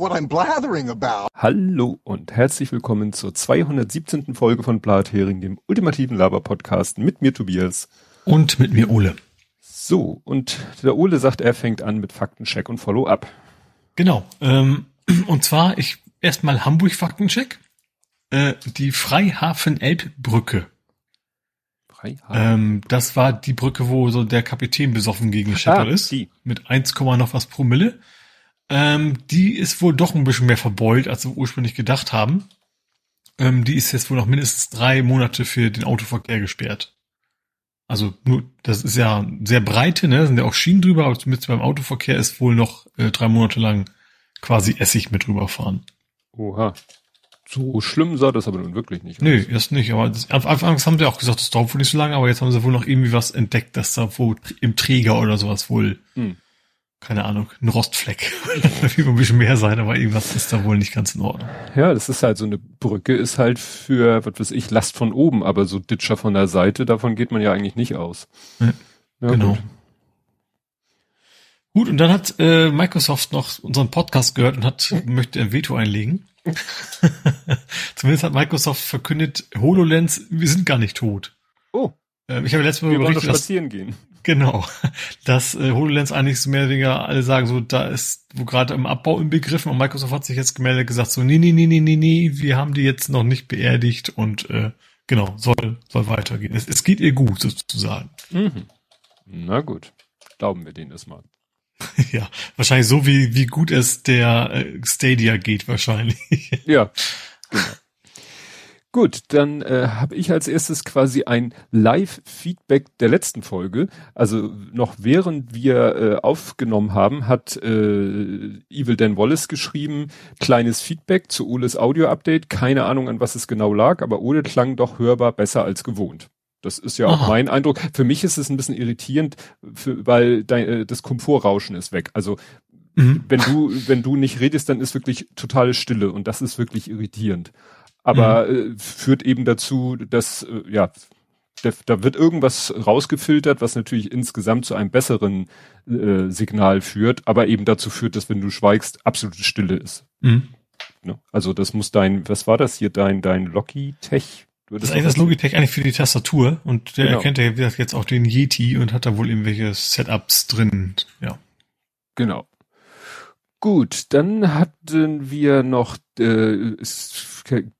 what 0.00 0.12
I'm 0.12 0.28
blathering 0.28 0.88
about. 0.88 1.28
Hallo 1.34 2.00
und 2.04 2.32
herzlich 2.32 2.72
willkommen 2.72 3.12
zur 3.12 3.34
217. 3.34 4.34
Folge 4.34 4.62
von 4.62 4.80
Blathering, 4.80 5.42
dem 5.42 5.60
ultimativen 5.66 6.16
Laber-Podcast 6.16 6.96
mit 6.96 7.20
mir 7.20 7.34
Tobias. 7.34 7.86
Und 8.24 8.58
mit 8.58 8.72
mir 8.72 8.90
Ole. 8.90 9.14
So, 9.60 10.22
und 10.24 10.58
der 10.82 10.96
Ole 10.96 11.18
sagt, 11.18 11.42
er 11.42 11.52
fängt 11.52 11.82
an 11.82 11.98
mit 11.98 12.14
Faktencheck 12.14 12.70
und 12.70 12.78
Follow-up. 12.78 13.28
Genau. 13.94 14.24
Ähm, 14.40 14.86
und 15.26 15.44
zwar, 15.44 15.76
ich 15.76 15.98
erstmal 16.22 16.64
Hamburg-Faktencheck. 16.64 17.58
Äh, 18.30 18.54
die 18.64 18.92
Freihafen-Elbbrücke. 18.92 20.66
Freihafen. 21.88 22.34
Ähm, 22.34 22.80
das 22.88 23.16
war 23.16 23.34
die 23.34 23.52
Brücke, 23.52 23.90
wo 23.90 24.08
so 24.08 24.24
der 24.24 24.42
Kapitän 24.42 24.94
besoffen 24.94 25.30
gegen 25.30 25.54
ah, 25.66 25.82
ist. 25.82 26.10
Die. 26.10 26.30
Mit 26.42 26.70
1, 26.70 26.98
noch 26.98 27.34
was 27.34 27.44
Promille. 27.44 27.98
Ähm, 28.70 29.18
die 29.28 29.56
ist 29.56 29.82
wohl 29.82 29.94
doch 29.94 30.14
ein 30.14 30.22
bisschen 30.22 30.46
mehr 30.46 30.56
verbeult, 30.56 31.08
als 31.08 31.24
wir 31.24 31.36
ursprünglich 31.36 31.74
gedacht 31.74 32.12
haben. 32.12 32.44
Ähm, 33.36 33.64
die 33.64 33.74
ist 33.74 33.90
jetzt 33.90 34.10
wohl 34.10 34.16
noch 34.16 34.26
mindestens 34.26 34.70
drei 34.70 35.02
Monate 35.02 35.44
für 35.44 35.72
den 35.72 35.82
Autoverkehr 35.82 36.38
gesperrt. 36.38 36.94
Also 37.88 38.14
nur, 38.24 38.44
das 38.62 38.84
ist 38.84 38.96
ja 38.96 39.26
sehr 39.42 39.60
breite, 39.60 40.06
ne? 40.06 40.24
Sind 40.24 40.38
ja 40.38 40.44
auch 40.44 40.54
Schienen 40.54 40.82
drüber, 40.82 41.06
aber 41.06 41.18
zumindest 41.18 41.48
beim 41.48 41.60
Autoverkehr 41.60 42.16
ist 42.16 42.40
wohl 42.40 42.54
noch 42.54 42.86
äh, 42.96 43.10
drei 43.10 43.26
Monate 43.26 43.58
lang 43.58 43.90
quasi 44.40 44.76
Essig 44.78 45.10
mit 45.10 45.26
rüberfahren. 45.26 45.84
Oha. 46.36 46.72
So 47.48 47.80
schlimm 47.80 48.16
sah 48.16 48.30
das 48.30 48.46
aber 48.46 48.58
nun 48.60 48.76
wirklich 48.76 49.02
nicht 49.02 49.18
aus. 49.18 49.24
Nee, 49.24 49.44
das 49.46 49.72
nicht. 49.72 49.90
Aber 49.90 50.08
das, 50.08 50.30
anfangs 50.30 50.86
haben 50.86 51.00
sie 51.00 51.06
auch 51.06 51.18
gesagt, 51.18 51.40
das 51.40 51.50
dauert 51.50 51.74
wohl 51.74 51.80
nicht 51.80 51.90
so 51.90 51.98
lange, 51.98 52.14
aber 52.14 52.28
jetzt 52.28 52.40
haben 52.40 52.52
sie 52.52 52.62
wohl 52.62 52.70
noch 52.70 52.86
irgendwie 52.86 53.12
was 53.12 53.32
entdeckt, 53.32 53.76
dass 53.76 53.94
da 53.94 54.16
wohl 54.16 54.36
im 54.60 54.76
Träger 54.76 55.18
oder 55.18 55.36
sowas 55.36 55.68
wohl 55.68 55.98
hm 56.14 56.36
keine 57.00 57.24
Ahnung, 57.24 57.50
ein 57.62 57.68
Rostfleck. 57.68 58.30
Wie 58.96 59.02
ein 59.02 59.16
bisschen 59.16 59.38
mehr 59.38 59.56
sein, 59.56 59.78
aber 59.80 59.96
irgendwas 59.96 60.36
ist 60.36 60.52
da 60.52 60.64
wohl 60.64 60.76
nicht 60.76 60.92
ganz 60.92 61.14
in 61.14 61.22
Ordnung. 61.22 61.48
Ja, 61.74 61.94
das 61.94 62.10
ist 62.10 62.22
halt 62.22 62.36
so 62.36 62.44
eine 62.44 62.58
Brücke, 62.58 63.16
ist 63.16 63.38
halt 63.38 63.58
für, 63.58 64.24
was 64.24 64.38
weiß 64.38 64.50
ich, 64.50 64.70
Last 64.70 64.96
von 64.96 65.12
oben, 65.12 65.42
aber 65.42 65.64
so 65.64 65.78
Ditcher 65.78 66.18
von 66.18 66.34
der 66.34 66.46
Seite, 66.46 66.84
davon 66.84 67.16
geht 67.16 67.32
man 67.32 67.40
ja 67.40 67.52
eigentlich 67.52 67.74
nicht 67.74 67.96
aus. 67.96 68.28
Ja, 68.60 68.72
genau. 69.20 69.52
Gut. 69.54 69.58
gut. 71.72 71.88
und 71.88 71.96
dann 71.96 72.12
hat 72.12 72.34
äh, 72.38 72.70
Microsoft 72.70 73.32
noch 73.32 73.58
unseren 73.60 73.90
Podcast 73.90 74.34
gehört 74.34 74.58
und 74.58 74.64
hat, 74.64 74.94
möchte 75.06 75.40
ein 75.40 75.52
Veto 75.52 75.76
einlegen. 75.76 76.28
Zumindest 77.96 78.24
hat 78.24 78.34
Microsoft 78.34 78.82
verkündet, 78.82 79.46
HoloLens, 79.58 80.26
wir 80.30 80.48
sind 80.48 80.66
gar 80.66 80.78
nicht 80.78 80.98
tot. 80.98 81.34
Oh. 81.72 81.92
Ähm, 82.28 82.44
ich 82.44 82.52
habe 82.52 82.62
letztes 82.62 82.82
Mal 82.82 82.92
wir 82.92 82.98
berichtet, 82.98 83.24
spazieren 83.24 83.70
gehen. 83.70 83.94
Genau. 84.22 84.64
Dass 85.24 85.54
äh, 85.54 85.72
HoloLens 85.72 86.12
eigentlich 86.12 86.40
so 86.40 86.50
mehr 86.50 86.62
oder 86.62 86.70
weniger 86.70 87.08
alle 87.08 87.22
sagen, 87.22 87.46
so 87.46 87.60
da 87.60 87.88
ist 87.88 88.26
wo 88.34 88.44
gerade 88.44 88.74
im 88.74 88.86
Abbau 88.86 89.20
im 89.20 89.30
Begriff 89.30 89.66
und 89.66 89.78
Microsoft 89.78 90.12
hat 90.12 90.24
sich 90.24 90.36
jetzt 90.36 90.54
gemeldet 90.54 90.86
gesagt, 90.86 91.10
so 91.10 91.22
nee, 91.22 91.38
nee, 91.38 91.52
nee, 91.52 91.66
nee, 91.66 91.80
nee, 91.80 91.96
nee, 91.96 92.30
wir 92.34 92.56
haben 92.56 92.74
die 92.74 92.82
jetzt 92.82 93.08
noch 93.08 93.24
nicht 93.24 93.48
beerdigt 93.48 94.10
und 94.10 94.48
äh, 94.50 94.72
genau, 95.06 95.34
soll, 95.36 95.78
soll 95.88 96.06
weitergehen. 96.06 96.54
Es, 96.54 96.68
es 96.68 96.84
geht 96.84 97.00
ihr 97.00 97.12
gut, 97.12 97.40
sozusagen. 97.40 98.10
Mhm. 98.30 98.66
Na 99.26 99.60
gut. 99.60 99.92
Glauben 100.38 100.64
wir 100.64 100.72
denen 100.72 100.90
das 100.90 101.06
mal. 101.06 101.22
ja, 102.12 102.28
wahrscheinlich 102.56 102.86
so 102.86 103.06
wie, 103.06 103.34
wie 103.34 103.46
gut 103.46 103.70
es 103.70 104.02
der 104.02 104.50
äh, 104.52 104.80
Stadia 104.84 105.36
geht, 105.36 105.66
wahrscheinlich. 105.66 106.18
ja, 106.66 106.90
genau. 107.50 107.64
Gut, 108.92 109.20
dann 109.28 109.62
äh, 109.62 109.86
habe 109.86 110.16
ich 110.16 110.32
als 110.32 110.48
erstes 110.48 110.82
quasi 110.82 111.22
ein 111.22 111.54
Live-Feedback 111.70 112.86
der 112.98 113.08
letzten 113.08 113.42
Folge. 113.42 113.86
Also 114.16 114.52
noch 114.72 114.96
während 114.98 115.54
wir 115.54 115.94
äh, 115.94 116.16
aufgenommen 116.16 116.92
haben, 116.92 117.28
hat 117.28 117.56
äh, 117.56 118.58
Evil 118.68 118.96
Dan 118.96 119.16
Wallace 119.16 119.46
geschrieben, 119.46 120.08
kleines 120.40 120.80
Feedback 120.80 121.30
zu 121.30 121.48
Oles 121.48 121.76
Audio-Update. 121.76 122.50
Keine 122.50 122.84
Ahnung, 122.84 123.08
an 123.08 123.20
was 123.20 123.36
es 123.36 123.46
genau 123.46 123.72
lag, 123.72 124.02
aber 124.02 124.22
Ole 124.22 124.42
klang 124.42 124.74
doch 124.74 124.98
hörbar 124.98 125.32
besser 125.32 125.64
als 125.64 125.84
gewohnt. 125.84 126.28
Das 126.60 126.80
ist 126.80 126.98
ja 126.98 127.06
auch 127.06 127.22
Aha. 127.22 127.28
mein 127.28 127.48
Eindruck. 127.48 127.78
Für 127.94 128.04
mich 128.04 128.24
ist 128.24 128.38
es 128.38 128.50
ein 128.50 128.56
bisschen 128.56 128.74
irritierend, 128.74 129.36
für, 129.72 130.04
weil 130.04 130.42
dein, 130.42 130.68
äh, 130.68 130.84
das 130.86 131.02
Komfortrauschen 131.02 131.76
ist 131.76 131.92
weg. 131.92 132.10
Also 132.12 132.38
mhm. 132.96 133.22
wenn 133.28 133.40
du 133.40 133.70
wenn 133.86 134.02
du 134.02 134.16
nicht 134.16 134.40
redest, 134.40 134.68
dann 134.68 134.80
ist 134.80 134.94
wirklich 134.94 135.28
totale 135.36 135.74
Stille 135.74 136.10
und 136.10 136.26
das 136.26 136.42
ist 136.42 136.58
wirklich 136.58 136.90
irritierend 136.90 137.52
aber 138.02 138.46
mhm. 138.46 138.72
äh, 138.72 138.78
führt 138.78 139.22
eben 139.22 139.44
dazu, 139.44 139.96
dass 139.96 140.42
äh, 140.42 140.62
ja 140.70 140.90
da 141.86 142.02
wird 142.02 142.16
irgendwas 142.16 142.72
rausgefiltert, 142.74 143.60
was 143.60 143.74
natürlich 143.74 144.12
insgesamt 144.12 144.64
zu 144.64 144.74
einem 144.74 144.90
besseren 144.90 145.48
äh, 145.86 146.30
Signal 146.30 146.80
führt, 146.80 147.26
aber 147.26 147.48
eben 147.48 147.64
dazu 147.64 147.90
führt, 147.90 148.16
dass 148.16 148.28
wenn 148.28 148.40
du 148.40 148.50
schweigst, 148.50 149.04
absolute 149.04 149.42
Stille 149.44 149.76
ist. 149.76 150.06
Mhm. 150.20 150.48
Ne? 151.02 151.18
Also 151.32 151.52
das 151.52 151.74
muss 151.74 151.90
dein, 151.90 152.28
was 152.28 152.46
war 152.46 152.56
das 152.56 152.76
hier, 152.76 152.90
dein, 152.90 153.22
dein 153.22 153.46
Logitech? 153.46 154.46
Das 154.70 154.84
ist 154.84 154.92
eigentlich 154.92 155.04
das 155.04 155.16
Logitech 155.16 155.56
eigentlich 155.56 155.70
für 155.70 155.82
die 155.82 155.92
Tastatur 155.92 156.60
und 156.64 156.96
der 156.96 157.06
genau. 157.06 157.16
erkennt 157.18 157.38
ja 157.38 157.50
jetzt 157.50 157.94
auch 157.94 158.04
den 158.04 158.24
Yeti 158.24 158.78
und 158.78 158.92
hat 158.92 159.04
da 159.04 159.16
wohl 159.16 159.28
irgendwelche 159.28 159.74
Setups 159.74 160.46
drin, 160.46 160.94
ja. 161.20 161.38
Genau. 162.14 162.46
Gut, 163.60 164.14
dann 164.14 164.54
hatten 164.54 165.30
wir 165.30 165.62
noch 165.62 165.98
äh, 166.18 166.76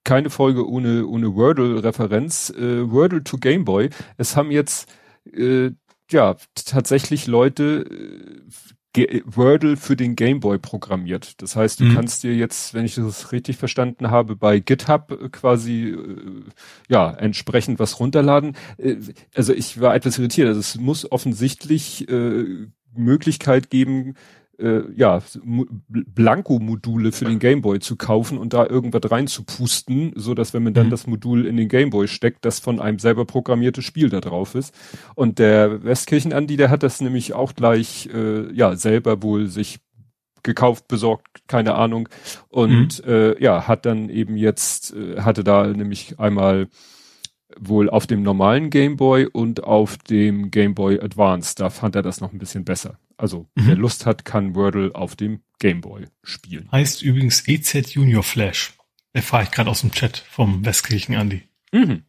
keine 0.04 0.28
Folge 0.28 0.68
ohne 0.68 1.06
ohne 1.06 1.34
Wordle-Referenz. 1.34 2.50
Äh, 2.50 2.90
Wordle 2.90 3.24
to 3.24 3.38
Game 3.38 3.64
Boy. 3.64 3.88
Es 4.18 4.36
haben 4.36 4.50
jetzt 4.50 4.92
äh, 5.32 5.70
ja 6.10 6.36
tatsächlich 6.54 7.26
Leute 7.26 7.86
äh, 7.88 9.22
Wordle 9.24 9.78
für 9.78 9.96
den 9.96 10.16
Game 10.16 10.40
Boy 10.40 10.58
programmiert. 10.58 11.40
Das 11.40 11.56
heißt, 11.56 11.80
du 11.80 11.84
mhm. 11.84 11.94
kannst 11.94 12.24
dir 12.24 12.34
jetzt, 12.34 12.74
wenn 12.74 12.84
ich 12.84 12.96
das 12.96 13.32
richtig 13.32 13.56
verstanden 13.56 14.10
habe, 14.10 14.36
bei 14.36 14.58
GitHub 14.58 15.12
äh, 15.12 15.28
quasi 15.30 15.90
äh, 15.90 16.42
ja 16.88 17.10
entsprechend 17.10 17.78
was 17.78 18.00
runterladen. 18.00 18.54
Äh, 18.76 18.96
also 19.34 19.54
ich 19.54 19.80
war 19.80 19.94
etwas 19.94 20.18
irritiert. 20.18 20.48
Also 20.48 20.60
es 20.60 20.76
muss 20.76 21.10
offensichtlich 21.10 22.06
äh, 22.10 22.66
Möglichkeit 22.94 23.70
geben, 23.70 24.16
äh, 24.60 24.82
ja, 24.94 25.22
Blanko-Module 25.88 27.12
für 27.12 27.24
den 27.24 27.38
Gameboy 27.38 27.80
zu 27.80 27.96
kaufen 27.96 28.38
und 28.38 28.52
da 28.52 28.66
irgendwas 28.66 29.10
reinzupusten, 29.10 30.12
so 30.16 30.34
dass 30.34 30.54
wenn 30.54 30.62
man 30.62 30.74
dann 30.74 30.86
mhm. 30.86 30.90
das 30.90 31.06
Modul 31.06 31.46
in 31.46 31.56
den 31.56 31.68
Gameboy 31.68 32.08
steckt, 32.08 32.44
das 32.44 32.60
von 32.60 32.80
einem 32.80 32.98
selber 32.98 33.24
programmiertes 33.24 33.84
Spiel 33.84 34.08
da 34.08 34.20
drauf 34.20 34.54
ist. 34.54 34.74
Und 35.14 35.38
der 35.38 35.82
Westkirchen-Andi, 35.84 36.56
der 36.56 36.70
hat 36.70 36.82
das 36.82 37.00
nämlich 37.00 37.32
auch 37.32 37.54
gleich, 37.54 38.08
äh, 38.12 38.52
ja, 38.52 38.76
selber 38.76 39.22
wohl 39.22 39.46
sich 39.46 39.80
gekauft, 40.42 40.88
besorgt, 40.88 41.26
keine 41.46 41.74
Ahnung. 41.74 42.08
Und 42.48 43.04
mhm. 43.04 43.12
äh, 43.12 43.42
ja, 43.42 43.68
hat 43.68 43.86
dann 43.86 44.08
eben 44.08 44.36
jetzt, 44.36 44.94
äh, 44.94 45.20
hatte 45.20 45.44
da 45.44 45.66
nämlich 45.66 46.18
einmal 46.18 46.68
wohl 47.58 47.90
auf 47.90 48.06
dem 48.06 48.22
normalen 48.22 48.70
Gameboy 48.70 49.26
und 49.26 49.64
auf 49.64 49.98
dem 49.98 50.50
Gameboy 50.50 51.00
Advance. 51.00 51.54
Da 51.56 51.70
fand 51.70 51.96
er 51.96 52.02
das 52.02 52.20
noch 52.20 52.32
ein 52.32 52.38
bisschen 52.38 52.64
besser. 52.64 52.98
Also 53.16 53.48
mhm. 53.54 53.66
wer 53.66 53.76
Lust 53.76 54.06
hat, 54.06 54.24
kann 54.24 54.54
Wordle 54.54 54.94
auf 54.94 55.16
dem 55.16 55.40
Gameboy 55.58 56.06
spielen. 56.22 56.70
Heißt 56.72 57.02
übrigens 57.02 57.46
EZ 57.46 57.94
Junior 57.94 58.22
Flash. 58.22 58.74
Erfahre 59.12 59.44
ich 59.44 59.50
gerade 59.50 59.70
aus 59.70 59.80
dem 59.80 59.90
Chat 59.90 60.18
vom 60.18 60.64
Westkirchen 60.64 61.16
Andi. 61.16 61.42
Mhm. 61.72 62.04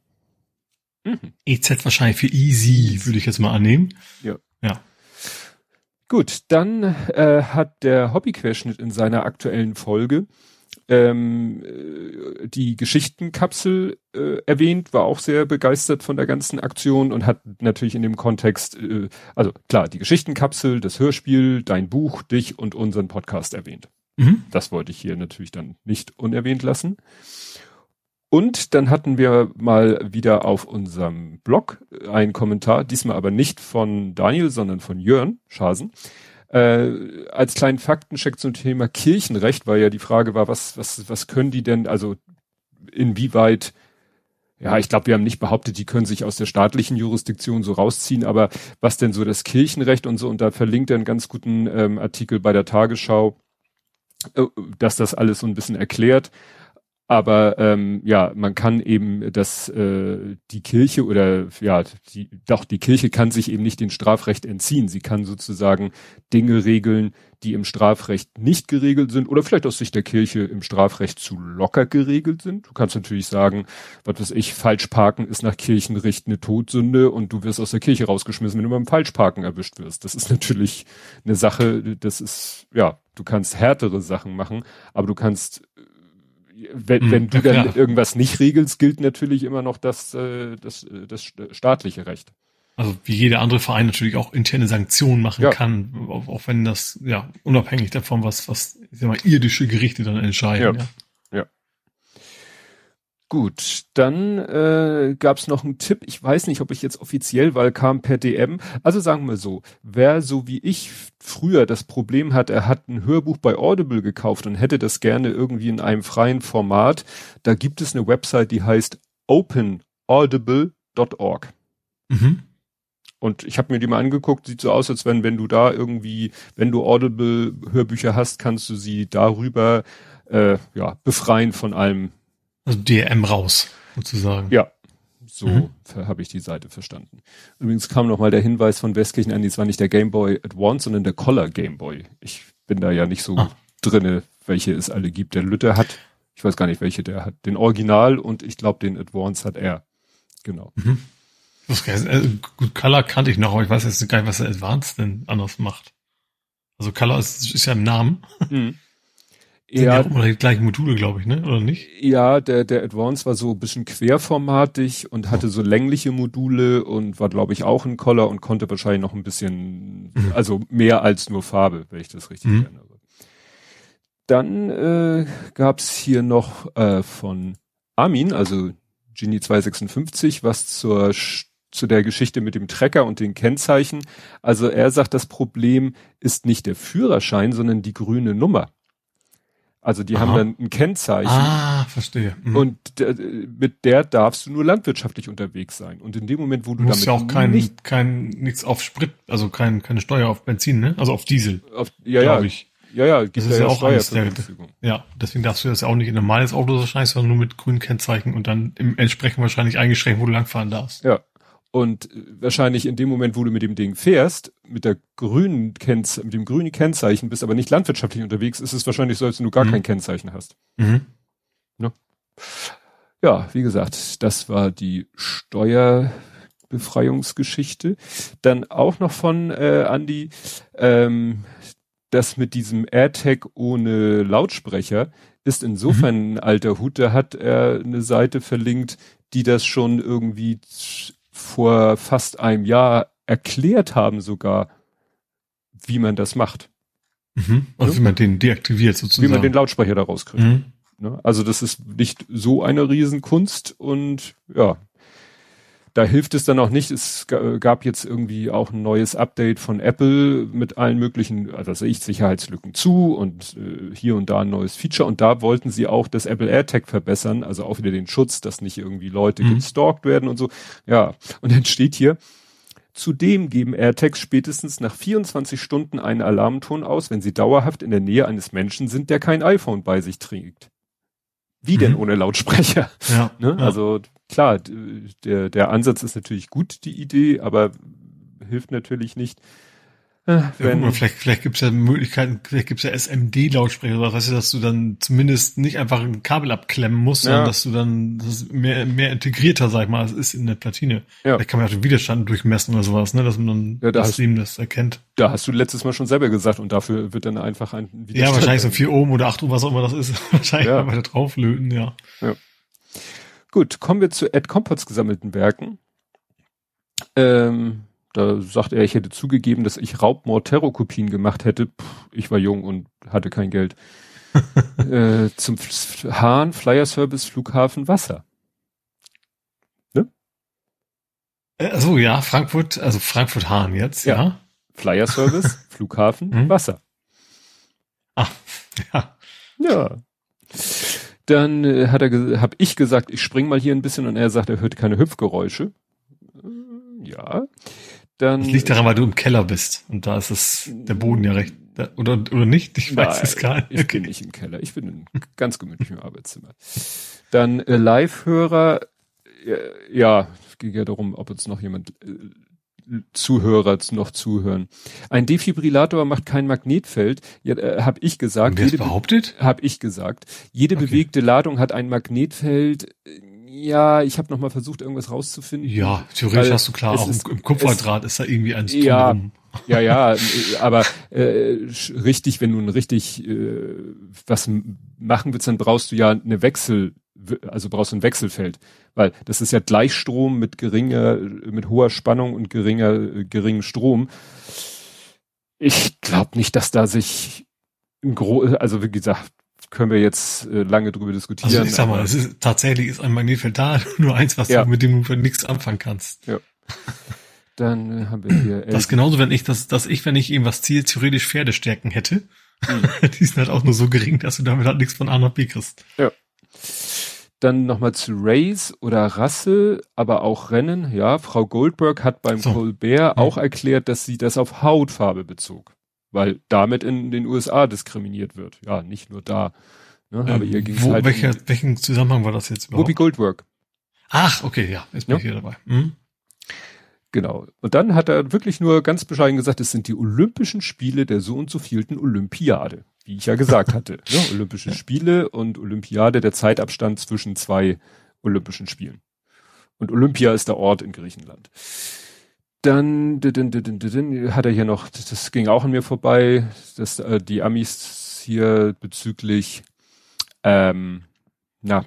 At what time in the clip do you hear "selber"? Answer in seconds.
306.06-306.30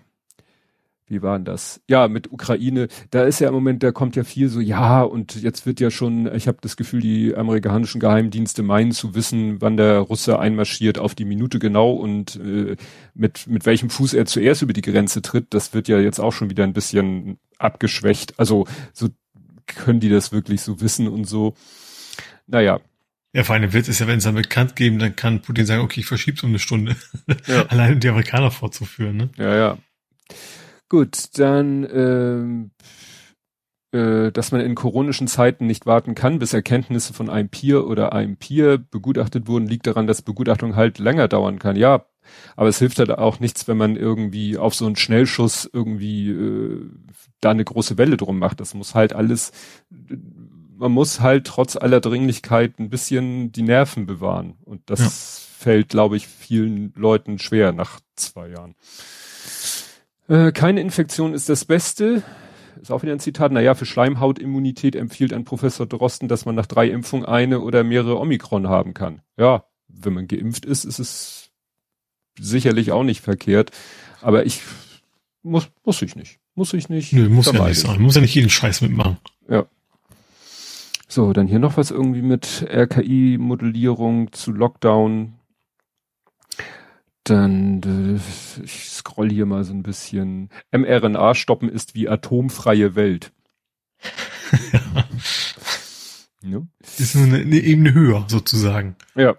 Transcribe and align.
wie 1.06 1.22
war 1.22 1.38
denn 1.38 1.44
das? 1.44 1.80
Ja, 1.86 2.08
mit 2.08 2.32
Ukraine, 2.32 2.88
da 3.10 3.24
ist 3.24 3.38
ja 3.38 3.48
im 3.48 3.54
Moment, 3.54 3.82
da 3.82 3.92
kommt 3.92 4.16
ja 4.16 4.24
viel 4.24 4.48
so, 4.48 4.58
ja, 4.58 5.02
und 5.02 5.40
jetzt 5.42 5.66
wird 5.66 5.78
ja 5.78 5.90
schon, 5.90 6.34
ich 6.34 6.48
habe 6.48 6.58
das 6.60 6.76
Gefühl, 6.76 7.00
die 7.00 7.36
amerikanischen 7.36 8.00
Geheimdienste 8.00 8.62
meinen 8.62 8.92
zu 8.92 9.14
wissen, 9.14 9.60
wann 9.60 9.76
der 9.76 9.98
Russe 9.98 10.38
einmarschiert 10.38 10.98
auf 10.98 11.14
die 11.14 11.26
Minute 11.26 11.58
genau 11.58 11.92
und 11.92 12.36
äh, 12.36 12.76
mit, 13.14 13.46
mit 13.46 13.66
welchem 13.66 13.90
Fuß 13.90 14.14
er 14.14 14.26
zuerst 14.26 14.62
über 14.62 14.72
die 14.72 14.80
Grenze 14.80 15.22
tritt. 15.22 15.48
Das 15.50 15.74
wird 15.74 15.88
ja 15.88 15.98
jetzt 16.00 16.20
auch 16.20 16.32
schon 16.32 16.50
wieder 16.50 16.64
ein 16.64 16.72
bisschen 16.72 17.38
abgeschwächt. 17.58 18.38
Also 18.38 18.66
so 18.92 19.08
können 19.66 20.00
die 20.00 20.08
das 20.08 20.32
wirklich 20.32 20.62
so 20.62 20.80
wissen 20.80 21.08
und 21.08 21.24
so. 21.24 21.54
Naja. 22.46 22.80
Ja, 23.32 23.42
vor 23.42 23.56
allem 23.56 23.72
Witz 23.72 23.88
ist 23.88 23.98
ja, 23.98 24.06
wenn 24.06 24.18
es 24.18 24.24
dann 24.24 24.36
bekannt 24.36 24.76
geben, 24.76 25.00
dann 25.00 25.16
kann 25.16 25.42
Putin 25.42 25.66
sagen, 25.66 25.82
okay, 25.82 26.00
ich 26.00 26.06
verschieb's 26.06 26.42
um 26.44 26.50
eine 26.50 26.58
Stunde. 26.58 26.96
Ja. 27.46 27.62
Allein 27.66 27.94
um 27.94 28.00
die 28.00 28.08
Amerikaner 28.08 28.50
vorzuführen, 28.50 29.16
ne? 29.16 29.30
Ja, 29.36 29.54
ja. 29.56 29.78
Gut, 30.88 31.38
dann, 31.38 31.88
ähm, 31.92 32.70
äh, 33.92 34.30
dass 34.30 34.52
man 34.52 34.60
in 34.60 34.74
koronischen 34.74 35.26
Zeiten 35.26 35.66
nicht 35.66 35.86
warten 35.86 36.14
kann, 36.14 36.38
bis 36.38 36.52
Erkenntnisse 36.52 37.12
von 37.14 37.28
einem 37.28 37.48
Peer 37.48 37.86
oder 37.86 38.12
einem 38.12 38.36
Peer 38.36 38.78
begutachtet 38.78 39.48
wurden, 39.48 39.66
liegt 39.66 39.86
daran, 39.86 40.06
dass 40.06 40.22
Begutachtung 40.22 40.76
halt 40.76 40.98
länger 40.98 41.26
dauern 41.26 41.58
kann. 41.58 41.76
Ja, 41.76 42.06
aber 42.56 42.68
es 42.68 42.78
hilft 42.78 42.98
halt 42.98 43.10
auch 43.10 43.40
nichts, 43.40 43.68
wenn 43.68 43.76
man 43.76 43.96
irgendwie 43.96 44.56
auf 44.58 44.74
so 44.74 44.86
einen 44.86 44.96
Schnellschuss 44.96 45.68
irgendwie 45.72 46.30
äh, 46.30 46.90
da 47.40 47.50
eine 47.50 47.64
große 47.64 47.98
Welle 47.98 48.16
drum 48.16 48.38
macht. 48.38 48.60
Das 48.60 48.74
muss 48.74 48.94
halt 48.94 49.12
alles, 49.12 49.52
man 50.76 50.92
muss 50.92 51.20
halt 51.20 51.46
trotz 51.46 51.76
aller 51.76 52.00
Dringlichkeit 52.00 52.78
ein 52.78 52.90
bisschen 52.90 53.52
die 53.52 53.62
Nerven 53.62 54.06
bewahren. 54.06 54.54
Und 54.64 54.82
das 54.86 55.00
ja. 55.00 55.08
fällt, 55.08 55.88
glaube 55.88 56.16
ich, 56.16 56.26
vielen 56.26 56.92
Leuten 56.96 57.38
schwer 57.38 57.72
nach 57.72 58.00
zwei 58.16 58.48
Jahren. 58.48 58.74
Äh, 60.28 60.52
keine 60.52 60.80
Infektion 60.80 61.34
ist 61.34 61.48
das 61.48 61.64
Beste. 61.64 62.22
Ist 62.80 62.90
auch 62.90 63.02
wieder 63.02 63.12
ein 63.12 63.20
Zitat. 63.20 63.52
Naja, 63.52 63.74
für 63.74 63.86
Schleimhautimmunität 63.86 64.96
empfiehlt 64.96 65.32
ein 65.32 65.44
Professor 65.44 65.86
Drosten, 65.86 66.28
dass 66.28 66.44
man 66.44 66.54
nach 66.54 66.66
drei 66.66 66.88
Impfungen 66.88 67.24
eine 67.24 67.60
oder 67.60 67.84
mehrere 67.84 68.18
Omikron 68.18 68.68
haben 68.68 68.94
kann. 68.94 69.22
Ja, 69.36 69.64
wenn 69.88 70.12
man 70.12 70.28
geimpft 70.28 70.66
ist, 70.66 70.84
ist 70.84 70.98
es 70.98 71.43
sicherlich 72.38 72.92
auch 72.92 73.04
nicht 73.04 73.20
verkehrt. 73.20 73.70
Aber 74.20 74.46
ich 74.46 74.62
muss, 75.42 75.68
muss 75.84 76.00
ich 76.02 76.16
nicht. 76.16 76.38
Muss 76.54 76.72
ich 76.72 76.88
nicht. 76.88 77.12
Nö, 77.12 77.28
muss 77.28 77.46
ja 77.52 77.66
nicht 77.66 77.80
sein. 77.80 78.00
Muss 78.00 78.14
ja 78.14 78.20
nicht 78.20 78.34
jeden 78.34 78.50
Scheiß 78.50 78.80
mitmachen. 78.80 79.18
Ja. 79.48 79.66
So, 81.08 81.32
dann 81.32 81.46
hier 81.46 81.58
noch 81.58 81.76
was 81.76 81.90
irgendwie 81.90 82.22
mit 82.22 82.66
RKI-Modellierung 82.68 84.32
zu 84.32 84.52
Lockdown. 84.52 85.34
Dann, 87.24 87.82
äh, 87.82 88.64
ich 88.64 88.90
scroll 88.90 89.30
hier 89.30 89.46
mal 89.46 89.64
so 89.64 89.72
ein 89.72 89.82
bisschen. 89.82 90.50
mRNA 90.72 91.34
stoppen 91.34 91.68
ist 91.68 91.94
wie 91.94 92.08
atomfreie 92.08 92.94
Welt. 92.94 93.32
ja. 94.72 95.04
ja. 96.42 96.62
Ist 96.98 97.16
eine, 97.16 97.38
eine 97.38 97.58
Ebene 97.58 97.94
höher, 97.94 98.24
sozusagen. 98.28 98.96
Ja. 99.14 99.36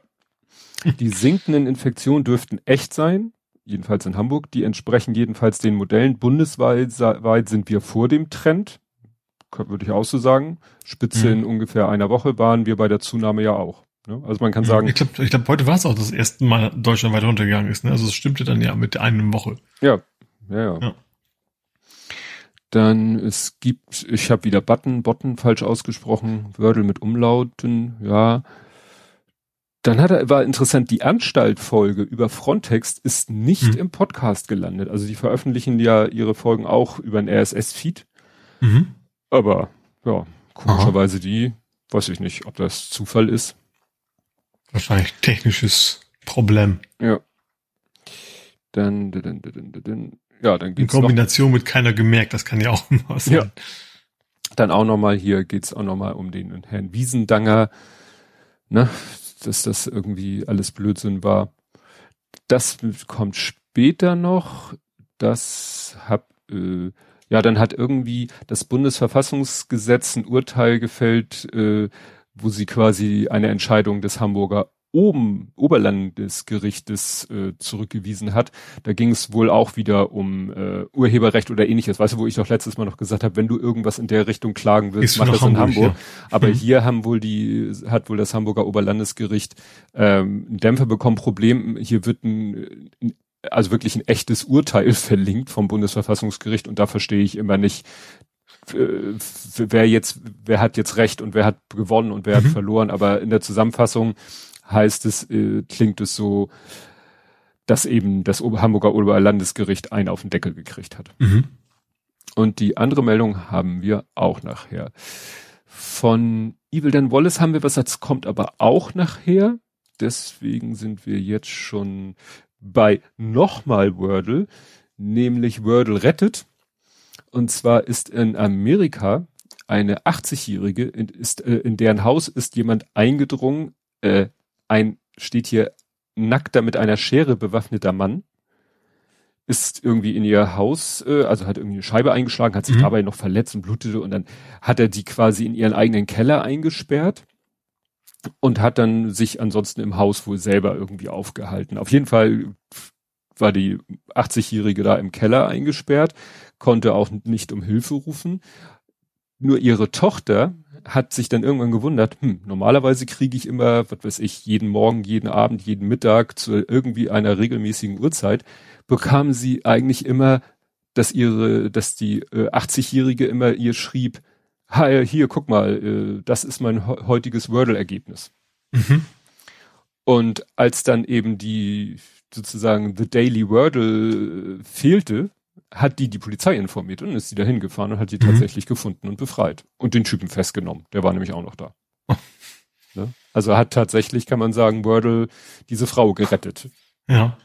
Die 0.99 1.09
sinkenden 1.09 1.67
Infektionen 1.67 2.23
dürften 2.23 2.59
echt 2.65 2.93
sein 2.93 3.33
jedenfalls 3.65 4.05
in 4.05 4.15
Hamburg, 4.15 4.51
die 4.51 4.63
entsprechen 4.63 5.15
jedenfalls 5.15 5.57
den 5.57 5.75
Modellen. 5.75 6.19
Bundesweit 6.19 6.91
sind 6.91 7.69
wir 7.69 7.81
vor 7.81 8.07
dem 8.07 8.29
Trend, 8.29 8.79
würde 9.51 9.85
ich 9.85 9.91
auch 9.91 10.05
so 10.05 10.17
sagen. 10.17 10.59
Spitze 10.83 11.27
mhm. 11.27 11.33
in 11.33 11.45
ungefähr 11.45 11.89
einer 11.89 12.09
Woche 12.09 12.37
waren 12.37 12.65
wir 12.65 12.75
bei 12.75 12.87
der 12.87 12.99
Zunahme 12.99 13.41
ja 13.41 13.53
auch. 13.53 13.83
Ne? 14.07 14.21
Also 14.27 14.43
man 14.43 14.51
kann 14.51 14.63
mhm. 14.63 14.67
sagen. 14.67 14.87
Ich 14.87 14.95
glaube, 14.95 15.25
glaub, 15.25 15.47
heute 15.47 15.67
war 15.67 15.75
es 15.75 15.85
auch 15.85 15.95
das 15.95 16.11
erste 16.11 16.45
Mal 16.45 16.71
Deutschland 16.75 17.15
weiter 17.15 17.27
runtergegangen 17.27 17.71
ist. 17.71 17.83
Ne? 17.83 17.91
Also 17.91 18.05
es 18.05 18.13
stimmte 18.13 18.43
dann 18.43 18.61
ja 18.61 18.75
mit 18.75 18.97
einer 18.97 19.33
Woche. 19.33 19.55
Ja, 19.81 20.01
ja, 20.49 20.57
ja. 20.57 20.79
ja. 20.79 20.95
Dann 22.69 23.15
es 23.15 23.57
gibt, 23.61 24.05
ich 24.09 24.29
habe 24.29 24.43
wieder 24.43 24.59
Button, 24.61 25.01
Botten 25.01 25.37
falsch 25.37 25.63
ausgesprochen, 25.63 26.53
Wordle 26.57 26.83
mit 26.83 27.01
Umlauten, 27.01 27.95
ja. 28.01 28.43
Dann 29.85 30.01
hat 30.01 30.09
er, 30.09 30.27
war 30.29 30.41
interessant, 30.41 30.89
die 30.89 31.03
Anstaltfolge 31.03 32.01
über 32.01 32.27
Frontext 32.27 32.97
ist 32.97 33.29
nicht 33.29 33.73
mhm. 33.73 33.77
im 33.77 33.89
Podcast 33.91 34.47
gelandet. 34.47 34.89
Also 34.89 35.05
die 35.05 35.13
veröffentlichen 35.13 35.79
ja 35.79 36.07
ihre 36.07 36.33
Folgen 36.33 36.65
auch 36.65 36.97
über 36.97 37.19
ein 37.19 37.29
RSS-Feed. 37.29 38.07
Mhm. 38.61 38.95
Aber 39.29 39.69
ja, 40.03 40.25
komischerweise 40.55 41.17
Aha. 41.17 41.23
die, 41.23 41.53
weiß 41.91 42.09
ich 42.09 42.19
nicht, 42.19 42.47
ob 42.47 42.55
das 42.55 42.89
Zufall 42.89 43.29
ist. 43.29 43.57
Wahrscheinlich 44.71 45.13
technisches 45.21 45.99
Problem. 46.25 46.79
Ja. 46.99 47.19
Dann, 48.71 49.11
dann, 49.11 49.39
dann, 49.43 49.71
dann, 49.83 50.13
ja, 50.41 50.57
dann 50.57 50.73
geht's 50.73 50.95
In 50.95 50.99
Kombination 50.99 51.51
noch, 51.51 51.59
mit 51.59 51.65
keiner 51.65 51.93
gemerkt, 51.93 52.33
das 52.33 52.43
kann 52.43 52.59
ja 52.59 52.71
auch 52.71 52.85
immer 52.89 53.19
sein. 53.19 53.33
Ja. 53.35 53.51
Dann 54.55 54.71
auch 54.71 54.83
nochmal 54.83 55.15
hier 55.15 55.43
geht's 55.43 55.75
auch 55.75 55.83
nochmal 55.83 56.13
um 56.13 56.31
den 56.31 56.63
Herrn 56.63 56.91
Wiesendanger, 56.91 57.69
ne, 58.69 58.89
dass 59.43 59.63
das 59.63 59.87
irgendwie 59.87 60.47
alles 60.47 60.71
Blödsinn 60.71 61.23
war. 61.23 61.53
Das 62.47 62.77
kommt 63.07 63.35
später 63.35 64.15
noch. 64.15 64.73
Das 65.17 65.97
hab, 66.07 66.29
äh, 66.51 66.91
ja, 67.29 67.41
dann 67.41 67.59
hat 67.59 67.73
irgendwie 67.73 68.27
das 68.47 68.63
Bundesverfassungsgesetz 68.65 70.15
ein 70.15 70.25
Urteil 70.25 70.79
gefällt, 70.79 71.51
äh, 71.53 71.89
wo 72.33 72.49
sie 72.49 72.65
quasi 72.65 73.27
eine 73.29 73.47
Entscheidung 73.47 74.01
des 74.01 74.19
Hamburger 74.19 74.71
oben 74.95 75.51
Oberlandesgerichtes 75.57 77.29
äh, 77.29 77.51
zurückgewiesen 77.59 78.33
hat. 78.33 78.53
Da 78.83 78.93
ging 78.93 79.11
es 79.11 79.33
wohl 79.33 79.49
auch 79.49 79.75
wieder 79.75 80.13
um 80.13 80.51
äh, 80.53 80.85
Urheberrecht 80.93 81.51
oder 81.51 81.67
ähnliches. 81.67 81.99
Weißt 81.99 82.13
du, 82.13 82.17
wo 82.17 82.27
ich 82.27 82.35
doch 82.35 82.47
letztes 82.47 82.77
Mal 82.77 82.85
noch 82.85 82.95
gesagt 82.95 83.25
habe, 83.25 83.35
wenn 83.35 83.49
du 83.49 83.59
irgendwas 83.59 83.99
in 83.99 84.07
der 84.07 84.25
Richtung 84.25 84.53
klagen 84.53 84.93
willst, 84.93 85.19
mach 85.19 85.27
das 85.27 85.41
Hamburg, 85.41 85.51
in 85.51 85.59
Hamburg. 85.59 85.93
Ja. 85.93 86.27
Aber 86.31 86.47
mhm. 86.47 86.53
hier 86.53 86.85
haben 86.85 87.03
wohl 87.03 87.19
die, 87.19 87.73
hat 87.87 88.09
wohl 88.09 88.15
das 88.15 88.33
Hamburger 88.33 88.65
Oberlandesgericht 88.65 89.55
ähm, 89.93 90.45
einen 90.47 90.57
Dämpfer 90.57 90.85
bekommen. 90.85 91.17
Problem, 91.17 91.77
hier 91.77 92.05
wird 92.05 92.23
ein, 92.23 92.89
also 93.51 93.71
wirklich 93.71 93.97
ein 93.97 94.07
echtes 94.07 94.45
Urteil 94.45 94.93
verlinkt 94.93 95.49
vom 95.49 95.67
Bundesverfassungsgericht 95.67 96.69
und 96.69 96.79
da 96.79 96.87
verstehe 96.87 97.21
ich 97.21 97.37
immer 97.37 97.57
nicht, 97.57 97.85
äh, 98.73 99.13
wer 99.57 99.89
jetzt, 99.89 100.21
wer 100.45 100.61
hat 100.61 100.77
jetzt 100.77 100.95
recht 100.95 101.21
und 101.21 101.33
wer 101.33 101.43
hat 101.43 101.57
gewonnen 101.75 102.13
und 102.13 102.25
wer 102.25 102.39
mhm. 102.39 102.45
hat 102.45 102.51
verloren. 102.53 102.89
Aber 102.91 103.19
in 103.19 103.29
der 103.29 103.41
Zusammenfassung 103.41 104.15
heißt 104.69 105.05
es, 105.05 105.29
äh, 105.29 105.63
klingt 105.63 106.01
es 106.01 106.15
so, 106.15 106.49
dass 107.65 107.85
eben 107.85 108.23
das 108.23 108.41
Hamburger 108.41 108.93
Oberlandesgericht 108.93 109.91
einen 109.91 110.09
auf 110.09 110.21
den 110.21 110.29
Deckel 110.29 110.53
gekriegt 110.53 110.97
hat. 110.97 111.09
Mhm. 111.19 111.45
Und 112.35 112.59
die 112.59 112.77
andere 112.77 113.03
Meldung 113.03 113.49
haben 113.49 113.81
wir 113.81 114.05
auch 114.13 114.43
nachher. 114.43 114.91
Von 115.65 116.55
Evil 116.71 116.91
Dan 116.91 117.11
Wallace 117.11 117.39
haben 117.39 117.53
wir 117.53 117.63
was, 117.63 117.75
das 117.75 117.99
kommt 117.99 118.27
aber 118.27 118.53
auch 118.57 118.93
nachher. 118.93 119.57
Deswegen 119.99 120.75
sind 120.75 121.05
wir 121.05 121.19
jetzt 121.19 121.49
schon 121.49 122.15
bei 122.59 123.01
nochmal 123.17 123.97
Wordle, 123.97 124.47
nämlich 124.97 125.63
Wordle 125.63 126.03
rettet. 126.03 126.45
Und 127.31 127.51
zwar 127.51 127.87
ist 127.87 128.09
in 128.09 128.35
Amerika 128.35 129.27
eine 129.67 130.03
80-Jährige, 130.03 130.83
in, 130.83 131.07
ist, 131.07 131.41
äh, 131.41 131.57
in 131.57 131.77
deren 131.77 132.03
Haus 132.03 132.27
ist 132.27 132.55
jemand 132.55 132.85
eingedrungen, 132.93 133.75
äh, 134.01 134.27
ein, 134.67 134.97
steht 135.17 135.47
hier 135.47 135.73
nackter 136.15 136.61
mit 136.61 136.77
einer 136.77 136.97
Schere 136.97 137.35
bewaffneter 137.35 137.91
Mann, 137.91 138.23
ist 139.47 139.83
irgendwie 139.83 140.15
in 140.15 140.23
ihr 140.23 140.55
Haus, 140.55 141.03
äh, 141.05 141.23
also 141.23 141.45
hat 141.45 141.57
irgendwie 141.57 141.75
eine 141.75 141.83
Scheibe 141.83 142.11
eingeschlagen, 142.11 142.55
hat 142.55 142.65
sich 142.65 142.77
mhm. 142.77 142.81
dabei 142.81 143.01
noch 143.01 143.13
verletzt 143.13 143.55
und 143.55 143.61
blutete 143.61 143.99
und 144.01 144.11
dann 144.11 144.25
hat 144.61 144.79
er 144.79 144.87
die 144.87 145.03
quasi 145.03 145.45
in 145.45 145.53
ihren 145.53 145.73
eigenen 145.73 146.07
Keller 146.07 146.41
eingesperrt 146.41 147.25
und 148.39 148.59
hat 148.59 148.79
dann 148.79 149.11
sich 149.11 149.41
ansonsten 149.41 149.81
im 149.81 149.97
Haus 149.97 150.25
wohl 150.25 150.39
selber 150.39 150.75
irgendwie 150.75 151.09
aufgehalten. 151.09 151.77
Auf 151.77 151.91
jeden 151.91 152.07
Fall 152.07 152.55
war 153.37 153.51
die 153.51 153.77
80-Jährige 154.15 154.81
da 154.81 154.95
im 154.95 155.11
Keller 155.11 155.47
eingesperrt, 155.47 156.13
konnte 156.57 156.93
auch 156.93 157.09
nicht 157.23 157.51
um 157.51 157.61
Hilfe 157.61 157.95
rufen. 157.95 158.41
Nur 159.37 159.59
ihre 159.59 159.91
Tochter 159.91 160.55
hat 160.85 161.13
sich 161.13 161.29
dann 161.29 161.43
irgendwann 161.43 161.71
gewundert, 161.71 162.17
hm, 162.21 162.41
normalerweise 162.45 163.05
kriege 163.05 163.35
ich 163.35 163.47
immer, 163.47 163.89
was 163.89 164.03
weiß 164.03 164.19
ich, 164.19 164.45
jeden 164.45 164.69
Morgen, 164.69 165.03
jeden 165.03 165.27
Abend, 165.27 165.63
jeden 165.63 165.87
Mittag 165.87 166.37
zu 166.37 166.63
irgendwie 166.67 167.09
einer 167.09 167.37
regelmäßigen 167.37 167.99
Uhrzeit, 167.99 168.43
bekam 168.87 169.33
sie 169.33 169.65
eigentlich 169.65 170.05
immer, 170.05 170.41
dass 170.93 171.11
ihre, 171.11 171.69
dass 171.71 171.95
die 171.95 172.19
äh, 172.31 172.49
80-Jährige 172.49 173.25
immer 173.25 173.53
ihr 173.53 173.73
schrieb, 173.73 174.21
hi, 174.69 175.05
hier, 175.05 175.27
guck 175.27 175.49
mal, 175.49 175.83
äh, 175.83 176.21
das 176.23 176.43
ist 176.43 176.61
mein 176.61 176.87
heutiges 176.87 177.49
Wordle-Ergebnis. 177.49 178.31
Mhm. 178.71 179.05
Und 180.03 180.45
als 180.55 180.83
dann 180.83 181.03
eben 181.03 181.37
die 181.37 181.97
sozusagen 182.33 182.95
The 182.95 183.09
Daily 183.09 183.49
Wordle 183.49 184.59
äh, 184.59 184.63
fehlte, 184.63 185.31
hat 185.73 185.99
die 185.99 186.09
die 186.09 186.19
Polizei 186.19 186.55
informiert 186.55 187.01
und 187.01 187.15
ist 187.15 187.29
sie 187.29 187.35
dahin 187.35 187.59
gefahren 187.59 187.91
und 187.91 187.99
hat 187.99 188.11
die 188.11 188.17
mhm. 188.17 188.29
tatsächlich 188.29 188.65
gefunden 188.65 189.07
und 189.07 189.17
befreit 189.17 189.65
und 189.77 189.93
den 189.93 190.03
Typen 190.03 190.27
festgenommen. 190.27 190.85
Der 190.93 191.03
war 191.03 191.11
nämlich 191.11 191.33
auch 191.33 191.43
noch 191.43 191.55
da. 191.55 191.73
ne? 192.93 193.13
Also 193.33 193.57
hat 193.57 193.71
tatsächlich, 193.71 194.25
kann 194.25 194.39
man 194.39 194.53
sagen, 194.53 194.85
Wordle 194.85 195.27
diese 195.69 195.87
Frau 195.87 196.13
gerettet. 196.13 196.69
Ja. 197.09 197.37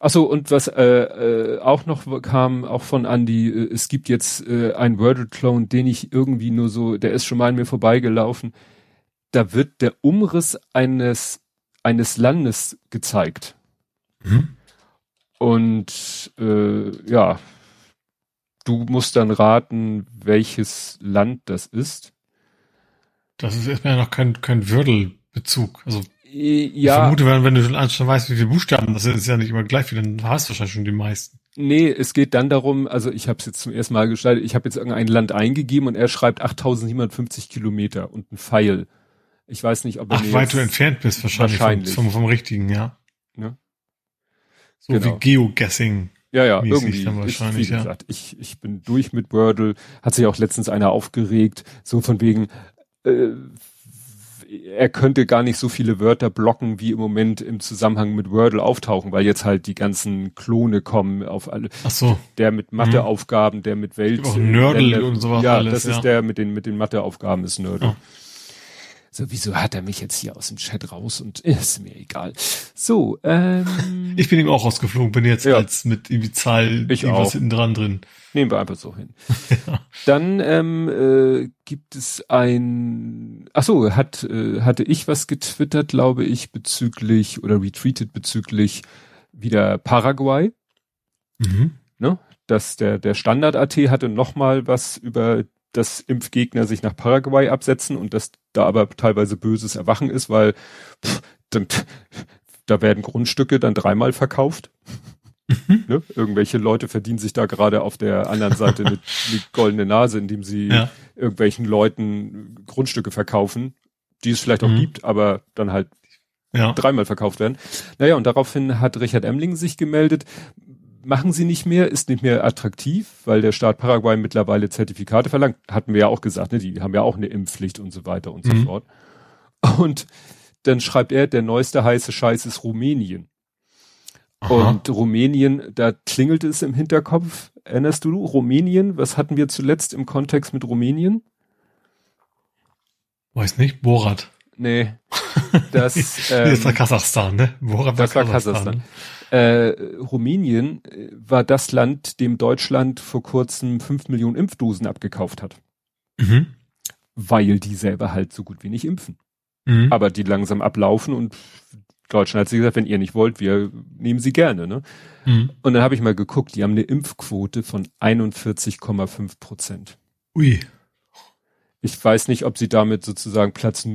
Achso, 0.00 0.24
und 0.24 0.50
was 0.50 0.68
äh, 0.68 0.82
äh, 0.84 1.60
auch 1.60 1.86
noch 1.86 2.20
kam, 2.20 2.64
auch 2.64 2.82
von 2.82 3.06
Andy, 3.06 3.48
äh, 3.48 3.72
es 3.72 3.88
gibt 3.88 4.08
jetzt 4.08 4.46
äh, 4.46 4.74
einen 4.74 4.98
Wordle-Clone, 4.98 5.66
den 5.66 5.86
ich 5.86 6.12
irgendwie 6.12 6.50
nur 6.50 6.68
so, 6.68 6.98
der 6.98 7.12
ist 7.12 7.24
schon 7.24 7.38
mal 7.38 7.48
an 7.48 7.54
mir 7.54 7.64
vorbeigelaufen. 7.64 8.52
Da 9.30 9.52
wird 9.52 9.80
der 9.80 9.94
Umriss 10.02 10.58
eines, 10.74 11.40
eines 11.82 12.18
Landes 12.18 12.78
gezeigt. 12.90 13.56
Mhm. 14.22 14.53
Und 15.38 16.32
äh, 16.38 16.90
ja, 17.10 17.38
du 18.64 18.84
musst 18.88 19.16
dann 19.16 19.30
raten, 19.30 20.06
welches 20.24 20.98
Land 21.00 21.42
das 21.46 21.66
ist. 21.66 22.12
Das 23.36 23.56
ist 23.56 23.66
erstmal 23.66 23.96
noch 23.96 24.10
kein, 24.10 24.40
kein 24.40 24.68
Würdelbezug. 24.68 25.82
Also 25.84 26.02
ja. 26.36 26.66
Ich 26.74 26.90
vermute, 26.90 27.26
wenn, 27.26 27.44
wenn 27.44 27.54
du 27.54 27.90
schon 27.90 28.06
weißt, 28.06 28.28
wie 28.30 28.34
viele 28.34 28.48
Buchstaben, 28.48 28.92
das 28.92 29.04
ist 29.04 29.26
ja 29.26 29.36
nicht 29.36 29.50
immer 29.50 29.62
gleich, 29.62 29.92
wie 29.92 29.96
dann 29.96 30.20
hast 30.24 30.48
du 30.48 30.50
wahrscheinlich 30.50 30.72
schon 30.72 30.84
die 30.84 30.90
meisten. 30.90 31.38
Nee, 31.56 31.88
es 31.88 32.12
geht 32.12 32.34
dann 32.34 32.50
darum, 32.50 32.88
also 32.88 33.12
ich 33.12 33.28
habe 33.28 33.38
es 33.38 33.46
jetzt 33.46 33.60
zum 33.60 33.72
ersten 33.72 33.94
Mal 33.94 34.08
gestaltet, 34.08 34.44
ich 34.44 34.56
habe 34.56 34.66
jetzt 34.68 34.76
irgendein 34.76 35.06
Land 35.06 35.30
eingegeben 35.30 35.86
und 35.86 35.94
er 35.94 36.08
schreibt 36.08 36.40
8750 36.42 37.48
Kilometer 37.48 38.12
und 38.12 38.32
ein 38.32 38.36
Pfeil. 38.36 38.88
Ich 39.46 39.62
weiß 39.62 39.84
nicht, 39.84 40.00
ob 40.00 40.10
er 40.10 40.18
Ach, 40.18 40.32
weit 40.32 40.52
du 40.52 40.58
entfernt 40.58 41.00
bist 41.00 41.22
wahrscheinlich, 41.22 41.60
wahrscheinlich. 41.60 41.94
Vom, 41.94 42.04
vom, 42.04 42.12
vom 42.12 42.24
richtigen, 42.24 42.68
ja. 42.68 42.98
So 44.86 44.92
genau. 44.92 45.14
wie 45.14 45.18
Geoguessing. 45.18 46.10
Ja, 46.30 46.44
ja, 46.44 46.62
irgendwie. 46.62 47.04
Dann 47.04 47.18
wahrscheinlich, 47.18 47.62
ich, 47.62 47.70
wie 47.70 47.76
gesagt, 47.76 48.04
ich, 48.08 48.36
ich 48.38 48.60
bin 48.60 48.82
durch 48.82 49.12
mit 49.12 49.32
Wordle. 49.32 49.74
Hat 50.02 50.14
sich 50.14 50.26
auch 50.26 50.36
letztens 50.36 50.68
einer 50.68 50.90
aufgeregt, 50.90 51.64
so 51.84 52.00
von 52.00 52.20
wegen, 52.20 52.48
äh, 53.04 53.28
er 54.76 54.88
könnte 54.90 55.26
gar 55.26 55.42
nicht 55.42 55.56
so 55.56 55.68
viele 55.68 56.00
Wörter 56.00 56.28
blocken, 56.28 56.80
wie 56.80 56.90
im 56.90 56.98
Moment 56.98 57.40
im 57.40 57.60
Zusammenhang 57.60 58.14
mit 58.14 58.30
Wordle 58.30 58.62
auftauchen, 58.62 59.10
weil 59.10 59.24
jetzt 59.24 59.44
halt 59.44 59.66
die 59.66 59.74
ganzen 59.74 60.34
Klone 60.34 60.82
kommen 60.82 61.22
auf 61.22 61.50
alle. 61.50 61.70
Ach 61.82 61.90
so. 61.90 62.18
Der 62.36 62.52
mit 62.52 62.72
Matheaufgaben, 62.72 63.62
der 63.62 63.74
mit 63.74 63.96
Welt. 63.96 64.24
Auch 64.24 64.36
Nördel 64.36 65.02
und 65.02 65.16
sowas. 65.16 65.42
Ja, 65.42 65.56
alles, 65.56 65.72
das 65.72 65.84
ja. 65.84 65.90
ist 65.92 66.02
der 66.02 66.22
mit 66.22 66.36
den, 66.36 66.52
mit 66.52 66.66
den 66.66 66.76
Matheaufgaben 66.76 67.42
ist 67.44 67.58
Nördel. 67.58 67.90
Oh 67.92 67.96
so, 69.16 69.30
wieso 69.30 69.54
hat 69.54 69.76
er 69.76 69.82
mich 69.82 70.00
jetzt 70.00 70.16
hier 70.16 70.36
aus 70.36 70.48
dem 70.48 70.56
Chat 70.56 70.90
raus 70.90 71.20
und 71.20 71.38
ist 71.40 71.80
mir 71.80 71.94
egal. 71.94 72.32
So, 72.74 73.18
ähm. 73.22 73.64
Ich 74.16 74.28
bin 74.28 74.38
ihm 74.38 74.48
auch 74.48 74.64
rausgeflogen, 74.64 75.12
bin 75.12 75.24
jetzt 75.24 75.44
ja. 75.44 75.56
als 75.56 75.84
mit 75.84 76.08
irgendwie 76.10 76.30
Zahl 76.30 76.90
ich 76.90 77.02
irgendwas 77.02 77.32
hinten 77.32 77.50
dran 77.50 77.74
drin. 77.74 78.00
Nehmen 78.32 78.50
wir 78.50 78.60
einfach 78.60 78.76
so 78.76 78.94
hin. 78.94 79.14
ja. 79.66 79.80
Dann 80.06 80.40
ähm, 80.40 80.88
äh, 80.88 81.50
gibt 81.64 81.94
es 81.96 82.24
ein, 82.28 83.48
ach 83.52 83.62
so, 83.62 83.92
hat 83.92 84.24
äh, 84.24 84.62
hatte 84.62 84.82
ich 84.82 85.06
was 85.08 85.26
getwittert, 85.26 85.88
glaube 85.88 86.24
ich, 86.24 86.52
bezüglich 86.52 87.42
oder 87.42 87.60
retweetet 87.60 88.12
bezüglich 88.12 88.82
wieder 89.32 89.78
Paraguay. 89.78 90.52
Mhm. 91.38 91.72
Ne? 91.98 92.18
Dass 92.46 92.76
der 92.76 92.98
der 92.98 93.14
Standard 93.14 93.56
AT 93.56 93.76
hatte 93.76 94.08
noch 94.08 94.34
mal 94.34 94.66
was 94.66 94.96
über 94.96 95.44
dass 95.74 96.00
Impfgegner 96.00 96.66
sich 96.66 96.82
nach 96.82 96.96
Paraguay 96.96 97.48
absetzen 97.48 97.96
und 97.96 98.14
dass 98.14 98.32
da 98.52 98.64
aber 98.64 98.88
teilweise 98.88 99.36
böses 99.36 99.76
Erwachen 99.76 100.08
ist, 100.08 100.30
weil 100.30 100.54
pff, 101.04 101.20
dann, 101.50 101.66
da 102.66 102.80
werden 102.80 103.02
Grundstücke 103.02 103.60
dann 103.60 103.74
dreimal 103.74 104.12
verkauft. 104.12 104.70
Mhm. 105.48 105.84
Ne? 105.88 106.02
Irgendwelche 106.14 106.58
Leute 106.58 106.88
verdienen 106.88 107.18
sich 107.18 107.32
da 107.32 107.46
gerade 107.46 107.82
auf 107.82 107.98
der 107.98 108.30
anderen 108.30 108.54
Seite 108.54 108.86
eine, 108.86 108.98
eine 109.30 109.40
goldene 109.52 109.84
Nase, 109.84 110.18
indem 110.18 110.42
sie 110.42 110.68
ja. 110.68 110.90
irgendwelchen 111.16 111.64
Leuten 111.64 112.64
Grundstücke 112.66 113.10
verkaufen, 113.10 113.74
die 114.24 114.30
es 114.30 114.40
vielleicht 114.40 114.64
auch 114.64 114.68
mhm. 114.68 114.80
gibt, 114.80 115.04
aber 115.04 115.42
dann 115.54 115.72
halt 115.72 115.88
ja. 116.54 116.72
dreimal 116.72 117.04
verkauft 117.04 117.40
werden. 117.40 117.58
Naja, 117.98 118.16
und 118.16 118.26
daraufhin 118.26 118.80
hat 118.80 118.98
Richard 119.00 119.24
Emling 119.24 119.56
sich 119.56 119.76
gemeldet, 119.76 120.24
machen 121.04 121.32
sie 121.32 121.44
nicht 121.44 121.66
mehr, 121.66 121.90
ist 121.90 122.08
nicht 122.08 122.22
mehr 122.22 122.44
attraktiv, 122.44 123.22
weil 123.24 123.40
der 123.40 123.52
Staat 123.52 123.78
Paraguay 123.78 124.16
mittlerweile 124.16 124.68
Zertifikate 124.68 125.30
verlangt. 125.30 125.56
Hatten 125.70 125.92
wir 125.94 126.02
ja 126.02 126.06
auch 126.08 126.20
gesagt, 126.20 126.52
ne? 126.52 126.58
die 126.58 126.80
haben 126.80 126.94
ja 126.94 127.02
auch 127.02 127.16
eine 127.16 127.26
Impfpflicht 127.26 127.78
und 127.78 127.92
so 127.92 128.06
weiter 128.06 128.32
und 128.32 128.44
mhm. 128.44 128.58
so 128.58 128.64
fort. 128.64 128.84
Und 129.78 130.06
dann 130.64 130.80
schreibt 130.80 131.12
er, 131.12 131.26
der 131.26 131.42
neueste 131.42 131.84
heiße 131.84 132.12
Scheiß 132.12 132.46
ist 132.46 132.64
Rumänien. 132.64 133.28
Aha. 134.40 134.70
Und 134.70 134.88
Rumänien, 134.90 135.72
da 135.74 135.92
klingelt 135.92 136.44
es 136.44 136.62
im 136.62 136.74
Hinterkopf. 136.74 137.50
Erinnerst 137.64 138.04
du 138.04 138.24
Rumänien? 138.24 138.96
Was 138.98 139.16
hatten 139.16 139.36
wir 139.36 139.48
zuletzt 139.48 139.94
im 139.94 140.04
Kontext 140.04 140.52
mit 140.52 140.64
Rumänien? 140.64 141.22
Weiß 143.32 143.58
nicht, 143.58 143.80
Borat. 143.82 144.30
Nee. 144.58 144.94
Das, 145.72 145.96
ähm, 146.30 146.50
das 146.50 146.64
war 146.64 146.72
Kasachstan, 146.72 147.36
ne? 147.36 147.54
Borat 147.60 147.98
war 147.98 148.06
das 148.06 148.14
war 148.14 148.24
Kasachstan. 148.24 148.82
Kasachstan. 148.82 148.82
Äh, 149.30 149.96
Rumänien 149.96 150.84
äh, 150.84 151.10
war 151.12 151.42
das 151.42 151.72
Land, 151.72 152.20
dem 152.20 152.38
Deutschland 152.38 153.00
vor 153.00 153.22
kurzem 153.22 153.80
fünf 153.80 154.08
Millionen 154.08 154.36
Impfdosen 154.36 154.86
abgekauft 154.86 155.42
hat. 155.42 155.56
Mhm. 156.20 156.46
Weil 157.16 157.58
die 157.58 157.74
selber 157.74 158.12
halt 158.12 158.32
so 158.32 158.44
gut 158.44 158.62
wie 158.62 158.68
nicht 158.68 158.84
impfen. 158.84 159.18
Mhm. 159.64 159.92
Aber 159.92 160.10
die 160.10 160.22
langsam 160.22 160.62
ablaufen 160.62 161.14
und 161.14 161.34
Deutschland 162.08 162.42
hat 162.42 162.48
sich 162.48 162.58
gesagt, 162.58 162.76
wenn 162.76 162.86
ihr 162.86 162.98
nicht 162.98 163.14
wollt, 163.14 163.40
wir 163.40 163.70
nehmen 163.96 164.20
sie 164.20 164.32
gerne. 164.32 164.66
Ne? 164.66 164.82
Mhm. 165.24 165.50
Und 165.62 165.72
dann 165.72 165.82
habe 165.82 165.94
ich 165.94 166.00
mal 166.00 166.14
geguckt, 166.14 166.54
die 166.54 166.62
haben 166.62 166.72
eine 166.72 166.82
Impfquote 166.82 167.62
von 167.62 167.88
41,5 168.00 169.40
Prozent. 169.40 169.98
Ui. 170.36 170.60
Ich 171.80 172.02
weiß 172.02 172.28
nicht, 172.28 172.44
ob 172.44 172.56
sie 172.56 172.68
damit 172.68 173.04
sozusagen 173.04 173.52
Platz 173.52 173.86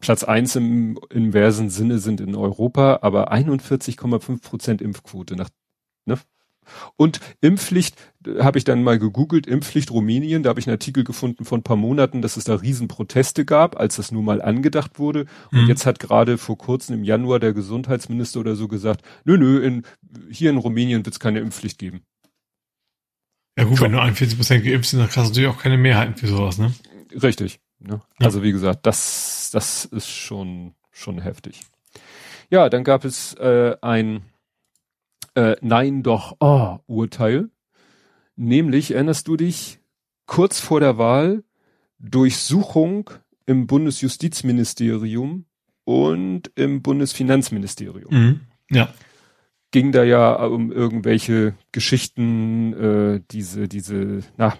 Platz 0.00 0.24
eins 0.24 0.56
im 0.56 0.98
inversen 1.10 1.70
Sinne 1.70 1.98
sind 1.98 2.20
in 2.20 2.34
Europa, 2.34 3.00
aber 3.02 3.32
41,5 3.32 4.42
Prozent 4.42 4.82
Impfquote 4.82 5.36
nach, 5.36 5.48
ne? 6.04 6.18
Und 6.96 7.20
Impfpflicht 7.40 7.96
habe 8.40 8.58
ich 8.58 8.64
dann 8.64 8.82
mal 8.82 8.98
gegoogelt, 8.98 9.46
Impfpflicht 9.46 9.90
Rumänien, 9.90 10.42
da 10.42 10.50
habe 10.50 10.60
ich 10.60 10.66
einen 10.66 10.74
Artikel 10.74 11.04
gefunden 11.04 11.44
von 11.44 11.60
ein 11.60 11.62
paar 11.62 11.76
Monaten, 11.76 12.22
dass 12.22 12.36
es 12.36 12.44
da 12.44 12.56
Riesenproteste 12.56 13.44
gab, 13.44 13.78
als 13.78 13.96
das 13.96 14.10
nun 14.10 14.24
mal 14.24 14.42
angedacht 14.42 14.98
wurde. 14.98 15.26
Und 15.52 15.62
mhm. 15.62 15.68
jetzt 15.68 15.86
hat 15.86 16.00
gerade 16.00 16.38
vor 16.38 16.58
kurzem 16.58 16.96
im 16.96 17.04
Januar 17.04 17.38
der 17.38 17.52
Gesundheitsminister 17.52 18.40
oder 18.40 18.56
so 18.56 18.68
gesagt, 18.68 19.02
nö, 19.24 19.38
nö, 19.38 19.60
in, 19.60 19.82
hier 20.30 20.50
in 20.50 20.56
Rumänien 20.56 21.04
wird 21.04 21.14
es 21.14 21.20
keine 21.20 21.40
Impfpflicht 21.40 21.78
geben. 21.78 22.02
Ja 23.58 23.64
gut, 23.64 23.78
Schon. 23.78 23.86
wenn 23.86 23.92
nur 23.92 24.02
41 24.02 24.36
Prozent 24.36 24.64
geimpft 24.64 24.90
sind, 24.90 24.98
dann 24.98 25.08
kriegst 25.08 25.24
du 25.24 25.30
natürlich 25.30 25.48
auch 25.48 25.62
keine 25.62 25.78
Mehrheiten 25.78 26.16
für 26.16 26.26
sowas, 26.26 26.58
ne? 26.58 26.74
Richtig. 27.22 27.60
Ne? 27.78 28.00
Ja. 28.20 28.26
Also 28.26 28.42
wie 28.42 28.52
gesagt, 28.52 28.86
das, 28.86 29.50
das 29.52 29.84
ist 29.84 30.08
schon, 30.08 30.74
schon 30.90 31.20
heftig. 31.20 31.62
Ja, 32.50 32.68
dann 32.68 32.84
gab 32.84 33.04
es 33.04 33.34
äh, 33.34 33.76
ein 33.80 34.22
äh, 35.34 35.56
Nein 35.60 36.02
doch 36.02 36.36
oh, 36.40 36.78
Urteil. 36.86 37.50
Nämlich, 38.36 38.92
erinnerst 38.92 39.28
du 39.28 39.36
dich, 39.36 39.80
kurz 40.26 40.60
vor 40.60 40.80
der 40.80 40.98
Wahl 40.98 41.44
Durchsuchung 41.98 43.10
im 43.46 43.66
Bundesjustizministerium 43.66 45.46
und 45.84 46.50
im 46.56 46.82
Bundesfinanzministerium. 46.82 48.12
Mhm, 48.12 48.40
ja. 48.70 48.92
Ging 49.70 49.92
da 49.92 50.04
ja 50.04 50.34
um 50.44 50.72
irgendwelche 50.72 51.54
Geschichten, 51.72 52.72
äh, 52.72 53.20
diese, 53.30 53.68
diese, 53.68 54.20
na, 54.36 54.56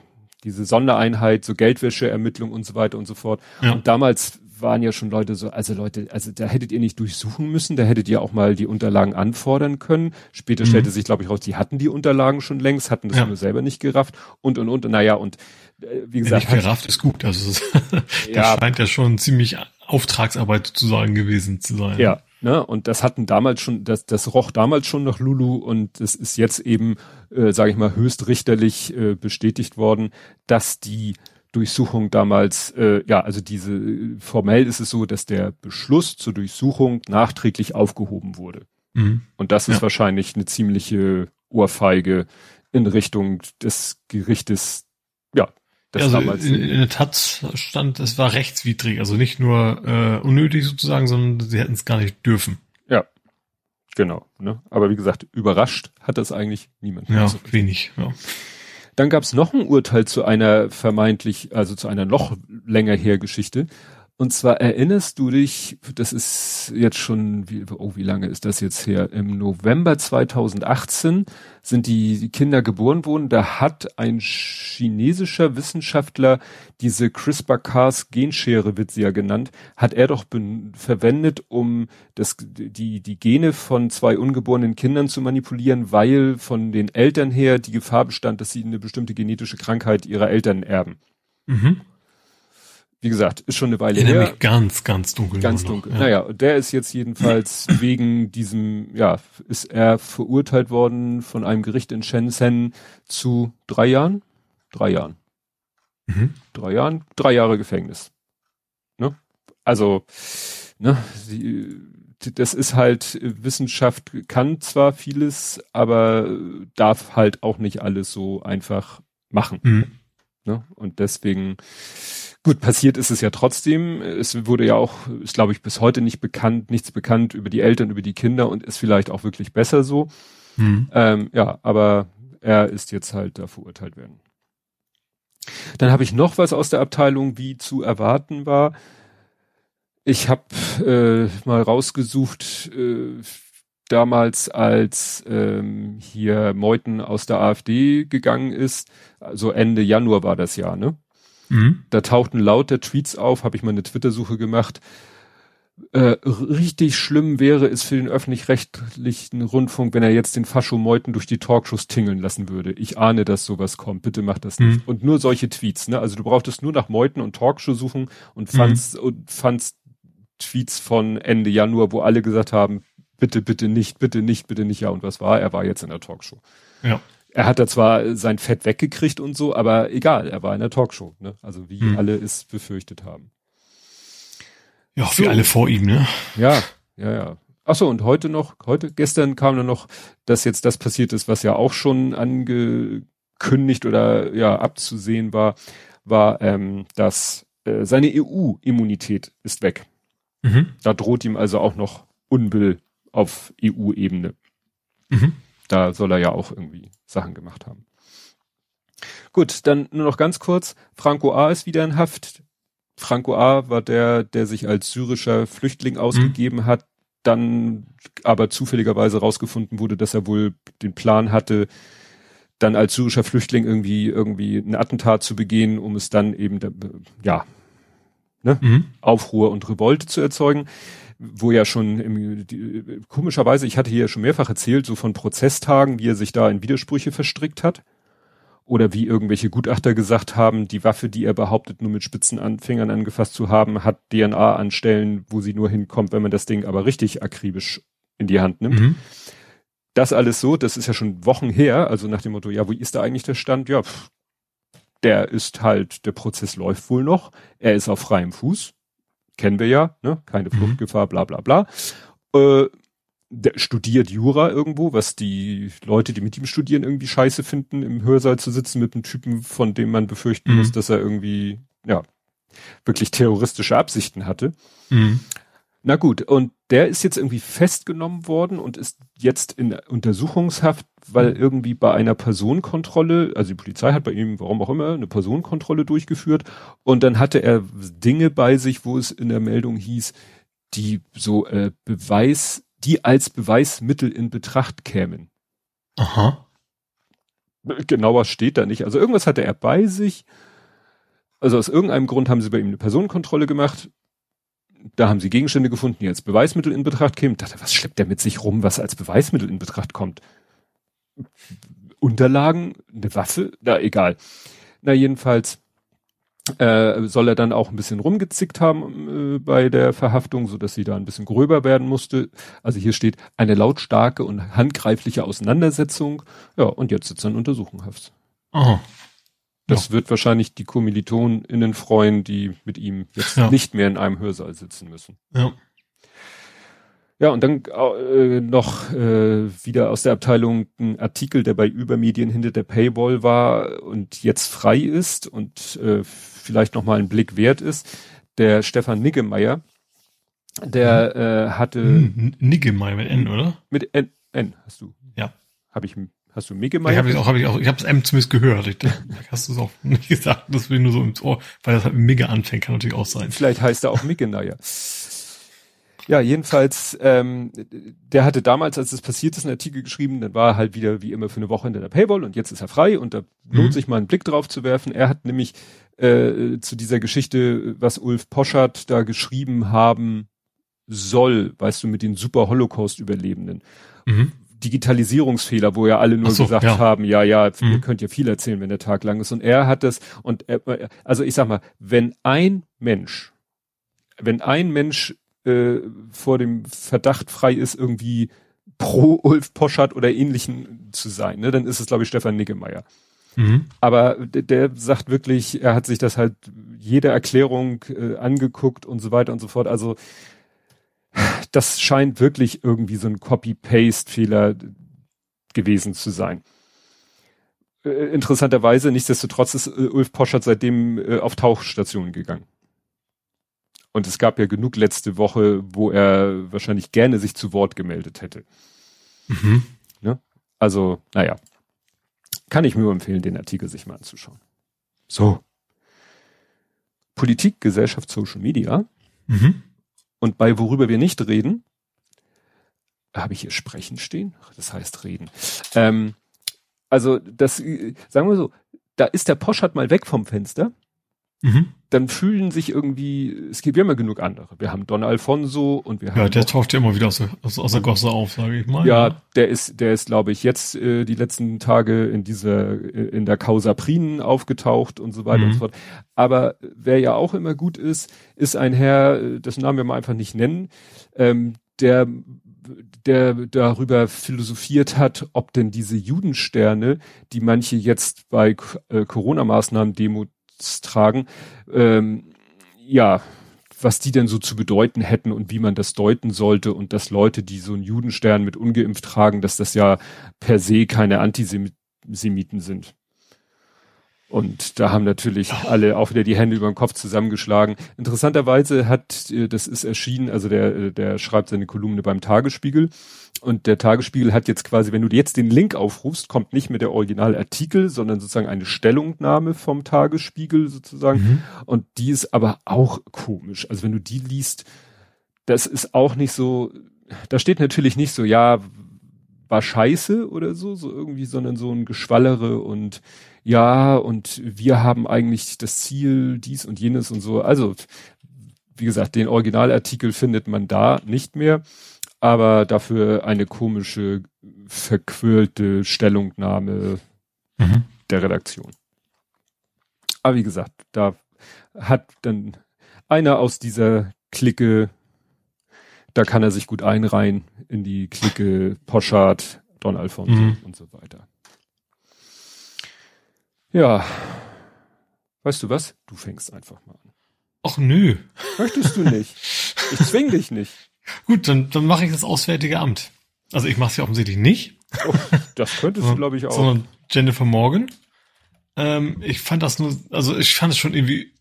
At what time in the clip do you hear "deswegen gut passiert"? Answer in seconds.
121.00-122.96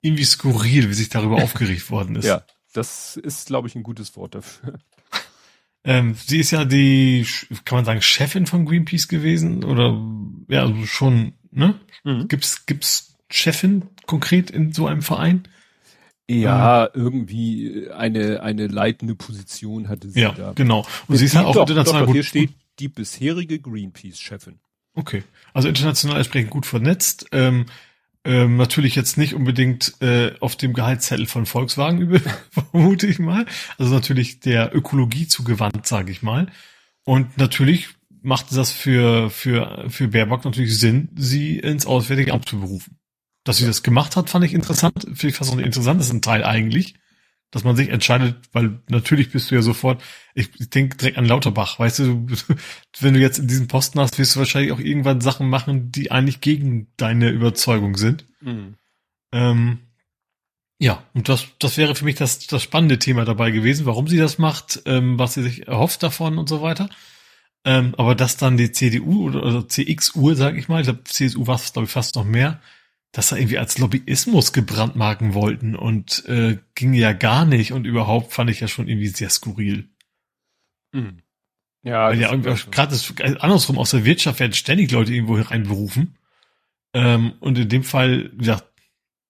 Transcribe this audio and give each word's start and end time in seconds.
irgendwie 0.00 0.24
skurril, 0.24 0.88
wie 0.88 0.94
sich 0.94 1.08
darüber 1.08 1.36
aufgeregt 1.42 1.90
worden 1.90 2.16
ist. 2.16 2.24
Ja, 2.24 2.44
das 2.72 3.16
ist, 3.16 3.46
glaube 3.46 3.68
ich, 3.68 3.74
ein 3.74 3.82
gutes 3.82 4.16
Wort 4.16 4.34
dafür. 4.34 4.78
Ähm, 5.84 6.14
sie 6.14 6.38
ist 6.38 6.52
ja 6.52 6.64
die, 6.64 7.26
kann 7.64 7.78
man 7.78 7.84
sagen, 7.84 8.02
Chefin 8.02 8.46
von 8.46 8.66
Greenpeace 8.66 9.08
gewesen 9.08 9.64
oder 9.64 10.00
ja, 10.48 10.62
also 10.62 10.86
schon, 10.86 11.32
ne? 11.50 11.80
Mhm. 12.04 12.28
Gibt's 12.28 12.66
gibt's 12.66 13.16
Chefin 13.30 13.88
konkret 14.06 14.50
in 14.50 14.72
so 14.72 14.86
einem 14.86 15.02
Verein? 15.02 15.48
Ja, 16.40 16.86
ähm, 16.86 16.90
irgendwie 16.94 17.88
eine 17.90 18.42
eine 18.42 18.66
leitende 18.66 19.14
Position 19.14 19.88
hatte 19.88 20.08
sie 20.10 20.20
ja, 20.20 20.32
da. 20.32 20.42
Ja, 20.42 20.52
genau. 20.52 20.86
Und 21.08 21.16
sie 21.16 21.26
ist 21.26 21.34
ja 21.34 21.44
auch 21.44 21.54
doch, 21.54 21.62
international 21.62 22.02
doch, 22.02 22.06
doch, 22.08 22.14
Hier 22.14 22.22
steht 22.22 22.50
die 22.78 22.88
bisherige 22.88 23.58
Greenpeace-Chefin. 23.58 24.58
Okay, 24.94 25.22
also 25.54 25.68
international 25.68 26.16
entsprechend 26.18 26.50
gut 26.50 26.66
vernetzt. 26.66 27.26
Ähm, 27.32 27.66
ähm, 28.24 28.56
natürlich 28.56 28.94
jetzt 28.94 29.18
nicht 29.18 29.34
unbedingt 29.34 29.94
äh, 30.00 30.32
auf 30.40 30.54
dem 30.54 30.74
Gehaltszettel 30.74 31.26
von 31.26 31.46
Volkswagen 31.46 32.00
über, 32.00 32.20
vermute 32.50 33.06
ich 33.06 33.18
mal. 33.18 33.46
Also 33.78 33.92
natürlich 33.92 34.40
der 34.40 34.74
Ökologie 34.74 35.26
zugewandt, 35.26 35.86
sage 35.86 36.12
ich 36.12 36.22
mal. 36.22 36.46
Und 37.04 37.36
natürlich 37.36 37.88
macht 38.22 38.56
das 38.56 38.70
für, 38.70 39.30
für, 39.30 39.86
für 39.88 40.08
Baerbock 40.08 40.44
natürlich 40.44 40.78
Sinn, 40.78 41.08
sie 41.16 41.58
ins 41.58 41.86
Auswärtige 41.86 42.32
Amt 42.32 42.48
zu 42.48 42.60
berufen. 42.60 42.96
Dass 43.44 43.56
sie 43.56 43.66
das 43.66 43.82
gemacht 43.82 44.16
hat, 44.16 44.30
fand 44.30 44.44
ich 44.44 44.54
interessant. 44.54 45.02
Finde 45.02 45.28
ich 45.28 45.34
fast 45.34 45.50
noch 45.50 45.58
ein 45.58 45.64
interessantes 45.64 46.12
Teil 46.20 46.44
eigentlich 46.44 46.94
dass 47.52 47.64
man 47.64 47.76
sich 47.76 47.90
entscheidet, 47.90 48.36
weil 48.52 48.80
natürlich 48.88 49.30
bist 49.30 49.50
du 49.50 49.54
ja 49.54 49.62
sofort, 49.62 50.02
ich, 50.34 50.48
ich 50.58 50.70
denke 50.70 50.96
direkt 50.96 51.18
an 51.18 51.26
Lauterbach, 51.26 51.78
weißt 51.78 52.00
du, 52.00 52.26
wenn 53.00 53.14
du 53.14 53.20
jetzt 53.20 53.38
in 53.38 53.46
diesem 53.46 53.68
Posten 53.68 54.00
hast, 54.00 54.18
wirst 54.18 54.34
du 54.34 54.40
wahrscheinlich 54.40 54.72
auch 54.72 54.80
irgendwann 54.80 55.20
Sachen 55.20 55.48
machen, 55.48 55.92
die 55.92 56.10
eigentlich 56.10 56.40
gegen 56.40 56.88
deine 56.96 57.28
Überzeugung 57.28 57.96
sind. 57.96 58.24
Mhm. 58.40 58.74
Ähm, 59.32 59.78
ja, 60.78 61.04
und 61.12 61.28
das, 61.28 61.46
das 61.58 61.76
wäre 61.76 61.94
für 61.94 62.06
mich 62.06 62.16
das, 62.16 62.46
das 62.46 62.62
spannende 62.62 62.98
Thema 62.98 63.26
dabei 63.26 63.50
gewesen, 63.50 63.84
warum 63.84 64.08
sie 64.08 64.16
das 64.16 64.38
macht, 64.38 64.82
ähm, 64.86 65.18
was 65.18 65.34
sie 65.34 65.42
sich 65.42 65.68
erhofft 65.68 66.02
davon 66.02 66.38
und 66.38 66.48
so 66.48 66.62
weiter. 66.62 66.88
Ähm, 67.64 67.94
aber 67.98 68.14
dass 68.14 68.38
dann 68.38 68.56
die 68.56 68.72
CDU 68.72 69.26
oder, 69.26 69.44
oder 69.44 69.68
CXU, 69.68 70.34
sag 70.34 70.56
ich 70.56 70.68
mal, 70.68 70.80
ich 70.80 70.86
glaube, 70.86 71.04
CSU 71.04 71.46
war 71.46 71.56
es, 71.56 71.72
glaube 71.72 71.84
ich, 71.84 71.92
fast 71.92 72.16
noch 72.16 72.24
mehr, 72.24 72.60
das 73.12 73.28
da 73.28 73.36
irgendwie 73.36 73.58
als 73.58 73.78
Lobbyismus 73.78 74.52
gebrandmarken 74.52 75.34
wollten 75.34 75.76
und 75.76 76.24
äh, 76.26 76.58
ging 76.74 76.94
ja 76.94 77.12
gar 77.12 77.44
nicht 77.44 77.72
und 77.72 77.84
überhaupt 77.84 78.32
fand 78.32 78.50
ich 78.50 78.60
ja 78.60 78.68
schon 78.68 78.88
irgendwie 78.88 79.08
sehr 79.08 79.30
skurril. 79.30 79.90
Mhm. 80.92 81.22
Ja, 81.84 82.08
Weil 82.08 82.20
ja 82.20 82.34
gerade 82.34 82.96
äh, 83.18 83.36
andersrum 83.38 83.78
aus 83.78 83.90
der 83.90 84.04
Wirtschaft 84.04 84.40
werden 84.40 84.52
ständig 84.52 84.90
Leute 84.90 85.12
irgendwo 85.12 85.34
reinberufen. 85.34 86.16
Ähm, 86.94 87.34
und 87.40 87.58
in 87.58 87.68
dem 87.68 87.84
Fall, 87.84 88.32
ja, 88.40 88.62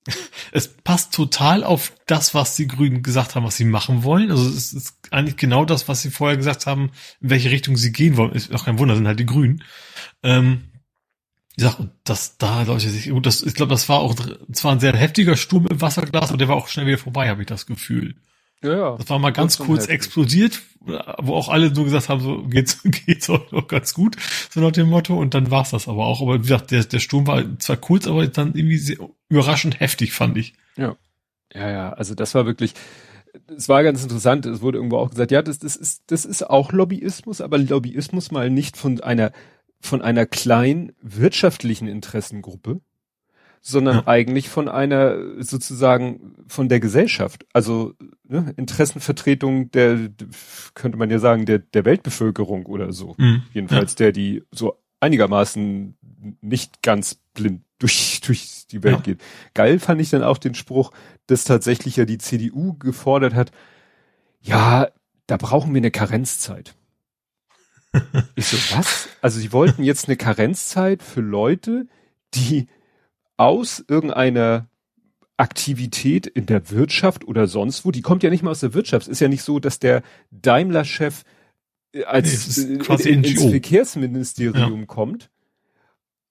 es 0.52 0.68
passt 0.68 1.14
total 1.14 1.64
auf 1.64 1.92
das, 2.06 2.34
was 2.34 2.56
die 2.56 2.66
Grünen 2.66 3.02
gesagt 3.02 3.34
haben, 3.34 3.44
was 3.44 3.56
sie 3.56 3.64
machen 3.64 4.02
wollen. 4.04 4.30
Also 4.30 4.48
es 4.48 4.72
ist 4.72 4.98
eigentlich 5.10 5.36
genau 5.36 5.64
das, 5.64 5.88
was 5.88 6.02
sie 6.02 6.10
vorher 6.10 6.36
gesagt 6.36 6.66
haben, 6.66 6.90
in 7.20 7.30
welche 7.30 7.50
Richtung 7.50 7.76
sie 7.76 7.92
gehen 7.92 8.16
wollen. 8.16 8.32
Ist 8.32 8.52
auch 8.54 8.64
kein 8.64 8.78
Wunder, 8.78 8.96
sind 8.96 9.06
halt 9.06 9.20
die 9.20 9.26
Grünen. 9.26 9.64
Ähm, 10.22 10.71
ja, 11.58 11.70
und 11.74 11.90
das 12.04 12.38
da 12.38 12.62
Leute 12.62 12.88
sich, 12.88 13.10
gut, 13.10 13.26
das, 13.26 13.42
ich 13.42 13.54
glaube, 13.54 13.70
das 13.70 13.88
war 13.88 14.00
auch 14.00 14.14
zwar 14.52 14.72
ein 14.72 14.80
sehr 14.80 14.96
heftiger 14.96 15.36
Sturm 15.36 15.66
im 15.66 15.80
Wasserglas, 15.80 16.30
aber 16.30 16.38
der 16.38 16.48
war 16.48 16.56
auch 16.56 16.68
schnell 16.68 16.86
wieder 16.86 16.98
vorbei, 16.98 17.28
habe 17.28 17.42
ich 17.42 17.46
das 17.46 17.66
Gefühl. 17.66 18.14
Ja, 18.62 18.76
ja. 18.76 18.96
Das 18.96 19.10
war 19.10 19.18
mal 19.18 19.32
ganz 19.32 19.58
kurz 19.58 19.82
heftig. 19.82 19.94
explodiert, 19.94 20.62
wo 20.80 21.34
auch 21.34 21.48
alle 21.48 21.74
so 21.74 21.84
gesagt 21.84 22.08
haben, 22.08 22.20
so 22.20 22.42
geht's, 22.44 22.80
geht's 23.06 23.28
auch 23.28 23.50
noch 23.52 23.68
ganz 23.68 23.92
gut, 23.92 24.16
so 24.50 24.60
nach 24.60 24.72
dem 24.72 24.88
Motto, 24.88 25.18
und 25.18 25.34
dann 25.34 25.50
war's 25.50 25.70
das 25.70 25.88
aber 25.88 26.06
auch. 26.06 26.22
Aber 26.22 26.36
wie 26.36 26.42
gesagt, 26.42 26.70
der, 26.70 26.84
der 26.84 27.00
Sturm 27.00 27.26
war 27.26 27.58
zwar 27.58 27.76
kurz, 27.76 28.06
aber 28.06 28.26
dann 28.26 28.54
irgendwie 28.54 28.78
sehr 28.78 28.96
überraschend 29.28 29.80
heftig, 29.80 30.12
fand 30.12 30.38
ich. 30.38 30.54
Ja. 30.76 30.96
Ja, 31.54 31.70
ja, 31.70 31.92
also 31.92 32.14
das 32.14 32.34
war 32.34 32.46
wirklich, 32.46 32.72
es 33.54 33.68
war 33.68 33.82
ganz 33.82 34.02
interessant, 34.02 34.46
es 34.46 34.62
wurde 34.62 34.78
irgendwo 34.78 34.96
auch 34.96 35.10
gesagt, 35.10 35.30
ja, 35.32 35.42
das, 35.42 35.58
das 35.58 35.76
ist, 35.76 36.04
das 36.06 36.24
ist 36.24 36.48
auch 36.48 36.72
Lobbyismus, 36.72 37.42
aber 37.42 37.58
Lobbyismus 37.58 38.30
mal 38.30 38.48
nicht 38.48 38.78
von 38.78 39.00
einer 39.00 39.32
von 39.82 40.00
einer 40.00 40.26
kleinen 40.26 40.92
wirtschaftlichen 41.02 41.88
Interessengruppe, 41.88 42.80
sondern 43.60 43.96
ja. 43.96 44.02
eigentlich 44.06 44.48
von 44.48 44.68
einer 44.68 45.42
sozusagen 45.42 46.34
von 46.46 46.68
der 46.68 46.80
Gesellschaft, 46.80 47.44
also 47.52 47.94
ne, 48.24 48.54
Interessenvertretung 48.56 49.70
der 49.72 50.08
könnte 50.74 50.98
man 50.98 51.10
ja 51.10 51.18
sagen 51.18 51.46
der 51.46 51.58
der 51.58 51.84
Weltbevölkerung 51.84 52.66
oder 52.66 52.92
so. 52.92 53.14
Mhm. 53.18 53.42
Jedenfalls 53.52 53.92
ja. 53.92 53.96
der 53.96 54.12
die 54.12 54.42
so 54.52 54.78
einigermaßen 55.00 55.96
nicht 56.40 56.82
ganz 56.82 57.20
blind 57.34 57.62
durch 57.78 58.20
durch 58.24 58.66
die 58.70 58.84
Welt 58.84 58.98
ja. 58.98 59.02
geht. 59.02 59.20
Geil 59.54 59.80
fand 59.80 60.00
ich 60.00 60.10
dann 60.10 60.22
auch 60.22 60.38
den 60.38 60.54
Spruch, 60.54 60.92
dass 61.26 61.44
tatsächlich 61.44 61.96
ja 61.96 62.04
die 62.04 62.18
CDU 62.18 62.74
gefordert 62.74 63.34
hat, 63.34 63.50
ja, 64.40 64.88
da 65.26 65.36
brauchen 65.36 65.72
wir 65.72 65.78
eine 65.78 65.90
Karenzzeit. 65.90 66.74
Ich 68.36 68.46
so, 68.46 68.76
was? 68.76 69.08
Also 69.20 69.38
sie 69.38 69.52
wollten 69.52 69.82
jetzt 69.82 70.08
eine 70.08 70.16
Karenzzeit 70.16 71.02
für 71.02 71.20
Leute, 71.20 71.86
die 72.34 72.68
aus 73.36 73.84
irgendeiner 73.86 74.68
Aktivität 75.36 76.26
in 76.26 76.46
der 76.46 76.70
Wirtschaft 76.70 77.26
oder 77.26 77.46
sonst 77.46 77.84
wo, 77.84 77.90
die 77.90 78.02
kommt 78.02 78.22
ja 78.22 78.30
nicht 78.30 78.42
mal 78.42 78.50
aus 78.50 78.60
der 78.60 78.74
Wirtschaft. 78.74 79.06
Es 79.06 79.12
ist 79.12 79.20
ja 79.20 79.28
nicht 79.28 79.42
so, 79.42 79.58
dass 79.58 79.78
der 79.78 80.02
Daimler-Chef 80.30 81.24
äh, 81.92 82.04
als 82.04 82.56
nee, 82.58 82.78
quasi 82.78 83.10
in, 83.10 83.24
ins 83.24 83.42
Verkehrsministerium 83.42 84.80
ja. 84.80 84.86
kommt. 84.86 85.30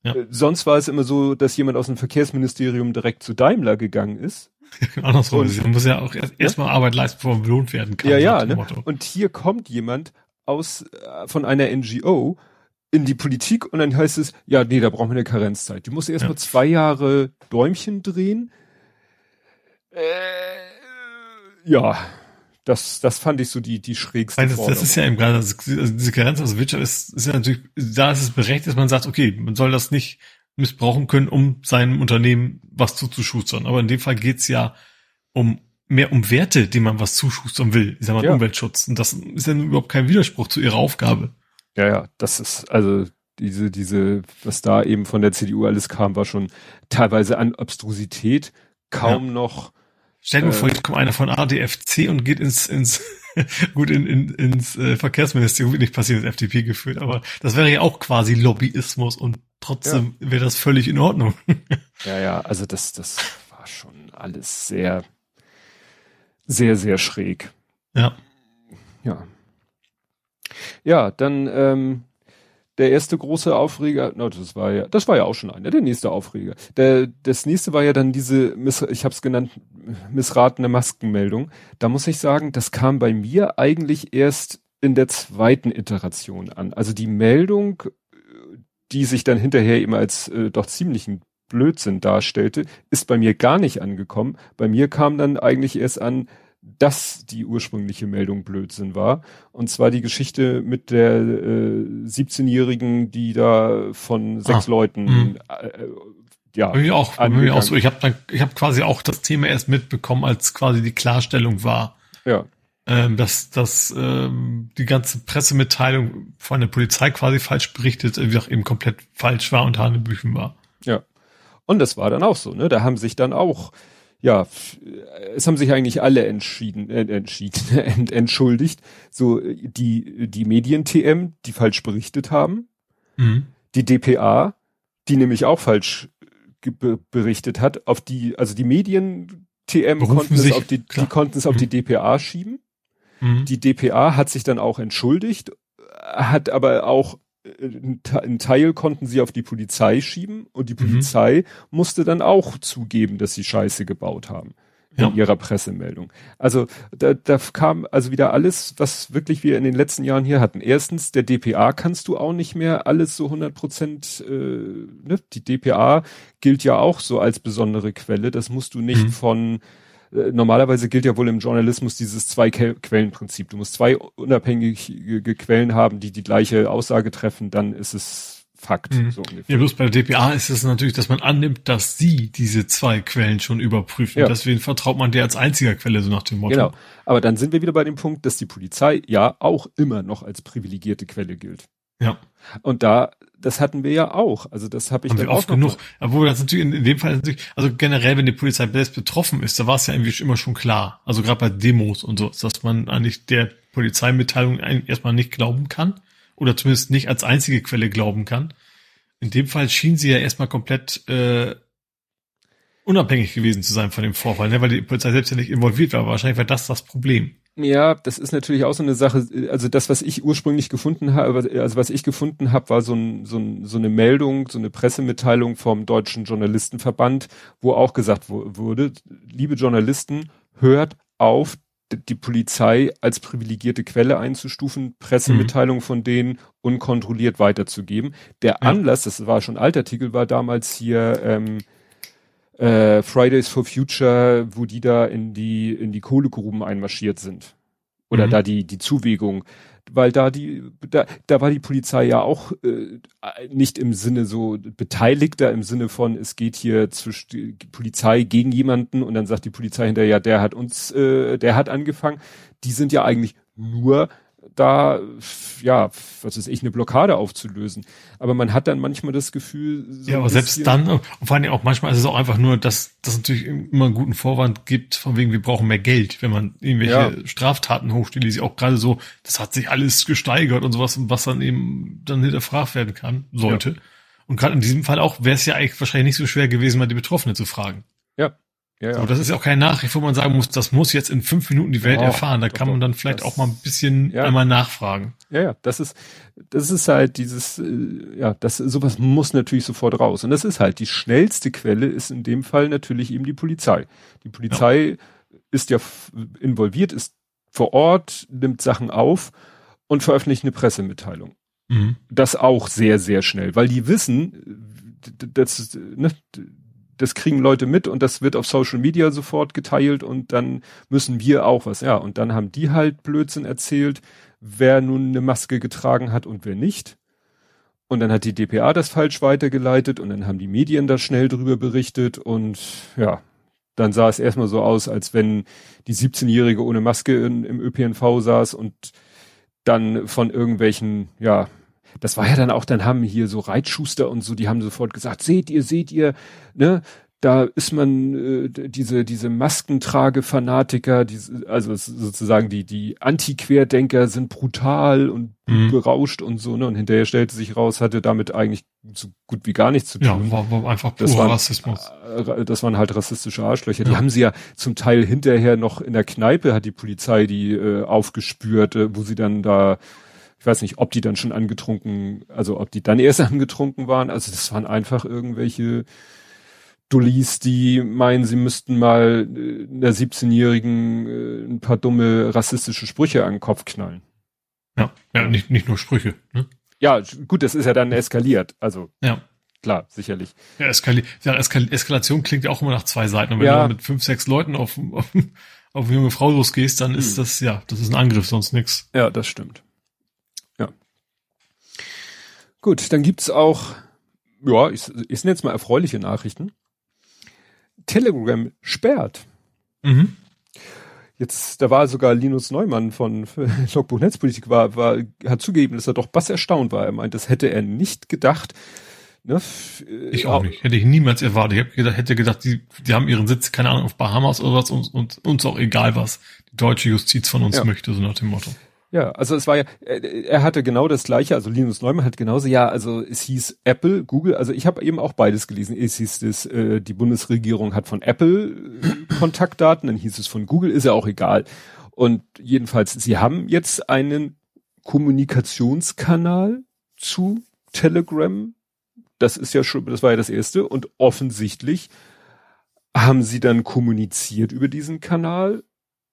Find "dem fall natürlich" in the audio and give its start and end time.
196.84-197.42, 302.24-303.14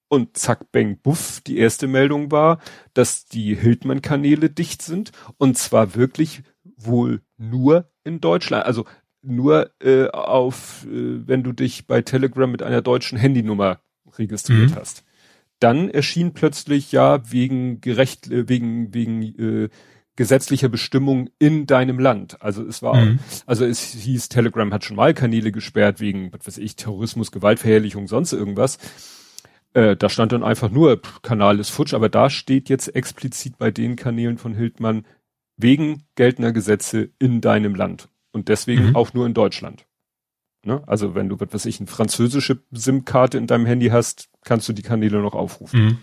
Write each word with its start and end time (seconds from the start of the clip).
und 0.08 0.36
zack, 0.36 0.72
bang, 0.72 0.98
buff, 1.02 1.40
die 1.46 1.58
erste 1.58 1.86
Meldung 1.86 2.30
war, 2.30 2.58
dass 2.94 3.26
die 3.26 3.54
Hildmann-Kanäle 3.54 4.50
dicht 4.50 4.82
sind 4.82 5.12
und 5.36 5.56
zwar 5.58 5.94
wirklich 5.94 6.42
wohl 6.76 7.20
nur 7.36 7.90
in 8.04 8.20
Deutschland, 8.20 8.64
also 8.64 8.84
nur 9.22 9.70
äh, 9.82 10.08
auf, 10.08 10.86
äh, 10.86 11.26
wenn 11.26 11.42
du 11.42 11.52
dich 11.52 11.86
bei 11.86 12.02
Telegram 12.02 12.50
mit 12.50 12.62
einer 12.62 12.82
deutschen 12.82 13.18
Handynummer 13.18 13.80
registriert 14.16 14.70
mhm. 14.70 14.76
hast. 14.76 15.04
Dann 15.60 15.90
erschien 15.90 16.32
plötzlich 16.32 16.92
ja 16.92 17.30
wegen 17.30 17.80
gerecht, 17.80 18.30
äh, 18.30 18.48
wegen 18.48 18.94
wegen 18.94 19.22
äh, 19.22 19.68
gesetzlicher 20.18 20.68
Bestimmung 20.68 21.30
in 21.38 21.66
deinem 21.66 22.00
Land. 22.00 22.42
Also 22.42 22.64
es 22.64 22.82
war, 22.82 22.96
mhm. 22.96 23.20
also 23.46 23.64
es 23.64 23.80
hieß, 23.80 24.28
Telegram 24.28 24.72
hat 24.72 24.84
schon 24.84 24.96
mal 24.96 25.14
Kanäle 25.14 25.52
gesperrt 25.52 26.00
wegen, 26.00 26.32
was 26.32 26.46
weiß 26.46 26.58
ich, 26.58 26.74
Terrorismus, 26.74 27.30
Gewaltverherrlichung, 27.30 28.08
sonst 28.08 28.32
irgendwas. 28.32 28.78
Äh, 29.74 29.96
da 29.96 30.08
stand 30.08 30.32
dann 30.32 30.42
einfach 30.42 30.70
nur, 30.70 31.00
Kanal 31.22 31.60
ist 31.60 31.70
futsch, 31.70 31.94
aber 31.94 32.08
da 32.08 32.30
steht 32.30 32.68
jetzt 32.68 32.94
explizit 32.94 33.58
bei 33.58 33.70
den 33.70 33.96
Kanälen 33.96 34.38
von 34.38 34.54
Hildmann 34.54 35.04
wegen 35.56 36.04
geltender 36.14 36.52
Gesetze 36.52 37.10
in 37.18 37.40
deinem 37.40 37.74
Land. 37.74 38.08
Und 38.32 38.48
deswegen 38.48 38.90
mhm. 38.90 38.96
auch 38.96 39.12
nur 39.14 39.26
in 39.26 39.34
Deutschland. 39.34 39.86
Ne? 40.64 40.82
Also 40.86 41.14
wenn 41.14 41.28
du, 41.28 41.38
was 41.40 41.52
weiß 41.52 41.66
ich, 41.66 41.80
eine 41.80 41.86
französische 41.86 42.62
SIM-Karte 42.72 43.38
in 43.38 43.46
deinem 43.46 43.66
Handy 43.66 43.88
hast, 43.88 44.28
kannst 44.44 44.68
du 44.68 44.72
die 44.72 44.82
Kanäle 44.82 45.20
noch 45.20 45.34
aufrufen. 45.34 45.84
Mhm. 45.84 45.98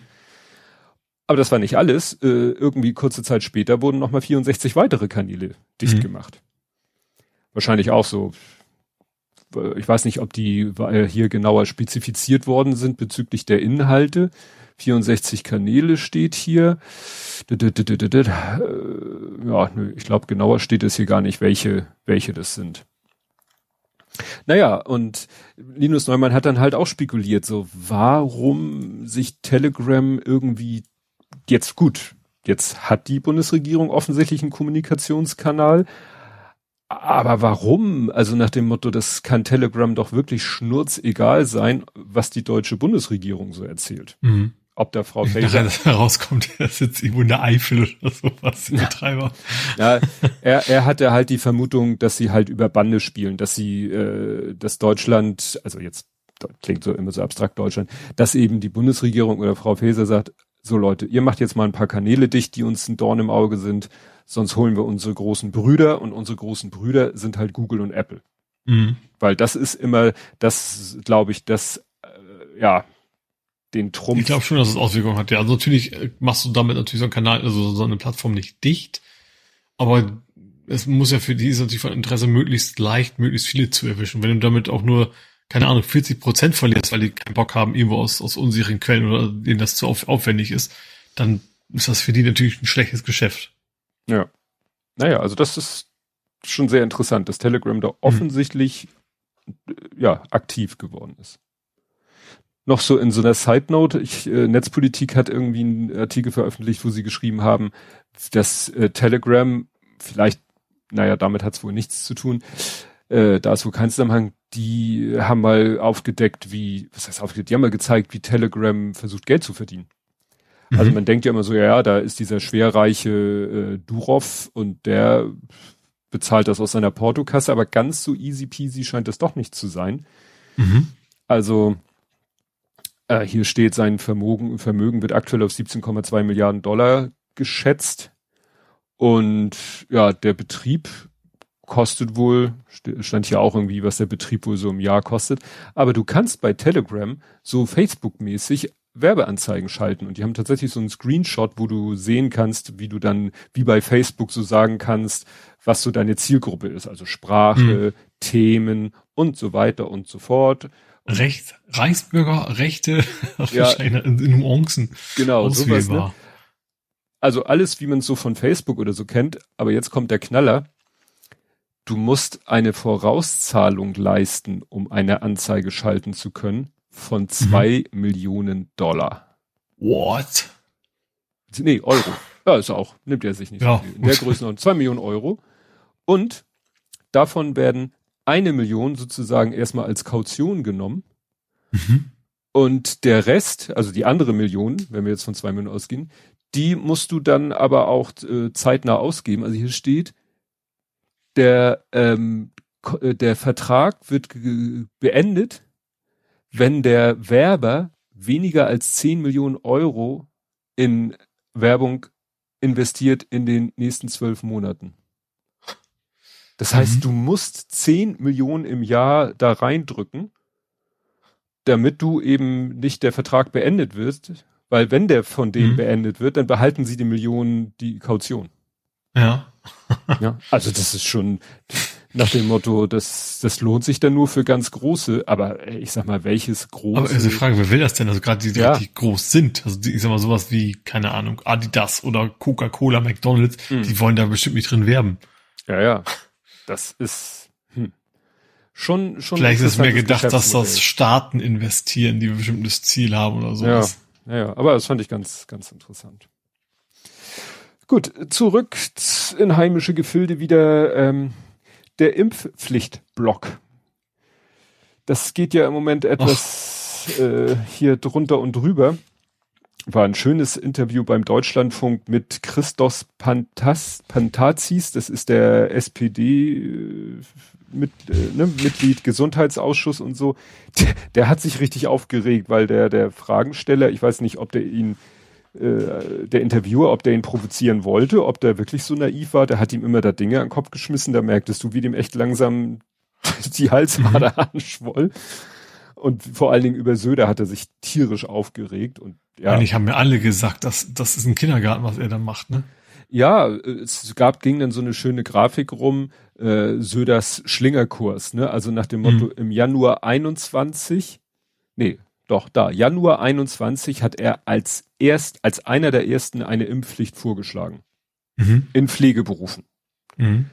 Aber 1.28 1.38
das 1.38 1.52
war 1.52 1.60
nicht 1.60 1.78
alles. 1.78 2.14
Äh, 2.22 2.28
irgendwie 2.28 2.94
kurze 2.94 3.24
Zeit 3.24 3.44
später 3.44 3.82
wurden 3.82 4.00
nochmal 4.00 4.22
64 4.22 4.76
weitere 4.76 5.08
Kanäle 5.08 5.56
dicht 5.82 5.98
mhm. 5.98 6.02
gemacht. 6.02 6.42
Wahrscheinlich 7.54 7.90
auch 7.90 8.06
so 8.06 8.32
ich 9.76 9.88
weiß 9.88 10.06
nicht, 10.06 10.20
ob 10.20 10.34
die 10.34 10.72
hier 11.08 11.30
genauer 11.30 11.66
spezifiziert 11.66 12.48
worden 12.48 12.76
sind 12.76 12.98
bezüglich 12.98 13.46
der 13.46 13.62
Inhalte. 13.62 14.30
64 14.78 15.44
Kanäle 15.44 15.98
steht 15.98 16.36
hier. 16.36 16.78
Äh, 17.50 17.56
ja, 19.48 19.72
ich 19.96 20.04
glaube, 20.04 20.28
genauer 20.28 20.60
steht 20.60 20.84
es 20.84 20.96
hier 20.96 21.06
gar 21.06 21.22
nicht, 21.22 21.42
welche, 21.42 21.88
welche 22.06 22.34
das 22.34 22.56
sind. 22.56 22.86
Naja, 24.46 24.76
und 24.76 25.28
Linus 25.58 26.08
Neumann 26.08 26.34
hat 26.34 26.46
dann 26.46 26.60
halt 26.60 26.76
auch 26.76 26.88
spekuliert, 26.88 27.46
so 27.46 27.68
warum 27.74 29.08
sich 29.08 29.42
Telegram 29.42 30.20
irgendwie 30.24 30.84
jetzt 31.50 31.76
gut, 31.76 32.16
jetzt 32.46 32.90
hat 32.90 33.08
die 33.08 33.20
Bundesregierung 33.20 33.90
offensichtlich 33.90 34.42
einen 34.42 34.52
Kommunikationskanal, 34.52 35.86
aber 36.88 37.42
warum? 37.42 38.12
Also 38.12 38.36
nach 38.36 38.50
dem 38.50 38.68
Motto, 38.68 38.92
das 38.92 39.24
kann 39.24 39.44
Telegram 39.44 39.96
doch 39.96 40.12
wirklich 40.12 40.44
schnurzegal 40.44 41.46
sein, 41.46 41.84
was 41.96 42.30
die 42.30 42.44
deutsche 42.44 42.78
Bundesregierung 42.78 43.54
so 43.54 43.64
erzählt. 43.64 44.18
Mhm. 44.22 44.54
Ob 44.76 44.92
der 44.92 45.04
Frau 45.04 45.26
Faeser... 45.26 45.64
dass 45.64 45.86
herauskommt, 45.86 46.50
er 46.60 46.68
sitzt 46.70 47.02
irgendwo 47.02 47.22
in 47.22 47.30
der 47.30 47.42
Eifel 47.42 47.88
oder 48.02 48.12
sowas, 48.12 48.66
der 48.66 48.78
Betreiber. 48.78 49.32
Ja, 49.78 50.00
er, 50.42 50.68
er 50.70 50.86
hatte 50.86 51.12
halt 51.12 51.30
die 51.30 51.38
Vermutung, 51.38 51.98
dass 51.98 52.18
sie 52.18 52.30
halt 52.30 52.50
über 52.50 52.70
Bande 52.70 53.00
spielen, 53.00 53.38
dass 53.38 53.56
sie, 53.56 53.86
äh, 53.86 54.54
dass 54.54 54.78
Deutschland, 54.78 55.60
also 55.64 55.80
jetzt 55.80 56.08
klingt 56.62 56.84
so 56.84 56.94
immer 56.94 57.12
so 57.12 57.24
abstrakt 57.24 57.58
Deutschland, 57.58 57.90
dass 58.18 58.36
eben 58.36 58.60
die 58.60 58.70
Bundesregierung 58.70 59.40
oder 59.40 59.56
Frau 59.56 59.76
Faeser 59.76 60.06
sagt, 60.06 60.34
so 60.62 60.78
Leute, 60.78 61.06
ihr 61.06 61.22
macht 61.22 61.40
jetzt 61.40 61.56
mal 61.56 61.64
ein 61.64 61.72
paar 61.72 61.88
Kanäle 61.88 62.28
dicht, 62.28 62.56
die 62.56 62.64
uns 62.64 62.88
ein 62.90 62.98
Dorn 62.98 63.20
im 63.20 63.30
Auge 63.30 63.58
sind 63.58 63.90
sonst 64.26 64.56
holen 64.56 64.76
wir 64.76 64.84
unsere 64.84 65.14
großen 65.14 65.52
Brüder 65.52 66.02
und 66.02 66.12
unsere 66.12 66.36
großen 66.36 66.70
Brüder 66.70 67.16
sind 67.18 67.38
halt 67.38 67.54
Google 67.54 67.82
und 67.82 67.92
Apple. 67.92 68.22
Mhm. 68.66 68.98
Weil 69.20 69.36
das 69.36 69.56
ist 69.56 69.76
immer, 69.76 70.14
das 70.40 70.98
glaube 71.06 71.32
ich, 71.32 71.46
das, 71.46 71.86
äh, 72.02 72.60
ja, 72.60 72.86
den 73.74 73.92
Trumpf. 73.92 74.22
Ich 74.22 74.26
glaube 74.26 74.44
schon, 74.44 74.58
dass 74.58 74.70
es 74.70 74.76
Auswirkungen 74.76 75.18
hat. 75.18 75.32
Ja, 75.32 75.40
also 75.40 75.54
natürlich 75.54 75.94
äh, 75.94 76.12
machst 76.20 76.46
du 76.46 76.52
damit 76.52 76.76
natürlich 76.76 77.00
so 77.00 77.06
einen 77.06 77.14
Kanal, 77.14 77.42
also 77.42 77.72
so 77.72 77.84
eine 77.84 77.98
Plattform 77.98 78.34
nicht 78.34 78.64
dicht, 78.64 79.02
aber 79.78 80.22
es 80.68 80.88
muss 80.88 81.12
ja 81.12 81.20
für 81.20 81.36
die 81.36 81.50
ist 81.50 81.60
natürlich 81.60 81.82
von 81.82 81.94
Interesse 81.94 82.28
möglichst 82.28 82.80
leicht, 82.80 83.20
möglichst 83.20 83.48
viele 83.48 83.70
zu 83.70 83.88
erwischen. 83.88 84.24
Wenn 84.24 84.32
du 84.32 84.40
damit 84.40 84.70
auch 84.70 84.82
nur, 84.82 85.14
keine 85.50 85.68
Ahnung, 85.68 85.84
40 85.84 86.20
Prozent 86.20 86.56
verlierst, 86.56 86.92
weil 86.92 87.02
die 87.02 87.12
keinen 87.12 87.36
Bock 87.36 87.54
haben, 87.54 87.76
irgendwo 87.76 87.98
aus, 87.98 88.22
aus 88.22 88.38
unsicheren 88.38 88.80
Quellen 88.80 89.06
oder 89.06 89.28
denen 89.28 89.60
das 89.60 89.76
zu 89.76 89.88
auf, 89.88 90.08
aufwendig 90.08 90.52
ist, 90.52 90.74
dann 91.14 91.42
ist 91.74 91.88
das 91.88 92.02
für 92.02 92.14
die 92.14 92.24
natürlich 92.24 92.62
ein 92.62 92.66
schlechtes 92.66 93.04
Geschäft. 93.04 93.52
Ja. 94.10 94.30
Naja, 94.96 95.20
also 95.20 95.36
das 95.36 95.58
ist 95.58 95.90
schon 96.44 96.70
sehr 96.70 96.84
interessant, 96.84 97.28
dass 97.30 97.38
Telegram 97.38 97.80
da 97.82 97.90
mhm. 97.90 97.94
offensichtlich 98.02 98.88
mhm. 99.46 99.76
ja 99.98 100.24
aktiv 100.32 100.78
geworden 100.78 101.16
ist. 101.20 101.40
Noch 102.68 102.80
so 102.80 102.98
in 102.98 103.12
so 103.12 103.22
einer 103.22 103.36
Side 103.36 103.66
Note, 103.70 104.00
ich, 104.00 104.26
äh, 104.26 104.48
Netzpolitik 104.48 105.16
hat 105.16 105.30
irgendwie 105.30 105.60
einen 105.60 105.96
Artikel 105.96 106.32
veröffentlicht, 106.32 106.84
wo 106.84 106.90
sie 106.90 107.04
geschrieben 107.04 107.42
haben, 107.42 107.72
dass 108.32 108.70
äh, 108.70 108.90
Telegram 108.90 109.68
vielleicht, 110.00 110.42
naja, 110.92 111.16
damit 111.16 111.44
hat 111.44 111.54
es 111.54 111.64
wohl 111.64 111.74
nichts 111.74 112.06
zu 112.06 112.16
tun, 112.16 112.44
äh, 113.10 113.40
da 113.40 113.54
ist 113.54 113.66
wohl 113.66 113.72
kein 113.72 113.92
Zusammenhang, 113.92 114.34
die 114.56 115.16
haben 115.20 115.42
mal 115.42 115.78
aufgedeckt, 115.80 116.52
wie, 116.52 116.90
was 116.92 117.08
heißt 117.08 117.22
aufgedeckt, 117.22 117.52
die 117.52 117.54
haben 117.54 117.62
mal 117.62 117.70
gezeigt, 117.70 118.14
wie 118.14 118.20
Telegram 118.20 118.96
versucht, 118.96 119.28
Geld 119.28 119.44
zu 119.44 119.54
verdienen. 119.54 119.88
Also 120.72 120.90
mhm. 120.90 120.96
man 120.96 121.06
denkt 121.06 121.26
ja 121.26 121.32
immer 121.32 121.44
so, 121.44 121.54
ja, 121.54 121.84
da 121.84 122.00
ist 122.00 122.20
dieser 122.20 122.40
schwerreiche 122.40 123.10
äh, 123.10 123.78
Durov 123.86 124.50
und 124.54 124.86
der 124.86 125.32
bezahlt 126.10 126.48
das 126.48 126.62
aus 126.62 126.72
seiner 126.72 126.92
Portokasse, 126.92 127.52
aber 127.52 127.66
ganz 127.66 128.04
so 128.04 128.16
easy 128.16 128.48
peasy 128.48 128.84
scheint 128.84 129.08
das 129.08 129.18
doch 129.18 129.36
nicht 129.36 129.54
zu 129.54 129.68
sein. 129.68 130.06
Mhm. 130.58 130.88
Also 131.28 131.76
äh, 133.08 133.26
hier 133.26 133.46
steht, 133.46 133.76
sein 133.76 134.00
Vermögen, 134.00 134.58
Vermögen 134.58 135.02
wird 135.02 135.12
aktuell 135.12 135.44
auf 135.44 135.52
17,2 135.52 136.24
Milliarden 136.24 136.62
Dollar 136.62 137.10
geschätzt. 137.36 138.12
Und 138.98 139.58
ja, 139.90 140.14
der 140.14 140.34
Betrieb 140.34 140.90
kostet 141.66 142.16
wohl, 142.16 142.54
stand 143.00 143.26
hier 143.26 143.40
auch 143.40 143.56
irgendwie, 143.56 143.84
was 143.84 143.98
der 143.98 144.06
Betrieb 144.06 144.46
wohl 144.46 144.58
so 144.58 144.70
im 144.70 144.80
Jahr 144.80 145.02
kostet. 145.02 145.40
Aber 145.74 145.94
du 145.94 146.04
kannst 146.04 146.42
bei 146.42 146.54
Telegram 146.54 147.22
so 147.44 147.66
Facebook-mäßig 147.66 148.72
Werbeanzeigen 148.96 149.70
schalten 149.70 150.08
und 150.08 150.18
die 150.18 150.24
haben 150.24 150.34
tatsächlich 150.34 150.72
so 150.72 150.80
einen 150.80 150.90
Screenshot, 150.90 151.54
wo 151.58 151.68
du 151.68 151.96
sehen 151.96 152.30
kannst, 152.30 152.80
wie 152.80 152.88
du 152.88 152.98
dann, 152.98 153.32
wie 153.54 153.66
bei 153.66 153.82
Facebook 153.82 154.32
so 154.32 154.42
sagen 154.42 154.78
kannst, 154.78 155.26
was 155.64 155.82
so 155.82 155.92
deine 155.92 156.16
Zielgruppe 156.16 156.68
ist, 156.68 156.88
also 156.88 157.06
Sprache, 157.06 157.94
mhm. 157.94 157.94
Themen 158.22 158.94
und 159.14 159.38
so 159.38 159.54
weiter 159.54 159.92
und 159.92 160.08
so 160.08 160.18
fort. 160.18 160.70
Recht, 161.06 161.56
Reichsbürger, 161.70 162.58
Rechte, 162.58 163.04
ja, 163.52 163.70
in, 163.80 163.96
in 163.96 164.40
Nuancen. 164.40 164.92
Genau, 165.16 165.50
sowas, 165.50 165.90
ne? 165.90 166.14
Also 167.20 167.44
alles, 167.44 167.82
wie 167.82 167.88
man 167.88 168.00
es 168.00 168.06
so 168.06 168.16
von 168.16 168.36
Facebook 168.36 168.80
oder 168.80 168.94
so 168.94 169.06
kennt, 169.06 169.40
aber 169.58 169.72
jetzt 169.72 169.90
kommt 169.90 170.10
der 170.10 170.20
Knaller. 170.20 170.66
Du 171.84 171.98
musst 171.98 172.48
eine 172.48 172.74
Vorauszahlung 172.74 173.94
leisten, 173.94 174.64
um 174.70 174.92
eine 174.92 175.22
Anzeige 175.22 175.70
schalten 175.70 176.14
zu 176.14 176.32
können 176.32 176.72
von 176.96 177.24
mhm. 177.24 177.30
zwei 177.30 177.84
mhm. 177.92 178.02
Millionen 178.02 178.72
Dollar. 178.76 179.38
What? 179.78 180.50
Nee, 181.58 181.82
Euro. 181.82 182.12
Ja, 182.46 182.58
ist 182.58 182.70
auch. 182.70 182.96
Nimmt 183.06 183.24
er 183.24 183.34
sich 183.34 183.52
nicht 183.52 183.62
ja. 183.62 183.84
In 183.96 184.04
der 184.04 184.16
Größenordnung. 184.16 184.58
Zwei 184.58 184.74
Millionen 184.74 185.00
Euro. 185.00 185.40
Und 186.06 186.46
davon 187.12 187.56
werden 187.56 187.94
eine 188.26 188.54
Million 188.54 188.96
sozusagen 188.96 189.54
erstmal 189.54 189.86
als 189.86 190.04
Kaution 190.04 190.64
genommen. 190.64 191.04
Mhm. 191.72 192.12
Und 192.52 193.04
der 193.04 193.26
Rest, 193.28 193.76
also 193.76 193.92
die 193.92 194.06
andere 194.06 194.34
Million, 194.34 194.78
wenn 194.90 195.06
wir 195.06 195.12
jetzt 195.12 195.24
von 195.24 195.36
zwei 195.36 195.52
Millionen 195.52 195.76
ausgehen, 195.76 196.12
die 196.54 196.76
musst 196.76 197.12
du 197.12 197.20
dann 197.20 197.52
aber 197.52 197.88
auch 197.88 198.12
äh, 198.24 198.54
zeitnah 198.54 198.96
ausgeben. 198.96 199.44
Also 199.44 199.56
hier 199.56 199.70
steht, 199.70 200.14
der, 201.36 201.84
ähm, 201.92 202.52
äh, 203.02 203.14
der 203.14 203.36
Vertrag 203.36 204.10
wird 204.10 204.30
beendet, 205.00 205.65
wenn 206.58 206.84
der 206.84 207.30
Werber 207.30 207.92
weniger 208.12 208.68
als 208.68 208.94
10 208.94 209.22
Millionen 209.22 209.58
Euro 209.58 210.28
in 210.76 211.16
Werbung 211.54 212.06
investiert 212.62 213.24
in 213.24 213.46
den 213.46 213.72
nächsten 213.76 214.08
zwölf 214.08 214.44
Monaten. 214.44 214.96
Das 216.58 216.74
heißt, 216.74 216.98
mhm. 216.98 217.02
du 217.02 217.12
musst 217.12 217.72
10 217.72 218.18
Millionen 218.20 218.66
im 218.66 218.84
Jahr 218.84 219.34
da 219.34 219.52
reindrücken, 219.52 220.32
damit 221.66 222.02
du 222.02 222.22
eben 222.22 222.80
nicht 222.80 223.04
der 223.04 223.12
Vertrag 223.12 223.52
beendet 223.52 223.96
wirst, 223.96 224.46
weil 224.70 224.92
wenn 224.92 225.08
der 225.08 225.24
von 225.24 225.52
denen 225.52 225.74
mhm. 225.74 225.78
beendet 225.78 226.20
wird, 226.20 226.38
dann 226.38 226.48
behalten 226.48 226.86
sie 226.86 226.98
die 226.98 227.04
Millionen 227.04 227.76
die 227.80 228.00
Kaution. 228.00 228.50
Ja. 229.16 229.52
ja. 230.20 230.38
Also 230.52 230.72
das 230.72 230.94
ist 230.94 231.04
schon 231.04 231.40
nach 232.16 232.30
dem 232.30 232.48
Motto, 232.48 232.88
das, 232.88 233.40
das 233.42 233.60
lohnt 233.62 233.84
sich 233.84 234.00
dann 234.00 234.14
nur 234.14 234.28
für 234.28 234.44
ganz 234.44 234.72
große, 234.72 235.24
aber 235.28 235.68
ich 235.68 235.92
sag 235.92 236.06
mal, 236.06 236.24
welches 236.24 236.70
große. 236.70 236.98
Aber 236.98 237.10
also 237.10 237.30
die 237.30 237.36
Frage, 237.36 237.58
wer 237.58 237.70
will 237.70 237.80
das 237.80 237.94
denn? 237.94 238.08
Also 238.08 238.22
gerade 238.22 238.42
die, 238.42 238.54
die 238.54 238.62
ja. 238.62 238.72
richtig 238.72 238.96
groß 238.96 239.32
sind. 239.32 239.66
Also 239.66 239.80
die, 239.80 239.94
ich 239.94 240.02
sag 240.02 240.10
mal 240.10 240.20
sowas 240.20 240.50
wie, 240.50 240.78
keine 240.86 241.12
Ahnung, 241.12 241.42
Adidas 241.44 242.04
oder 242.04 242.30
Coca-Cola, 242.30 243.02
McDonalds, 243.02 243.58
mhm. 243.70 243.84
die 243.84 244.00
wollen 244.00 244.16
da 244.16 244.26
bestimmt 244.26 244.56
nicht 244.56 244.72
drin 244.72 244.88
werben. 244.88 245.18
Ja, 245.68 245.82
ja. 245.82 246.04
Das 246.66 246.96
ist 246.98 247.50
hm. 247.74 247.92
schon, 248.74 249.22
schon. 249.22 249.38
Vielleicht 249.38 249.62
ist 249.62 249.74
es 249.74 249.78
mir 249.78 249.94
gedacht, 249.94 250.24
dass 250.24 250.52
das 250.52 250.80
Staaten 250.80 251.40
investieren, 251.40 252.20
die 252.20 252.30
ein 252.30 252.38
bestimmtes 252.38 252.82
Ziel 252.82 253.16
haben 253.16 253.38
oder 253.38 253.56
sowas. 253.56 253.98
Ja, 254.26 254.34
ja, 254.34 254.46
ja. 254.46 254.58
aber 254.58 254.74
das 254.74 254.86
fand 254.86 255.02
ich 255.02 255.10
ganz, 255.10 255.48
ganz 255.48 255.72
interessant. 255.72 256.28
Gut, 257.88 258.12
zurück 258.32 258.76
in 259.38 259.58
heimische 259.58 259.94
Gefilde 259.94 260.40
wieder 260.40 260.96
ähm, 260.96 261.34
der 262.00 262.16
Impfpflichtblock. 262.16 263.60
Das 265.06 265.34
geht 265.34 265.54
ja 265.54 265.68
im 265.68 265.74
Moment 265.74 266.06
etwas 266.06 267.20
äh, 267.20 267.56
hier 267.70 267.98
drunter 267.98 268.40
und 268.40 268.56
drüber. 268.56 268.98
War 269.86 270.04
ein 270.04 270.16
schönes 270.16 270.58
Interview 270.58 271.04
beim 271.04 271.26
Deutschlandfunk 271.26 272.10
mit 272.10 272.42
Christos 272.42 273.06
Pantas, 273.20 274.02
Pantazis, 274.08 274.92
das 274.92 275.10
ist 275.10 275.30
der 275.30 275.76
SPD 275.76 276.58
äh, 276.58 277.22
mit, 277.72 277.92
äh, 278.10 278.36
ne, 278.36 278.48
Mitglied 278.48 279.04
Gesundheitsausschuss 279.04 280.02
und 280.02 280.18
so. 280.18 280.36
Der, 280.80 280.96
der 281.14 281.30
hat 281.30 281.40
sich 281.40 281.60
richtig 281.60 281.86
aufgeregt, 281.86 282.50
weil 282.50 282.66
der 282.66 282.90
der 282.90 283.12
Fragensteller, 283.12 283.90
ich 283.90 284.02
weiß 284.02 284.22
nicht, 284.22 284.38
ob 284.38 284.52
der 284.52 284.64
ihn 284.64 284.98
äh, 285.60 286.28
der 286.28 286.42
Interviewer, 286.42 286.92
ob 286.92 287.04
der 287.04 287.14
ihn 287.14 287.22
provozieren 287.22 287.84
wollte, 287.84 288.26
ob 288.26 288.40
der 288.40 288.58
wirklich 288.58 288.84
so 288.84 288.96
naiv 288.96 289.34
war, 289.34 289.46
der 289.46 289.60
hat 289.60 289.74
ihm 289.74 289.84
immer 289.84 290.02
da 290.02 290.12
Dinge 290.12 290.40
an 290.40 290.46
den 290.46 290.50
Kopf 290.50 290.72
geschmissen, 290.72 291.14
da 291.14 291.22
merktest 291.22 291.64
du, 291.64 291.74
wie 291.74 291.82
dem 291.82 291.94
echt 291.94 292.16
langsam 292.16 292.80
die 293.58 293.72
Halsmader 293.72 294.34
mhm. 294.36 294.44
anschwoll. 294.54 295.12
Und 295.96 296.24
vor 296.24 296.52
allen 296.52 296.64
Dingen 296.64 296.76
über 296.76 296.96
Söder 296.96 297.28
hat 297.28 297.40
er 297.40 297.46
sich 297.46 297.66
tierisch 297.82 298.26
aufgeregt 298.26 299.00
und 299.00 299.18
ja. 299.40 299.52
Eigentlich 299.52 299.74
haben 299.74 299.84
mir 299.84 299.96
alle 299.96 300.20
gesagt, 300.20 300.64
dass 300.64 300.94
das 300.94 301.18
ist 301.18 301.26
ein 301.26 301.36
Kindergarten, 301.36 301.84
was 301.84 301.98
er 301.98 302.08
da 302.08 302.18
macht, 302.18 302.50
ne? 302.50 302.64
Ja, 303.10 303.48
es 303.48 304.16
gab, 304.16 304.42
ging 304.42 304.60
dann 304.60 304.72
so 304.72 304.82
eine 304.82 304.94
schöne 304.94 305.24
Grafik 305.24 305.72
rum, 305.74 306.12
äh, 306.40 306.76
Söders 306.80 307.44
Schlingerkurs, 307.46 308.34
ne? 308.34 308.50
Also 308.50 308.72
nach 308.72 308.86
dem 308.86 309.02
Motto, 309.02 309.26
mhm. 309.26 309.34
im 309.36 309.52
Januar 309.52 310.04
21, 310.04 311.20
nee, 311.76 312.00
doch, 312.28 312.50
da, 312.50 312.72
Januar 312.72 313.20
21 313.22 314.02
hat 314.02 314.16
er 314.20 314.48
als 314.48 314.86
erst, 315.00 315.44
als 315.44 315.66
einer 315.66 315.92
der 315.92 316.08
ersten 316.08 316.42
eine 316.42 316.66
Impfpflicht 316.66 317.16
vorgeschlagen. 317.16 317.84
Mhm. 318.38 318.68
In 318.74 318.88
Pflegeberufen. 318.88 319.64
Mhm. 320.18 320.50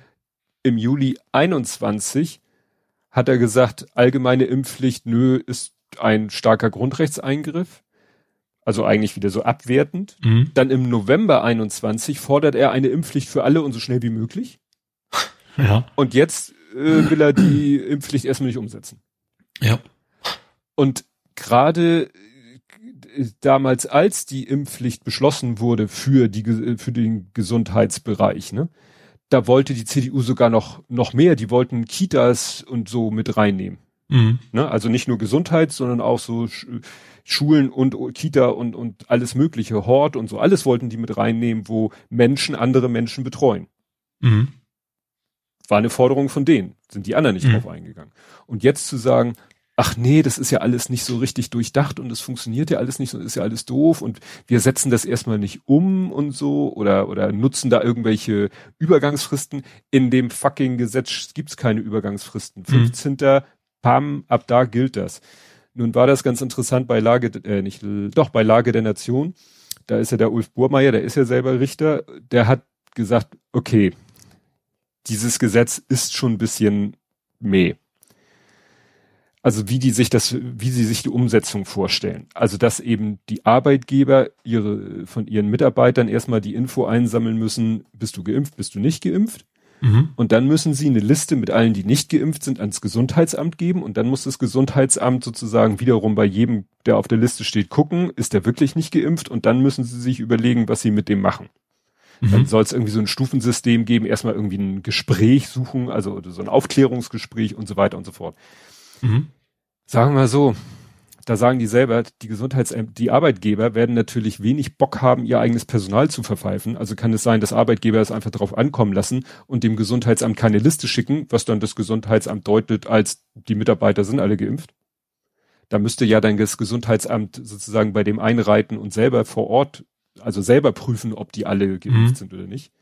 Im 0.62 0.78
Juli 0.78 1.18
21 1.32 2.40
hat 3.10 3.28
er 3.28 3.38
gesagt, 3.38 3.86
allgemeine 3.94 4.44
Impfpflicht, 4.44 5.06
nö, 5.06 5.36
ist 5.36 5.74
ein 5.98 6.30
starker 6.30 6.70
Grundrechtseingriff. 6.70 7.82
Also 8.64 8.84
eigentlich 8.84 9.16
wieder 9.16 9.30
so 9.30 9.42
abwertend. 9.42 10.16
Mhm. 10.22 10.52
Dann 10.54 10.70
im 10.70 10.88
November 10.88 11.42
21 11.42 12.20
fordert 12.20 12.54
er 12.54 12.70
eine 12.70 12.88
Impfpflicht 12.88 13.28
für 13.28 13.44
alle 13.44 13.62
und 13.62 13.72
so 13.72 13.80
schnell 13.80 14.02
wie 14.02 14.10
möglich. 14.10 14.60
Ja. 15.58 15.86
Und 15.96 16.14
jetzt 16.14 16.54
äh, 16.74 17.10
will 17.10 17.20
er 17.20 17.34
die 17.34 17.76
Impfpflicht 17.76 18.24
erstmal 18.24 18.46
nicht 18.46 18.56
umsetzen. 18.56 19.02
Ja. 19.60 19.80
Und 20.74 21.04
gerade 21.42 22.10
äh, 23.16 23.26
damals, 23.40 23.86
als 23.86 24.24
die 24.24 24.44
Impfpflicht 24.44 25.04
beschlossen 25.04 25.58
wurde 25.58 25.88
für 25.88 26.28
die 26.28 26.76
für 26.78 26.92
den 26.92 27.30
Gesundheitsbereich, 27.34 28.52
ne, 28.52 28.68
da 29.28 29.46
wollte 29.46 29.74
die 29.74 29.84
CDU 29.84 30.22
sogar 30.22 30.50
noch 30.50 30.82
noch 30.88 31.12
mehr. 31.12 31.36
Die 31.36 31.50
wollten 31.50 31.84
Kitas 31.84 32.62
und 32.62 32.88
so 32.88 33.10
mit 33.10 33.36
reinnehmen. 33.36 33.78
Mhm. 34.08 34.38
Ne, 34.52 34.70
also 34.70 34.88
nicht 34.88 35.08
nur 35.08 35.18
Gesundheit, 35.18 35.72
sondern 35.72 36.00
auch 36.00 36.18
so 36.18 36.48
Schulen 37.24 37.70
und 37.70 37.96
Kita 38.14 38.46
und 38.46 38.74
und 38.74 39.10
alles 39.10 39.34
mögliche 39.34 39.86
Hort 39.86 40.16
und 40.16 40.28
so 40.28 40.38
alles 40.38 40.64
wollten 40.64 40.88
die 40.88 40.96
mit 40.96 41.16
reinnehmen, 41.16 41.68
wo 41.68 41.90
Menschen 42.08 42.54
andere 42.54 42.88
Menschen 42.88 43.24
betreuen. 43.24 43.66
Mhm. 44.20 44.48
War 45.68 45.78
eine 45.78 45.90
Forderung 45.90 46.28
von 46.28 46.44
denen, 46.44 46.74
sind 46.90 47.06
die 47.06 47.14
anderen 47.14 47.34
nicht 47.34 47.46
mhm. 47.46 47.52
drauf 47.52 47.68
eingegangen. 47.68 48.12
Und 48.46 48.62
jetzt 48.62 48.88
zu 48.88 48.96
sagen, 48.96 49.34
ach 49.76 49.96
nee, 49.96 50.22
das 50.22 50.38
ist 50.38 50.50
ja 50.50 50.58
alles 50.58 50.88
nicht 50.88 51.04
so 51.04 51.16
richtig 51.16 51.50
durchdacht 51.50 51.98
und 51.98 52.10
es 52.12 52.20
funktioniert 52.20 52.70
ja 52.70 52.78
alles 52.78 52.98
nicht 52.98 53.14
und 53.14 53.22
ist 53.22 53.36
ja 53.36 53.42
alles 53.42 53.64
doof 53.64 54.02
und 54.02 54.20
wir 54.46 54.60
setzen 54.60 54.90
das 54.90 55.04
erstmal 55.04 55.38
nicht 55.38 55.62
um 55.64 56.12
und 56.12 56.32
so 56.32 56.72
oder, 56.74 57.08
oder 57.08 57.32
nutzen 57.32 57.70
da 57.70 57.82
irgendwelche 57.82 58.50
Übergangsfristen. 58.78 59.62
In 59.90 60.10
dem 60.10 60.30
fucking 60.30 60.76
Gesetz 60.76 61.32
gibt's 61.34 61.56
keine 61.56 61.80
Übergangsfristen. 61.80 62.64
15. 62.64 63.16
Mhm. 63.20 63.40
Pam, 63.80 64.24
ab 64.28 64.46
da 64.46 64.64
gilt 64.64 64.96
das. 64.96 65.20
Nun 65.74 65.94
war 65.94 66.06
das 66.06 66.22
ganz 66.22 66.40
interessant 66.40 66.86
bei 66.86 67.00
Lage, 67.00 67.30
äh, 67.44 67.62
nicht, 67.62 67.82
doch 68.14 68.28
bei 68.28 68.42
Lage 68.42 68.72
der 68.72 68.82
Nation. 68.82 69.34
Da 69.86 69.98
ist 69.98 70.12
ja 70.12 70.18
der 70.18 70.32
Ulf 70.32 70.50
Burmeier, 70.50 70.92
der 70.92 71.02
ist 71.02 71.16
ja 71.16 71.24
selber 71.24 71.58
Richter, 71.58 72.04
der 72.30 72.46
hat 72.46 72.64
gesagt, 72.94 73.36
okay, 73.52 73.92
dieses 75.06 75.38
Gesetz 75.38 75.82
ist 75.88 76.14
schon 76.14 76.32
ein 76.32 76.38
bisschen 76.38 76.96
meh. 77.40 77.74
Also 79.42 79.68
wie 79.68 79.80
die 79.80 79.90
sich 79.90 80.08
das, 80.08 80.36
wie 80.40 80.70
sie 80.70 80.84
sich 80.84 81.02
die 81.02 81.08
Umsetzung 81.08 81.64
vorstellen. 81.64 82.26
Also 82.32 82.58
dass 82.58 82.78
eben 82.78 83.18
die 83.28 83.44
Arbeitgeber 83.44 84.30
ihre, 84.44 85.04
von 85.06 85.26
ihren 85.26 85.48
Mitarbeitern 85.48 86.08
erstmal 86.08 86.40
die 86.40 86.54
Info 86.54 86.84
einsammeln 86.84 87.36
müssen, 87.36 87.84
bist 87.92 88.16
du 88.16 88.22
geimpft, 88.22 88.56
bist 88.56 88.76
du 88.76 88.80
nicht 88.80 89.02
geimpft? 89.02 89.44
Mhm. 89.80 90.10
Und 90.14 90.30
dann 90.30 90.46
müssen 90.46 90.74
sie 90.74 90.86
eine 90.86 91.00
Liste 91.00 91.34
mit 91.34 91.50
allen, 91.50 91.74
die 91.74 91.82
nicht 91.82 92.08
geimpft 92.08 92.44
sind, 92.44 92.60
ans 92.60 92.80
Gesundheitsamt 92.80 93.58
geben 93.58 93.82
und 93.82 93.96
dann 93.96 94.06
muss 94.06 94.22
das 94.22 94.38
Gesundheitsamt 94.38 95.24
sozusagen 95.24 95.80
wiederum 95.80 96.14
bei 96.14 96.24
jedem, 96.24 96.66
der 96.86 96.96
auf 96.96 97.08
der 97.08 97.18
Liste 97.18 97.42
steht, 97.42 97.68
gucken, 97.68 98.12
ist 98.14 98.32
der 98.32 98.44
wirklich 98.44 98.76
nicht 98.76 98.92
geimpft 98.92 99.28
und 99.28 99.44
dann 99.44 99.60
müssen 99.60 99.82
sie 99.82 100.00
sich 100.00 100.20
überlegen, 100.20 100.68
was 100.68 100.82
sie 100.82 100.92
mit 100.92 101.08
dem 101.08 101.20
machen. 101.20 101.48
Mhm. 102.20 102.30
Dann 102.30 102.46
soll 102.46 102.62
es 102.62 102.72
irgendwie 102.72 102.92
so 102.92 103.00
ein 103.00 103.08
Stufensystem 103.08 103.84
geben, 103.84 104.06
erstmal 104.06 104.34
irgendwie 104.34 104.58
ein 104.58 104.84
Gespräch 104.84 105.48
suchen, 105.48 105.90
also 105.90 106.22
so 106.24 106.40
ein 106.40 106.48
Aufklärungsgespräch 106.48 107.56
und 107.56 107.66
so 107.66 107.76
weiter 107.76 107.98
und 107.98 108.06
so 108.06 108.12
fort. 108.12 108.36
Mhm. 109.02 109.28
Sagen 109.86 110.14
wir 110.14 110.28
so, 110.28 110.54
da 111.24 111.36
sagen 111.36 111.58
die 111.58 111.66
selber, 111.66 112.02
die 112.22 112.28
Gesundheitsämter, 112.28 112.92
die 112.94 113.10
Arbeitgeber 113.10 113.74
werden 113.74 113.94
natürlich 113.94 114.42
wenig 114.42 114.76
Bock 114.76 115.02
haben, 115.02 115.24
ihr 115.24 115.38
eigenes 115.38 115.64
Personal 115.64 116.10
zu 116.10 116.22
verpfeifen. 116.22 116.76
Also 116.76 116.96
kann 116.96 117.12
es 117.12 117.22
sein, 117.22 117.40
dass 117.40 117.52
Arbeitgeber 117.52 118.00
es 118.00 118.10
einfach 118.10 118.30
darauf 118.30 118.56
ankommen 118.56 118.92
lassen 118.92 119.24
und 119.46 119.62
dem 119.62 119.76
Gesundheitsamt 119.76 120.36
keine 120.36 120.58
Liste 120.58 120.88
schicken, 120.88 121.26
was 121.28 121.44
dann 121.44 121.60
das 121.60 121.76
Gesundheitsamt 121.76 122.48
deutet, 122.48 122.88
als 122.88 123.24
die 123.34 123.54
Mitarbeiter 123.54 124.02
sind 124.02 124.18
alle 124.18 124.36
geimpft. 124.36 124.74
Da 125.68 125.78
müsste 125.78 126.04
ja 126.04 126.20
dann 126.20 126.36
das 126.36 126.58
Gesundheitsamt 126.58 127.40
sozusagen 127.42 127.92
bei 127.92 128.02
dem 128.02 128.18
einreiten 128.18 128.76
und 128.76 128.92
selber 128.92 129.24
vor 129.24 129.46
Ort, 129.48 129.84
also 130.20 130.42
selber 130.42 130.72
prüfen, 130.72 131.14
ob 131.14 131.32
die 131.32 131.46
alle 131.46 131.78
geimpft 131.78 132.10
mhm. 132.10 132.14
sind 132.14 132.34
oder 132.34 132.46
nicht. 132.46 132.72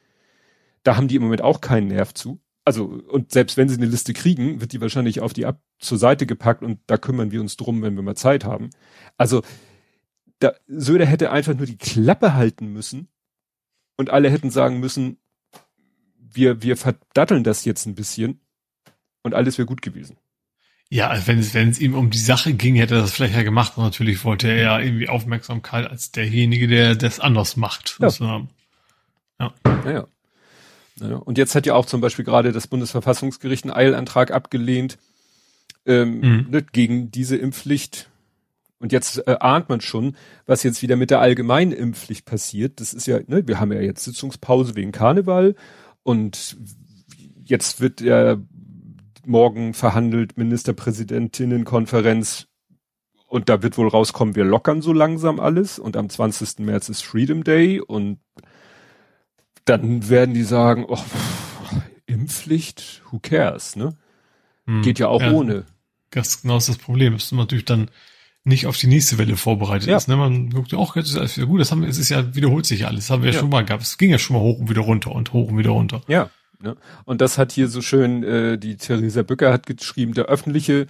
Da 0.82 0.96
haben 0.96 1.08
die 1.08 1.16
im 1.16 1.22
Moment 1.22 1.42
auch 1.42 1.60
keinen 1.60 1.88
Nerv 1.88 2.14
zu 2.14 2.40
also, 2.64 2.84
und 2.84 3.32
selbst 3.32 3.56
wenn 3.56 3.68
sie 3.68 3.76
eine 3.76 3.86
Liste 3.86 4.12
kriegen, 4.12 4.60
wird 4.60 4.72
die 4.72 4.80
wahrscheinlich 4.80 5.20
auf 5.20 5.32
die 5.32 5.46
ab 5.46 5.62
zur 5.78 5.98
Seite 5.98 6.26
gepackt 6.26 6.62
und 6.62 6.78
da 6.86 6.98
kümmern 6.98 7.30
wir 7.30 7.40
uns 7.40 7.56
drum, 7.56 7.82
wenn 7.82 7.96
wir 7.96 8.02
mal 8.02 8.16
Zeit 8.16 8.44
haben. 8.44 8.70
Also, 9.16 9.42
da, 10.38 10.54
Söder 10.66 11.06
hätte 11.06 11.30
einfach 11.30 11.54
nur 11.54 11.66
die 11.66 11.78
Klappe 11.78 12.34
halten 12.34 12.72
müssen 12.72 13.08
und 13.96 14.10
alle 14.10 14.30
hätten 14.30 14.50
sagen 14.50 14.80
müssen, 14.80 15.18
wir, 16.18 16.62
wir 16.62 16.76
verdatteln 16.76 17.44
das 17.44 17.64
jetzt 17.64 17.86
ein 17.86 17.94
bisschen 17.94 18.40
und 19.22 19.34
alles 19.34 19.58
wäre 19.58 19.66
gut 19.66 19.82
gewesen. 19.82 20.16
Ja, 20.92 21.08
also 21.08 21.28
wenn 21.28 21.38
es, 21.38 21.54
wenn 21.54 21.68
es 21.68 21.80
ihm 21.80 21.94
um 21.94 22.10
die 22.10 22.18
Sache 22.18 22.52
ging, 22.52 22.74
hätte 22.74 22.96
er 22.96 23.02
das 23.02 23.12
vielleicht 23.12 23.34
ja 23.34 23.44
gemacht. 23.44 23.76
Und 23.76 23.84
natürlich 23.84 24.24
wollte 24.24 24.48
er 24.48 24.56
ja 24.56 24.80
irgendwie 24.80 25.08
Aufmerksamkeit 25.08 25.88
als 25.88 26.10
derjenige, 26.10 26.66
der 26.66 26.96
das 26.96 27.20
anders 27.20 27.56
macht. 27.56 27.96
Ja. 28.00 28.46
Ja. 29.38 29.54
Naja. 29.64 29.92
Ja, 29.92 30.06
und 31.00 31.38
jetzt 31.38 31.54
hat 31.54 31.66
ja 31.66 31.74
auch 31.74 31.86
zum 31.86 32.00
Beispiel 32.00 32.24
gerade 32.24 32.52
das 32.52 32.66
Bundesverfassungsgericht 32.66 33.64
einen 33.64 33.72
Eilantrag 33.72 34.30
abgelehnt 34.30 34.98
ähm, 35.86 36.20
mhm. 36.20 36.46
ne, 36.50 36.62
gegen 36.62 37.10
diese 37.10 37.36
Impfpflicht. 37.36 38.08
Und 38.78 38.92
jetzt 38.92 39.26
äh, 39.26 39.36
ahnt 39.40 39.68
man 39.68 39.82
schon, 39.82 40.16
was 40.46 40.62
jetzt 40.62 40.82
wieder 40.82 40.96
mit 40.96 41.10
der 41.10 41.20
allgemeinen 41.20 41.72
Impfpflicht 41.72 42.24
passiert. 42.24 42.80
Das 42.80 42.94
ist 42.94 43.06
ja, 43.06 43.20
ne, 43.26 43.46
wir 43.46 43.60
haben 43.60 43.72
ja 43.72 43.80
jetzt 43.80 44.04
Sitzungspause 44.04 44.74
wegen 44.74 44.92
Karneval 44.92 45.54
und 46.02 46.56
jetzt 47.44 47.80
wird 47.80 48.00
ja 48.00 48.38
morgen 49.26 49.74
verhandelt 49.74 50.38
Ministerpräsidentinnenkonferenz 50.38 52.46
und 53.26 53.48
da 53.48 53.62
wird 53.62 53.78
wohl 53.78 53.88
rauskommen, 53.88 54.34
wir 54.34 54.44
lockern 54.44 54.82
so 54.82 54.92
langsam 54.92 55.38
alles 55.38 55.78
und 55.78 55.96
am 55.96 56.08
20. 56.08 56.58
März 56.60 56.88
ist 56.88 57.02
Freedom 57.02 57.44
Day 57.44 57.80
und 57.80 58.18
dann 59.70 60.08
werden 60.08 60.34
die 60.34 60.42
sagen, 60.42 60.84
oh, 60.88 60.98
Impfpflicht, 62.06 63.02
who 63.10 63.20
cares, 63.20 63.76
ne? 63.76 63.96
Hm, 64.66 64.82
Geht 64.82 64.98
ja 64.98 65.08
auch 65.08 65.22
ja, 65.22 65.32
ohne. 65.32 65.64
Das 66.10 66.42
genau 66.42 66.56
ist 66.56 66.68
das 66.68 66.78
Problem, 66.78 67.12
dass 67.12 67.30
man 67.30 67.40
natürlich 67.44 67.64
dann 67.64 67.88
nicht 68.42 68.66
auf 68.66 68.76
die 68.76 68.88
nächste 68.88 69.18
Welle 69.18 69.36
vorbereitet 69.36 69.88
ja. 69.88 69.96
ist. 69.96 70.08
Ne? 70.08 70.16
Man 70.16 70.50
guckt, 70.50 70.74
auch 70.74 70.96
jetzt 70.96 71.10
ist 71.10 71.16
alles 71.16 71.36
wieder 71.36 71.46
gut, 71.46 71.60
das 71.60 71.70
haben 71.70 71.82
wir, 71.82 71.88
es 71.88 71.98
ist 71.98 72.08
ja, 72.08 72.34
wiederholt 72.34 72.66
sich 72.66 72.80
ja 72.80 72.88
alles. 72.88 73.06
Das 73.06 73.10
haben 73.10 73.22
wir 73.22 73.30
ja, 73.30 73.34
ja 73.34 73.40
schon 73.40 73.50
mal 73.50 73.64
gehabt. 73.64 73.82
Es 73.82 73.96
ging 73.98 74.10
ja 74.10 74.18
schon 74.18 74.34
mal 74.34 74.42
hoch 74.42 74.58
und 74.58 74.68
wieder 74.68 74.80
runter 74.80 75.12
und 75.12 75.32
hoch 75.32 75.48
und 75.48 75.58
wieder 75.58 75.70
runter. 75.70 76.02
Ja. 76.08 76.30
Ne? 76.60 76.76
Und 77.04 77.20
das 77.20 77.38
hat 77.38 77.52
hier 77.52 77.68
so 77.68 77.80
schön, 77.80 78.24
äh, 78.24 78.58
die 78.58 78.76
Theresa 78.76 79.22
Bücker 79.22 79.52
hat 79.52 79.66
geschrieben, 79.66 80.14
der 80.14 80.24
öffentliche 80.26 80.86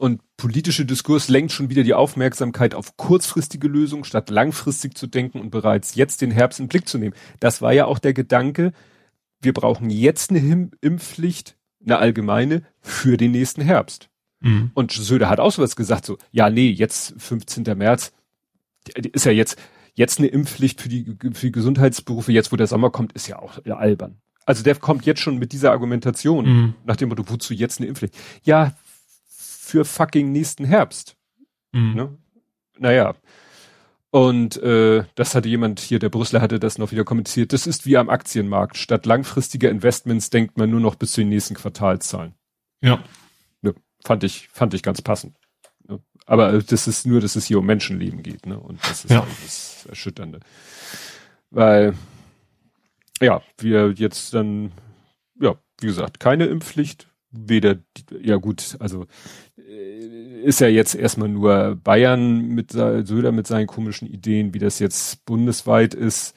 und 0.00 0.22
politische 0.38 0.86
Diskurs 0.86 1.28
lenkt 1.28 1.52
schon 1.52 1.68
wieder 1.68 1.82
die 1.82 1.92
Aufmerksamkeit 1.92 2.74
auf 2.74 2.96
kurzfristige 2.96 3.68
Lösungen, 3.68 4.04
statt 4.04 4.30
langfristig 4.30 4.96
zu 4.96 5.06
denken 5.06 5.38
und 5.40 5.50
bereits 5.50 5.94
jetzt 5.94 6.22
den 6.22 6.30
Herbst 6.30 6.58
in 6.58 6.68
Blick 6.68 6.88
zu 6.88 6.96
nehmen. 6.96 7.14
Das 7.38 7.60
war 7.60 7.74
ja 7.74 7.84
auch 7.84 7.98
der 7.98 8.14
Gedanke, 8.14 8.72
wir 9.42 9.52
brauchen 9.52 9.90
jetzt 9.90 10.30
eine 10.30 10.70
Impfpflicht, 10.80 11.58
eine 11.84 11.98
allgemeine, 11.98 12.62
für 12.80 13.18
den 13.18 13.32
nächsten 13.32 13.60
Herbst. 13.60 14.08
Mhm. 14.40 14.70
Und 14.72 14.92
Söder 14.92 15.28
hat 15.28 15.38
auch 15.38 15.52
sowas 15.52 15.76
gesagt, 15.76 16.06
so, 16.06 16.16
ja, 16.30 16.48
nee, 16.48 16.70
jetzt 16.70 17.14
15. 17.18 17.64
März, 17.76 18.14
ist 19.12 19.26
ja 19.26 19.32
jetzt, 19.32 19.58
jetzt 19.92 20.18
eine 20.18 20.28
Impfpflicht 20.28 20.80
für 20.80 20.88
die, 20.88 21.14
für 21.34 21.46
die 21.46 21.52
Gesundheitsberufe, 21.52 22.32
jetzt 22.32 22.52
wo 22.52 22.56
der 22.56 22.66
Sommer 22.66 22.88
kommt, 22.88 23.12
ist 23.12 23.28
ja 23.28 23.38
auch 23.38 23.58
ja, 23.66 23.76
albern. 23.76 24.16
Also 24.46 24.62
der 24.62 24.76
kommt 24.76 25.04
jetzt 25.04 25.20
schon 25.20 25.36
mit 25.36 25.52
dieser 25.52 25.72
Argumentation, 25.72 26.46
mhm. 26.46 26.74
nach 26.86 26.96
dem 26.96 27.10
Motto, 27.10 27.24
wozu 27.28 27.52
jetzt 27.52 27.80
eine 27.80 27.88
Impfpflicht? 27.88 28.16
Ja, 28.42 28.72
für 29.70 29.84
fucking 29.84 30.32
nächsten 30.32 30.64
Herbst. 30.64 31.16
Mhm. 31.72 31.94
Ne? 31.94 32.18
Naja. 32.78 33.14
Und 34.10 34.56
äh, 34.56 35.04
das 35.14 35.36
hatte 35.36 35.48
jemand 35.48 35.78
hier, 35.78 36.00
der 36.00 36.08
Brüsseler 36.08 36.42
hatte 36.42 36.58
das 36.58 36.78
noch 36.78 36.90
wieder 36.90 37.04
kommentiert. 37.04 37.52
Das 37.52 37.68
ist 37.68 37.86
wie 37.86 37.96
am 37.96 38.10
Aktienmarkt. 38.10 38.76
Statt 38.76 39.06
langfristiger 39.06 39.70
Investments 39.70 40.30
denkt 40.30 40.58
man 40.58 40.68
nur 40.68 40.80
noch 40.80 40.96
bis 40.96 41.12
zu 41.12 41.20
den 41.20 41.28
nächsten 41.28 41.54
Quartalszahlen. 41.54 42.34
Ja. 42.80 43.04
Ne, 43.62 43.74
fand 44.04 44.24
ich, 44.24 44.48
fand 44.48 44.74
ich 44.74 44.82
ganz 44.82 45.00
passend. 45.00 45.36
Ne? 45.86 46.00
Aber 46.26 46.54
äh, 46.54 46.62
das 46.62 46.88
ist 46.88 47.06
nur, 47.06 47.20
dass 47.20 47.36
es 47.36 47.46
hier 47.46 47.60
um 47.60 47.66
Menschenleben 47.66 48.24
geht, 48.24 48.46
ne? 48.46 48.58
Und 48.58 48.82
das 48.82 49.04
ist 49.04 49.10
ja. 49.10 49.20
Halt 49.20 49.30
das 49.44 49.86
Erschütternde. 49.88 50.40
Weil, 51.50 51.94
ja, 53.20 53.42
wir 53.58 53.92
jetzt 53.92 54.34
dann, 54.34 54.72
ja, 55.40 55.54
wie 55.80 55.86
gesagt, 55.86 56.18
keine 56.18 56.46
Impfpflicht, 56.46 57.09
weder, 57.30 57.76
ja 58.22 58.36
gut, 58.36 58.76
also 58.80 59.06
äh, 59.56 60.40
ist 60.42 60.60
ja 60.60 60.68
jetzt 60.68 60.94
erstmal 60.94 61.28
nur 61.28 61.76
Bayern 61.76 62.48
mit 62.48 62.72
Söder 62.72 63.32
mit 63.32 63.46
seinen 63.46 63.66
komischen 63.66 64.08
Ideen, 64.08 64.54
wie 64.54 64.58
das 64.58 64.78
jetzt 64.78 65.24
bundesweit 65.24 65.94
ist. 65.94 66.34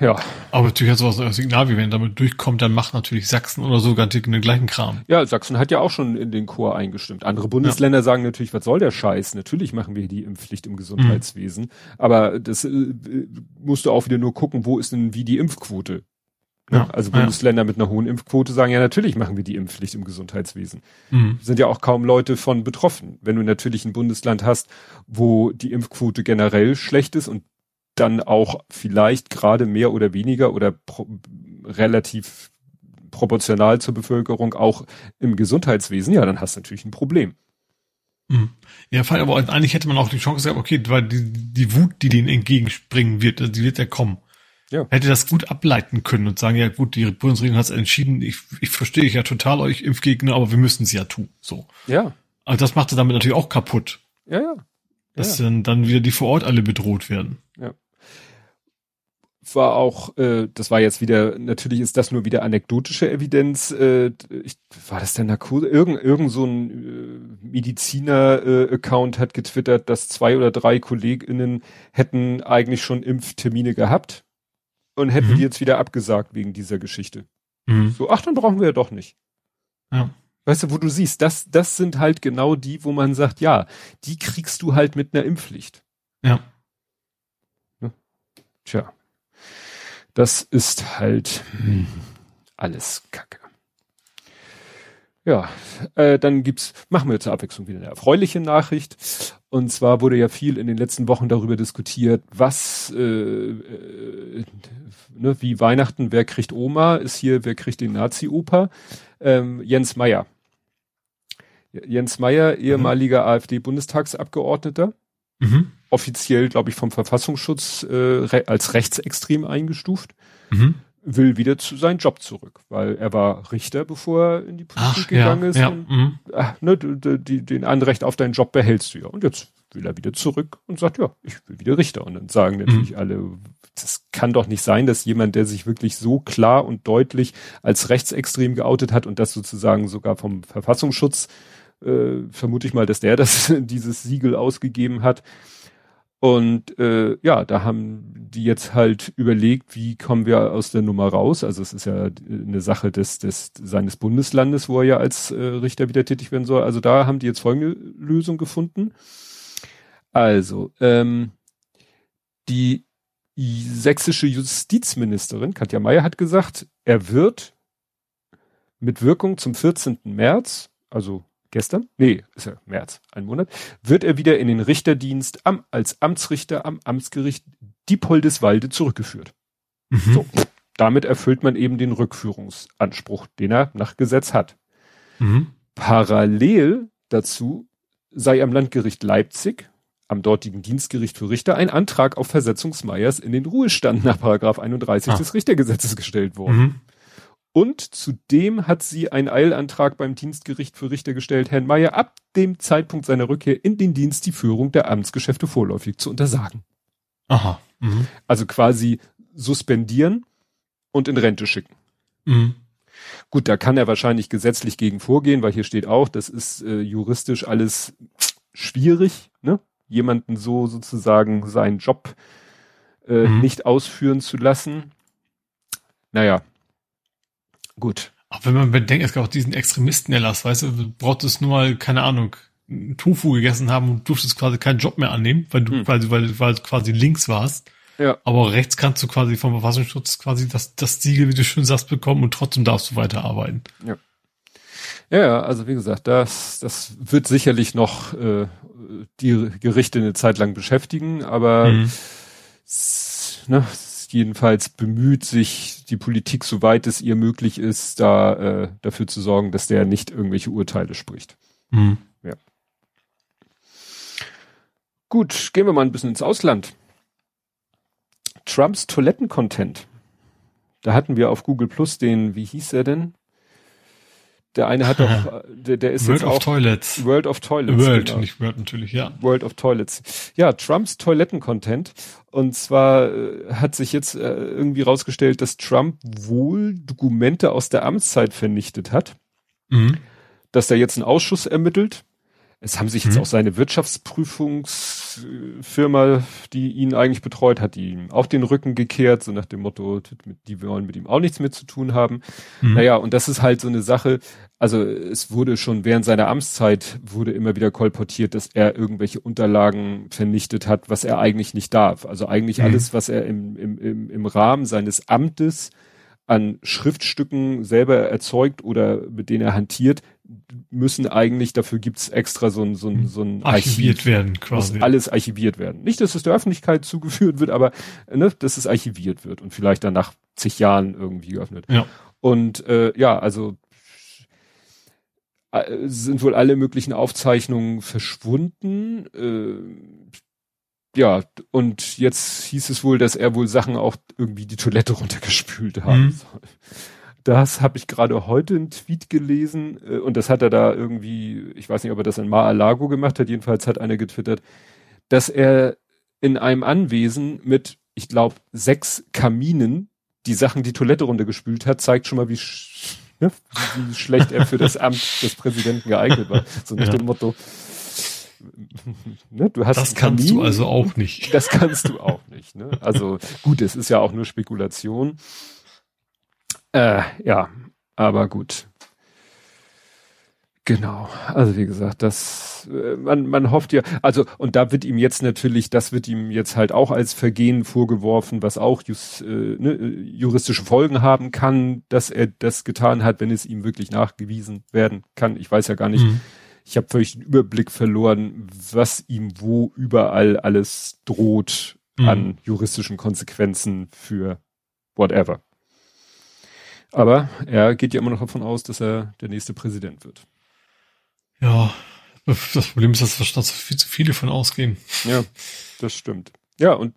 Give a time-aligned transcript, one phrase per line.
[0.00, 0.16] Ja.
[0.50, 3.80] Aber natürlich hat sowas ein Signal, wie wenn damit durchkommt, dann macht natürlich Sachsen oder
[3.80, 5.02] sogar den gleichen Kram.
[5.08, 7.24] Ja, Sachsen hat ja auch schon in den Chor eingestimmt.
[7.24, 8.02] Andere Bundesländer ja.
[8.02, 9.34] sagen natürlich, was soll der Scheiß?
[9.34, 11.64] Natürlich machen wir die Impfpflicht im Gesundheitswesen.
[11.64, 11.70] Mhm.
[11.98, 12.94] Aber das äh,
[13.58, 16.02] musst du auch wieder nur gucken, wo ist denn wie die Impfquote?
[16.72, 17.66] Ja, also Bundesländer ja.
[17.66, 20.82] mit einer hohen Impfquote sagen ja natürlich machen wir die Impfpflicht im Gesundheitswesen.
[21.10, 21.38] Mhm.
[21.42, 23.18] Sind ja auch kaum Leute von betroffen.
[23.22, 24.68] Wenn du natürlich ein Bundesland hast,
[25.06, 27.42] wo die Impfquote generell schlecht ist und
[27.96, 31.08] dann auch vielleicht gerade mehr oder weniger oder pro,
[31.64, 32.50] relativ
[33.10, 34.86] proportional zur Bevölkerung auch
[35.18, 37.34] im Gesundheitswesen, ja, dann hast du natürlich ein Problem.
[38.28, 38.50] Mhm.
[38.92, 42.08] Ja, aber eigentlich hätte man auch die Chance gehabt, okay, weil die, die Wut, die
[42.08, 44.18] denen entgegenspringen wird, die wird ja kommen
[44.70, 44.86] ja.
[44.90, 48.38] hätte das gut ableiten können und sagen, ja gut, die Bundesregierung hat es entschieden, ich,
[48.60, 51.28] ich verstehe ich ja total euch Impfgegner, aber wir müssen es ja tun.
[51.40, 51.66] So.
[51.86, 52.12] Ja.
[52.44, 54.00] Also das macht es damit natürlich auch kaputt.
[54.26, 54.54] Ja, ja.
[55.14, 55.44] Dass ja.
[55.44, 57.38] dann, dann wieder die vor Ort alle bedroht werden.
[57.58, 57.74] Ja.
[59.52, 63.72] War auch, äh, das war jetzt wieder, natürlich ist das nur wieder anekdotische Evidenz.
[63.72, 64.12] Äh,
[64.44, 64.56] ich,
[64.88, 65.66] war das denn Narkose?
[65.66, 72.42] Irgend, irgend so ein äh, Mediziner-Account äh, hat getwittert, dass zwei oder drei KollegInnen hätten
[72.44, 74.24] eigentlich schon Impftermine gehabt
[75.00, 75.36] und hätten mhm.
[75.36, 77.24] die jetzt wieder abgesagt wegen dieser Geschichte.
[77.66, 77.90] Mhm.
[77.90, 79.16] So, ach, dann brauchen wir ja doch nicht.
[79.92, 80.10] Ja.
[80.44, 83.66] Weißt du, wo du siehst, das, das sind halt genau die, wo man sagt, ja,
[84.04, 85.84] die kriegst du halt mit einer Impfpflicht.
[86.24, 86.40] Ja.
[87.80, 87.92] Ne?
[88.64, 88.92] Tja.
[90.14, 91.86] Das ist halt hm,
[92.56, 93.38] alles Kacke.
[95.24, 95.48] Ja,
[95.94, 98.96] äh, dann gibt's, machen wir zur Abwechslung wieder eine erfreuliche Nachricht.
[99.50, 104.44] Und zwar wurde ja viel in den letzten Wochen darüber diskutiert, was, äh, äh,
[105.12, 108.70] ne, wie Weihnachten, wer kriegt Oma, ist hier, wer kriegt den Nazi-Opa?
[109.20, 110.26] Ähm, Jens Meyer.
[111.72, 112.64] Jens Meyer, mhm.
[112.64, 113.28] ehemaliger mhm.
[113.28, 114.92] AfD-Bundestagsabgeordneter.
[115.40, 115.72] Mhm.
[115.90, 120.14] Offiziell, glaube ich, vom Verfassungsschutz äh, als rechtsextrem eingestuft.
[120.50, 124.64] Mhm will wieder zu seinem Job zurück, weil er war Richter, bevor er in die
[124.64, 125.56] Politik ach, gegangen ja, ist.
[125.56, 126.18] Ja, und, mhm.
[126.32, 129.06] ach, ne, die, die, den Anrecht auf deinen Job behältst du ja.
[129.06, 132.06] Und jetzt will er wieder zurück und sagt, ja, ich will wieder Richter.
[132.06, 132.96] Und dann sagen natürlich mhm.
[132.96, 133.38] alle,
[133.74, 137.32] das kann doch nicht sein, dass jemand, der sich wirklich so klar und deutlich
[137.62, 141.28] als rechtsextrem geoutet hat und das sozusagen sogar vom Verfassungsschutz,
[141.84, 145.22] äh, vermute ich mal, dass der das, dieses Siegel ausgegeben hat,
[146.20, 151.08] und äh, ja, da haben die jetzt halt überlegt, wie kommen wir aus der Nummer
[151.08, 151.42] raus.
[151.42, 155.42] Also es ist ja eine Sache des, des seines Bundeslandes, wo er ja als äh,
[155.42, 156.62] Richter wieder tätig werden soll.
[156.62, 158.92] Also da haben die jetzt folgende Lösung gefunden.
[160.12, 161.32] Also ähm,
[162.50, 162.84] die
[163.36, 167.54] sächsische Justizministerin Katja Mayer hat gesagt, er wird
[168.78, 170.00] mit Wirkung zum 14.
[170.04, 173.48] März, also gestern, nee, ist ja März, ein Monat,
[173.82, 177.44] wird er wieder in den Richterdienst am, als Amtsrichter am Amtsgericht
[177.88, 179.34] Diepoldeswalde zurückgeführt.
[179.90, 180.12] Mhm.
[180.12, 180.26] So,
[180.76, 184.56] damit erfüllt man eben den Rückführungsanspruch, den er nach Gesetz hat.
[185.18, 185.48] Mhm.
[185.74, 187.68] Parallel dazu
[188.10, 189.70] sei am Landgericht Leipzig,
[190.08, 194.58] am dortigen Dienstgericht für Richter, ein Antrag auf Versetzung Meyers in den Ruhestand nach Paragraph
[194.58, 195.16] 31 ah.
[195.16, 196.56] des Richtergesetzes gestellt worden.
[196.56, 196.74] Mhm.
[197.52, 202.58] Und zudem hat sie einen Eilantrag beim Dienstgericht für Richter gestellt, Herrn Meyer ab dem
[202.60, 206.62] Zeitpunkt seiner Rückkehr in den Dienst die Führung der Amtsgeschäfte vorläufig zu untersagen.
[207.26, 207.60] Aha.
[207.80, 208.06] Mhm.
[208.28, 209.00] Also quasi
[209.34, 210.24] suspendieren
[210.92, 211.74] und in Rente schicken.
[212.24, 212.54] Mhm.
[213.30, 216.80] Gut, da kann er wahrscheinlich gesetzlich gegen vorgehen, weil hier steht auch, das ist äh,
[216.80, 217.94] juristisch alles
[218.52, 219.58] schwierig, ne?
[219.88, 222.14] Jemanden so sozusagen seinen Job
[223.08, 223.40] äh, mhm.
[223.40, 224.92] nicht ausführen zu lassen.
[226.12, 226.42] Naja,
[227.80, 228.12] gut.
[228.28, 231.76] Aber wenn man bedenkt, es gab auch diesen Extremisten-Erlass, weißt du, braucht es nur mal,
[231.76, 232.36] keine Ahnung,
[232.96, 235.88] Tofu gegessen haben und durftest quasi keinen Job mehr annehmen, weil du, mhm.
[235.88, 237.70] weil, weil, weil du quasi links warst.
[237.98, 238.18] Ja.
[238.24, 241.88] Aber rechts kannst du quasi vom Verfassungsschutz quasi das, das Siegel, wie du schön sagst,
[241.88, 243.62] bekommen und trotzdem darfst du weiterarbeiten.
[243.86, 243.96] Ja.
[245.10, 248.46] Ja, also wie gesagt, das, das wird sicherlich noch äh,
[249.20, 251.90] die Gerichte eine Zeit lang beschäftigen, aber mhm.
[253.48, 253.66] ne,
[254.12, 259.52] jedenfalls bemüht sich die Politik, soweit es ihr möglich ist, da äh, dafür zu sorgen,
[259.52, 261.36] dass der nicht irgendwelche Urteile spricht.
[261.70, 261.98] Mhm.
[262.22, 262.34] Ja.
[265.08, 266.74] Gut, gehen wir mal ein bisschen ins Ausland.
[268.44, 269.86] Trumps Toilettencontent.
[270.82, 273.14] Da hatten wir auf Google Plus den, wie hieß er denn?
[274.56, 277.04] Der eine hat doch, der, der ist World jetzt of auch Toilets.
[277.04, 277.78] World of Toilets.
[277.78, 278.18] World, genau.
[278.18, 279.12] nicht World natürlich, ja.
[279.20, 280.32] World of Toilets.
[280.34, 281.92] Ja, Trumps Toilettencontent.
[282.30, 287.84] Und zwar äh, hat sich jetzt äh, irgendwie rausgestellt, dass Trump wohl Dokumente aus der
[287.84, 289.16] Amtszeit vernichtet hat.
[289.68, 289.98] Mhm.
[290.52, 292.04] Dass er jetzt einen Ausschuss ermittelt
[292.60, 293.22] es haben sich jetzt mhm.
[293.22, 293.56] auch seine
[295.16, 299.60] Wirtschaftsprüfungsfirma, die ihn eigentlich betreut hat, die ihm auch den Rücken gekehrt, so nach dem
[299.60, 300.00] Motto,
[300.46, 302.22] die wollen mit ihm auch nichts mehr zu tun haben.
[302.60, 302.74] Mhm.
[302.74, 304.20] Naja, und das ist halt so eine Sache,
[304.58, 310.08] also es wurde schon während seiner Amtszeit wurde immer wieder kolportiert, dass er irgendwelche Unterlagen
[310.10, 312.06] vernichtet hat, was er eigentlich nicht darf.
[312.06, 312.64] Also eigentlich mhm.
[312.64, 315.70] alles, was er im, im, im, im Rahmen seines Amtes
[316.30, 320.00] an Schriftstücken selber erzeugt oder mit denen er hantiert,
[320.70, 324.74] müssen eigentlich, dafür gibt's extra so ein, so ein, so ein Archiviert Archiv, werden quasi.
[324.74, 325.82] Muss alles archiviert werden.
[325.82, 327.72] Nicht, dass es der Öffentlichkeit zugeführt wird, aber
[328.08, 331.64] ne, dass es archiviert wird und vielleicht dann nach zig Jahren irgendwie geöffnet.
[331.68, 331.86] Ja.
[332.20, 333.56] Und äh, ja, also
[335.50, 339.06] äh, sind wohl alle möglichen Aufzeichnungen verschwunden.
[339.14, 340.12] Äh,
[340.96, 345.84] ja, und jetzt hieß es wohl, dass er wohl Sachen auch irgendwie die Toilette runtergespült
[345.84, 346.12] haben mhm.
[346.12, 346.40] soll.
[347.22, 351.52] Das habe ich gerade heute einen Tweet gelesen äh, und das hat er da irgendwie,
[351.54, 354.42] ich weiß nicht, ob er das in Mar-a-Lago gemacht hat, jedenfalls hat einer getwittert,
[355.08, 355.76] dass er
[356.20, 359.90] in einem Anwesen mit, ich glaube, sechs Kaminen
[360.26, 363.30] die Sachen die Toilette runtergespült hat, zeigt schon mal, wie, sch ne,
[363.76, 366.44] wie schlecht er für das Amt des Präsidenten geeignet war.
[366.64, 366.96] So nach ja.
[366.96, 367.34] dem Motto,
[369.30, 371.32] ne, du hast das kannst Kamin, du also auch nicht.
[371.40, 372.56] Das kannst du auch nicht.
[372.56, 372.70] Ne?
[372.80, 375.16] Also gut, es ist ja auch nur Spekulation.
[376.72, 377.48] Äh, ja,
[377.96, 378.68] aber gut.
[380.70, 381.08] Genau.
[381.26, 385.22] Also wie gesagt, das äh, man man hofft ja, also und da wird ihm jetzt
[385.22, 389.24] natürlich, das wird ihm jetzt halt auch als Vergehen vorgeworfen, was auch just, äh,
[389.58, 394.62] ne, juristische Folgen haben kann, dass er das getan hat, wenn es ihm wirklich nachgewiesen
[394.70, 395.36] werden kann.
[395.36, 396.04] Ich weiß ja gar nicht.
[396.04, 396.20] Mhm.
[396.64, 402.08] Ich habe völlig den Überblick verloren, was ihm wo überall alles droht mhm.
[402.08, 404.40] an juristischen Konsequenzen für
[404.96, 405.42] whatever.
[406.92, 410.26] Aber er geht ja immer noch davon aus, dass er der nächste Präsident wird.
[411.40, 411.72] Ja,
[412.26, 414.76] das Problem ist, dass da viel zu viele von ausgehen.
[415.04, 415.24] Ja,
[415.80, 416.32] das stimmt.
[416.58, 416.94] Ja, und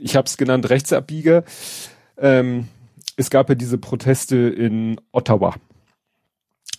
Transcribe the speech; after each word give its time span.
ich 0.00 0.14
habe 0.14 0.26
es 0.26 0.36
genannt 0.36 0.70
Rechtsabbieger. 0.70 1.44
Ähm, 2.16 2.68
es 3.16 3.30
gab 3.30 3.48
ja 3.48 3.54
diese 3.54 3.78
Proteste 3.78 4.36
in 4.36 5.00
Ottawa. 5.10 5.56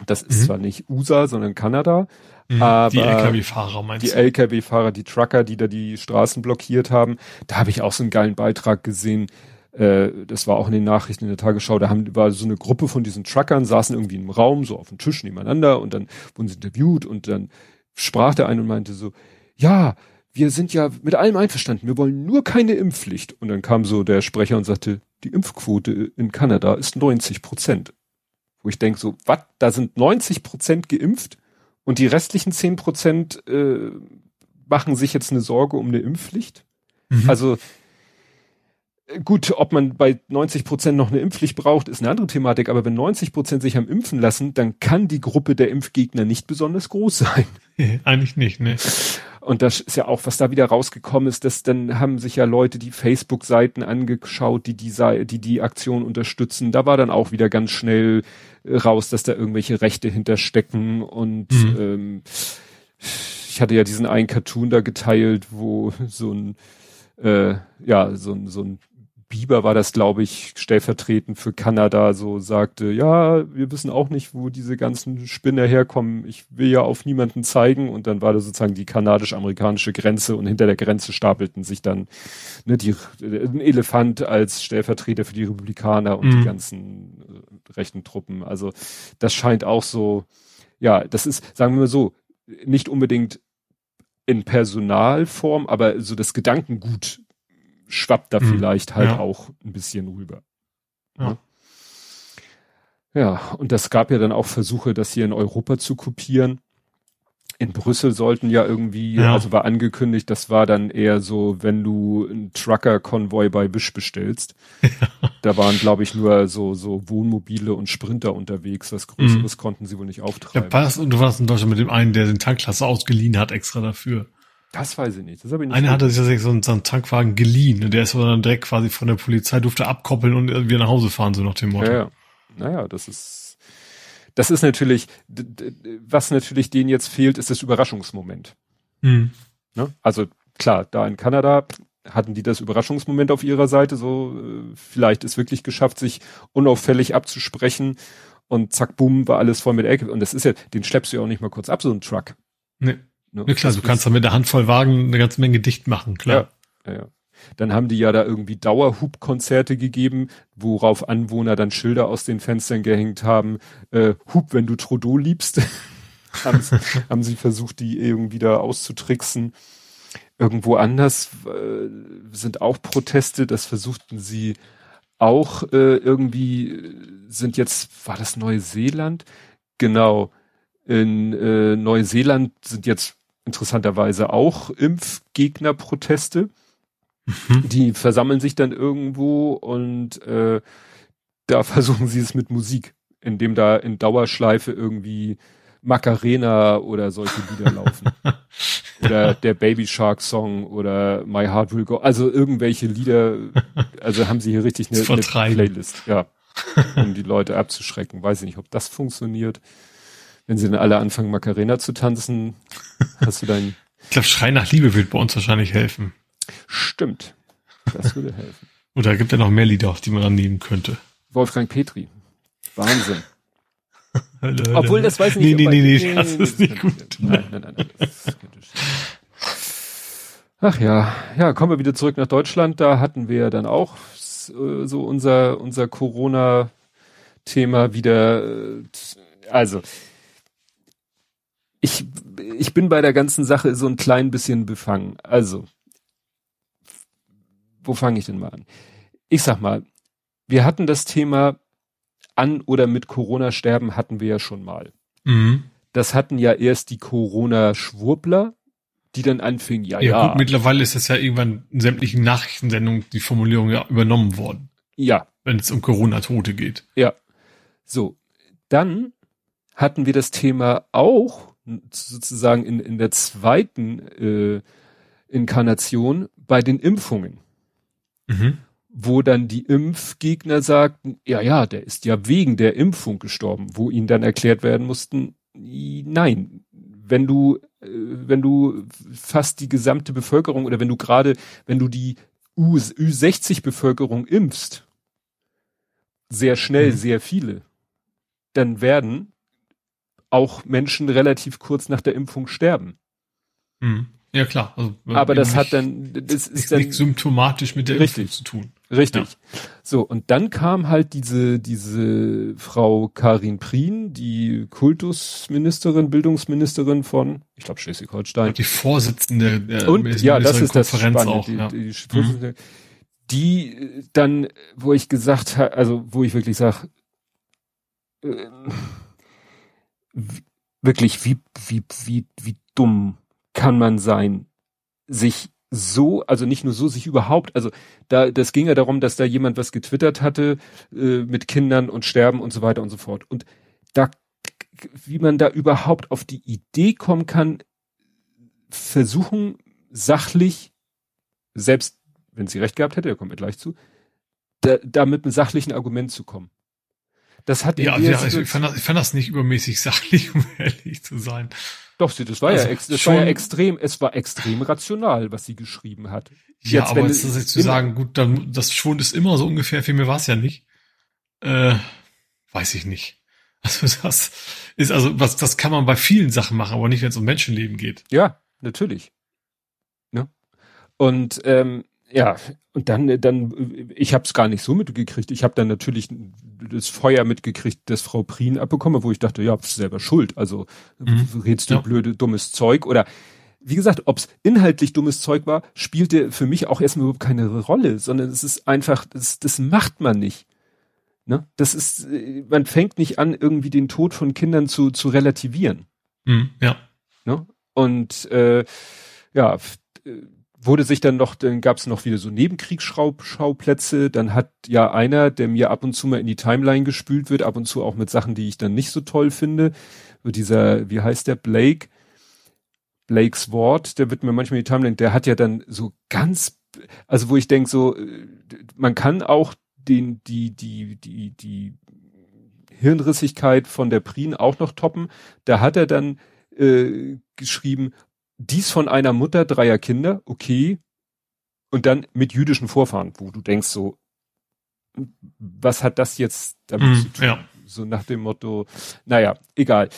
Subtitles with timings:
[0.06, 0.46] Das ist mhm.
[0.46, 2.08] zwar nicht USA, sondern Kanada.
[2.48, 4.16] Mhm, aber die LKW-Fahrer meinst die du?
[4.16, 7.18] Die LKW-Fahrer, die Trucker, die da die Straßen blockiert haben.
[7.48, 9.28] Da habe ich auch so einen geilen Beitrag gesehen
[9.72, 12.56] äh, das war auch in den Nachrichten in der Tagesschau, da haben, war so eine
[12.56, 16.08] Gruppe von diesen Truckern, saßen irgendwie im Raum, so auf dem Tisch nebeneinander und dann
[16.34, 17.50] wurden sie interviewt und dann
[17.94, 19.14] sprach der eine und meinte so,
[19.56, 19.96] ja,
[20.34, 23.36] wir sind ja mit allem einverstanden, wir wollen nur keine Impfpflicht.
[23.42, 27.94] Und dann kam so der Sprecher und sagte, die Impfquote in Kanada ist 90 Prozent.
[28.62, 31.38] Wo ich denke so, was, da sind 90 Prozent geimpft
[31.84, 33.92] und die restlichen 10 Prozent äh,
[34.68, 36.66] machen sich jetzt eine Sorge um eine Impfpflicht?
[37.10, 37.30] Mhm.
[37.30, 37.58] Also
[39.24, 42.70] Gut, ob man bei 90 Prozent noch eine Impfpflicht braucht, ist eine andere Thematik.
[42.70, 46.46] Aber wenn 90 Prozent sich haben impfen lassen, dann kann die Gruppe der Impfgegner nicht
[46.46, 47.46] besonders groß sein.
[48.04, 48.76] Eigentlich nicht, ne?
[49.42, 52.46] Und das ist ja auch, was da wieder rausgekommen ist, dass dann haben sich ja
[52.46, 54.92] Leute die Facebook-Seiten angeschaut, die die,
[55.26, 56.72] die die Aktion unterstützen.
[56.72, 58.24] Da war dann auch wieder ganz schnell
[58.64, 61.76] äh, raus, dass da irgendwelche Rechte hinterstecken und mhm.
[61.80, 62.22] ähm,
[63.00, 66.56] ich hatte ja diesen einen Cartoon da geteilt, wo so ein
[67.22, 68.80] äh, ja so ein so ein
[69.30, 74.34] Bieber war das, glaube ich, stellvertretend für Kanada, so sagte, ja, wir wissen auch nicht,
[74.34, 76.28] wo diese ganzen Spinner herkommen.
[76.28, 77.90] Ich will ja auf niemanden zeigen.
[77.90, 82.08] Und dann war da sozusagen die kanadisch-amerikanische Grenze und hinter der Grenze stapelten sich dann
[82.66, 86.40] ne, die, ein Elefant als Stellvertreter für die Republikaner und mhm.
[86.40, 87.22] die ganzen
[87.70, 88.44] äh, rechten Truppen.
[88.44, 88.72] Also
[89.20, 90.26] das scheint auch so,
[90.80, 92.16] ja, das ist, sagen wir mal so,
[92.66, 93.40] nicht unbedingt
[94.26, 97.19] in Personalform, aber so das Gedankengut
[97.90, 98.46] schwappt da mhm.
[98.46, 99.20] vielleicht halt ja.
[99.20, 100.44] auch ein bisschen rüber.
[101.18, 101.30] Ja.
[101.30, 101.38] Ne?
[103.14, 106.62] ja, und das gab ja dann auch Versuche, das hier in Europa zu kopieren.
[107.62, 109.34] In Brüssel sollten ja irgendwie, ja.
[109.34, 114.56] also war angekündigt, das war dann eher so, wenn du einen Trucker-Konvoi bei Wisch bestellst.
[114.82, 114.90] Ja.
[115.42, 118.92] Da waren, glaube ich, nur so, so Wohnmobile und Sprinter unterwegs.
[118.92, 119.58] Was Größeres mhm.
[119.58, 120.70] konnten sie wohl nicht auftreiben.
[120.70, 123.80] Ja, und du warst in Deutschland mit dem einen, der den Tankklasse ausgeliehen hat, extra
[123.80, 124.26] dafür.
[124.72, 125.44] Das weiß ich nicht.
[125.44, 125.78] Das habe ich nicht.
[125.78, 128.66] Einer hatte sich so einen, so einen Tankwagen geliehen und der ist aber dann direkt
[128.66, 131.92] quasi von der Polizei, durfte abkoppeln und wieder nach Hause fahren, so nach dem Motto.
[131.92, 132.12] Ja, ja.
[132.56, 133.58] Naja, das ist,
[134.36, 135.08] das ist natürlich,
[136.06, 138.56] was natürlich denen jetzt fehlt, ist das Überraschungsmoment.
[139.02, 139.32] Mhm.
[139.76, 139.94] Ne?
[140.02, 141.66] Also klar, da in Kanada
[142.08, 146.22] hatten die das Überraschungsmoment auf ihrer Seite, so äh, vielleicht ist wirklich geschafft, sich
[146.54, 147.98] unauffällig abzusprechen
[148.48, 150.12] und zack, bumm, war alles voll mit Ecke.
[150.12, 152.02] Und das ist ja, den schleppst du ja auch nicht mal kurz ab, so ein
[152.02, 152.36] Truck.
[152.80, 152.98] Nee.
[153.32, 153.46] Ne?
[153.48, 156.50] Ja klar, du kannst da mit der Handvoll Wagen eine ganze Menge dicht machen, klar.
[156.86, 157.08] Ja, ja, ja.
[157.56, 162.84] Dann haben die ja da irgendwie Dauerhub-Konzerte gegeben, worauf Anwohner dann Schilder aus den Fenstern
[162.84, 163.60] gehängt haben.
[163.92, 165.62] Äh, Hub, wenn du Trudeau liebst.
[166.44, 166.78] haben, sie,
[167.10, 169.54] haben sie versucht, die irgendwie da auszutricksen.
[170.38, 171.90] Irgendwo anders äh,
[172.32, 174.56] sind auch Proteste, das versuchten sie
[175.18, 176.96] auch äh, irgendwie,
[177.28, 179.26] sind jetzt, war das Neuseeland?
[179.78, 180.32] Genau.
[180.86, 183.19] In äh, Neuseeland sind jetzt
[183.50, 186.50] interessanterweise auch Impfgegnerproteste.
[187.26, 187.70] Mhm.
[187.70, 190.62] Die versammeln sich dann irgendwo und äh,
[191.48, 195.38] da versuchen sie es mit Musik, indem da in Dauerschleife irgendwie
[195.82, 198.12] Macarena oder solche Lieder laufen.
[199.02, 201.98] oder der Baby Shark Song oder My Heart Will Go.
[201.98, 203.38] Also irgendwelche Lieder,
[204.00, 206.28] also haben sie hier richtig eine, eine Playlist, ja.
[206.98, 208.22] Um die Leute abzuschrecken.
[208.22, 209.60] Weiß ich nicht, ob das funktioniert
[210.50, 212.56] wenn sie dann alle anfangen, Macarena zu tanzen,
[213.24, 213.76] hast du dein.
[214.02, 216.14] Ich glaube, Schrei nach Liebe wird bei uns wahrscheinlich helfen.
[216.68, 217.36] Stimmt.
[217.94, 218.68] Das würde helfen.
[218.96, 220.98] Oder gibt ja noch mehr Lieder, auf die man annehmen könnte.
[221.32, 222.08] Wolfgang Petri.
[222.76, 223.22] Wahnsinn.
[224.42, 224.76] Hölle, Hölle.
[224.76, 225.58] Obwohl, das weiß ich nicht.
[225.58, 227.18] Nee, nee, nee, nee, das ist nicht gut.
[227.20, 227.76] Nein, nein, nein.
[228.00, 228.10] nein
[230.62, 232.80] Ach ja, ja, kommen wir wieder zurück nach Deutschland.
[232.80, 233.98] Da hatten wir dann auch
[234.48, 238.44] äh, so unser, unser Corona-Thema wieder.
[238.44, 238.84] Äh,
[239.52, 239.82] also,
[241.82, 242.06] ich,
[242.58, 245.18] ich bin bei der ganzen Sache so ein klein bisschen befangen.
[245.24, 245.66] Also,
[247.84, 248.66] wo fange ich denn mal an?
[249.30, 249.84] Ich sag mal,
[250.48, 251.60] wir hatten das Thema
[252.36, 254.92] an oder mit Corona sterben hatten wir ja schon mal.
[255.24, 255.64] Mhm.
[255.94, 258.54] Das hatten ja erst die Corona-Schwurbler,
[259.16, 260.10] die dann anfingen, ja, ja.
[260.12, 264.70] Ja, gut, mittlerweile ist das ja irgendwann in sämtlichen Nachrichtensendungen die Formulierung ja übernommen worden.
[264.96, 265.28] Ja.
[265.44, 266.86] Wenn es um Corona-Tote geht.
[266.96, 267.14] Ja.
[267.86, 268.18] So.
[268.68, 269.14] Dann
[269.76, 271.56] hatten wir das Thema auch
[271.92, 274.62] sozusagen in, in der zweiten äh,
[275.28, 277.40] Inkarnation bei den Impfungen.
[278.28, 278.58] Mhm.
[278.90, 283.92] Wo dann die Impfgegner sagten, ja, ja, der ist ja wegen der Impfung gestorben, wo
[283.92, 290.66] ihnen dann erklärt werden mussten, nein, wenn du, äh, wenn du fast die gesamte Bevölkerung
[290.66, 292.16] oder wenn du gerade, wenn du die
[292.56, 294.86] U, Ü60-Bevölkerung impfst,
[296.30, 296.96] sehr schnell, mhm.
[296.96, 297.62] sehr viele,
[298.54, 299.34] dann werden
[300.30, 302.98] auch Menschen relativ kurz nach der Impfung sterben.
[303.80, 304.08] Mhm.
[304.32, 304.74] Ja klar.
[304.78, 308.72] Also, Aber das hat dann, das ist dann symptomatisch mit der richtig, Impfung zu tun.
[308.92, 309.24] Richtig.
[309.24, 309.60] Ja.
[309.82, 317.64] So und dann kam halt diese diese Frau Karin Prien, die Kultusministerin, Bildungsministerin von, ich
[317.64, 318.54] glaube Schleswig-Holstein.
[318.54, 321.68] Die Vorsitzende der und ja, das ist das Spannende, auch, die, ja.
[321.70, 322.54] die, die, mhm.
[323.32, 326.88] die dann, wo ich gesagt habe, also wo ich wirklich sage,
[328.24, 328.46] äh,
[330.82, 331.38] wirklich, wie,
[331.68, 333.18] wie, wie, wie dumm
[333.54, 334.46] kann man sein,
[335.08, 337.70] sich so, also nicht nur so, sich überhaupt, also
[338.08, 340.58] da, das ging ja darum, dass da jemand was getwittert hatte
[340.92, 343.30] äh, mit Kindern und Sterben und so weiter und so fort.
[343.30, 343.46] Und
[343.94, 344.10] da,
[344.94, 347.60] wie man da überhaupt auf die Idee kommen kann,
[348.70, 349.58] versuchen
[349.92, 350.72] sachlich,
[351.54, 352.00] selbst
[352.32, 353.76] wenn sie recht gehabt hätte, da kommen wir gleich zu,
[354.62, 356.50] da, da mit einem sachlichen Argument zu kommen.
[357.46, 360.46] Das hat ja, ja also ich, fand das, ich fand das nicht übermäßig sachlich, um
[360.58, 361.50] ehrlich zu sein.
[361.98, 365.56] Doch, das war also ja, das war ja extrem, es war extrem rational, was sie
[365.56, 366.32] geschrieben hat.
[366.62, 369.84] Ja, jetzt, aber jetzt, jetzt zu sagen, gut, dann, das Schwund ist immer so ungefähr,
[369.84, 370.66] für mir war es ja nicht.
[371.42, 371.76] Äh,
[372.52, 373.18] weiß ich nicht.
[373.62, 374.32] Also das
[374.78, 377.26] ist also, was, das kann man bei vielen Sachen machen, aber nicht, wenn es um
[377.26, 378.06] Menschenleben geht.
[378.10, 379.12] Ja, natürlich.
[380.12, 380.30] Ne?
[380.96, 382.36] Und ähm, ja,
[382.74, 385.32] und dann, dann, ich habe es gar nicht so mitgekriegt.
[385.32, 386.10] Ich habe dann natürlich
[386.70, 390.38] das Feuer mitgekriegt, das Frau Prien abbekomme, wo ich dachte, ja, bist selber schuld.
[390.38, 390.66] Also
[390.98, 391.42] mhm.
[391.44, 391.82] redst du ja.
[391.82, 393.06] blöde, dummes Zeug oder
[393.60, 398.00] wie gesagt, ob's inhaltlich dummes Zeug war, spielte für mich auch erstmal überhaupt keine Rolle,
[398.00, 400.48] sondern es ist einfach, das, das macht man nicht.
[401.26, 401.46] Ne?
[401.58, 402.08] Das ist,
[402.50, 405.86] man fängt nicht an, irgendwie den Tod von Kindern zu, zu relativieren.
[406.26, 406.78] Mhm, ja.
[407.26, 407.46] Ne?
[407.74, 408.64] Und äh,
[409.34, 409.58] ja,
[410.62, 414.10] wurde sich dann noch, dann gab es noch wieder so Nebenkriegsschauplätze.
[414.10, 417.44] Dann hat ja einer, der mir ab und zu mal in die Timeline gespült wird,
[417.44, 419.72] ab und zu auch mit Sachen, die ich dann nicht so toll finde.
[420.24, 421.88] Dieser, wie heißt der, Blake,
[423.08, 426.60] Blakes Wort, der wird mir manchmal in die Timeline, der hat ja dann so ganz,
[427.08, 427.96] also wo ich denke, so,
[428.76, 431.74] man kann auch den, die, die, die, die
[432.80, 435.10] Hirnrissigkeit von der Prien auch noch toppen.
[435.46, 436.20] Da hat er dann
[436.56, 437.94] äh, geschrieben,
[438.40, 440.80] dies von einer Mutter dreier Kinder, okay,
[441.72, 443.98] und dann mit jüdischen Vorfahren, wo du denkst so,
[445.38, 447.26] was hat das jetzt damit mm, zu tun?
[447.26, 447.44] Ja.
[447.66, 448.66] So nach dem Motto,
[449.06, 449.90] naja, egal.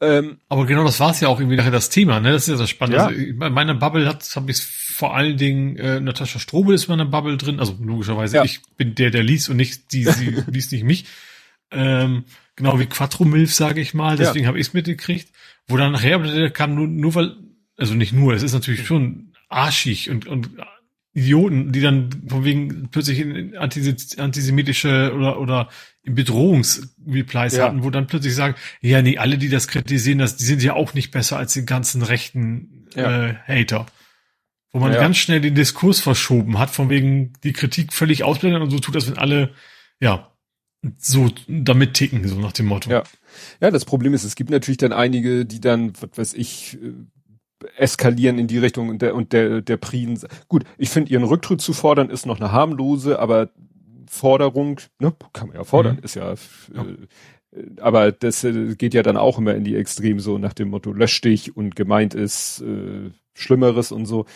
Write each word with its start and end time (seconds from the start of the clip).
Ähm, 0.00 0.38
Aber 0.48 0.66
genau 0.66 0.84
das 0.84 1.00
war 1.00 1.10
es 1.10 1.20
ja 1.20 1.28
auch 1.28 1.40
irgendwie 1.40 1.56
nachher 1.56 1.72
das 1.72 1.88
Thema, 1.88 2.20
ne? 2.20 2.32
Das 2.32 2.42
ist 2.42 2.54
ja 2.54 2.56
das 2.56 2.70
Spannende. 2.70 2.98
Ja. 2.98 3.06
Also, 3.06 3.54
meine 3.54 3.74
Bubble 3.74 4.06
hat, 4.06 4.24
habe 4.36 4.50
ich 4.50 4.60
vor 4.62 5.16
allen 5.16 5.36
Dingen, 5.36 5.76
äh, 5.76 6.00
Natascha 6.00 6.38
Strobel 6.38 6.74
ist 6.74 6.84
in 6.84 6.90
meiner 6.90 7.06
Bubble 7.06 7.36
drin, 7.36 7.58
also 7.58 7.76
logischerweise, 7.80 8.36
ja. 8.36 8.44
ich 8.44 8.60
bin 8.76 8.94
der, 8.94 9.10
der 9.10 9.22
liest 9.22 9.48
und 9.48 9.56
nicht, 9.56 9.92
die, 9.92 10.04
sie 10.04 10.30
liest 10.46 10.72
nicht 10.72 10.84
mich. 10.84 11.06
Ähm, 11.70 12.24
genau 12.54 12.78
wie 12.78 12.86
Quattro 12.86 13.24
Milf, 13.24 13.54
sage 13.54 13.80
ich 13.80 13.94
mal, 13.94 14.16
deswegen 14.16 14.44
ja. 14.44 14.48
habe 14.48 14.58
ich 14.58 14.68
es 14.68 14.74
mitgekriegt. 14.74 15.32
Wo 15.66 15.76
dann 15.76 15.92
nachher 15.92 16.50
kam 16.50 16.74
nur, 16.74 16.86
nur 16.86 17.14
weil 17.14 17.36
also 17.76 17.94
nicht 17.94 18.12
nur, 18.12 18.34
es 18.34 18.42
ist 18.42 18.52
natürlich 18.52 18.86
schon 18.86 19.32
arschig 19.48 20.10
und, 20.10 20.26
und 20.26 20.50
Idioten, 21.14 21.72
die 21.72 21.80
dann 21.80 22.10
von 22.26 22.44
wegen 22.44 22.88
plötzlich 22.90 23.20
in 23.20 23.54
antisemitische 23.56 25.12
oder, 25.14 25.38
oder 25.38 25.68
Bedrohungsreplies 26.04 27.56
ja. 27.56 27.66
hatten, 27.66 27.84
wo 27.84 27.90
dann 27.90 28.06
plötzlich 28.06 28.34
sagen, 28.34 28.54
ja, 28.80 29.02
nee, 29.02 29.18
alle, 29.18 29.36
die 29.36 29.50
das 29.50 29.68
kritisieren, 29.68 30.18
das, 30.18 30.36
die 30.36 30.44
sind 30.44 30.62
ja 30.62 30.72
auch 30.72 30.94
nicht 30.94 31.10
besser 31.10 31.36
als 31.36 31.52
die 31.52 31.66
ganzen 31.66 32.02
rechten 32.02 32.88
ja. 32.94 33.28
äh, 33.28 33.34
Hater. 33.46 33.86
Wo 34.72 34.78
man 34.78 34.92
ja. 34.92 35.00
ganz 35.00 35.18
schnell 35.18 35.42
den 35.42 35.54
Diskurs 35.54 36.00
verschoben 36.00 36.58
hat, 36.58 36.70
von 36.70 36.88
wegen 36.88 37.34
die 37.44 37.52
Kritik 37.52 37.92
völlig 37.92 38.24
ausblenden 38.24 38.62
und 38.62 38.70
so 38.70 38.78
tut, 38.78 38.94
als 38.94 39.06
wenn 39.06 39.18
alle, 39.18 39.50
ja, 40.00 40.32
so 40.96 41.30
damit 41.46 41.92
ticken, 41.92 42.26
so 42.26 42.36
nach 42.36 42.52
dem 42.52 42.66
Motto. 42.66 42.90
Ja. 42.90 43.02
Ja, 43.60 43.70
das 43.70 43.84
Problem 43.84 44.14
ist, 44.14 44.24
es 44.24 44.34
gibt 44.34 44.50
natürlich 44.50 44.78
dann 44.78 44.92
einige, 44.92 45.44
die 45.44 45.60
dann, 45.60 45.92
was 46.00 46.10
weiß 46.16 46.34
ich, 46.34 46.78
äh, 46.82 46.92
eskalieren 47.76 48.38
in 48.38 48.46
die 48.46 48.58
Richtung 48.58 48.88
und 48.88 49.02
der, 49.02 49.14
und 49.14 49.32
der, 49.32 49.62
der 49.62 49.76
Prien. 49.76 50.18
Gut, 50.48 50.64
ich 50.78 50.90
finde, 50.90 51.12
ihren 51.12 51.24
Rücktritt 51.24 51.60
zu 51.60 51.72
fordern 51.72 52.10
ist 52.10 52.26
noch 52.26 52.40
eine 52.40 52.52
harmlose, 52.52 53.18
aber 53.18 53.50
Forderung, 54.08 54.80
ne, 54.98 55.14
kann 55.32 55.48
man 55.48 55.56
ja 55.56 55.64
fordern, 55.64 55.96
mhm. 55.96 56.02
ist 56.04 56.14
ja, 56.16 56.34
ja. 56.74 56.82
Äh, 56.82 57.66
aber 57.80 58.12
das 58.12 58.44
äh, 58.44 58.74
geht 58.76 58.94
ja 58.94 59.02
dann 59.02 59.16
auch 59.16 59.38
immer 59.38 59.54
in 59.54 59.64
die 59.64 59.76
Extrem 59.76 60.20
so 60.20 60.38
nach 60.38 60.52
dem 60.52 60.70
Motto, 60.70 60.92
lösch 60.92 61.20
dich 61.20 61.56
und 61.56 61.76
gemeint 61.76 62.14
ist 62.14 62.62
äh, 62.62 63.10
Schlimmeres 63.34 63.92
und 63.92 64.06
so. 64.06 64.26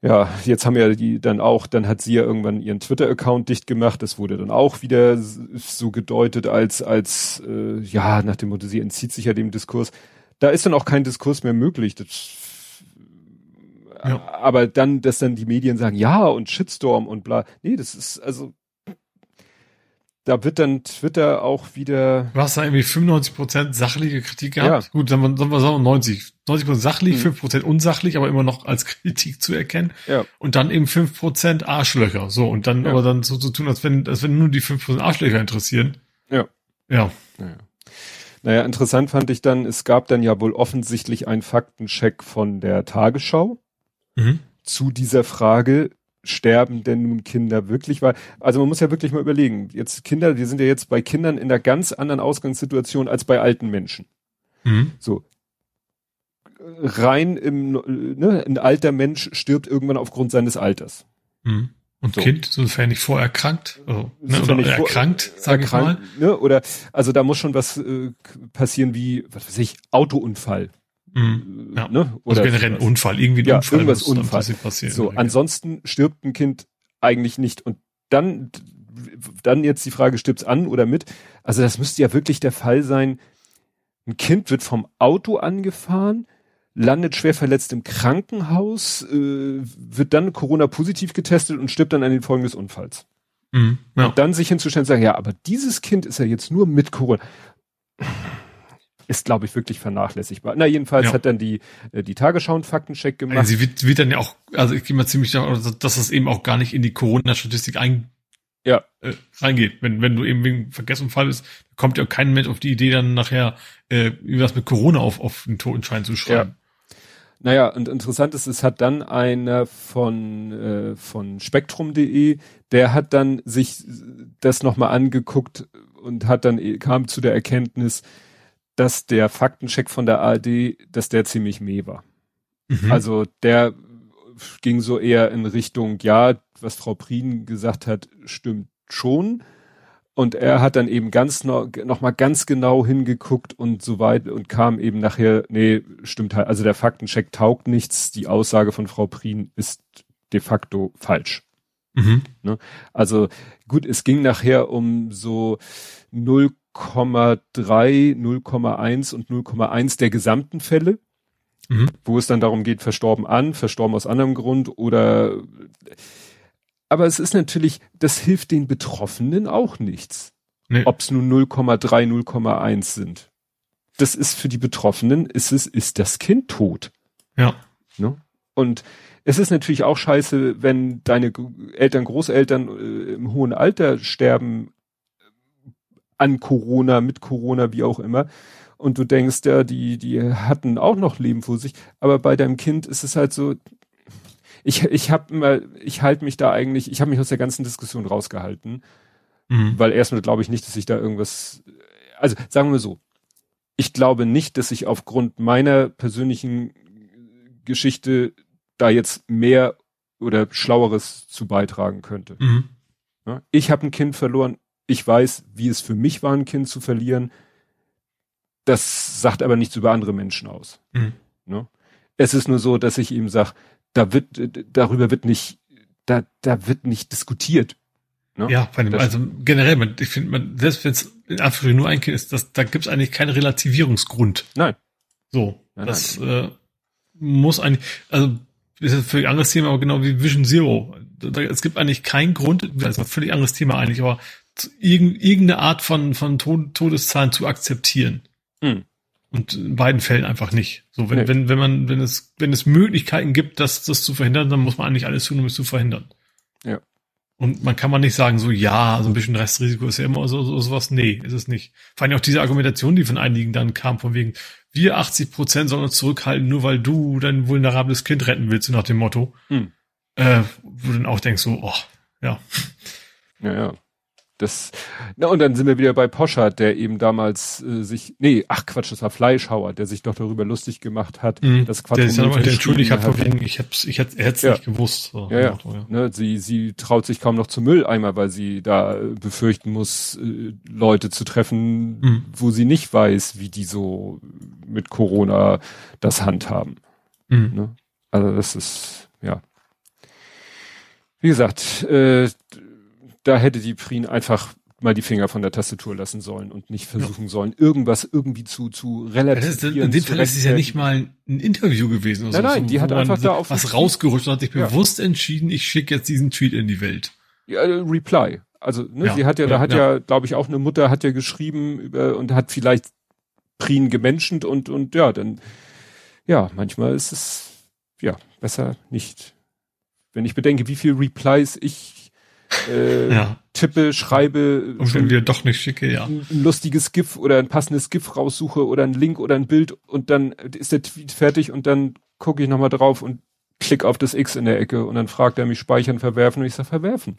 Ja, 0.00 0.28
jetzt 0.44 0.64
haben 0.64 0.76
ja 0.76 0.90
die 0.90 1.20
dann 1.20 1.40
auch, 1.40 1.66
dann 1.66 1.88
hat 1.88 2.00
sie 2.00 2.14
ja 2.14 2.22
irgendwann 2.22 2.62
ihren 2.62 2.78
Twitter-Account 2.78 3.48
dicht 3.48 3.66
gemacht. 3.66 4.00
Das 4.00 4.16
wurde 4.16 4.36
dann 4.36 4.50
auch 4.52 4.80
wieder 4.80 5.16
so 5.16 5.90
gedeutet 5.90 6.46
als, 6.46 6.82
als 6.82 7.42
äh, 7.44 7.80
ja, 7.80 8.22
nach 8.22 8.36
dem 8.36 8.50
Motto, 8.50 8.68
sie 8.68 8.78
entzieht 8.78 9.12
sich 9.12 9.24
ja 9.24 9.32
dem 9.32 9.50
Diskurs 9.50 9.90
da 10.38 10.50
ist 10.50 10.66
dann 10.66 10.74
auch 10.74 10.84
kein 10.84 11.04
Diskurs 11.04 11.42
mehr 11.42 11.52
möglich. 11.52 11.94
Das, 11.94 12.82
ja. 14.04 14.28
Aber 14.32 14.66
dann, 14.66 15.00
dass 15.00 15.18
dann 15.18 15.36
die 15.36 15.46
Medien 15.46 15.78
sagen, 15.78 15.96
ja, 15.96 16.24
und 16.24 16.50
Shitstorm 16.50 17.06
und 17.06 17.24
bla. 17.24 17.44
Nee, 17.62 17.76
das 17.76 17.94
ist, 17.94 18.18
also, 18.20 18.54
da 20.28 20.44
wird 20.44 20.58
dann 20.58 20.84
Twitter 20.84 21.42
auch 21.42 21.74
wieder. 21.74 22.30
Du 22.34 22.40
hast 22.40 22.58
da 22.58 22.62
irgendwie 22.62 22.82
95% 22.82 23.72
sachliche 23.72 24.20
Kritik 24.20 24.54
gehabt. 24.54 24.84
Ja. 24.84 24.90
Gut, 24.90 25.10
dann 25.10 25.38
wir 25.38 25.60
sagen 25.60 25.82
90. 25.82 26.34
90% 26.46 26.74
sachlich, 26.74 27.24
mhm. 27.24 27.30
5% 27.30 27.62
unsachlich, 27.62 28.16
aber 28.16 28.28
immer 28.28 28.42
noch 28.42 28.66
als 28.66 28.84
Kritik 28.84 29.42
zu 29.42 29.54
erkennen. 29.54 29.92
Ja. 30.06 30.26
Und 30.38 30.54
dann 30.54 30.70
eben 30.70 30.84
5% 30.84 31.64
Arschlöcher. 31.64 32.30
So, 32.30 32.48
und 32.48 32.66
dann 32.66 32.84
ja. 32.84 32.90
aber 32.90 33.02
dann 33.02 33.22
so 33.22 33.38
zu 33.38 33.50
tun, 33.50 33.68
als 33.68 33.82
wenn, 33.84 34.06
als 34.06 34.22
wenn 34.22 34.38
nur 34.38 34.50
die 34.50 34.60
5% 34.60 35.00
Arschlöcher 35.00 35.40
interessieren. 35.40 35.96
Ja. 36.30 36.46
Ja. 36.90 37.10
ja. 37.38 37.56
Naja, 38.42 38.62
interessant 38.62 39.10
fand 39.10 39.30
ich 39.30 39.42
dann, 39.42 39.66
es 39.66 39.84
gab 39.84 40.08
dann 40.08 40.22
ja 40.22 40.40
wohl 40.40 40.52
offensichtlich 40.52 41.28
einen 41.28 41.42
Faktencheck 41.42 42.22
von 42.22 42.60
der 42.60 42.84
Tagesschau 42.84 43.58
mhm. 44.16 44.40
zu 44.62 44.90
dieser 44.90 45.24
Frage, 45.24 45.90
sterben 46.24 46.84
denn 46.84 47.02
nun 47.02 47.24
Kinder 47.24 47.68
wirklich? 47.68 48.02
Weil, 48.02 48.14
also 48.40 48.60
man 48.60 48.68
muss 48.68 48.80
ja 48.80 48.90
wirklich 48.90 49.12
mal 49.12 49.20
überlegen, 49.20 49.68
jetzt 49.72 50.04
Kinder, 50.04 50.36
wir 50.36 50.46
sind 50.46 50.60
ja 50.60 50.66
jetzt 50.66 50.88
bei 50.88 51.02
Kindern 51.02 51.38
in 51.38 51.44
einer 51.44 51.58
ganz 51.58 51.92
anderen 51.92 52.20
Ausgangssituation 52.20 53.08
als 53.08 53.24
bei 53.24 53.40
alten 53.40 53.68
Menschen. 53.68 54.06
Mhm. 54.64 54.92
So. 54.98 55.24
Rein 56.60 57.36
im, 57.36 57.72
ne, 57.72 58.44
ein 58.44 58.58
alter 58.58 58.92
Mensch 58.92 59.30
stirbt 59.32 59.66
irgendwann 59.66 59.96
aufgrund 59.96 60.30
seines 60.30 60.56
Alters. 60.56 61.06
Mhm. 61.44 61.70
Und 62.00 62.14
so. 62.14 62.20
Kind, 62.20 62.46
sofern 62.46 62.90
nicht 62.90 63.00
vorerkrankt, 63.00 63.80
also, 63.86 64.12
ne, 64.20 64.42
oder 64.42 64.54
nicht 64.54 64.68
erkrankt, 64.68 65.32
sage 65.36 65.64
ich 65.64 65.72
mal. 65.72 65.98
Ne, 66.18 66.38
oder 66.38 66.62
also 66.92 67.10
da 67.10 67.24
muss 67.24 67.38
schon 67.38 67.54
was 67.54 67.76
äh, 67.76 68.12
passieren 68.52 68.94
wie, 68.94 69.24
was 69.30 69.48
weiß 69.48 69.58
ich, 69.58 69.76
Autounfall. 69.90 70.70
Mhm, 71.12 71.74
ja. 71.76 71.88
ne? 71.88 72.12
Oder 72.22 72.40
also 72.40 72.50
generell 72.50 72.76
ein 72.76 72.80
Unfall, 72.80 73.18
irgendwie 73.18 73.42
ein 73.42 73.48
ja, 73.48 73.56
Unfall. 73.56 73.80
Irgendwas 73.80 74.02
Unfall. 74.04 74.44
Passieren, 74.54 74.94
so, 74.94 75.10
ansonsten 75.10 75.80
stirbt 75.84 76.24
ein 76.24 76.32
Kind 76.32 76.68
eigentlich 77.00 77.36
nicht. 77.38 77.62
Und 77.62 77.78
dann, 78.10 78.52
dann 79.42 79.64
jetzt 79.64 79.84
die 79.84 79.90
Frage, 79.90 80.18
stirbt's 80.18 80.44
an 80.44 80.68
oder 80.68 80.86
mit? 80.86 81.04
Also 81.42 81.62
das 81.62 81.78
müsste 81.78 82.02
ja 82.02 82.12
wirklich 82.12 82.38
der 82.38 82.52
Fall 82.52 82.82
sein. 82.82 83.18
Ein 84.06 84.16
Kind 84.16 84.50
wird 84.50 84.62
vom 84.62 84.86
Auto 84.98 85.36
angefahren, 85.36 86.26
landet 86.78 87.16
schwer 87.16 87.34
verletzt 87.34 87.72
im 87.72 87.82
Krankenhaus, 87.82 89.02
äh, 89.02 89.60
wird 89.62 90.14
dann 90.14 90.32
Corona-positiv 90.32 91.12
getestet 91.12 91.58
und 91.58 91.70
stirbt 91.70 91.92
dann 91.92 92.04
an 92.04 92.12
den 92.12 92.22
Folgen 92.22 92.44
des 92.44 92.54
Unfalls. 92.54 93.06
Mhm, 93.52 93.78
ja. 93.96 94.06
Und 94.06 94.18
dann 94.18 94.32
sich 94.32 94.48
hinzustellen 94.48 94.82
und 94.82 94.86
sagen, 94.86 95.02
ja, 95.02 95.16
aber 95.16 95.32
dieses 95.46 95.80
Kind 95.80 96.06
ist 96.06 96.18
ja 96.18 96.24
jetzt 96.24 96.50
nur 96.50 96.66
mit 96.66 96.92
Corona. 96.92 97.20
Ist, 99.08 99.24
glaube 99.24 99.46
ich, 99.46 99.54
wirklich 99.54 99.80
vernachlässigbar. 99.80 100.54
Na, 100.56 100.66
jedenfalls 100.66 101.06
ja. 101.06 101.12
hat 101.14 101.24
dann 101.24 101.38
die, 101.38 101.60
äh, 101.92 102.02
die 102.02 102.14
Tagesschau 102.14 102.54
einen 102.54 102.62
Faktencheck 102.62 103.18
gemacht. 103.18 103.38
Also 103.38 103.48
sie 103.48 103.60
wird, 103.60 103.84
wird 103.84 103.98
dann 103.98 104.10
ja 104.10 104.18
auch, 104.18 104.36
also 104.52 104.74
ich 104.74 104.84
gehe 104.84 104.94
mal 104.94 105.06
ziemlich 105.06 105.32
davon 105.32 105.60
dass 105.78 105.96
das 105.96 106.10
eben 106.10 106.28
auch 106.28 106.42
gar 106.42 106.58
nicht 106.58 106.74
in 106.74 106.82
die 106.82 106.92
Corona-Statistik 106.92 107.76
ein, 107.76 108.10
ja. 108.64 108.84
äh, 109.00 109.14
reingeht. 109.40 109.78
Wenn, 109.80 110.02
wenn 110.02 110.14
du 110.14 110.24
eben 110.24 110.44
wegen 110.44 110.72
Vergessenfall 110.72 111.26
bist, 111.26 111.44
kommt 111.74 111.96
ja 111.96 112.04
kein 112.04 112.34
Mensch 112.34 112.48
auf 112.48 112.60
die 112.60 112.70
Idee, 112.70 112.90
dann 112.90 113.14
nachher 113.14 113.56
äh, 113.88 114.12
was 114.22 114.54
mit 114.54 114.66
Corona 114.66 114.98
auf, 114.98 115.20
auf 115.20 115.44
den 115.46 115.58
Totenschein 115.58 116.04
zu 116.04 116.14
schreiben. 116.14 116.57
Ja. 117.40 117.50
Naja, 117.50 117.68
und 117.68 117.88
interessant 117.88 118.34
ist, 118.34 118.46
es 118.46 118.62
hat 118.62 118.80
dann 118.80 119.02
einer 119.02 119.66
von, 119.66 120.52
äh, 120.52 120.96
von 120.96 121.40
spektrum.de, 121.40 122.38
der 122.72 122.94
hat 122.94 123.12
dann 123.14 123.40
sich 123.44 123.84
das 124.40 124.62
nochmal 124.62 124.90
angeguckt 124.90 125.68
und 126.02 126.26
hat 126.26 126.44
dann, 126.44 126.78
kam 126.78 127.08
zu 127.08 127.20
der 127.20 127.34
Erkenntnis, 127.34 128.02
dass 128.76 129.06
der 129.06 129.28
Faktencheck 129.28 129.90
von 129.90 130.06
der 130.06 130.20
ARD, 130.20 130.76
dass 130.90 131.08
der 131.08 131.24
ziemlich 131.24 131.60
meh 131.60 131.86
war. 131.86 132.04
Mhm. 132.68 132.92
Also 132.92 133.24
der 133.42 133.74
ging 134.62 134.80
so 134.80 134.98
eher 134.98 135.30
in 135.32 135.46
Richtung, 135.46 135.98
ja, 136.00 136.34
was 136.60 136.76
Frau 136.76 136.94
Prien 136.94 137.46
gesagt 137.46 137.86
hat, 137.86 138.08
stimmt 138.24 138.68
schon. 138.88 139.42
Und 140.18 140.34
er 140.34 140.60
hat 140.60 140.74
dann 140.74 140.88
eben 140.88 141.12
ganz 141.12 141.44
noch, 141.44 141.68
noch 141.84 142.00
mal 142.00 142.10
ganz 142.10 142.44
genau 142.44 142.84
hingeguckt 142.84 143.56
und 143.56 143.82
so 143.82 144.00
weit 144.00 144.26
und 144.26 144.48
kam 144.48 144.80
eben 144.80 144.98
nachher, 144.98 145.44
nee, 145.48 145.82
stimmt 146.02 146.34
halt, 146.34 146.48
also 146.48 146.64
der 146.64 146.74
Faktencheck 146.74 147.30
taugt 147.30 147.68
nichts, 147.68 148.10
die 148.10 148.26
Aussage 148.26 148.72
von 148.72 148.88
Frau 148.88 149.06
Prien 149.06 149.52
ist 149.54 149.80
de 150.32 150.40
facto 150.40 150.92
falsch. 150.96 151.44
Mhm. 151.94 152.22
Ne? 152.42 152.58
Also 152.92 153.28
gut, 153.68 153.86
es 153.86 154.02
ging 154.02 154.20
nachher 154.20 154.70
um 154.70 155.12
so 155.12 155.58
0,3, 156.12 157.40
0,1 157.54 159.14
und 159.14 159.28
0,1 159.28 159.98
der 160.00 160.10
gesamten 160.10 160.58
Fälle, 160.58 160.98
mhm. 161.68 161.92
wo 162.04 162.18
es 162.18 162.26
dann 162.26 162.40
darum 162.40 162.64
geht, 162.64 162.82
verstorben 162.82 163.24
an, 163.24 163.54
verstorben 163.54 163.94
aus 163.94 164.08
anderem 164.08 164.34
Grund 164.34 164.68
oder 164.78 165.40
aber 166.88 167.06
es 167.06 167.18
ist 167.18 167.34
natürlich, 167.34 167.80
das 167.98 168.18
hilft 168.18 168.50
den 168.50 168.66
Betroffenen 168.66 169.46
auch 169.46 169.78
nichts. 169.78 170.32
Nee. 170.68 170.82
Ob 170.84 171.00
es 171.00 171.10
nun 171.10 171.30
0,3, 171.30 172.06
0,1 172.06 172.84
sind. 172.84 173.30
Das 173.96 174.14
ist 174.14 174.34
für 174.34 174.48
die 174.48 174.58
Betroffenen, 174.58 175.26
ist 175.26 175.50
es, 175.50 175.66
ist 175.66 175.98
das 175.98 176.18
Kind 176.18 176.48
tot. 176.48 176.92
Ja. 177.36 177.54
Ne? 177.96 178.16
Und 178.54 178.84
es 179.24 179.38
ist 179.38 179.50
natürlich 179.50 179.84
auch 179.84 179.96
scheiße, 179.96 180.62
wenn 180.62 181.02
deine 181.04 181.32
Eltern, 181.74 182.04
Großeltern 182.04 182.68
äh, 182.68 183.14
im 183.14 183.32
hohen 183.32 183.52
Alter 183.52 183.98
sterben 183.98 184.72
äh, 185.18 185.70
an 186.16 186.40
Corona, 186.40 187.00
mit 187.00 187.20
Corona, 187.20 187.72
wie 187.72 187.82
auch 187.82 187.98
immer. 187.98 188.28
Und 188.76 188.98
du 188.98 189.04
denkst, 189.04 189.40
ja, 189.44 189.64
die, 189.64 189.98
die 189.98 190.22
hatten 190.22 190.78
auch 190.78 190.96
noch 190.96 191.18
Leben 191.18 191.42
vor 191.42 191.58
sich. 191.58 191.72
Aber 191.98 192.18
bei 192.18 192.36
deinem 192.36 192.56
Kind 192.56 192.86
ist 192.86 193.04
es 193.04 193.16
halt 193.16 193.32
so, 193.32 193.54
ich, 194.68 194.84
ich 194.84 195.10
habe 195.10 195.32
immer, 195.32 195.60
ich 195.80 196.02
halte 196.02 196.26
mich 196.26 196.36
da 196.36 196.52
eigentlich, 196.52 196.92
ich 196.92 197.00
habe 197.00 197.10
mich 197.10 197.18
aus 197.18 197.30
der 197.30 197.38
ganzen 197.38 197.64
Diskussion 197.64 198.04
rausgehalten, 198.04 198.84
mhm. 199.48 199.78
weil 199.78 199.92
erstmal 199.92 200.20
glaube 200.20 200.42
ich 200.42 200.50
nicht, 200.50 200.66
dass 200.66 200.76
ich 200.76 200.84
da 200.84 200.98
irgendwas, 200.98 201.64
also 202.18 202.36
sagen 202.50 202.70
wir 202.70 202.78
so, 202.78 203.00
ich 203.76 203.94
glaube 203.94 204.26
nicht, 204.26 204.58
dass 204.58 204.70
ich 204.70 204.86
aufgrund 204.86 205.40
meiner 205.40 205.88
persönlichen 205.88 206.74
Geschichte 207.64 208.34
da 208.76 208.90
jetzt 208.90 209.30
mehr 209.30 209.78
oder 210.20 210.46
Schlaueres 210.50 211.26
zu 211.28 211.46
beitragen 211.46 212.02
könnte. 212.02 212.36
Mhm. 212.38 212.64
Ich 213.50 213.70
habe 213.70 213.86
ein 213.86 213.90
Kind 213.90 214.16
verloren, 214.16 214.58
ich 214.86 215.06
weiß, 215.06 215.44
wie 215.54 215.68
es 215.68 215.80
für 215.80 215.94
mich 215.94 216.22
war, 216.22 216.34
ein 216.34 216.44
Kind 216.44 216.68
zu 216.68 216.82
verlieren. 216.82 217.32
Das 218.66 219.22
sagt 219.22 219.42
aber 219.42 219.56
nichts 219.56 219.76
über 219.76 219.92
andere 219.92 220.12
Menschen 220.12 220.46
aus. 220.46 220.78
Mhm. 220.92 221.14
Ne? 221.46 221.68
Es 222.18 222.34
ist 222.34 222.48
nur 222.48 222.58
so, 222.58 222.76
dass 222.76 222.98
ich 222.98 223.12
ihm 223.12 223.30
sage, 223.30 223.52
da 223.92 224.12
wird, 224.12 224.26
darüber 224.72 225.10
wird 225.10 225.24
nicht, 225.24 225.58
da, 226.06 226.24
da 226.42 226.66
wird 226.66 226.86
nicht 226.86 227.12
diskutiert. 227.12 227.76
Ne? 228.36 228.50
Ja, 228.50 228.70
bei 228.74 228.84
dem, 228.84 228.94
also 228.94 229.18
generell, 229.44 229.76
man, 229.76 229.96
ich 229.98 230.08
finde, 230.08 230.30
man, 230.30 230.58
selbst 230.58 230.84
wenn 230.84 230.92
es 230.92 231.12
in 231.26 231.40
Anführungszeichen 231.40 231.76
nur 231.76 231.88
ein 231.88 232.00
Kind 232.00 232.14
ist, 232.14 232.32
das, 232.32 232.52
da 232.52 232.62
gibt 232.62 232.86
es 232.86 232.88
eigentlich 232.88 233.10
keinen 233.10 233.30
Relativierungsgrund. 233.30 234.44
Nein. 234.54 234.76
So, 235.30 235.60
nein, 235.74 235.86
das 235.86 236.18
nein. 236.18 236.44
Äh, 236.44 236.50
muss 237.14 237.58
eigentlich, 237.58 237.84
also 238.08 238.38
ist 238.80 238.94
ein 238.94 239.02
völlig 239.02 239.28
anderes 239.28 239.50
Thema, 239.50 239.68
aber 239.68 239.80
genau 239.80 240.02
wie 240.02 240.22
Vision 240.22 240.44
Zero. 240.44 240.96
Da, 241.18 241.42
es 241.42 241.62
gibt 241.62 241.76
eigentlich 241.76 242.04
keinen 242.04 242.32
Grund, 242.32 242.70
das 242.74 242.90
ist 242.90 242.98
ein 243.00 243.04
völlig 243.04 243.32
anderes 243.32 243.52
Thema 243.52 243.76
eigentlich, 243.76 244.00
aber 244.00 244.20
irgendeine 244.78 245.58
Art 245.58 245.82
von, 245.82 246.14
von 246.14 246.38
Todeszahlen 246.38 247.32
zu 247.32 247.46
akzeptieren. 247.46 248.22
Hm. 248.62 248.84
Und 249.30 249.54
in 249.54 249.76
beiden 249.76 250.00
Fällen 250.00 250.24
einfach 250.24 250.52
nicht. 250.52 250.84
So, 250.90 251.10
wenn, 251.10 251.18
nee. 251.18 251.28
wenn, 251.28 251.48
wenn 251.48 251.58
man, 251.58 251.88
wenn 251.88 252.00
es, 252.00 252.34
wenn 252.38 252.52
es 252.52 252.64
Möglichkeiten 252.64 253.34
gibt, 253.34 253.60
das, 253.60 253.84
das 253.84 254.02
zu 254.02 254.14
verhindern, 254.14 254.48
dann 254.48 254.60
muss 254.60 254.78
man 254.78 254.86
eigentlich 254.86 255.06
alles 255.06 255.24
tun, 255.24 255.38
um 255.38 255.46
es 255.46 255.54
zu 255.54 255.64
verhindern. 255.64 256.06
Ja. 256.64 256.80
Und 257.36 257.62
man 257.62 257.76
kann 257.76 257.90
man 257.90 258.00
nicht 258.00 258.14
sagen, 258.14 258.38
so, 258.38 258.50
ja, 258.50 258.98
so 259.02 259.08
ein 259.10 259.12
bisschen 259.12 259.36
Restrisiko 259.36 259.86
ist 259.86 259.98
ja 259.98 260.06
immer 260.06 260.26
so, 260.26 260.42
so 260.42 260.58
sowas. 260.58 260.90
Nee, 260.90 261.20
ist 261.22 261.34
es 261.34 261.46
nicht. 261.46 261.72
Vor 261.94 262.06
allem 262.06 262.16
auch 262.16 262.20
diese 262.20 262.40
Argumentation, 262.40 262.96
die 262.96 263.04
von 263.04 263.18
einigen 263.18 263.52
dann 263.52 263.74
kam, 263.74 263.98
von 263.98 264.14
wegen, 264.14 264.32
wir 264.72 264.96
80 264.96 265.30
Prozent 265.30 265.70
sollen 265.70 265.84
uns 265.84 265.96
zurückhalten, 265.96 266.48
nur 266.48 266.62
weil 266.62 266.80
du 266.80 267.20
dein 267.20 267.46
vulnerables 267.46 268.04
Kind 268.04 268.26
retten 268.26 268.50
willst, 268.50 268.70
nach 268.70 268.82
dem 268.82 268.96
Motto. 268.96 269.34
Hm. 269.48 269.72
Äh, 270.16 270.42
wo 270.62 270.88
du 270.88 270.94
dann 270.94 271.06
auch 271.06 271.20
denkst, 271.20 271.42
so, 271.42 271.60
oh, 271.62 271.74
ja. 272.22 272.40
Ja, 273.40 273.52
ja. 273.52 273.74
Das, 274.38 274.70
na 275.16 275.26
und 275.26 275.40
dann 275.40 275.56
sind 275.56 275.66
wir 275.66 275.78
wieder 275.78 275.92
bei 275.92 276.06
Poschardt, 276.06 276.60
der 276.60 276.76
eben 276.76 276.98
damals 276.98 277.60
äh, 277.60 277.82
sich, 277.82 278.14
nee, 278.20 278.44
ach 278.46 278.66
Quatsch, 278.66 278.92
das 278.92 279.02
war 279.02 279.10
Fleischhauer, 279.10 279.72
der 279.72 279.86
sich 279.86 280.02
doch 280.02 280.14
darüber 280.14 280.44
lustig 280.44 280.80
gemacht 280.80 281.22
hat, 281.22 281.42
mhm, 281.42 281.66
dass 281.66 281.82
Quattro 281.82 282.02
der 282.02 282.10
sich 282.10 282.24
aber 282.24 282.38
entschuldigt 282.38 282.92
hat, 282.92 283.02
hat 283.02 283.24
wegen, 283.24 283.42
ich 283.42 283.58
hab's, 283.58 283.84
ich 283.84 283.98
hätte, 283.98 284.16
er 284.16 284.26
hätte 284.26 284.46
ja. 284.46 284.52
nicht 284.52 284.64
gewusst. 284.64 285.10
So, 285.12 285.28
ja, 285.30 285.40
ja. 285.40 285.50
Motto, 285.50 285.74
ja. 285.74 285.86
Ne, 285.88 286.12
sie, 286.12 286.38
sie 286.38 286.72
traut 286.74 287.04
sich 287.04 287.20
kaum 287.20 287.34
noch 287.34 287.48
zum 287.48 287.64
Mülleimer, 287.64 288.14
weil 288.14 288.28
sie 288.28 288.62
da 288.62 288.96
befürchten 289.20 289.72
muss, 289.72 290.16
äh, 290.16 290.52
Leute 290.70 291.10
zu 291.10 291.24
treffen, 291.24 292.00
mhm. 292.00 292.24
wo 292.32 292.50
sie 292.52 292.64
nicht 292.64 292.92
weiß, 292.92 293.40
wie 293.40 293.48
die 293.48 293.64
so 293.64 294.20
mit 294.66 294.88
Corona 294.88 295.58
das 296.00 296.24
handhaben. 296.24 296.76
Mhm. 297.28 297.50
Ne? 297.54 297.76
Also 298.12 298.34
das 298.34 298.56
ist, 298.56 299.08
ja. 299.20 299.42
Wie 301.20 301.28
gesagt, 301.28 301.82
äh, 301.82 302.28
da 303.28 303.38
hätte 303.38 303.60
die 303.60 303.74
Prien 303.74 304.06
einfach 304.06 304.54
mal 304.80 304.94
die 304.94 305.02
Finger 305.02 305.28
von 305.28 305.42
der 305.42 305.50
Tastatur 305.50 305.96
lassen 305.96 306.20
sollen 306.20 306.52
und 306.52 306.70
nicht 306.70 306.86
versuchen 306.86 307.24
ja. 307.24 307.28
sollen, 307.28 307.54
irgendwas 307.56 308.08
irgendwie 308.10 308.44
zu, 308.44 308.68
zu 308.68 309.06
relativieren. 309.06 309.86
in 309.86 309.90
dem 309.90 310.02
Fall 310.02 310.20
ist 310.20 310.36
es 310.36 310.44
ja 310.44 310.52
nicht 310.52 310.74
mal 310.74 311.10
ein 311.28 311.40
Interview 311.40 311.88
gewesen. 311.88 312.28
Oder 312.28 312.42
nein, 312.42 312.50
so, 312.50 312.58
nein, 312.60 312.66
die 312.68 312.80
hat 312.80 312.92
einfach 312.92 313.20
da 313.20 313.32
auf 313.32 313.50
was 313.50 313.74
rausgerückt 313.74 314.26
und 314.26 314.34
hat 314.34 314.40
sich 314.40 314.54
ja. 314.54 314.66
bewusst 314.66 315.00
entschieden, 315.00 315.50
ich 315.50 315.64
schicke 315.64 315.96
jetzt 315.96 316.08
diesen 316.08 316.30
Tweet 316.30 316.52
in 316.52 316.68
die 316.68 316.80
Welt. 316.80 317.12
Ja, 317.46 317.62
äh, 317.62 317.80
Reply. 317.80 318.40
Also, 318.60 318.84
ne, 318.84 319.06
ja, 319.06 319.14
sie 319.14 319.24
hat 319.24 319.38
ja, 319.38 319.46
da 319.46 319.58
hat 319.58 319.72
ja, 319.72 319.98
glaube 319.98 320.26
ich, 320.26 320.34
auch 320.34 320.48
eine 320.48 320.58
Mutter 320.58 320.90
hat 320.90 321.04
ja 321.04 321.10
geschrieben 321.10 321.78
über, 321.80 322.16
und 322.16 322.32
hat 322.32 322.52
vielleicht 322.52 322.86
Prien 323.58 323.90
gemenschent 323.90 324.44
und, 324.44 324.68
und 324.68 324.94
ja, 324.94 325.12
dann, 325.12 325.40
ja, 326.26 326.50
manchmal 326.54 326.94
ist 326.94 327.12
es, 327.12 327.50
ja, 328.00 328.16
besser 328.40 328.76
nicht. 328.90 329.34
Wenn 330.12 330.24
ich 330.24 330.34
bedenke, 330.34 330.66
wie 330.66 330.76
viel 330.76 330.94
Replies 330.94 331.58
ich 331.60 332.07
äh, 332.68 333.12
ja. 333.12 333.36
tippe, 333.52 333.92
schreibe. 333.92 334.76
Und 334.78 334.94
wenn 334.94 335.10
wir 335.10 335.20
doch 335.20 335.44
nicht 335.44 335.60
schicke, 335.60 335.90
ja. 335.90 336.04
Ein, 336.04 336.26
ein 336.30 336.42
lustiges 336.42 336.92
GIF 336.92 337.16
oder 337.16 337.38
ein 337.38 337.48
passendes 337.48 337.90
GIF 337.90 338.16
raussuche 338.16 338.66
oder 338.66 338.84
ein 338.84 338.94
Link 338.94 339.18
oder 339.18 339.34
ein 339.34 339.46
Bild 339.46 339.72
und 339.86 340.10
dann 340.10 340.32
ist 340.32 340.72
der 340.72 340.82
Tweet 340.82 341.12
fertig 341.12 341.52
und 341.52 341.66
dann 341.66 341.94
gucke 342.18 342.42
ich 342.42 342.48
nochmal 342.48 342.70
drauf 342.70 343.02
und 343.02 343.20
klick 343.60 343.84
auf 343.84 343.98
das 343.98 344.14
X 344.14 344.36
in 344.36 344.44
der 344.44 344.60
Ecke 344.60 344.84
und 344.84 344.94
dann 344.94 345.08
fragt 345.08 345.38
er 345.38 345.46
mich 345.46 345.58
speichern, 345.58 345.98
verwerfen 345.98 346.42
und 346.42 346.46
ich 346.46 346.54
sage 346.54 346.68
verwerfen. 346.68 347.16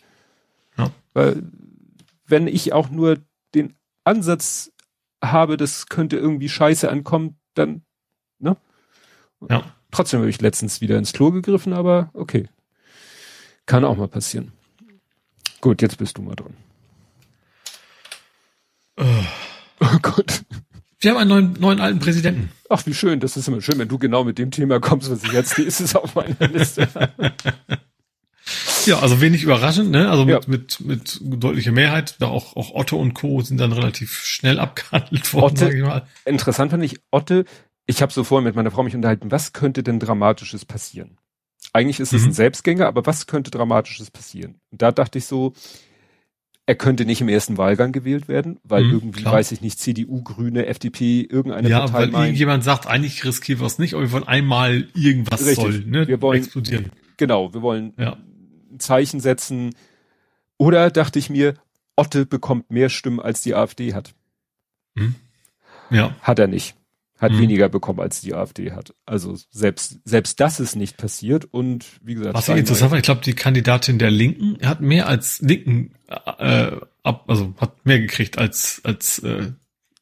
Ja. 0.77 0.91
Weil 1.13 1.43
wenn 2.25 2.47
ich 2.47 2.73
auch 2.73 2.89
nur 2.89 3.17
den 3.53 3.75
Ansatz 4.03 4.71
habe, 5.23 5.57
das 5.57 5.87
könnte 5.87 6.17
irgendwie 6.17 6.49
scheiße 6.49 6.89
ankommen, 6.89 7.37
dann, 7.53 7.83
ne? 8.39 8.55
Ja. 9.49 9.63
Trotzdem 9.91 10.19
habe 10.19 10.29
ich 10.29 10.39
letztens 10.39 10.81
wieder 10.81 10.97
ins 10.97 11.13
Klo 11.13 11.31
gegriffen, 11.31 11.73
aber 11.73 12.11
okay. 12.13 12.47
Kann 13.65 13.83
auch 13.83 13.97
mal 13.97 14.07
passieren. 14.07 14.51
Gut, 15.61 15.81
jetzt 15.81 15.97
bist 15.97 16.17
du 16.17 16.21
mal 16.21 16.35
dran. 16.35 16.53
Oh, 18.97 19.05
oh 19.81 19.97
Gott. 20.01 20.43
Wir 20.99 21.11
haben 21.11 21.17
einen 21.17 21.29
neuen, 21.29 21.53
neuen 21.59 21.79
alten 21.79 21.99
Präsidenten. 21.99 22.51
Ach, 22.69 22.85
wie 22.85 22.93
schön. 22.93 23.19
Das 23.19 23.37
ist 23.37 23.47
immer 23.47 23.61
schön, 23.61 23.79
wenn 23.79 23.87
du 23.87 23.97
genau 23.97 24.23
mit 24.23 24.37
dem 24.37 24.51
Thema 24.51 24.79
kommst, 24.79 25.09
was 25.09 25.23
ich 25.23 25.31
jetzt 25.31 25.57
ist 25.59 25.79
es 25.79 25.95
auf 25.95 26.15
meiner 26.15 26.47
Liste. 26.47 26.89
ja, 28.85 28.99
also 28.99 29.21
wenig 29.21 29.43
überraschend, 29.43 29.91
ne? 29.91 30.09
Also 30.09 30.25
mit, 30.25 30.43
ja. 30.43 30.49
mit, 30.49 30.79
mit 30.81 31.19
deutlicher 31.21 31.71
Mehrheit. 31.71 32.15
Da 32.19 32.27
auch, 32.27 32.57
auch 32.57 32.75
Otto 32.75 32.97
und 32.97 33.13
Co. 33.13 33.41
sind 33.41 33.59
dann 33.59 33.71
relativ 33.71 34.13
schnell 34.25 34.59
abgehandelt 34.59 35.33
worden, 35.33 35.53
Otte, 35.53 35.65
sag 35.65 35.73
ich 35.73 35.83
mal. 35.83 36.07
Interessant 36.25 36.71
fand 36.71 36.83
ich, 36.83 36.99
Otte, 37.11 37.45
ich 37.85 38.01
habe 38.01 38.11
so 38.11 38.25
vorhin 38.25 38.43
mit 38.43 38.55
meiner 38.55 38.71
Frau 38.71 38.83
mich 38.83 38.95
unterhalten, 38.95 39.31
was 39.31 39.53
könnte 39.53 39.83
denn 39.83 39.99
Dramatisches 39.99 40.65
passieren? 40.65 41.17
Eigentlich 41.73 41.99
ist 41.99 42.13
es 42.13 42.23
mhm. 42.23 42.29
ein 42.29 42.33
Selbstgänger, 42.33 42.87
aber 42.87 43.05
was 43.05 43.27
könnte 43.27 43.51
Dramatisches 43.51 44.11
passieren? 44.11 44.55
Und 44.71 44.81
da 44.81 44.91
dachte 44.91 45.19
ich 45.19 45.25
so, 45.25 45.53
er 46.65 46.75
könnte 46.75 47.05
nicht 47.05 47.21
im 47.21 47.29
ersten 47.29 47.57
Wahlgang 47.57 47.91
gewählt 47.91 48.27
werden, 48.27 48.59
weil 48.63 48.83
mhm, 48.83 48.91
irgendwie, 48.93 49.21
klar. 49.21 49.33
weiß 49.33 49.51
ich 49.51 49.61
nicht, 49.61 49.79
CDU, 49.79 50.21
Grüne, 50.23 50.67
FDP, 50.67 51.21
irgendeine 51.21 51.69
ja, 51.69 51.79
Partei 51.79 51.93
weil 51.93 52.07
meint, 52.09 52.25
irgendjemand 52.27 52.63
sagt, 52.63 52.87
eigentlich 52.87 53.23
riskieren 53.23 53.59
wir 53.59 53.67
es 53.67 53.79
nicht, 53.79 53.93
aber 53.93 54.03
wir 54.03 54.11
wollen 54.11 54.27
einmal 54.27 54.87
irgendwas 54.93 55.41
richtig, 55.41 55.55
soll, 55.55 55.79
ne? 55.85 56.07
Wir 56.07 56.21
wollen 56.21 56.39
explodieren. 56.39 56.91
Genau, 57.17 57.53
wir 57.53 57.61
wollen 57.61 57.93
ja. 57.97 58.17
ein 58.71 58.79
Zeichen 58.79 59.19
setzen. 59.19 59.75
Oder 60.57 60.91
dachte 60.91 61.19
ich 61.19 61.29
mir, 61.29 61.55
Otte 61.95 62.25
bekommt 62.25 62.71
mehr 62.71 62.89
Stimmen, 62.89 63.19
als 63.19 63.41
die 63.41 63.55
AfD 63.55 63.93
hat. 63.93 64.13
Mhm. 64.95 65.15
Ja. 65.89 66.15
Hat 66.21 66.39
er 66.39 66.47
nicht 66.47 66.75
hat 67.19 67.33
mhm. 67.33 67.39
weniger 67.39 67.69
bekommen, 67.69 67.99
als 67.99 68.21
die 68.21 68.33
AfD 68.33 68.71
hat. 68.71 68.93
Also 69.05 69.37
selbst, 69.51 69.99
selbst 70.05 70.39
das 70.39 70.59
ist 70.59 70.75
nicht 70.75 70.97
passiert 70.97 71.45
und 71.45 71.85
wie 72.01 72.15
gesagt. 72.15 72.33
Was 72.33 72.47
ich 72.47 72.55
interessant 72.55 72.91
war, 72.91 72.97
ich 72.97 73.03
glaube, 73.03 73.21
die 73.21 73.33
Kandidatin 73.33 73.99
der 73.99 74.09
Linken 74.09 74.57
hat 74.65 74.79
mehr 74.79 75.07
als 75.07 75.41
Linken, 75.41 75.93
äh, 76.07 76.71
ab, 77.03 77.25
also 77.27 77.53
hat 77.59 77.85
mehr 77.85 77.99
gekriegt 77.99 78.37
als, 78.37 78.81
als 78.85 79.19
äh, 79.19 79.51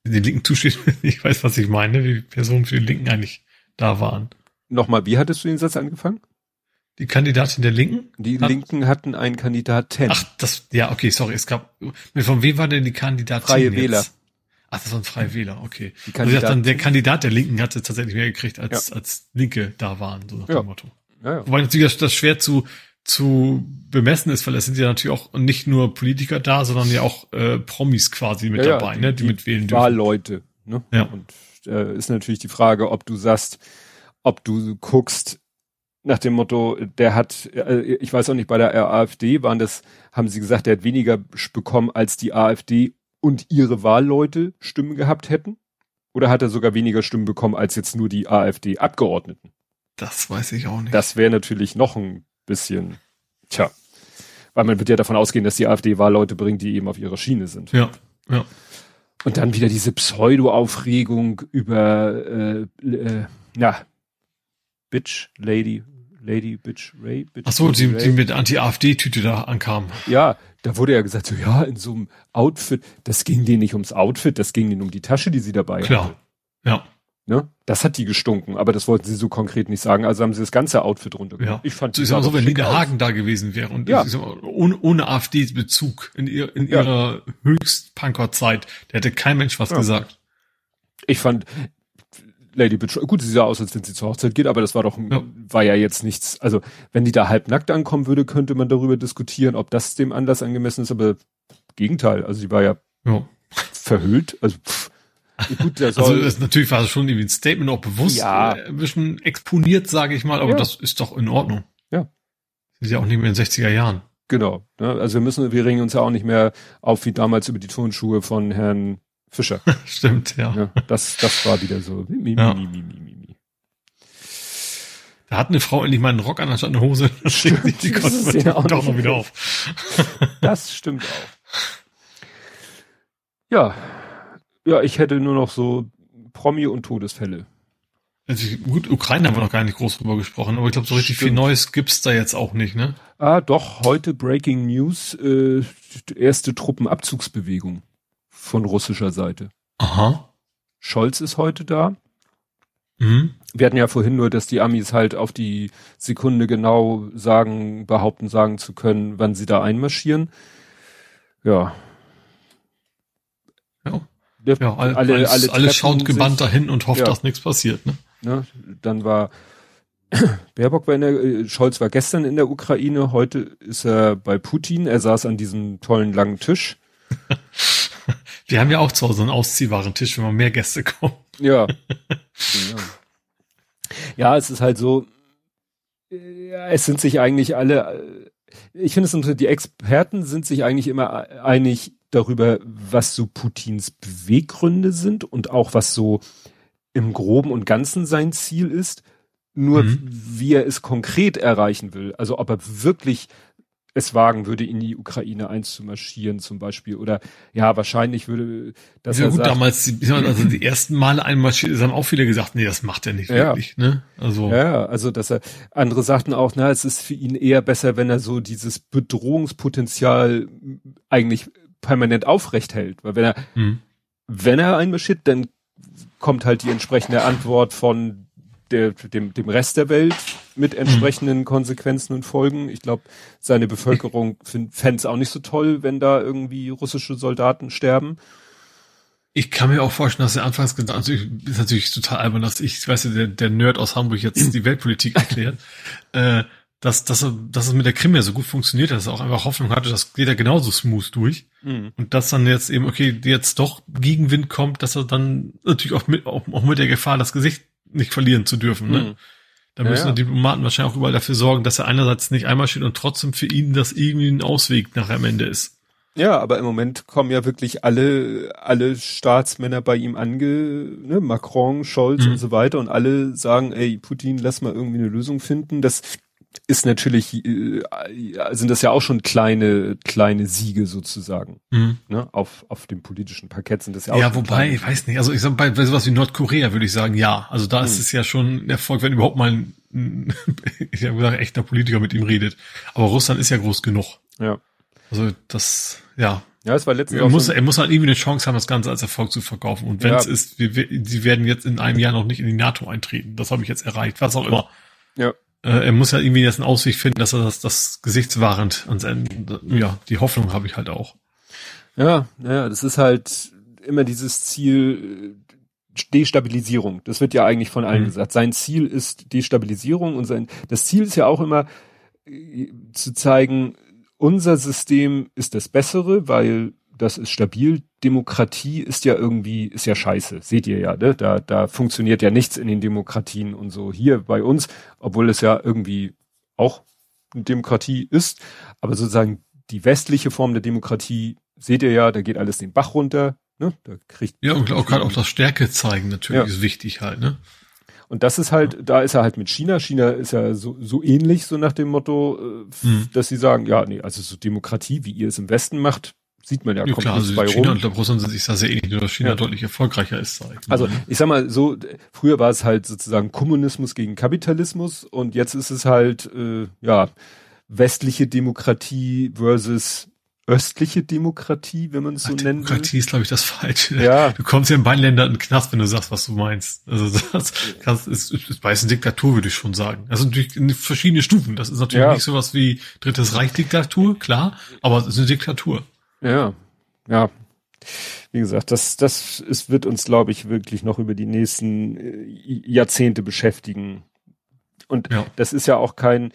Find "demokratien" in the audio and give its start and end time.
332.82-333.53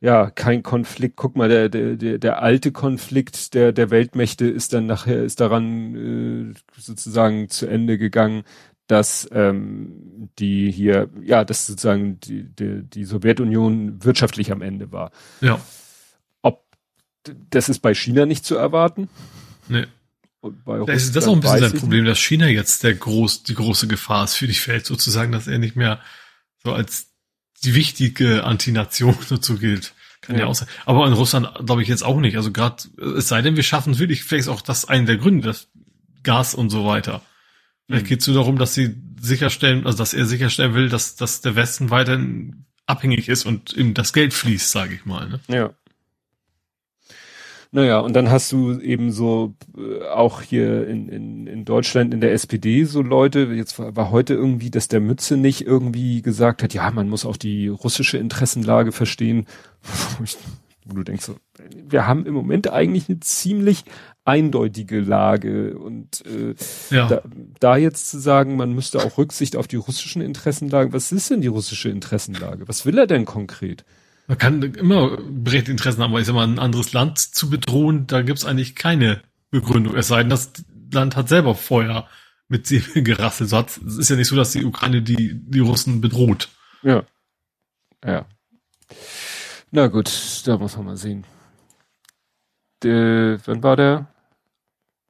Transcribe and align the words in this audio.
ja, 0.00 0.30
kein 0.30 0.62
Konflikt. 0.62 1.16
Guck 1.16 1.36
mal, 1.36 1.48
der, 1.48 1.68
der, 1.68 1.96
der, 1.96 2.18
der 2.18 2.42
alte 2.42 2.72
Konflikt 2.72 3.54
der, 3.54 3.72
der 3.72 3.90
Weltmächte 3.90 4.46
ist 4.46 4.72
dann 4.72 4.86
nachher, 4.86 5.22
ist 5.22 5.40
daran 5.40 6.54
äh, 6.54 6.54
sozusagen 6.76 7.48
zu 7.48 7.66
Ende 7.66 7.98
gegangen, 7.98 8.44
dass 8.86 9.28
ähm, 9.32 10.30
die 10.38 10.70
hier, 10.70 11.08
ja, 11.22 11.44
dass 11.44 11.66
sozusagen 11.66 12.18
die, 12.20 12.44
die, 12.44 12.82
die 12.82 13.04
Sowjetunion 13.04 14.04
wirtschaftlich 14.04 14.50
am 14.50 14.62
Ende 14.62 14.90
war. 14.90 15.12
Ja. 15.40 15.60
Das 17.50 17.68
ist 17.68 17.80
bei 17.80 17.94
China 17.94 18.26
nicht 18.26 18.44
zu 18.44 18.56
erwarten? 18.56 19.08
Nee. 19.68 19.86
das 20.86 21.04
ist 21.04 21.16
das 21.16 21.26
auch 21.26 21.34
ein 21.34 21.40
bisschen 21.40 21.60
sein 21.60 21.74
Problem, 21.74 22.04
dass 22.04 22.18
China 22.18 22.48
jetzt 22.48 22.82
der 22.82 22.94
groß, 22.94 23.42
die 23.42 23.54
große 23.54 23.88
Gefahr 23.88 24.24
ist 24.24 24.34
für 24.34 24.46
die 24.46 24.66
Welt 24.66 24.86
sozusagen, 24.86 25.32
dass 25.32 25.46
er 25.46 25.58
nicht 25.58 25.76
mehr 25.76 26.00
so 26.62 26.72
als 26.72 27.08
die 27.62 27.74
wichtige 27.74 28.44
Antination 28.44 29.16
dazu 29.28 29.56
gilt. 29.58 29.94
Kann 30.22 30.36
ja. 30.36 30.42
ja 30.42 30.48
auch 30.48 30.54
sein. 30.54 30.68
Aber 30.84 31.06
in 31.06 31.12
Russland 31.12 31.48
glaube 31.64 31.82
ich 31.82 31.88
jetzt 31.88 32.02
auch 32.02 32.20
nicht. 32.20 32.36
Also 32.36 32.52
gerade, 32.52 32.82
es 33.16 33.28
sei 33.28 33.42
denn, 33.42 33.56
wir 33.56 33.62
schaffen 33.62 33.94
es 33.94 33.98
wirklich, 33.98 34.24
vielleicht 34.24 34.48
auch 34.48 34.60
das 34.60 34.86
einen 34.86 35.06
der 35.06 35.16
Gründe, 35.16 35.48
das 35.48 35.68
Gas 36.22 36.54
und 36.54 36.70
so 36.70 36.84
weiter. 36.84 37.22
Vielleicht 37.86 38.04
mhm. 38.04 38.08
geht 38.08 38.20
es 38.20 38.26
nur 38.26 38.36
darum, 38.36 38.58
dass 38.58 38.74
sie 38.74 38.94
sicherstellen, 39.20 39.86
also 39.86 39.98
dass 39.98 40.14
er 40.14 40.26
sicherstellen 40.26 40.74
will, 40.74 40.88
dass, 40.88 41.16
dass 41.16 41.40
der 41.40 41.56
Westen 41.56 41.90
weiterhin 41.90 42.66
abhängig 42.86 43.28
ist 43.28 43.46
und 43.46 43.72
ihm 43.72 43.94
das 43.94 44.12
Geld 44.12 44.34
fließt, 44.34 44.70
sage 44.70 44.94
ich 44.94 45.06
mal. 45.06 45.28
Ne? 45.28 45.40
Ja. 45.48 45.74
Naja, 47.72 48.00
und 48.00 48.14
dann 48.14 48.30
hast 48.30 48.50
du 48.50 48.80
eben 48.80 49.12
so 49.12 49.54
äh, 49.78 50.04
auch 50.08 50.42
hier 50.42 50.88
in, 50.88 51.08
in, 51.08 51.46
in 51.46 51.64
Deutschland 51.64 52.12
in 52.12 52.20
der 52.20 52.32
SPD 52.32 52.82
so 52.84 53.00
Leute, 53.00 53.40
jetzt 53.54 53.78
war, 53.78 53.94
war 53.94 54.10
heute 54.10 54.34
irgendwie, 54.34 54.70
dass 54.70 54.88
der 54.88 55.00
Mütze 55.00 55.36
nicht 55.36 55.66
irgendwie 55.66 56.20
gesagt 56.20 56.64
hat, 56.64 56.74
ja, 56.74 56.90
man 56.90 57.08
muss 57.08 57.24
auch 57.24 57.36
die 57.36 57.68
russische 57.68 58.18
Interessenlage 58.18 58.90
verstehen. 58.90 59.46
Wo 60.86 60.96
du 60.96 61.04
denkst 61.04 61.24
so, 61.24 61.36
wir 61.88 62.08
haben 62.08 62.26
im 62.26 62.34
Moment 62.34 62.72
eigentlich 62.72 63.08
eine 63.08 63.20
ziemlich 63.20 63.84
eindeutige 64.24 64.98
Lage 65.00 65.78
und 65.78 66.24
äh, 66.26 66.54
ja. 66.92 67.06
da, 67.06 67.22
da 67.60 67.76
jetzt 67.76 68.10
zu 68.10 68.18
sagen, 68.18 68.56
man 68.56 68.72
müsste 68.72 68.98
auch 68.98 69.16
Rücksicht 69.16 69.54
auf 69.56 69.68
die 69.68 69.76
russischen 69.76 70.22
Interessenlage, 70.22 70.92
was 70.92 71.12
ist 71.12 71.30
denn 71.30 71.40
die 71.42 71.48
russische 71.48 71.90
Interessenlage? 71.90 72.66
Was 72.66 72.84
will 72.84 72.98
er 72.98 73.06
denn 73.06 73.24
konkret? 73.24 73.84
Man 74.30 74.38
kann 74.38 74.62
immer 74.62 75.16
berechtigte 75.16 75.72
Interessen 75.72 76.00
haben, 76.00 76.12
aber 76.12 76.20
ich 76.20 76.26
sag 76.28 76.34
mal, 76.34 76.46
ein 76.46 76.60
anderes 76.60 76.92
Land 76.92 77.18
zu 77.18 77.50
bedrohen, 77.50 78.06
da 78.06 78.22
gibt's 78.22 78.44
eigentlich 78.44 78.76
keine 78.76 79.22
Begründung. 79.50 79.96
Es 79.96 80.06
sei 80.06 80.20
denn, 80.20 80.30
das 80.30 80.52
Land 80.92 81.16
hat 81.16 81.28
selber 81.28 81.56
vorher 81.56 82.06
mit 82.46 82.64
Säbeln 82.64 83.04
gerasselt. 83.04 83.50
So 83.50 83.58
es 83.58 83.98
ist 83.98 84.08
ja 84.08 84.14
nicht 84.14 84.28
so, 84.28 84.36
dass 84.36 84.52
die 84.52 84.64
Ukraine 84.64 85.02
die, 85.02 85.34
die 85.34 85.58
Russen 85.58 86.00
bedroht. 86.00 86.48
Ja. 86.84 87.02
Ja. 88.04 88.24
Na 89.72 89.88
gut, 89.88 90.42
da 90.44 90.58
muss 90.58 90.76
man 90.76 90.86
mal 90.86 90.96
sehen. 90.96 91.26
Der, 92.84 93.40
wann 93.46 93.64
war 93.64 93.74
der? 93.74 94.14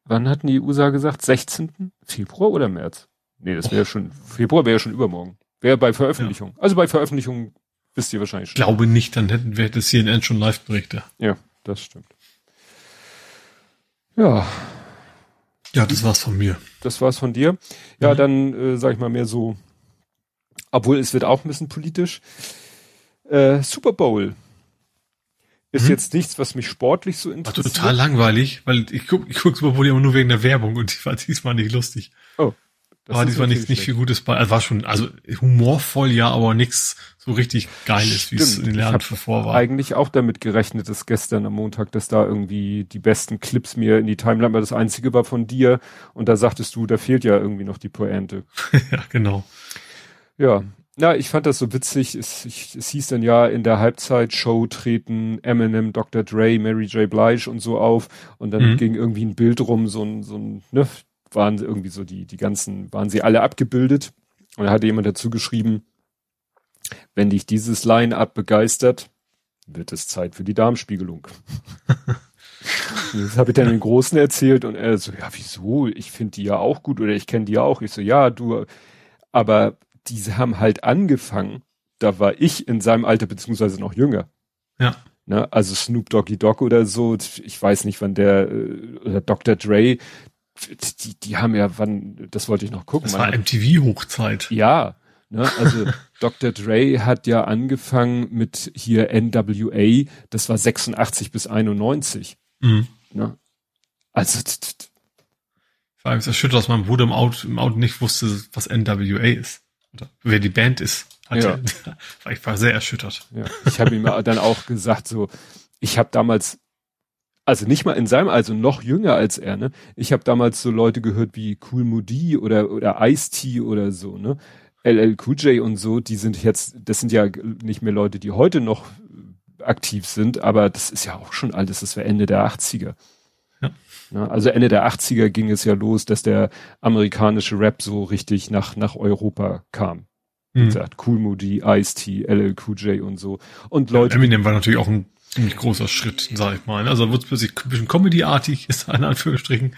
Wann 0.05 0.31
hatten 0.31 0.47
die 0.47 0.61
USA 0.61 0.89
gesagt? 0.89 1.21
16. 1.21 1.93
Februar 2.05 2.53
oder 2.53 2.71
März? 2.71 3.07
Nee, 3.39 3.55
das 3.55 3.71
wäre 3.71 3.83
oh. 3.83 3.85
schon, 3.85 4.13
Februar 4.13 4.65
wäre 4.65 4.77
ja 4.77 4.79
schon 4.79 4.95
übermorgen. 4.95 5.37
Wäre 5.61 5.77
bei 5.77 5.93
Veröffentlichung. 5.93 6.55
Ja. 6.57 6.63
Also 6.63 6.75
bei 6.75 6.89
Veröffentlichung 6.89 7.53
Wisst 7.95 8.13
ihr 8.13 8.21
wahrscheinlich 8.21 8.51
schon. 8.51 8.61
Ich 8.61 8.67
glaube 8.67 8.87
nicht, 8.87 9.17
dann 9.17 9.29
hätten 9.29 9.57
wir 9.57 9.69
das 9.69 9.89
CNN 9.89 10.23
schon 10.23 10.39
Live-Berichte. 10.39 11.03
Ja, 11.19 11.37
das 11.65 11.83
stimmt. 11.83 12.07
Ja. 14.17 14.47
Ja, 15.75 15.87
das 15.87 16.03
war's 16.03 16.21
von 16.21 16.37
mir. 16.37 16.57
Das 16.81 17.01
war's 17.01 17.19
von 17.19 17.33
dir. 17.33 17.57
Ja, 18.01 18.13
mhm. 18.15 18.17
dann 18.17 18.55
äh, 18.55 18.77
sag 18.77 18.93
ich 18.93 18.99
mal 18.99 19.09
mehr 19.09 19.27
so, 19.27 19.57
obwohl 20.71 20.99
es 20.99 21.13
wird 21.15 21.25
auch 21.25 21.45
ein 21.45 21.49
bisschen 21.49 21.69
politisch. 21.69 22.21
Äh, 23.29 23.63
Super 23.63 23.93
Bowl 23.93 24.35
ist 25.73 25.85
mhm. 25.85 25.91
jetzt 25.91 26.15
nichts, 26.15 26.39
was 26.39 26.55
mich 26.55 26.69
sportlich 26.69 27.19
so 27.19 27.31
interessiert. 27.31 27.67
War 27.67 27.73
total 27.73 27.95
langweilig, 27.97 28.63
weil 28.65 28.87
ich 28.91 29.07
guck, 29.07 29.29
ich 29.31 29.39
guck 29.39 29.57
Super 29.57 29.77
Bowl 29.77 29.87
immer 29.87 30.01
nur 30.01 30.15
wegen 30.15 30.29
der 30.29 30.43
Werbung 30.43 30.77
und 30.77 30.93
die 30.93 31.05
war 31.05 31.15
diesmal 31.15 31.55
nicht 31.55 31.73
lustig. 31.73 32.11
Oh. 32.39 32.53
Das 33.07 33.17
aber 33.17 33.27
diesmal 33.27 33.49
nicht, 33.49 33.69
nicht 33.69 33.81
viel 33.81 33.95
Gutes 33.95 34.21
bei. 34.21 34.37
Also 34.37 34.51
war 34.51 34.61
schon, 34.61 34.85
also 34.85 35.09
humorvoll 35.41 36.11
ja, 36.11 36.29
aber 36.31 36.55
nichts 36.55 36.97
so 37.19 37.33
richtig 37.33 37.69
Geiles, 37.87 38.31
wie 38.31 38.37
es 38.37 38.59
in 38.59 38.67
den 38.67 38.75
Jahren 38.77 39.01
zuvor 39.01 39.47
war. 39.47 39.55
eigentlich 39.55 39.95
auch 39.95 40.09
damit 40.09 40.41
gerechnet, 40.41 40.89
dass 40.89 41.07
gestern 41.07 41.47
am 41.47 41.55
Montag, 41.55 41.93
dass 41.93 42.09
da 42.09 42.25
irgendwie 42.25 42.85
die 42.85 42.99
besten 42.99 43.41
Clips 43.41 43.77
mir 43.77 43.99
in 43.99 44.07
die 44.07 44.17
Timeline, 44.17 44.53
weil 44.53 44.61
das 44.61 44.73
einzige 44.73 45.13
war 45.13 45.25
von 45.25 45.47
dir 45.47 45.81
und 46.15 46.29
da 46.29 46.37
sagtest 46.37 46.77
du, 46.77 46.87
da 46.87 46.99
fehlt 46.99 47.25
ja 47.25 47.37
irgendwie 47.37 47.65
noch 47.65 47.79
die 47.79 47.89
Pointe. 47.89 48.45
ja, 48.91 49.03
genau. 49.09 49.45
Ja, 50.39 50.63
ja, 50.97 51.15
ich 51.15 51.31
fand 51.31 51.47
das 51.47 51.59
so 51.59 51.73
witzig. 51.73 52.15
Es, 52.15 52.45
ich, 52.45 52.75
es 52.77 52.89
hieß 52.91 53.09
dann 53.09 53.23
ja, 53.23 53.47
in 53.47 53.63
der 53.63 53.79
Halbzeitshow 53.79 54.67
treten 54.67 55.43
Eminem, 55.43 55.93
Dr. 55.93 56.23
Dre, 56.23 56.59
Mary 56.59 56.85
J. 56.85 57.09
Blige 57.09 57.49
und 57.51 57.61
so 57.61 57.79
auf. 57.79 58.09
Und 58.39 58.51
dann 58.51 58.73
mhm. 58.73 58.77
ging 58.77 58.95
irgendwie 58.95 59.25
ein 59.25 59.35
Bild 59.35 59.61
rum, 59.61 59.87
so 59.87 60.03
ein, 60.03 60.23
so 60.23 60.37
ein, 60.37 60.63
ne, 60.73 60.87
waren 61.33 61.59
irgendwie 61.59 61.89
so 61.89 62.05
die, 62.05 62.27
die 62.27 62.37
ganzen, 62.37 62.93
waren 62.93 63.11
sie 63.11 63.23
alle 63.23 63.43
abgebildet. 63.43 64.13
Und 64.57 64.65
da 64.67 64.71
hatte 64.73 64.87
jemand 64.87 65.07
dazu 65.07 65.31
geschrieben, 65.31 65.85
wenn 67.15 67.31
dich 67.31 67.47
dieses 67.47 67.85
Line-Up 67.85 68.35
begeistert, 68.35 69.11
wird 69.67 69.93
es 69.93 70.09
Zeit 70.09 70.35
für 70.35 70.45
die 70.45 70.55
Darmspiegelung. 70.55 71.29
das 73.13 73.37
habe 73.37 73.51
ich 73.51 73.55
dann 73.55 73.69
den 73.69 73.81
Großen 73.81 74.19
erzählt 74.19 74.65
und 74.65 74.75
er 74.75 74.99
so, 74.99 75.13
ja, 75.13 75.29
wieso? 75.33 75.87
Ich 75.87 76.11
finde 76.11 76.33
die 76.33 76.45
ja 76.45 76.57
auch 76.57 76.83
gut 76.83 77.01
oder 77.01 77.13
ich 77.13 77.27
kenne 77.27 77.45
die 77.45 77.53
ja 77.53 77.63
auch. 77.63 77.83
Ich 77.83 77.93
so, 77.93 78.01
ja, 78.01 78.31
du, 78.31 78.65
aber 79.33 79.79
diese 80.07 80.37
haben 80.37 80.59
halt 80.59 80.85
angefangen, 80.85 81.63
da 81.99 82.19
war 82.19 82.41
ich 82.41 82.67
in 82.67 82.81
seinem 82.81 83.05
Alter 83.05 83.27
beziehungsweise 83.27 83.79
noch 83.79 83.95
jünger. 83.95 84.29
Ja. 84.79 84.97
Ne, 85.27 85.53
also 85.53 85.75
Snoop 85.75 86.11
Doggy 86.11 86.39
Dogg 86.39 86.65
oder 86.65 86.87
so, 86.87 87.17
ich 87.17 87.63
weiß 87.63 87.85
nicht, 87.85 88.01
wann 88.01 88.15
der, 88.15 88.51
äh, 88.51 88.99
oder 89.05 89.21
Dr. 89.21 89.55
Dre, 89.55 89.99
die, 90.69 91.19
die 91.19 91.37
haben 91.37 91.55
ja, 91.55 91.79
wann, 91.79 92.29
das 92.31 92.49
wollte 92.49 92.65
ich 92.65 92.71
noch 92.71 92.87
gucken. 92.87 93.11
Das 93.11 93.19
war 93.19 93.37
MTV-Hochzeit. 93.37 94.51
Ja, 94.51 94.97
ne, 95.29 95.51
also 95.59 95.87
Dr. 96.21 96.53
Dre 96.53 97.05
hat 97.05 97.27
ja 97.27 97.45
angefangen 97.45 98.29
mit 98.31 98.71
hier 98.75 99.09
NWA, 99.13 100.11
das 100.31 100.49
war 100.49 100.59
86 100.59 101.31
bis 101.31 101.47
91. 101.47 102.37
Mhm. 102.61 102.87
Ne? 103.13 103.37
Also, 104.13 104.41
vor 105.97 106.11
allem 106.11 106.19
ist 106.19 106.27
erschüttert, 106.27 106.59
dass 106.59 106.69
mein 106.69 106.85
Bruder 106.85 107.05
im 107.05 107.13
Auto, 107.13 107.47
im 107.47 107.59
Auto 107.59 107.77
nicht 107.77 108.01
wusste, 108.01 108.43
was 108.53 108.69
NWA 108.69 109.21
ist. 109.21 109.63
Oder 109.93 110.09
wer 110.23 110.39
die 110.39 110.49
Band 110.49 110.81
ist. 110.81 111.07
Ja. 111.31 111.59
war 112.25 112.33
ich 112.33 112.45
war 112.45 112.57
sehr 112.57 112.73
erschüttert. 112.73 113.27
Ja. 113.35 113.45
Ich 113.67 113.81
habe 113.81 113.95
ihm 113.95 114.05
dann 114.05 114.39
auch 114.39 114.67
gesagt, 114.67 115.09
so, 115.09 115.29
ich 115.79 115.99
habe 115.99 116.09
damals, 116.11 116.59
also 117.51 117.67
nicht 117.67 117.85
mal 117.85 117.95
in 117.95 118.07
seinem, 118.07 118.29
also 118.29 118.55
noch 118.55 118.83
jünger 118.83 119.15
als 119.15 119.37
er, 119.37 119.57
ne? 119.57 119.73
Ich 119.97 120.13
habe 120.13 120.23
damals 120.23 120.63
so 120.63 120.71
Leute 120.71 121.01
gehört 121.01 121.31
wie 121.35 121.59
Cool 121.71 121.83
Moody 121.83 122.37
oder 122.37 122.71
oder 122.71 122.97
Ice-T 123.01 123.61
oder 123.61 123.91
so, 123.91 124.17
ne? 124.17 124.39
LL 124.85 125.17
Cool 125.27 125.35
J 125.37 125.61
und 125.61 125.77
so, 125.77 125.99
die 125.99 126.15
sind 126.15 126.43
jetzt, 126.45 126.77
das 126.85 127.01
sind 127.01 127.11
ja 127.11 127.27
nicht 127.63 127.83
mehr 127.83 127.93
Leute, 127.93 128.21
die 128.21 128.31
heute 128.31 128.61
noch 128.61 128.85
aktiv 129.63 130.07
sind, 130.07 130.43
aber 130.43 130.71
das 130.71 130.91
ist 130.91 131.05
ja 131.05 131.17
auch 131.17 131.33
schon 131.33 131.53
alles, 131.53 131.81
das 131.81 131.97
war 131.97 132.05
Ende 132.05 132.27
der 132.27 132.47
80er. 132.47 132.95
Ja. 133.61 133.71
ja. 134.13 134.29
Also 134.29 134.49
Ende 134.51 134.69
der 134.69 134.89
80er 134.89 135.29
ging 135.29 135.51
es 135.51 135.65
ja 135.65 135.75
los, 135.75 136.05
dass 136.05 136.23
der 136.23 136.51
amerikanische 136.81 137.59
Rap 137.59 137.83
so 137.83 138.05
richtig 138.05 138.51
nach, 138.51 138.77
nach 138.77 138.95
Europa 138.95 139.65
kam. 139.73 140.07
Wie 140.53 140.63
mhm. 140.63 140.67
gesagt, 140.67 140.97
Cool 141.05 141.19
Moody, 141.19 141.63
Ice-T, 141.65 142.23
LL 142.23 142.55
Cool 142.67 142.77
J 142.77 143.01
und 143.03 143.19
so. 143.19 143.39
Und 143.69 143.91
Leute. 143.91 144.15
Ja, 144.15 144.21
Eminem 144.21 144.45
war 144.45 144.53
natürlich 144.53 144.79
auch 144.79 144.89
ein 144.89 145.07
ziemlich 145.31 145.57
großer 145.57 145.89
Schritt, 145.89 146.29
sag 146.35 146.57
ich 146.57 146.67
mal. 146.67 146.89
Also 146.89 147.11
wird 147.11 147.23
es 147.23 147.29
plötzlich 147.29 147.53
ein 147.65 147.69
bisschen 147.69 147.89
Comedy-artig, 147.89 148.69
ist 148.69 148.89
in 148.89 149.05
Anführungsstrichen. 149.05 149.77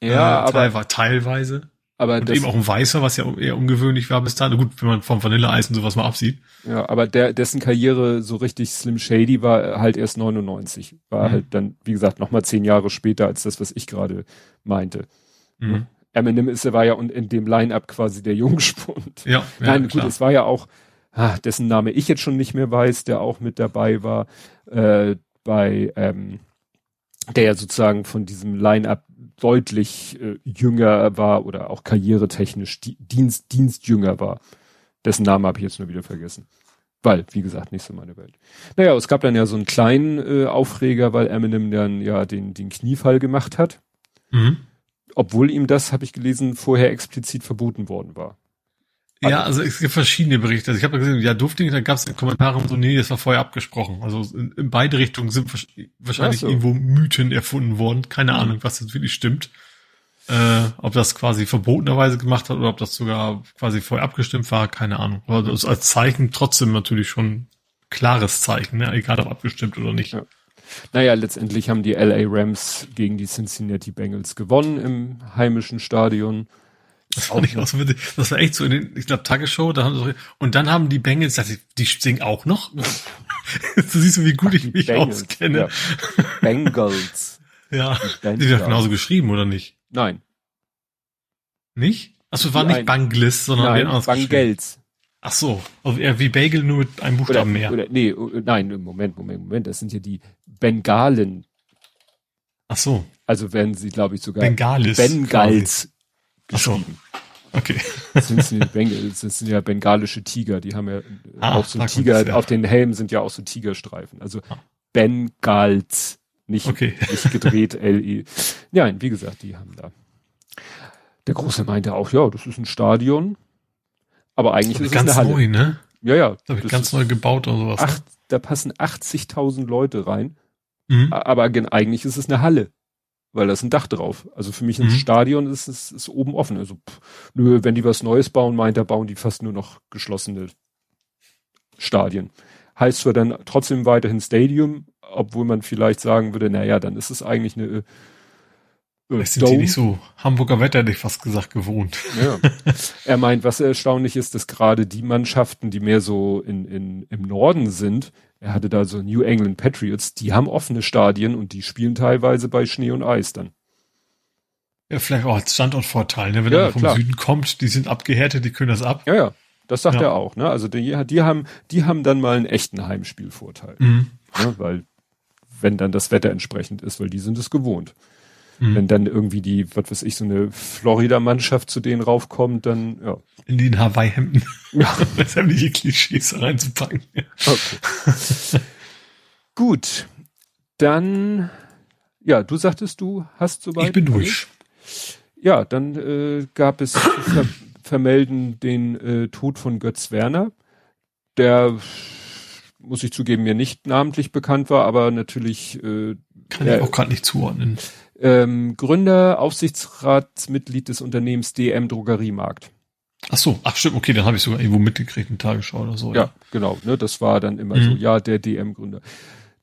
Ja, 0.00 0.44
äh, 0.44 0.48
aber. 0.48 0.88
Teilweise. 0.88 1.70
Aber 2.00 2.18
und 2.18 2.30
eben 2.30 2.44
auch 2.44 2.54
ein 2.54 2.66
Weißer, 2.66 3.02
was 3.02 3.16
ja 3.16 3.24
eher 3.36 3.56
ungewöhnlich 3.56 4.08
war 4.08 4.20
bis 4.22 4.36
dahin. 4.36 4.56
Gut, 4.56 4.70
wenn 4.80 4.88
man 4.88 5.02
vom 5.02 5.22
Vanilleeis 5.22 5.68
und 5.68 5.74
sowas 5.74 5.96
mal 5.96 6.04
absieht. 6.04 6.38
Ja, 6.64 6.88
aber 6.88 7.08
der, 7.08 7.32
dessen 7.32 7.58
Karriere 7.58 8.22
so 8.22 8.36
richtig 8.36 8.70
Slim 8.70 9.00
Shady 9.00 9.42
war 9.42 9.80
halt 9.80 9.96
erst 9.96 10.16
99. 10.16 10.96
War 11.10 11.28
mhm. 11.28 11.32
halt 11.32 11.46
dann, 11.50 11.76
wie 11.82 11.90
gesagt, 11.90 12.20
nochmal 12.20 12.42
zehn 12.42 12.64
Jahre 12.64 12.88
später 12.88 13.26
als 13.26 13.42
das, 13.42 13.60
was 13.60 13.72
ich 13.74 13.88
gerade 13.88 14.24
meinte. 14.62 15.06
Mhm. 15.58 15.86
Eminem 16.12 16.48
ist, 16.48 16.64
er 16.64 16.72
war 16.72 16.84
ja 16.84 16.94
in 16.94 17.28
dem 17.28 17.48
Line-Up 17.48 17.88
quasi 17.88 18.22
der 18.22 18.34
Jungspund. 18.36 19.24
Ja, 19.24 19.30
ja 19.40 19.44
Nein, 19.58 19.82
gut, 19.82 19.92
klar. 19.92 20.06
es 20.06 20.20
war 20.20 20.30
ja 20.30 20.44
auch, 20.44 20.68
ah, 21.12 21.38
dessen 21.38 21.68
Name 21.68 21.90
ich 21.90 22.08
jetzt 22.08 22.20
schon 22.20 22.36
nicht 22.36 22.54
mehr 22.54 22.70
weiß, 22.70 23.04
der 23.04 23.20
auch 23.20 23.40
mit 23.40 23.58
dabei 23.58 24.02
war, 24.02 24.26
äh, 24.66 25.16
bei, 25.44 25.92
ähm, 25.96 26.40
der 27.34 27.44
ja 27.44 27.54
sozusagen 27.54 28.04
von 28.04 28.26
diesem 28.26 28.54
Line-Up 28.54 29.04
deutlich 29.40 30.20
äh, 30.20 30.38
jünger 30.44 31.16
war 31.16 31.46
oder 31.46 31.70
auch 31.70 31.84
karrieretechnisch 31.84 32.80
di 32.80 32.96
Dienst, 32.98 33.52
Dienstjünger 33.52 34.20
war. 34.20 34.40
Dessen 35.04 35.22
Namen 35.22 35.46
habe 35.46 35.58
ich 35.58 35.62
jetzt 35.62 35.78
nur 35.78 35.88
wieder 35.88 36.02
vergessen. 36.02 36.46
Weil, 37.02 37.24
wie 37.30 37.42
gesagt, 37.42 37.70
nicht 37.70 37.84
so 37.84 37.94
meine 37.94 38.16
Welt. 38.16 38.38
Naja, 38.76 38.94
es 38.96 39.06
gab 39.06 39.20
dann 39.20 39.36
ja 39.36 39.46
so 39.46 39.54
einen 39.54 39.66
kleinen 39.66 40.18
äh, 40.18 40.46
Aufreger, 40.46 41.12
weil 41.12 41.28
Eminem 41.28 41.70
dann 41.70 42.00
ja 42.00 42.24
den, 42.24 42.54
den 42.54 42.70
Kniefall 42.70 43.20
gemacht 43.20 43.56
hat. 43.56 43.80
Mhm. 44.30 44.58
Obwohl 45.14 45.50
ihm 45.50 45.66
das, 45.68 45.92
habe 45.92 46.04
ich 46.04 46.12
gelesen, 46.12 46.56
vorher 46.56 46.90
explizit 46.90 47.44
verboten 47.44 47.88
worden 47.88 48.16
war. 48.16 48.36
Ja, 49.20 49.42
also 49.42 49.62
es 49.62 49.80
gibt 49.80 49.92
verschiedene 49.92 50.38
Berichte. 50.38 50.70
Also 50.70 50.78
ich 50.78 50.84
habe 50.84 50.98
gesehen, 50.98 51.20
ja, 51.20 51.34
durfte 51.34 51.64
nicht, 51.64 51.74
da 51.74 51.80
gab 51.80 51.96
es 51.96 52.04
Kommentare 52.16 52.60
so, 52.68 52.76
nee, 52.76 52.96
das 52.96 53.10
war 53.10 53.18
vorher 53.18 53.40
abgesprochen. 53.40 54.02
Also 54.02 54.22
in, 54.36 54.52
in 54.52 54.70
beide 54.70 54.98
Richtungen 54.98 55.30
sind 55.30 55.50
wahrscheinlich 55.98 56.40
so. 56.40 56.46
irgendwo 56.46 56.72
Mythen 56.72 57.32
erfunden 57.32 57.78
worden. 57.78 58.08
Keine 58.08 58.32
mhm. 58.32 58.38
Ahnung, 58.38 58.58
was 58.62 58.78
das 58.78 58.94
wirklich 58.94 59.12
stimmt. 59.12 59.50
Äh, 60.28 60.68
ob 60.76 60.92
das 60.92 61.14
quasi 61.14 61.46
verbotenerweise 61.46 62.18
gemacht 62.18 62.50
hat 62.50 62.58
oder 62.58 62.68
ob 62.68 62.76
das 62.76 62.94
sogar 62.94 63.42
quasi 63.58 63.80
vorher 63.80 64.04
abgestimmt 64.04 64.50
war, 64.50 64.68
keine 64.68 65.00
Ahnung. 65.00 65.22
Aber 65.26 65.42
das 65.42 65.62
ist 65.62 65.64
als 65.64 65.88
Zeichen 65.88 66.30
trotzdem 66.30 66.70
natürlich 66.72 67.08
schon 67.08 67.46
klares 67.90 68.42
Zeichen, 68.42 68.78
ne? 68.78 68.92
egal 68.92 69.18
ob 69.20 69.26
abgestimmt 69.28 69.78
oder 69.78 69.94
nicht. 69.94 70.12
Ja. 70.12 70.26
Naja, 70.92 71.14
letztendlich 71.14 71.70
haben 71.70 71.82
die 71.82 71.94
LA 71.94 72.24
Rams 72.26 72.88
gegen 72.94 73.16
die 73.16 73.26
Cincinnati 73.26 73.90
Bengals 73.90 74.36
gewonnen 74.36 74.78
im 74.78 75.34
heimischen 75.34 75.78
Stadion. 75.78 76.46
Das 77.14 77.30
war 77.30 77.40
nicht 77.40 77.56
auch 77.56 77.66
so 77.66 77.78
Das 78.16 78.30
war 78.30 78.38
echt 78.38 78.54
so 78.54 78.64
in 78.64 78.70
den, 78.70 78.96
ich 78.96 79.06
glaube, 79.06 79.22
Tagesshow, 79.22 79.72
da 79.72 79.84
haben 79.84 79.96
sie, 79.96 80.14
und 80.38 80.54
dann 80.54 80.70
haben 80.70 80.88
die 80.88 80.98
Bengals 80.98 81.36
gesagt, 81.36 81.60
die 81.78 81.84
singen 81.84 82.22
auch 82.22 82.44
noch. 82.44 82.72
du 83.76 83.82
siehst, 83.82 84.24
wie 84.24 84.34
gut 84.34 84.54
ich 84.54 84.72
mich 84.72 84.86
Bengals, 84.86 85.22
auskenne. 85.22 85.58
Ja. 85.58 85.68
Bengals. 86.40 87.40
ja. 87.70 87.98
Die, 88.22 88.38
die 88.38 88.46
genauso 88.46 88.90
geschrieben, 88.90 89.30
oder 89.30 89.44
nicht? 89.44 89.76
Nein. 89.90 90.20
Nicht? 91.74 92.14
Achso, 92.30 92.52
war 92.52 92.64
nicht 92.64 92.84
Banglis, 92.84 93.46
sondern 93.46 93.88
Nein, 93.88 94.02
Bangels. 94.04 94.78
Ach 95.20 95.32
so, 95.32 95.62
also 95.82 95.98
wie 95.98 96.28
Bagel 96.28 96.62
nur 96.62 96.78
mit 96.78 97.02
einem 97.02 97.16
Buchstaben 97.16 97.50
oder, 97.50 97.58
mehr. 97.58 97.72
Oder, 97.72 97.86
nee, 97.88 98.14
nein, 98.44 98.68
Moment, 98.82 99.16
Moment, 99.16 99.40
Moment, 99.40 99.66
das 99.66 99.80
sind 99.80 99.92
ja 99.92 99.98
die 99.98 100.20
Bengalen. 100.46 101.44
Ach 102.68 102.76
so. 102.76 103.04
Also 103.26 103.52
werden 103.52 103.74
sie, 103.74 103.88
glaube 103.88 104.14
ich, 104.14 104.22
sogar 104.22 104.42
Bengalis 104.42 104.96
Bengals 104.96 105.88
geschrieben. 106.48 106.98
Okay. 107.52 107.80
Das 108.14 108.28
sind, 108.28 108.38
das 108.40 109.38
sind 109.38 109.48
ja 109.48 109.60
bengalische 109.60 110.22
Tiger, 110.22 110.60
die 110.60 110.74
haben 110.74 110.88
ja 110.88 111.00
ah, 111.40 111.56
auch 111.56 111.64
so 111.64 111.78
Tiger, 111.86 112.26
ja. 112.26 112.34
auf 112.34 112.46
den 112.46 112.64
Helmen 112.64 112.94
sind 112.94 113.10
ja 113.10 113.20
auch 113.20 113.30
so 113.30 113.42
Tigerstreifen. 113.42 114.20
Also 114.20 114.40
ah. 114.48 114.58
Bengals, 114.92 116.18
nicht, 116.46 116.66
okay. 116.66 116.94
nicht 117.10 117.30
gedreht 117.30 117.74
L-E. 117.80 118.24
Ja, 118.72 118.92
wie 119.00 119.10
gesagt, 119.10 119.42
die 119.42 119.56
haben 119.56 119.74
da. 119.76 119.92
Der 121.26 121.34
Große 121.34 121.64
meinte 121.64 121.94
auch, 121.94 122.12
ja, 122.12 122.28
das 122.28 122.46
ist 122.46 122.58
ein 122.58 122.66
Stadion, 122.66 123.36
aber 124.34 124.54
eigentlich 124.54 124.80
ist 124.80 124.86
es 124.86 124.92
ganz 124.92 125.10
eine 125.10 125.16
Halle. 125.16 125.30
neu, 125.30 125.48
ne? 125.48 125.78
Ja, 126.00 126.14
ja. 126.14 126.36
Das 126.46 126.60
das 126.60 126.70
ganz 126.70 126.92
neu 126.92 127.04
gebaut 127.04 127.48
oder 127.48 127.58
sowas. 127.58 127.80
Acht, 127.80 128.06
ne? 128.06 128.12
Da 128.28 128.38
passen 128.38 128.72
80.000 128.72 129.66
Leute 129.66 130.06
rein, 130.06 130.36
mhm. 130.88 131.12
aber 131.12 131.44
eigentlich 131.44 132.04
ist 132.04 132.16
es 132.16 132.28
eine 132.28 132.40
Halle 132.40 132.70
weil 133.32 133.46
da 133.46 133.52
ist 133.52 133.62
ein 133.62 133.70
Dach 133.70 133.86
drauf. 133.86 134.28
Also 134.34 134.52
für 134.52 134.64
mich 134.64 134.78
ein 134.80 134.86
mhm. 134.86 134.92
Stadion 134.92 135.46
ist, 135.46 135.68
ist, 135.68 135.92
ist 135.92 136.08
oben 136.08 136.34
offen. 136.34 136.56
Also 136.56 136.76
pff, 136.76 137.00
nö, 137.34 137.60
wenn 137.62 137.74
die 137.74 137.84
was 137.84 138.02
Neues 138.02 138.30
bauen, 138.30 138.56
meint 138.56 138.76
er, 138.76 138.84
bauen 138.84 139.06
die 139.06 139.16
fast 139.16 139.42
nur 139.42 139.52
noch 139.52 139.80
geschlossene 139.90 140.48
Stadien. 141.76 142.30
Heißt 142.78 143.00
zwar 143.00 143.12
dann 143.12 143.36
trotzdem 143.44 143.86
weiterhin 143.86 144.20
Stadium, 144.20 144.86
obwohl 145.00 145.44
man 145.44 145.62
vielleicht 145.62 146.00
sagen 146.00 146.32
würde, 146.32 146.50
naja, 146.50 146.80
dann 146.80 146.96
ist 146.96 147.10
es 147.10 147.22
eigentlich 147.22 147.56
eine 147.56 147.64
äh, 149.10 149.24
sind 149.24 149.48
die 149.48 149.56
nicht 149.56 149.72
so 149.72 149.98
Hamburger 150.18 150.60
Wetter, 150.60 150.80
hätte 150.80 150.90
ich 150.90 150.98
fast 150.98 151.22
gesagt, 151.22 151.50
gewohnt. 151.50 151.98
Ja. 152.22 152.38
Er 153.06 153.16
meint, 153.16 153.42
was 153.42 153.58
erstaunlich 153.60 154.16
ist, 154.16 154.34
dass 154.34 154.46
gerade 154.46 154.86
die 154.86 155.02
Mannschaften, 155.02 155.70
die 155.70 155.80
mehr 155.80 156.02
so 156.02 156.42
in, 156.42 156.66
in, 156.66 157.02
im 157.04 157.22
Norden 157.22 157.70
sind, 157.70 158.12
er 158.40 158.54
hatte 158.54 158.68
da 158.68 158.84
so 158.84 159.02
New 159.02 159.22
England 159.22 159.56
Patriots, 159.56 160.14
die 160.14 160.32
haben 160.32 160.48
offene 160.48 160.82
Stadien 160.82 161.34
und 161.34 161.52
die 161.52 161.62
spielen 161.62 161.94
teilweise 161.94 162.48
bei 162.48 162.66
Schnee 162.66 162.90
und 162.90 163.02
Eis 163.02 163.32
dann. 163.32 163.50
Ja, 164.90 164.98
vielleicht 165.00 165.26
auch 165.26 165.34
als 165.34 165.54
Standortvorteil, 165.54 166.32
ne? 166.32 166.44
wenn 166.44 166.52
ja, 166.52 166.66
er 166.66 166.72
vom 166.72 166.82
klar. 166.82 166.96
Süden 166.96 167.16
kommt, 167.16 167.60
die 167.60 167.68
sind 167.68 167.88
abgehärtet, 167.88 168.44
die 168.44 168.52
können 168.52 168.70
das 168.70 168.82
ab. 168.82 169.02
Ja, 169.06 169.14
ja. 169.14 169.34
Das 169.66 169.82
sagt 169.82 169.96
ja. 169.96 170.02
er 170.02 170.12
auch, 170.12 170.34
ne? 170.34 170.48
Also 170.48 170.66
die, 170.66 170.96
die 171.04 171.22
haben, 171.22 171.44
die 171.70 171.84
haben 171.84 172.02
dann 172.02 172.22
mal 172.22 172.38
einen 172.38 172.46
echten 172.46 172.86
Heimspielvorteil. 172.86 173.76
Mhm. 173.78 174.10
Ne? 174.38 174.54
Weil, 174.56 174.84
wenn 175.60 175.76
dann 175.76 175.92
das 175.92 176.10
Wetter 176.10 176.30
entsprechend 176.30 176.80
ist, 176.80 177.00
weil 177.00 177.10
die 177.10 177.18
sind 177.18 177.36
es 177.36 177.50
gewohnt. 177.50 177.94
Mhm. 178.60 178.74
Wenn 178.74 178.88
dann 178.88 179.06
irgendwie 179.06 179.40
die, 179.40 179.74
was 179.76 179.90
weiß 179.90 180.02
ich, 180.02 180.16
so 180.16 180.24
eine 180.24 180.50
Florida-Mannschaft 180.50 181.70
zu 181.70 181.80
denen 181.80 182.02
raufkommt, 182.02 182.66
dann, 182.66 183.00
ja. 183.02 183.18
In 183.46 183.58
den 183.58 183.78
Hawaii-Hemden. 183.78 184.42
Ja. 184.72 184.96
Sämtliche 185.26 185.70
Klischees 185.70 186.40
reinzupacken. 186.40 187.02
Okay. 187.46 188.60
Gut. 189.54 190.06
Dann, 190.76 191.50
ja, 192.24 192.42
du 192.42 192.56
sagtest, 192.56 193.00
du 193.00 193.24
hast 193.36 193.62
soweit. 193.62 193.86
Ich 193.86 193.92
bin 193.92 194.06
durch. 194.06 194.46
Ja, 195.40 195.64
dann 195.64 195.94
äh, 195.96 196.46
gab 196.54 196.80
es 196.80 196.92
ver 196.92 197.44
vermelden 197.82 198.60
den 198.60 199.00
äh, 199.00 199.28
Tod 199.28 199.58
von 199.58 199.78
Götz 199.78 200.10
Werner, 200.10 200.52
der 201.38 201.78
muss 202.78 203.02
ich 203.02 203.12
zugeben, 203.12 203.44
mir 203.44 203.54
nicht 203.54 203.86
namentlich 203.86 204.30
bekannt 204.30 204.68
war, 204.68 204.84
aber 204.84 205.10
natürlich 205.10 205.82
äh, 205.82 206.16
kann 206.50 206.68
ich 206.68 206.80
auch 206.82 206.90
gerade 206.90 207.10
nicht 207.10 207.24
zuordnen 207.24 207.78
ähm, 208.20 208.76
Gründer, 208.76 209.40
Aufsichtsratsmitglied 209.40 210.88
des 210.88 211.00
Unternehmens 211.00 211.52
DM 211.52 211.88
Drogeriemarkt. 211.88 212.70
Ach 213.30 213.36
so, 213.36 213.58
ach 213.64 213.76
stimmt, 213.76 213.96
okay, 213.96 214.12
dann 214.12 214.24
habe 214.24 214.36
ich 214.36 214.42
sogar 214.42 214.60
irgendwo 214.60 214.78
mitgekriegt, 214.78 215.30
in 215.30 215.38
Tagesschau 215.38 215.82
oder 215.82 215.96
so. 215.96 216.14
Ja, 216.14 216.22
ja. 216.22 216.32
genau, 216.50 216.78
ne, 216.84 216.96
das 216.96 217.20
war 217.20 217.40
dann 217.40 217.58
immer 217.58 217.76
mhm. 217.76 217.82
so, 217.82 217.90
ja, 217.96 218.20
der 218.20 218.38
DM-Gründer. 218.38 219.00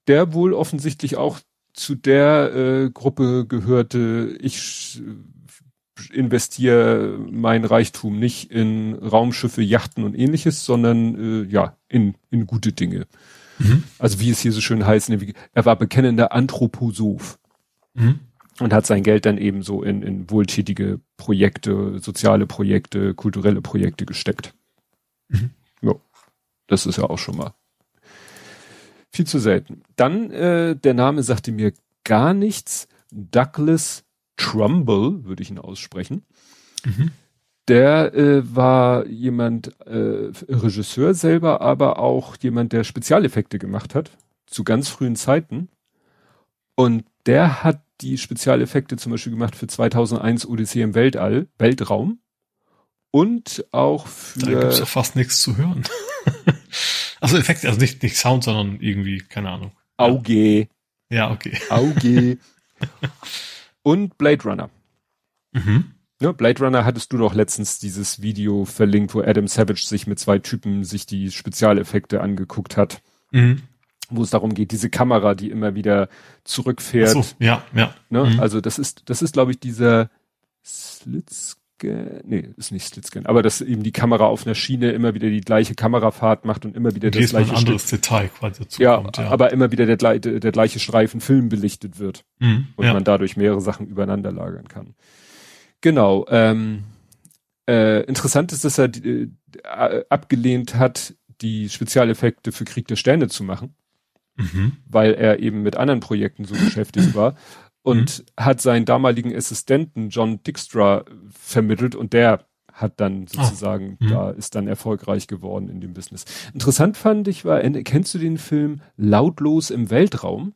Der 0.08 0.34
wohl 0.34 0.54
offensichtlich 0.54 1.16
auch 1.16 1.40
zu 1.74 1.96
der 1.96 2.54
äh, 2.54 2.90
Gruppe 2.90 3.46
gehörte, 3.48 4.38
ich 4.40 5.02
investiere 6.14 7.18
mein 7.32 7.64
Reichtum 7.64 8.20
nicht 8.20 8.52
in 8.52 8.94
Raumschiffe, 8.96 9.62
Yachten 9.62 10.04
und 10.04 10.14
ähnliches, 10.14 10.66
sondern 10.66 11.46
äh, 11.46 11.52
ja, 11.52 11.78
in, 11.88 12.16
in 12.30 12.48
gute 12.48 12.74
Dinge. 12.74 13.08
Mhm. 13.60 13.84
Also 13.98 14.20
wie 14.20 14.30
es 14.30 14.40
hier 14.42 14.52
so 14.52 14.60
schön 14.60 14.86
heißt, 14.86 15.10
ne, 15.10 15.34
er 15.54 15.66
war 15.66 15.78
bekennender 15.78 16.34
Anthroposoph. 16.34 17.40
Mhm 17.94 18.20
und 18.60 18.74
hat 18.74 18.86
sein 18.86 19.04
Geld 19.04 19.26
dann 19.26 19.38
eben 19.38 19.64
so 19.64 19.84
in, 19.84 20.02
in 20.02 20.30
wohltätige 20.30 21.00
Projekte, 21.18 22.00
soziale 22.00 22.48
Projekte, 22.48 23.14
kulturelle 23.14 23.62
Projekte 23.62 24.06
gesteckt. 24.06 24.54
Mhm. 25.28 25.52
Ja, 25.82 25.96
das 26.68 26.86
ist 26.86 26.98
ja 26.98 27.04
auch 27.04 27.20
schon 27.20 27.38
mal 27.38 27.54
viel 29.16 29.26
zu 29.26 29.40
selten. 29.40 29.82
Dann, 29.96 30.30
äh, 30.32 30.76
der 30.76 30.94
Name 30.94 31.24
sagte 31.24 31.52
mir 31.52 31.74
gar 32.04 32.34
nichts. 32.34 32.88
Douglas 33.12 34.04
Trumbull, 34.36 35.24
würde 35.24 35.42
ich 35.42 35.50
ihn 35.50 35.60
aussprechen. 35.60 36.26
Mhm. 36.84 37.12
Der 37.68 38.14
äh, 38.14 38.56
war 38.56 39.08
jemand, 39.08 39.80
äh, 39.88 40.32
Regisseur 40.50 41.14
selber, 41.14 41.62
aber 41.62 41.98
auch 41.98 42.36
jemand, 42.42 42.74
der 42.74 42.84
Spezialeffekte 42.84 43.58
gemacht 43.58 43.96
hat, 43.96 44.12
zu 44.46 44.64
ganz 44.64 44.90
frühen 44.90 45.16
Zeiten. 45.16 45.70
Und 46.76 47.06
der 47.26 47.64
hat 47.64 47.85
die 48.02 48.18
Spezialeffekte 48.18 48.98
zum 48.98 49.12
Beispiel 49.12 49.32
gemacht 49.32 49.56
für 49.56 49.68
2001 49.68 50.46
Odyssee 50.46 50.82
im 50.82 50.96
Weltall, 50.96 51.48
Weltraum. 51.58 52.20
Und 53.12 53.66
auch 53.72 54.08
für... 54.08 54.40
Da 54.40 54.60
gibt's 54.60 54.80
doch 54.80 54.88
fast 54.88 55.16
nichts 55.16 55.42
zu 55.42 55.56
hören. 55.56 55.84
also 57.22 57.38
Effekte, 57.38 57.68
also 57.68 57.80
nicht, 57.80 58.04
nicht 58.04 58.18
Sound, 58.18 58.44
sondern 58.44 58.80
irgendwie, 58.82 59.20
keine 59.20 59.52
Ahnung. 59.52 59.72
Auge. 59.98 60.68
Ja, 61.10 61.32
okay. 61.32 61.58
Auge. 61.70 62.38
und 63.84 64.18
Blade 64.18 64.44
Runner. 64.44 64.70
Mhm. 65.54 65.96
Ne, 66.20 66.34
Blade 66.34 66.64
Runner 66.64 66.86
hattest 66.86 67.12
du 67.14 67.18
doch 67.18 67.34
letztens 67.34 67.80
dieses 67.80 68.22
Video 68.22 68.66
verlinkt, 68.66 69.14
wo 69.14 69.22
Adam 69.22 69.48
Savage 69.48 69.86
sich 69.86 70.08
mit 70.08 70.20
zwei 70.20 70.40
Typen 70.40 70.84
sich 70.84 71.06
die 71.06 71.32
Spezialeffekte 71.32 72.22
angeguckt 72.22 72.78
hat. 72.78 73.02
Mhm. 73.32 73.64
Wo 74.10 74.24
es 74.24 74.30
darum 74.30 74.54
geht, 74.54 74.72
diese 74.72 74.90
Kamera, 74.90 75.36
die 75.36 75.50
immer 75.50 75.76
wieder 75.76 76.10
zurückfährt. 76.44 77.10
So, 77.10 77.26
ja, 77.40 77.64
ja. 77.74 77.94
Ne? 78.10 78.26
Mhm. 78.26 78.40
Also 78.40 78.62
das 78.62 78.78
ist, 78.78 79.10
das 79.10 79.22
ist, 79.22 79.34
glaube 79.34 79.52
ich, 79.52 79.60
dieser 79.60 80.10
Slitscan, 80.64 82.22
nee, 82.24 82.50
ist 82.58 82.72
nicht 82.72 82.86
Slitscan, 82.86 83.26
aber 83.26 83.42
dass 83.42 83.62
eben 83.62 83.84
die 83.84 83.92
Kamera 83.92 84.26
auf 84.26 84.46
einer 84.46 84.56
Schiene 84.56 84.92
immer 84.92 85.14
wieder 85.14 85.30
die 85.30 85.42
gleiche 85.42 85.76
Kamerafahrt 85.76 86.46
macht 86.46 86.66
und 86.66 86.76
immer 86.76 86.96
wieder 86.96 87.12
das 87.12 87.30
gleiche 87.30 87.52
ein 87.52 87.58
anderes 87.58 87.88
Stück. 87.88 88.02
Detail 88.02 88.30
quasi 88.30 88.64
dazu 88.64 88.82
ja, 88.82 88.98
kommt, 88.98 89.18
ja, 89.18 89.30
aber 89.30 89.52
immer 89.52 89.72
wieder 89.72 89.86
der, 89.86 90.20
der, 90.20 90.40
der 90.40 90.52
gleiche 90.52 90.80
Streifen 90.80 91.22
Film 91.22 91.50
belichtet 91.50 92.00
wird 92.00 92.24
mhm, 92.40 92.68
und 92.76 92.86
ja. 92.86 92.94
man 92.94 93.04
dadurch 93.04 93.38
mehrere 93.38 93.62
Sachen 93.62 93.88
übereinander 93.88 94.32
lagern 94.32 94.68
kann. 94.68 94.96
Genau. 95.82 96.26
Ähm, 96.30 96.84
äh, 97.68 98.04
interessant 98.06 98.52
ist, 98.52 98.64
dass 98.64 98.78
er 98.78 98.90
äh, 98.96 99.30
abgelehnt 100.10 100.76
hat, 100.76 101.14
die 101.42 101.70
Spezialeffekte 101.70 102.52
für 102.52 102.66
Krieg 102.66 102.88
der 102.88 102.96
Sterne 102.96 103.28
zu 103.28 103.44
machen, 103.44 103.76
mhm. 104.36 104.74
weil 104.88 105.14
er 105.14 105.40
eben 105.40 105.62
mit 105.62 105.76
anderen 105.76 106.00
Projekten 106.00 106.46
so 106.46 106.56
beschäftigt 106.56 107.14
war 107.16 107.36
und 107.82 108.20
mhm. 108.20 108.44
hat 108.44 108.62
seinen 108.62 108.86
damaligen 108.86 109.36
Assistenten 109.36 110.10
John 110.10 110.42
Dijkstra 110.44 111.06
vermittelt 111.30 111.96
und 111.96 112.14
der 112.14 112.46
hat 112.74 113.00
dann 113.00 113.26
ah. 113.38 113.44
sozusagen, 113.44 113.98
oh. 114.02 114.08
da 114.08 114.30
ist 114.32 114.56
dann 114.56 114.68
erfolgreich 114.68 115.28
geworden 115.28 115.70
in 115.70 115.80
dem 115.80 115.94
Business. 115.94 116.26
Interessant 116.54 116.98
fand 116.98 117.28
ich 117.28 117.46
war, 117.46 117.62
kennst 117.62 118.14
du 118.14 118.18
den 118.18 118.38
Film 118.38 118.82
Lautlos 118.98 119.70
im 119.70 119.90
Weltraum? 119.90 120.54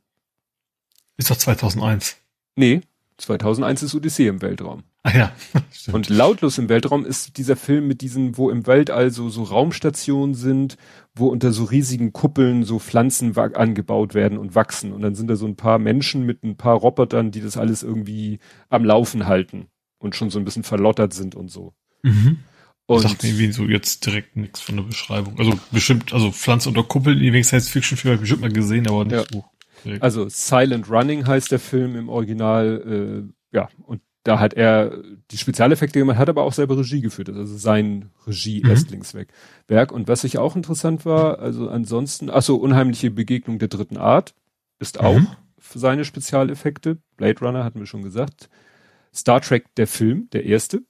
Ist 1.18 1.32
doch 1.32 1.38
2001. 1.38 2.18
Nee, 2.56 2.82
2001 3.18 3.84
ist 3.84 3.96
Odyssee 3.96 4.28
im 4.28 4.42
Weltraum. 4.42 4.84
Ah 5.04 5.18
ja. 5.18 5.32
Stimmt. 5.72 5.96
Und 5.96 6.10
lautlos 6.10 6.58
im 6.58 6.70
Weltraum 6.70 7.06
ist 7.06 7.38
dieser 7.38 7.56
Film 7.56 7.88
mit 7.88 8.02
diesen, 8.02 8.38
wo 8.38 8.50
im 8.50 8.68
Weltall 8.68 9.12
so, 9.12 9.30
so 9.30 9.44
Raumstationen 9.44 10.36
sind, 10.36 10.78
wo 11.16 11.28
unter 11.28 11.52
so 11.52 11.64
riesigen 11.64 12.12
Kuppeln 12.12 12.64
so 12.64 12.80
Pflanzen 12.80 13.38
angebaut 13.38 14.14
werden 14.14 14.38
und 14.38 14.56
wachsen. 14.56 14.92
Und 14.92 15.02
dann 15.02 15.16
sind 15.16 15.28
da 15.28 15.36
so 15.36 15.46
ein 15.46 15.56
paar 15.56 15.80
Menschen 15.80 16.26
mit 16.26 16.44
ein 16.44 16.58
paar 16.58 16.76
Robotern, 16.76 17.32
die 17.32 17.42
das 17.42 17.58
alles 17.58 17.84
irgendwie 17.84 18.40
am 18.70 18.84
Laufen 18.84 19.26
halten 19.26 19.68
und 20.00 20.16
schon 20.16 20.30
so 20.30 20.40
ein 20.40 20.46
bisschen 20.46 20.64
verlottert 20.64 21.14
sind 21.14 21.36
und 21.36 21.50
so. 21.50 21.74
Mhm. 22.04 22.40
Und 22.86 23.02
Sagt 23.02 23.22
mir 23.22 23.30
irgendwie 23.30 23.52
so 23.52 23.66
jetzt 23.66 24.06
direkt 24.06 24.36
nichts 24.36 24.62
von 24.62 24.78
der 24.78 24.84
Beschreibung. 24.84 25.38
Also 25.38 25.60
bestimmt, 25.72 26.12
also 26.12 26.32
Pflanze 26.32 26.70
unter 26.70 26.84
Kuppeln, 26.84 27.20
die 27.20 27.32
wegen 27.32 27.44
Science-Fiction-Film 27.44 28.14
habe 28.14 28.16
ich 28.16 28.22
bestimmt 28.22 28.42
mal 28.42 28.52
gesehen, 28.52 28.88
aber 28.88 29.06
nicht 29.06 29.14
ja. 29.14 29.24
so. 29.32 29.46
Also 30.00 30.28
Silent 30.28 30.90
Running 30.90 31.26
heißt 31.26 31.52
der 31.52 31.60
Film 31.60 31.96
im 31.96 32.10
Original, 32.10 33.30
äh, 33.54 33.56
ja, 33.56 33.70
und 33.86 34.02
da 34.30 34.40
hat 34.40 34.54
er 34.54 34.96
die 35.32 35.40
Spezialeffekte 35.40 35.98
gemacht, 35.98 36.20
hat 36.20 36.30
aber 36.30 36.44
auch 36.44 36.54
selber 36.54 36.78
Regie 36.78 37.02
geführt, 37.02 37.30
also 37.30 37.58
sein 37.58 38.12
Regie-Erstlingswerk. 38.28 39.30
Mhm. 39.68 39.90
Und 39.90 40.08
was 40.08 40.24
ich 40.24 40.38
auch 40.38 40.56
interessant 40.56 41.04
war, 41.04 41.40
also 41.40 41.68
ansonsten, 41.68 42.30
ach 42.30 42.44
so, 42.44 42.58
unheimliche 42.58 43.10
Begegnung 43.10 43.58
der 43.58 43.70
dritten 43.70 43.98
Art 43.98 44.36
ist 44.78 45.00
auch 45.00 45.18
mhm. 45.18 45.28
für 45.58 45.80
seine 45.80 46.06
Spezialeffekte. 46.06 47.00
Blade 47.18 47.40
Runner 47.40 47.64
hatten 47.64 47.80
wir 47.80 47.88
schon 47.88 48.04
gesagt. 48.04 48.52
Star 49.16 49.42
Trek, 49.42 49.66
der 49.78 49.88
Film, 49.88 50.30
der 50.32 50.46
erste. 50.46 50.84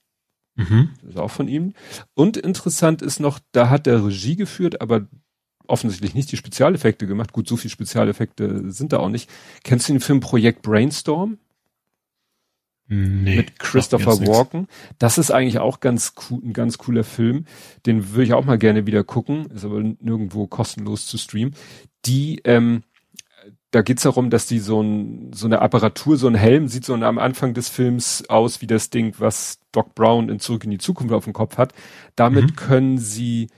Mhm. 0.57 0.89
ist 1.07 1.17
auch 1.17 1.31
von 1.31 1.47
ihm. 1.47 1.71
Und 2.15 2.35
interessant 2.35 3.01
ist 3.01 3.21
noch, 3.21 3.39
da 3.53 3.69
hat 3.69 3.87
er 3.87 4.05
Regie 4.05 4.35
geführt, 4.35 4.81
aber 4.81 5.07
offensichtlich 5.65 6.13
nicht 6.13 6.29
die 6.29 6.37
Spezialeffekte 6.37 7.07
gemacht. 7.07 7.31
Gut, 7.31 7.47
so 7.47 7.55
viel 7.55 7.71
Spezialeffekte 7.71 8.69
sind 8.69 8.91
da 8.91 8.97
auch 8.97 9.07
nicht. 9.07 9.29
Kennst 9.63 9.87
du 9.87 9.93
den 9.93 10.01
Film 10.01 10.19
Projekt 10.19 10.61
Brainstorm? 10.61 11.37
Nee, 12.91 13.35
mit 13.35 13.59
Christopher 13.59 14.19
Walken. 14.25 14.67
Das 14.97 15.19
ist 15.19 15.29
eigentlich 15.29 15.59
auch 15.59 15.79
ganz 15.79 16.13
cool, 16.29 16.41
ein 16.43 16.53
ganz 16.53 16.79
cooler 16.79 17.03
Film. 17.03 17.45
Den 17.85 18.11
würde 18.11 18.23
ich 18.23 18.33
auch 18.33 18.45
mal 18.45 18.57
gerne 18.57 18.87
wieder 18.87 19.03
gucken. 19.03 19.45
Ist 19.51 19.63
aber 19.63 19.79
nirgendwo 19.79 20.47
kostenlos 20.47 21.05
zu 21.05 21.19
streamen. 21.19 21.53
Die, 22.05 22.41
ähm, 22.45 22.81
da 23.69 23.83
geht's 23.83 24.01
darum, 24.01 24.31
dass 24.31 24.47
die 24.47 24.57
so, 24.57 24.81
ein, 24.81 25.31
so 25.33 25.45
eine 25.45 25.61
Apparatur, 25.61 26.17
so 26.17 26.25
ein 26.25 26.33
Helm 26.33 26.67
sieht 26.67 26.83
so 26.83 26.95
am 26.95 27.19
Anfang 27.19 27.53
des 27.53 27.69
Films 27.69 28.27
aus 28.27 28.59
wie 28.63 28.67
das 28.67 28.89
Ding, 28.89 29.13
was 29.19 29.59
Doc 29.71 29.93
Brown 29.93 30.27
in 30.27 30.39
Zurück 30.39 30.63
in 30.63 30.71
die 30.71 30.79
Zukunft 30.79 31.13
auf 31.13 31.25
dem 31.25 31.33
Kopf 31.33 31.59
hat. 31.59 31.73
Damit 32.15 32.45
mhm. 32.45 32.55
können 32.55 32.97
sie 32.97 33.49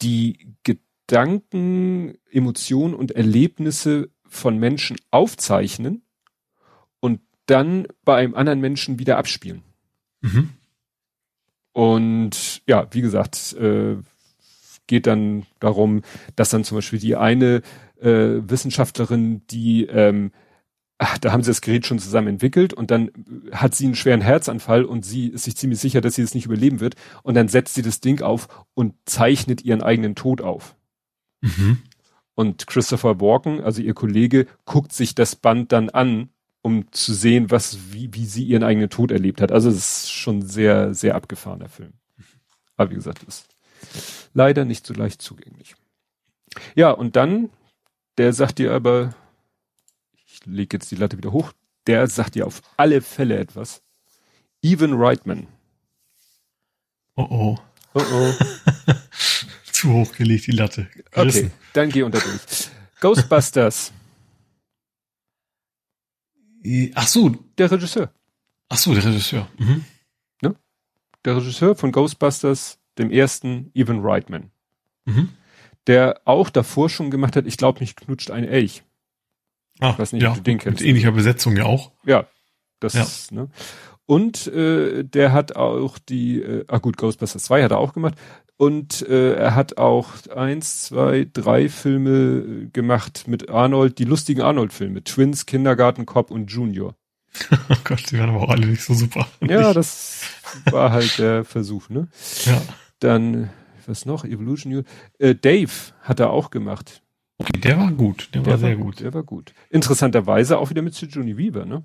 die 0.00 0.54
Gedanken, 0.62 2.14
Emotionen 2.30 2.94
und 2.94 3.10
Erlebnisse 3.10 4.08
von 4.26 4.56
Menschen 4.56 4.96
aufzeichnen 5.10 6.07
dann 7.48 7.86
bei 8.04 8.16
einem 8.16 8.34
anderen 8.34 8.60
Menschen 8.60 8.98
wieder 8.98 9.18
abspielen. 9.18 9.62
Mhm. 10.20 10.50
Und 11.72 12.62
ja, 12.66 12.86
wie 12.90 13.00
gesagt, 13.00 13.54
äh, 13.54 13.96
geht 14.86 15.06
dann 15.06 15.46
darum, 15.60 16.02
dass 16.34 16.50
dann 16.50 16.64
zum 16.64 16.78
Beispiel 16.78 16.98
die 16.98 17.16
eine 17.16 17.62
äh, 18.00 18.40
Wissenschaftlerin, 18.48 19.42
die 19.48 19.84
ähm, 19.84 20.32
ach, 20.98 21.16
da 21.18 21.32
haben 21.32 21.42
sie 21.42 21.50
das 21.50 21.60
Gerät 21.60 21.86
schon 21.86 22.00
zusammen 22.00 22.28
entwickelt 22.28 22.74
und 22.74 22.90
dann 22.90 23.10
hat 23.52 23.74
sie 23.74 23.86
einen 23.86 23.94
schweren 23.94 24.20
Herzanfall 24.20 24.84
und 24.84 25.04
sie 25.04 25.28
ist 25.28 25.44
sich 25.44 25.56
ziemlich 25.56 25.78
sicher, 25.78 26.00
dass 26.00 26.16
sie 26.16 26.22
es 26.22 26.30
das 26.30 26.34
nicht 26.34 26.46
überleben 26.46 26.80
wird 26.80 26.96
und 27.22 27.34
dann 27.34 27.48
setzt 27.48 27.74
sie 27.74 27.82
das 27.82 28.00
Ding 28.00 28.20
auf 28.20 28.48
und 28.74 28.94
zeichnet 29.04 29.62
ihren 29.62 29.82
eigenen 29.82 30.16
Tod 30.16 30.40
auf. 30.40 30.74
Mhm. 31.40 31.78
Und 32.34 32.66
Christopher 32.66 33.20
Walken, 33.20 33.60
also 33.60 33.80
ihr 33.80 33.94
Kollege, 33.94 34.46
guckt 34.64 34.92
sich 34.92 35.14
das 35.14 35.36
Band 35.36 35.72
dann 35.72 35.88
an 35.90 36.30
um 36.62 36.90
zu 36.92 37.14
sehen, 37.14 37.50
was, 37.50 37.92
wie, 37.92 38.12
wie 38.12 38.26
sie 38.26 38.44
ihren 38.44 38.62
eigenen 38.62 38.90
Tod 38.90 39.10
erlebt 39.10 39.40
hat. 39.40 39.52
Also 39.52 39.70
es 39.70 39.76
ist 39.76 40.10
schon 40.10 40.42
sehr, 40.42 40.94
sehr 40.94 41.14
abgefahrener 41.14 41.68
Film. 41.68 41.92
Aber 42.76 42.90
wie 42.90 42.96
gesagt, 42.96 43.22
ist 43.24 43.48
leider 44.34 44.64
nicht 44.64 44.86
so 44.86 44.94
leicht 44.94 45.22
zugänglich. 45.22 45.74
Ja, 46.74 46.90
und 46.90 47.16
dann, 47.16 47.50
der 48.16 48.32
sagt 48.32 48.58
dir 48.58 48.72
aber, 48.72 49.14
ich 50.26 50.44
lege 50.46 50.76
jetzt 50.76 50.90
die 50.90 50.96
Latte 50.96 51.16
wieder 51.16 51.32
hoch, 51.32 51.52
der 51.86 52.06
sagt 52.06 52.34
dir 52.34 52.46
auf 52.46 52.62
alle 52.76 53.00
Fälle 53.00 53.38
etwas. 53.38 53.82
Evan 54.62 54.94
Reitman. 54.94 55.46
Oh 57.16 57.26
oh. 57.30 57.58
Oh 57.94 58.02
oh. 58.12 58.32
Zu 59.72 59.92
hoch 59.92 60.12
gelegt, 60.12 60.46
die 60.46 60.52
Latte. 60.52 60.88
Gerissen. 61.10 61.46
Okay, 61.46 61.54
dann 61.72 61.90
geh 61.90 62.02
unter 62.02 62.20
durch. 62.20 62.70
Ghostbusters. 63.00 63.92
Ach 66.94 67.06
so. 67.06 67.30
Der 67.56 67.70
Regisseur. 67.70 68.12
Ach 68.68 68.76
so, 68.76 68.94
der 68.94 69.04
Regisseur. 69.04 69.48
Mhm. 69.58 69.84
Ne? 70.42 70.54
Der 71.24 71.36
Regisseur 71.36 71.74
von 71.74 71.92
Ghostbusters, 71.92 72.78
dem 72.98 73.10
ersten, 73.10 73.70
Evan 73.74 74.00
Reitman. 74.00 74.50
Mhm. 75.04 75.30
Der 75.86 76.20
auch 76.24 76.50
davor 76.50 76.90
schon 76.90 77.10
gemacht 77.10 77.36
hat, 77.36 77.46
ich 77.46 77.56
glaube 77.56 77.80
nicht 77.80 77.96
knutscht 77.96 78.30
ein 78.30 78.44
Elch. 78.44 78.82
Ah, 79.80 79.90
ich 79.90 79.98
weiß 79.98 80.12
nicht, 80.12 80.22
ja, 80.22 80.34
du 80.34 80.40
den 80.40 80.58
kennst. 80.58 80.80
Mit 80.80 80.88
ähnlicher 80.88 81.12
Besetzung 81.12 81.56
ja 81.56 81.64
auch. 81.64 81.92
Ja, 82.04 82.26
das 82.80 82.94
ja. 82.94 83.02
ist, 83.02 83.32
ne? 83.32 83.48
Und 84.06 84.46
äh, 84.48 85.04
der 85.04 85.32
hat 85.32 85.56
auch 85.56 85.98
die, 85.98 86.40
äh, 86.40 86.64
ah 86.68 86.78
gut, 86.78 86.96
Ghostbusters 86.96 87.44
2 87.44 87.64
hat 87.64 87.70
er 87.72 87.78
auch 87.78 87.92
gemacht. 87.92 88.14
Und 88.58 89.08
äh, 89.08 89.34
er 89.34 89.54
hat 89.54 89.78
auch 89.78 90.26
eins, 90.34 90.82
zwei, 90.82 91.28
drei 91.32 91.68
Filme 91.68 92.10
äh, 92.10 92.66
gemacht 92.66 93.28
mit 93.28 93.48
Arnold, 93.48 94.00
die 94.00 94.04
lustigen 94.04 94.42
Arnold-Filme. 94.42 95.04
Twins, 95.04 95.46
Kindergarten, 95.46 96.06
Cop 96.06 96.32
und 96.32 96.50
Junior. 96.50 96.96
oh 97.68 97.76
Gott, 97.84 98.10
die 98.10 98.18
waren 98.18 98.30
aber 98.30 98.42
auch 98.42 98.48
alle 98.48 98.66
nicht 98.66 98.82
so 98.82 98.94
super. 98.94 99.28
Ja, 99.40 99.72
das 99.72 100.22
war 100.70 100.90
halt 100.90 101.18
der 101.18 101.44
Versuch, 101.44 101.88
ne? 101.88 102.08
Ja. 102.46 102.60
Dann, 102.98 103.50
was 103.86 104.06
noch? 104.06 104.24
Evolution. 104.24 104.84
Äh, 105.20 105.36
Dave 105.36 105.70
hat 106.02 106.18
er 106.18 106.30
auch 106.30 106.50
gemacht. 106.50 107.02
Okay, 107.38 107.60
der 107.60 107.78
war 107.78 107.92
gut. 107.92 108.30
Der, 108.34 108.42
der 108.42 108.52
war 108.54 108.58
sehr 108.58 108.74
gut. 108.74 108.84
gut. 108.86 109.00
Der 109.00 109.14
war 109.14 109.22
gut. 109.22 109.54
Interessanterweise 109.70 110.58
auch 110.58 110.70
wieder 110.70 110.82
mit 110.82 111.00
Johnny 111.00 111.38
Weaver, 111.38 111.64
ne? 111.64 111.84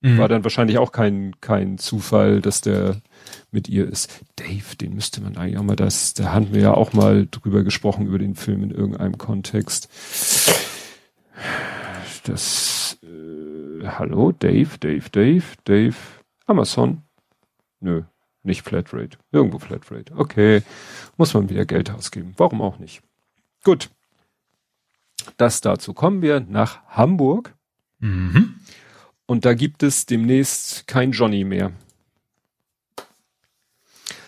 Mhm. 0.00 0.18
War 0.18 0.28
dann 0.28 0.44
wahrscheinlich 0.44 0.78
auch 0.78 0.92
kein, 0.92 1.34
kein 1.40 1.78
Zufall, 1.78 2.40
dass 2.40 2.60
der 2.60 3.00
mit 3.50 3.68
ihr 3.68 3.88
ist. 3.88 4.24
Dave, 4.36 4.76
den 4.80 4.94
müsste 4.94 5.20
man 5.20 5.36
eigentlich 5.36 5.58
auch 5.58 5.64
mal 5.64 5.76
das, 5.76 6.14
da 6.14 6.32
hatten 6.32 6.54
wir 6.54 6.60
ja 6.60 6.74
auch 6.74 6.92
mal 6.92 7.26
drüber 7.30 7.64
gesprochen, 7.64 8.06
über 8.06 8.18
den 8.18 8.36
Film 8.36 8.62
in 8.62 8.70
irgendeinem 8.70 9.18
Kontext. 9.18 9.88
Das, 12.24 12.98
äh, 13.02 13.86
hallo, 13.86 14.32
Dave, 14.32 14.78
Dave, 14.78 15.10
Dave, 15.10 15.44
Dave, 15.64 15.96
Amazon. 16.46 17.02
Nö, 17.80 18.02
nicht 18.42 18.62
Flatrate. 18.62 19.18
Irgendwo 19.32 19.58
Flatrate. 19.58 20.14
Okay, 20.16 20.62
muss 21.16 21.34
man 21.34 21.48
wieder 21.50 21.64
Geld 21.64 21.90
ausgeben. 21.90 22.34
Warum 22.36 22.60
auch 22.62 22.78
nicht? 22.78 23.02
Gut. 23.64 23.90
Das 25.36 25.60
dazu 25.60 25.92
kommen 25.92 26.22
wir 26.22 26.40
nach 26.40 26.86
Hamburg. 26.86 27.54
Mhm. 27.98 28.57
Und 29.28 29.44
da 29.44 29.52
gibt 29.52 29.82
es 29.82 30.06
demnächst 30.06 30.86
kein 30.86 31.12
Johnny 31.12 31.44
mehr. 31.44 31.72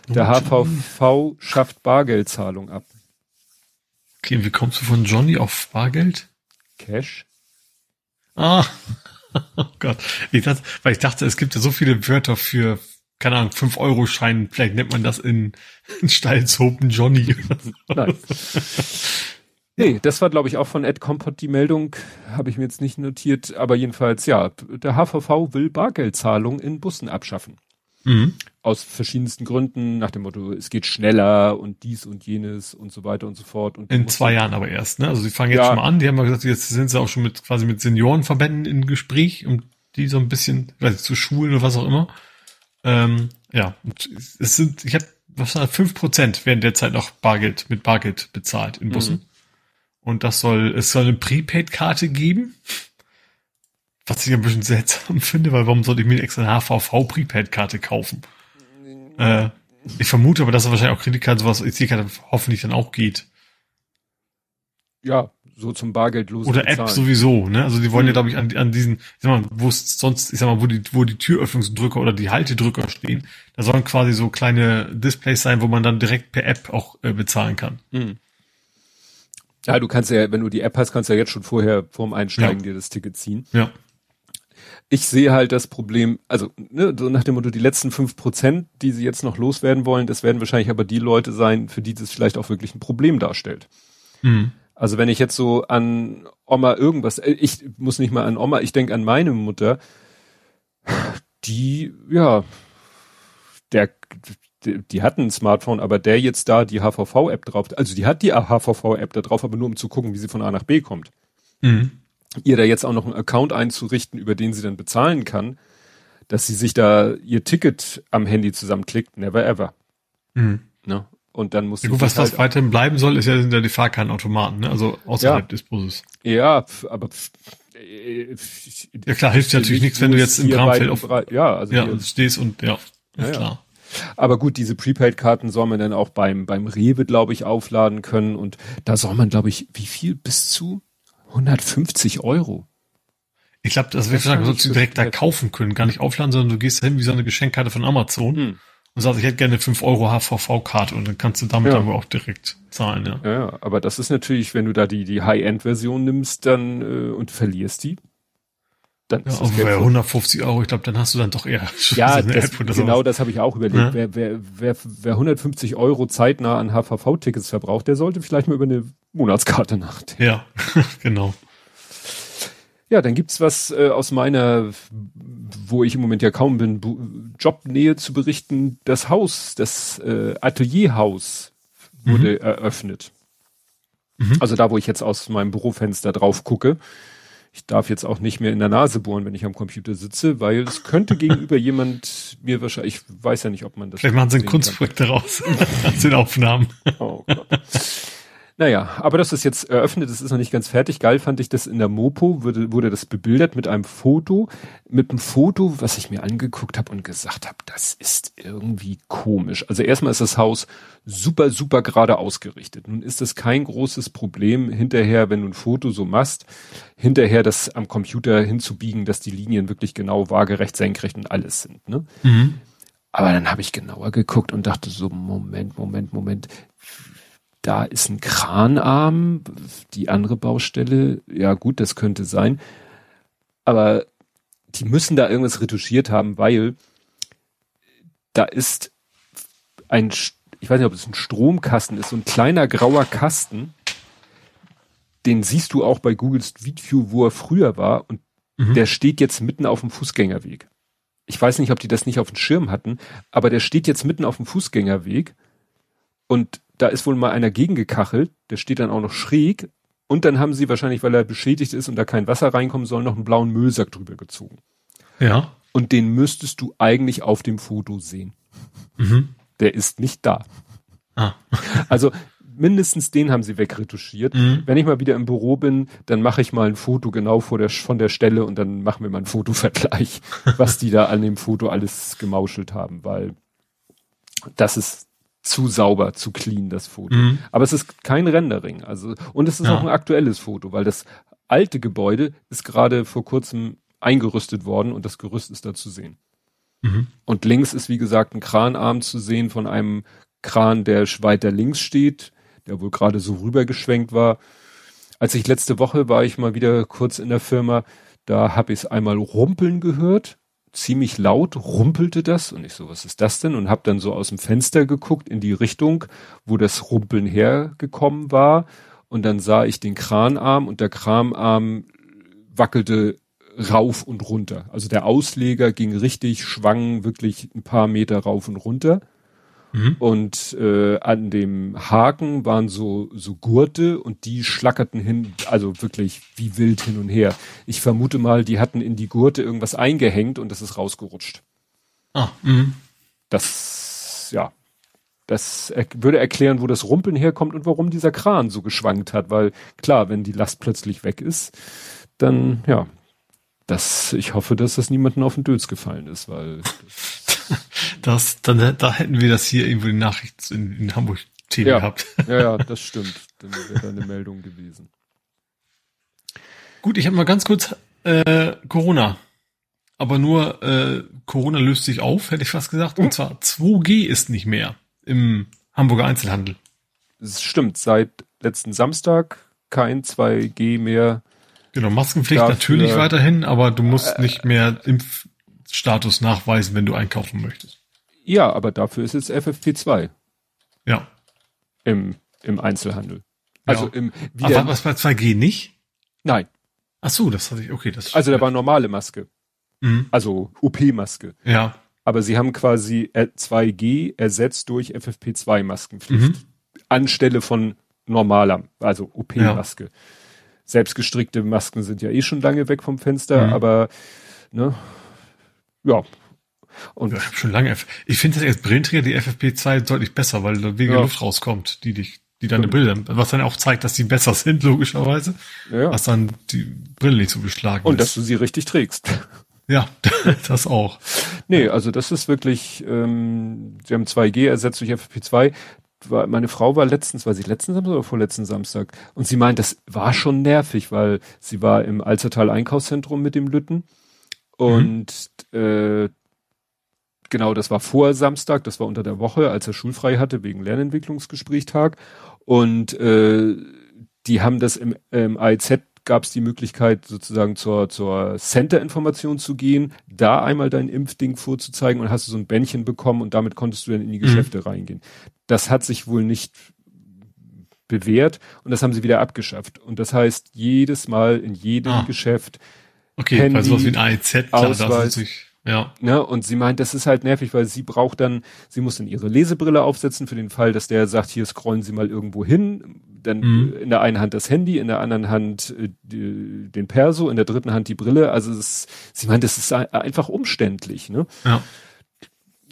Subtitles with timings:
[0.09, 2.85] Der HVV schafft Bargeldzahlung ab.
[4.19, 6.29] Okay, wie kommst du von Johnny auf Bargeld?
[6.77, 7.25] Cash.
[8.37, 8.67] Ah,
[9.57, 9.97] oh Gott.
[10.33, 12.79] Ich dachte, weil ich dachte, es gibt ja so viele Wörter für,
[13.19, 14.51] keine Ahnung, 5-Euro-Schein.
[14.53, 15.53] Vielleicht nennt man das in,
[16.03, 17.35] in Steilshopen Johnny.
[17.89, 18.19] Nein.
[19.77, 21.97] Nee, das war, glaube ich, auch von Ed Compot die Meldung,
[22.29, 27.09] habe ich mir jetzt nicht notiert, aber jedenfalls, ja, der HVV will Bargeldzahlung in Bussen
[27.09, 27.57] abschaffen.
[28.05, 28.35] Mhm.
[28.63, 33.05] Aus verschiedensten Gründen, nach dem Motto, es geht schneller und dies und jenes und so
[33.05, 33.79] weiter und so fort.
[33.79, 35.09] Und in zwei Jahren aber erst, ne?
[35.09, 35.67] Also sie fangen jetzt ja.
[35.67, 37.81] schon mal an, die haben ja gesagt, jetzt sind sie auch schon mit quasi mit
[37.81, 39.63] Seniorenverbänden in Gespräch, um
[39.97, 42.09] die so ein bisschen, weiß ich, zu schulen oder was auch immer.
[42.85, 43.75] Ähm, ja,
[44.39, 48.79] es sind, ich habe was war fünf Prozent werden derzeit noch Bargeld mit Bargeld bezahlt
[48.79, 49.15] in Bussen.
[49.17, 49.30] Mhm.
[50.03, 52.55] Und das soll, es soll eine Prepaid-Karte geben.
[54.07, 58.23] Was ich ein bisschen seltsam finde, weil warum sollte ich mir eine extra HVV-Prepaid-Karte kaufen?
[59.19, 59.51] Äh,
[59.99, 63.27] ich vermute aber, dass er wahrscheinlich auch Kreditkarte, sowas EC-Karte hoffentlich dann auch geht.
[65.03, 67.65] Ja, so zum bargeldlosen Oder App sowieso, ne?
[67.65, 68.09] Also die wollen hm.
[68.09, 70.61] ja, glaube ich, an, an diesen, ich sag mal, wo es sonst, ich sag mal,
[70.61, 75.43] wo die, wo die Türöffnungsdrücker oder die Haltedrücker stehen, da sollen quasi so kleine Displays
[75.43, 77.79] sein, wo man dann direkt per App auch äh, bezahlen kann.
[77.93, 78.17] Hm.
[79.67, 81.85] Ja, du kannst ja, wenn du die App hast, kannst du ja jetzt schon vorher
[81.91, 82.65] vorm Einsteigen ja.
[82.65, 83.47] dir das Ticket ziehen.
[83.53, 83.71] Ja.
[84.89, 88.69] Ich sehe halt das Problem, also ne, so nach dem Motto, die letzten fünf Prozent,
[88.83, 91.95] die sie jetzt noch loswerden wollen, das werden wahrscheinlich aber die Leute sein, für die
[91.95, 93.69] das vielleicht auch wirklich ein Problem darstellt.
[94.23, 94.53] Mhm.
[94.75, 98.61] Also wenn ich jetzt so an Oma irgendwas, äh, ich muss nicht mal an Oma,
[98.61, 99.79] ich denke an meine Mutter,
[101.45, 102.45] die, ja,
[103.73, 103.91] der,
[104.65, 108.23] die, die hatten ein Smartphone, aber der jetzt da die HVV-App drauf, also die hat
[108.23, 110.81] die HVV-App da drauf, aber nur um zu gucken, wie sie von A nach B
[110.81, 111.11] kommt.
[111.61, 111.93] Mhm.
[112.45, 115.59] Ihr da jetzt auch noch einen Account einzurichten, über den sie dann bezahlen kann,
[116.29, 119.75] dass sie sich da ihr Ticket am Handy zusammenklickt, never ever.
[120.35, 120.61] Mhm.
[120.87, 121.07] Ne?
[121.33, 123.61] Und dann muss ja, gut, was halt das weiterhin bleiben soll, ist ja sind ja
[123.61, 124.71] die Fahrkartenautomaten, ne?
[124.71, 125.49] also außerhalb ja.
[125.49, 126.03] des Busses.
[126.23, 127.09] Ja, aber
[127.75, 128.37] äh,
[129.07, 132.39] ja klar, hilft natürlich nichts, wenn du jetzt im Bramfeld auf ja, also ja, stehst
[132.39, 132.79] und ja,
[133.17, 133.31] ja, ja.
[133.31, 133.65] klar.
[134.17, 138.37] Aber gut, diese Prepaid-Karten soll man dann auch beim, beim Rewe, glaube ich, aufladen können.
[138.37, 140.83] Und da soll man, glaube ich, wie viel bis zu
[141.31, 142.67] 150 Euro.
[143.63, 146.51] Ich glaube, das wird sagen, sollst du direkt da kaufen können, gar nicht aufladen, sondern
[146.51, 148.59] du gehst hin wie so eine Geschenkkarte von Amazon hm.
[148.95, 151.79] und sagst, ich hätte gerne 5 Euro HVV-Karte und dann kannst du damit ja.
[151.79, 153.31] aber auch direkt zahlen, ja.
[153.31, 157.31] Ja, aber das ist natürlich, wenn du da die, die High-End-Version nimmst dann äh, und
[157.31, 157.97] verlierst die,
[159.11, 161.67] dann ja, ist bei 150 Euro, ich glaube, dann hast du dann doch eher
[161.97, 163.77] ja, das, genau das habe ich auch überlegt.
[163.77, 163.95] Ja.
[163.95, 168.65] Wer, wer, wer, wer 150 Euro zeitnah an HVV-Tickets verbraucht, der sollte vielleicht mal über
[168.65, 170.23] eine Monatskarte nachdenken.
[170.23, 170.45] Ja,
[171.03, 171.35] genau.
[172.89, 174.71] Ja, dann gibt's was äh, aus meiner,
[175.67, 178.79] wo ich im Moment ja kaum bin, Jobnähe zu berichten.
[178.85, 181.53] Das Haus, das äh, Atelierhaus
[182.05, 182.39] wurde mhm.
[182.39, 183.13] eröffnet.
[184.19, 184.37] Mhm.
[184.41, 186.79] Also da, wo ich jetzt aus meinem Bürofenster drauf gucke
[187.53, 190.39] ich darf jetzt auch nicht mehr in der Nase bohren, wenn ich am Computer sitze,
[190.41, 194.01] weil es könnte gegenüber jemand mir wahrscheinlich, ich weiß ja nicht, ob man das.
[194.01, 195.43] Vielleicht machen sie ein Kunstprojekt daraus
[195.85, 196.69] aus den Aufnahmen.
[196.99, 197.49] Oh Gott.
[198.61, 201.01] Naja, aber das ist jetzt eröffnet, das ist noch nicht ganz fertig.
[201.01, 204.51] Geil fand ich das in der Mopo, wurde, wurde das bebildert mit einem Foto,
[204.87, 209.65] mit einem Foto, was ich mir angeguckt habe und gesagt habe, das ist irgendwie komisch.
[209.71, 210.67] Also erstmal ist das Haus
[211.07, 212.87] super, super gerade ausgerichtet.
[212.87, 216.45] Nun ist es kein großes Problem hinterher, wenn du ein Foto so machst,
[216.97, 221.89] hinterher das am Computer hinzubiegen, dass die Linien wirklich genau waagerecht, senkrecht und alles sind.
[221.89, 222.05] Ne?
[222.23, 222.61] Mhm.
[223.11, 226.49] Aber dann habe ich genauer geguckt und dachte so, Moment, Moment, Moment,
[227.63, 229.43] da ist ein Kranarm,
[229.95, 232.61] die andere Baustelle, ja gut, das könnte sein.
[233.65, 234.07] Aber
[234.75, 236.75] die müssen da irgendwas retuschiert haben, weil
[238.33, 238.93] da ist
[239.89, 240.11] ein,
[240.61, 243.75] ich weiß nicht, ob es ein Stromkasten ist, so ein kleiner grauer Kasten.
[245.27, 248.21] Den siehst du auch bei Google Street View, wo er früher war und
[248.57, 248.75] mhm.
[248.75, 250.69] der steht jetzt mitten auf dem Fußgängerweg.
[251.27, 252.99] Ich weiß nicht, ob die das nicht auf dem Schirm hatten,
[253.31, 255.35] aber der steht jetzt mitten auf dem Fußgängerweg
[256.27, 259.71] und da ist wohl mal einer gegengekachelt, der steht dann auch noch schräg.
[260.07, 263.03] Und dann haben sie wahrscheinlich, weil er beschädigt ist und da kein Wasser reinkommen soll,
[263.03, 264.59] noch einen blauen Müllsack drüber gezogen.
[265.21, 265.53] Ja.
[265.73, 268.33] Und den müsstest du eigentlich auf dem Foto sehen.
[268.97, 269.29] Mhm.
[269.61, 270.45] Der ist nicht da.
[271.15, 271.35] Ah.
[271.89, 272.11] also
[272.57, 274.35] mindestens den haben sie wegretuschiert.
[274.35, 274.63] Mhm.
[274.67, 277.59] Wenn ich mal wieder im Büro bin, dann mache ich mal ein Foto genau vor
[277.59, 280.23] der, von der Stelle und dann machen wir mal einen Fotovergleich,
[280.57, 283.35] was die da an dem Foto alles gemauschelt haben, weil
[284.57, 285.10] das ist
[285.43, 287.17] zu sauber, zu clean, das Foto.
[287.17, 287.39] Mhm.
[287.51, 289.77] Aber es ist kein Rendering, also, und es ist ja.
[289.77, 291.05] auch ein aktuelles Foto, weil das
[291.49, 296.19] alte Gebäude ist gerade vor kurzem eingerüstet worden und das Gerüst ist da zu sehen.
[296.83, 297.09] Mhm.
[297.25, 300.05] Und links ist, wie gesagt, ein Kranarm zu sehen von einem
[300.43, 302.33] Kran, der weiter links steht,
[302.67, 304.39] der wohl gerade so rübergeschwenkt war.
[305.19, 307.85] Als ich letzte Woche war ich mal wieder kurz in der Firma,
[308.25, 310.39] da habe ich es einmal rumpeln gehört,
[310.73, 313.55] ziemlich laut rumpelte das und ich so, was ist das denn?
[313.55, 316.05] Und habe dann so aus dem Fenster geguckt in die Richtung,
[316.45, 318.67] wo das Rumpeln hergekommen war
[319.09, 321.85] und dann sah ich den Kranarm und der Kranarm
[322.55, 323.19] wackelte
[323.71, 324.67] rauf und runter.
[324.73, 329.01] Also der Ausleger ging richtig, schwang wirklich ein paar Meter rauf und runter.
[329.73, 329.97] Mhm.
[329.99, 336.23] Und äh, an dem Haken waren so, so Gurte und die schlackerten hin, also wirklich
[336.37, 337.35] wie wild hin und her.
[337.67, 341.43] Ich vermute mal, die hatten in die Gurte irgendwas eingehängt und das ist rausgerutscht.
[342.15, 342.73] Ah, mh.
[343.29, 344.53] Das, ja,
[345.27, 349.31] das er würde erklären, wo das Rumpeln herkommt und warum dieser Kran so geschwankt hat,
[349.31, 351.57] weil klar, wenn die Last plötzlich weg ist,
[352.19, 352.89] dann, ja,
[353.69, 356.75] das, ich hoffe, dass das niemandem auf den Dötz gefallen ist, weil das,
[358.43, 361.19] dann, da hätten wir das hier irgendwo die Nachricht in, in Hamburg
[361.49, 362.07] TV ja, gehabt.
[362.27, 363.15] Ja, ja, das stimmt.
[363.39, 364.89] Dann wäre da eine Meldung gewesen.
[366.83, 367.75] Gut, ich habe mal ganz kurz
[368.05, 369.19] äh, Corona.
[369.99, 372.99] Aber nur äh, Corona löst sich auf, hätte ich fast gesagt.
[372.99, 376.57] Und zwar 2G ist nicht mehr im Hamburger Einzelhandel.
[377.19, 381.23] Das stimmt, seit letzten Samstag kein 2G mehr.
[381.73, 385.29] Genau, Maskenpflicht dafür, natürlich weiterhin, aber du musst äh, nicht mehr Impf
[385.71, 387.81] Status nachweisen, wenn du einkaufen möchtest.
[388.25, 390.11] Ja, aber dafür ist es FFP2.
[390.87, 391.09] Ja.
[391.85, 393.23] Im, im Einzelhandel.
[393.67, 393.95] Also ja.
[393.95, 395.75] im Aber was bei 2G nicht?
[396.23, 396.47] Nein.
[397.01, 399.29] Ach so, das hatte ich, okay, das Also da war normale Maske.
[399.81, 400.07] Mhm.
[400.11, 401.35] Also OP-Maske.
[401.45, 401.77] Ja.
[402.05, 406.29] Aber sie haben quasi 2G ersetzt durch FFP2-Maskenpflicht.
[406.29, 406.35] Mhm.
[406.89, 407.77] Anstelle von
[408.07, 409.85] normaler, also OP-Maske.
[409.85, 409.91] Ja.
[410.65, 413.53] Selbstgestrickte Masken sind ja eh schon lange weg vom Fenster, mhm.
[413.53, 413.89] aber
[414.53, 414.75] ne,
[415.85, 416.03] ja.
[416.95, 417.77] Und ja, schon lange.
[418.07, 421.01] Ich finde das als Brillenträger die FFP2 deutlich besser, weil da weniger ja.
[421.03, 424.63] Luft rauskommt, die dich, die deine Brille, was dann auch zeigt, dass die besser sind,
[424.63, 425.35] logischerweise.
[425.71, 425.91] Ja.
[425.91, 426.65] Was dann die
[426.99, 428.01] Brille nicht so beschlagen Und ist.
[428.01, 429.11] dass du sie richtig trägst.
[429.71, 429.87] Ja,
[430.49, 430.99] das auch.
[431.47, 435.53] Nee, also das ist wirklich, ähm, sie haben 2G ersetzt durch FFP2.
[436.27, 438.93] Meine Frau war letztens, war sie letzten Samstag oder vorletzten Samstag?
[439.15, 443.47] Und sie meint, das war schon nervig, weil sie war im Alzertal Einkaufszentrum mit dem
[443.47, 443.85] Lütten
[444.61, 445.59] und mhm.
[445.59, 446.09] äh,
[447.31, 450.63] genau, das war vor Samstag, das war unter der Woche, als er schulfrei hatte, wegen
[450.63, 451.97] Lernentwicklungsgesprächtag.
[452.45, 453.57] Und äh,
[454.27, 459.55] die haben das im, im AIZ gab es die Möglichkeit, sozusagen zur, zur Center-Information zu
[459.55, 463.55] gehen, da einmal dein Impfding vorzuzeigen und hast du so ein Bändchen bekommen und damit
[463.55, 464.23] konntest du dann in die mhm.
[464.23, 464.65] Geschäfte mhm.
[464.65, 465.01] reingehen.
[465.47, 466.55] Das hat sich wohl nicht
[467.89, 469.79] bewährt und das haben sie wieder abgeschafft.
[469.79, 472.05] Und das heißt, jedes Mal in jedem ah.
[472.07, 472.59] Geschäft
[473.21, 475.93] Okay, Handy, also was wie ein AEZ, klar, Ausweis, sich, ja.
[476.01, 479.07] Ne, und sie meint, das ist halt nervig, weil sie braucht dann, sie muss dann
[479.07, 483.03] ihre Lesebrille aufsetzen für den Fall, dass der sagt, hier scrollen Sie mal irgendwo hin,
[483.23, 483.75] dann mhm.
[483.75, 487.45] in der einen Hand das Handy, in der anderen Hand äh, den Perso, in der
[487.45, 488.33] dritten Hand die Brille.
[488.33, 491.27] Also es, sie meint, das ist einfach umständlich, ne?
[491.45, 491.63] Ja.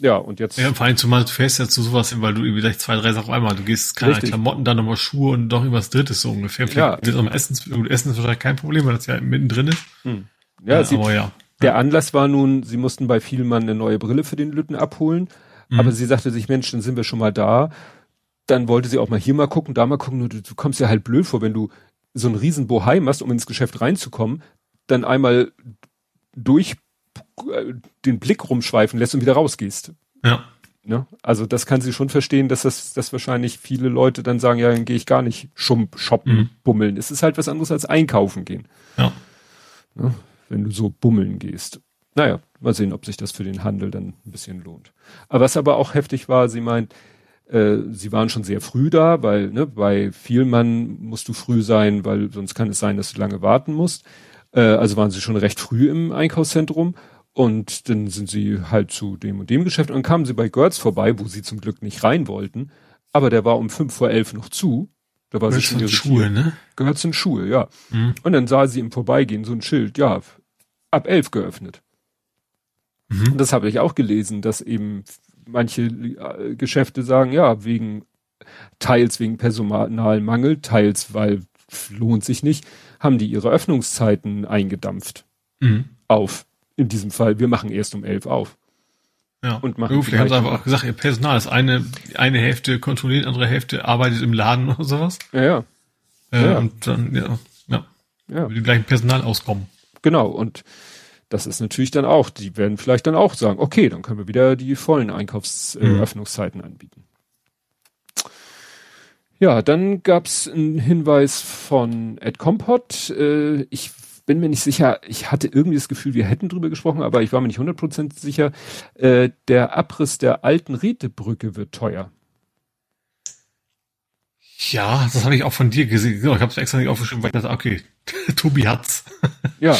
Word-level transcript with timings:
Ja, 0.01 0.15
und 0.15 0.39
jetzt. 0.39 0.57
Ja, 0.57 0.73
vor 0.73 0.85
allem 0.85 0.95
zumal 0.95 1.25
du 1.25 1.29
fährst 1.29 1.59
ja 1.59 1.67
zu 1.67 1.81
sowas, 1.81 2.19
weil 2.21 2.33
du 2.33 2.43
irgendwie 2.43 2.61
gleich 2.61 2.79
zwei, 2.79 2.95
drei 2.95 3.11
Sachen 3.11 3.29
auf 3.29 3.35
einmal, 3.35 3.55
du 3.55 3.63
gehst 3.63 3.97
keine 3.97 4.13
Richtig. 4.13 4.29
Klamotten, 4.29 4.63
dann 4.63 4.77
nochmal 4.77 4.95
Schuhe 4.95 5.33
und 5.33 5.49
doch 5.49 5.59
irgendwas 5.59 5.89
drittes 5.89 6.21
so 6.21 6.31
ungefähr. 6.31 6.67
Ja. 6.69 6.95
Essen, 6.95 7.85
Essen 7.89 8.11
ist 8.11 8.17
wahrscheinlich 8.17 8.39
kein 8.39 8.55
Problem, 8.55 8.85
weil 8.85 8.95
das 8.95 9.07
ja 9.07 9.19
mittendrin 9.19 9.67
ist. 9.67 9.85
Hm. 10.03 10.27
Ja, 10.63 10.75
ja 10.75 10.83
sie, 10.83 10.95
ja. 10.95 11.31
Der 11.61 11.75
Anlass 11.75 12.13
war 12.13 12.27
nun, 12.27 12.63
sie 12.63 12.77
mussten 12.77 13.07
bei 13.07 13.19
Vielmann 13.19 13.63
eine 13.63 13.75
neue 13.75 13.99
Brille 13.99 14.23
für 14.23 14.35
den 14.35 14.51
Lütten 14.51 14.75
abholen. 14.75 15.27
Mhm. 15.69 15.79
Aber 15.79 15.91
sie 15.91 16.05
sagte 16.05 16.31
sich, 16.31 16.47
Mensch, 16.47 16.71
dann 16.71 16.81
sind 16.81 16.95
wir 16.95 17.03
schon 17.03 17.19
mal 17.19 17.33
da. 17.33 17.69
Dann 18.47 18.67
wollte 18.67 18.89
sie 18.89 18.97
auch 18.97 19.09
mal 19.09 19.19
hier 19.19 19.33
mal 19.33 19.47
gucken, 19.47 19.73
da 19.73 19.85
mal 19.85 19.97
gucken. 19.97 20.27
Du, 20.27 20.41
du 20.41 20.55
kommst 20.55 20.79
ja 20.79 20.87
halt 20.87 21.03
blöd 21.03 21.25
vor, 21.25 21.41
wenn 21.41 21.53
du 21.53 21.69
so 22.13 22.27
einen 22.27 22.37
riesen 22.37 22.67
Bohai 22.67 22.99
machst, 22.99 23.21
um 23.21 23.31
ins 23.31 23.45
Geschäft 23.45 23.81
reinzukommen, 23.81 24.41
dann 24.87 25.05
einmal 25.05 25.51
durch 26.35 26.75
äh, 27.51 27.73
den 28.05 28.19
Blick 28.19 28.49
rumschweifen 28.49 28.97
lässt 28.97 29.13
und 29.13 29.21
wieder 29.21 29.33
rausgehst. 29.33 29.93
Ja. 30.23 30.45
Ne? 30.83 31.05
Also 31.21 31.45
das 31.45 31.65
kann 31.65 31.81
sie 31.81 31.93
schon 31.93 32.09
verstehen, 32.09 32.47
dass 32.47 32.63
das 32.63 32.93
dass 32.93 33.11
wahrscheinlich 33.11 33.59
viele 33.59 33.89
Leute 33.89 34.23
dann 34.23 34.39
sagen, 34.39 34.59
ja, 34.59 34.71
dann 34.71 34.85
gehe 34.85 34.95
ich 34.95 35.05
gar 35.05 35.21
nicht 35.21 35.49
schump, 35.53 35.99
shoppen, 35.99 36.33
mhm. 36.33 36.49
bummeln. 36.63 36.97
Es 36.97 37.11
ist 37.11 37.21
halt 37.21 37.37
was 37.37 37.47
anderes 37.47 37.71
als 37.71 37.85
einkaufen 37.85 38.45
gehen. 38.45 38.67
Ja. 38.97 39.11
Ne? 39.93 40.13
Wenn 40.49 40.63
du 40.63 40.71
so 40.71 40.89
bummeln 40.89 41.39
gehst. 41.39 41.81
Naja, 42.15 42.39
mal 42.59 42.73
sehen, 42.73 42.91
ob 42.91 43.05
sich 43.05 43.17
das 43.17 43.31
für 43.31 43.43
den 43.43 43.63
Handel 43.63 43.91
dann 43.91 44.13
ein 44.25 44.31
bisschen 44.31 44.63
lohnt. 44.63 44.91
Aber 45.29 45.45
was 45.45 45.57
aber 45.57 45.77
auch 45.77 45.93
heftig 45.93 46.27
war, 46.27 46.49
sie 46.49 46.61
meint, 46.61 46.93
äh, 47.47 47.77
sie 47.91 48.11
waren 48.11 48.29
schon 48.29 48.43
sehr 48.43 48.61
früh 48.61 48.89
da, 48.89 49.23
weil 49.23 49.49
ne, 49.49 49.65
bei 49.65 50.11
Vielmann 50.11 50.99
musst 51.01 51.27
du 51.27 51.33
früh 51.33 51.61
sein, 51.61 52.05
weil 52.05 52.31
sonst 52.31 52.55
kann 52.55 52.69
es 52.69 52.79
sein, 52.79 52.97
dass 52.97 53.13
du 53.13 53.19
lange 53.19 53.41
warten 53.41 53.73
musst. 53.73 54.03
Äh, 54.51 54.61
also 54.61 54.97
waren 54.97 55.11
sie 55.11 55.21
schon 55.21 55.37
recht 55.37 55.59
früh 55.59 55.89
im 55.89 56.11
Einkaufszentrum 56.11 56.95
und 57.33 57.89
dann 57.89 58.07
sind 58.07 58.29
sie 58.29 58.59
halt 58.69 58.91
zu 58.91 59.17
dem 59.17 59.39
und 59.39 59.49
dem 59.49 59.63
Geschäft 59.63 59.89
und 59.89 59.95
dann 59.95 60.03
kamen 60.03 60.25
sie 60.25 60.33
bei 60.33 60.49
Görz 60.49 60.77
vorbei, 60.77 61.17
wo 61.19 61.25
sie 61.25 61.41
zum 61.41 61.61
Glück 61.61 61.81
nicht 61.81 62.03
rein 62.03 62.27
wollten. 62.27 62.71
Aber 63.11 63.29
der 63.29 63.45
war 63.45 63.57
um 63.57 63.69
fünf 63.69 63.93
vor 63.93 64.09
elf 64.09 64.33
noch 64.33 64.49
zu. 64.49 64.89
Da 65.31 65.41
war 65.41 65.51
sie 65.51 65.61
schon 65.61 65.87
Schuhe, 65.87 66.29
ne? 66.29 66.53
Gehört 66.75 66.97
zu 66.97 67.07
den 67.07 67.13
Schuhe, 67.13 67.47
ja. 67.47 67.69
Mhm. 67.91 68.15
Und 68.23 68.33
dann 68.33 68.47
sah 68.47 68.65
sie 68.67 68.79
im 68.79 68.91
Vorbeigehen 68.91 69.43
so 69.43 69.53
ein 69.53 69.61
Schild, 69.61 69.97
ja, 69.97 70.21
ab 70.91 71.07
elf 71.07 71.31
geöffnet. 71.31 71.81
Mhm. 73.09 73.33
Und 73.33 73.37
das 73.37 73.53
habe 73.53 73.69
ich 73.69 73.79
auch 73.79 73.95
gelesen, 73.95 74.41
dass 74.41 74.61
eben 74.61 75.03
manche 75.47 75.83
äh, 75.83 76.55
Geschäfte 76.55 77.03
sagen, 77.03 77.31
ja, 77.31 77.63
wegen 77.63 78.05
teils 78.79 79.19
wegen 79.19 79.37
Personalmangel, 79.37 80.61
teils 80.61 81.13
weil 81.13 81.41
lohnt 81.89 82.23
sich 82.23 82.43
nicht, 82.43 82.65
haben 82.99 83.17
die 83.17 83.27
ihre 83.27 83.49
Öffnungszeiten 83.49 84.45
eingedampft. 84.45 85.25
Mhm. 85.59 85.85
Auf. 86.07 86.45
In 86.75 86.87
diesem 86.87 87.11
Fall, 87.11 87.39
wir 87.39 87.47
machen 87.47 87.69
erst 87.69 87.93
um 87.93 88.03
elf 88.03 88.25
auf. 88.25 88.57
Ja. 89.43 89.55
Und 89.57 89.77
machen 89.77 90.01
vielleicht 90.03 90.21
haben 90.21 90.29
sie 90.29 90.35
einfach 90.35 90.59
auch 90.59 90.63
gesagt, 90.63 90.83
ihr 90.83 90.93
Personal 90.93 91.37
ist 91.37 91.47
eine, 91.47 91.85
eine 92.15 92.39
Hälfte 92.39 92.79
kontrolliert, 92.79 93.25
andere 93.25 93.47
Hälfte 93.47 93.85
arbeitet 93.85 94.21
im 94.21 94.33
Laden 94.33 94.69
oder 94.69 94.83
sowas. 94.83 95.19
Ja, 95.31 95.43
ja. 95.43 95.63
Äh, 96.31 96.43
ja. 96.43 96.57
Und 96.57 96.87
dann, 96.87 97.15
ja, 97.15 97.39
ja. 97.67 97.85
ja. 98.27 98.47
Mit 98.47 98.57
dem 98.57 98.63
gleichen 98.63 98.83
Personal 98.83 99.21
auskommen. 99.21 99.67
Genau. 100.01 100.27
Und 100.27 100.63
das 101.29 101.45
ist 101.45 101.59
natürlich 101.59 101.91
dann 101.91 102.05
auch, 102.05 102.29
die 102.29 102.57
werden 102.57 102.77
vielleicht 102.77 103.07
dann 103.07 103.15
auch 103.15 103.35
sagen, 103.35 103.59
okay, 103.59 103.89
dann 103.89 104.01
können 104.01 104.17
wir 104.17 104.27
wieder 104.27 104.55
die 104.55 104.75
vollen 104.75 105.11
Einkaufsöffnungszeiten 105.11 106.61
äh, 106.61 106.63
mhm. 106.63 106.71
anbieten. 106.71 107.03
Ja, 109.39 109.61
dann 109.61 110.03
gab's 110.03 110.49
einen 110.49 110.79
Hinweis 110.79 111.39
von 111.39 112.17
Ed 112.17 112.39
Compot. 112.39 113.09
Äh, 113.11 113.67
ich 113.69 113.91
bin 114.25 114.41
mir 114.41 114.49
nicht 114.49 114.61
sicher, 114.61 114.99
ich 115.07 115.31
hatte 115.31 115.47
irgendwie 115.47 115.77
das 115.77 115.87
Gefühl, 115.87 116.13
wir 116.13 116.25
hätten 116.25 116.49
drüber 116.49 116.69
gesprochen, 116.69 117.01
aber 117.01 117.21
ich 117.21 117.31
war 117.31 117.41
mir 117.41 117.47
nicht 117.47 117.59
100% 117.59 118.19
sicher. 118.19 118.51
Äh, 118.95 119.29
der 119.47 119.77
Abriss 119.77 120.17
der 120.17 120.43
alten 120.43 120.75
Redebrücke 120.75 121.55
wird 121.55 121.71
teuer. 121.71 122.11
Ja, 124.71 125.09
das 125.13 125.23
habe 125.23 125.35
ich 125.35 125.43
auch 125.43 125.53
von 125.53 125.69
dir 125.69 125.85
gesehen. 125.85 126.19
Ich 126.19 126.25
habe 126.25 126.45
es 126.45 126.57
extra 126.57 126.77
nicht 126.77 126.89
aufgeschrieben, 126.89 127.23
weil 127.23 127.29
ich 127.29 127.41
dachte, 127.41 127.49
okay, 127.49 127.81
Tobi 128.35 128.67
hat's. 128.67 129.05
ja, 129.59 129.77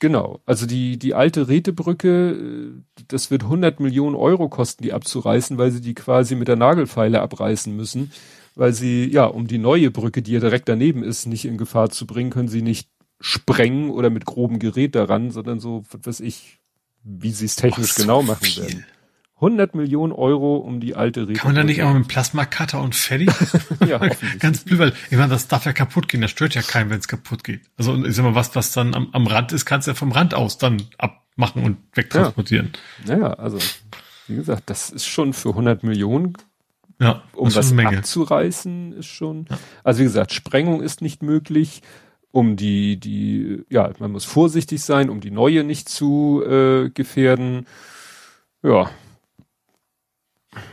Genau, 0.00 0.40
also 0.46 0.64
die, 0.66 0.96
die 0.96 1.14
alte 1.14 1.48
Rätebrücke, 1.48 2.30
äh, 2.30 3.02
das 3.08 3.30
wird 3.30 3.42
100 3.44 3.80
Millionen 3.80 4.14
Euro 4.14 4.48
kosten, 4.48 4.84
die 4.84 4.92
abzureißen, 4.92 5.58
weil 5.58 5.72
sie 5.72 5.80
die 5.80 5.94
quasi 5.94 6.36
mit 6.36 6.46
der 6.46 6.56
Nagelfeile 6.56 7.20
abreißen 7.20 7.74
müssen, 7.74 8.12
weil 8.54 8.72
sie, 8.72 9.10
ja, 9.10 9.24
um 9.24 9.48
die 9.48 9.58
neue 9.58 9.90
Brücke, 9.90 10.22
die 10.22 10.32
ja 10.32 10.40
direkt 10.40 10.68
daneben 10.68 11.02
ist, 11.02 11.26
nicht 11.26 11.44
in 11.44 11.58
Gefahr 11.58 11.90
zu 11.90 12.06
bringen, 12.06 12.30
können 12.30 12.48
sie 12.48 12.62
nicht 12.62 12.88
sprengen 13.20 13.90
oder 13.90 14.10
mit 14.10 14.24
grobem 14.24 14.60
Gerät 14.60 14.94
daran, 14.94 15.32
sondern 15.32 15.58
so, 15.58 15.84
was 15.90 16.06
weiß 16.06 16.20
ich, 16.20 16.60
wie 17.02 17.32
sie 17.32 17.46
es 17.46 17.56
technisch 17.56 17.94
so 17.94 18.02
genau 18.02 18.22
machen 18.22 18.44
viel. 18.44 18.62
werden. 18.62 18.86
100 19.40 19.74
Millionen 19.76 20.12
Euro 20.12 20.56
um 20.56 20.80
die 20.80 20.96
alte 20.96 21.28
Rede. 21.28 21.34
Kann 21.34 21.50
man 21.50 21.56
da 21.56 21.64
nicht 21.64 21.80
einmal 21.80 22.00
mit 22.00 22.08
Plasma-Cutter 22.08 22.80
und 22.80 22.94
fertig? 22.96 23.30
ja, 23.86 23.98
Ganz 24.40 24.64
blöd, 24.64 24.78
weil 24.80 24.92
ich 25.10 25.16
meine, 25.16 25.28
das 25.28 25.46
darf 25.46 25.64
ja 25.64 25.72
kaputt 25.72 26.08
gehen, 26.08 26.20
das 26.20 26.32
stört 26.32 26.54
ja 26.54 26.62
keinen, 26.62 26.90
wenn 26.90 26.98
es 26.98 27.06
kaputt 27.06 27.44
geht. 27.44 27.60
Also 27.76 28.04
ich 28.04 28.14
sag 28.14 28.24
mal, 28.24 28.34
was, 28.34 28.56
was 28.56 28.72
dann 28.72 28.94
am, 28.94 29.08
am 29.12 29.26
Rand 29.28 29.52
ist, 29.52 29.64
kannst 29.64 29.86
du 29.86 29.92
ja 29.92 29.94
vom 29.94 30.10
Rand 30.10 30.34
aus 30.34 30.58
dann 30.58 30.82
abmachen 30.98 31.62
und 31.62 31.78
wegtransportieren. 31.94 32.72
Ja. 33.06 33.16
Naja, 33.16 33.32
also 33.34 33.58
wie 34.26 34.36
gesagt, 34.36 34.70
das 34.70 34.90
ist 34.90 35.06
schon 35.06 35.32
für 35.32 35.50
100 35.50 35.84
Millionen, 35.84 36.34
ja, 37.00 37.22
um 37.32 37.54
was 37.54 37.72
abzureißen, 37.72 38.92
ist 38.94 39.06
schon. 39.06 39.46
Ja. 39.48 39.58
Also 39.84 40.00
wie 40.00 40.04
gesagt, 40.04 40.32
Sprengung 40.32 40.82
ist 40.82 41.00
nicht 41.00 41.22
möglich 41.22 41.82
um 42.32 42.56
die, 42.56 42.98
die, 42.98 43.64
ja, 43.70 43.90
man 44.00 44.12
muss 44.12 44.24
vorsichtig 44.24 44.82
sein, 44.82 45.10
um 45.10 45.20
die 45.20 45.30
neue 45.30 45.62
nicht 45.62 45.88
zu 45.88 46.42
äh, 46.44 46.90
gefährden. 46.90 47.66
Ja, 48.62 48.90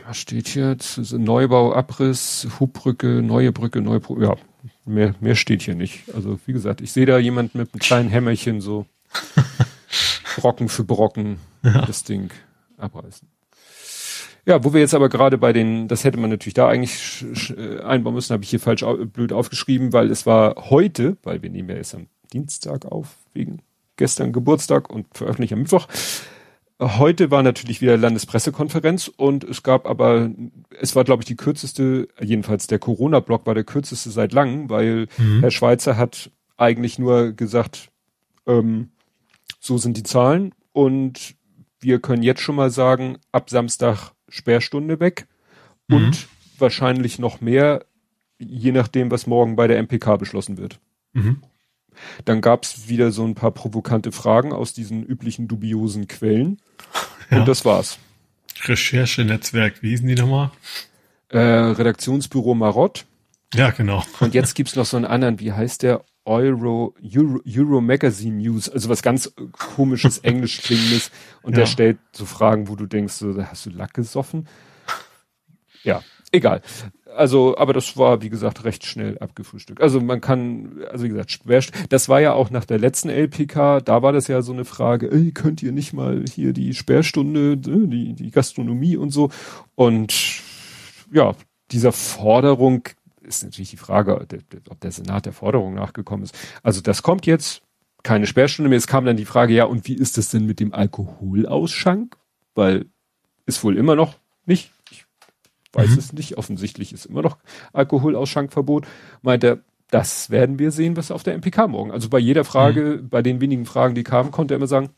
was 0.06 0.16
steht 0.16 0.48
hier? 0.48 0.76
Neubau, 1.12 1.74
Abriss, 1.74 2.48
Hubbrücke, 2.58 3.22
neue 3.22 3.52
Brücke, 3.52 3.80
neue 3.80 4.00
Brücke. 4.00 4.24
Ja, 4.24 4.36
mehr, 4.84 5.14
mehr 5.20 5.34
steht 5.34 5.62
hier 5.62 5.74
nicht. 5.74 6.04
Also 6.14 6.38
wie 6.46 6.52
gesagt, 6.52 6.80
ich 6.80 6.92
sehe 6.92 7.06
da 7.06 7.18
jemanden 7.18 7.58
mit 7.58 7.72
einem 7.72 7.80
kleinen 7.80 8.08
Hämmerchen 8.08 8.60
so 8.60 8.86
Brocken 10.36 10.68
für 10.68 10.84
Brocken 10.84 11.38
ja. 11.62 11.84
das 11.84 12.04
Ding 12.04 12.30
abreißen. 12.78 13.28
Ja, 14.46 14.62
wo 14.62 14.72
wir 14.72 14.80
jetzt 14.80 14.94
aber 14.94 15.08
gerade 15.08 15.38
bei 15.38 15.52
den, 15.52 15.88
das 15.88 16.04
hätte 16.04 16.20
man 16.20 16.30
natürlich 16.30 16.54
da 16.54 16.68
eigentlich 16.68 17.24
äh, 17.56 17.80
einbauen 17.80 18.14
müssen, 18.14 18.32
habe 18.32 18.44
ich 18.44 18.50
hier 18.50 18.60
falsch 18.60 18.84
blöd 19.12 19.32
aufgeschrieben, 19.32 19.92
weil 19.92 20.08
es 20.10 20.24
war 20.24 20.70
heute, 20.70 21.16
weil 21.24 21.42
wir 21.42 21.50
nehmen 21.50 21.68
ja 21.68 21.76
jetzt 21.76 21.96
am 21.96 22.06
Dienstag 22.32 22.84
auf, 22.84 23.16
wegen 23.32 23.62
gestern 23.96 24.32
Geburtstag 24.32 24.88
und 24.88 25.06
veröffentlichen 25.16 25.54
am 25.54 25.60
Mittwoch, 25.62 25.88
Heute 26.78 27.30
war 27.30 27.42
natürlich 27.42 27.80
wieder 27.80 27.96
Landespressekonferenz 27.96 29.08
und 29.08 29.44
es 29.44 29.62
gab 29.62 29.86
aber, 29.86 30.30
es 30.78 30.94
war 30.94 31.04
glaube 31.04 31.22
ich 31.22 31.26
die 31.26 31.36
kürzeste, 31.36 32.08
jedenfalls 32.20 32.66
der 32.66 32.78
Corona-Block 32.78 33.46
war 33.46 33.54
der 33.54 33.64
kürzeste 33.64 34.10
seit 34.10 34.34
langem, 34.34 34.68
weil 34.68 35.06
mhm. 35.16 35.40
Herr 35.40 35.50
Schweizer 35.50 35.96
hat 35.96 36.30
eigentlich 36.58 36.98
nur 36.98 37.32
gesagt, 37.32 37.90
ähm, 38.46 38.90
so 39.58 39.78
sind 39.78 39.96
die 39.96 40.02
Zahlen 40.02 40.52
und 40.72 41.34
wir 41.80 41.98
können 41.98 42.22
jetzt 42.22 42.42
schon 42.42 42.56
mal 42.56 42.70
sagen, 42.70 43.16
ab 43.32 43.48
Samstag 43.48 44.12
Sperrstunde 44.28 45.00
weg 45.00 45.28
mhm. 45.88 45.96
und 45.96 46.28
wahrscheinlich 46.58 47.18
noch 47.18 47.40
mehr, 47.40 47.86
je 48.38 48.72
nachdem, 48.72 49.10
was 49.10 49.26
morgen 49.26 49.56
bei 49.56 49.66
der 49.66 49.78
MPK 49.82 50.16
beschlossen 50.16 50.58
wird. 50.58 50.78
Mhm. 51.14 51.42
Dann 52.24 52.40
gab's 52.40 52.88
wieder 52.88 53.10
so 53.10 53.24
ein 53.24 53.34
paar 53.34 53.50
provokante 53.50 54.12
Fragen 54.12 54.52
aus 54.52 54.72
diesen 54.72 55.02
üblichen 55.02 55.48
dubiosen 55.48 56.08
Quellen. 56.08 56.58
Ja. 57.28 57.38
Und 57.38 57.48
das 57.48 57.64
war's. 57.64 57.98
Recherchenetzwerk, 58.66 59.82
wie 59.82 59.88
hießen 59.88 60.06
die 60.06 60.14
nochmal? 60.14 60.52
Äh, 61.28 61.38
Redaktionsbüro 61.38 62.54
Marott. 62.54 63.04
Ja, 63.52 63.70
genau. 63.70 64.04
Und 64.20 64.32
jetzt 64.32 64.54
gibt's 64.54 64.76
noch 64.76 64.86
so 64.86 64.96
einen 64.96 65.06
anderen, 65.06 65.40
wie 65.40 65.50
heißt 65.50 65.82
der? 65.82 66.04
Euro, 66.24 66.94
Euro, 67.02 67.40
Euro 67.44 67.80
Magazine 67.80 68.36
News, 68.36 68.68
also 68.68 68.88
was 68.88 69.02
ganz 69.02 69.32
komisches 69.52 70.18
Englisch 70.18 70.60
klingendes. 70.62 71.10
Und 71.42 71.54
ja. 71.54 71.60
der 71.60 71.66
stellt 71.66 71.98
so 72.12 72.26
Fragen, 72.26 72.68
wo 72.68 72.76
du 72.76 72.86
denkst, 72.86 73.14
so, 73.14 73.36
hast 73.44 73.66
du 73.66 73.70
Lack 73.70 73.94
gesoffen? 73.94 74.46
Ja, 75.82 76.02
egal 76.36 76.62
also, 77.16 77.56
aber 77.56 77.72
das 77.72 77.96
war, 77.96 78.22
wie 78.22 78.28
gesagt, 78.28 78.64
recht 78.64 78.84
schnell 78.84 79.18
abgefrühstückt. 79.18 79.80
Also 79.80 80.00
man 80.00 80.20
kann, 80.20 80.84
also 80.90 81.04
wie 81.04 81.08
gesagt, 81.08 81.40
das 81.88 82.08
war 82.08 82.20
ja 82.20 82.32
auch 82.32 82.50
nach 82.50 82.64
der 82.64 82.78
letzten 82.78 83.08
LPK, 83.08 83.80
da 83.80 84.02
war 84.02 84.12
das 84.12 84.28
ja 84.28 84.42
so 84.42 84.52
eine 84.52 84.64
Frage, 84.64 85.10
ey, 85.10 85.32
könnt 85.32 85.62
ihr 85.62 85.72
nicht 85.72 85.92
mal 85.92 86.24
hier 86.32 86.52
die 86.52 86.74
Sperrstunde, 86.74 87.56
die, 87.56 88.12
die 88.12 88.30
Gastronomie 88.30 88.96
und 88.96 89.10
so. 89.10 89.30
Und 89.74 90.42
ja, 91.12 91.34
dieser 91.70 91.92
Forderung 91.92 92.88
ist 93.22 93.42
natürlich 93.42 93.70
die 93.70 93.76
Frage, 93.76 94.26
ob 94.68 94.80
der 94.80 94.92
Senat 94.92 95.26
der 95.26 95.32
Forderung 95.32 95.74
nachgekommen 95.74 96.24
ist. 96.24 96.36
Also 96.62 96.80
das 96.80 97.02
kommt 97.02 97.26
jetzt, 97.26 97.62
keine 98.02 98.26
Sperrstunde 98.26 98.68
mehr. 98.68 98.78
Es 98.78 98.86
kam 98.86 99.04
dann 99.04 99.16
die 99.16 99.24
Frage, 99.24 99.52
ja, 99.52 99.64
und 99.64 99.88
wie 99.88 99.94
ist 99.94 100.16
das 100.16 100.30
denn 100.30 100.46
mit 100.46 100.60
dem 100.60 100.72
Alkoholausschank? 100.72 102.16
Weil 102.54 102.86
ist 103.46 103.64
wohl 103.64 103.76
immer 103.76 103.96
noch 103.96 104.14
nicht 104.44 104.70
weiß 105.76 105.90
mhm. 105.90 105.98
es 105.98 106.12
nicht. 106.12 106.38
Offensichtlich 106.38 106.92
ist 106.92 107.06
immer 107.06 107.22
noch 107.22 107.38
Alkoholausschankverbot. 107.72 108.86
Meint 109.22 109.44
er, 109.44 109.58
das 109.90 110.30
werden 110.30 110.58
wir 110.58 110.72
sehen, 110.72 110.96
was 110.96 111.10
auf 111.10 111.22
der 111.22 111.34
MPK 111.34 111.68
morgen. 111.68 111.92
Also 111.92 112.08
bei 112.08 112.18
jeder 112.18 112.44
Frage, 112.44 113.00
mhm. 113.02 113.08
bei 113.08 113.22
den 113.22 113.40
wenigen 113.40 113.66
Fragen, 113.66 113.94
die 113.94 114.02
kamen, 114.02 114.30
konnte 114.30 114.54
er 114.54 114.56
immer 114.56 114.66
sagen, 114.66 114.90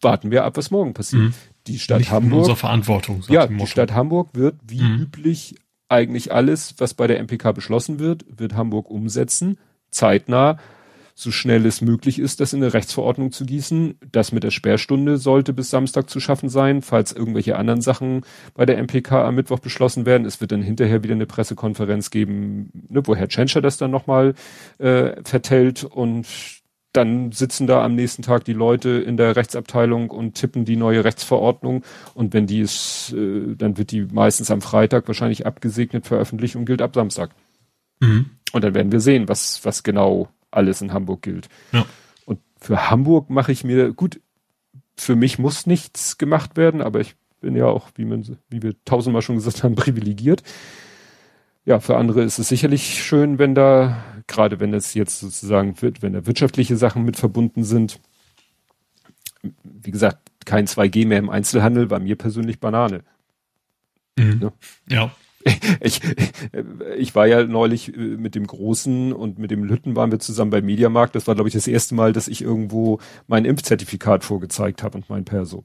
warten 0.00 0.30
wir 0.30 0.44
ab, 0.44 0.56
was 0.56 0.70
morgen 0.70 0.94
passiert. 0.94 1.22
Mhm. 1.22 1.34
Die 1.66 1.78
Stadt 1.78 1.98
nicht 1.98 2.10
Hamburg. 2.10 2.40
Unserer 2.40 2.56
Verantwortung. 2.56 3.22
Ja, 3.28 3.46
die 3.46 3.66
Stadt 3.66 3.92
Hamburg 3.92 4.30
wird 4.32 4.56
wie 4.66 4.82
mhm. 4.82 5.02
üblich 5.02 5.56
eigentlich 5.88 6.32
alles, 6.32 6.76
was 6.78 6.94
bei 6.94 7.06
der 7.06 7.18
MPK 7.22 7.52
beschlossen 7.52 7.98
wird, 7.98 8.24
wird 8.28 8.54
Hamburg 8.54 8.88
umsetzen, 8.88 9.58
zeitnah 9.90 10.58
so 11.20 11.30
schnell 11.30 11.66
es 11.66 11.82
möglich 11.82 12.18
ist, 12.18 12.40
das 12.40 12.54
in 12.54 12.62
eine 12.62 12.72
Rechtsverordnung 12.72 13.30
zu 13.30 13.44
gießen. 13.44 13.96
Das 14.10 14.32
mit 14.32 14.42
der 14.42 14.50
Sperrstunde 14.50 15.18
sollte 15.18 15.52
bis 15.52 15.68
Samstag 15.68 16.08
zu 16.08 16.18
schaffen 16.18 16.48
sein, 16.48 16.80
falls 16.80 17.12
irgendwelche 17.12 17.56
anderen 17.56 17.82
Sachen 17.82 18.22
bei 18.54 18.64
der 18.64 18.78
MPK 18.78 19.26
am 19.26 19.34
Mittwoch 19.34 19.58
beschlossen 19.58 20.06
werden. 20.06 20.26
Es 20.26 20.40
wird 20.40 20.52
dann 20.52 20.62
hinterher 20.62 21.02
wieder 21.02 21.14
eine 21.14 21.26
Pressekonferenz 21.26 22.10
geben, 22.10 22.70
ne, 22.88 23.06
wo 23.06 23.14
Herr 23.14 23.28
Tschentscher 23.28 23.60
das 23.60 23.76
dann 23.76 23.90
nochmal 23.90 24.34
äh, 24.78 25.22
vertellt 25.22 25.84
und 25.84 26.26
dann 26.92 27.32
sitzen 27.32 27.66
da 27.66 27.84
am 27.84 27.94
nächsten 27.94 28.22
Tag 28.22 28.44
die 28.44 28.52
Leute 28.52 28.88
in 28.88 29.16
der 29.16 29.36
Rechtsabteilung 29.36 30.10
und 30.10 30.34
tippen 30.34 30.64
die 30.64 30.76
neue 30.76 31.04
Rechtsverordnung 31.04 31.84
und 32.14 32.32
wenn 32.32 32.46
die 32.46 32.60
ist, 32.60 33.14
äh, 33.16 33.54
dann 33.56 33.76
wird 33.76 33.92
die 33.92 34.06
meistens 34.10 34.50
am 34.50 34.62
Freitag 34.62 35.06
wahrscheinlich 35.06 35.46
abgesegnet, 35.46 36.06
veröffentlicht 36.06 36.56
und 36.56 36.64
gilt 36.64 36.80
ab 36.80 36.94
Samstag. 36.94 37.30
Mhm. 38.00 38.30
Und 38.52 38.64
dann 38.64 38.74
werden 38.74 38.90
wir 38.90 39.00
sehen, 39.00 39.28
was, 39.28 39.64
was 39.64 39.82
genau 39.82 40.30
alles 40.50 40.80
in 40.80 40.92
Hamburg 40.92 41.22
gilt. 41.22 41.48
Ja. 41.72 41.86
Und 42.24 42.40
für 42.60 42.90
Hamburg 42.90 43.30
mache 43.30 43.52
ich 43.52 43.64
mir, 43.64 43.92
gut, 43.92 44.20
für 44.96 45.16
mich 45.16 45.38
muss 45.38 45.66
nichts 45.66 46.18
gemacht 46.18 46.56
werden, 46.56 46.82
aber 46.82 47.00
ich 47.00 47.16
bin 47.40 47.56
ja 47.56 47.66
auch, 47.66 47.88
wie, 47.94 48.04
man, 48.04 48.36
wie 48.48 48.62
wir 48.62 48.74
tausendmal 48.84 49.22
schon 49.22 49.36
gesagt 49.36 49.62
haben, 49.62 49.74
privilegiert. 49.76 50.42
Ja, 51.64 51.80
für 51.80 51.96
andere 51.96 52.22
ist 52.22 52.38
es 52.38 52.48
sicherlich 52.48 53.02
schön, 53.02 53.38
wenn 53.38 53.54
da, 53.54 54.02
gerade 54.26 54.60
wenn 54.60 54.74
es 54.74 54.94
jetzt 54.94 55.20
sozusagen 55.20 55.80
wird, 55.82 56.02
wenn 56.02 56.14
da 56.14 56.26
wirtschaftliche 56.26 56.76
Sachen 56.76 57.04
mit 57.04 57.16
verbunden 57.16 57.64
sind. 57.64 58.00
Wie 59.62 59.90
gesagt, 59.90 60.18
kein 60.44 60.66
2G 60.66 61.06
mehr 61.06 61.18
im 61.18 61.30
Einzelhandel, 61.30 61.86
bei 61.86 61.98
mir 61.98 62.16
persönlich 62.16 62.60
Banane. 62.60 63.02
Mhm. 64.18 64.40
Ja. 64.42 64.52
ja. 64.88 65.10
ich, 65.80 66.00
ich 66.98 67.14
war 67.14 67.26
ja 67.26 67.44
neulich 67.44 67.96
äh, 67.96 67.98
mit 67.98 68.34
dem 68.34 68.46
Großen 68.46 69.12
und 69.12 69.38
mit 69.38 69.50
dem 69.50 69.64
Lütten 69.64 69.96
waren 69.96 70.10
wir 70.10 70.18
zusammen 70.18 70.50
beim 70.50 70.66
Mediamarkt. 70.66 71.14
Das 71.14 71.26
war, 71.26 71.34
glaube 71.34 71.48
ich, 71.48 71.54
das 71.54 71.66
erste 71.66 71.94
Mal, 71.94 72.12
dass 72.12 72.28
ich 72.28 72.42
irgendwo 72.42 73.00
mein 73.26 73.44
Impfzertifikat 73.44 74.24
vorgezeigt 74.24 74.82
habe 74.82 74.98
und 74.98 75.08
mein 75.08 75.24
Perso. 75.24 75.64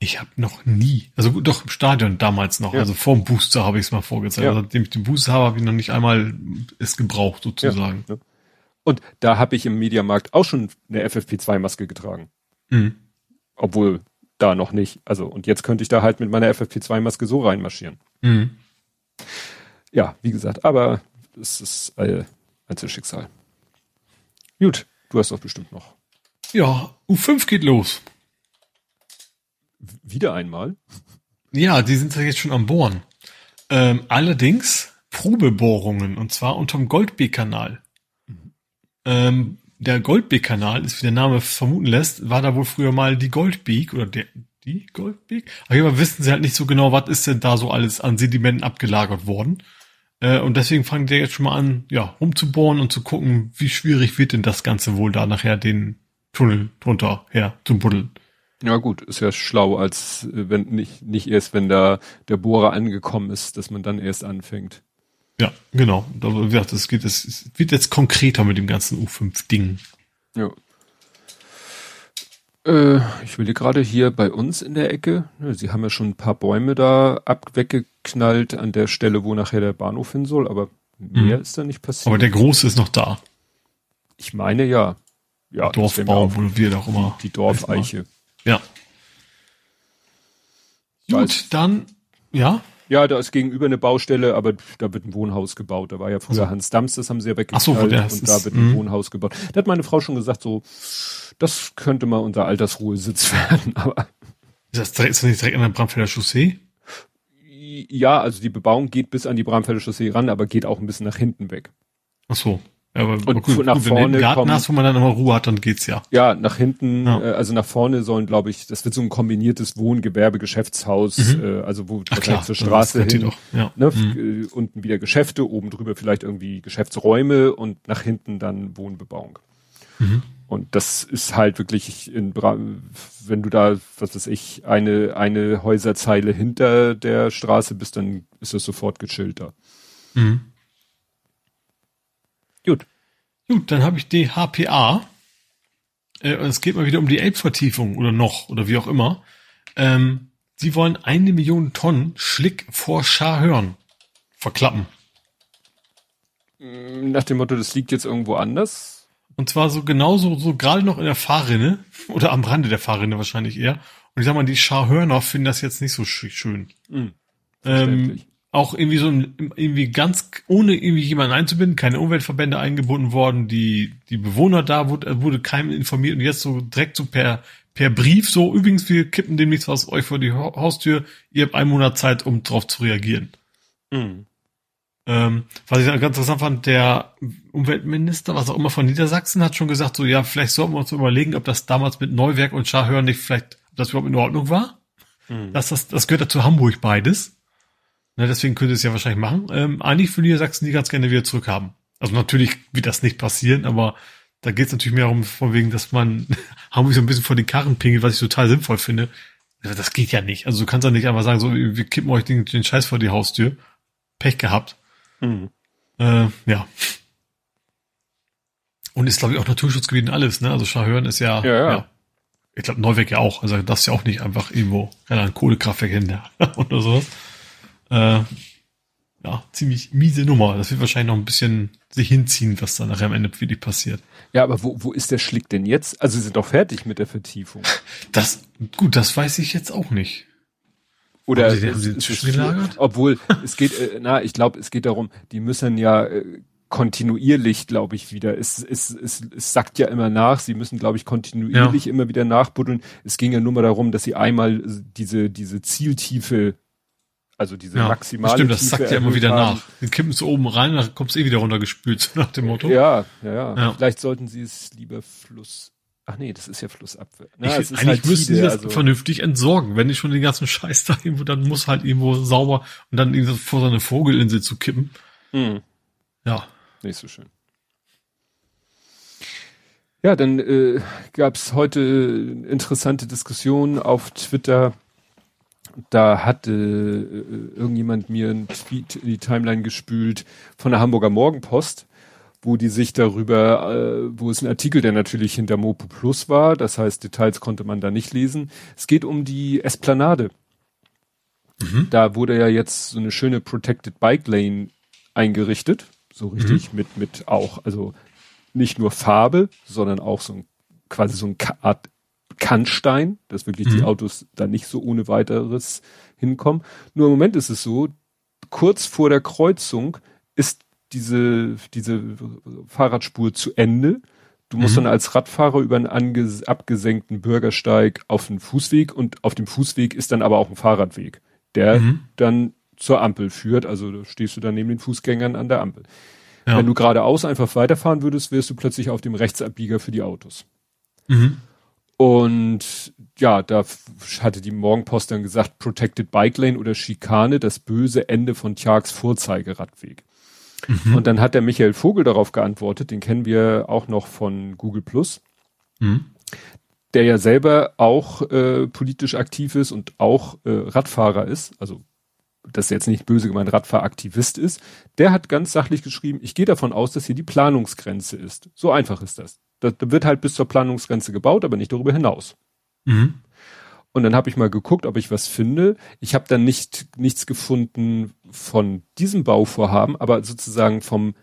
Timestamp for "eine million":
150.96-151.72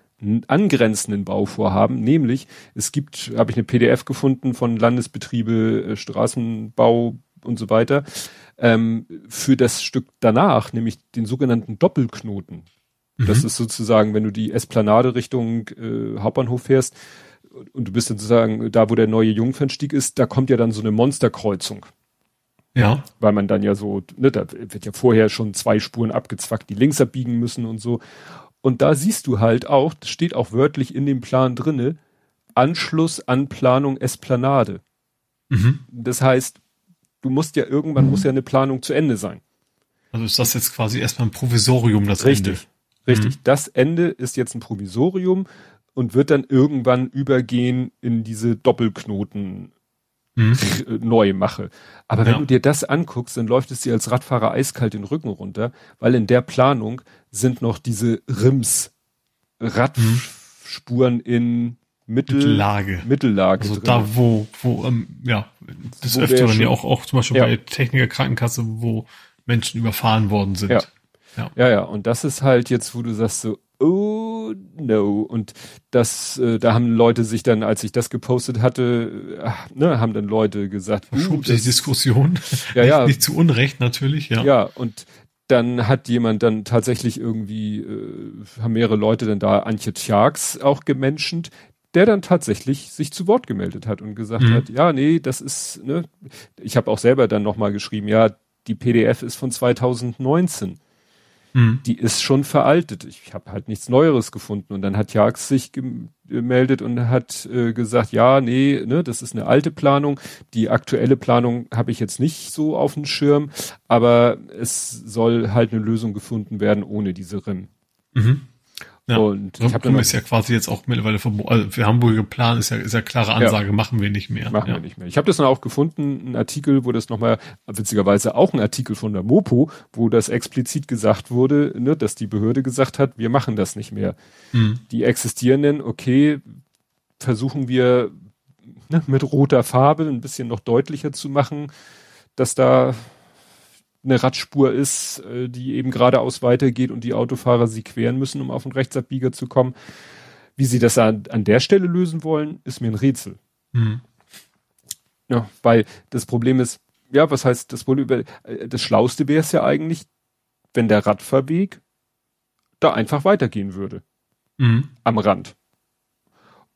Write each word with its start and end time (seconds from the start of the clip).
angrenzenden 0.47 1.25
Bauvorhaben, 1.25 1.99
nämlich 1.99 2.47
es 2.73 2.91
gibt, 2.91 3.33
habe 3.37 3.51
ich 3.51 3.57
eine 3.57 3.65
PDF 3.65 4.05
gefunden 4.05 4.53
von 4.53 4.77
Landesbetriebe, 4.77 5.91
äh, 5.91 5.95
Straßenbau 5.95 7.17
und 7.43 7.59
so 7.59 7.69
weiter, 7.69 8.03
ähm, 8.57 9.05
für 9.27 9.57
das 9.57 9.83
Stück 9.83 10.07
danach, 10.19 10.73
nämlich 10.73 10.99
den 11.11 11.25
sogenannten 11.25 11.79
Doppelknoten. 11.79 12.63
Mhm. 13.17 13.25
Das 13.25 13.43
ist 13.43 13.55
sozusagen, 13.55 14.13
wenn 14.13 14.23
du 14.23 14.31
die 14.31 14.51
Esplanade 14.51 15.15
Richtung 15.15 15.69
äh, 15.69 16.19
Hauptbahnhof 16.19 16.63
fährst, 16.63 16.95
und 17.73 17.87
du 17.87 17.91
bist 17.93 18.07
sozusagen 18.07 18.71
da, 18.71 18.89
wo 18.89 18.95
der 18.95 19.07
neue 19.07 19.31
Jungfernstieg 19.31 19.93
ist, 19.93 20.19
da 20.19 20.25
kommt 20.25 20.49
ja 20.49 20.57
dann 20.57 20.71
so 20.71 20.81
eine 20.81 20.91
Monsterkreuzung. 20.91 21.85
Ja. 22.73 23.03
Weil 23.19 23.31
man 23.31 23.47
dann 23.47 23.63
ja 23.63 23.75
so, 23.75 24.03
ne, 24.17 24.31
da 24.31 24.45
wird 24.51 24.85
ja 24.85 24.91
vorher 24.91 25.29
schon 25.29 25.53
zwei 25.53 25.79
Spuren 25.79 26.11
abgezwackt, 26.11 26.69
die 26.69 26.73
links 26.73 26.99
abbiegen 26.99 27.39
müssen 27.39 27.65
und 27.65 27.79
so. 27.79 28.01
Und 28.61 28.81
da 28.81 28.95
siehst 28.95 29.27
du 29.27 29.39
halt 29.39 29.67
auch, 29.67 29.93
das 29.93 30.09
steht 30.09 30.35
auch 30.35 30.51
wörtlich 30.51 30.93
in 30.93 31.05
dem 31.05 31.21
Plan 31.21 31.55
drinne, 31.55 31.97
Anschluss 32.55 33.25
an 33.25 33.47
Planung 33.47 33.97
Esplanade. 33.97 34.81
Mhm. 35.49 35.79
Das 35.89 36.21
heißt, 36.21 36.59
du 37.25 37.31
musst 37.31 37.55
ja 37.55 37.65
irgendwann 37.65 38.05
mhm. 38.05 38.11
muss 38.11 38.23
ja 38.23 38.29
eine 38.29 38.43
Planung 38.43 38.81
zu 38.81 38.93
Ende 38.93 39.17
sein. 39.17 39.41
Also 40.11 40.25
ist 40.25 40.39
das 40.39 40.53
jetzt 40.53 40.73
quasi 40.73 40.99
erstmal 40.99 41.27
ein 41.27 41.31
Provisorium, 41.31 42.07
das 42.07 42.25
Richtig. 42.25 42.47
Ende? 42.47 42.61
Richtig. 43.07 43.35
Mhm. 43.35 43.39
Das 43.43 43.67
Ende 43.67 44.07
ist 44.07 44.37
jetzt 44.37 44.55
ein 44.55 44.61
Provisorium 44.61 45.47
und 45.93 46.13
wird 46.13 46.29
dann 46.29 46.45
irgendwann 46.47 47.07
übergehen 47.07 47.91
in 48.01 48.23
diese 48.23 48.55
Doppelknoten 48.55 49.71
hm. 50.37 50.57
neu 51.01 51.33
mache. 51.33 51.69
Aber 52.07 52.25
ja. 52.25 52.33
wenn 52.33 52.39
du 52.41 52.45
dir 52.45 52.59
das 52.59 52.83
anguckst, 52.83 53.37
dann 53.37 53.47
läuft 53.47 53.71
es 53.71 53.81
dir 53.81 53.93
als 53.93 54.11
Radfahrer 54.11 54.51
eiskalt 54.51 54.93
den 54.93 55.05
Rücken 55.05 55.29
runter, 55.29 55.71
weil 55.99 56.13
in 56.13 56.27
der 56.27 56.41
Planung 56.41 57.01
sind 57.31 57.61
noch 57.61 57.79
diese 57.79 58.21
Rims 58.27 58.91
Radspuren 59.59 61.21
in 61.21 61.77
Mittel, 62.05 62.35
Mittellage. 62.35 63.01
Mittellage. 63.07 63.61
Also 63.61 63.75
drin. 63.75 63.83
da, 63.85 64.15
wo, 64.15 64.47
wo, 64.61 64.85
ähm, 64.85 65.07
ja, 65.23 65.47
das 66.01 66.17
Öfteren 66.17 66.59
ja 66.59 66.67
auch, 66.69 66.83
auch 66.83 67.05
zum 67.05 67.19
Beispiel 67.19 67.37
ja. 67.37 67.45
bei 67.45 67.57
Techniker 67.57 68.07
Krankenkasse, 68.07 68.63
wo 68.65 69.05
Menschen 69.45 69.79
überfahren 69.79 70.29
worden 70.29 70.55
sind. 70.55 70.71
Ja. 70.71 70.81
ja. 71.37 71.51
Ja, 71.55 71.69
ja. 71.69 71.81
Und 71.81 72.07
das 72.07 72.23
ist 72.23 72.41
halt 72.41 72.69
jetzt, 72.69 72.95
wo 72.95 73.01
du 73.01 73.13
sagst 73.13 73.41
so, 73.41 73.59
oh 73.79 74.53
no. 74.79 75.21
Und 75.21 75.53
das, 75.91 76.37
äh, 76.37 76.59
da 76.59 76.73
haben 76.73 76.87
Leute 76.87 77.23
sich 77.23 77.43
dann, 77.43 77.63
als 77.63 77.83
ich 77.83 77.91
das 77.91 78.09
gepostet 78.09 78.61
hatte, 78.61 79.39
ach, 79.43 79.69
ne, 79.73 79.99
haben 79.99 80.13
dann 80.13 80.25
Leute 80.25 80.69
gesagt, 80.69 81.05
verschob 81.05 81.39
uh, 81.39 81.41
die 81.41 81.61
Diskussion. 81.61 82.39
Ja, 82.73 82.81
nicht, 82.81 82.89
ja. 82.89 83.05
Nicht 83.05 83.21
zu 83.21 83.35
Unrecht 83.35 83.79
natürlich, 83.79 84.29
ja. 84.29 84.43
Ja, 84.43 84.63
und 84.75 85.05
dann 85.47 85.87
hat 85.87 86.07
jemand 86.07 86.41
dann 86.41 86.65
tatsächlich 86.65 87.19
irgendwie, 87.19 87.79
äh, 87.79 88.61
haben 88.61 88.73
mehrere 88.73 88.95
Leute 88.95 89.25
dann 89.25 89.39
da 89.39 89.59
Antje 89.59 89.93
Tjax 89.93 90.59
auch 90.59 90.85
gemenschent, 90.85 91.49
der 91.95 92.05
dann 92.05 92.21
tatsächlich 92.21 92.91
sich 92.91 93.11
zu 93.11 93.27
Wort 93.27 93.47
gemeldet 93.47 93.87
hat 93.87 94.01
und 94.01 94.15
gesagt 94.15 94.43
mhm. 94.43 94.53
hat, 94.53 94.69
ja, 94.69 94.93
nee, 94.93 95.19
das 95.19 95.41
ist, 95.41 95.83
ne, 95.83 96.03
ich 96.61 96.77
habe 96.77 96.91
auch 96.91 96.97
selber 96.97 97.27
dann 97.27 97.43
nochmal 97.43 97.71
geschrieben, 97.71 98.07
ja, 98.07 98.35
die 98.67 98.75
PDF 98.75 99.23
ist 99.23 99.35
von 99.35 99.51
2019. 99.51 100.79
Mhm. 101.53 101.79
Die 101.85 101.97
ist 101.97 102.21
schon 102.21 102.43
veraltet. 102.43 103.05
Ich 103.05 103.33
habe 103.33 103.51
halt 103.51 103.69
nichts 103.69 103.87
Neueres 103.87 104.33
gefunden. 104.33 104.73
Und 104.73 104.81
dann 104.81 104.97
hat 104.97 105.13
Jax 105.13 105.47
sich 105.47 105.71
gemeldet 105.71 106.81
und 106.81 107.07
hat 107.07 107.45
äh, 107.45 107.71
gesagt, 107.71 108.11
ja, 108.11 108.41
nee, 108.41 108.83
ne, 108.85 109.03
das 109.03 109.21
ist 109.21 109.33
eine 109.33 109.47
alte 109.47 109.71
Planung. 109.71 110.19
Die 110.53 110.69
aktuelle 110.69 111.15
Planung 111.15 111.67
habe 111.73 111.91
ich 111.91 111.99
jetzt 112.01 112.19
nicht 112.19 112.51
so 112.51 112.75
auf 112.75 112.95
dem 112.95 113.05
Schirm, 113.05 113.51
aber 113.87 114.37
es 114.59 114.91
soll 114.91 115.51
halt 115.51 115.71
eine 115.71 115.81
Lösung 115.81 116.13
gefunden 116.13 116.59
werden 116.59 116.83
ohne 116.83 117.13
diese 117.13 117.47
RIM. 117.47 117.69
Mhm. 118.13 118.41
Ja. 119.07 119.17
Und 119.17 119.59
ich 119.59 119.73
habe 119.73 119.99
ist 119.99 120.13
ja 120.13 120.21
quasi 120.21 120.53
jetzt 120.53 120.67
auch 120.67 120.87
mittlerweile 120.87 121.19
für, 121.19 121.31
also 121.45 121.69
für 121.69 121.85
Hamburger 121.85 122.23
Plan 122.23 122.57
ist 122.57 122.71
ja, 122.71 122.77
ist 122.77 122.93
ja 122.93 123.03
klare 123.03 123.35
Ansage, 123.35 123.67
ja. 123.67 123.71
machen 123.71 124.01
wir 124.01 124.09
nicht 124.09 124.31
mehr. 124.31 124.49
Machen 124.49 124.69
ja. 124.69 124.75
wir 124.75 124.81
nicht 124.81 124.97
mehr. 124.97 125.07
Ich 125.07 125.17
habe 125.17 125.27
das 125.27 125.37
dann 125.37 125.45
auch 125.45 125.61
gefunden, 125.61 126.31
ein 126.31 126.35
Artikel, 126.35 126.85
wo 126.85 126.91
das 126.91 127.09
nochmal, 127.09 127.37
witzigerweise 127.67 128.33
auch 128.33 128.53
ein 128.53 128.59
Artikel 128.59 128.95
von 128.95 129.13
der 129.13 129.21
Mopo, 129.21 129.69
wo 129.93 130.09
das 130.09 130.29
explizit 130.29 130.87
gesagt 130.87 131.29
wurde, 131.29 131.71
ne, 131.77 131.95
dass 131.95 132.15
die 132.15 132.25
Behörde 132.25 132.63
gesagt 132.63 132.97
hat, 132.97 133.15
wir 133.17 133.29
machen 133.29 133.55
das 133.55 133.75
nicht 133.75 133.91
mehr. 133.91 134.15
Mhm. 134.53 134.79
Die 134.89 135.03
existierenden, 135.03 135.81
okay, 135.81 136.39
versuchen 137.19 137.67
wir 137.67 138.09
ne, 138.89 139.03
mit 139.05 139.23
roter 139.23 139.63
Farbe 139.63 140.07
ein 140.07 140.21
bisschen 140.21 140.47
noch 140.47 140.59
deutlicher 140.59 141.11
zu 141.11 141.29
machen, 141.29 141.71
dass 142.35 142.55
da 142.55 142.95
eine 144.05 144.21
Radspur 144.21 144.71
ist, 144.71 145.19
äh, 145.19 145.49
die 145.49 145.75
eben 145.75 145.91
geradeaus 145.91 146.41
weitergeht 146.41 146.91
und 146.91 147.03
die 147.03 147.13
Autofahrer 147.13 147.67
sie 147.67 147.83
queren 147.83 148.17
müssen, 148.17 148.41
um 148.41 148.51
auf 148.51 148.63
den 148.63 148.71
Rechtsabbieger 148.71 149.31
zu 149.31 149.47
kommen. 149.47 149.75
Wie 150.55 150.65
sie 150.65 150.79
das 150.79 150.97
an, 150.97 151.23
an 151.29 151.43
der 151.43 151.59
Stelle 151.59 151.87
lösen 151.87 152.23
wollen, 152.23 152.59
ist 152.63 152.79
mir 152.79 152.87
ein 152.87 152.95
Rätsel. 152.95 153.37
Mhm. 153.73 154.01
Ja, 155.27 155.49
weil 155.63 155.85
das 156.11 156.25
Problem 156.25 156.59
ist, 156.59 156.79
ja, 157.11 157.29
was 157.29 157.45
heißt 157.45 157.73
das 157.73 157.87
wohl 157.87 157.99
über, 157.99 158.23
äh, 158.43 158.67
das 158.67 158.81
Schlauste 158.81 159.27
wäre 159.27 159.41
es 159.41 159.51
ja 159.51 159.63
eigentlich, 159.63 160.03
wenn 160.73 160.87
der 160.87 161.05
Radfahrweg 161.05 161.81
da 162.79 162.93
einfach 162.93 163.25
weitergehen 163.25 163.73
würde. 163.73 164.03
Mhm. 164.57 164.89
Am 165.03 165.17
Rand. 165.17 165.55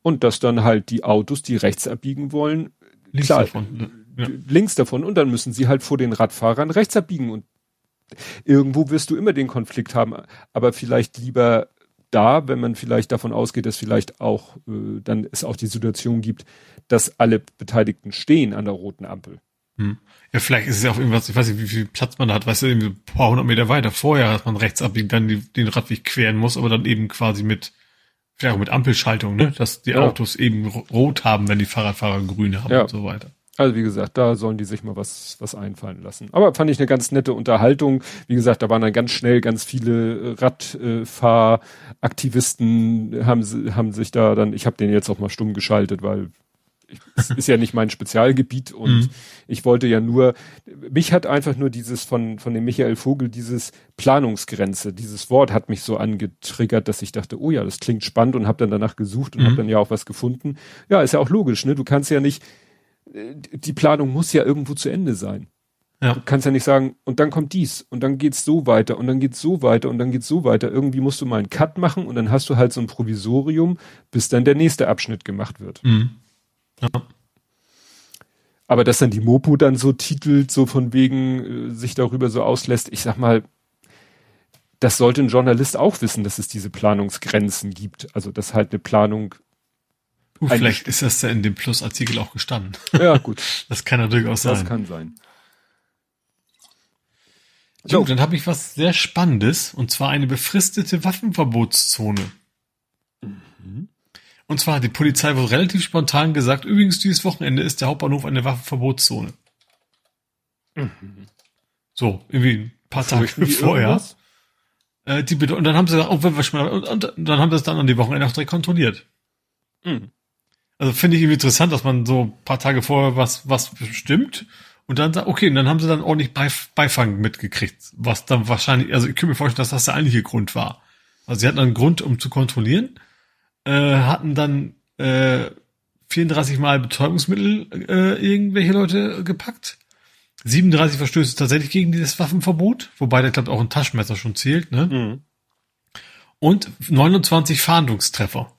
Und 0.02 0.24
dass 0.24 0.40
dann 0.40 0.64
halt 0.64 0.90
die 0.90 1.04
Autos, 1.04 1.42
die 1.42 1.56
rechts 1.56 1.86
abbiegen 1.86 2.32
wollen, 2.32 2.72
Links 3.12 3.26
klar, 3.26 3.40
davon? 3.40 3.99
Ja. 4.20 4.28
links 4.48 4.74
davon 4.74 5.04
und 5.04 5.16
dann 5.16 5.30
müssen 5.30 5.52
sie 5.52 5.68
halt 5.68 5.82
vor 5.82 5.98
den 5.98 6.12
Radfahrern 6.12 6.70
rechts 6.70 6.96
abbiegen 6.96 7.30
und 7.30 7.44
irgendwo 8.44 8.90
wirst 8.90 9.10
du 9.10 9.16
immer 9.16 9.32
den 9.32 9.46
Konflikt 9.46 9.94
haben, 9.94 10.14
aber 10.52 10.72
vielleicht 10.72 11.18
lieber 11.18 11.68
da, 12.10 12.48
wenn 12.48 12.60
man 12.60 12.74
vielleicht 12.74 13.12
davon 13.12 13.32
ausgeht, 13.32 13.66
dass 13.66 13.76
vielleicht 13.76 14.20
auch 14.20 14.56
äh, 14.68 15.00
dann 15.02 15.26
es 15.30 15.44
auch 15.44 15.56
die 15.56 15.66
Situation 15.66 16.20
gibt, 16.20 16.44
dass 16.88 17.18
alle 17.20 17.38
Beteiligten 17.38 18.12
stehen 18.12 18.52
an 18.52 18.64
der 18.64 18.74
roten 18.74 19.04
Ampel. 19.04 19.40
Hm. 19.76 19.98
Ja, 20.32 20.40
vielleicht 20.40 20.68
ist 20.68 20.78
es 20.78 20.82
ja 20.82 20.90
auch 20.90 20.98
irgendwas, 20.98 21.28
ich 21.28 21.36
weiß 21.36 21.48
nicht, 21.48 21.60
wie 21.60 21.68
viel 21.68 21.86
Platz 21.86 22.18
man 22.18 22.28
da 22.28 22.34
hat, 22.34 22.46
weißt 22.46 22.62
du, 22.62 22.66
irgendwie 22.66 22.88
ein 22.88 23.02
paar 23.04 23.30
hundert 23.30 23.46
Meter 23.46 23.68
weiter 23.68 23.90
vorher, 23.90 24.32
dass 24.32 24.44
man 24.44 24.56
rechts 24.56 24.82
abbiegen, 24.82 25.08
dann 25.08 25.28
die, 25.28 25.40
den 25.52 25.68
Radweg 25.68 26.04
queren 26.04 26.36
muss, 26.36 26.56
aber 26.56 26.68
dann 26.68 26.84
eben 26.84 27.08
quasi 27.08 27.42
mit, 27.42 27.72
vielleicht 28.34 28.54
auch 28.56 28.60
mit 28.60 28.70
Ampelschaltung, 28.70 29.36
ne, 29.36 29.52
dass 29.52 29.82
die 29.82 29.90
ja. 29.90 30.00
Autos 30.00 30.36
eben 30.36 30.66
rot 30.66 31.24
haben, 31.24 31.48
wenn 31.48 31.58
die 31.58 31.64
Fahrradfahrer 31.64 32.22
grün 32.22 32.62
haben 32.62 32.72
ja. 32.72 32.82
und 32.82 32.90
so 32.90 33.04
weiter. 33.04 33.30
Also 33.60 33.76
wie 33.76 33.82
gesagt, 33.82 34.16
da 34.16 34.36
sollen 34.36 34.56
die 34.56 34.64
sich 34.64 34.82
mal 34.84 34.96
was, 34.96 35.36
was 35.38 35.54
einfallen 35.54 36.02
lassen. 36.02 36.30
Aber 36.32 36.54
fand 36.54 36.70
ich 36.70 36.78
eine 36.78 36.86
ganz 36.86 37.12
nette 37.12 37.34
Unterhaltung. 37.34 38.02
Wie 38.26 38.34
gesagt, 38.34 38.62
da 38.62 38.70
waren 38.70 38.80
dann 38.80 38.94
ganz 38.94 39.10
schnell 39.10 39.42
ganz 39.42 39.64
viele 39.64 40.40
Radfahraktivisten, 40.40 43.26
haben, 43.26 43.76
haben 43.76 43.92
sich 43.92 44.12
da 44.12 44.34
dann, 44.34 44.54
ich 44.54 44.64
habe 44.64 44.78
den 44.78 44.90
jetzt 44.90 45.10
auch 45.10 45.18
mal 45.18 45.28
stumm 45.28 45.52
geschaltet, 45.52 46.00
weil 46.00 46.30
es 47.16 47.28
ist 47.28 47.48
ja 47.48 47.58
nicht 47.58 47.74
mein 47.74 47.90
Spezialgebiet 47.90 48.72
und 48.78 49.00
mhm. 49.00 49.10
ich 49.46 49.66
wollte 49.66 49.86
ja 49.86 50.00
nur, 50.00 50.32
mich 50.90 51.12
hat 51.12 51.26
einfach 51.26 51.54
nur 51.54 51.68
dieses 51.68 52.02
von, 52.02 52.38
von 52.38 52.54
dem 52.54 52.64
Michael 52.64 52.96
Vogel, 52.96 53.28
dieses 53.28 53.72
Planungsgrenze, 53.98 54.94
dieses 54.94 55.28
Wort 55.28 55.52
hat 55.52 55.68
mich 55.68 55.82
so 55.82 55.98
angetriggert, 55.98 56.88
dass 56.88 57.02
ich 57.02 57.12
dachte, 57.12 57.38
oh 57.38 57.50
ja, 57.50 57.62
das 57.62 57.78
klingt 57.78 58.04
spannend 58.04 58.36
und 58.36 58.46
habe 58.46 58.56
dann 58.56 58.70
danach 58.70 58.96
gesucht 58.96 59.36
und 59.36 59.42
mhm. 59.42 59.48
habe 59.48 59.56
dann 59.56 59.68
ja 59.68 59.78
auch 59.78 59.90
was 59.90 60.06
gefunden. 60.06 60.56
Ja, 60.88 61.02
ist 61.02 61.12
ja 61.12 61.20
auch 61.20 61.28
logisch, 61.28 61.66
ne? 61.66 61.74
Du 61.74 61.84
kannst 61.84 62.10
ja 62.10 62.20
nicht, 62.20 62.42
äh, 62.42 62.46
die 63.06 63.72
Planung 63.72 64.10
muss 64.10 64.32
ja 64.32 64.44
irgendwo 64.44 64.74
zu 64.74 64.88
Ende 64.88 65.14
sein. 65.14 65.48
Ja. 66.02 66.14
Du 66.14 66.22
kannst 66.24 66.46
ja 66.46 66.52
nicht 66.52 66.64
sagen, 66.64 66.96
und 67.04 67.20
dann 67.20 67.30
kommt 67.30 67.52
dies, 67.52 67.86
und 67.90 68.02
dann 68.02 68.16
geht's 68.16 68.44
so 68.44 68.66
weiter, 68.66 68.96
und 68.96 69.06
dann 69.06 69.20
geht's 69.20 69.40
so 69.40 69.60
weiter, 69.60 69.90
und 69.90 69.98
dann 69.98 70.10
geht's 70.10 70.28
so 70.28 70.44
weiter. 70.44 70.70
Irgendwie 70.70 71.00
musst 71.00 71.20
du 71.20 71.26
mal 71.26 71.38
einen 71.38 71.50
Cut 71.50 71.76
machen, 71.76 72.06
und 72.06 72.14
dann 72.14 72.30
hast 72.30 72.48
du 72.48 72.56
halt 72.56 72.72
so 72.72 72.80
ein 72.80 72.86
Provisorium, 72.86 73.76
bis 74.10 74.28
dann 74.28 74.44
der 74.44 74.54
nächste 74.54 74.88
Abschnitt 74.88 75.26
gemacht 75.26 75.60
wird. 75.60 75.82
Mhm. 75.84 76.10
Ja. 76.80 76.88
Aber 78.66 78.84
dass 78.84 78.98
dann 78.98 79.10
die 79.10 79.20
Mopo 79.20 79.56
dann 79.56 79.76
so 79.76 79.92
titelt, 79.92 80.50
so 80.50 80.64
von 80.64 80.92
wegen 80.92 81.70
äh, 81.70 81.74
sich 81.74 81.94
darüber 81.94 82.30
so 82.30 82.44
auslässt, 82.44 82.88
ich 82.92 83.02
sag 83.02 83.18
mal, 83.18 83.42
das 84.78 84.96
sollte 84.96 85.22
ein 85.22 85.28
Journalist 85.28 85.76
auch 85.76 86.00
wissen, 86.00 86.24
dass 86.24 86.38
es 86.38 86.48
diese 86.48 86.70
Planungsgrenzen 86.70 87.70
gibt. 87.72 88.08
Also 88.14 88.32
dass 88.32 88.54
halt 88.54 88.72
eine 88.72 88.78
Planung. 88.78 89.34
Uh, 90.40 90.48
vielleicht 90.48 90.88
ist 90.88 91.02
das 91.02 91.20
ja 91.22 91.28
in 91.28 91.42
dem 91.42 91.54
Plusartikel 91.54 92.18
auch 92.18 92.32
gestanden. 92.32 92.76
Ja, 92.92 93.18
gut. 93.18 93.42
das 93.68 93.84
kann 93.84 94.00
ja 94.00 94.06
durchaus 94.06 94.42
sein. 94.42 94.54
Das 94.54 94.64
kann 94.64 94.86
sein. 94.86 95.14
So, 97.84 98.04
dann 98.04 98.20
habe 98.20 98.36
ich 98.36 98.46
was 98.46 98.74
sehr 98.74 98.92
Spannendes, 98.92 99.72
und 99.72 99.90
zwar 99.90 100.10
eine 100.10 100.26
befristete 100.26 101.02
Waffenverbotszone. 101.04 102.30
Mhm. 103.22 103.88
Und 104.46 104.60
zwar 104.60 104.76
hat 104.76 104.84
die 104.84 104.88
Polizei 104.88 105.34
wohl 105.36 105.46
relativ 105.46 105.82
spontan 105.82 106.34
gesagt, 106.34 106.64
übrigens 106.64 106.98
dieses 106.98 107.24
Wochenende 107.24 107.62
ist 107.62 107.80
der 107.80 107.88
Hauptbahnhof 107.88 108.24
eine 108.24 108.44
Waffenverbotszone. 108.44 109.32
Mhm. 110.74 111.26
So, 111.94 112.24
irgendwie 112.28 112.54
ein 112.54 112.72
paar 112.90 113.06
Tage 113.06 113.28
vorher. 113.46 114.02
Äh, 115.04 115.24
die 115.24 115.34
und 115.36 115.64
dann 115.64 115.76
haben 115.76 115.86
sie 115.86 115.96
gesagt, 115.96 116.12
oh, 116.12 116.22
wenn 116.22 116.36
wir 116.36 116.42
schon 116.42 116.60
mal, 116.60 116.68
und, 116.68 116.84
und, 116.86 117.12
dann 117.16 117.38
haben 117.38 117.50
sie 117.50 117.56
es 117.56 117.62
dann 117.62 117.78
an 117.78 117.86
die 117.86 117.96
Wochenende 117.96 118.26
auch 118.26 118.32
direkt 118.32 118.50
kontrolliert. 118.50 119.06
Mhm. 119.84 120.10
Also 120.80 120.92
finde 120.92 121.16
ich 121.16 121.22
irgendwie 121.22 121.34
interessant, 121.34 121.72
dass 121.72 121.84
man 121.84 122.06
so 122.06 122.22
ein 122.24 122.44
paar 122.44 122.58
Tage 122.58 122.82
vorher 122.82 123.16
was, 123.16 123.48
was 123.48 123.74
bestimmt 123.74 124.46
und 124.86 124.98
dann 124.98 125.12
sagt, 125.12 125.28
okay, 125.28 125.48
und 125.48 125.54
dann 125.54 125.68
haben 125.68 125.78
sie 125.78 125.86
dann 125.86 126.02
ordentlich 126.02 126.32
Beif 126.32 126.70
Beifang 126.74 127.20
mitgekriegt, 127.20 127.76
was 127.96 128.24
dann 128.24 128.48
wahrscheinlich, 128.48 128.92
also 128.94 129.06
ich 129.06 129.14
kann 129.14 129.28
mir 129.28 129.34
vorstellen, 129.34 129.62
dass 129.62 129.70
das 129.70 129.84
der 129.84 129.94
eigentliche 129.94 130.22
Grund 130.22 130.54
war. 130.54 130.82
Also 131.26 131.40
sie 131.40 131.46
hatten 131.48 131.58
einen 131.58 131.74
Grund, 131.74 132.02
um 132.02 132.18
zu 132.18 132.30
kontrollieren 132.30 132.98
äh, 133.64 133.96
hatten 133.98 134.34
dann 134.34 134.74
äh, 134.98 135.50
34 136.08 136.58
Mal 136.58 136.80
Betäubungsmittel 136.80 137.68
äh, 137.88 138.26
irgendwelche 138.26 138.72
Leute 138.72 139.24
gepackt. 139.24 139.78
37 140.44 140.98
Verstöße 140.98 141.36
tatsächlich 141.36 141.70
gegen 141.70 141.92
dieses 141.92 142.18
Waffenverbot, 142.18 142.90
wobei 142.98 143.20
der 143.22 143.30
glaube 143.30 143.50
auch 143.50 143.60
ein 143.60 143.68
Taschenmesser 143.68 144.16
schon 144.16 144.34
zählt, 144.34 144.72
ne? 144.72 144.86
Mhm. 144.86 145.22
Und 146.38 146.70
29 146.88 147.60
Fahndungstreffer. 147.60 148.50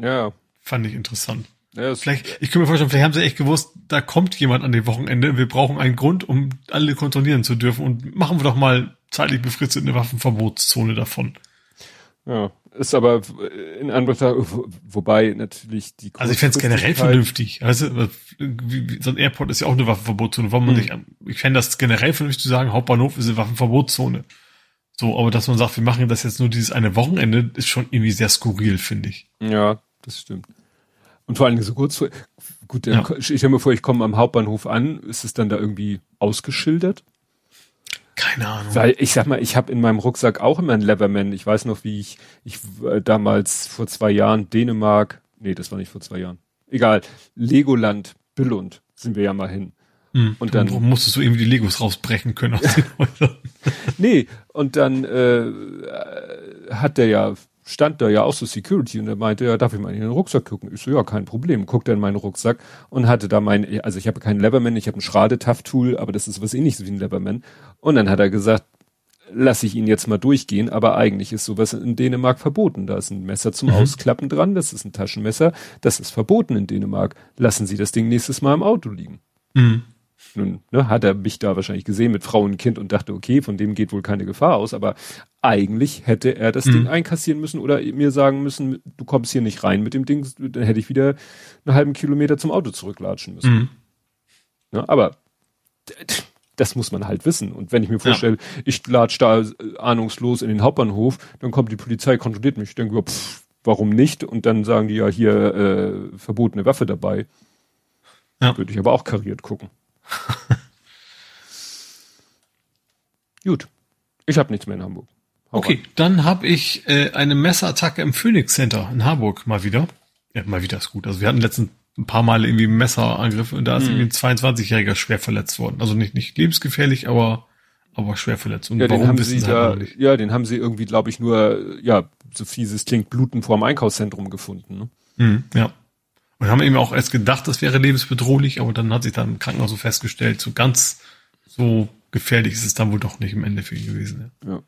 Ja. 0.00 0.32
Fand 0.60 0.86
ich 0.86 0.94
interessant. 0.94 1.46
Ja, 1.78 1.94
vielleicht, 1.94 2.38
ich 2.40 2.50
kann 2.50 2.60
mir 2.60 2.66
vorstellen, 2.66 2.90
vielleicht 2.90 3.04
haben 3.04 3.12
sie 3.12 3.22
echt 3.22 3.36
gewusst, 3.36 3.70
da 3.86 4.00
kommt 4.00 4.34
jemand 4.34 4.64
an 4.64 4.72
dem 4.72 4.86
Wochenende, 4.86 5.36
wir 5.36 5.46
brauchen 5.46 5.78
einen 5.78 5.94
Grund, 5.94 6.28
um 6.28 6.50
alle 6.70 6.96
kontrollieren 6.96 7.44
zu 7.44 7.54
dürfen 7.54 7.84
und 7.84 8.16
machen 8.16 8.40
wir 8.40 8.44
doch 8.44 8.56
mal 8.56 8.96
zeitlich 9.12 9.40
befristet 9.40 9.84
eine 9.84 9.94
Waffenverbotszone 9.94 10.94
davon. 10.94 11.34
Ja, 12.26 12.50
ist 12.76 12.94
aber 12.94 13.22
in 13.80 13.92
Anbetracht, 13.92 14.34
wobei 14.86 15.32
natürlich 15.36 15.96
die 15.96 16.10
Also 16.18 16.32
ich 16.32 16.38
fände 16.40 16.56
es 16.56 16.62
generell 16.62 16.94
vernünftig. 16.94 17.62
Also 17.62 17.88
so 17.88 19.10
ein 19.10 19.16
Airport 19.16 19.50
ist 19.50 19.60
ja 19.60 19.68
auch 19.68 19.72
eine 19.72 19.86
Waffenverbotszone. 19.86 20.52
Warum 20.52 20.66
man 20.66 20.76
hm. 20.76 20.82
nicht, 20.82 20.94
ich 21.26 21.38
fände 21.38 21.58
das 21.58 21.78
generell 21.78 22.12
vernünftig 22.12 22.42
zu 22.42 22.48
sagen, 22.48 22.72
Hauptbahnhof 22.72 23.16
ist 23.16 23.28
eine 23.28 23.36
Waffenverbotszone. 23.36 24.24
So, 25.00 25.18
aber 25.18 25.30
dass 25.30 25.46
man 25.46 25.56
sagt, 25.56 25.76
wir 25.76 25.84
machen 25.84 26.08
das 26.08 26.24
jetzt 26.24 26.40
nur 26.40 26.48
dieses 26.48 26.72
eine 26.72 26.96
Wochenende, 26.96 27.50
ist 27.54 27.68
schon 27.68 27.86
irgendwie 27.92 28.10
sehr 28.10 28.28
skurril, 28.28 28.78
finde 28.78 29.10
ich. 29.10 29.30
Ja, 29.40 29.80
das 30.02 30.20
stimmt. 30.20 30.46
Und 31.28 31.36
vor 31.36 31.46
allen 31.46 31.56
Dingen 31.56 31.64
so 31.64 31.74
kurz 31.74 31.96
vor, 31.96 32.08
gut, 32.66 32.86
dann, 32.86 32.94
ja. 32.94 33.16
ich 33.16 33.26
stelle 33.26 33.50
mir 33.50 33.60
vor, 33.60 33.72
ich 33.72 33.82
komme 33.82 34.04
am 34.04 34.16
Hauptbahnhof 34.16 34.66
an, 34.66 34.98
ist 35.00 35.24
es 35.24 35.34
dann 35.34 35.48
da 35.48 35.56
irgendwie 35.56 36.00
ausgeschildert? 36.18 37.04
Keine 38.16 38.48
Ahnung. 38.48 38.74
Weil 38.74 38.94
ich 38.98 39.12
sag 39.12 39.26
mal, 39.26 39.40
ich 39.40 39.54
habe 39.54 39.70
in 39.70 39.80
meinem 39.80 40.00
Rucksack 40.00 40.40
auch 40.40 40.58
immer 40.58 40.72
einen 40.72 40.82
Leverman. 40.82 41.32
Ich 41.32 41.46
weiß 41.46 41.66
noch, 41.66 41.84
wie 41.84 42.00
ich, 42.00 42.18
ich 42.44 42.58
äh, 42.84 43.00
damals 43.00 43.68
vor 43.68 43.86
zwei 43.86 44.10
Jahren 44.10 44.50
Dänemark, 44.50 45.20
nee, 45.38 45.54
das 45.54 45.70
war 45.70 45.78
nicht 45.78 45.90
vor 45.90 46.00
zwei 46.00 46.18
Jahren. 46.18 46.38
Egal, 46.68 47.02
Legoland, 47.36 48.16
Billund 48.34 48.82
sind 48.94 49.14
wir 49.14 49.22
ja 49.22 49.34
mal 49.34 49.48
hin. 49.48 49.72
Hm. 50.14 50.36
Und 50.38 50.54
dann 50.54 50.68
Warum 50.70 50.88
musstest 50.88 51.16
du 51.16 51.20
irgendwie 51.20 51.44
die 51.44 51.50
Legos 51.50 51.80
rausbrechen 51.80 52.34
können 52.34 52.54
aus 52.54 52.74
den 52.74 52.84
Häusern. 52.98 53.36
nee, 53.98 54.26
und 54.48 54.76
dann 54.76 55.04
äh, 55.04 55.44
hat 56.72 56.98
der 56.98 57.06
ja 57.06 57.34
stand 57.68 58.00
da 58.00 58.08
ja 58.08 58.22
auch 58.22 58.32
so 58.32 58.46
Security 58.46 58.98
und 58.98 59.08
er 59.08 59.16
meinte, 59.16 59.44
ja, 59.44 59.58
darf 59.58 59.74
ich 59.74 59.78
mal 59.78 59.92
in 59.92 60.00
den 60.00 60.10
Rucksack 60.10 60.46
gucken? 60.46 60.70
Ich 60.72 60.80
so, 60.80 60.90
ja, 60.90 61.02
kein 61.04 61.26
Problem. 61.26 61.66
Guckt 61.66 61.86
er 61.86 61.94
in 61.94 62.00
meinen 62.00 62.16
Rucksack 62.16 62.58
und 62.88 63.06
hatte 63.06 63.28
da 63.28 63.40
mein, 63.40 63.80
also 63.82 63.98
ich 63.98 64.08
habe 64.08 64.20
keinen 64.20 64.40
Leverman, 64.40 64.74
ich 64.76 64.86
habe 64.86 64.98
ein 64.98 65.02
Schrade-Tough-Tool, 65.02 65.98
aber 65.98 66.12
das 66.12 66.28
ist 66.28 66.40
was 66.40 66.54
ähnliches 66.54 66.86
wie 66.86 66.90
ein 66.90 66.98
Leverman. 66.98 67.44
Und 67.80 67.96
dann 67.96 68.08
hat 68.08 68.20
er 68.20 68.30
gesagt, 68.30 68.64
lass 69.30 69.62
ich 69.62 69.74
ihn 69.74 69.86
jetzt 69.86 70.06
mal 70.06 70.16
durchgehen, 70.16 70.70
aber 70.70 70.96
eigentlich 70.96 71.34
ist 71.34 71.44
sowas 71.44 71.74
in 71.74 71.94
Dänemark 71.94 72.38
verboten. 72.38 72.86
Da 72.86 72.96
ist 72.96 73.10
ein 73.10 73.24
Messer 73.24 73.52
zum 73.52 73.68
mhm. 73.68 73.74
Ausklappen 73.74 74.30
dran, 74.30 74.54
das 74.54 74.72
ist 74.72 74.86
ein 74.86 74.92
Taschenmesser, 74.92 75.52
das 75.82 76.00
ist 76.00 76.10
verboten 76.10 76.56
in 76.56 76.66
Dänemark. 76.66 77.16
Lassen 77.36 77.66
Sie 77.66 77.76
das 77.76 77.92
Ding 77.92 78.08
nächstes 78.08 78.40
Mal 78.40 78.54
im 78.54 78.62
Auto 78.62 78.88
liegen. 78.88 79.20
Mhm. 79.52 79.82
Nun 80.34 80.60
ne, 80.72 80.88
hat 80.88 81.04
er 81.04 81.14
mich 81.14 81.38
da 81.38 81.54
wahrscheinlich 81.54 81.84
gesehen 81.84 82.12
mit 82.12 82.24
Frau 82.24 82.42
und 82.42 82.56
Kind 82.56 82.78
und 82.78 82.92
dachte, 82.92 83.14
okay, 83.14 83.40
von 83.40 83.56
dem 83.56 83.74
geht 83.74 83.92
wohl 83.92 84.02
keine 84.02 84.24
Gefahr 84.24 84.56
aus, 84.56 84.74
aber 84.74 84.94
eigentlich 85.42 86.06
hätte 86.06 86.36
er 86.36 86.50
das 86.50 86.66
mhm. 86.66 86.72
Ding 86.72 86.86
einkassieren 86.88 87.40
müssen 87.40 87.60
oder 87.60 87.80
mir 87.80 88.10
sagen 88.10 88.42
müssen, 88.42 88.82
du 88.84 89.04
kommst 89.04 89.32
hier 89.32 89.42
nicht 89.42 89.62
rein 89.62 89.82
mit 89.82 89.94
dem 89.94 90.04
Ding, 90.04 90.26
dann 90.38 90.62
hätte 90.64 90.80
ich 90.80 90.88
wieder 90.88 91.14
einen 91.64 91.74
halben 91.74 91.92
Kilometer 91.92 92.36
zum 92.36 92.50
Auto 92.50 92.70
zurücklatschen 92.70 93.36
müssen. 93.36 93.54
Mhm. 93.54 93.68
Ja, 94.72 94.88
aber 94.88 95.16
das 96.56 96.74
muss 96.74 96.92
man 96.92 97.06
halt 97.06 97.24
wissen. 97.24 97.52
Und 97.52 97.72
wenn 97.72 97.82
ich 97.82 97.88
mir 97.88 98.00
vorstelle, 98.00 98.36
ja. 98.36 98.62
ich 98.64 98.86
latsch 98.86 99.18
da 99.18 99.44
ahnungslos 99.78 100.42
in 100.42 100.48
den 100.48 100.62
Hauptbahnhof, 100.62 101.18
dann 101.38 101.52
kommt 101.52 101.70
die 101.70 101.76
Polizei, 101.76 102.16
kontrolliert 102.16 102.58
mich. 102.58 102.70
Ich 102.70 102.74
denke, 102.74 103.00
pff, 103.02 103.44
warum 103.64 103.90
nicht? 103.90 104.24
Und 104.24 104.46
dann 104.46 104.64
sagen 104.64 104.88
die 104.88 104.96
ja 104.96 105.06
hier 105.06 105.54
äh, 105.54 106.18
verbotene 106.18 106.64
Waffe 106.64 106.86
dabei. 106.86 107.26
Ja. 108.42 108.56
Würde 108.56 108.72
ich 108.72 108.78
aber 108.78 108.92
auch 108.92 109.04
kariert 109.04 109.42
gucken. 109.42 109.70
Gut. 113.44 113.68
Ich 114.26 114.38
habe 114.38 114.52
nichts 114.52 114.66
mehr 114.66 114.76
in 114.76 114.82
Hamburg. 114.82 115.08
Hau 115.52 115.58
okay, 115.58 115.80
an. 115.82 115.90
dann 115.94 116.24
habe 116.24 116.46
ich 116.46 116.88
äh, 116.88 117.12
eine 117.12 117.34
Messerattacke 117.34 118.02
im 118.02 118.12
Phoenix 118.12 118.54
Center 118.54 118.90
in 118.92 119.04
Hamburg 119.04 119.46
mal 119.46 119.64
wieder. 119.64 119.88
Ja, 120.34 120.42
mal 120.44 120.62
wieder 120.62 120.78
ist 120.78 120.90
gut. 120.90 121.06
Also 121.06 121.20
wir 121.20 121.28
hatten 121.28 121.40
letzten 121.40 121.70
ein 121.98 122.06
paar 122.06 122.22
Mal 122.22 122.44
irgendwie 122.44 122.68
Messerangriffe 122.68 123.56
und 123.56 123.64
da 123.64 123.76
ist 123.76 123.88
hm. 123.88 123.98
irgendwie 123.98 124.26
ein 124.26 124.36
22-Jähriger 124.36 124.94
schwer 124.94 125.18
verletzt 125.18 125.58
worden. 125.58 125.78
Also 125.80 125.94
nicht, 125.94 126.14
nicht 126.14 126.38
lebensgefährlich, 126.38 127.08
aber, 127.08 127.46
aber 127.92 128.16
schwer 128.16 128.38
verletzt. 128.38 128.70
Und 128.70 128.78
ja, 128.78 128.86
den 128.86 129.06
haben 129.06 129.18
sie 129.18 129.40
da, 129.40 129.70
halt 129.70 129.96
ja, 129.98 130.16
den 130.16 130.32
haben 130.32 130.44
sie 130.44 130.56
irgendwie, 130.56 130.84
glaube 130.84 131.10
ich, 131.10 131.18
nur, 131.18 131.80
ja, 131.82 132.08
so 132.32 132.44
fies 132.44 132.72
es 132.72 132.84
klingt, 132.84 133.10
bluten 133.10 133.42
vor 133.42 133.56
dem 133.56 133.64
Einkaufszentrum 133.64 134.30
gefunden. 134.30 134.78
Ne? 134.78 134.88
Hm, 135.16 135.44
ja. 135.54 135.72
Und 136.38 136.48
haben 136.48 136.62
eben 136.62 136.76
auch 136.76 136.92
erst 136.92 137.10
gedacht, 137.10 137.48
das 137.48 137.62
wäre 137.62 137.78
lebensbedrohlich, 137.78 138.60
aber 138.60 138.72
dann 138.72 138.92
hat 138.92 139.02
sich 139.02 139.12
dann 139.12 139.28
im 139.28 139.38
Krankenhaus 139.38 139.70
so 139.70 139.76
festgestellt, 139.76 140.40
so 140.40 140.52
ganz 140.52 141.00
so 141.46 141.88
gefährlich 142.10 142.52
ist 142.52 142.64
es 142.64 142.74
dann 142.74 142.92
wohl 142.92 143.00
doch 143.00 143.18
nicht 143.18 143.32
im 143.32 143.44
Endeffekt 143.44 143.86
gewesen. 143.86 144.30
Ja. 144.44 144.50
ja. 144.52 144.62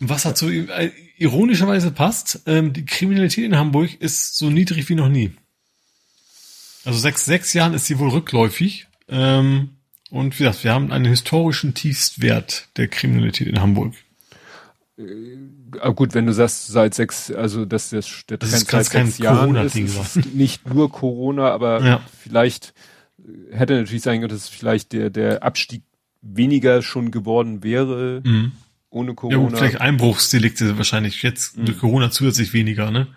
Was 0.00 0.22
dazu 0.22 0.48
äh, 0.50 0.90
ironischerweise 1.18 1.90
passt, 1.90 2.42
ähm, 2.46 2.72
die 2.72 2.84
Kriminalität 2.84 3.44
in 3.44 3.56
Hamburg 3.56 3.94
ist 4.00 4.36
so 4.36 4.50
niedrig 4.50 4.88
wie 4.88 4.94
noch 4.94 5.08
nie. 5.08 5.32
Also 6.84 6.98
sechs, 6.98 7.24
sechs 7.24 7.52
Jahren 7.52 7.74
ist 7.74 7.86
sie 7.86 7.98
wohl 7.98 8.10
rückläufig. 8.10 8.86
Ähm, 9.08 9.70
und 10.10 10.38
wie 10.38 10.44
gesagt, 10.44 10.64
wir 10.64 10.72
haben 10.72 10.92
einen 10.92 11.06
historischen 11.06 11.74
Tiefstwert 11.74 12.68
der 12.76 12.88
Kriminalität 12.88 13.48
in 13.48 13.60
Hamburg. 13.60 13.94
Äh, 14.98 15.02
gut, 15.94 16.14
wenn 16.14 16.26
du 16.26 16.32
sagst, 16.32 16.68
seit 16.68 16.94
sechs, 16.94 17.30
also 17.30 17.64
dass 17.64 17.90
das, 17.90 18.24
der 18.28 18.38
Trend 18.38 18.52
das 18.52 18.60
seit 18.66 19.06
sechs 19.06 19.18
Jahren 19.18 19.56
ist, 19.56 19.76
ist 19.76 20.34
nicht 20.34 20.72
nur 20.72 20.90
Corona, 20.90 21.50
aber 21.50 21.84
ja. 21.84 22.00
vielleicht 22.22 22.74
äh, 23.18 23.56
hätte 23.56 23.74
natürlich 23.74 24.02
sein 24.02 24.20
können, 24.20 24.32
dass 24.32 24.48
vielleicht 24.48 24.92
der, 24.92 25.10
der 25.10 25.42
Abstieg 25.42 25.82
weniger 26.22 26.82
schon 26.82 27.10
geworden 27.10 27.62
wäre 27.62 28.22
mhm. 28.24 28.52
ohne 28.90 29.14
Corona. 29.14 29.50
Ja, 29.50 29.56
vielleicht 29.56 29.80
Einbruchsdelikte 29.80 30.76
wahrscheinlich 30.78 31.22
jetzt 31.22 31.56
mhm. 31.56 31.66
durch 31.66 31.78
Corona 31.78 32.10
zusätzlich 32.10 32.52
weniger, 32.52 32.90
ne? 32.90 33.08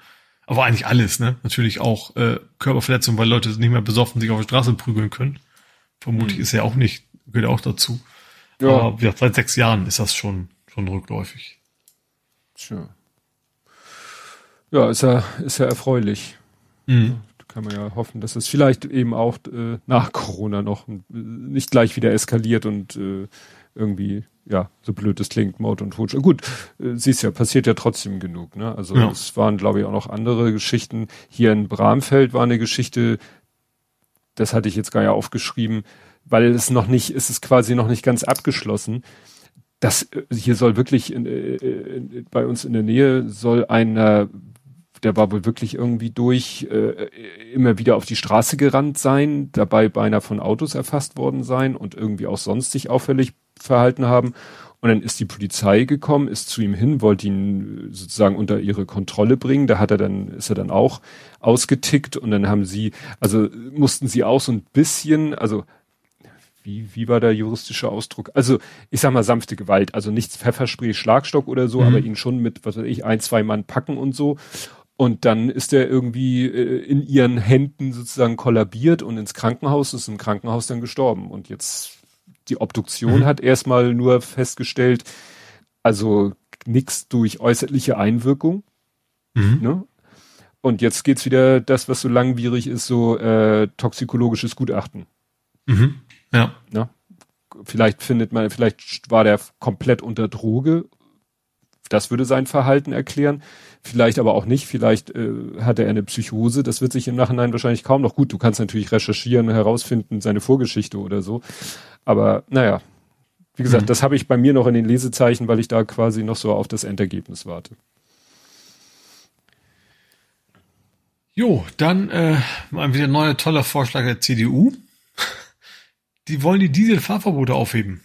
Aber 0.45 0.63
eigentlich 0.63 0.85
alles, 0.87 1.19
ne? 1.19 1.35
Natürlich 1.43 1.81
auch 1.81 2.15
äh, 2.15 2.39
Körperverletzungen, 2.59 3.17
weil 3.17 3.27
Leute 3.27 3.49
nicht 3.49 3.69
mehr 3.69 3.81
besoffen 3.81 4.21
sich 4.21 4.31
auf 4.31 4.37
der 4.37 4.43
Straße 4.43 4.73
prügeln 4.73 5.09
können. 5.09 5.39
Vermutlich 5.99 6.37
mhm. 6.37 6.43
ist 6.43 6.51
ja 6.53 6.63
auch 6.63 6.75
nicht, 6.75 7.03
gehört 7.27 7.49
auch 7.49 7.61
dazu. 7.61 7.99
Ja. 8.61 8.69
Aber 8.69 9.03
ja, 9.03 9.13
seit 9.15 9.35
sechs 9.35 9.55
Jahren 9.55 9.85
ist 9.87 9.99
das 9.99 10.15
schon, 10.15 10.49
schon 10.67 10.87
rückläufig. 10.87 11.56
Tja. 12.57 12.89
Ja, 14.71 14.89
ist 14.89 15.01
ja, 15.01 15.23
ist 15.45 15.59
ja 15.59 15.67
erfreulich. 15.67 16.37
Mhm. 16.87 17.21
Kann 17.47 17.63
man 17.63 17.73
ja 17.73 17.95
hoffen, 17.95 18.19
dass 18.19 18.35
es 18.35 18.47
vielleicht 18.47 18.83
eben 18.85 19.13
auch 19.13 19.37
äh, 19.51 19.77
nach 19.85 20.11
Corona 20.11 20.61
noch 20.61 20.87
äh, 20.87 20.99
nicht 21.09 21.71
gleich 21.71 21.95
wieder 21.95 22.11
eskaliert 22.11 22.65
und 22.65 22.95
äh, 22.97 23.27
irgendwie, 23.73 24.25
ja, 24.45 24.69
so 24.81 24.91
blöd 24.93 25.19
es 25.19 25.29
klingt, 25.29 25.59
Mord 25.59 25.81
und 25.81 25.91
Totschlag. 25.91 26.21
Gut, 26.21 26.41
äh, 26.79 26.95
siehst 26.95 27.23
ja, 27.23 27.31
passiert 27.31 27.67
ja 27.67 27.73
trotzdem 27.73 28.19
genug, 28.19 28.55
ne? 28.55 28.75
Also 28.75 28.95
ja. 28.95 29.09
es 29.09 29.37
waren, 29.37 29.57
glaube 29.57 29.79
ich, 29.79 29.85
auch 29.85 29.91
noch 29.91 30.09
andere 30.09 30.51
Geschichten. 30.51 31.07
Hier 31.29 31.51
in 31.53 31.67
Bramfeld 31.67 32.33
war 32.33 32.43
eine 32.43 32.59
Geschichte, 32.59 33.17
das 34.35 34.53
hatte 34.53 34.67
ich 34.67 34.75
jetzt 34.75 34.91
gar 34.91 35.01
nicht 35.01 35.09
aufgeschrieben, 35.09 35.83
weil 36.25 36.45
es 36.53 36.69
noch 36.69 36.87
nicht, 36.87 37.11
es 37.11 37.29
ist 37.29 37.41
quasi 37.41 37.75
noch 37.75 37.87
nicht 37.87 38.03
ganz 38.03 38.23
abgeschlossen. 38.23 39.03
Das 39.79 40.03
äh, 40.11 40.23
hier 40.33 40.55
soll 40.55 40.75
wirklich 40.75 41.13
in, 41.13 41.25
in, 41.25 42.11
äh, 42.11 42.23
bei 42.31 42.45
uns 42.45 42.65
in 42.65 42.73
der 42.73 42.83
Nähe 42.83 43.29
soll 43.29 43.65
einer 43.65 44.29
der 45.03 45.15
war 45.15 45.31
wohl 45.31 45.45
wirklich 45.45 45.75
irgendwie 45.75 46.09
durch, 46.09 46.67
äh, 46.69 47.07
immer 47.53 47.77
wieder 47.77 47.95
auf 47.95 48.05
die 48.05 48.15
Straße 48.15 48.57
gerannt 48.57 48.97
sein, 48.97 49.51
dabei 49.51 49.89
beinahe 49.89 50.21
von 50.21 50.39
Autos 50.39 50.75
erfasst 50.75 51.17
worden 51.17 51.43
sein 51.43 51.75
und 51.75 51.95
irgendwie 51.95 52.27
auch 52.27 52.37
sonst 52.37 52.71
sich 52.71 52.89
auffällig 52.89 53.33
verhalten 53.59 54.05
haben. 54.05 54.33
Und 54.79 54.89
dann 54.89 55.01
ist 55.01 55.19
die 55.19 55.25
Polizei 55.25 55.85
gekommen, 55.85 56.27
ist 56.27 56.49
zu 56.49 56.61
ihm 56.61 56.75
hin, 56.75 57.01
wollte 57.01 57.27
ihn 57.27 57.89
sozusagen 57.91 58.35
unter 58.35 58.59
ihre 58.59 58.85
Kontrolle 58.85 59.35
bringen. 59.35 59.65
Da 59.65 59.79
hat 59.79 59.89
er 59.89 59.97
dann, 59.97 60.27
ist 60.29 60.49
er 60.49 60.55
dann 60.55 60.69
auch 60.69 61.01
ausgetickt 61.39 62.15
und 62.15 62.29
dann 62.29 62.47
haben 62.47 62.63
sie, 62.63 62.91
also 63.19 63.49
mussten 63.71 64.07
sie 64.07 64.23
auch 64.23 64.39
so 64.39 64.51
ein 64.51 64.63
bisschen, 64.73 65.33
also 65.33 65.63
wie, 66.67 66.93
wie 66.93 67.07
war 67.07 67.19
der 67.19 67.33
juristische 67.33 67.89
Ausdruck? 67.89 68.29
Also, 68.35 68.59
ich 68.91 68.99
sag 68.99 69.11
mal 69.13 69.23
sanfte 69.23 69.55
Gewalt, 69.55 69.95
also 69.95 70.11
nichts 70.11 70.37
Pfefferspray, 70.37 70.93
Schlagstock 70.93 71.47
oder 71.47 71.67
so, 71.67 71.81
mhm. 71.81 71.87
aber 71.87 71.99
ihn 71.99 72.15
schon 72.15 72.37
mit, 72.39 72.65
was 72.65 72.77
weiß 72.77 72.85
ich, 72.85 73.05
ein, 73.05 73.19
zwei 73.21 73.41
Mann 73.41 73.63
packen 73.63 73.97
und 73.97 74.13
so. 74.13 74.37
Und 74.97 75.25
dann 75.25 75.49
ist 75.49 75.73
er 75.73 75.87
irgendwie 75.87 76.45
äh, 76.45 76.83
in 76.83 77.01
ihren 77.01 77.37
Händen 77.37 77.93
sozusagen 77.93 78.35
kollabiert 78.35 79.01
und 79.01 79.17
ins 79.17 79.33
Krankenhaus, 79.33 79.93
ist 79.93 80.07
im 80.07 80.17
Krankenhaus 80.17 80.67
dann 80.67 80.81
gestorben. 80.81 81.31
Und 81.31 81.49
jetzt 81.49 81.99
die 82.49 82.59
Obduktion 82.59 83.21
mhm. 83.21 83.25
hat 83.25 83.39
erstmal 83.39 83.93
nur 83.93 84.21
festgestellt, 84.21 85.03
also 85.83 86.33
nichts 86.65 87.07
durch 87.07 87.39
äußerliche 87.39 87.97
Einwirkung. 87.97 88.63
Mhm. 89.35 89.59
Ne? 89.61 89.83
Und 90.61 90.81
jetzt 90.81 91.03
geht's 91.03 91.25
wieder 91.25 91.61
das, 91.61 91.87
was 91.87 92.01
so 92.01 92.09
langwierig 92.09 92.67
ist, 92.67 92.87
so 92.87 93.17
äh, 93.17 93.69
toxikologisches 93.77 94.55
Gutachten. 94.55 95.05
Mhm. 95.67 96.01
Ja. 96.33 96.55
Ne? 96.71 96.89
Vielleicht 97.63 98.03
findet 98.03 98.31
man, 98.31 98.49
vielleicht 98.49 99.09
war 99.09 99.23
der 99.23 99.39
komplett 99.59 100.01
unter 100.01 100.27
Droge. 100.27 100.85
Das 101.89 102.11
würde 102.11 102.25
sein 102.25 102.47
Verhalten 102.47 102.91
erklären 102.91 103.41
vielleicht 103.87 104.19
aber 104.19 104.33
auch 104.33 104.45
nicht, 104.45 104.67
vielleicht 104.67 105.09
äh, 105.11 105.31
hatte 105.61 105.83
er 105.83 105.89
eine 105.89 106.03
Psychose, 106.03 106.63
das 106.63 106.81
wird 106.81 106.91
sich 106.91 107.07
im 107.07 107.15
Nachhinein 107.15 107.51
wahrscheinlich 107.51 107.83
kaum 107.83 108.01
noch 108.01 108.15
gut. 108.15 108.31
Du 108.31 108.37
kannst 108.37 108.59
natürlich 108.59 108.91
recherchieren, 108.91 109.49
herausfinden, 109.49 110.21
seine 110.21 110.41
Vorgeschichte 110.41 110.99
oder 110.99 111.21
so. 111.21 111.41
Aber 112.05 112.43
naja, 112.49 112.81
wie 113.55 113.63
gesagt, 113.63 113.83
mhm. 113.83 113.87
das 113.87 114.03
habe 114.03 114.15
ich 114.15 114.27
bei 114.27 114.37
mir 114.37 114.53
noch 114.53 114.67
in 114.67 114.73
den 114.73 114.85
Lesezeichen, 114.85 115.47
weil 115.47 115.59
ich 115.59 115.67
da 115.67 115.83
quasi 115.83 116.23
noch 116.23 116.35
so 116.35 116.53
auf 116.53 116.67
das 116.67 116.83
Endergebnis 116.83 117.45
warte. 117.45 117.75
Jo, 121.33 121.65
dann 121.77 122.09
äh, 122.09 122.37
mal 122.71 122.93
wieder 122.93 123.05
ein 123.05 123.11
neuer 123.11 123.37
toller 123.37 123.63
Vorschlag 123.63 124.03
der 124.03 124.19
CDU. 124.19 124.73
Die 126.27 126.43
wollen 126.43 126.59
die 126.59 126.71
Dieselfahrverbote 126.71 127.53
aufheben. 127.53 128.01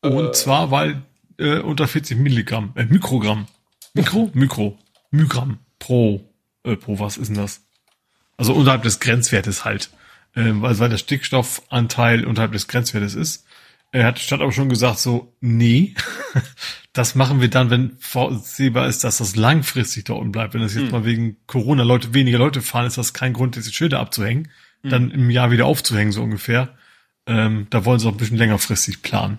Und 0.00 0.26
äh, 0.28 0.32
zwar, 0.32 0.70
weil 0.70 1.02
äh, 1.38 1.58
unter 1.58 1.88
40 1.88 2.18
Milligramm, 2.18 2.72
äh, 2.76 2.84
Mikrogramm. 2.84 3.46
Mikro? 3.94 4.30
Mikro. 4.34 4.78
Mygramm 5.10 5.58
pro, 5.78 6.28
äh, 6.64 6.76
pro 6.76 6.98
was 6.98 7.16
ist 7.16 7.28
denn 7.28 7.36
das? 7.36 7.62
Also 8.36 8.52
unterhalb 8.54 8.82
des 8.82 9.00
Grenzwertes 9.00 9.64
halt. 9.64 9.90
Äh, 10.34 10.52
weil, 10.54 10.78
weil 10.78 10.88
der 10.88 10.98
Stickstoffanteil 10.98 12.24
unterhalb 12.24 12.52
des 12.52 12.68
Grenzwertes 12.68 13.14
ist. 13.14 13.46
Er 13.92 14.06
hat 14.06 14.18
statt 14.18 14.40
aber 14.40 14.50
schon 14.50 14.68
gesagt 14.68 14.98
so, 14.98 15.32
nee, 15.40 15.94
das 16.92 17.14
machen 17.14 17.40
wir 17.40 17.48
dann, 17.48 17.70
wenn 17.70 17.96
vorsehbar 18.00 18.88
ist, 18.88 19.04
dass 19.04 19.18
das 19.18 19.36
langfristig 19.36 20.04
da 20.04 20.14
unten 20.14 20.32
bleibt. 20.32 20.54
Wenn 20.54 20.62
das 20.62 20.74
jetzt 20.74 20.86
hm. 20.86 20.90
mal 20.90 21.04
wegen 21.04 21.36
Corona 21.46 21.84
Leute, 21.84 22.12
weniger 22.12 22.38
Leute 22.38 22.60
fahren, 22.60 22.86
ist 22.86 22.98
das 22.98 23.14
kein 23.14 23.32
Grund, 23.32 23.54
diese 23.54 23.72
Schilder 23.72 24.00
abzuhängen, 24.00 24.48
dann 24.90 25.10
im 25.10 25.30
Jahr 25.30 25.50
wieder 25.50 25.66
aufzuhängen, 25.66 26.12
so 26.12 26.22
ungefähr. 26.22 26.70
Ähm, 27.26 27.66
da 27.70 27.84
wollen 27.84 27.98
sie 27.98 28.06
auch 28.06 28.12
ein 28.12 28.18
bisschen 28.18 28.36
längerfristig 28.36 29.02
planen. 29.02 29.38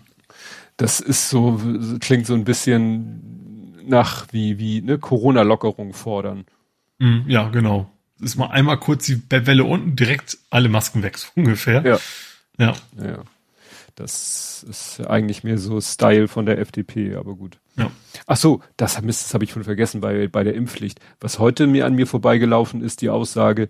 Das 0.77 0.99
ist 0.99 1.29
so, 1.29 1.61
klingt 1.99 2.25
so 2.25 2.33
ein 2.33 2.43
bisschen 2.43 3.83
nach 3.87 4.27
wie, 4.31 4.57
wie, 4.59 4.81
ne, 4.81 4.97
Corona-Lockerung 4.97 5.93
fordern. 5.93 6.45
Mm, 6.99 7.27
ja, 7.27 7.49
genau. 7.49 7.91
Ist 8.19 8.37
mal 8.37 8.47
einmal 8.47 8.79
kurz 8.79 9.05
die 9.05 9.21
Welle 9.29 9.63
unten, 9.63 9.95
direkt 9.95 10.37
alle 10.49 10.69
Masken 10.69 11.03
weg, 11.03 11.17
so 11.19 11.27
ungefähr. 11.35 11.85
Ja. 11.85 11.99
Ja. 12.57 12.73
ja. 13.03 13.23
Das 13.95 14.65
ist 14.69 14.99
eigentlich 15.07 15.43
mehr 15.45 15.57
so 15.57 15.79
Style 15.79 16.27
von 16.27 16.45
der 16.45 16.59
FDP, 16.59 17.15
aber 17.15 17.35
gut. 17.35 17.59
Ja. 17.77 17.91
Ach 18.27 18.35
so, 18.35 18.61
das, 18.75 18.95
das 18.95 19.33
habe 19.33 19.45
ich 19.45 19.51
schon 19.51 19.63
vergessen 19.63 20.01
bei, 20.01 20.27
bei 20.27 20.43
der 20.43 20.53
Impfpflicht. 20.53 20.99
Was 21.21 21.39
heute 21.39 21.65
mir 21.65 21.85
an 21.85 21.95
mir 21.95 22.07
vorbeigelaufen 22.07 22.81
ist, 22.81 23.01
die 23.01 23.09
Aussage, 23.09 23.69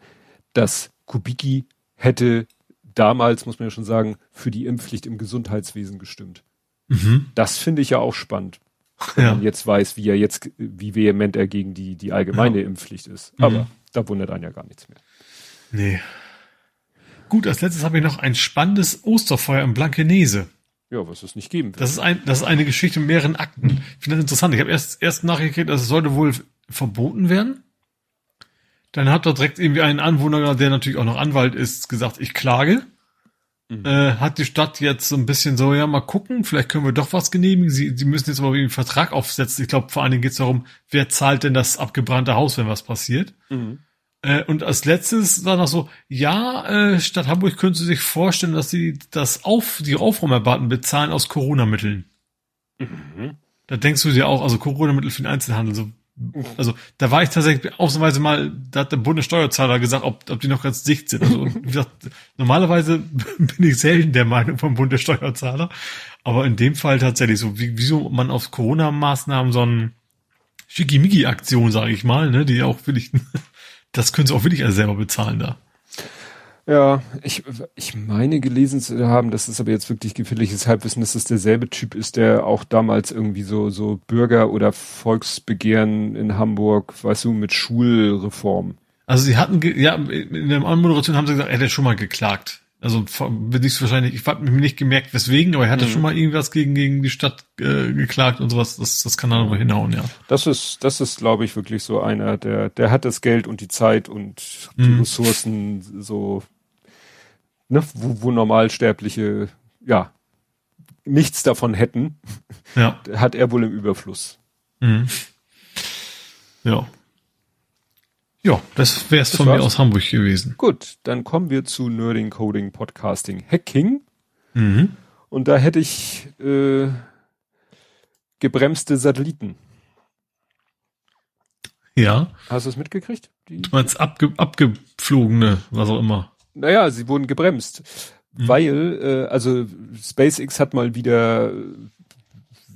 dass 0.53 0.89
Kubicki 1.05 1.65
hätte 1.95 2.47
damals, 2.83 3.45
muss 3.45 3.59
man 3.59 3.67
ja 3.67 3.71
schon 3.71 3.83
sagen, 3.83 4.17
für 4.31 4.51
die 4.51 4.65
Impfpflicht 4.65 5.05
im 5.05 5.17
Gesundheitswesen 5.17 5.99
gestimmt. 5.99 6.43
Mhm. 6.87 7.27
Das 7.35 7.57
finde 7.57 7.81
ich 7.81 7.91
ja 7.91 7.99
auch 7.99 8.13
spannend 8.13 8.59
wenn 9.15 9.25
ja. 9.25 9.33
man 9.33 9.43
jetzt 9.43 9.65
weiß, 9.65 9.97
wie 9.97 10.09
er 10.09 10.17
jetzt, 10.17 10.49
wie 10.57 10.95
vehement 10.95 11.35
er 11.35 11.47
gegen 11.47 11.73
die, 11.73 11.95
die 11.95 12.13
allgemeine 12.13 12.61
ja. 12.61 12.65
Impfpflicht 12.65 13.07
ist. 13.07 13.33
Aber 13.37 13.63
mhm. 13.63 13.67
da 13.93 14.07
wundert 14.07 14.31
einen 14.31 14.43
ja 14.43 14.49
gar 14.51 14.65
nichts 14.65 14.87
mehr. 14.87 14.97
Nee. 15.71 15.99
Gut, 17.27 17.47
als 17.47 17.61
letztes 17.61 17.83
habe 17.83 17.97
ich 17.97 18.03
noch 18.03 18.19
ein 18.19 18.35
spannendes 18.35 19.03
Osterfeuer 19.03 19.63
im 19.63 19.73
Blankenese. 19.73 20.47
Ja, 20.91 21.07
was 21.07 21.23
es 21.23 21.35
nicht 21.35 21.49
geben 21.49 21.69
wird. 21.69 21.81
Das 21.81 21.89
ist 21.89 21.99
ein, 21.99 22.21
das 22.25 22.39
ist 22.39 22.43
eine 22.45 22.63
Geschichte 22.63 22.99
mit 22.99 23.07
mehreren 23.07 23.35
Akten. 23.35 23.83
Ich 23.97 24.03
finde 24.03 24.17
das 24.17 24.23
interessant. 24.23 24.53
Ich 24.53 24.59
habe 24.59 24.69
erst, 24.69 25.01
erst 25.01 25.23
nachgekriegt, 25.23 25.69
dass 25.69 25.81
es 25.81 25.87
sollte 25.87 26.13
wohl 26.13 26.33
verboten 26.69 27.29
werden. 27.29 27.63
Dann 28.95 29.09
hat 29.09 29.25
da 29.25 29.33
direkt 29.33 29.59
irgendwie 29.59 29.81
ein 29.81 29.99
Anwohner, 29.99 30.55
der 30.55 30.69
natürlich 30.69 30.97
auch 30.97 31.03
noch 31.03 31.17
Anwalt 31.17 31.53
ist, 31.53 31.89
gesagt, 31.89 32.15
ich 32.21 32.33
klage. 32.33 32.81
Mhm. 33.67 33.85
Äh, 33.85 34.13
hat 34.13 34.37
die 34.37 34.45
Stadt 34.45 34.79
jetzt 34.79 35.09
so 35.09 35.17
ein 35.17 35.25
bisschen 35.25 35.57
so, 35.57 35.73
ja, 35.73 35.85
mal 35.85 35.99
gucken, 35.99 36.45
vielleicht 36.45 36.69
können 36.69 36.85
wir 36.85 36.93
doch 36.93 37.11
was 37.11 37.29
genehmigen. 37.29 37.69
Sie, 37.69 37.89
sie 37.89 38.05
müssen 38.05 38.29
jetzt 38.29 38.39
aber 38.39 38.53
einen 38.53 38.69
Vertrag 38.69 39.11
aufsetzen. 39.11 39.63
Ich 39.63 39.67
glaube, 39.67 39.89
vor 39.89 40.01
allen 40.01 40.13
Dingen 40.13 40.21
geht 40.21 40.31
es 40.31 40.37
darum, 40.37 40.65
wer 40.89 41.09
zahlt 41.09 41.43
denn 41.43 41.53
das 41.53 41.77
abgebrannte 41.77 42.35
Haus, 42.35 42.57
wenn 42.57 42.69
was 42.69 42.83
passiert. 42.83 43.33
Mhm. 43.49 43.79
Äh, 44.21 44.45
und 44.45 44.63
als 44.63 44.85
letztes 44.85 45.43
war 45.43 45.57
noch 45.57 45.67
so, 45.67 45.89
ja, 46.07 46.93
äh, 46.93 47.01
Stadt 47.01 47.27
Hamburg 47.27 47.57
könnte 47.57 47.83
sich 47.83 47.99
vorstellen, 47.99 48.53
dass 48.53 48.69
sie 48.69 48.97
das 49.11 49.43
auf, 49.43 49.81
die 49.83 49.97
Aufräumerbaten 49.97 50.69
bezahlen 50.69 51.11
aus 51.11 51.27
Corona-Mitteln. 51.27 52.05
Mhm. 52.79 53.35
Da 53.67 53.75
denkst 53.75 54.03
du 54.03 54.11
dir 54.11 54.29
auch, 54.29 54.41
also 54.41 54.57
Corona-Mittel 54.57 55.11
für 55.11 55.23
den 55.23 55.31
Einzelhandel, 55.31 55.75
so 55.75 55.91
also 56.57 56.73
da 56.97 57.11
war 57.11 57.23
ich 57.23 57.29
tatsächlich 57.29 57.77
ausnahmsweise 57.77 58.19
mal, 58.21 58.51
da 58.71 58.81
hat 58.81 58.91
der 58.91 58.97
Bundessteuerzahler 58.97 59.79
gesagt, 59.79 60.05
ob, 60.05 60.29
ob 60.29 60.39
die 60.39 60.47
noch 60.47 60.63
ganz 60.63 60.83
dicht 60.83 61.09
sind. 61.09 61.23
Also 61.23 61.45
wie 61.45 61.61
gesagt, 61.61 61.89
normalerweise 62.37 62.99
bin 63.37 63.69
ich 63.69 63.77
selten 63.77 64.13
der 64.13 64.25
Meinung 64.25 64.57
vom 64.57 64.75
Bundessteuerzahler, 64.75 65.69
aber 66.23 66.45
in 66.45 66.55
dem 66.55 66.75
Fall 66.75 66.99
tatsächlich 66.99 67.39
so, 67.39 67.59
wie, 67.59 67.77
wieso 67.77 68.09
man 68.09 68.31
auf 68.31 68.51
Corona-Maßnahmen 68.51 69.51
so 69.51 69.65
ein 69.65 69.93
Schickimicki-Aktion, 70.67 71.71
sage 71.71 71.91
ich 71.91 72.03
mal, 72.03 72.31
ne, 72.31 72.45
die 72.45 72.63
auch 72.63 72.77
wirklich, 72.85 73.11
das 73.91 74.13
können 74.13 74.27
sie 74.27 74.33
auch 74.33 74.43
wirklich 74.43 74.63
selber 74.69 74.95
bezahlen 74.95 75.39
da. 75.39 75.57
Ja, 76.67 77.03
ich, 77.21 77.43
ich 77.75 77.95
meine 77.95 78.39
gelesen 78.39 78.81
zu 78.81 79.07
haben, 79.07 79.29
dass 79.29 79.47
es 79.47 79.61
aber 79.61 79.69
jetzt 79.69 79.87
wirklich 79.89 80.15
gefährliches 80.15 80.65
Halbwissen, 80.65 81.01
dass 81.01 81.13
es 81.13 81.23
derselbe 81.25 81.69
Typ 81.69 81.93
ist, 81.93 82.17
der 82.17 82.45
auch 82.45 82.63
damals 82.63 83.11
irgendwie 83.11 83.43
so, 83.43 83.69
so 83.69 83.99
Bürger- 84.07 84.49
oder 84.49 84.73
Volksbegehren 84.73 86.15
in 86.15 86.37
Hamburg, 86.37 86.93
weißt 87.03 87.25
du, 87.25 87.33
mit 87.33 87.53
Schulreform. 87.53 88.77
Also 89.05 89.25
sie 89.25 89.37
hatten, 89.37 89.61
ja, 89.79 89.93
in 89.93 90.49
der 90.49 90.65
Anmoderation 90.65 91.15
haben 91.15 91.27
sie 91.27 91.33
gesagt, 91.33 91.49
er 91.49 91.55
hätte 91.55 91.69
schon 91.69 91.83
mal 91.83 91.95
geklagt. 91.95 92.61
Also 92.81 92.99
nicht 92.99 93.81
wahrscheinlich, 93.81 94.13
ich 94.13 94.25
habe 94.25 94.43
mir 94.43 94.59
nicht 94.59 94.77
gemerkt, 94.77 95.13
weswegen, 95.13 95.55
aber 95.55 95.65
er 95.65 95.71
hatte 95.71 95.85
mhm. 95.85 95.89
schon 95.89 96.01
mal 96.01 96.17
irgendwas 96.17 96.51
gegen, 96.51 96.75
gegen 96.75 97.01
die 97.01 97.09
Stadt 97.09 97.45
äh, 97.59 97.91
geklagt 97.93 98.41
und 98.41 98.49
sowas. 98.49 98.77
Das, 98.77 99.03
das 99.03 99.17
kann 99.17 99.29
dann 99.29 99.45
aber 99.45 99.57
hinhauen, 99.57 99.91
ja. 99.91 100.03
Das 100.27 100.45
ist, 100.45 100.83
das 100.83 101.01
ist, 101.01 101.17
glaube 101.19 101.45
ich, 101.45 101.55
wirklich 101.55 101.83
so 101.83 102.01
einer, 102.01 102.37
der, 102.37 102.69
der 102.69 102.91
hat 102.91 103.05
das 103.05 103.21
Geld 103.21 103.47
und 103.47 103.61
die 103.61 103.67
Zeit 103.67 104.09
und 104.09 104.69
die 104.77 104.89
mhm. 104.89 104.99
Ressourcen 104.99 105.81
so 106.01 106.43
ne, 107.69 107.83
wo, 107.93 108.21
wo 108.21 108.31
Normalsterbliche 108.31 109.49
ja 109.85 110.11
nichts 111.05 111.43
davon 111.43 111.73
hätten, 111.73 112.19
ja. 112.75 112.99
hat 113.15 113.35
er 113.35 113.51
wohl 113.51 113.63
im 113.63 113.71
Überfluss. 113.71 114.39
Mhm. 114.79 115.07
Ja. 116.63 116.87
Ja, 118.41 118.61
das 118.75 119.09
wäre 119.09 119.23
es 119.23 119.35
von 119.35 119.47
war's. 119.47 119.57
mir 119.57 119.63
aus 119.63 119.79
Hamburg 119.79 120.07
gewesen. 120.09 120.55
Gut, 120.57 120.97
dann 121.03 121.23
kommen 121.23 121.49
wir 121.49 121.65
zu 121.65 121.89
Nerding, 121.89 122.29
Coding, 122.29 122.71
Podcasting, 122.71 123.43
Hacking. 123.49 124.01
Mhm. 124.53 124.89
Und 125.29 125.47
da 125.47 125.57
hätte 125.57 125.79
ich 125.79 126.27
äh, 126.39 126.89
gebremste 128.39 128.97
Satelliten. 128.97 129.55
Ja. 131.97 132.29
Hast 132.49 132.65
du 132.65 132.69
es 132.69 132.77
mitgekriegt? 132.77 133.31
Die 133.49 133.61
du 133.61 133.69
meinst 133.71 133.99
abge 133.99 134.33
abgeflogene, 134.37 135.61
was 135.71 135.89
auch 135.89 135.99
immer. 135.99 136.34
Naja, 136.55 136.89
sie 136.89 137.07
wurden 137.07 137.27
gebremst. 137.27 137.83
Mhm. 138.37 138.47
Weil, 138.47 138.99
äh, 139.01 139.25
also 139.31 139.65
SpaceX 140.01 140.59
hat 140.59 140.73
mal 140.73 140.95
wieder, 140.95 141.53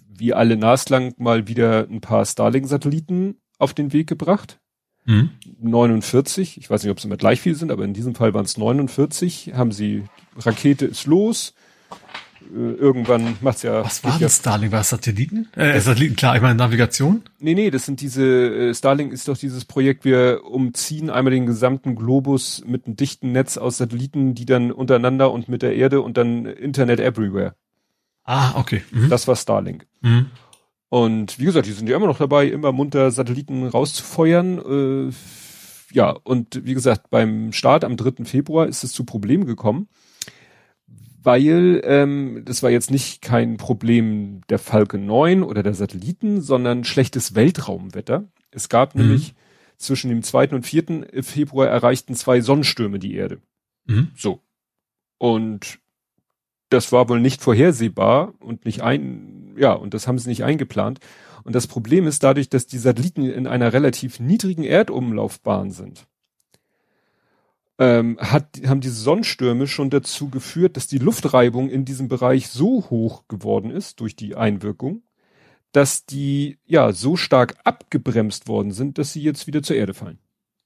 wie 0.08 0.34
alle 0.34 0.58
naslang, 0.58 1.14
mal 1.18 1.48
wieder 1.48 1.88
ein 1.90 2.02
paar 2.02 2.26
Starlink-Satelliten 2.26 3.38
auf 3.58 3.74
den 3.74 3.92
Weg 3.94 4.08
gebracht. 4.08 4.60
Mhm. 5.06 5.32
49, 5.60 6.58
ich 6.58 6.70
weiß 6.70 6.84
nicht, 6.84 6.92
ob 6.92 6.98
es 6.98 7.06
immer 7.06 7.18
gleich 7.18 7.42
viel 7.42 7.56
sind, 7.56 7.72
aber 7.72 7.84
in 7.84 7.94
diesem 7.94 8.16
Fall 8.16 8.34
waren 8.34 8.46
es 8.46 8.58
49, 8.58 9.54
haben 9.56 9.72
sie, 9.72 10.04
Rakete 10.38 10.86
ist 10.86 11.08
los, 11.08 11.54
irgendwann 12.52 13.38
macht's 13.42 13.64
ja. 13.64 13.84
Was 13.84 14.04
war 14.04 14.18
denn 14.18 14.30
Starlink? 14.30 14.72
War 14.72 14.82
es 14.82 14.90
Satelliten? 14.90 15.48
Äh, 15.56 15.80
Satelliten, 15.80 16.16
klar, 16.16 16.36
ich 16.36 16.42
meine 16.42 16.56
Navigation? 16.56 17.24
Nee, 17.40 17.54
nee, 17.54 17.70
das 17.72 17.86
sind 17.86 18.02
diese, 18.02 18.24
äh, 18.24 18.74
Starlink 18.74 19.14
ist 19.14 19.28
doch 19.28 19.38
dieses 19.38 19.66
Projekt, 19.66 20.06
wir 20.06 20.42
umziehen 20.46 21.10
einmal 21.10 21.32
den 21.32 21.46
gesamten 21.46 21.96
Globus 21.96 22.64
mit 22.66 22.86
einem 22.86 22.96
dichten 22.96 23.32
Netz 23.32 23.58
aus 23.58 23.78
Satelliten, 23.78 24.36
die 24.36 24.46
dann 24.46 24.72
untereinander 24.72 25.32
und 25.32 25.50
mit 25.50 25.62
der 25.62 25.76
Erde 25.76 26.02
und 26.02 26.18
dann 26.18 26.46
Internet 26.46 27.00
everywhere. 27.00 27.56
Ah, 28.24 28.54
okay. 28.56 28.84
Mhm. 28.92 29.10
Das 29.10 29.28
war 29.28 29.36
Starlink. 29.36 29.86
Mhm. 30.02 30.28
Und 30.90 31.40
wie 31.40 31.46
gesagt, 31.46 31.68
die 31.68 31.72
sind 31.72 31.88
ja 31.88 31.96
immer 31.96 32.08
noch 32.08 32.18
dabei, 32.18 32.48
immer 32.48 32.72
munter 32.72 33.12
Satelliten 33.12 33.68
rauszufeuern. 33.68 35.10
Äh, 35.10 35.14
ja, 35.94 36.12
und 36.12 36.66
wie 36.66 36.74
gesagt, 36.74 37.10
beim 37.10 37.54
Start 37.54 37.84
am 37.84 37.98
3. 37.98 38.26
Februar 38.26 38.68
ist 38.68 38.84
es 38.84 38.92
zu 38.92 39.04
Problemen 39.04 39.46
gekommen 39.46 39.88
weil 41.30 41.82
ähm, 41.84 42.42
das 42.44 42.64
war 42.64 42.72
jetzt 42.72 42.90
nicht 42.90 43.22
kein 43.22 43.58
Problem 43.58 44.42
der 44.50 44.58
Falcon 44.58 45.06
9 45.06 45.44
oder 45.44 45.62
der 45.62 45.76
Satelliten, 45.76 46.42
sondern 46.42 46.84
schlechtes 46.84 47.36
Weltraumwetter. 47.36 48.24
Es 48.50 48.68
gab 48.68 48.96
mhm. 48.96 49.02
nämlich 49.02 49.36
zwischen 49.78 50.10
dem 50.10 50.24
2. 50.24 50.50
und 50.56 50.66
4. 50.66 51.06
Februar 51.22 51.68
erreichten 51.68 52.16
zwei 52.16 52.42
Sonnenstürme 52.42 52.98
die 52.98 53.14
Erde. 53.14 53.44
Mhm. 53.86 54.08
So. 54.16 54.42
Und 55.20 55.78
das 56.70 56.92
war 56.92 57.08
wohl 57.10 57.20
nicht 57.20 57.44
vorhersehbar 57.44 58.34
und 58.40 58.66
nicht 58.66 58.82
ein, 58.82 59.54
ja, 59.56 59.74
und 59.74 59.94
das 59.94 60.08
haben 60.08 60.18
sie 60.18 60.30
nicht 60.30 60.44
eingeplant. 60.44 61.00
Und 61.44 61.54
das 61.54 61.68
Problem 61.68 62.08
ist 62.08 62.24
dadurch, 62.24 62.50
dass 62.50 62.66
die 62.66 62.80
Satelliten 62.80 63.24
in 63.24 63.46
einer 63.46 63.72
relativ 63.72 64.20
niedrigen 64.20 64.64
Erdumlaufbahn 64.64 65.70
sind 65.70 66.08
ähm, 67.80 68.18
hat, 68.20 68.60
haben 68.68 68.82
diese 68.82 68.96
Sonnenstürme 68.96 69.66
schon 69.66 69.90
dazu 69.90 70.30
geführt, 70.30 70.76
dass 70.76 70.88
die 70.88 70.98
Luftreibung 70.98 71.70
in 71.70 71.86
diesem 71.86 72.10
Bereich 72.10 72.50
so 72.50 72.90
hoch 72.90 73.28
geworden 73.30 73.72
ist 73.72 74.02
durch 74.02 74.18
die 74.18 74.36
Einwirkung, 74.36 75.02
dass 75.72 76.06
die 76.06 76.60
ja 76.66 76.92
so 76.92 77.16
stark 77.16 77.56
abgebremst 77.64 78.50
worden 78.50 78.72
sind, 78.72 78.98
dass 78.98 79.14
sie 79.14 79.22
jetzt 79.22 79.48
wieder 79.48 79.64
zur 79.64 79.78
Erde 79.78 79.94
fallen. 79.94 80.20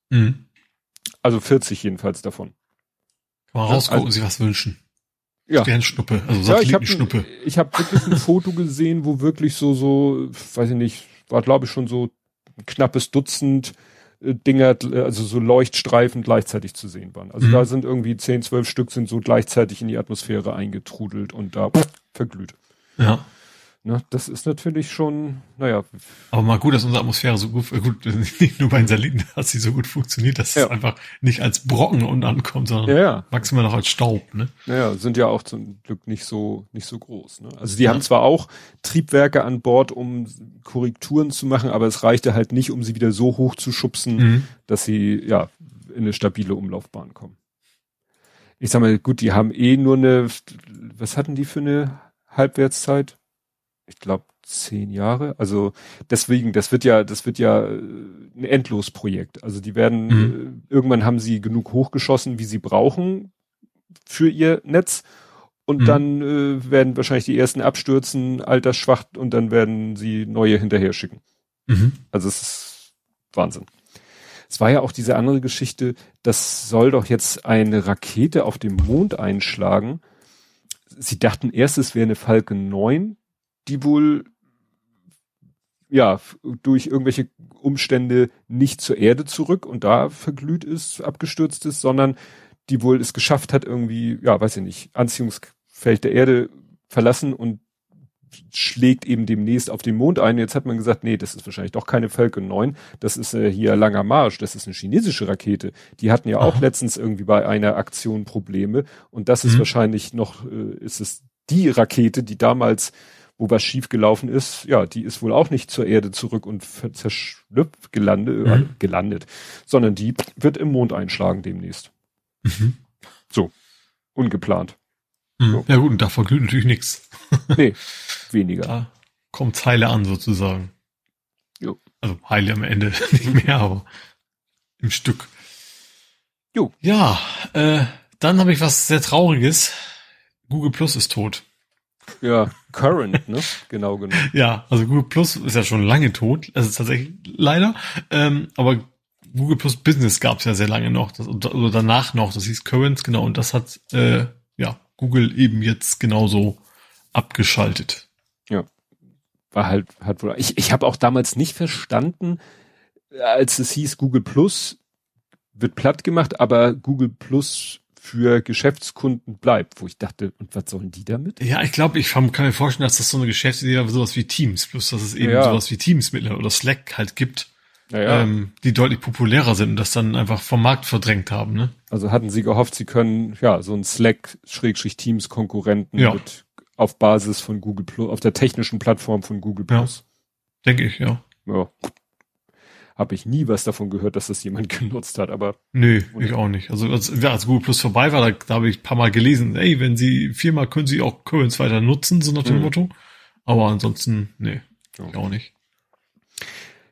Mhm. 0.10 0.46
Also 1.22 1.40
40 1.40 1.84
jedenfalls 1.84 2.24
davon. 2.24 2.54
Mal 3.54 3.66
rausgucken, 3.66 4.06
also, 4.06 4.20
sie 4.20 4.26
was 4.26 4.40
wünschen. 4.40 4.80
Ja. 5.46 5.62
Sternschnuppe, 5.62 6.24
also 6.28 6.42
Satellitenschnuppe. 6.42 7.18
Ja, 7.18 7.24
ich 7.46 7.58
habe 7.60 7.70
hab 7.70 7.80
wirklich 7.80 8.08
ein 8.08 8.18
Foto 8.18 8.54
gesehen, 8.54 9.06
wo 9.06 9.20
wirklich 9.20 9.54
so, 9.54 9.76
so, 9.76 10.30
weiß 10.56 10.72
ich 10.72 10.76
nicht, 10.76 11.06
war 11.30 11.44
glaube 11.44 11.66
ich 11.66 11.72
schon 11.72 11.86
so 11.86 12.10
ein 12.58 12.66
knappes 12.66 13.12
Dutzend 13.12 13.74
Dinger, 14.24 14.78
also 14.94 15.24
so 15.24 15.40
Leuchtstreifen 15.40 16.24
gleichzeitig 16.24 16.74
zu 16.74 16.88
sehen 16.88 17.14
waren. 17.16 17.32
Also 17.32 17.48
mhm. 17.48 17.52
da 17.52 17.66
sind 17.66 17.84
irgendwie 17.84 18.16
10, 18.16 18.42
12 18.42 18.70
Stück 18.70 18.92
sind 18.92 19.10
so 19.10 19.20
gleichzeitig 19.20 19.82
in 19.82 19.90
die 19.90 19.98
Atmosphäre 19.98 20.54
eingetrudelt 20.54 21.34
und 21.34 21.56
da 21.56 21.70
pff, 21.70 21.88
verglüht. 22.14 22.54
Ja. 22.98 23.26
Ne, 23.86 24.02
das 24.12 24.30
ist 24.30 24.46
natürlich 24.46 24.90
schon, 24.92 25.42
naja. 25.58 25.84
Aber 26.32 26.42
mal 26.42 26.58
gut, 26.58 26.74
dass 26.74 26.86
unsere 26.86 27.02
Atmosphäre 27.02 27.38
so 27.38 27.50
gut, 27.50 27.70
gut 27.70 28.06
nicht 28.40 28.62
nur 28.62 28.70
bei 28.70 28.78
den 28.78 28.88
Satelliten, 28.88 29.26
dass 29.36 29.52
sie 29.52 29.60
so 29.60 29.74
gut 29.74 29.88
funktioniert, 29.88 30.40
dass 30.40 30.56
ja. 30.56 30.64
es 30.64 30.72
einfach 30.72 30.96
nicht 31.20 31.42
als 31.42 31.68
Brocken 31.68 32.04
und 32.04 32.24
ankommt, 32.24 32.70
sondern 32.70 32.96
ja, 32.96 33.02
ja. 33.02 33.26
maximal 33.30 33.62
noch 33.62 33.74
als 33.74 33.90
Staub. 33.90 34.34
Ne? 34.34 34.48
Naja, 34.68 34.94
sind 34.94 35.18
ja 35.18 35.28
auch 35.28 35.44
zum 35.44 35.82
Glück 35.84 36.08
nicht 36.08 36.24
so 36.24 36.66
nicht 36.72 36.86
so 36.86 36.98
groß. 36.98 37.42
Ne? 37.42 37.50
Also 37.60 37.76
die 37.76 37.90
haben 37.90 38.00
zwar 38.00 38.22
auch 38.22 38.48
Triebwerke 38.84 39.44
an 39.44 39.60
Bord, 39.60 39.92
um 39.92 40.28
Korrekturen 40.64 41.32
zu 41.32 41.46
machen, 41.46 41.70
aber 41.70 41.86
es 41.86 42.04
reichte 42.04 42.34
halt 42.34 42.54
nicht, 42.54 42.72
um 42.72 42.84
sie 42.84 42.96
wieder 42.96 43.12
so 43.12 43.36
hoch 43.36 43.56
zu 43.56 43.74
schubsen, 43.74 44.16
mhm. 44.16 44.44
dass 44.66 44.86
sie 44.86 45.22
ja 45.28 45.50
in 45.90 46.04
eine 46.04 46.14
stabile 46.14 46.56
Umlaufbahn 46.56 47.14
kommen. 47.14 47.36
Ich 48.60 48.70
sag 48.70 48.80
mal, 48.80 48.98
gut, 48.98 49.20
die 49.20 49.34
haben 49.34 49.52
eh 49.54 49.76
nur 49.76 49.98
eine, 49.98 50.28
was 50.98 51.18
hatten 51.18 51.36
die 51.36 51.44
für 51.44 51.60
eine 51.60 52.00
Halbwertszeit? 52.30 53.18
Ich 53.86 54.00
glaube, 54.00 54.26
zehn 54.44 54.90
Jahre. 54.90 55.36
Also 55.38 55.74
deswegen, 56.10 56.54
das 56.54 56.72
wird 56.72 56.84
ja, 56.84 57.04
das 57.04 57.26
wird 57.26 57.40
ja 57.40 57.66
äh, 57.66 57.78
ein 57.78 58.44
Endlosprojekt. 58.44 59.44
Also 59.44 59.62
die 59.62 59.76
werden, 59.76 60.08
mhm. 60.08 60.64
äh, 60.70 60.74
irgendwann 60.74 61.06
haben 61.06 61.20
sie 61.20 61.42
genug 61.42 61.74
hochgeschossen, 61.74 62.40
wie 62.40 62.46
sie 62.46 62.60
brauchen 62.60 63.32
für 64.06 64.30
ihr 64.30 64.62
Netz. 64.64 65.04
Und 65.66 65.82
mhm. 65.82 65.86
dann 65.86 66.22
äh, 66.22 66.72
werden 66.72 66.98
wahrscheinlich 66.98 67.26
die 67.26 67.38
ersten 67.38 67.62
abstürzen, 67.62 68.42
altersschwach, 68.42 69.06
und 69.16 69.34
dann 69.34 69.50
werden 69.50 69.96
sie 69.96 70.26
neue 70.26 70.58
hinterher 70.58 70.92
schicken. 70.92 71.22
Mhm. 71.68 71.94
Also 72.12 72.28
es 72.28 72.42
ist 72.42 72.94
Wahnsinn. 73.32 73.66
Es 74.50 74.60
war 74.60 74.70
ja 74.70 74.82
auch 74.82 74.92
diese 74.92 75.16
andere 75.16 75.42
Geschichte, 75.42 75.96
das 76.22 76.70
soll 76.70 76.92
doch 76.92 77.06
jetzt 77.06 77.46
eine 77.46 77.88
Rakete 77.88 78.44
auf 78.46 78.58
dem 78.58 78.76
Mond 78.76 79.20
einschlagen. 79.20 80.02
Sie 80.90 81.18
dachten 81.18 81.50
erst, 81.50 81.78
es 81.78 81.96
wäre 81.96 82.04
eine 82.04 82.16
Falcon 82.16 82.70
9, 82.70 83.18
die 83.68 83.84
wohl 83.84 84.26
ja 85.90 86.20
durch 86.64 86.88
irgendwelche 86.88 87.30
Umstände 87.54 88.30
nicht 88.48 88.82
zur 88.82 88.98
Erde 88.98 89.26
zurück 89.26 89.66
und 89.66 89.84
da 89.84 90.10
verglüht 90.10 90.64
ist, 90.64 91.02
abgestürzt 91.02 91.66
ist, 91.66 91.82
sondern 91.82 92.16
die 92.70 92.82
wohl 92.82 93.00
es 93.00 93.14
geschafft 93.14 93.54
hat, 93.54 93.66
irgendwie, 93.66 94.18
ja, 94.22 94.40
weiß 94.40 94.58
ich 94.58 94.64
nicht, 94.64 94.96
Anziehungsfeld 94.96 96.04
der 96.04 96.14
Erde 96.14 96.50
verlassen 96.88 97.34
und 97.34 97.60
schlägt 98.52 99.06
eben 99.06 99.26
demnächst 99.26 99.70
auf 99.70 99.82
den 99.82 99.96
Mond 99.96 100.20
ein. 100.20 100.38
Jetzt 100.38 100.56
hat 100.56 100.66
man 100.66 100.78
gesagt, 100.78 101.04
nee, 101.04 101.18
das 101.18 101.36
ist 101.36 101.46
wahrscheinlich 101.46 101.72
doch 101.72 101.86
keine 101.86 102.10
Falcon 102.10 102.48
9, 102.48 102.76
das 103.00 103.18
ist 103.18 103.34
äh, 103.34 103.52
hier 103.52 103.76
langer 103.76 104.04
Marsch, 104.04 104.38
das 104.40 104.56
ist 104.56 104.68
eine 104.68 104.74
chinesische 104.74 105.28
Rakete. 105.28 105.72
Die 106.00 106.12
hatten 106.12 106.30
ja 106.30 106.40
auch 106.40 106.56
Aha. 106.56 106.62
letztens 106.62 106.98
irgendwie 106.98 107.24
bei 107.26 107.48
einer 107.48 107.76
Aktion 107.76 108.26
Probleme 108.26 108.86
und 109.12 109.30
das 109.30 109.46
ist 109.46 109.56
mhm. 109.56 109.60
wahrscheinlich 109.60 110.14
noch, 110.14 110.46
äh, 110.46 110.78
ist 110.80 111.02
es 111.02 111.24
die 111.50 111.70
Rakete, 111.70 112.24
die 112.24 112.38
damals 112.38 112.92
wo 113.44 113.50
was 113.50 113.62
schiefgelaufen 113.62 114.30
ist, 114.30 114.64
ja, 114.66 114.86
die 114.86 115.04
ist 115.04 115.22
wohl 115.22 115.34
auch 115.34 115.50
nicht 115.50 115.70
zur 115.70 115.86
Erde 115.86 116.12
zurück 116.12 116.46
und 116.46 116.64
zerschlüpft, 116.64 117.92
gelandet, 117.92 118.48
mhm. 118.48 118.54
äh, 118.54 118.66
gelandet, 118.80 119.26
sondern 119.66 119.96
die 119.96 120.14
wird 120.38 120.56
im 120.56 120.72
Mond 120.72 120.94
einschlagen 120.94 121.42
demnächst. 121.42 121.92
Mhm. 122.44 122.78
So, 123.30 123.52
ungeplant. 124.14 124.78
Mhm. 125.40 125.52
So. 125.52 125.66
Ja 125.68 125.76
gut, 125.76 125.92
und 125.92 126.02
da 126.02 126.08
verglüht 126.08 126.42
natürlich 126.42 126.64
nichts. 126.64 127.10
nee, 127.58 127.74
weniger. 128.32 128.64
Da 128.64 128.92
kommt 129.32 129.66
Heile 129.66 129.90
an 129.90 130.06
sozusagen. 130.06 130.72
Jo. 131.60 131.82
Also 132.00 132.18
Heile 132.30 132.54
am 132.54 132.64
Ende 132.64 132.94
nicht 133.12 133.46
mehr, 133.46 133.58
aber 133.60 133.86
im 134.78 134.90
Stück. 134.90 135.28
Jo. 136.56 136.72
Ja, 136.80 137.20
äh, 137.52 137.84
dann 138.20 138.40
habe 138.40 138.54
ich 138.54 138.62
was 138.62 138.88
sehr 138.88 139.02
Trauriges. 139.02 139.74
Google 140.48 140.72
Plus 140.72 140.96
ist 140.96 141.12
tot. 141.12 141.44
Ja, 142.22 142.52
Current, 142.74 143.30
ne? 143.30 143.40
Genau, 143.70 143.98
genau. 143.98 144.16
ja, 144.34 144.66
also 144.70 144.86
Google 144.86 145.04
Plus 145.04 145.38
ist 145.38 145.56
ja 145.56 145.64
schon 145.64 145.84
lange 145.84 146.12
tot. 146.12 146.52
Also 146.54 146.70
tatsächlich 146.72 147.14
leider. 147.26 147.76
Ähm, 148.10 148.50
aber 148.58 148.80
Google 149.34 149.58
Plus 149.58 149.78
Business 149.78 150.20
gab 150.20 150.40
es 150.40 150.46
ja 150.46 150.54
sehr 150.54 150.68
lange 150.68 150.92
noch. 150.92 151.12
Das, 151.12 151.28
oder 151.28 151.72
danach 151.72 152.14
noch. 152.14 152.34
Das 152.34 152.46
hieß 152.46 152.66
Current, 152.66 153.04
genau. 153.04 153.24
Und 153.24 153.38
das 153.38 153.54
hat 153.54 153.80
äh, 153.94 154.26
ja 154.58 154.78
Google 154.98 155.40
eben 155.40 155.62
jetzt 155.62 156.00
genauso 156.00 156.58
abgeschaltet. 157.14 158.10
Ja. 158.50 158.64
War 159.52 159.68
halt, 159.68 159.88
hat 160.02 160.24
wohl. 160.24 160.36
Ich, 160.38 160.58
ich 160.58 160.72
habe 160.72 160.86
auch 160.86 160.98
damals 160.98 161.36
nicht 161.36 161.56
verstanden, 161.56 162.40
als 163.22 163.60
es 163.60 163.72
hieß, 163.72 163.98
Google 163.98 164.22
Plus 164.22 164.80
wird 165.54 165.76
platt 165.76 166.04
gemacht, 166.04 166.40
aber 166.40 166.74
Google 166.74 167.10
Plus 167.10 167.80
für 168.04 168.42
Geschäftskunden 168.42 169.38
bleibt, 169.38 169.82
wo 169.82 169.88
ich 169.88 169.98
dachte, 169.98 170.34
und 170.38 170.54
was 170.54 170.66
sollen 170.70 170.92
die 170.92 171.06
damit? 171.06 171.42
Ja, 171.42 171.64
ich 171.64 171.72
glaube, 171.72 172.00
ich 172.00 172.12
kann 172.12 172.32
mir 172.38 172.52
vorstellen, 172.52 172.86
dass 172.86 172.98
das 172.98 173.10
so 173.10 173.16
eine 173.16 173.28
Geschäftsidee 173.28 173.78
war, 173.78 173.88
sowas 173.88 174.18
wie 174.18 174.26
Teams, 174.26 174.68
plus 174.68 174.90
dass 174.90 175.02
es 175.02 175.16
eben 175.16 175.32
ja. 175.32 175.46
sowas 175.46 175.72
wie 175.72 175.78
Teams 175.78 176.12
mittlerweile 176.12 176.40
oder 176.40 176.50
Slack 176.50 176.98
halt 176.98 177.16
gibt, 177.16 177.48
ja, 177.92 178.22
ähm, 178.22 178.52
die 178.66 178.74
deutlich 178.74 179.00
populärer 179.00 179.56
sind 179.56 179.70
und 179.70 179.78
das 179.78 179.94
dann 179.94 180.18
einfach 180.18 180.42
vom 180.42 180.62
Markt 180.62 180.86
verdrängt 180.86 181.32
haben. 181.32 181.54
Ne? 181.54 181.70
Also 181.90 182.12
hatten 182.12 182.30
sie 182.30 182.44
gehofft, 182.44 182.76
sie 182.76 182.84
können 182.84 183.38
ja 183.40 183.62
so 183.62 183.74
ein 183.74 183.86
Slack-Teams-Konkurrenten 183.86 185.98
ja. 185.98 186.14
mit 186.14 186.44
auf 186.76 187.00
Basis 187.00 187.40
von 187.40 187.62
Google 187.62 187.86
Plus, 187.86 188.10
auf 188.10 188.20
der 188.20 188.34
technischen 188.34 188.80
Plattform 188.80 189.24
von 189.24 189.40
Google 189.40 189.64
Plus. 189.66 190.04
Ja, 190.66 190.74
denke 190.74 190.84
ich, 190.84 191.00
ja. 191.00 191.24
Ja. 191.46 191.72
Habe 192.96 193.16
ich 193.16 193.26
nie 193.26 193.48
was 193.48 193.64
davon 193.64 193.90
gehört, 193.90 194.16
dass 194.16 194.28
das 194.28 194.44
jemand 194.44 194.70
genutzt 194.80 195.18
hat, 195.18 195.30
aber. 195.30 195.56
Nö, 195.72 196.02
ich 196.20 196.34
auch 196.34 196.48
nicht. 196.48 196.72
Also 196.72 196.88
als, 196.90 197.12
ja, 197.22 197.32
als 197.32 197.46
Google 197.46 197.64
Plus 197.64 197.82
vorbei 197.82 198.12
war, 198.12 198.30
da, 198.30 198.38
da 198.48 198.56
habe 198.56 198.70
ich 198.70 198.80
ein 198.80 198.84
paar 198.84 198.98
Mal 198.98 199.12
gelesen, 199.12 199.56
ey, 199.56 199.80
wenn 199.80 199.98
Sie 199.98 200.30
viermal 200.34 200.68
können 200.68 200.88
Sie 200.88 201.02
auch 201.02 201.24
Currents 201.24 201.60
weiter 201.60 201.82
nutzen, 201.82 202.22
so 202.22 202.32
nach 202.32 202.44
dem 202.44 202.58
mhm. 202.58 202.62
Motto. 202.64 202.90
Aber 203.46 203.68
ansonsten, 203.68 204.34
nee, 204.38 204.62
ich 204.98 205.16
auch 205.16 205.30
nicht. 205.30 205.54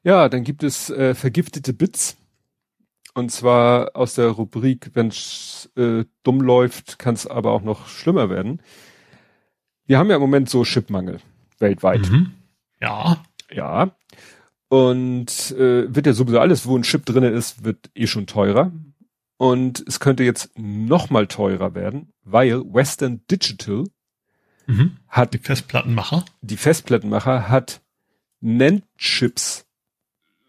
Ja, 0.03 0.29
dann 0.29 0.43
gibt 0.43 0.63
es 0.63 0.89
äh, 0.89 1.13
vergiftete 1.13 1.73
Bits. 1.73 2.17
Und 3.13 3.31
zwar 3.31 3.95
aus 3.95 4.15
der 4.15 4.29
Rubrik, 4.29 4.91
wenn 4.93 5.09
es 5.09 5.69
äh, 5.75 6.05
dumm 6.23 6.41
läuft, 6.41 6.97
kann 6.97 7.13
es 7.13 7.27
aber 7.27 7.51
auch 7.51 7.61
noch 7.61 7.87
schlimmer 7.87 8.29
werden. 8.29 8.61
Wir 9.85 9.97
haben 9.97 10.09
ja 10.09 10.15
im 10.15 10.21
Moment 10.21 10.49
so 10.49 10.63
Chipmangel 10.63 11.19
weltweit. 11.59 12.09
Mhm. 12.09 12.31
Ja. 12.79 13.21
Ja. 13.51 13.95
Und 14.71 15.51
äh, 15.57 15.93
wird 15.93 16.05
ja 16.05 16.13
sowieso 16.13 16.39
alles, 16.39 16.65
wo 16.65 16.77
ein 16.77 16.83
Chip 16.83 17.05
drinne 17.05 17.27
ist, 17.27 17.65
wird 17.65 17.91
eh 17.93 18.07
schon 18.07 18.25
teurer. 18.25 18.71
Und 19.35 19.83
es 19.85 19.99
könnte 19.99 20.23
jetzt 20.23 20.57
noch 20.57 21.09
mal 21.09 21.27
teurer 21.27 21.75
werden, 21.75 22.13
weil 22.23 22.61
Western 22.61 23.19
Digital 23.29 23.83
mhm. 24.67 24.95
hat 25.09 25.33
die 25.33 25.39
Festplattenmacher. 25.39 26.23
Die 26.39 26.55
Festplattenmacher 26.55 27.49
hat 27.49 27.81
NAND-Chips 28.39 29.65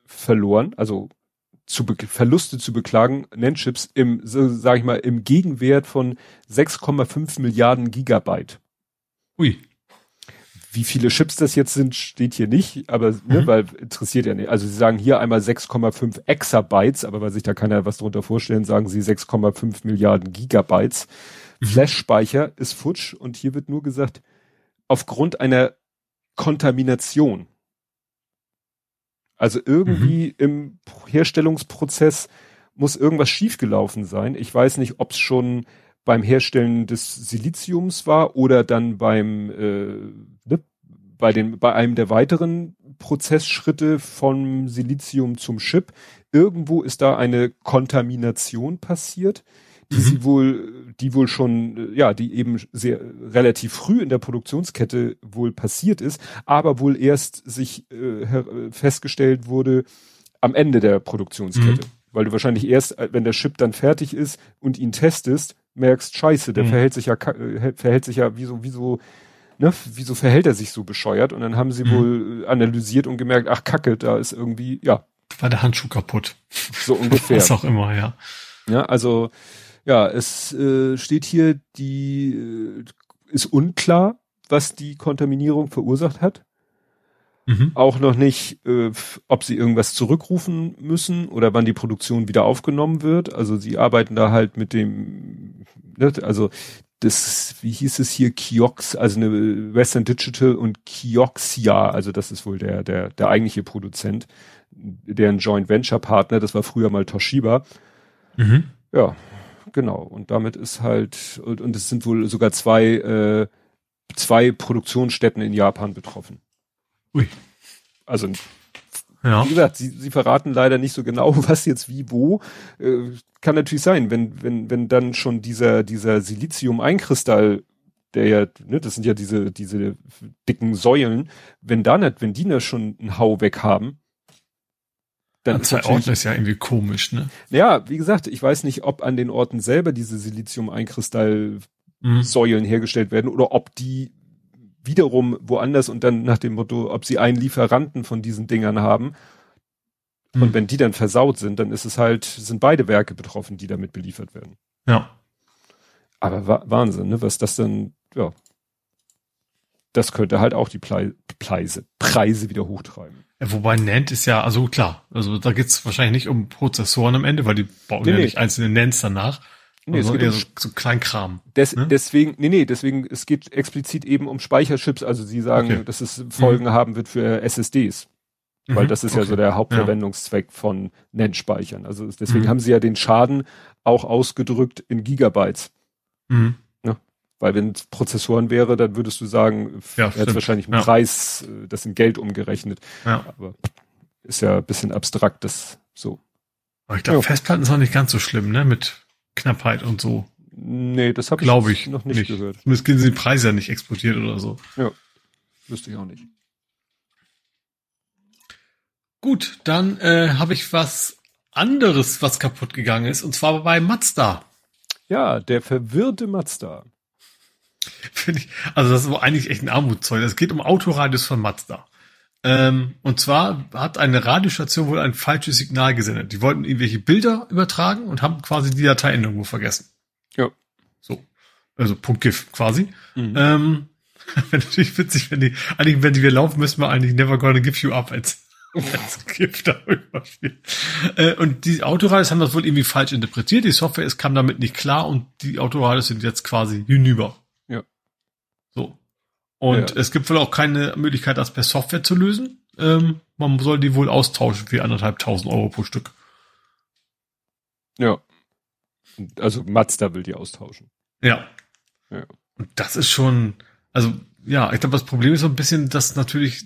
verloren, 0.07 0.73
also 0.77 1.09
zu 1.67 1.85
Verluste 2.07 2.59
zu 2.59 2.73
beklagen, 2.73 3.27
NAND-Chips 3.35 3.91
im, 3.93 4.21
so, 4.23 4.49
sag 4.49 4.79
ich 4.79 4.85
mal, 4.85 4.99
im 4.99 5.25
Gegenwert 5.25 5.89
von 5.89 6.17
6,5 6.49 7.41
Milliarden 7.41 7.91
Gigabyte. 7.91 8.61
Ui. 9.37 9.59
Wie 10.75 10.85
viele 10.85 11.09
Chips 11.09 11.37
das 11.37 11.55
jetzt 11.55 11.75
sind, 11.75 11.95
steht 11.95 12.33
hier 12.33 12.49
nicht, 12.49 12.89
aber 12.89 13.11
ne, 13.27 13.43
mhm. 13.43 13.47
weil 13.47 13.67
interessiert 13.79 14.25
ja 14.25 14.33
nicht. 14.33 14.49
Also 14.49 14.67
sie 14.67 14.73
sagen 14.73 14.97
hier 14.99 15.21
einmal 15.21 15.41
6,5 15.41 16.23
Exabytes, 16.27 17.05
aber 17.05 17.21
weil 17.21 17.31
sich 17.31 17.43
da 17.43 17.53
keiner 17.53 17.85
was 17.85 17.99
drunter 17.99 18.23
vorstellen, 18.23 18.65
sagen 18.65 18.89
sie 18.89 19.01
6,5 19.01 19.87
Milliarden 19.87 20.33
Gigabytes. 20.33 21.09
Mhm. 21.61 21.67
Flash-Speicher 21.67 22.53
ist 22.57 22.73
futsch 22.73 23.13
und 23.13 23.37
hier 23.37 23.53
wird 23.53 23.69
nur 23.69 23.83
gesagt, 23.83 24.23
aufgrund 24.89 25.43
einer 25.43 25.75
Kontamination. 26.37 27.47
Also 29.37 29.61
irgendwie 29.63 30.29
mhm. 30.29 30.35
im 30.39 30.79
Herstellungsprozess 31.07 32.29
muss 32.75 32.97
irgendwas 32.97 33.29
schiefgelaufen 33.29 34.05
sein. 34.05 34.37
Ich 34.37 34.55
weiß 34.55 34.79
nicht, 34.79 35.01
ob 35.01 35.11
es 35.11 35.19
schon 35.19 35.67
beim 36.05 36.23
Herstellen 36.23 36.87
des 36.87 37.15
Siliziums 37.15 38.07
war 38.07 38.37
oder 38.37 38.65
dann 38.65 38.99
beim 38.99 39.51
äh, 39.51 39.87
ne, 40.45 40.61
bei 41.19 41.33
den 41.33 41.59
bei 41.59 41.73
einem 41.73 41.95
der 41.95 42.11
weiteren 42.11 42.77
Prozessschritte 42.99 43.99
vom 43.99 44.69
Silizium 44.69 45.39
zum 45.39 45.59
Chip. 45.59 45.93
Irgendwo 46.33 46.83
ist 46.83 47.03
da 47.03 47.17
eine 47.17 47.51
Kontamination 47.51 48.79
passiert, 48.79 49.45
die 49.91 49.97
mhm. 49.97 50.01
sie 50.01 50.25
wohl, 50.25 50.95
die 51.01 51.15
wohl 51.15 51.29
schon, 51.29 51.95
ja, 51.95 52.15
die 52.15 52.35
eben 52.35 52.61
sehr 52.73 53.01
relativ 53.21 53.73
früh 53.73 54.01
in 54.01 54.09
der 54.09 54.19
Produktionskette 54.19 55.17
wohl 55.21 55.53
passiert 55.53 56.01
ist, 56.01 56.21
aber 56.47 56.79
wohl 56.79 56.97
erst 56.97 57.43
sich 57.45 57.91
äh, 57.91 58.71
festgestellt 58.71 59.47
wurde 59.47 59.85
am 60.41 60.55
Ende 60.55 60.81
der 60.81 61.01
Produktionskette. 61.01 61.87
Mhm. 61.87 61.91
Weil 62.13 62.27
du 62.27 62.33
wahrscheinlich 62.33 62.69
erst, 62.69 62.99
äh, 62.99 63.09
wenn 63.13 63.25
der 63.25 63.33
Chip 63.33 63.59
dann 63.59 63.73
fertig 63.73 64.15
ist 64.15 64.39
und 64.61 64.79
ihn 64.79 64.93
testest, 64.93 65.57
merkst, 65.75 66.17
scheiße, 66.17 66.53
der 66.53 66.65
mhm. 66.65 66.69
verhält 66.69 66.95
sich 66.95 67.07
ja, 67.07 67.15
äh, 67.15 67.73
verhält 67.75 68.05
sich 68.05 68.17
ja 68.17 68.37
wie 68.37 68.45
so, 68.45 68.63
wie 68.63 68.71
so, 68.71 68.99
ne, 69.59 69.73
wieso 69.95 70.15
verhält 70.15 70.47
er 70.47 70.55
sich 70.55 70.73
so 70.73 70.85
bescheuert? 70.85 71.33
Und 71.33 71.41
dann 71.41 71.57
haben 71.57 71.73
sie 71.73 71.85
mhm. 71.85 71.91
wohl 71.91 72.47
analysiert 72.47 73.07
und 73.07 73.17
gemerkt, 73.17 73.49
ach 73.49 73.65
Kacke, 73.65 73.97
da 73.97 74.19
ist 74.19 74.33
irgendwie, 74.33 74.81
ja. 74.83 75.07
War 75.41 75.51
der 75.51 75.63
Handschuh 75.63 75.89
kaputt. 75.89 76.37
So 76.85 76.95
ungefähr. 76.95 77.37
Was 77.37 77.51
auch 77.51 77.65
immer, 77.65 77.95
ja. 77.95 78.17
Ja, 78.69 78.83
also, 78.83 79.31
ja, 79.85 80.09
es 80.09 80.53
äh, 80.53 80.97
steht 80.97 81.25
hier, 81.25 81.61
die 81.77 82.35
äh, 82.35 82.85
ist 83.33 83.47
unklar, 83.47 84.19
was 84.49 84.75
die 84.75 84.97
Kontaminierung 84.97 85.69
verursacht 85.69 86.21
hat. 86.21 86.45
Mhm. 87.47 87.73
Auch 87.75 87.99
noch 87.99 88.15
nicht, 88.15 88.65
äh, 88.67 88.93
ob 89.27 89.43
sie 89.43 89.57
irgendwas 89.57 89.95
zurückrufen 89.95 90.77
müssen 90.81 91.29
oder 91.29 91.53
wann 91.55 91.65
die 91.65 91.73
Produktion 91.73 92.29
wieder 92.29 92.45
aufgenommen 92.45 93.03
wird. 93.03 93.35
Also 93.35 93.57
sie 93.57 93.79
arbeiten 93.79 94.15
da 94.15 94.31
halt 94.31 94.57
mit 94.57 94.73
dem, 94.73 95.65
ne, 95.97 96.13
also 96.23 96.51
das, 97.01 97.57
wie 97.63 97.73
hieß 97.73 97.99
es 97.99 98.13
hier, 98.13 98.31
Kiox, 98.31 98.95
also 98.95 99.19
eine 99.19 99.75
Western 99.75 100.05
Digital 100.05 100.55
und 100.55 100.87
Kioxia, 100.87 101.91
also 101.91 102.13
das 102.13 102.31
ist 102.31 102.47
wohl 102.47 102.59
der, 102.59 102.85
der, 102.85 103.09
der 103.11 103.29
eigentliche 103.29 103.65
Produzent, 103.65 104.27
deren 104.71 105.39
Joint 105.39 105.69
Venture 105.69 105.99
Partner, 105.99 106.39
das 106.39 106.55
war 106.55 106.63
früher 106.63 106.91
mal 106.91 107.05
Toshiba. 107.05 107.65
Mhm. 108.37 108.65
Ja, 108.93 109.17
genau. 109.73 109.99
Und 109.99 110.31
damit 110.31 110.55
ist 110.55 110.81
halt, 110.81 111.41
und, 111.45 111.61
und 111.61 111.75
es 111.75 111.89
sind 111.89 112.07
wohl 112.07 112.29
sogar 112.29 112.53
zwei, 112.53 112.85
äh, 112.85 113.47
zwei 114.15 114.53
Produktionsstätten 114.53 115.43
in 115.43 115.53
Japan 115.53 115.95
betroffen. 115.95 116.41
Ui. 117.15 117.29
Also, 118.07 118.29
ja. 119.23 119.45
wie 119.45 119.51
gesagt, 119.51 119.77
sie, 119.77 119.89
sie 119.89 120.11
verraten 120.11 120.53
leider 120.53 120.79
nicht 120.79 120.93
so 120.93 121.05
genau, 121.05 121.35
was 121.49 121.65
jetzt 121.65 121.89
wie 121.89 122.11
wo. 122.11 122.41
Äh, 122.79 123.11
kann 123.41 123.55
natürlich 123.55 123.83
sein, 123.83 124.11
wenn, 124.11 124.43
wenn, 124.43 124.71
wenn 124.71 124.89
dann 124.89 125.15
schon 125.15 125.43
dieser, 125.43 125.83
dieser 125.83 126.21
Silizium-Einkristall, 126.21 127.65
der 128.15 128.29
ja, 128.29 128.47
ne, 128.65 128.81
das 128.81 128.95
sind 128.95 129.05
ja 129.05 129.15
diese, 129.15 129.51
diese 129.51 129.97
dicken 130.49 130.75
Säulen, 130.75 131.31
wenn 131.61 131.83
da 131.83 131.99
nicht, 131.99 132.21
wenn 132.21 132.35
die 132.35 132.45
da 132.45 132.61
schon 132.61 132.97
einen 133.01 133.19
Hau 133.19 133.41
weg 133.41 133.63
haben, 133.63 133.99
dann 135.45 135.57
an 135.57 135.65
zwei 135.65 135.83
Orten 135.85 136.11
ist 136.11 136.23
ja 136.23 136.33
irgendwie 136.33 136.55
komisch, 136.55 137.11
ne? 137.13 137.29
Ja, 137.51 137.89
wie 137.89 137.97
gesagt, 137.97 138.29
ich 138.29 138.41
weiß 138.41 138.63
nicht, 138.65 138.85
ob 138.85 139.03
an 139.03 139.17
den 139.17 139.29
Orten 139.29 139.59
selber 139.61 139.91
diese 139.93 140.17
Silizium-Einkristall-Säulen 140.19 142.63
mhm. 142.63 142.69
hergestellt 142.69 143.11
werden 143.11 143.29
oder 143.29 143.51
ob 143.51 143.75
die 143.75 144.13
wiederum 144.85 145.39
woanders 145.41 145.89
und 145.89 146.03
dann 146.05 146.23
nach 146.23 146.39
dem 146.39 146.55
Motto, 146.55 146.93
ob 146.93 147.05
sie 147.05 147.19
einen 147.19 147.37
Lieferanten 147.37 148.05
von 148.05 148.23
diesen 148.23 148.47
Dingern 148.47 148.81
haben. 148.81 149.15
Und 150.35 150.43
hm. 150.43 150.55
wenn 150.55 150.67
die 150.67 150.77
dann 150.77 150.93
versaut 150.93 151.39
sind, 151.39 151.59
dann 151.59 151.73
ist 151.73 151.85
es 151.85 151.99
halt, 151.99 152.25
sind 152.25 152.61
beide 152.61 152.89
Werke 152.89 153.15
betroffen, 153.15 153.59
die 153.59 153.67
damit 153.67 153.93
beliefert 153.93 154.35
werden. 154.35 154.57
Ja. 154.87 155.11
Aber 156.21 156.47
wa 156.47 156.63
Wahnsinn, 156.67 157.09
ne? 157.09 157.21
Was 157.21 157.39
das 157.39 157.57
dann, 157.57 157.95
ja. 158.15 158.33
Das 159.93 160.13
könnte 160.13 160.41
halt 160.41 160.55
auch 160.55 160.71
die 160.71 160.79
Ple 160.79 161.15
Preise, 161.39 161.85
Preise 161.99 162.49
wieder 162.49 162.67
hochtreiben. 162.67 163.25
Ja, 163.41 163.51
wobei 163.53 163.77
NAND 163.77 164.13
ist 164.13 164.25
ja, 164.27 164.43
also 164.43 164.69
klar, 164.69 165.05
also 165.11 165.37
da 165.39 165.53
geht's 165.53 165.85
wahrscheinlich 165.85 166.25
nicht 166.25 166.29
um 166.29 166.49
Prozessoren 166.49 167.17
am 167.17 167.25
Ende, 167.25 167.45
weil 167.45 167.57
die 167.57 167.69
bauen 167.89 168.03
nee, 168.05 168.13
ja 168.13 168.17
nee. 168.17 168.23
nicht 168.23 168.39
einzelne 168.39 168.69
NANDs 168.69 169.01
danach, 169.01 169.41
Nee, 169.85 169.99
also 169.99 170.15
es 170.15 170.21
geht 170.21 170.29
um, 170.29 170.35
so, 170.35 170.47
so 170.59 170.69
Kleinkram. 170.71 171.41
Des, 171.57 171.75
ne? 171.75 171.89
Deswegen, 171.89 172.35
nee, 172.39 172.49
nee, 172.49 172.65
deswegen, 172.65 173.07
es 173.11 173.27
geht 173.27 173.53
explizit 173.53 174.05
eben 174.05 174.29
um 174.29 174.39
Speicherchips. 174.39 175.03
Also 175.03 175.25
sie 175.25 175.41
sagen, 175.41 175.73
okay. 175.73 175.85
dass 175.85 176.01
es 176.01 176.25
Folgen 176.31 176.65
mhm. 176.65 176.71
haben 176.71 176.97
wird 176.97 177.09
für 177.09 177.43
SSDs. 177.43 178.09
Weil 178.69 178.85
mhm, 178.85 178.89
das 178.89 179.03
ist 179.03 179.13
okay. 179.13 179.23
ja 179.23 179.27
so 179.27 179.37
der 179.37 179.55
Hauptverwendungszweck 179.57 180.47
ja. 180.47 180.53
von 180.53 180.93
NAND-Speichern. 181.11 181.85
Also 181.85 182.07
deswegen 182.07 182.45
mhm. 182.45 182.49
haben 182.49 182.61
sie 182.61 182.71
ja 182.71 182.79
den 182.79 182.95
Schaden 182.95 183.45
auch 183.83 184.05
ausgedrückt 184.05 184.85
in 184.89 185.03
Gigabytes. 185.03 185.73
Mhm. 186.29 186.55
Ja? 186.85 186.97
Weil 187.41 187.55
wenn 187.55 187.73
es 187.73 187.85
Prozessoren 187.87 188.51
wäre, 188.51 188.77
dann 188.77 188.95
würdest 188.95 189.21
du 189.21 189.27
sagen, 189.27 189.83
ja, 189.97 190.15
hätte 190.15 190.35
wahrscheinlich 190.35 190.67
einen 190.67 190.75
ja. 190.75 190.83
Preis, 190.83 191.43
äh, 191.43 191.67
das 191.67 191.85
in 191.87 191.97
Geld 191.97 192.19
umgerechnet. 192.19 192.79
Ja. 193.05 193.25
Aber 193.27 193.55
ist 194.23 194.43
ja 194.43 194.59
ein 194.59 194.65
bisschen 194.65 194.93
abstrakt, 194.93 195.43
das 195.43 195.81
so. 195.93 196.21
Aber 196.87 196.99
ich 196.99 197.03
glaube. 197.03 197.23
Festplatten 197.25 197.65
sind 197.65 197.75
auch 197.75 197.79
nicht 197.79 197.93
ganz 197.93 198.13
so 198.13 198.21
schlimm, 198.21 198.53
ne? 198.53 198.65
Mit 198.65 199.05
Knappheit 199.35 199.83
und 199.83 200.01
so. 200.01 200.29
Nee, 200.55 201.13
das 201.13 201.31
habe 201.31 201.43
ich, 201.43 201.81
ich 201.81 201.87
noch 201.87 202.05
nicht, 202.05 202.17
nicht. 202.17 202.29
gehört. 202.29 202.61
Zumindest 202.63 202.87
sind 202.87 203.03
die 203.03 203.11
Preise 203.11 203.49
ja 203.49 203.53
nicht 203.53 203.71
explodiert 203.71 204.17
oder 204.17 204.39
so. 204.39 204.59
Ja, 204.77 204.93
wüsste 205.69 205.91
ich 205.91 205.97
auch 205.97 206.05
nicht. 206.05 206.25
Gut, 209.21 209.59
dann 209.65 209.99
äh, 210.01 210.35
habe 210.35 210.53
ich 210.53 210.73
was 210.73 211.17
anderes, 211.53 212.23
was 212.23 212.41
kaputt 212.41 212.75
gegangen 212.75 213.07
ist, 213.07 213.23
und 213.23 213.35
zwar 213.35 213.63
bei 213.63 213.81
Mazda. 213.81 214.45
Ja, 215.09 215.41
der 215.41 215.63
verwirrte 215.63 216.27
Mazda. 216.27 216.85
Finde 218.13 218.41
ich, 218.41 218.49
also 218.75 218.93
das 218.93 219.05
ist 219.05 219.13
eigentlich 219.15 219.51
echt 219.51 219.63
ein 219.63 219.69
Armutszeug. 219.69 220.23
Es 220.23 220.37
geht 220.37 220.53
um 220.53 220.61
Autoradios 220.61 221.27
von 221.27 221.41
Mazda. 221.41 221.87
Ähm, 222.45 222.95
und 223.03 223.21
zwar 223.21 223.69
hat 223.73 223.99
eine 223.99 224.25
Radiostation 224.25 224.89
wohl 224.89 224.99
ein 224.99 225.15
falsches 225.15 225.59
Signal 225.59 225.95
gesendet. 225.95 226.33
Die 226.33 226.41
wollten 226.41 226.65
irgendwelche 226.65 226.99
Bilder 226.99 227.47
übertragen 227.51 228.05
und 228.05 228.21
haben 228.21 228.43
quasi 228.43 228.71
die 228.71 228.83
Datei 228.83 229.15
irgendwo 229.15 229.45
vergessen. 229.45 229.87
Ja. 230.37 230.51
So. 231.01 231.25
Also 231.77 231.97
.gif 231.97 232.51
quasi. 232.53 232.89
Mhm. 233.15 233.35
Ähm, 233.37 233.89
Wäre 234.51 234.63
natürlich 234.63 234.97
witzig, 234.99 235.31
wenn 235.31 235.41
die, 235.41 235.55
eigentlich, 235.79 236.03
wenn 236.03 236.13
die 236.13 236.23
wir 236.23 236.31
laufen, 236.31 236.59
müssen 236.59 236.81
wir 236.81 236.89
eigentlich 236.89 237.15
Never 237.15 237.39
Gonna 237.39 237.61
Give 237.61 237.77
You 237.79 237.93
Up 237.93 238.13
als, 238.13 238.43
als 238.75 239.25
GIF 239.27 239.63
darüber 239.63 240.25
spielen. 240.25 240.59
Äh, 241.17 241.35
und 241.35 241.65
die 241.65 241.83
Autoradios 241.83 242.31
haben 242.31 242.41
das 242.41 242.55
wohl 242.55 242.65
irgendwie 242.67 242.85
falsch 242.85 243.13
interpretiert. 243.13 243.65
Die 243.65 243.73
Software 243.73 244.05
ist, 244.05 244.19
kam 244.19 244.35
damit 244.35 244.59
nicht 244.59 244.75
klar 244.75 245.07
und 245.07 245.27
die 245.43 245.59
Autoradios 245.59 246.09
sind 246.09 246.23
jetzt 246.23 246.43
quasi 246.45 246.85
hinüber. 246.87 247.37
Und 249.63 249.91
ja. 249.91 249.97
es 249.97 250.11
gibt 250.11 250.29
wohl 250.29 250.39
auch 250.39 250.51
keine 250.51 250.93
Möglichkeit, 250.97 251.39
das 251.39 251.53
per 251.53 251.63
Software 251.63 252.03
zu 252.03 252.17
lösen, 252.17 252.67
ähm, 252.79 253.21
man 253.37 253.61
soll 253.61 253.79
die 253.79 253.95
wohl 253.95 254.09
austauschen 254.09 254.67
für 254.67 254.83
anderthalb 254.83 255.21
tausend 255.21 255.53
Euro 255.53 255.69
pro 255.69 255.85
Stück. 255.85 256.11
Ja. 257.97 258.21
Also 259.39 259.63
Mazda 259.63 260.15
will 260.15 260.25
die 260.25 260.35
austauschen. 260.35 260.91
Ja. 261.23 261.47
ja. 262.11 262.27
Und 262.59 262.71
das 262.75 262.97
ist 262.97 263.09
schon, 263.09 263.55
also 263.93 264.13
ja, 264.45 264.73
ich 264.73 264.81
glaube, 264.81 264.97
das 264.97 265.05
Problem 265.05 265.33
ist 265.33 265.43
so 265.43 265.47
ein 265.47 265.55
bisschen, 265.55 265.89
dass 265.89 266.17
natürlich 266.17 266.65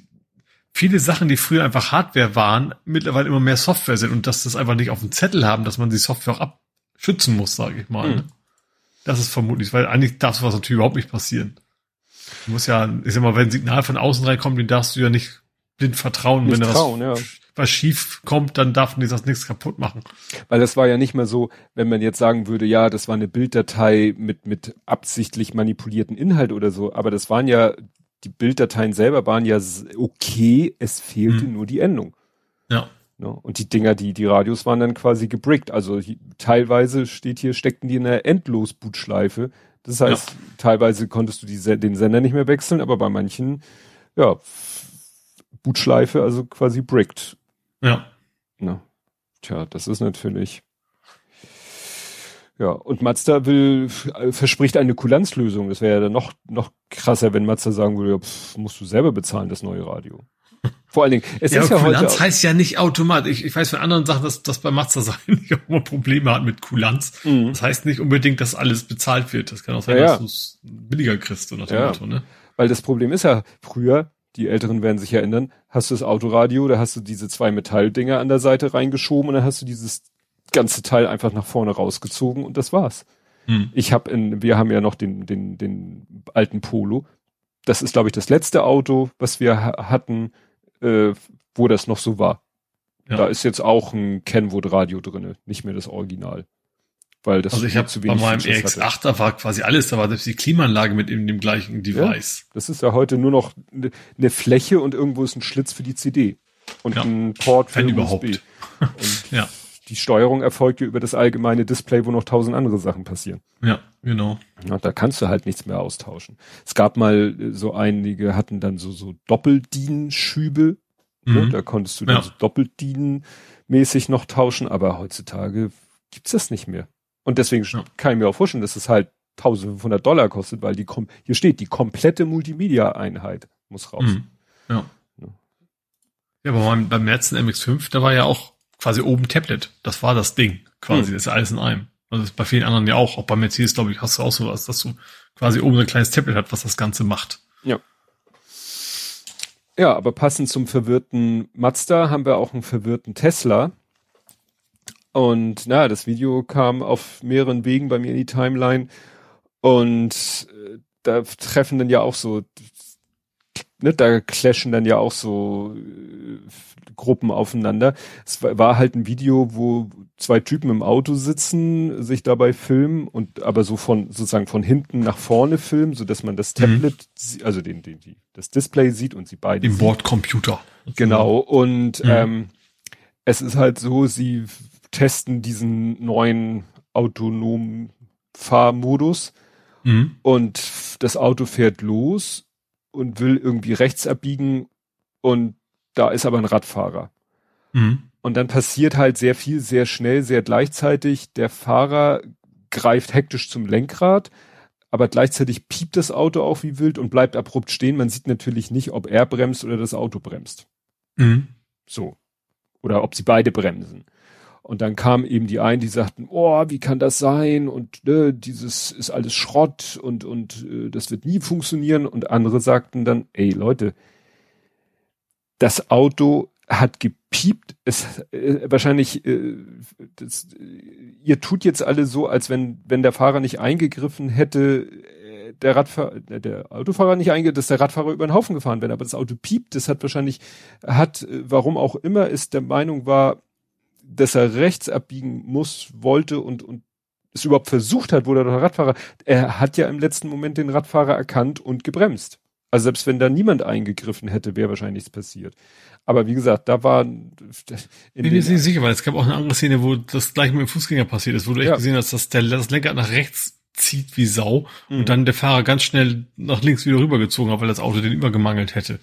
viele 0.73 0.99
Sachen, 0.99 1.29
die 1.29 1.37
früher 1.37 1.65
einfach 1.65 1.93
Hardware 1.93 2.35
waren, 2.35 2.75
mittlerweile 2.87 3.29
immer 3.29 3.41
mehr 3.41 3.59
Software 3.59 3.99
sind 3.99 4.11
und 4.11 4.27
dass 4.27 4.45
das 4.45 4.57
einfach 4.57 4.75
nicht 4.75 4.89
auf 4.89 5.01
dem 5.01 5.13
Zettel 5.13 5.45
haben, 5.45 5.65
dass 5.65 5.77
man 5.77 5.91
die 5.91 5.99
Software 5.99 6.41
auch 6.41 6.57
abschützen 6.95 7.37
muss, 7.37 7.57
sage 7.57 7.79
ich 7.79 7.91
mal. 7.91 8.17
Mhm. 8.17 8.25
Das 9.05 9.19
ist 9.19 9.29
vermutlich, 9.29 9.75
weil 9.75 9.87
eigentlich 9.87 10.19
darf 10.19 10.37
sowas 10.37 10.55
natürlich 10.55 10.77
überhaupt 10.77 10.97
nicht 10.97 11.11
passieren. 11.11 11.61
Du 12.47 12.53
musst 12.53 12.69
ja, 12.69 12.89
ich 13.05 13.13
sag 13.13 13.23
mal, 13.23 13.35
wenn 13.35 13.49
ein 13.49 13.51
Signal 13.51 13.83
von 13.83 13.97
außen 13.97 14.25
reinkommt, 14.25 14.59
den 14.59 14.67
darfst 14.67 14.97
du 14.97 15.01
ja 15.01 15.11
nicht 15.11 15.43
blind 15.77 15.97
vertrauen. 15.97 16.45
Nicht 16.45 16.55
wenn 16.55 16.61
da 16.61 16.73
trauen, 16.73 17.01
was, 17.01 17.21
ja. 17.21 17.27
was 17.55 17.71
schief 17.71 18.23
kommt, 18.25 18.57
dann 18.57 18.73
darf 18.73 18.97
man 18.97 19.09
das 19.09 19.27
nichts 19.27 19.47
kaputt 19.47 19.79
machen. 19.79 20.03
Weil 20.49 20.61
das 20.61 20.77
war 20.77 20.87
ja 20.87 20.97
nicht 20.97 21.15
mehr 21.15 21.27
so, 21.27 21.51
wenn 21.75 21.89
man 21.89 22.01
jetzt 22.01 22.19
sagen 22.19 22.47
würde, 22.47 22.65
ja, 22.65 22.89
das 22.89 23.09
war 23.09 23.15
eine 23.15 23.29
Bilddatei 23.29 24.15
mit, 24.17 24.47
mit 24.47 24.75
absichtlich 24.87 25.55
manipulierten 25.55 26.17
Inhalt 26.17 26.53
oder 26.53 26.71
so, 26.71 26.93
aber 26.93 27.11
das 27.11 27.29
waren 27.31 27.49
ja, 27.49 27.75
die 28.25 28.29
Bilddateien 28.29 28.93
selber 28.93 29.27
waren 29.27 29.45
ja 29.45 29.59
okay, 29.97 30.75
es 30.79 31.01
fehlte 31.01 31.43
hm. 31.43 31.53
nur 31.53 31.67
die 31.67 31.81
Endung. 31.81 32.17
Ja. 32.71 32.89
Ne? 33.19 33.29
Und 33.29 33.59
die 33.59 33.69
Dinger, 33.69 33.95
die, 33.95 34.13
die 34.13 34.27
Radios 34.27 34.67
waren 34.67 34.81
dann 34.81 34.95
quasi 34.95 35.29
gebrickt. 35.29 35.71
Also 35.71 36.01
teilweise 36.39 37.07
steht 37.07 37.39
hier, 37.39 37.55
steckten 37.55 37.89
die 37.89 37.97
in 37.97 38.07
einer 38.07 38.25
Endlos-Bootschleife. 38.25 39.51
Das 39.87 40.01
heißt, 40.01 40.31
ja. 40.31 40.37
teilweise 40.59 41.09
konntest 41.09 41.43
du 41.43 41.47
die, 41.47 41.79
den 41.79 41.95
Sender 41.95 42.21
nicht 42.21 42.33
mehr 42.33 42.49
wechseln, 42.49 42.81
aber 42.81 42.97
bei 42.97 43.09
manchen, 43.09 43.63
ja, 44.17 44.37
Bootschleife, 45.63 46.23
also 46.23 46.45
quasi 46.45 46.83
bricked. 46.83 47.37
Ja. 47.83 48.07
Na, 48.59 48.81
tja, 49.43 49.67
das 49.67 49.89
ist 49.89 50.01
natürlich. 50.01 50.63
Ja, 52.59 52.71
und 52.71 53.03
Mazda 53.03 53.45
will, 53.45 53.89
verspricht 53.89 54.77
eine 54.79 54.95
Kulanzlösung. 54.95 55.69
Das 55.69 55.83
wäre 55.83 55.97
ja 55.97 56.01
dann 56.01 56.13
noch, 56.13 56.33
noch 56.49 56.73
krasser, 56.89 57.35
wenn 57.35 57.45
Mazda 57.45 57.71
sagen 57.71 57.99
würde, 57.99 58.13
ja, 58.13 58.19
pff, 58.19 58.57
musst 58.57 58.81
du 58.81 58.87
selber 58.87 59.13
bezahlen, 59.13 59.49
das 59.49 59.63
neue 59.63 59.87
Radio. 59.87 60.25
Vor 60.97 61.03
allen 61.03 61.11
Dingen, 61.11 61.25
es 61.41 61.53
ja, 61.53 61.63
ist 61.63 61.69
ja 61.69 61.77
Kulanz 61.77 62.13
heute. 62.13 62.21
heißt 62.21 62.43
ja 62.43 62.55
nicht 62.55 62.79
automatisch. 62.79 63.41
Ich, 63.41 63.45
ich 63.45 63.55
weiß 63.55 63.69
von 63.69 63.81
anderen 63.81 64.07
Sachen, 64.07 64.23
dass, 64.23 64.43
dass 64.43 64.61
bei 64.61 64.71
Mazda 64.71 65.03
sein 65.03 65.17
auch 65.29 65.69
immer 65.69 65.83
Probleme 65.83 66.35
hat 66.35 66.43
mit 66.43 66.63
Kulanz. 66.63 67.23
Mhm. 67.23 67.49
Das 67.49 67.61
heißt 67.61 67.85
nicht 67.85 68.01
unbedingt, 68.01 68.41
dass 68.41 68.55
alles 68.55 68.85
bezahlt 68.85 69.35
wird. 69.35 69.53
Das 69.53 69.63
kann 69.63 69.75
auch 69.75 69.83
sein, 69.83 69.99
ja, 69.99 70.07
dass 70.07 70.19
du 70.21 70.25
es 70.25 70.59
billiger 70.63 71.19
kriegst 71.19 71.53
oder 71.53 71.67
ja. 71.67 71.89
Motto, 71.89 72.07
ne? 72.07 72.23
Weil 72.57 72.69
das 72.69 72.81
Problem 72.81 73.13
ist 73.13 73.25
ja, 73.25 73.43
früher, 73.61 74.11
die 74.37 74.49
Älteren 74.49 74.81
werden 74.81 74.97
sich 74.97 75.13
erinnern, 75.13 75.53
hast 75.69 75.91
du 75.91 75.95
das 75.95 76.03
Autoradio, 76.03 76.67
da 76.67 76.79
hast 76.79 76.97
du 76.97 77.03
diese 77.03 77.29
zwei 77.29 77.51
Metalldinger 77.51 78.19
an 78.19 78.29
der 78.29 78.39
Seite 78.39 78.73
reingeschoben 78.73 79.29
und 79.29 79.35
dann 79.35 79.45
hast 79.45 79.61
du 79.61 79.67
dieses 79.67 80.03
ganze 80.51 80.81
Teil 80.81 81.07
einfach 81.07 81.31
nach 81.31 81.45
vorne 81.45 81.73
rausgezogen 81.73 82.43
und 82.43 82.57
das 82.57 82.73
war's. 82.73 83.05
Hm. 83.45 83.69
Ich 83.75 83.93
habe 83.93 84.11
in, 84.11 84.41
wir 84.41 84.57
haben 84.57 84.71
ja 84.71 84.81
noch 84.81 84.95
den, 84.95 85.27
den, 85.27 85.59
den 85.59 86.07
alten 86.33 86.63
Polo. 86.63 87.05
Das 87.67 87.83
ist, 87.83 87.93
glaube 87.93 88.09
ich, 88.09 88.15
das 88.15 88.31
letzte 88.31 88.65
Auto, 88.65 89.11
was 89.19 89.41
wir 89.41 89.63
ha 89.63 89.91
hatten, 89.91 90.33
äh, 90.81 91.13
wo 91.55 91.69
das 91.69 91.87
noch 91.87 91.99
so 91.99 92.19
war. 92.19 92.43
Ja. 93.09 93.17
Da 93.17 93.27
ist 93.29 93.43
jetzt 93.45 93.61
auch 93.61 93.93
ein 93.93 94.25
Kenwood-Radio 94.25 95.01
drinne, 95.01 95.37
nicht 95.47 95.65
mehr 95.65 95.75
das 95.75 95.89
Original. 95.89 96.47
Weil 97.23 97.43
das 97.43 97.55
also 97.55 97.67
ich 97.67 97.77
habe 97.77 97.89
bei 98.01 98.15
meinem 98.15 98.39
EX8, 98.39 99.03
da 99.03 99.19
war 99.19 99.37
quasi 99.37 99.63
alles, 99.63 99.89
da 99.89 99.99
war 99.99 100.09
selbst 100.09 100.27
die 100.27 100.37
Klimaanlage 100.37 100.95
mit 100.95 101.11
in 101.11 101.27
dem 101.27 101.41
gleichen 101.41 101.83
Device. 101.83 102.45
Ja, 102.47 102.51
das 102.55 102.69
ist 102.69 102.83
ja 102.83 102.93
heute 102.93 103.19
nur 103.19 103.33
noch 103.33 103.53
eine 103.73 103.91
ne 104.17 104.31
Fläche 104.31 104.81
und 104.81 104.95
irgendwo 104.95 105.25
ist 105.25 105.35
ein 105.35 105.43
Schlitz 105.43 105.73
für 105.73 105.83
die 105.83 105.97
CD 105.97 106.39
und 106.85 106.95
ja. 106.95 107.03
ein 107.03 107.35
Port 107.35 107.73
für 107.73 107.81
Wenn 107.81 107.89
überhaupt. 107.89 108.25
Und 108.81 109.31
ja. 109.31 109.49
Die 109.89 109.97
Steuerung 109.97 110.43
erfolgt 110.43 110.81
ja 110.81 110.87
über 110.87 111.01
das 111.01 111.15
allgemeine 111.15 111.65
Display, 111.65 112.05
wo 112.05 112.11
noch 112.11 112.25
tausend 112.25 112.57
andere 112.57 112.79
Sachen 112.79 113.05
passieren. 113.05 113.41
Ja, 113.63 113.81
genau. 114.03 114.39
Ja, 114.69 114.79
da 114.79 114.93
kannst 114.93 115.23
du 115.23 115.29
halt 115.29 115.47
nichts 115.47 115.67
mehr 115.67 115.81
austauschen. 115.81 116.37
Es 116.65 116.75
gab 116.75 116.97
mal 116.97 117.35
äh, 117.39 117.53
so 117.53 117.73
einige 117.75 118.35
hatten 118.35 118.61
dann 118.61 118.79
so 118.79 118.91
so 118.91 119.15
Doppeldienschübe, 119.27 120.79
ne? 121.25 121.33
mhm. 121.33 121.35
ne? 121.35 121.49
da 121.51 121.63
konntest 121.63 122.01
du 122.01 122.07
dann 122.07 122.17
ja. 122.17 122.23
so 122.23 122.31
Doppeldienen-mäßig 122.39 124.09
noch 124.09 124.25
tauschen, 124.25 124.69
aber 124.69 124.99
heutzutage 124.99 125.71
gibt's 126.11 126.33
das 126.33 126.51
nicht 126.51 126.67
mehr. 126.67 126.89
Und 127.25 127.39
deswegen 127.39 127.65
ja. 127.65 127.85
kann 127.97 128.13
ich 128.13 128.19
mir 128.19 128.29
auch 128.29 128.35
vorstellen, 128.35 128.63
dass 128.63 128.77
es 128.77 128.89
halt 128.89 129.11
1500 129.39 130.05
Dollar 130.05 130.29
kostet, 130.29 130.63
weil 130.63 130.75
die 130.75 130.87
hier 131.25 131.35
steht, 131.35 131.61
die 131.61 131.67
komplette 131.67 132.25
Multimedia-Einheit 132.25 133.49
muss 133.69 133.93
raus. 133.93 134.05
Mhm. 134.05 134.25
Ja. 134.69 134.85
ja. 135.19 136.51
Aber 136.51 136.65
beim, 136.65 136.89
beim 136.89 137.05
letzten 137.05 137.37
MX5, 137.37 137.91
da 137.91 138.03
war 138.03 138.15
ja 138.15 138.25
auch 138.25 138.56
quasi 138.87 139.01
oben 139.01 139.27
Tablet. 139.27 139.73
Das 139.83 140.05
war 140.05 140.15
das 140.15 140.37
Ding, 140.37 140.61
quasi. 140.81 141.11
Mhm. 141.11 141.15
Das 141.15 141.23
ist 141.23 141.29
alles 141.29 141.51
in 141.51 141.59
einem. 141.59 141.89
Also 142.09 142.23
das 142.23 142.31
ist 142.31 142.37
bei 142.37 142.45
vielen 142.45 142.63
anderen 142.63 142.87
ja 142.87 142.95
auch. 142.95 143.19
Auch 143.19 143.25
bei 143.25 143.35
Mercedes, 143.35 143.75
glaube 143.75 143.91
ich, 143.91 144.01
hast 144.01 144.17
du 144.17 144.23
auch 144.23 144.31
sowas, 144.31 144.65
dass 144.65 144.79
du 144.79 144.95
quasi 145.35 145.59
oben 145.59 145.77
ein 145.77 145.89
kleines 145.89 146.13
Tablet 146.13 146.37
hast, 146.37 146.53
was 146.53 146.63
das 146.63 146.77
Ganze 146.77 147.03
macht. 147.03 147.41
Ja. 147.65 147.81
Ja, 149.77 149.97
aber 149.97 150.13
passend 150.13 150.49
zum 150.49 150.69
verwirrten 150.69 151.49
Mazda 151.53 152.11
haben 152.11 152.25
wir 152.25 152.37
auch 152.37 152.53
einen 152.53 152.63
verwirrten 152.63 153.17
Tesla. 153.17 153.73
Und 155.11 155.67
na, 155.67 155.89
das 155.89 156.07
Video 156.07 156.45
kam 156.45 156.81
auf 156.81 157.25
mehreren 157.25 157.65
Wegen 157.65 157.89
bei 157.89 157.99
mir 157.99 158.13
in 158.13 158.19
die 158.19 158.27
Timeline. 158.27 158.87
Und 159.63 160.47
äh, 160.53 160.79
da 161.03 161.23
treffen 161.23 161.81
dann 161.81 161.91
ja 161.91 162.03
auch 162.03 162.15
so, 162.15 162.45
ne, 163.87 163.95
da 163.95 164.21
clashen 164.21 164.73
dann 164.73 164.85
ja 164.85 164.99
auch 164.99 165.13
so 165.13 165.75
äh, 165.77 166.39
Gruppen 166.97 167.31
aufeinander. 167.31 167.95
Es 168.25 168.43
war, 168.43 168.59
war, 168.59 168.79
halt 168.79 168.97
ein 168.97 169.07
Video, 169.07 169.55
wo 169.55 169.91
zwei 170.17 170.41
Typen 170.41 170.71
im 170.71 170.83
Auto 170.83 171.15
sitzen, 171.15 172.03
sich 172.03 172.23
dabei 172.23 172.53
filmen 172.53 173.07
und 173.07 173.43
aber 173.43 173.65
so 173.65 173.77
von 173.77 174.11
sozusagen 174.11 174.47
von 174.47 174.63
hinten 174.63 175.01
nach 175.01 175.19
vorne 175.19 175.59
filmen, 175.59 175.95
so 175.95 176.05
dass 176.05 176.23
man 176.23 176.37
das 176.37 176.55
mhm. 176.57 176.61
Tablet, 176.61 177.09
mhm. 177.35 177.45
also 177.47 177.61
den, 177.61 177.83
den, 177.83 178.01
die, 178.01 178.17
das 178.33 178.51
Display 178.51 178.91
sieht 178.91 179.15
und 179.15 179.29
sie 179.29 179.37
beide. 179.37 179.67
Im 179.67 179.79
Bordcomputer. 179.79 180.61
Genau. 180.97 181.39
Und 181.39 182.03
mhm. 182.03 182.11
ähm, 182.11 182.49
es 183.25 183.41
ist 183.43 183.57
halt 183.57 183.79
so, 183.79 184.07
sie 184.07 184.45
testen 184.91 185.43
diesen 185.43 186.05
neuen 186.05 186.65
autonomen 186.93 187.91
Fahrmodus 188.35 189.33
mhm. 189.85 190.17
und 190.23 190.61
das 191.01 191.17
Auto 191.17 191.45
fährt 191.47 191.83
los 191.83 192.46
und 192.97 193.21
will 193.21 193.37
irgendwie 193.37 193.75
rechts 193.75 194.07
abbiegen 194.07 194.69
und 195.21 195.55
da 195.95 196.11
ist 196.11 196.27
aber 196.27 196.39
ein 196.39 196.45
Radfahrer. 196.45 197.11
Mhm. 197.73 198.05
Und 198.23 198.37
dann 198.37 198.49
passiert 198.49 198.97
halt 198.97 199.19
sehr 199.19 199.35
viel, 199.35 199.61
sehr 199.61 199.87
schnell, 199.87 200.23
sehr 200.23 200.43
gleichzeitig. 200.43 201.33
Der 201.35 201.49
Fahrer 201.49 202.23
greift 202.71 203.15
hektisch 203.15 203.49
zum 203.49 203.67
Lenkrad, 203.67 204.31
aber 204.91 205.09
gleichzeitig 205.09 205.69
piept 205.69 205.97
das 205.97 206.11
Auto 206.11 206.43
auch 206.43 206.63
wie 206.63 206.79
wild 206.79 206.99
und 206.99 207.11
bleibt 207.11 207.37
abrupt 207.37 207.71
stehen. 207.71 207.97
Man 207.97 208.09
sieht 208.09 208.27
natürlich 208.27 208.71
nicht, 208.71 208.91
ob 208.91 209.07
er 209.07 209.27
bremst 209.27 209.65
oder 209.65 209.77
das 209.77 209.95
Auto 209.95 210.19
bremst. 210.19 210.67
Mhm. 211.17 211.49
So. 211.89 212.17
Oder 212.83 213.03
ob 213.03 213.15
sie 213.15 213.23
beide 213.23 213.53
bremsen. 213.53 214.05
Und 214.67 214.81
dann 214.81 214.97
kamen 214.97 215.25
eben 215.25 215.47
die 215.47 215.61
einen, 215.61 215.81
die 215.81 215.87
sagten, 215.87 216.27
oh, 216.29 216.65
wie 216.67 216.81
kann 216.81 216.99
das 216.99 217.21
sein? 217.21 217.69
Und 217.69 218.05
ne, 218.05 218.35
dieses 218.35 218.91
ist 218.91 219.11
alles 219.11 219.33
Schrott 219.33 219.97
und, 220.03 220.25
und 220.25 220.67
äh, 220.69 220.91
das 220.91 221.13
wird 221.13 221.25
nie 221.25 221.39
funktionieren. 221.39 222.05
Und 222.05 222.33
andere 222.33 222.61
sagten 222.61 223.05
dann, 223.05 223.27
ey 223.33 223.51
Leute, 223.51 223.95
das 225.59 225.89
Auto 225.93 226.51
hat 226.69 226.99
gepiept. 226.99 227.77
Es 227.85 228.25
äh, 228.33 228.69
wahrscheinlich, 228.69 229.25
äh, 229.25 229.55
das, 230.17 230.49
ihr 231.23 231.41
tut 231.41 231.65
jetzt 231.65 231.85
alle 231.85 232.05
so, 232.05 232.27
als 232.27 232.51
wenn, 232.51 232.83
wenn 232.89 233.05
der 233.05 233.13
Fahrer 233.13 233.39
nicht 233.39 233.61
eingegriffen 233.61 234.29
hätte, 234.29 234.91
äh, 234.91 235.53
der 235.63 235.77
Radfahrer, 235.77 236.17
äh, 236.29 236.41
der 236.41 236.73
Autofahrer 236.73 237.15
nicht 237.15 237.31
eingegriffen, 237.31 237.55
dass 237.55 237.69
der 237.69 237.79
Radfahrer 237.79 238.11
über 238.11 238.27
den 238.27 238.35
Haufen 238.35 238.57
gefahren 238.57 238.83
wäre. 238.83 238.93
Aber 238.93 239.05
das 239.05 239.15
Auto 239.15 239.37
piept, 239.41 239.77
das 239.77 239.89
hat 239.89 240.03
wahrscheinlich, 240.03 240.41
hat, 240.85 241.23
äh, 241.23 241.45
warum 241.49 241.77
auch 241.77 241.95
immer, 241.95 242.27
ist 242.27 242.53
der 242.53 242.63
Meinung 242.63 243.07
war, 243.07 243.43
dass 244.09 244.35
er 244.35 244.55
rechts 244.55 244.89
abbiegen 244.89 245.43
muss, 245.47 245.89
wollte 245.95 246.41
und, 246.41 246.63
und 246.63 246.83
es 247.33 247.45
überhaupt 247.45 247.69
versucht 247.69 248.13
hat, 248.13 248.27
wo 248.27 248.35
der 248.35 248.47
Radfahrer, 248.47 248.95
er 249.25 249.61
hat 249.61 249.77
ja 249.77 249.89
im 249.89 249.99
letzten 249.99 250.29
Moment 250.29 250.59
den 250.59 250.71
Radfahrer 250.71 251.15
erkannt 251.15 251.61
und 251.61 251.85
gebremst. 251.85 252.39
Also 252.71 252.85
selbst 252.85 253.07
wenn 253.07 253.19
da 253.19 253.29
niemand 253.29 253.63
eingegriffen 253.63 254.29
hätte, 254.29 254.57
wäre 254.57 254.69
wahrscheinlich 254.69 254.95
nichts 254.95 255.11
passiert. 255.11 255.55
Aber 256.05 256.27
wie 256.27 256.35
gesagt, 256.35 256.69
da 256.69 256.83
war. 256.83 257.03
In 257.03 257.33
ich 257.41 258.23
bin 258.23 258.25
mir 258.25 258.33
nicht 258.33 258.47
sicher, 258.47 258.83
weil 258.83 258.93
es 258.93 259.03
gab 259.03 259.15
auch 259.15 259.25
eine 259.25 259.35
andere 259.35 259.55
Szene, 259.55 259.83
wo 259.83 259.97
das 259.97 260.35
gleich 260.35 260.53
mit 260.53 260.61
dem 260.61 260.69
Fußgänger 260.69 261.05
passiert 261.05 261.37
ist, 261.37 261.47
wo 261.47 261.55
du 261.55 261.61
echt 261.61 261.71
ja. 261.71 261.77
gesehen 261.77 261.97
hast, 261.97 262.13
dass 262.13 262.29
der 262.29 262.43
das 262.43 262.71
Lenkrad 262.71 262.95
nach 262.95 263.11
rechts 263.11 263.61
zieht 263.73 264.17
wie 264.17 264.27
Sau 264.27 264.67
mhm. 264.89 265.01
und 265.01 265.09
dann 265.09 265.25
der 265.25 265.35
Fahrer 265.35 265.63
ganz 265.63 265.83
schnell 265.83 266.27
nach 266.37 266.63
links 266.63 266.87
wieder 266.87 266.99
rübergezogen 266.99 267.53
hat, 267.53 267.61
weil 267.61 267.69
das 267.69 267.81
Auto 267.81 268.01
den 268.01 268.13
übergemangelt 268.13 268.75
hätte. 268.75 269.01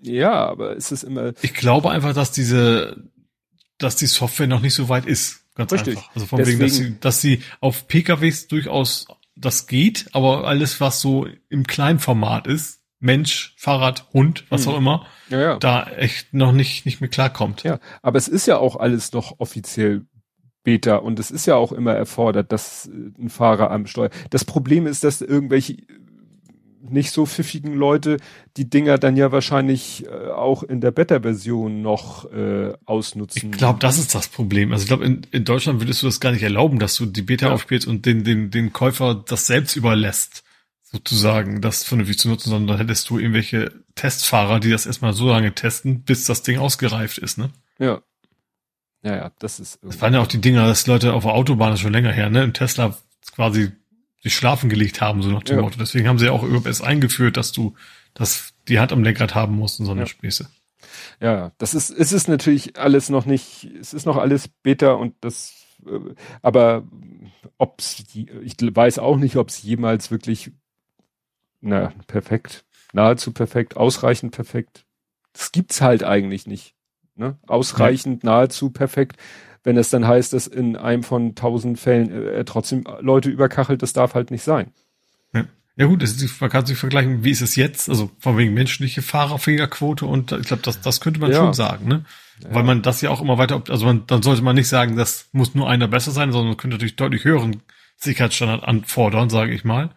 Ja, 0.00 0.46
aber 0.46 0.76
ist 0.76 0.92
es 0.92 1.02
immer. 1.02 1.32
Ich 1.42 1.54
glaube 1.54 1.90
einfach, 1.90 2.12
dass 2.12 2.32
diese, 2.32 3.08
dass 3.78 3.96
die 3.96 4.06
Software 4.06 4.46
noch 4.46 4.60
nicht 4.60 4.74
so 4.74 4.88
weit 4.88 5.06
ist. 5.06 5.40
Ganz 5.54 5.72
Richtig. 5.72 5.96
einfach. 5.98 6.14
Also 6.14 6.26
von 6.26 6.38
Deswegen, 6.38 6.58
wegen, 6.60 6.68
dass 6.68 6.76
sie, 6.76 7.00
dass 7.00 7.20
sie 7.20 7.42
auf 7.60 7.88
PKWs 7.88 8.46
durchaus 8.48 9.06
das 9.34 9.66
geht, 9.66 10.06
aber 10.12 10.46
alles, 10.46 10.80
was 10.80 11.00
so 11.00 11.26
im 11.48 11.66
kleinen 11.66 11.98
Format 11.98 12.46
ist, 12.46 12.80
Mensch, 13.00 13.54
Fahrrad, 13.58 14.06
Hund, 14.14 14.44
was 14.48 14.64
Mhm. 14.66 14.72
auch 14.72 14.76
immer, 14.78 15.06
Ja, 15.28 15.40
ja. 15.40 15.58
da 15.58 15.86
echt 15.90 16.32
noch 16.32 16.52
nicht, 16.52 16.86
nicht 16.86 17.00
mehr 17.02 17.10
klarkommt. 17.10 17.62
Ja, 17.62 17.78
aber 18.02 18.16
es 18.18 18.28
ist 18.28 18.46
ja 18.46 18.56
auch 18.58 18.76
alles 18.76 19.12
noch 19.12 19.38
offiziell 19.38 20.06
Beta 20.62 20.96
und 20.96 21.18
es 21.20 21.30
ist 21.30 21.46
ja 21.46 21.54
auch 21.56 21.72
immer 21.72 21.92
erfordert, 21.92 22.50
dass 22.52 22.86
äh, 22.86 22.90
ein 23.22 23.28
Fahrer 23.28 23.70
am 23.70 23.86
Steuer. 23.86 24.10
Das 24.30 24.44
Problem 24.44 24.86
ist, 24.86 25.04
dass 25.04 25.20
irgendwelche 25.20 25.76
nicht 26.90 27.10
so 27.10 27.26
pfiffigen 27.26 27.74
Leute 27.74 28.18
die 28.56 28.68
Dinger 28.68 28.98
dann 28.98 29.16
ja 29.16 29.32
wahrscheinlich 29.32 30.06
äh, 30.06 30.28
auch 30.30 30.62
in 30.62 30.80
der 30.80 30.90
Beta-Version 30.90 31.82
noch 31.82 32.30
äh, 32.32 32.72
ausnutzen. 32.84 33.50
Ich 33.52 33.58
glaube, 33.58 33.78
das 33.80 33.98
ist 33.98 34.14
das 34.14 34.28
Problem. 34.28 34.72
Also 34.72 34.82
ich 34.82 34.88
glaube, 34.88 35.04
in, 35.04 35.26
in 35.30 35.44
Deutschland 35.44 35.80
würdest 35.80 36.02
du 36.02 36.06
das 36.06 36.20
gar 36.20 36.32
nicht 36.32 36.42
erlauben, 36.42 36.78
dass 36.78 36.96
du 36.96 37.06
die 37.06 37.22
Beta 37.22 37.46
Ja. 37.46 37.52
aufspielst 37.52 37.86
und 37.86 38.06
den, 38.06 38.24
den, 38.24 38.50
den 38.50 38.72
Käufer 38.72 39.14
das 39.26 39.46
selbst 39.46 39.76
überlässt, 39.76 40.42
sozusagen, 40.82 41.60
das 41.60 41.82
vernünftig 41.84 42.18
zu 42.18 42.28
nutzen, 42.28 42.50
sondern 42.50 42.68
dann 42.78 42.86
hättest 42.86 43.10
du 43.10 43.18
irgendwelche 43.18 43.72
Testfahrer, 43.96 44.60
die 44.60 44.70
das 44.70 44.86
erstmal 44.86 45.12
so 45.12 45.28
lange 45.28 45.54
testen, 45.54 46.02
bis 46.02 46.24
das 46.24 46.42
Ding 46.42 46.58
ausgereift 46.58 47.18
ist, 47.18 47.38
ne? 47.38 47.50
Ja. 47.78 48.00
Ja, 49.02 49.16
ja, 49.16 49.32
das 49.38 49.60
ist. 49.60 49.78
Das 49.82 50.00
waren 50.00 50.14
ja 50.14 50.20
auch 50.20 50.26
die 50.26 50.40
Dinger, 50.40 50.66
dass 50.66 50.86
Leute 50.86 51.12
auf 51.12 51.24
der 51.24 51.34
Autobahn 51.34 51.72
ist 51.74 51.80
schon 51.80 51.92
länger 51.92 52.12
her, 52.12 52.30
ne? 52.30 52.42
Im 52.44 52.52
Tesla 52.52 52.96
quasi 53.32 53.72
sich 54.26 54.36
schlafen 54.36 54.68
gelegt 54.68 55.00
haben, 55.00 55.22
so 55.22 55.30
nach 55.30 55.44
dem 55.44 55.56
Ja. 55.56 55.62
Motto. 55.62 55.78
Deswegen 55.78 56.08
haben 56.08 56.18
sie 56.18 56.26
ja 56.26 56.32
auch 56.32 56.42
überhaupt 56.42 56.82
eingeführt, 56.82 57.36
dass 57.36 57.52
du 57.52 57.74
das 58.14 58.54
die 58.68 58.80
Hand 58.80 58.92
am 58.92 59.04
Lenkrad 59.04 59.34
haben 59.34 59.54
musst 59.54 59.78
und 59.78 59.86
so 59.86 59.92
eine 59.92 60.02
Ja. 60.02 60.06
Späße. 60.06 60.48
Ja, 61.20 61.32
ja, 61.32 61.52
das 61.58 61.74
ist, 61.74 61.90
es 61.90 62.12
ist 62.12 62.28
natürlich 62.28 62.78
alles 62.78 63.08
noch 63.08 63.26
nicht, 63.26 63.64
es 63.80 63.94
ist 63.94 64.04
noch 64.06 64.16
alles 64.16 64.48
Beta 64.48 64.92
und 64.92 65.14
das, 65.20 65.54
äh, 65.86 66.14
aber 66.42 66.84
ob's, 67.58 68.04
ich 68.14 68.56
weiß 68.60 68.98
auch 68.98 69.16
nicht, 69.16 69.36
ob 69.36 69.48
es 69.48 69.62
jemals 69.62 70.10
wirklich, 70.10 70.52
na, 71.60 71.92
perfekt, 72.06 72.64
nahezu 72.92 73.32
perfekt, 73.32 73.76
ausreichend 73.76 74.34
perfekt, 74.34 74.84
das 75.32 75.52
gibt's 75.52 75.80
halt 75.80 76.04
eigentlich 76.04 76.46
nicht, 76.46 76.74
ne? 77.14 77.38
Ausreichend, 77.46 78.24
nahezu 78.24 78.70
perfekt. 78.70 79.16
Wenn 79.66 79.76
es 79.76 79.90
dann 79.90 80.06
heißt, 80.06 80.32
dass 80.32 80.46
in 80.46 80.76
einem 80.76 81.02
von 81.02 81.34
tausend 81.34 81.80
Fällen 81.80 82.12
äh, 82.12 82.36
er 82.36 82.44
trotzdem 82.44 82.84
Leute 83.00 83.30
überkachelt, 83.30 83.82
das 83.82 83.92
darf 83.92 84.14
halt 84.14 84.30
nicht 84.30 84.44
sein. 84.44 84.70
Ja 85.78 85.84
gut, 85.84 86.02
das 86.02 86.12
ist, 86.12 86.40
man 86.40 86.48
kann 86.48 86.64
sich 86.64 86.78
vergleichen, 86.78 87.22
wie 87.22 87.30
ist 87.30 87.42
es 87.42 87.54
jetzt, 87.54 87.90
also 87.90 88.10
von 88.18 88.38
wegen 88.38 88.54
menschliche 88.54 89.02
Fahrerfehlerquote 89.02 90.06
und 90.06 90.32
ich 90.32 90.46
glaube, 90.46 90.62
das, 90.62 90.80
das 90.80 91.02
könnte 91.02 91.20
man 91.20 91.30
Ja. 91.30 91.36
schon 91.36 91.52
sagen, 91.52 91.86
ne? 91.86 92.04
Weil 92.48 92.62
man 92.62 92.80
das 92.80 93.02
ja 93.02 93.10
auch 93.10 93.20
immer 93.20 93.36
weiter, 93.36 93.62
also 93.68 93.84
man, 93.84 94.06
dann 94.06 94.22
sollte 94.22 94.40
man 94.40 94.56
nicht 94.56 94.68
sagen, 94.68 94.96
das 94.96 95.28
muss 95.32 95.54
nur 95.54 95.68
einer 95.68 95.86
besser 95.86 96.12
sein, 96.12 96.32
sondern 96.32 96.48
man 96.48 96.56
könnte 96.56 96.76
natürlich 96.76 96.96
deutlich 96.96 97.24
höheren 97.24 97.60
Sicherheitsstandard 97.98 98.64
anfordern, 98.64 99.28
sage 99.28 99.52
ich 99.52 99.64
mal. 99.64 99.90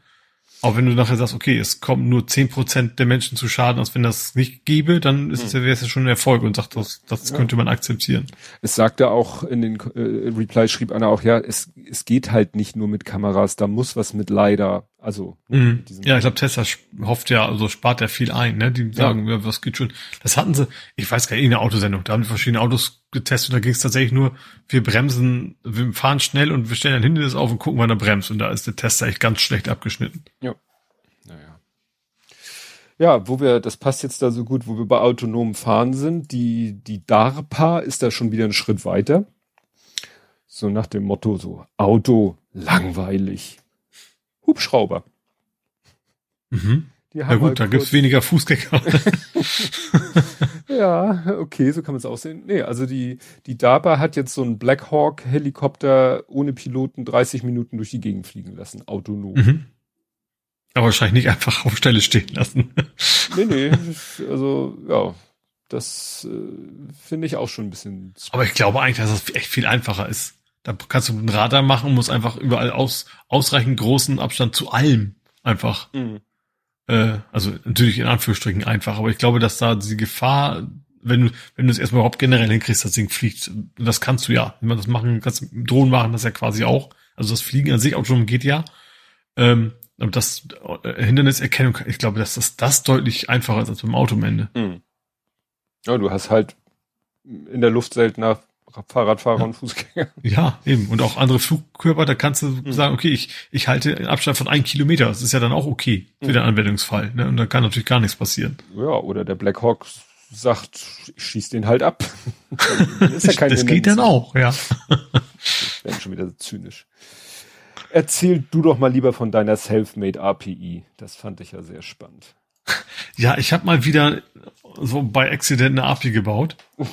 Aber 0.62 0.76
wenn 0.76 0.86
du 0.86 0.94
nachher 0.94 1.16
sagst, 1.16 1.34
okay, 1.34 1.58
es 1.58 1.80
kommen 1.80 2.10
nur 2.10 2.28
zehn 2.28 2.50
Prozent 2.50 3.00
der 3.00 3.06
Menschen 3.06 3.38
zu 3.38 3.48
Schaden, 3.48 3.80
als 3.80 3.96
wenn 3.96 4.04
das 4.04 4.36
nicht 4.36 4.66
gäbe, 4.66 5.00
dann 5.00 5.32
ist 5.32 5.44
es 5.44 5.54
wäre 5.54 5.70
es 5.70 5.82
ja 5.82 5.88
schon 5.88 6.04
ein 6.04 6.10
Erfolg 6.10 6.44
und 6.44 6.56
sagt, 6.56 6.76
das, 6.76 7.02
das 7.08 7.34
könnte 7.34 7.56
man 7.56 7.68
akzeptieren. 7.68 8.28
Es 8.62 8.76
sagte 8.76 9.10
auch 9.10 9.44
in 9.44 9.62
den 9.62 9.76
äh, 9.96 10.30
Reply 10.38 10.68
schrieb 10.68 10.92
einer 10.92 11.08
auch, 11.08 11.22
ja, 11.24 11.38
es, 11.38 11.72
es 11.90 12.04
geht 12.04 12.32
halt 12.32 12.56
nicht 12.56 12.76
nur 12.76 12.90
mit 12.90 13.06
Kameras, 13.06 13.56
da 13.56 13.68
muss 13.68 13.96
was 13.96 14.14
mit 14.14 14.30
leider, 14.30 14.88
also 15.02 15.38
Mhm. 15.48 15.68
mit 15.78 15.90
diesen- 15.90 16.04
Ja, 16.04 16.16
ich 16.18 16.22
glaube, 16.22 16.36
Tesla 16.36 16.64
hofft 17.02 17.30
ja, 17.30 17.48
also 17.48 17.68
spart 17.70 18.02
ja 18.02 18.08
viel 18.08 18.32
ein, 18.32 18.58
ne? 18.58 18.72
Die 18.72 18.92
sagen, 18.94 19.28
ja. 19.28 19.44
was 19.46 19.62
geht 19.62 19.78
schon. 19.78 19.94
Das 20.24 20.36
hatten 20.38 20.54
sie, 20.54 20.68
ich 20.96 21.10
weiß 21.10 21.28
gar 21.28 21.36
nicht, 21.36 21.46
in 21.46 21.52
der 21.52 21.62
Autosendung, 21.62 22.04
da 22.04 22.14
haben 22.14 22.24
die 22.24 22.28
verschiedene 22.28 22.60
Autos 22.62 23.04
getestet, 23.12 23.54
da 23.54 23.60
ging 23.60 23.72
es 23.72 23.80
tatsächlich 23.80 24.12
nur, 24.12 24.36
wir 24.68 24.84
bremsen, 24.84 25.56
wir 25.64 25.94
fahren 25.94 26.20
schnell 26.20 26.52
und 26.52 26.70
wir 26.70 26.76
stellen 26.76 26.96
ein 26.96 27.04
Hindernis 27.04 27.34
auf 27.36 27.50
und 27.52 27.60
gucken, 27.60 27.80
wann 27.80 27.90
er 27.90 27.96
bremst. 27.96 28.30
Und 28.30 28.40
da 28.40 28.50
ist 28.52 28.68
der 28.68 28.76
Tester 28.76 29.08
echt 29.08 29.20
ganz 29.20 29.40
schlecht 29.42 29.70
abgeschnitten. 29.70 30.24
Ja. 30.42 30.54
Naja. 31.26 31.60
Ja, 32.98 33.28
wo 33.28 33.40
wir, 33.40 33.62
das 33.62 33.78
passt 33.78 34.04
jetzt 34.04 34.22
da 34.22 34.30
so 34.32 34.44
gut, 34.44 34.68
wo 34.68 34.78
wir 34.78 34.86
bei 34.86 34.98
autonomem 35.00 35.56
Fahren 35.56 35.94
sind, 35.94 36.32
die, 36.34 36.74
die 36.84 37.06
DARPA 37.06 37.80
ist 37.80 38.04
da 38.04 38.12
schon 38.12 38.32
wieder 38.34 38.44
einen 38.44 38.54
Schritt 38.54 38.84
weiter. 38.84 39.26
So 40.48 40.70
nach 40.70 40.88
dem 40.88 41.04
Motto 41.04 41.38
so, 41.38 41.66
Auto, 41.78 42.38
langweilig. 42.54 43.60
Hubschrauber. 44.50 45.04
Mhm. 46.50 46.88
Mal 47.14 47.40
gut, 47.40 47.60
da 47.60 47.64
kurz- 47.66 47.72
gibt's 47.72 47.94
weniger 47.94 48.22
Fußgänger. 48.22 48.82
Ja, 50.68 51.26
okay, 51.40 51.72
so 51.72 51.82
kann 51.82 51.94
man 51.94 51.98
es 52.00 52.06
aussehen. 52.06 52.44
Nee, 52.46 52.62
also 52.62 52.86
die, 52.86 53.18
die 53.48 53.58
DARPA 53.58 53.98
hat 54.00 54.16
jetzt 54.16 54.34
so 54.34 54.44
einen 54.44 54.60
Black 54.60 54.92
Hawk 54.92 55.26
Helikopter 55.26 56.24
ohne 56.28 56.54
Piloten 56.54 57.06
30 57.06 57.44
Minuten 57.44 57.78
durch 57.78 57.90
die 57.90 58.00
Gegend 58.00 58.28
fliegen 58.28 58.56
lassen, 58.56 58.88
autonom. 58.88 59.34
mhm. 59.34 59.66
Aber 60.76 60.86
wahrscheinlich 60.86 61.26
nicht 61.26 61.30
einfach 61.34 61.66
auf 61.66 61.76
Stelle 61.76 62.02
stehen 62.02 62.30
lassen. 62.30 62.72
Nee, 63.36 63.46
nee, 63.46 63.72
also 64.28 64.76
ja, 64.88 65.14
das 65.68 66.28
äh, 66.28 66.92
finde 67.00 67.28
ich 67.28 67.36
auch 67.36 67.48
schon 67.48 67.66
ein 67.68 67.70
bisschen. 67.70 68.16
Aber 68.32 68.44
ich 68.44 68.56
glaube 68.56 68.82
eigentlich, 68.82 68.98
dass 68.98 69.12
das 69.12 69.36
echt 69.36 69.46
viel 69.46 69.68
einfacher 69.68 70.10
ist. 70.10 70.39
Da 70.64 70.74
kannst 70.74 71.10
du 71.10 71.14
einen 71.14 71.30
Radar 71.30 71.62
machen, 71.62 71.94
musst 71.94 72.10
einfach 72.10 72.36
überall 72.36 72.72
aus, 72.72 73.06
ausreichend 73.28 73.80
großen 73.80 74.20
Abstand 74.20 74.56
zu 74.56 74.72
allem 74.72 75.16
einfach 75.42 75.92
Mhm. 75.94 76.20
äh, 76.88 77.20
also 77.32 77.52
natürlich 77.64 78.00
in 78.00 78.08
Anführungsstrichen 78.08 78.66
einfach, 78.66 78.98
aber 78.98 79.10
ich 79.10 79.18
glaube, 79.18 79.40
dass 79.40 79.58
da 79.58 79.76
die 79.76 79.96
Gefahr, 79.98 80.68
wenn 81.02 81.28
du, 81.28 81.32
wenn 81.56 81.68
du 81.68 81.72
es 81.72 81.80
erstmal 81.80 82.00
überhaupt 82.02 82.20
generell 82.20 82.50
hinkriegst, 82.50 82.84
das 82.84 82.92
Ding 82.92 83.10
fliegt, 83.10 83.52
das 83.78 84.02
kannst 84.02 84.28
du 84.28 84.34
ja. 84.34 84.56
Wenn 84.60 84.70
man 84.70 84.78
das 84.78 84.88
machen, 84.88 85.22
kannst 85.22 85.48
Drohnen 85.54 85.92
machen, 85.92 86.12
das 86.12 86.24
ja 86.24 86.32
quasi 86.32 86.66
auch. 86.66 86.90
Also 87.16 87.32
das 87.32 87.42
Fliegen 87.42 87.72
an 87.72 87.80
sich 87.80 87.96
auch 87.96 88.06
schon 88.06 88.26
geht 88.26 88.44
ja. 88.44 88.66
Ähm, 89.38 89.74
aber 89.98 90.12
das 90.12 90.46
äh, 90.84 91.04
Hinderniserkennung, 91.06 91.78
ich 91.86 91.98
glaube, 92.00 92.20
dass 92.20 92.36
das, 92.36 92.58
das 92.58 92.84
deutlich 92.84 93.30
einfacher 93.30 93.62
ist 93.62 93.70
als 93.70 93.82
beim 93.82 93.96
Auto 93.96 94.16
am 94.16 94.24
Ende. 94.24 94.50
Mhm. 94.56 94.82
Ja, 95.86 95.98
du 95.98 96.12
hast 96.12 96.30
halt 96.30 96.58
in 97.24 97.62
der 97.62 97.70
Luft 97.70 97.94
seltener 97.94 98.42
Fahrradfahrer 98.88 99.40
Ja. 99.40 99.46
und 99.46 99.54
Fußgänger. 99.54 100.08
Ja, 100.24 100.60
eben. 100.66 100.88
Und 100.90 101.02
auch 101.02 101.18
andere 101.18 101.40
Flugkörper, 101.40 102.06
da 102.06 102.16
kannst 102.16 102.42
du 102.44 102.72
sagen, 102.72 102.94
okay, 102.94 103.10
ich, 103.10 103.30
ich 103.52 103.68
halte 103.68 103.96
einen 103.96 104.08
Abstand 104.08 104.38
von 104.38 104.48
einem 104.48 104.64
Kilometer. 104.64 105.06
Das 105.06 105.22
ist 105.22 105.32
ja 105.32 105.40
dann 105.40 105.52
auch 105.52 105.66
okay 105.66 106.08
für 106.22 106.32
den 106.34 106.42
Anwendungsfall. 106.44 107.12
Ne? 107.16 107.28
Und 107.28 107.38
da 107.38 107.46
kann 107.46 107.64
natürlich 107.64 107.86
gar 107.88 108.00
nichts 108.00 108.16
passieren. 108.16 108.58
Ja, 108.76 108.84
oder 108.84 109.26
der 109.26 109.36
Black 109.36 109.62
Hawk 109.62 109.86
sagt, 110.32 110.82
ich 111.16 111.24
schieß 111.24 111.50
den 111.50 111.66
halt 111.68 111.82
ab. 111.84 112.04
Dann 113.00 113.12
ist 113.14 113.26
ja 113.26 113.34
kein 113.34 113.50
das 113.50 113.66
geht 113.66 113.88
dann 113.88 114.00
auch, 114.00 114.36
ja. 114.36 114.54
Werden 115.84 116.00
schon 116.02 116.12
wieder 116.12 116.38
zynisch. 116.38 116.86
Erzähl 117.92 118.44
du 118.52 118.62
doch 118.62 118.78
mal 118.78 118.92
lieber 118.92 119.14
von 119.14 119.32
deiner 119.32 119.56
Selfmade 119.56 120.22
API. 120.22 120.84
Das 120.98 121.16
fand 121.16 121.42
ich 121.42 121.54
ja 121.54 121.64
sehr 121.64 121.82
spannend. 121.82 122.36
Ja, 123.18 123.40
ich 123.40 123.52
habe 123.52 123.66
mal 123.66 123.84
wieder 123.84 124.22
so 124.80 125.02
bei 125.02 125.32
Accident 125.32 125.80
eine 125.80 125.88
API 125.88 126.12
gebaut. 126.12 126.56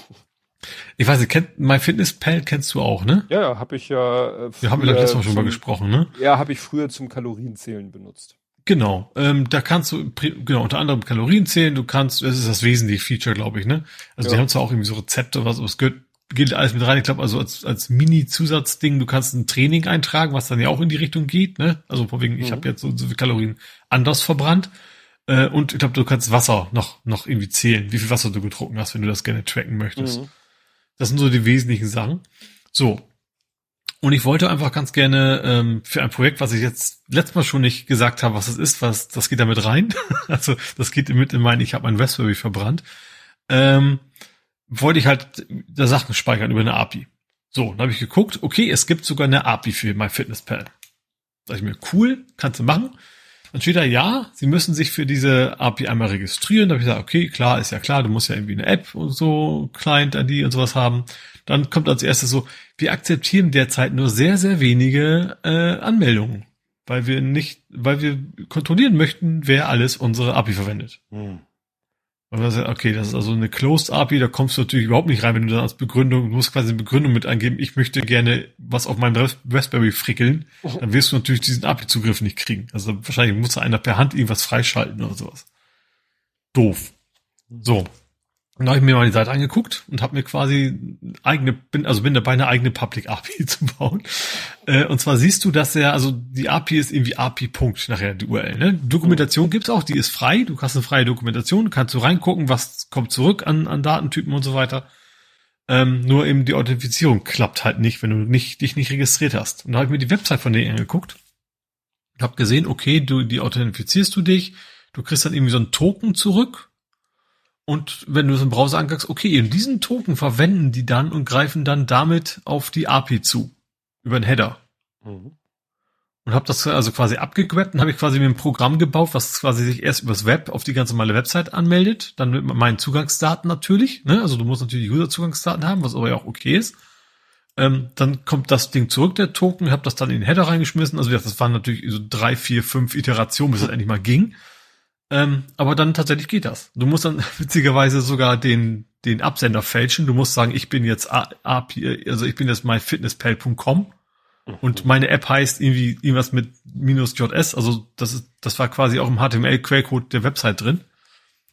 Ich 0.96 1.06
weiß 1.06 1.18
nicht, 1.20 1.28
kennt, 1.30 1.58
MyFitnessPal 1.58 2.42
kennst 2.42 2.74
du 2.74 2.80
auch, 2.80 3.04
ne? 3.04 3.24
Ja, 3.28 3.40
ja, 3.40 3.58
habe 3.58 3.76
ich 3.76 3.88
ja. 3.88 4.46
Äh, 4.46 4.50
Wir 4.60 4.70
haben 4.70 4.82
wir 4.82 4.92
letztes 4.92 5.14
Mal 5.14 5.22
schon 5.22 5.34
mal 5.34 5.44
gesprochen, 5.44 5.90
ne? 5.90 6.06
Ja, 6.20 6.38
habe 6.38 6.52
ich 6.52 6.60
früher 6.60 6.88
zum 6.88 7.08
Kalorienzählen 7.08 7.90
benutzt. 7.90 8.36
Genau, 8.64 9.12
ähm, 9.14 9.48
da 9.48 9.60
kannst 9.60 9.92
du 9.92 10.10
genau 10.44 10.62
unter 10.62 10.78
anderem 10.78 11.04
Kalorien 11.04 11.46
zählen. 11.46 11.74
Du 11.74 11.84
kannst, 11.84 12.22
das 12.22 12.36
ist 12.36 12.48
das 12.48 12.64
wesentliche 12.64 13.04
Feature, 13.04 13.34
glaube 13.34 13.60
ich, 13.60 13.66
ne? 13.66 13.84
Also 14.16 14.28
die 14.28 14.34
Ja. 14.34 14.40
haben 14.40 14.48
zwar 14.48 14.62
auch 14.62 14.72
irgendwie 14.72 14.88
so 14.88 14.94
Rezepte, 14.94 15.44
was, 15.44 15.58
aber 15.58 15.66
es 15.66 15.78
gehört, 15.78 16.00
gilt 16.34 16.52
alles 16.52 16.74
mit 16.74 16.84
rein. 16.84 16.98
Ich 16.98 17.04
glaube, 17.04 17.22
also 17.22 17.38
als, 17.38 17.64
als 17.64 17.88
Mini-Zusatzding, 17.90 18.98
du 18.98 19.06
kannst 19.06 19.34
ein 19.34 19.46
Training 19.46 19.86
eintragen, 19.86 20.32
was 20.32 20.48
dann 20.48 20.58
ja 20.58 20.68
auch 20.68 20.80
in 20.80 20.88
die 20.88 20.96
Richtung 20.96 21.28
geht, 21.28 21.60
ne? 21.60 21.84
Also 21.86 22.08
vor 22.08 22.20
wegen, 22.20 22.38
ich 22.40 22.48
Mhm. 22.50 22.54
habe 22.56 22.68
jetzt 22.70 22.80
so, 22.80 22.90
so 22.96 23.04
viele 23.04 23.14
Kalorien 23.16 23.60
anders 23.88 24.22
verbrannt. 24.22 24.68
Äh, 25.28 25.46
und 25.46 25.72
ich 25.72 25.78
glaube, 25.78 25.94
du 25.94 26.04
kannst 26.04 26.32
Wasser 26.32 26.68
noch 26.72 27.04
noch 27.04 27.26
irgendwie 27.28 27.48
zählen, 27.48 27.92
wie 27.92 27.98
viel 27.98 28.10
Wasser 28.10 28.30
du 28.30 28.40
getrunken 28.40 28.78
hast, 28.78 28.94
wenn 28.94 29.02
du 29.02 29.08
das 29.08 29.22
gerne 29.22 29.44
tracken 29.44 29.76
möchtest. 29.76 30.20
Mhm. 30.22 30.28
Das 30.98 31.08
sind 31.08 31.18
so 31.18 31.28
die 31.28 31.44
wesentlichen 31.44 31.88
Sachen. 31.88 32.20
So. 32.72 33.00
Und 34.00 34.12
ich 34.12 34.24
wollte 34.24 34.50
einfach 34.50 34.72
ganz 34.72 34.92
gerne 34.92 35.40
ähm, 35.44 35.82
für 35.84 36.02
ein 36.02 36.10
Projekt, 36.10 36.40
was 36.40 36.52
ich 36.52 36.60
jetzt 36.60 37.02
letztes 37.08 37.34
Mal 37.34 37.44
schon 37.44 37.62
nicht 37.62 37.86
gesagt 37.86 38.22
habe, 38.22 38.34
was 38.34 38.48
es 38.48 38.58
ist, 38.58 38.82
was 38.82 39.08
das 39.08 39.28
geht 39.28 39.40
damit 39.40 39.64
rein. 39.64 39.94
also 40.28 40.56
das 40.76 40.92
geht 40.92 41.08
mit 41.08 41.32
in 41.32 41.40
mein, 41.40 41.60
ich 41.60 41.74
habe 41.74 41.84
mein 41.84 41.96
Raspberry 41.96 42.34
verbrannt. 42.34 42.82
Ähm, 43.48 43.98
wollte 44.68 44.98
ich 44.98 45.06
halt 45.06 45.46
da 45.68 45.86
Sachen 45.86 46.14
speichern 46.14 46.50
über 46.50 46.60
eine 46.60 46.74
API. 46.74 47.06
So, 47.50 47.70
dann 47.70 47.80
habe 47.80 47.92
ich 47.92 47.98
geguckt, 47.98 48.42
okay, 48.42 48.70
es 48.70 48.86
gibt 48.86 49.04
sogar 49.04 49.26
eine 49.26 49.44
API 49.44 49.72
für 49.72 49.94
MyFitnessPal. 49.94 50.66
Sag 51.46 51.56
ich 51.56 51.62
mir, 51.62 51.76
cool, 51.92 52.26
kannst 52.36 52.60
du 52.60 52.64
machen. 52.64 52.90
Dann 53.56 53.62
steht 53.62 53.76
da, 53.76 53.84
ja, 53.84 54.30
Sie 54.34 54.46
müssen 54.46 54.74
sich 54.74 54.90
für 54.90 55.06
diese 55.06 55.58
API 55.58 55.88
einmal 55.88 56.08
registrieren. 56.08 56.68
Da 56.68 56.74
habe 56.74 56.82
ich 56.82 56.86
gesagt, 56.86 57.00
okay, 57.00 57.28
klar, 57.28 57.58
ist 57.58 57.72
ja 57.72 57.78
klar, 57.78 58.02
du 58.02 58.10
musst 58.10 58.28
ja 58.28 58.34
irgendwie 58.34 58.52
eine 58.52 58.66
App 58.66 58.94
und 58.94 59.12
so, 59.12 59.70
Client-ID 59.72 60.44
und 60.44 60.50
sowas 60.50 60.74
haben. 60.74 61.06
Dann 61.46 61.70
kommt 61.70 61.88
als 61.88 62.02
erstes 62.02 62.28
so, 62.28 62.46
wir 62.76 62.92
akzeptieren 62.92 63.52
derzeit 63.52 63.94
nur 63.94 64.10
sehr, 64.10 64.36
sehr 64.36 64.60
wenige 64.60 65.38
äh, 65.42 65.48
Anmeldungen, 65.48 66.44
weil 66.84 67.06
wir 67.06 67.22
nicht, 67.22 67.62
weil 67.70 68.02
wir 68.02 68.18
kontrollieren 68.50 68.94
möchten, 68.94 69.46
wer 69.46 69.70
alles 69.70 69.96
unsere 69.96 70.34
API 70.34 70.52
verwendet. 70.52 71.00
Mhm. 71.08 71.38
Und 72.30 72.40
dann 72.40 72.50
sagt, 72.50 72.68
okay, 72.68 72.92
das 72.92 73.08
ist 73.08 73.14
also 73.14 73.32
eine 73.32 73.48
Closed 73.48 73.92
API, 73.92 74.18
da 74.18 74.26
kommst 74.26 74.56
du 74.56 74.62
natürlich 74.62 74.86
überhaupt 74.86 75.06
nicht 75.08 75.22
rein, 75.22 75.36
wenn 75.36 75.46
du 75.46 75.54
dann 75.54 75.62
als 75.62 75.74
Begründung, 75.74 76.28
du 76.30 76.34
musst 76.36 76.52
quasi 76.52 76.68
eine 76.70 76.76
Begründung 76.76 77.12
mit 77.12 77.24
eingeben, 77.24 77.58
ich 77.60 77.76
möchte 77.76 78.00
gerne 78.00 78.48
was 78.58 78.88
auf 78.88 78.98
meinem 78.98 79.14
Ras- 79.14 79.38
Raspberry 79.48 79.92
frickeln, 79.92 80.46
dann 80.80 80.92
wirst 80.92 81.12
du 81.12 81.16
natürlich 81.16 81.40
diesen 81.42 81.64
API-Zugriff 81.64 82.20
nicht 82.22 82.36
kriegen. 82.36 82.66
Also 82.72 82.96
wahrscheinlich 83.06 83.36
muss 83.36 83.54
da 83.54 83.60
einer 83.60 83.78
per 83.78 83.96
Hand 83.96 84.12
irgendwas 84.14 84.42
freischalten 84.44 85.02
oder 85.02 85.14
sowas. 85.14 85.46
doof. 86.52 86.92
So. 87.60 87.84
Und 88.58 88.64
da 88.64 88.70
habe 88.70 88.78
ich 88.78 88.84
mir 88.84 88.94
mal 88.94 89.04
die 89.04 89.12
Seite 89.12 89.30
angeguckt 89.30 89.84
und 89.88 90.00
habe 90.00 90.16
mir 90.16 90.22
quasi 90.22 90.78
eigene, 91.22 91.52
bin, 91.52 91.84
also 91.84 92.00
bin 92.00 92.14
dabei, 92.14 92.32
eine 92.32 92.46
eigene 92.46 92.70
Public 92.70 93.10
API 93.10 93.44
zu 93.46 93.66
bauen. 93.66 94.02
Äh, 94.66 94.86
und 94.86 94.98
zwar 94.98 95.18
siehst 95.18 95.44
du, 95.44 95.50
dass 95.50 95.76
er, 95.76 95.92
also 95.92 96.10
die 96.10 96.48
API 96.48 96.78
ist 96.78 96.90
irgendwie 96.90 97.16
API 97.16 97.48
Punkt 97.48 97.86
nachher 97.90 98.14
die 98.14 98.24
URL. 98.24 98.56
Ne? 98.56 98.72
Dokumentation 98.72 99.50
gibt's 99.50 99.68
auch, 99.68 99.82
die 99.82 99.98
ist 99.98 100.08
frei. 100.08 100.44
Du 100.44 100.58
hast 100.58 100.74
eine 100.74 100.82
freie 100.82 101.04
Dokumentation, 101.04 101.66
du 101.66 101.70
kannst 101.70 101.92
so 101.92 101.98
reingucken, 101.98 102.48
was 102.48 102.88
kommt 102.88 103.12
zurück 103.12 103.46
an, 103.46 103.66
an 103.66 103.82
Datentypen 103.82 104.32
und 104.32 104.42
so 104.42 104.54
weiter. 104.54 104.88
Ähm, 105.68 106.00
nur 106.00 106.26
eben 106.26 106.46
die 106.46 106.54
Authentifizierung 106.54 107.24
klappt 107.24 107.64
halt 107.64 107.78
nicht, 107.78 108.02
wenn 108.02 108.10
du 108.10 108.16
nicht, 108.16 108.62
dich 108.62 108.74
nicht 108.74 108.90
registriert 108.90 109.34
hast. 109.34 109.66
Und 109.66 109.72
da 109.72 109.78
habe 109.78 109.86
ich 109.86 109.90
mir 109.90 109.98
die 109.98 110.10
Website 110.10 110.40
von 110.40 110.54
denen 110.54 110.70
angeguckt. 110.70 111.16
Hab 112.18 112.38
gesehen, 112.38 112.66
okay, 112.66 113.00
du, 113.00 113.22
die 113.22 113.40
authentifizierst 113.40 114.16
du 114.16 114.22
dich, 114.22 114.54
du 114.94 115.02
kriegst 115.02 115.26
dann 115.26 115.34
irgendwie 115.34 115.50
so 115.50 115.58
einen 115.58 115.72
Token 115.72 116.14
zurück 116.14 116.70
und 117.66 118.04
wenn 118.06 118.28
du 118.28 118.34
es 118.34 118.42
im 118.42 118.48
Browser 118.48 118.78
anguckst, 118.78 119.10
okay, 119.10 119.36
in 119.36 119.50
diesen 119.50 119.80
Token 119.80 120.16
verwenden 120.16 120.70
die 120.70 120.86
dann 120.86 121.10
und 121.10 121.24
greifen 121.24 121.64
dann 121.64 121.86
damit 121.86 122.40
auf 122.44 122.70
die 122.70 122.86
API 122.86 123.20
zu. 123.20 123.50
Über 124.04 124.20
den 124.20 124.24
Header. 124.24 124.60
Mhm. 125.04 125.32
Und 126.24 126.34
habe 126.34 126.46
das 126.46 126.64
also 126.66 126.92
quasi 126.92 127.16
abgegrabt 127.16 127.74
und 127.74 127.80
habe 127.80 127.90
ich 127.90 127.96
quasi 127.96 128.20
mir 128.20 128.26
ein 128.26 128.36
Programm 128.36 128.78
gebaut, 128.78 129.10
was 129.12 129.40
quasi 129.40 129.64
sich 129.64 129.82
erst 129.82 130.04
übers 130.04 130.24
Web 130.24 130.48
auf 130.48 130.62
die 130.62 130.74
ganz 130.74 130.90
normale 130.90 131.14
Website 131.14 131.54
anmeldet, 131.54 132.14
dann 132.18 132.30
mit 132.30 132.44
meinen 132.44 132.78
Zugangsdaten 132.78 133.48
natürlich, 133.48 134.04
ne? 134.04 134.22
also 134.22 134.36
du 134.36 134.44
musst 134.44 134.60
natürlich 134.60 134.90
User-Zugangsdaten 134.90 135.64
haben, 135.64 135.84
was 135.84 135.94
aber 135.94 136.08
ja 136.08 136.14
auch 136.14 136.26
okay 136.26 136.56
ist. 136.56 136.76
Ähm, 137.56 137.90
dann 137.94 138.24
kommt 138.24 138.50
das 138.50 138.70
Ding 138.70 138.88
zurück, 138.88 139.14
der 139.16 139.32
Token, 139.32 139.70
habe 139.70 139.82
das 139.82 139.94
dann 139.94 140.10
in 140.10 140.20
den 140.20 140.26
Header 140.26 140.44
reingeschmissen, 140.44 140.98
also 140.98 141.10
das 141.10 141.38
waren 141.40 141.52
natürlich 141.52 141.84
so 141.88 142.00
drei, 142.08 142.36
vier, 142.36 142.62
fünf 142.62 142.94
Iterationen, 142.94 143.52
bis 143.52 143.62
es 143.62 143.68
endlich 143.68 143.88
mal 143.88 144.00
ging. 144.00 144.34
Ähm, 145.10 145.44
aber 145.56 145.76
dann 145.76 145.94
tatsächlich 145.94 146.28
geht 146.28 146.44
das. 146.44 146.70
Du 146.74 146.86
musst 146.86 147.04
dann 147.04 147.22
witzigerweise 147.38 148.00
sogar 148.00 148.36
den, 148.36 148.86
den 149.04 149.22
Absender 149.22 149.62
fälschen. 149.62 150.06
Du 150.06 150.14
musst 150.14 150.34
sagen, 150.34 150.54
ich 150.54 150.68
bin 150.68 150.84
jetzt 150.84 151.10
API, 151.10 152.04
also 152.08 152.26
ich 152.26 152.34
bin 152.34 152.48
jetzt 152.48 152.64
myfitnesspal.com 152.64 153.92
und 154.60 154.82
mhm. 154.82 154.88
meine 154.88 155.08
App 155.08 155.28
heißt 155.28 155.60
irgendwie 155.60 155.98
irgendwas 156.02 156.32
mit 156.32 156.52
minus 156.64 157.16
JS. 157.16 157.54
Also 157.54 157.88
das 157.96 158.14
ist, 158.14 158.30
das 158.40 158.58
war 158.58 158.68
quasi 158.68 158.98
auch 158.98 159.08
im 159.08 159.18
HTML-Quellcode 159.18 160.12
der 160.12 160.24
Website 160.24 160.60
drin. 160.60 160.80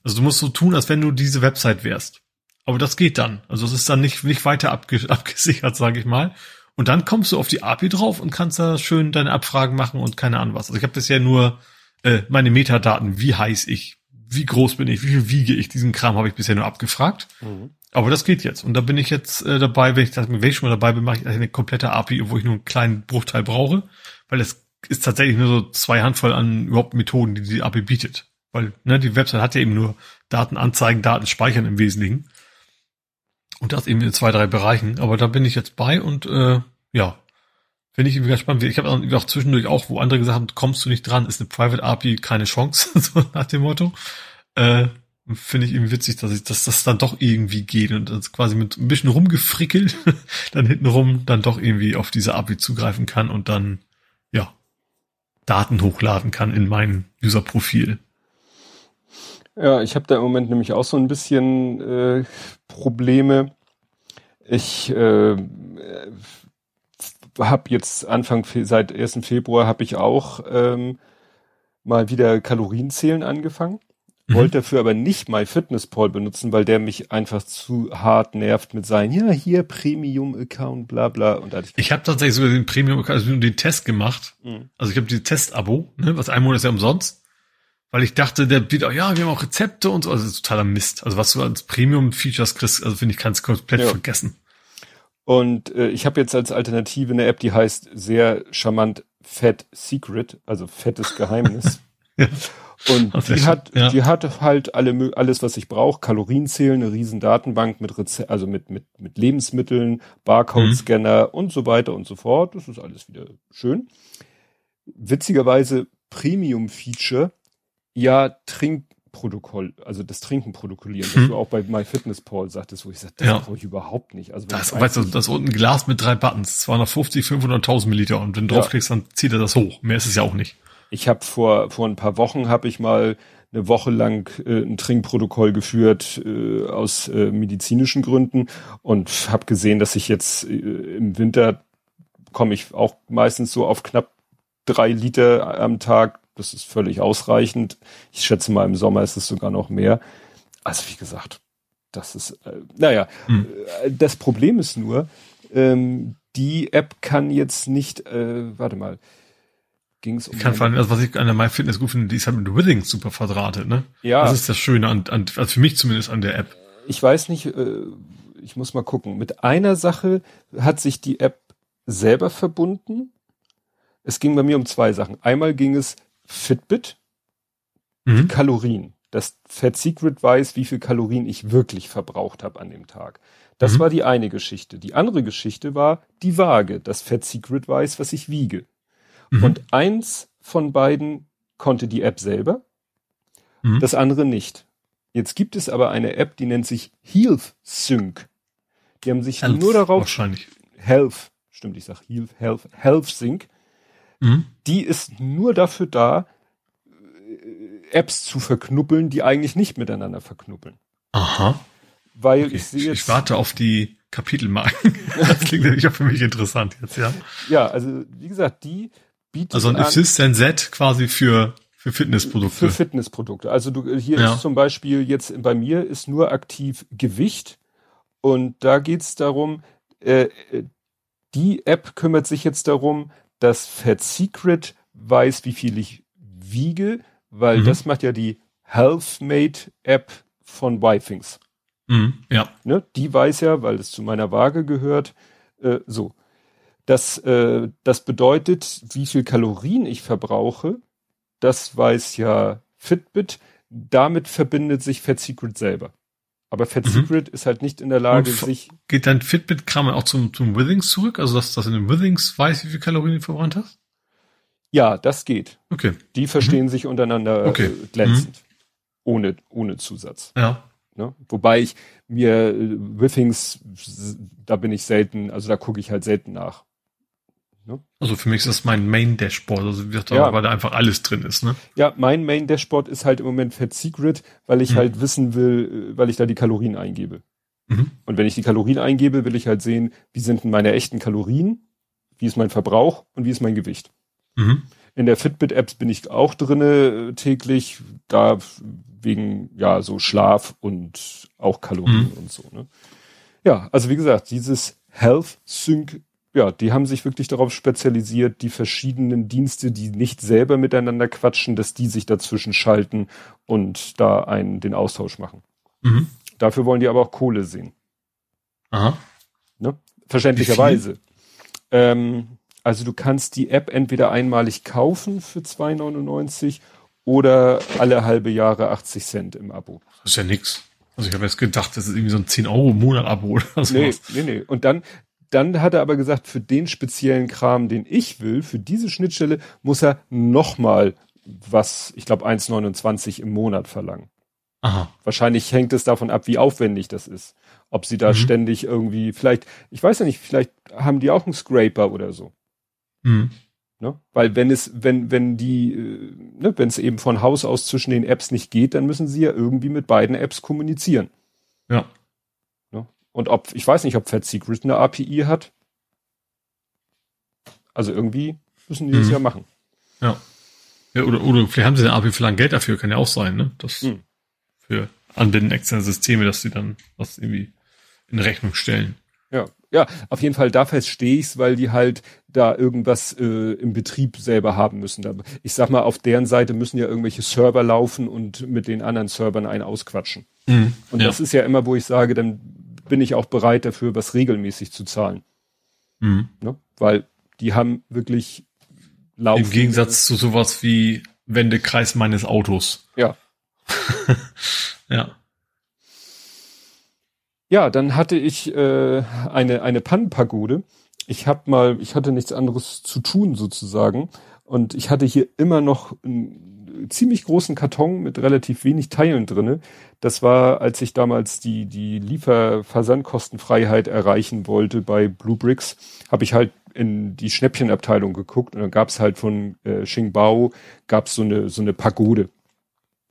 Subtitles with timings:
[0.04, 2.22] Also du musst so tun, als wenn du diese Website wärst.
[2.66, 3.42] Aber das geht dann.
[3.48, 4.72] Also es ist dann nicht, nicht weiter
[5.10, 6.34] abgesichert, sage ich mal.
[6.76, 10.00] Und dann kommst du auf die API drauf und kannst da schön deine Abfragen machen
[10.00, 10.70] und keine Ahnung was.
[10.70, 11.60] Also ich habe bisher nur
[12.04, 15.92] äh, meine Metadaten, wie heiß ich, wie groß bin ich, wie viel wiege ich, diesen
[15.92, 17.28] Kram habe ich bisher nur abgefragt.
[17.42, 17.72] Mhm.
[17.92, 18.64] Aber das geht jetzt.
[18.64, 20.94] Und da bin ich jetzt äh, dabei, wenn ich, das, wenn ich schon mal dabei
[20.94, 23.84] bin, mache ich eine komplette API, wo ich nur einen kleinen Bruchteil brauche,
[24.30, 28.26] weil es ist tatsächlich nur so zwei Handvoll an überhaupt Methoden, die die API bietet.
[28.52, 29.96] Weil ne, die Website hat ja eben nur
[30.30, 32.30] Daten anzeigen, Daten speichern im Wesentlichen.
[33.60, 35.00] Und das eben in zwei, drei Bereichen.
[35.00, 36.60] Aber da bin ich jetzt bei und äh,
[36.92, 37.18] ja,
[37.94, 38.64] Finde ich irgendwie spannend.
[38.64, 41.48] Ich habe auch zwischendurch auch, wo andere gesagt haben, kommst du nicht dran, ist eine
[41.48, 43.94] Private API keine Chance, so nach dem Motto.
[44.56, 44.88] Äh,
[45.32, 48.56] Finde ich irgendwie witzig, dass, ich, dass das dann doch irgendwie geht und das quasi
[48.56, 49.96] mit ein bisschen rumgefrickelt
[50.52, 53.80] dann hintenrum dann doch irgendwie auf diese API zugreifen kann und dann,
[54.34, 54.54] ja,
[55.46, 58.00] Daten hochladen kann in mein User-Profil.
[59.56, 62.24] Ja, ich habe da im Moment nämlich auch so ein bisschen äh,
[62.68, 63.56] Probleme.
[64.46, 65.38] Ich äh,
[67.40, 69.20] habe jetzt Anfang, seit 1.
[69.26, 71.00] Februar habe ich auch ähm,
[71.84, 73.80] mal wieder Kalorienzählen angefangen.
[74.28, 74.36] Mhm.
[74.36, 79.12] Wollte dafür aber nicht MyFitnessPal benutzen, weil der mich einfach zu hart nervt mit seinen,
[79.12, 81.34] ja, hier Premium-Account, bla bla.
[81.34, 84.36] Und ich ich habe tatsächlich sogar den Premium-Account, also den Test gemacht.
[84.44, 84.70] Mhm.
[84.78, 87.22] Also ich habe die Test-Abo, ne, was ein Monat ist ja umsonst.
[87.92, 90.12] Weil ich dachte, der bietet auch, ja, wir haben auch Rezepte und so.
[90.12, 91.04] Also totaler Mist.
[91.04, 93.88] Also was du als Premium-Features kriegst, also finde ich, kannst komplett ja.
[93.88, 94.38] vergessen.
[95.26, 100.40] Und äh, ich habe jetzt als Alternative eine App, die heißt sehr charmant Fat Secret,
[100.46, 101.80] also fettes Geheimnis.
[102.18, 102.28] ja.
[102.90, 103.90] Und die hat, ja.
[103.90, 106.02] die hat halt alle, alles, was ich brauche.
[106.02, 111.30] Kalorien zählen, eine riesen Datenbank mit Reze also mit, mit, mit Lebensmitteln, Barcode-Scanner mhm.
[111.32, 112.56] und so weiter und so fort.
[112.56, 113.88] Das ist alles wieder schön.
[114.86, 117.32] Witzigerweise Premium-Feature,
[117.94, 121.22] ja, trink, Protokoll, also das Trinken protokollieren, hm.
[121.22, 123.40] was du auch bei MyFitnessPal sagtest, wo ich sagte, das ja.
[123.40, 124.34] brauche ich überhaupt nicht.
[124.34, 128.20] Also das, weißt du, das ist unten ein Glas mit drei Buttons, 250, 500.000 Milliliter
[128.20, 128.62] und wenn du ja.
[128.62, 129.82] draufklickst, dann zieht er das hoch.
[129.82, 130.58] Mehr ist es ja auch nicht.
[130.90, 133.16] Ich habe vor vor ein paar Wochen habe ich mal
[133.54, 138.48] eine Woche lang äh, ein Trinkprotokoll geführt äh, aus äh, medizinischen Gründen
[138.82, 141.64] und habe gesehen, dass ich jetzt äh, im Winter
[142.32, 144.10] komme ich auch meistens so auf knapp
[144.66, 147.78] drei Liter am Tag das ist völlig ausreichend.
[148.12, 150.00] Ich schätze mal, im Sommer ist es sogar noch mehr.
[150.64, 151.42] Also wie gesagt,
[151.92, 153.46] das ist, äh, naja, hm.
[153.84, 155.08] Äh, das Problem ist nur,
[155.54, 158.98] ähm, die App kann jetzt nicht, äh, warte mal,
[160.02, 160.36] ging es um.
[160.36, 162.38] Ich kann vor allem, also was ich an der MyFitness gut finde, die ist halt
[162.38, 163.84] mit Withing super verdrahtet, ne?
[164.02, 164.24] Ja.
[164.24, 166.56] Das ist das Schöne an, an also für mich zumindest an der App.
[166.88, 167.82] Ich weiß nicht, äh,
[168.42, 169.18] ich muss mal gucken.
[169.18, 170.22] Mit einer Sache
[170.58, 171.42] hat sich die App
[171.86, 173.14] selber verbunden.
[174.04, 175.18] Es ging bei mir um zwei Sachen.
[175.22, 175.96] Einmal ging es,
[176.26, 176.98] Fitbit,
[178.06, 178.28] mhm.
[178.28, 178.94] Kalorien.
[179.12, 183.20] Das Fat Secret weiß, wie viel Kalorien ich wirklich verbraucht habe an dem Tag.
[183.60, 183.80] Das mhm.
[183.80, 184.80] war die eine Geschichte.
[184.80, 186.80] Die andere Geschichte war die Waage.
[186.80, 188.66] Das Fat Secret weiß, was ich wiege.
[189.30, 189.44] Mhm.
[189.44, 191.28] Und eins von beiden
[191.58, 192.66] konnte die App selber,
[193.62, 193.80] mhm.
[193.80, 194.66] das andere nicht.
[195.14, 198.28] Jetzt gibt es aber eine App, die nennt sich Health Sync.
[199.04, 203.48] Die haben sich Health, nur darauf wahrscheinlich Health, stimmt, ich sag Health Health Health Sync
[204.24, 204.46] Mhm.
[204.68, 206.28] Die ist nur dafür da,
[206.86, 210.78] äh, Apps zu verknuppeln, die eigentlich nicht miteinander verknuppeln.
[211.12, 211.60] Aha.
[212.14, 212.56] Weil okay.
[212.56, 214.96] ich sehe jetzt, Ich warte auf die Kapitelmarken.
[215.20, 217.14] das klingt nämlich auch für mich interessant jetzt, ja.
[217.50, 218.92] Ja, also wie gesagt, die
[219.32, 222.56] bietet Also ein Assistant Z quasi für Für Fitnessprodukte.
[222.56, 223.52] Für Fitnessprodukte.
[223.52, 224.34] Also du, hier ja.
[224.34, 227.60] ist zum Beispiel jetzt bei mir ist nur aktiv Gewicht
[228.22, 229.64] und da geht's darum,
[230.00, 230.30] äh,
[231.36, 233.12] die App kümmert sich jetzt darum,
[233.44, 237.00] dass Fat Secret weiß, wie viel ich wiege,
[237.30, 237.66] weil mhm.
[237.66, 241.40] das macht ja die HealthMate App von Wifings.
[241.88, 242.50] Mhm, ja.
[242.64, 242.86] Ne?
[242.96, 245.14] Die weiß ja, weil es zu meiner Waage gehört,
[245.62, 246.14] äh, so.
[246.86, 250.80] Das, äh, das bedeutet, wie viel Kalorien ich verbrauche
[251.44, 253.40] das weiß ja Fitbit.
[253.70, 255.94] Damit verbindet sich Fat Secret selber.
[256.54, 256.90] Aber Fat mhm.
[256.90, 258.70] Secret ist halt nicht in der Lage, sich.
[258.88, 261.18] Geht dein Fitbit-Kram auch zum, zum Withings zurück?
[261.18, 263.80] Also, dass das in den Withings weiß, wie viel Kalorien du verbrannt hast?
[264.70, 265.58] Ja, das geht.
[265.72, 265.94] Okay.
[266.16, 266.70] Die verstehen mhm.
[266.70, 267.66] sich untereinander okay.
[267.66, 268.44] Äh, glänzend.
[268.44, 269.02] Mhm.
[269.04, 270.32] Ohne, ohne Zusatz.
[270.38, 270.64] Ja.
[270.94, 271.16] Ne?
[271.28, 271.76] Wobei ich
[272.08, 273.60] mir äh, Withings,
[274.46, 276.66] da bin ich selten, also da gucke ich halt selten nach.
[277.66, 277.80] Ne?
[278.00, 280.34] Also für mich ist das mein Main Dashboard, also wird da, ja.
[280.34, 281.56] weil da einfach alles drin ist, ne?
[281.76, 284.76] Ja, mein Main Dashboard ist halt im Moment Fat Secret, weil ich mhm.
[284.76, 287.22] halt wissen will, äh, weil ich da die Kalorien eingebe.
[287.68, 287.92] Mhm.
[288.06, 291.00] Und wenn ich die Kalorien eingebe, will ich halt sehen, wie sind denn meine echten
[291.00, 291.68] Kalorien,
[292.18, 293.92] wie ist mein Verbrauch und wie ist mein Gewicht.
[294.36, 294.64] Mhm.
[294.96, 298.38] In der Fitbit-Apps bin ich auch drinne äh, täglich, da
[299.02, 302.18] wegen ja so Schlaf und auch Kalorien mhm.
[302.18, 302.44] und so.
[302.52, 302.68] Ne?
[303.44, 306.02] Ja, also wie gesagt, dieses Health Sync
[306.34, 311.56] ja, die haben sich wirklich darauf spezialisiert, die verschiedenen Dienste, die nicht selber miteinander quatschen,
[311.56, 313.08] dass die sich dazwischen schalten
[313.46, 315.44] und da einen den Austausch machen.
[315.82, 316.08] Mhm.
[316.40, 317.74] Dafür wollen die aber auch Kohle sehen.
[318.72, 318.98] Aha.
[319.60, 319.78] Ne?
[320.08, 320.98] Verständlicherweise.
[321.70, 326.60] Ähm, also du kannst die App entweder einmalig kaufen für 2,99
[327.06, 329.82] oder alle halbe Jahre 80 Cent im Abo.
[330.04, 330.64] Das ist ja nix.
[330.96, 333.74] Also ich habe jetzt gedacht, das ist irgendwie so ein 10 Euro Monat-Abo oder so.
[333.74, 334.42] Nee, nee, nee.
[334.42, 334.84] Und dann,
[335.34, 339.40] dann hat er aber gesagt, für den speziellen Kram, den ich will, für diese Schnittstelle,
[339.62, 340.96] muss er nochmal
[341.26, 344.10] was, ich glaube 1,29 im Monat verlangen.
[344.62, 344.90] Aha.
[345.04, 347.36] Wahrscheinlich hängt es davon ab, wie aufwendig das ist.
[347.70, 348.16] Ob sie da mhm.
[348.16, 352.32] ständig irgendwie, vielleicht, ich weiß ja nicht, vielleicht haben die auch einen Scraper oder so.
[353.04, 353.32] Mhm.
[353.80, 354.00] Ne?
[354.14, 357.92] Weil wenn es, wenn, wenn die, äh, ne, wenn es eben von Haus aus zwischen
[357.92, 361.10] den Apps nicht geht, dann müssen sie ja irgendwie mit beiden Apps kommunizieren.
[361.70, 361.86] Ja.
[363.14, 365.52] Und ob, ich weiß nicht, ob Fat Secret eine API hat.
[367.74, 368.36] Also irgendwie
[368.68, 369.00] müssen die mhm.
[369.00, 369.46] das ja machen.
[370.02, 370.20] Ja.
[370.94, 373.08] ja oder, oder vielleicht haben sie eine API für lang Geld dafür, kann ja auch
[373.08, 373.52] sein, ne?
[373.60, 374.02] Das mhm.
[374.60, 377.54] für Anbinden externe Systeme, dass sie dann was irgendwie
[378.12, 378.96] in Rechnung stellen.
[379.32, 383.74] Ja, ja, auf jeden Fall da verstehe ich's, weil die halt da irgendwas äh, im
[383.74, 385.04] Betrieb selber haben müssen.
[385.42, 389.08] Ich sag mal, auf deren Seite müssen ja irgendwelche Server laufen und mit den anderen
[389.08, 390.26] Servern einen ausquatschen.
[390.46, 391.08] Mhm, und ja.
[391.08, 392.40] das ist ja immer, wo ich sage, dann
[392.94, 395.24] bin ich auch bereit dafür, was regelmäßig zu zahlen.
[396.00, 396.30] Mhm.
[396.42, 396.58] Ne?
[396.78, 397.08] Weil
[397.40, 398.46] die haben wirklich
[399.18, 399.46] laufen.
[399.46, 402.88] Im Gegensatz zu sowas wie Wendekreis meines Autos.
[402.96, 403.18] Ja.
[404.90, 405.16] ja.
[407.50, 410.62] Ja, dann hatte ich äh, eine eine Pannenpagode.
[411.08, 414.12] Ich habe mal, ich hatte nichts anderes zu tun sozusagen
[414.44, 416.53] und ich hatte hier immer noch ein
[416.90, 419.60] ziemlich großen Karton mit relativ wenig Teilen drinne.
[420.00, 425.78] Das war, als ich damals die, die Lieferversandkostenfreiheit erreichen wollte bei Blue Bricks,
[426.12, 430.52] habe ich halt in die Schnäppchenabteilung geguckt und dann gab's halt von äh, Xingbao
[430.88, 432.30] gab's so eine, so eine Pagode.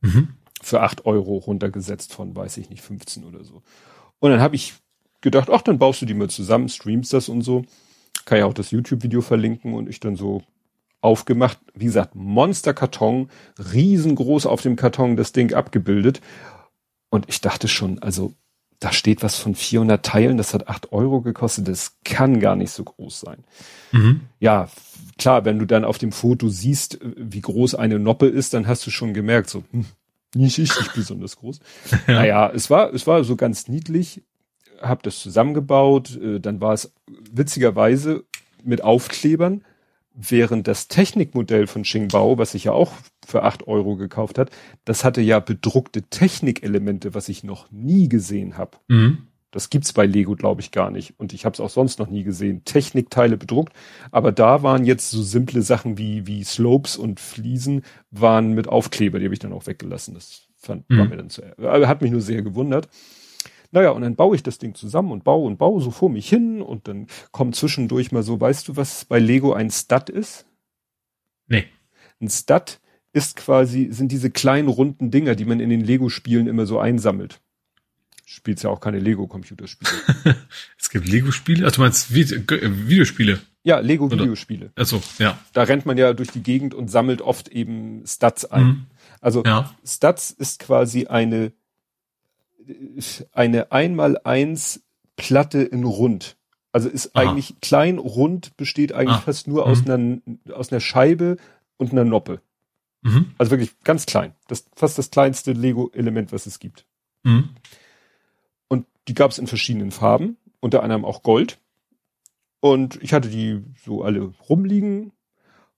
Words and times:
Mhm. 0.00 0.28
Für 0.60 0.82
acht 0.82 1.06
Euro 1.06 1.36
runtergesetzt 1.36 2.12
von, 2.12 2.36
weiß 2.36 2.56
ich 2.56 2.70
nicht, 2.70 2.82
15 2.82 3.24
oder 3.24 3.44
so. 3.44 3.62
Und 4.18 4.30
dann 4.30 4.40
habe 4.40 4.56
ich 4.56 4.74
gedacht, 5.20 5.48
ach, 5.50 5.62
dann 5.62 5.78
baust 5.78 6.02
du 6.02 6.06
die 6.06 6.14
mal 6.14 6.30
zusammen, 6.30 6.68
streamst 6.68 7.12
das 7.12 7.28
und 7.28 7.42
so. 7.42 7.64
Kann 8.24 8.38
ja 8.38 8.46
auch 8.46 8.54
das 8.54 8.70
YouTube-Video 8.70 9.20
verlinken 9.20 9.74
und 9.74 9.88
ich 9.88 10.00
dann 10.00 10.16
so 10.16 10.42
aufgemacht. 11.02 11.58
Wie 11.74 11.84
gesagt, 11.84 12.14
Monsterkarton, 12.14 13.28
riesengroß 13.72 14.46
auf 14.46 14.62
dem 14.62 14.76
Karton 14.76 15.16
das 15.16 15.32
Ding 15.32 15.52
abgebildet. 15.52 16.22
Und 17.10 17.28
ich 17.28 17.42
dachte 17.42 17.68
schon, 17.68 17.98
also 17.98 18.32
da 18.78 18.92
steht 18.92 19.22
was 19.22 19.36
von 19.36 19.54
400 19.54 20.04
Teilen, 20.04 20.36
das 20.38 20.54
hat 20.54 20.68
8 20.68 20.92
Euro 20.92 21.20
gekostet, 21.20 21.68
das 21.68 21.98
kann 22.04 22.40
gar 22.40 22.56
nicht 22.56 22.70
so 22.70 22.82
groß 22.82 23.20
sein. 23.20 23.44
Mhm. 23.92 24.22
Ja, 24.40 24.68
klar, 25.18 25.44
wenn 25.44 25.58
du 25.58 25.66
dann 25.66 25.84
auf 25.84 25.98
dem 25.98 26.10
Foto 26.10 26.48
siehst, 26.48 26.98
wie 27.16 27.40
groß 27.40 27.76
eine 27.76 27.98
Noppe 27.98 28.26
ist, 28.26 28.54
dann 28.54 28.66
hast 28.66 28.84
du 28.86 28.90
schon 28.90 29.14
gemerkt, 29.14 29.50
so, 29.50 29.62
hm, 29.70 29.84
nicht 30.34 30.58
richtig 30.58 30.90
besonders 30.94 31.36
groß. 31.36 31.60
ja. 32.08 32.14
Naja, 32.14 32.50
es 32.52 32.70
war, 32.70 32.92
es 32.92 33.06
war 33.06 33.22
so 33.22 33.36
ganz 33.36 33.68
niedlich, 33.68 34.22
hab 34.80 35.04
das 35.04 35.20
zusammengebaut, 35.20 36.16
äh, 36.16 36.40
dann 36.40 36.60
war 36.60 36.72
es 36.72 36.92
witzigerweise 37.30 38.24
mit 38.64 38.82
Aufklebern, 38.82 39.62
Während 40.14 40.68
das 40.68 40.88
Technikmodell 40.88 41.66
von 41.66 41.82
Xingbao, 41.82 42.36
was 42.36 42.54
ich 42.54 42.64
ja 42.64 42.72
auch 42.72 42.92
für 43.26 43.44
acht 43.44 43.66
Euro 43.66 43.96
gekauft 43.96 44.38
hat, 44.38 44.50
das 44.84 45.04
hatte 45.04 45.22
ja 45.22 45.40
bedruckte 45.40 46.02
Technikelemente, 46.02 47.14
was 47.14 47.28
ich 47.28 47.44
noch 47.44 47.70
nie 47.70 48.08
gesehen 48.08 48.58
habe. 48.58 48.76
Mhm. 48.88 49.26
Das 49.52 49.68
gibt's 49.68 49.92
bei 49.92 50.06
Lego, 50.06 50.34
glaube 50.34 50.62
ich, 50.62 50.70
gar 50.70 50.90
nicht. 50.90 51.14
Und 51.18 51.34
ich 51.34 51.44
habe 51.44 51.52
es 51.52 51.60
auch 51.60 51.68
sonst 51.70 51.98
noch 51.98 52.08
nie 52.08 52.24
gesehen. 52.24 52.64
Technikteile 52.64 53.36
bedruckt. 53.36 53.74
Aber 54.10 54.32
da 54.32 54.62
waren 54.62 54.84
jetzt 54.84 55.10
so 55.10 55.22
simple 55.22 55.60
Sachen 55.60 55.98
wie, 55.98 56.26
wie 56.26 56.42
Slopes 56.42 56.96
und 56.96 57.20
Fliesen 57.20 57.82
waren 58.10 58.52
mit 58.52 58.66
Aufkleber. 58.66 59.18
Die 59.18 59.26
habe 59.26 59.34
ich 59.34 59.40
dann 59.40 59.52
auch 59.52 59.66
weggelassen. 59.66 60.14
Das 60.14 60.48
fand, 60.56 60.88
mhm. 60.88 60.98
war 60.98 61.04
mir 61.04 61.16
dann 61.18 61.28
zu, 61.30 61.42
hat 61.58 62.00
mich 62.00 62.10
nur 62.10 62.22
sehr 62.22 62.40
gewundert. 62.40 62.88
Naja, 63.72 63.90
und 63.90 64.02
dann 64.02 64.16
baue 64.16 64.36
ich 64.36 64.42
das 64.42 64.58
Ding 64.58 64.74
zusammen 64.74 65.10
und 65.10 65.24
baue 65.24 65.46
und 65.46 65.56
baue 65.56 65.80
so 65.80 65.90
vor 65.90 66.10
mich 66.10 66.28
hin 66.28 66.60
und 66.60 66.86
dann 66.88 67.06
kommt 67.32 67.56
zwischendurch 67.56 68.12
mal 68.12 68.22
so, 68.22 68.38
weißt 68.38 68.68
du, 68.68 68.76
was 68.76 69.06
bei 69.06 69.18
Lego 69.18 69.54
ein 69.54 69.70
Stud 69.70 70.10
ist? 70.10 70.46
Nee. 71.48 71.64
Ein 72.20 72.28
Stud 72.28 72.80
ist 73.14 73.36
quasi, 73.36 73.88
sind 73.90 74.12
diese 74.12 74.30
kleinen 74.30 74.68
runden 74.68 75.10
Dinger, 75.10 75.34
die 75.34 75.46
man 75.46 75.58
in 75.58 75.70
den 75.70 75.80
Lego-Spielen 75.80 76.46
immer 76.46 76.66
so 76.66 76.78
einsammelt. 76.78 77.40
spielst 78.26 78.62
ja 78.62 78.70
auch 78.70 78.80
keine 78.80 78.98
Lego-Computerspiele. 78.98 79.90
es 80.78 80.90
gibt 80.90 81.08
Lego-Spiele? 81.08 81.64
Also 81.64 81.76
du 81.76 81.80
meinst 81.82 82.12
Videospiele? 82.12 83.40
Ja, 83.64 83.78
Lego-Videospiele. 83.78 84.72
Also 84.74 85.02
ja. 85.18 85.38
Da 85.54 85.62
rennt 85.62 85.86
man 85.86 85.96
ja 85.96 86.12
durch 86.12 86.30
die 86.30 86.42
Gegend 86.42 86.74
und 86.74 86.88
sammelt 86.88 87.22
oft 87.22 87.48
eben 87.48 88.04
Stats 88.06 88.44
ein. 88.44 88.64
Mhm. 88.64 88.86
Also 89.22 89.42
ja. 89.44 89.74
Stats 89.82 90.30
ist 90.30 90.58
quasi 90.58 91.06
eine 91.06 91.52
eine 93.32 93.72
einmal 93.72 94.18
eins 94.24 94.82
Platte 95.16 95.62
in 95.62 95.84
rund. 95.84 96.36
Also 96.72 96.88
ist 96.88 97.14
Aha. 97.14 97.30
eigentlich 97.30 97.60
klein, 97.60 97.98
rund, 97.98 98.56
besteht 98.56 98.92
eigentlich 98.92 99.18
ah. 99.18 99.20
fast 99.20 99.46
nur 99.46 99.66
mhm. 99.66 99.70
aus 99.70 99.86
einer 99.86 100.56
aus 100.56 100.72
einer 100.72 100.80
Scheibe 100.80 101.36
und 101.76 101.92
einer 101.92 102.04
Noppe. 102.04 102.40
Mhm. 103.02 103.34
Also 103.36 103.50
wirklich 103.50 103.78
ganz 103.80 104.06
klein. 104.06 104.34
Das 104.48 104.68
fast 104.74 104.96
das 104.98 105.10
kleinste 105.10 105.52
Lego-Element, 105.52 106.32
was 106.32 106.46
es 106.46 106.58
gibt. 106.58 106.86
Mhm. 107.24 107.50
Und 108.68 108.86
die 109.08 109.14
gab 109.14 109.30
es 109.30 109.38
in 109.38 109.46
verschiedenen 109.46 109.90
Farben, 109.90 110.36
unter 110.60 110.82
anderem 110.82 111.04
auch 111.04 111.22
Gold. 111.22 111.58
Und 112.60 113.02
ich 113.02 113.12
hatte 113.12 113.28
die 113.28 113.62
so 113.84 114.02
alle 114.02 114.32
rumliegen. 114.48 115.12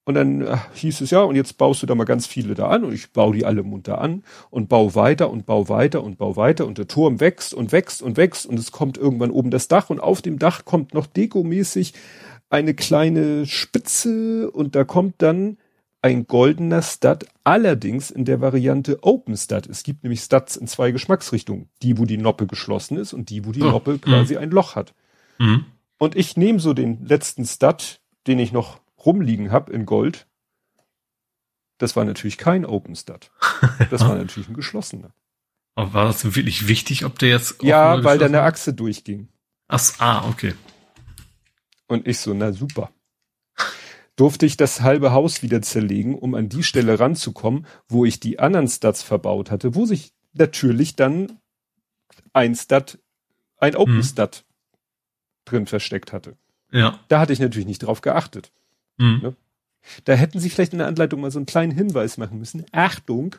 Und 0.07 0.15
dann 0.15 0.43
äh, 0.43 0.57
hieß 0.75 1.01
es 1.01 1.11
ja, 1.11 1.23
und 1.23 1.35
jetzt 1.35 1.57
baust 1.57 1.83
du 1.83 1.87
da 1.87 1.95
mal 1.95 2.05
ganz 2.05 2.27
viele 2.27 2.55
da 2.55 2.69
an 2.69 2.85
und 2.85 2.93
ich 2.93 3.13
baue 3.13 3.35
die 3.35 3.47
alle 3.47 3.63
munter 3.63 4.01
an 4.01 4.23
und 4.51 4.69
baue 4.69 4.95
weiter 4.95 5.31
und 5.31 5.47
baue 5.47 5.69
weiter 5.71 6.05
und 6.05 6.19
baue 6.19 6.37
weiter 6.37 6.67
und 6.67 6.77
der 6.77 6.89
Turm 6.89 7.21
wächst 7.21 7.55
und 7.55 7.73
wächst 7.73 8.03
und 8.03 8.19
wächst 8.19 8.45
und 8.45 8.59
es 8.59 8.71
kommt 8.71 8.99
irgendwann 8.99 9.31
oben 9.31 9.51
das 9.51 9.67
Dach 9.67 9.89
und 9.89 10.01
auf 10.01 10.21
dem 10.21 10.39
Dach 10.39 10.67
kommt 10.67 10.93
noch 10.93 11.07
dekomäßig 11.07 11.95
eine 12.51 12.75
kleine 12.75 13.47
Spitze 13.47 14.51
und 14.51 14.75
da 14.75 14.85
kommt 14.85 15.15
dann 15.19 15.57
ein 16.03 16.27
goldener 16.27 16.83
Stud, 16.83 17.25
allerdings 17.45 18.11
in 18.11 18.27
der 18.27 18.43
Variante 18.43 19.03
Open 19.03 19.39
Stud. 19.39 19.67
Es 19.67 19.85
gibt 19.85 20.05
nämlich 20.05 20.21
Studs 20.21 20.55
in 20.55 20.67
zwei 20.67 20.91
Geschmacksrichtungen. 20.91 21.71
Die, 21.83 21.97
wo 21.97 22.05
die 22.05 22.19
Noppe 22.19 22.47
geschlossen 22.47 22.99
ist 22.99 23.15
und 23.15 23.31
die, 23.31 23.47
wo 23.47 23.53
die 23.53 23.63
oh. 23.63 23.71
Noppe 23.71 23.99
quasi 23.99 24.35
mhm. 24.35 24.41
ein 24.41 24.51
Loch 24.51 24.77
hat. 24.77 24.93
Mhm. 25.39 25.65
Und 25.97 26.15
ich 26.15 26.37
nehme 26.37 26.61
so 26.61 26.75
den 26.75 27.07
letzten 27.07 27.47
Stud, 27.47 28.01
den 28.27 28.39
ich 28.39 28.53
noch 28.53 28.81
rumliegen 29.05 29.51
habe 29.51 29.73
in 29.73 29.87
Gold. 29.87 30.27
Das 31.79 31.97
war 31.97 32.05
natürlich 32.05 32.39
kein 32.39 32.65
Open 32.65 32.95
Stud. 32.95 33.31
Das 33.91 34.01
war 34.03 34.15
natürlich 34.17 34.49
ein 34.49 34.55
geschlossener. 34.55 35.13
Aber 35.75 35.93
war 35.93 36.05
das 36.07 36.25
wirklich 36.37 36.69
wichtig, 36.69 37.05
ob 37.05 37.19
der 37.19 37.31
jetzt... 37.31 37.63
Ja, 37.63 38.05
weil 38.05 38.19
da 38.19 38.27
eine 38.27 38.43
Achse 38.43 38.73
durchging. 38.75 39.29
Ach, 39.67 39.83
ah, 39.99 40.29
okay. 40.29 40.55
Und 41.89 42.07
ich 42.07 42.19
so, 42.19 42.33
na 42.33 42.53
super 42.53 42.91
durfte 44.17 44.47
ich 44.47 44.57
das 44.57 44.81
halbe 44.81 45.13
Haus 45.13 45.43
wieder 45.43 45.63
zerlegen, 45.63 46.15
um 46.15 46.35
an 46.35 46.49
die 46.49 46.63
Stelle 46.63 46.99
ranzukommen, 46.99 47.67
wo 47.89 48.05
ich 48.05 48.21
die 48.21 48.39
anderen 48.39 48.69
Stats 48.69 49.03
verbaut 49.03 49.51
hatte, 49.51 49.75
wo 49.75 49.87
sich 49.87 50.13
natürlich 50.33 50.97
dann 50.97 51.41
ein 52.33 52.55
Stat, 52.55 52.99
ein 53.57 53.77
Open 53.77 53.97
mhm. 53.97 54.03
Stat 54.03 54.45
drin 55.45 55.67
versteckt 55.67 56.13
hatte. 56.13 56.37
Ja. 56.71 57.01
Da 57.09 57.21
hatte 57.21 57.33
ich 57.33 57.41
natürlich 57.41 57.67
nicht 57.67 57.81
drauf 57.81 58.01
geachtet. 58.01 58.53
Mhm. 58.97 59.21
Ne? 59.23 59.37
Da 60.05 60.15
hätten 60.15 60.41
sie 60.41 60.51
vielleicht 60.51 60.73
in 60.73 60.79
der 60.79 60.89
Anleitung 60.89 61.21
mal 61.21 61.31
so 61.31 61.39
einen 61.39 61.47
kleinen 61.47 61.73
Hinweis 61.73 62.17
machen 62.17 62.39
müssen. 62.39 62.65
Achtung, 62.73 63.37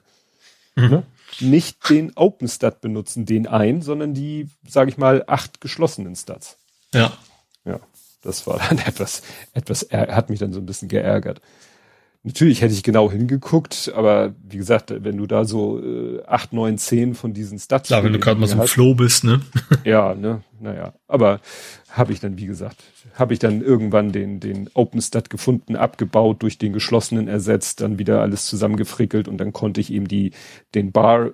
mhm. 0.75 0.89
ne? 0.89 1.03
nicht 1.39 1.89
den 1.89 2.11
Open 2.15 2.47
Stat 2.47 2.81
benutzen, 2.81 3.25
den 3.25 3.47
ein, 3.47 3.81
sondern 3.81 4.13
die, 4.13 4.49
sage 4.67 4.89
ich 4.89 4.97
mal, 4.97 5.23
acht 5.27 5.61
geschlossenen 5.61 6.15
Stats. 6.15 6.57
Ja. 6.93 7.17
Ja. 7.65 7.79
Das 8.21 8.47
war 8.47 8.59
dann 8.69 8.79
etwas, 8.79 9.21
etwas, 9.53 9.87
hat 9.91 10.29
mich 10.29 10.39
dann 10.39 10.53
so 10.53 10.59
ein 10.59 10.65
bisschen 10.65 10.89
geärgert. 10.89 11.41
Natürlich 12.25 12.61
hätte 12.61 12.73
ich 12.73 12.81
genau 12.81 13.11
hingeguckt, 13.11 13.91
aber 13.95 14.33
wie 14.41 14.57
gesagt, 14.57 14.91
wenn 15.03 15.15
du 15.15 15.27
da 15.27 15.45
so 15.45 15.79
äh, 15.79 16.23
8, 16.25 16.53
9, 16.53 16.79
10 16.79 17.13
von 17.13 17.35
diesen 17.35 17.59
Stats 17.59 17.89
Klar, 17.89 18.03
wenn 18.03 18.13
du 18.13 18.19
gerade 18.19 18.39
mal 18.39 18.47
so 18.47 18.59
ein 18.59 18.67
Flow 18.67 18.95
bist, 18.95 19.23
ne? 19.23 19.41
ja, 19.83 20.15
ne, 20.15 20.41
naja. 20.59 20.95
Aber 21.07 21.39
habe 21.91 22.13
ich 22.13 22.19
dann, 22.19 22.39
wie 22.39 22.47
gesagt, 22.47 22.77
habe 23.13 23.33
ich 23.33 23.39
dann 23.39 23.61
irgendwann 23.61 24.11
den, 24.11 24.39
den 24.39 24.71
Open 24.73 25.03
Stat 25.03 25.29
gefunden, 25.29 25.75
abgebaut, 25.75 26.41
durch 26.41 26.57
den 26.57 26.73
geschlossenen 26.73 27.27
ersetzt, 27.27 27.81
dann 27.81 27.99
wieder 27.99 28.21
alles 28.21 28.47
zusammengefrickelt 28.47 29.27
und 29.27 29.37
dann 29.37 29.53
konnte 29.53 29.79
ich 29.79 29.93
eben 29.93 30.07
die, 30.07 30.31
den 30.73 30.91
Bar, 30.91 31.27
äh, 31.27 31.31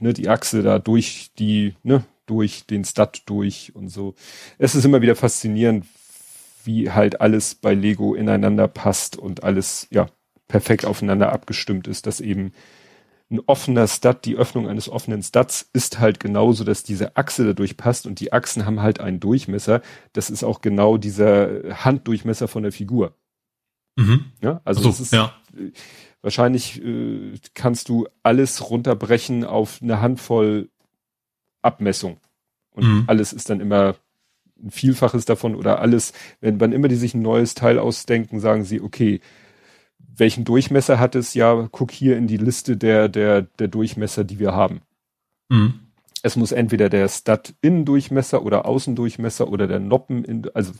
ne, 0.00 0.12
die 0.12 0.28
Achse 0.28 0.62
da 0.62 0.78
durch 0.78 1.30
die, 1.38 1.76
ne, 1.82 2.04
durch 2.26 2.66
den 2.66 2.84
Stat 2.84 3.22
durch 3.24 3.74
und 3.74 3.88
so. 3.88 4.14
Es 4.58 4.74
ist 4.74 4.84
immer 4.84 5.00
wieder 5.00 5.16
faszinierend, 5.16 5.86
wie 6.64 6.90
halt 6.90 7.20
alles 7.20 7.54
bei 7.54 7.74
Lego 7.74 8.14
ineinander 8.14 8.68
passt 8.68 9.16
und 9.16 9.44
alles, 9.44 9.86
ja, 9.90 10.06
perfekt 10.48 10.84
aufeinander 10.84 11.32
abgestimmt 11.32 11.86
ist, 11.86 12.06
dass 12.06 12.20
eben 12.20 12.52
ein 13.30 13.40
offener 13.46 13.86
Stud, 13.86 14.24
die 14.24 14.36
Öffnung 14.36 14.68
eines 14.68 14.88
offenen 14.88 15.22
Studs 15.22 15.68
ist 15.72 16.00
halt 16.00 16.18
genauso, 16.18 16.64
dass 16.64 16.82
diese 16.82 17.16
Achse 17.16 17.44
dadurch 17.44 17.76
passt 17.76 18.06
und 18.06 18.18
die 18.18 18.32
Achsen 18.32 18.66
haben 18.66 18.82
halt 18.82 19.00
einen 19.00 19.20
Durchmesser. 19.20 19.82
Das 20.12 20.30
ist 20.30 20.42
auch 20.42 20.60
genau 20.60 20.96
dieser 20.96 21.84
Handdurchmesser 21.84 22.48
von 22.48 22.64
der 22.64 22.72
Figur. 22.72 23.14
Mhm. 23.96 24.24
Ja, 24.42 24.60
also, 24.64 24.88
also 24.88 25.02
ist, 25.02 25.12
ja. 25.12 25.32
wahrscheinlich 26.22 26.82
äh, 26.84 27.34
kannst 27.54 27.88
du 27.88 28.08
alles 28.24 28.68
runterbrechen 28.68 29.44
auf 29.44 29.78
eine 29.80 30.00
Handvoll 30.00 30.68
Abmessung. 31.62 32.18
Und 32.70 32.84
mhm. 32.84 33.04
alles 33.06 33.32
ist 33.32 33.50
dann 33.50 33.60
immer 33.60 33.94
ein 34.62 34.70
Vielfaches 34.70 35.24
davon 35.24 35.54
oder 35.54 35.80
alles, 35.80 36.12
wenn 36.40 36.60
wann 36.60 36.72
immer 36.72 36.88
die 36.88 36.96
sich 36.96 37.14
ein 37.14 37.22
neues 37.22 37.54
Teil 37.54 37.78
ausdenken, 37.78 38.40
sagen 38.40 38.64
sie, 38.64 38.80
okay, 38.80 39.20
welchen 39.98 40.44
Durchmesser 40.44 40.98
hat 40.98 41.14
es? 41.14 41.34
Ja, 41.34 41.68
guck 41.70 41.90
hier 41.90 42.16
in 42.16 42.26
die 42.26 42.36
Liste 42.36 42.76
der, 42.76 43.08
der, 43.08 43.42
der 43.42 43.68
Durchmesser, 43.68 44.24
die 44.24 44.38
wir 44.38 44.52
haben. 44.52 44.82
Mhm. 45.48 45.80
Es 46.22 46.36
muss 46.36 46.52
entweder 46.52 46.88
der 46.88 47.08
Stud-Innendurchmesser 47.08 48.42
oder 48.42 48.66
Außendurchmesser 48.66 49.48
oder 49.48 49.66
der 49.66 49.80
Noppen 49.80 50.24
in, 50.24 50.48
also, 50.54 50.72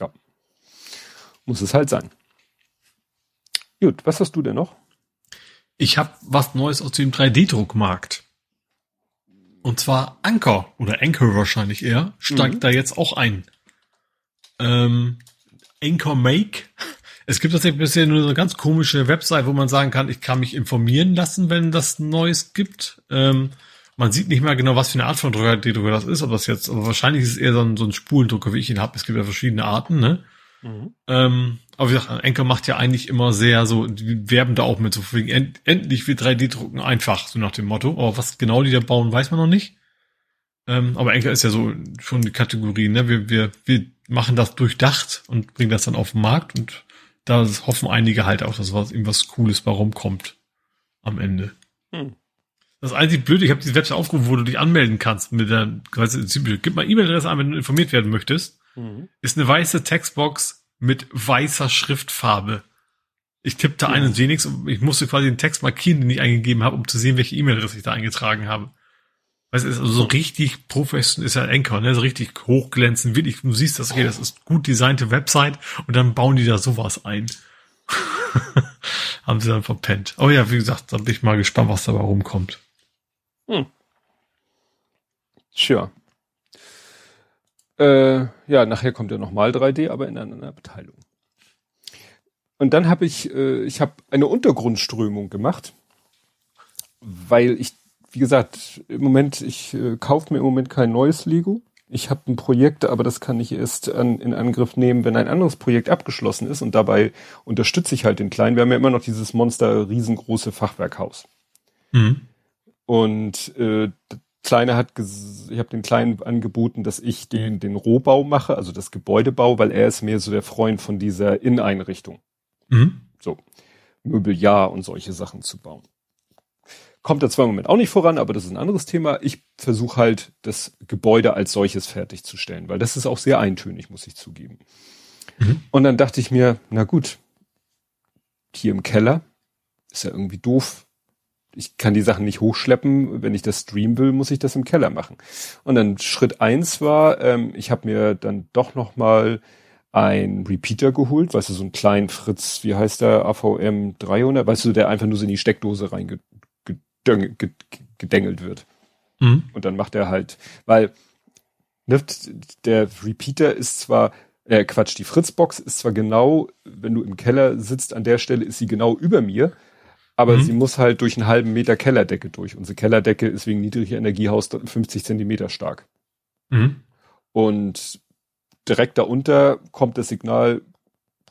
ja. 0.00 0.10
Muss 1.44 1.60
es 1.60 1.74
halt 1.74 1.90
sein. 1.90 2.10
Gut, 3.80 4.06
was 4.06 4.20
hast 4.20 4.32
du 4.32 4.42
denn 4.42 4.54
noch? 4.54 4.74
Ich 5.76 5.98
habe 5.98 6.10
was 6.22 6.54
Neues 6.54 6.80
aus 6.80 6.92
dem 6.92 7.10
3D-Druckmarkt. 7.10 8.21
Und 9.62 9.78
zwar 9.78 10.18
Anker 10.22 10.72
oder 10.78 11.02
Anchor 11.02 11.34
wahrscheinlich 11.34 11.84
eher, 11.84 12.12
steigt 12.18 12.56
mhm. 12.56 12.60
da 12.60 12.70
jetzt 12.70 12.98
auch 12.98 13.14
ein. 13.14 13.44
Ähm, 14.58 15.18
Anchor 15.82 16.16
Make. 16.16 16.64
Es 17.26 17.40
gibt 17.40 17.52
tatsächlich 17.52 17.78
bisher 17.78 18.06
nur 18.06 18.20
so 18.20 18.26
eine 18.26 18.34
ganz 18.34 18.56
komische 18.56 19.06
Website, 19.06 19.46
wo 19.46 19.52
man 19.52 19.68
sagen 19.68 19.92
kann, 19.92 20.08
ich 20.08 20.20
kann 20.20 20.40
mich 20.40 20.54
informieren 20.54 21.14
lassen, 21.14 21.50
wenn 21.50 21.70
das 21.70 22.00
Neues 22.00 22.52
gibt. 22.52 23.00
Ähm, 23.10 23.50
man 23.96 24.10
sieht 24.10 24.28
nicht 24.28 24.42
mehr 24.42 24.56
genau, 24.56 24.74
was 24.74 24.90
für 24.90 24.98
eine 24.98 25.06
Art 25.06 25.18
von 25.18 25.32
Drucker, 25.32 25.56
Drucker 25.56 25.90
das 25.90 26.04
ist, 26.04 26.22
ob 26.22 26.30
das 26.30 26.46
jetzt, 26.46 26.68
aber 26.68 26.86
wahrscheinlich 26.86 27.22
ist 27.22 27.32
es 27.32 27.36
eher 27.36 27.52
so 27.52 27.60
ein, 27.60 27.76
so 27.76 27.84
ein 27.84 27.92
Spulendrucker, 27.92 28.52
wie 28.52 28.58
ich 28.58 28.70
ihn 28.70 28.80
habe. 28.80 28.96
Es 28.96 29.04
gibt 29.04 29.16
ja 29.16 29.24
verschiedene 29.24 29.64
Arten, 29.64 30.00
ne? 30.00 30.24
Mhm. 30.62 30.94
Ähm, 31.08 31.58
aber 31.76 31.90
wie 31.90 31.94
gesagt, 31.94 32.24
Anker 32.24 32.44
macht 32.44 32.66
ja 32.66 32.76
eigentlich 32.76 33.08
immer 33.08 33.32
sehr 33.32 33.66
so, 33.66 33.86
die 33.86 34.30
werben 34.30 34.54
da 34.54 34.62
auch 34.62 34.78
mit 34.78 34.94
so 34.94 35.02
wegen, 35.12 35.28
end, 35.28 35.60
endlich 35.64 36.06
wird 36.06 36.22
3D-Drucken 36.22 36.80
einfach, 36.80 37.28
so 37.28 37.38
nach 37.38 37.50
dem 37.50 37.66
Motto. 37.66 37.90
Aber 37.92 38.16
was 38.16 38.38
genau 38.38 38.62
die 38.62 38.70
da 38.70 38.80
bauen, 38.80 39.12
weiß 39.12 39.30
man 39.30 39.40
noch 39.40 39.46
nicht. 39.46 39.76
Ähm, 40.66 40.96
aber 40.96 41.12
Anker 41.12 41.32
ist 41.32 41.42
ja 41.42 41.50
so 41.50 41.72
schon 42.00 42.22
die 42.22 42.30
Kategorie, 42.30 42.88
ne? 42.88 43.08
Wir, 43.08 43.28
wir, 43.28 43.50
wir 43.64 43.86
machen 44.08 44.36
das 44.36 44.54
durchdacht 44.54 45.24
und 45.26 45.54
bringen 45.54 45.70
das 45.70 45.84
dann 45.84 45.96
auf 45.96 46.12
den 46.12 46.20
Markt 46.20 46.58
und 46.58 46.84
da 47.24 47.46
hoffen 47.66 47.88
einige 47.88 48.26
halt 48.26 48.42
auch, 48.42 48.54
dass 48.54 48.72
was 48.72 48.92
irgendwas 48.92 49.26
Cooles 49.28 49.60
bei 49.60 49.70
rumkommt 49.70 50.36
am 51.02 51.18
Ende. 51.18 51.52
Hm. 51.92 52.14
Das 52.80 52.92
einzige 52.92 53.22
Blöde, 53.22 53.44
ich 53.44 53.50
habe 53.50 53.60
diese 53.60 53.74
Website 53.74 53.96
aufgerufen, 53.96 54.28
wo 54.28 54.36
du 54.36 54.42
dich 54.42 54.58
anmelden 54.58 54.98
kannst 54.98 55.30
mit 55.32 55.50
der, 55.50 55.80
weißt 55.94 56.36
du, 56.36 56.58
gib 56.58 56.74
mal 56.74 56.88
E-Mail-Adresse 56.88 57.30
an, 57.30 57.38
wenn 57.38 57.50
du 57.52 57.56
informiert 57.56 57.92
werden 57.92 58.10
möchtest. 58.10 58.60
Mhm. 58.76 59.08
Ist 59.20 59.36
eine 59.36 59.46
weiße 59.46 59.84
Textbox 59.84 60.64
mit 60.78 61.06
weißer 61.12 61.68
Schriftfarbe. 61.68 62.62
Ich 63.42 63.56
tippte 63.56 63.86
ja. 63.86 63.92
ein 63.92 64.04
und 64.04 64.14
sehe 64.14 64.28
nichts 64.28 64.46
und 64.46 64.68
ich 64.68 64.80
musste 64.80 65.06
quasi 65.06 65.26
den 65.26 65.38
Text 65.38 65.62
markieren, 65.62 66.00
den 66.00 66.10
ich 66.10 66.20
eingegeben 66.20 66.62
habe, 66.62 66.76
um 66.76 66.86
zu 66.86 66.98
sehen, 66.98 67.16
welche 67.16 67.36
E-Mail-Adresse 67.36 67.76
ich 67.76 67.82
da 67.82 67.92
eingetragen 67.92 68.46
habe. 68.46 68.70
Weißt 69.50 69.64
du, 69.64 69.68
ist 69.68 69.78
also 69.78 69.92
so 69.92 70.04
richtig 70.04 70.68
professionell, 70.68 71.26
ist 71.26 71.34
ja 71.34 71.44
Anchor, 71.44 71.80
ne, 71.80 71.94
so 71.94 72.00
richtig 72.00 72.32
hochglänzend, 72.46 73.16
wirklich, 73.16 73.42
du 73.42 73.52
siehst 73.52 73.78
das, 73.78 73.90
okay, 73.90 74.02
das 74.02 74.18
ist 74.18 74.44
gut 74.44 74.66
designte 74.66 75.10
Website 75.10 75.58
und 75.86 75.94
dann 75.94 76.14
bauen 76.14 76.36
die 76.36 76.46
da 76.46 76.56
sowas 76.56 77.04
ein. 77.04 77.26
Haben 79.24 79.40
sie 79.40 79.48
dann 79.48 79.62
verpennt. 79.62 80.14
Oh 80.16 80.30
ja, 80.30 80.50
wie 80.50 80.56
gesagt, 80.56 80.92
da 80.92 80.96
bin 80.96 81.12
ich 81.12 81.22
mal 81.22 81.36
gespannt, 81.36 81.68
was 81.68 81.84
dabei 81.84 82.00
rumkommt. 82.00 82.60
Hm. 83.46 83.66
Sure. 85.54 85.90
Äh, 87.82 88.28
ja, 88.46 88.64
nachher 88.64 88.92
kommt 88.92 89.10
ja 89.10 89.18
nochmal 89.18 89.50
3D, 89.50 89.90
aber 89.90 90.06
in 90.06 90.16
einer 90.16 90.46
Abteilung. 90.46 90.94
Und 92.58 92.74
dann 92.74 92.86
habe 92.86 93.04
ich, 93.04 93.34
äh, 93.34 93.64
ich 93.64 93.80
habe 93.80 93.94
eine 94.08 94.28
Untergrundströmung 94.28 95.30
gemacht, 95.30 95.74
weil 97.00 97.60
ich, 97.60 97.72
wie 98.12 98.20
gesagt, 98.20 98.84
im 98.86 99.02
Moment, 99.02 99.40
ich 99.40 99.74
äh, 99.74 99.96
kaufe 99.96 100.32
mir 100.32 100.38
im 100.38 100.44
Moment 100.44 100.70
kein 100.70 100.92
neues 100.92 101.26
Lego. 101.26 101.60
Ich 101.88 102.08
habe 102.08 102.30
ein 102.30 102.36
Projekt, 102.36 102.84
aber 102.84 103.02
das 103.02 103.18
kann 103.18 103.40
ich 103.40 103.50
erst 103.50 103.92
an, 103.92 104.20
in 104.20 104.32
Angriff 104.32 104.76
nehmen, 104.76 105.04
wenn 105.04 105.16
ein 105.16 105.26
anderes 105.26 105.56
Projekt 105.56 105.88
abgeschlossen 105.88 106.48
ist. 106.48 106.62
Und 106.62 106.76
dabei 106.76 107.12
unterstütze 107.44 107.96
ich 107.96 108.04
halt 108.04 108.20
den 108.20 108.30
Kleinen. 108.30 108.54
Wir 108.54 108.60
haben 108.60 108.70
ja 108.70 108.76
immer 108.76 108.90
noch 108.90 109.02
dieses 109.02 109.34
Monster 109.34 109.88
riesengroße 109.88 110.52
Fachwerkhaus. 110.52 111.26
Mhm. 111.90 112.20
Und 112.86 113.56
äh, 113.58 113.90
Kleine 114.42 114.76
hat, 114.76 114.92
ich 114.98 115.58
habe 115.58 115.68
den 115.68 115.82
Kleinen 115.82 116.22
angeboten, 116.22 116.82
dass 116.82 116.98
ich 116.98 117.28
den, 117.28 117.60
den 117.60 117.76
Rohbau 117.76 118.24
mache, 118.24 118.56
also 118.56 118.72
das 118.72 118.90
Gebäudebau, 118.90 119.58
weil 119.58 119.70
er 119.70 119.86
ist 119.86 120.02
mehr 120.02 120.18
so 120.18 120.30
der 120.30 120.42
Freund 120.42 120.80
von 120.80 120.98
dieser 120.98 121.42
Inneneinrichtung. 121.42 122.20
Mhm. 122.68 123.02
So. 123.20 123.38
Möbeljahr 124.02 124.72
und 124.72 124.82
solche 124.82 125.12
Sachen 125.12 125.42
zu 125.42 125.58
bauen. 125.58 125.82
Kommt 127.02 127.22
da 127.22 127.30
zwar 127.30 127.44
im 127.44 127.50
Moment 127.50 127.68
auch 127.68 127.76
nicht 127.76 127.90
voran, 127.90 128.18
aber 128.18 128.32
das 128.32 128.44
ist 128.44 128.50
ein 128.50 128.56
anderes 128.56 128.86
Thema. 128.86 129.18
Ich 129.22 129.44
versuche 129.58 129.96
halt, 129.96 130.32
das 130.42 130.76
Gebäude 130.86 131.34
als 131.34 131.52
solches 131.52 131.86
fertigzustellen, 131.86 132.68
weil 132.68 132.78
das 132.78 132.96
ist 132.96 133.06
auch 133.06 133.18
sehr 133.18 133.38
eintönig, 133.38 133.90
muss 133.90 134.06
ich 134.06 134.14
zugeben. 134.14 134.58
Mhm. 135.38 135.62
Und 135.70 135.84
dann 135.84 135.96
dachte 135.96 136.20
ich 136.20 136.30
mir, 136.30 136.58
na 136.70 136.84
gut, 136.84 137.18
hier 138.54 138.72
im 138.72 138.82
Keller 138.82 139.22
ist 139.90 140.04
ja 140.04 140.10
irgendwie 140.10 140.38
doof, 140.38 140.86
ich 141.54 141.76
kann 141.76 141.94
die 141.94 142.02
Sachen 142.02 142.24
nicht 142.24 142.40
hochschleppen. 142.40 143.22
Wenn 143.22 143.34
ich 143.34 143.42
das 143.42 143.60
streamen 143.60 143.98
will, 143.98 144.12
muss 144.12 144.30
ich 144.30 144.38
das 144.38 144.56
im 144.56 144.64
Keller 144.64 144.90
machen. 144.90 145.16
Und 145.64 145.74
dann 145.74 145.98
Schritt 145.98 146.40
eins 146.40 146.80
war, 146.80 147.20
ähm, 147.20 147.52
ich 147.54 147.70
habe 147.70 147.88
mir 147.88 148.14
dann 148.14 148.48
doch 148.52 148.74
noch 148.74 148.96
mal 148.96 149.40
ein 149.92 150.46
Repeater 150.46 150.92
geholt, 150.92 151.34
weißt 151.34 151.50
du, 151.50 151.52
so 151.52 151.62
einen 151.62 151.72
kleinen 151.72 152.08
Fritz, 152.08 152.64
wie 152.64 152.74
heißt 152.74 153.02
der, 153.02 153.26
AVM 153.26 153.98
300, 153.98 154.46
weißt 154.46 154.64
du, 154.64 154.72
der 154.72 154.88
einfach 154.88 155.06
nur 155.06 155.18
so 155.18 155.24
in 155.24 155.28
die 155.28 155.36
Steckdose 155.36 155.92
reingedengelt 155.92 158.42
wird. 158.42 158.66
Mhm. 159.20 159.44
Und 159.52 159.66
dann 159.66 159.76
macht 159.76 159.94
er 159.94 160.08
halt, 160.08 160.38
weil 160.64 160.92
ne, 161.86 162.00
der 162.64 162.88
Repeater 163.04 163.54
ist 163.54 163.80
zwar, 163.80 164.12
äh, 164.44 164.64
Quatsch, 164.64 164.96
die 164.96 165.04
Fritzbox 165.04 165.58
ist 165.58 165.80
zwar 165.80 165.92
genau, 165.92 166.48
wenn 166.64 166.94
du 166.94 167.02
im 167.02 167.16
Keller 167.16 167.58
sitzt, 167.58 167.92
an 167.94 168.04
der 168.04 168.16
Stelle 168.16 168.46
ist 168.46 168.56
sie 168.58 168.66
genau 168.66 168.96
über 168.96 169.20
mir, 169.20 169.52
aber 170.16 170.36
mhm. 170.36 170.42
sie 170.42 170.52
muss 170.52 170.78
halt 170.78 171.00
durch 171.00 171.16
einen 171.16 171.26
halben 171.26 171.52
Meter 171.52 171.76
Kellerdecke 171.76 172.30
durch. 172.30 172.56
Unsere 172.56 172.74
Kellerdecke 172.74 173.26
ist 173.26 173.46
wegen 173.46 173.60
niedriger 173.60 173.96
Energiehaus 173.96 174.48
50 174.48 175.04
Zentimeter 175.04 175.48
stark. 175.48 175.88
Mhm. 176.50 176.76
Und 177.32 178.00
direkt 178.68 178.98
darunter 178.98 179.58
kommt 179.70 179.98
das 179.98 180.08
Signal 180.08 180.62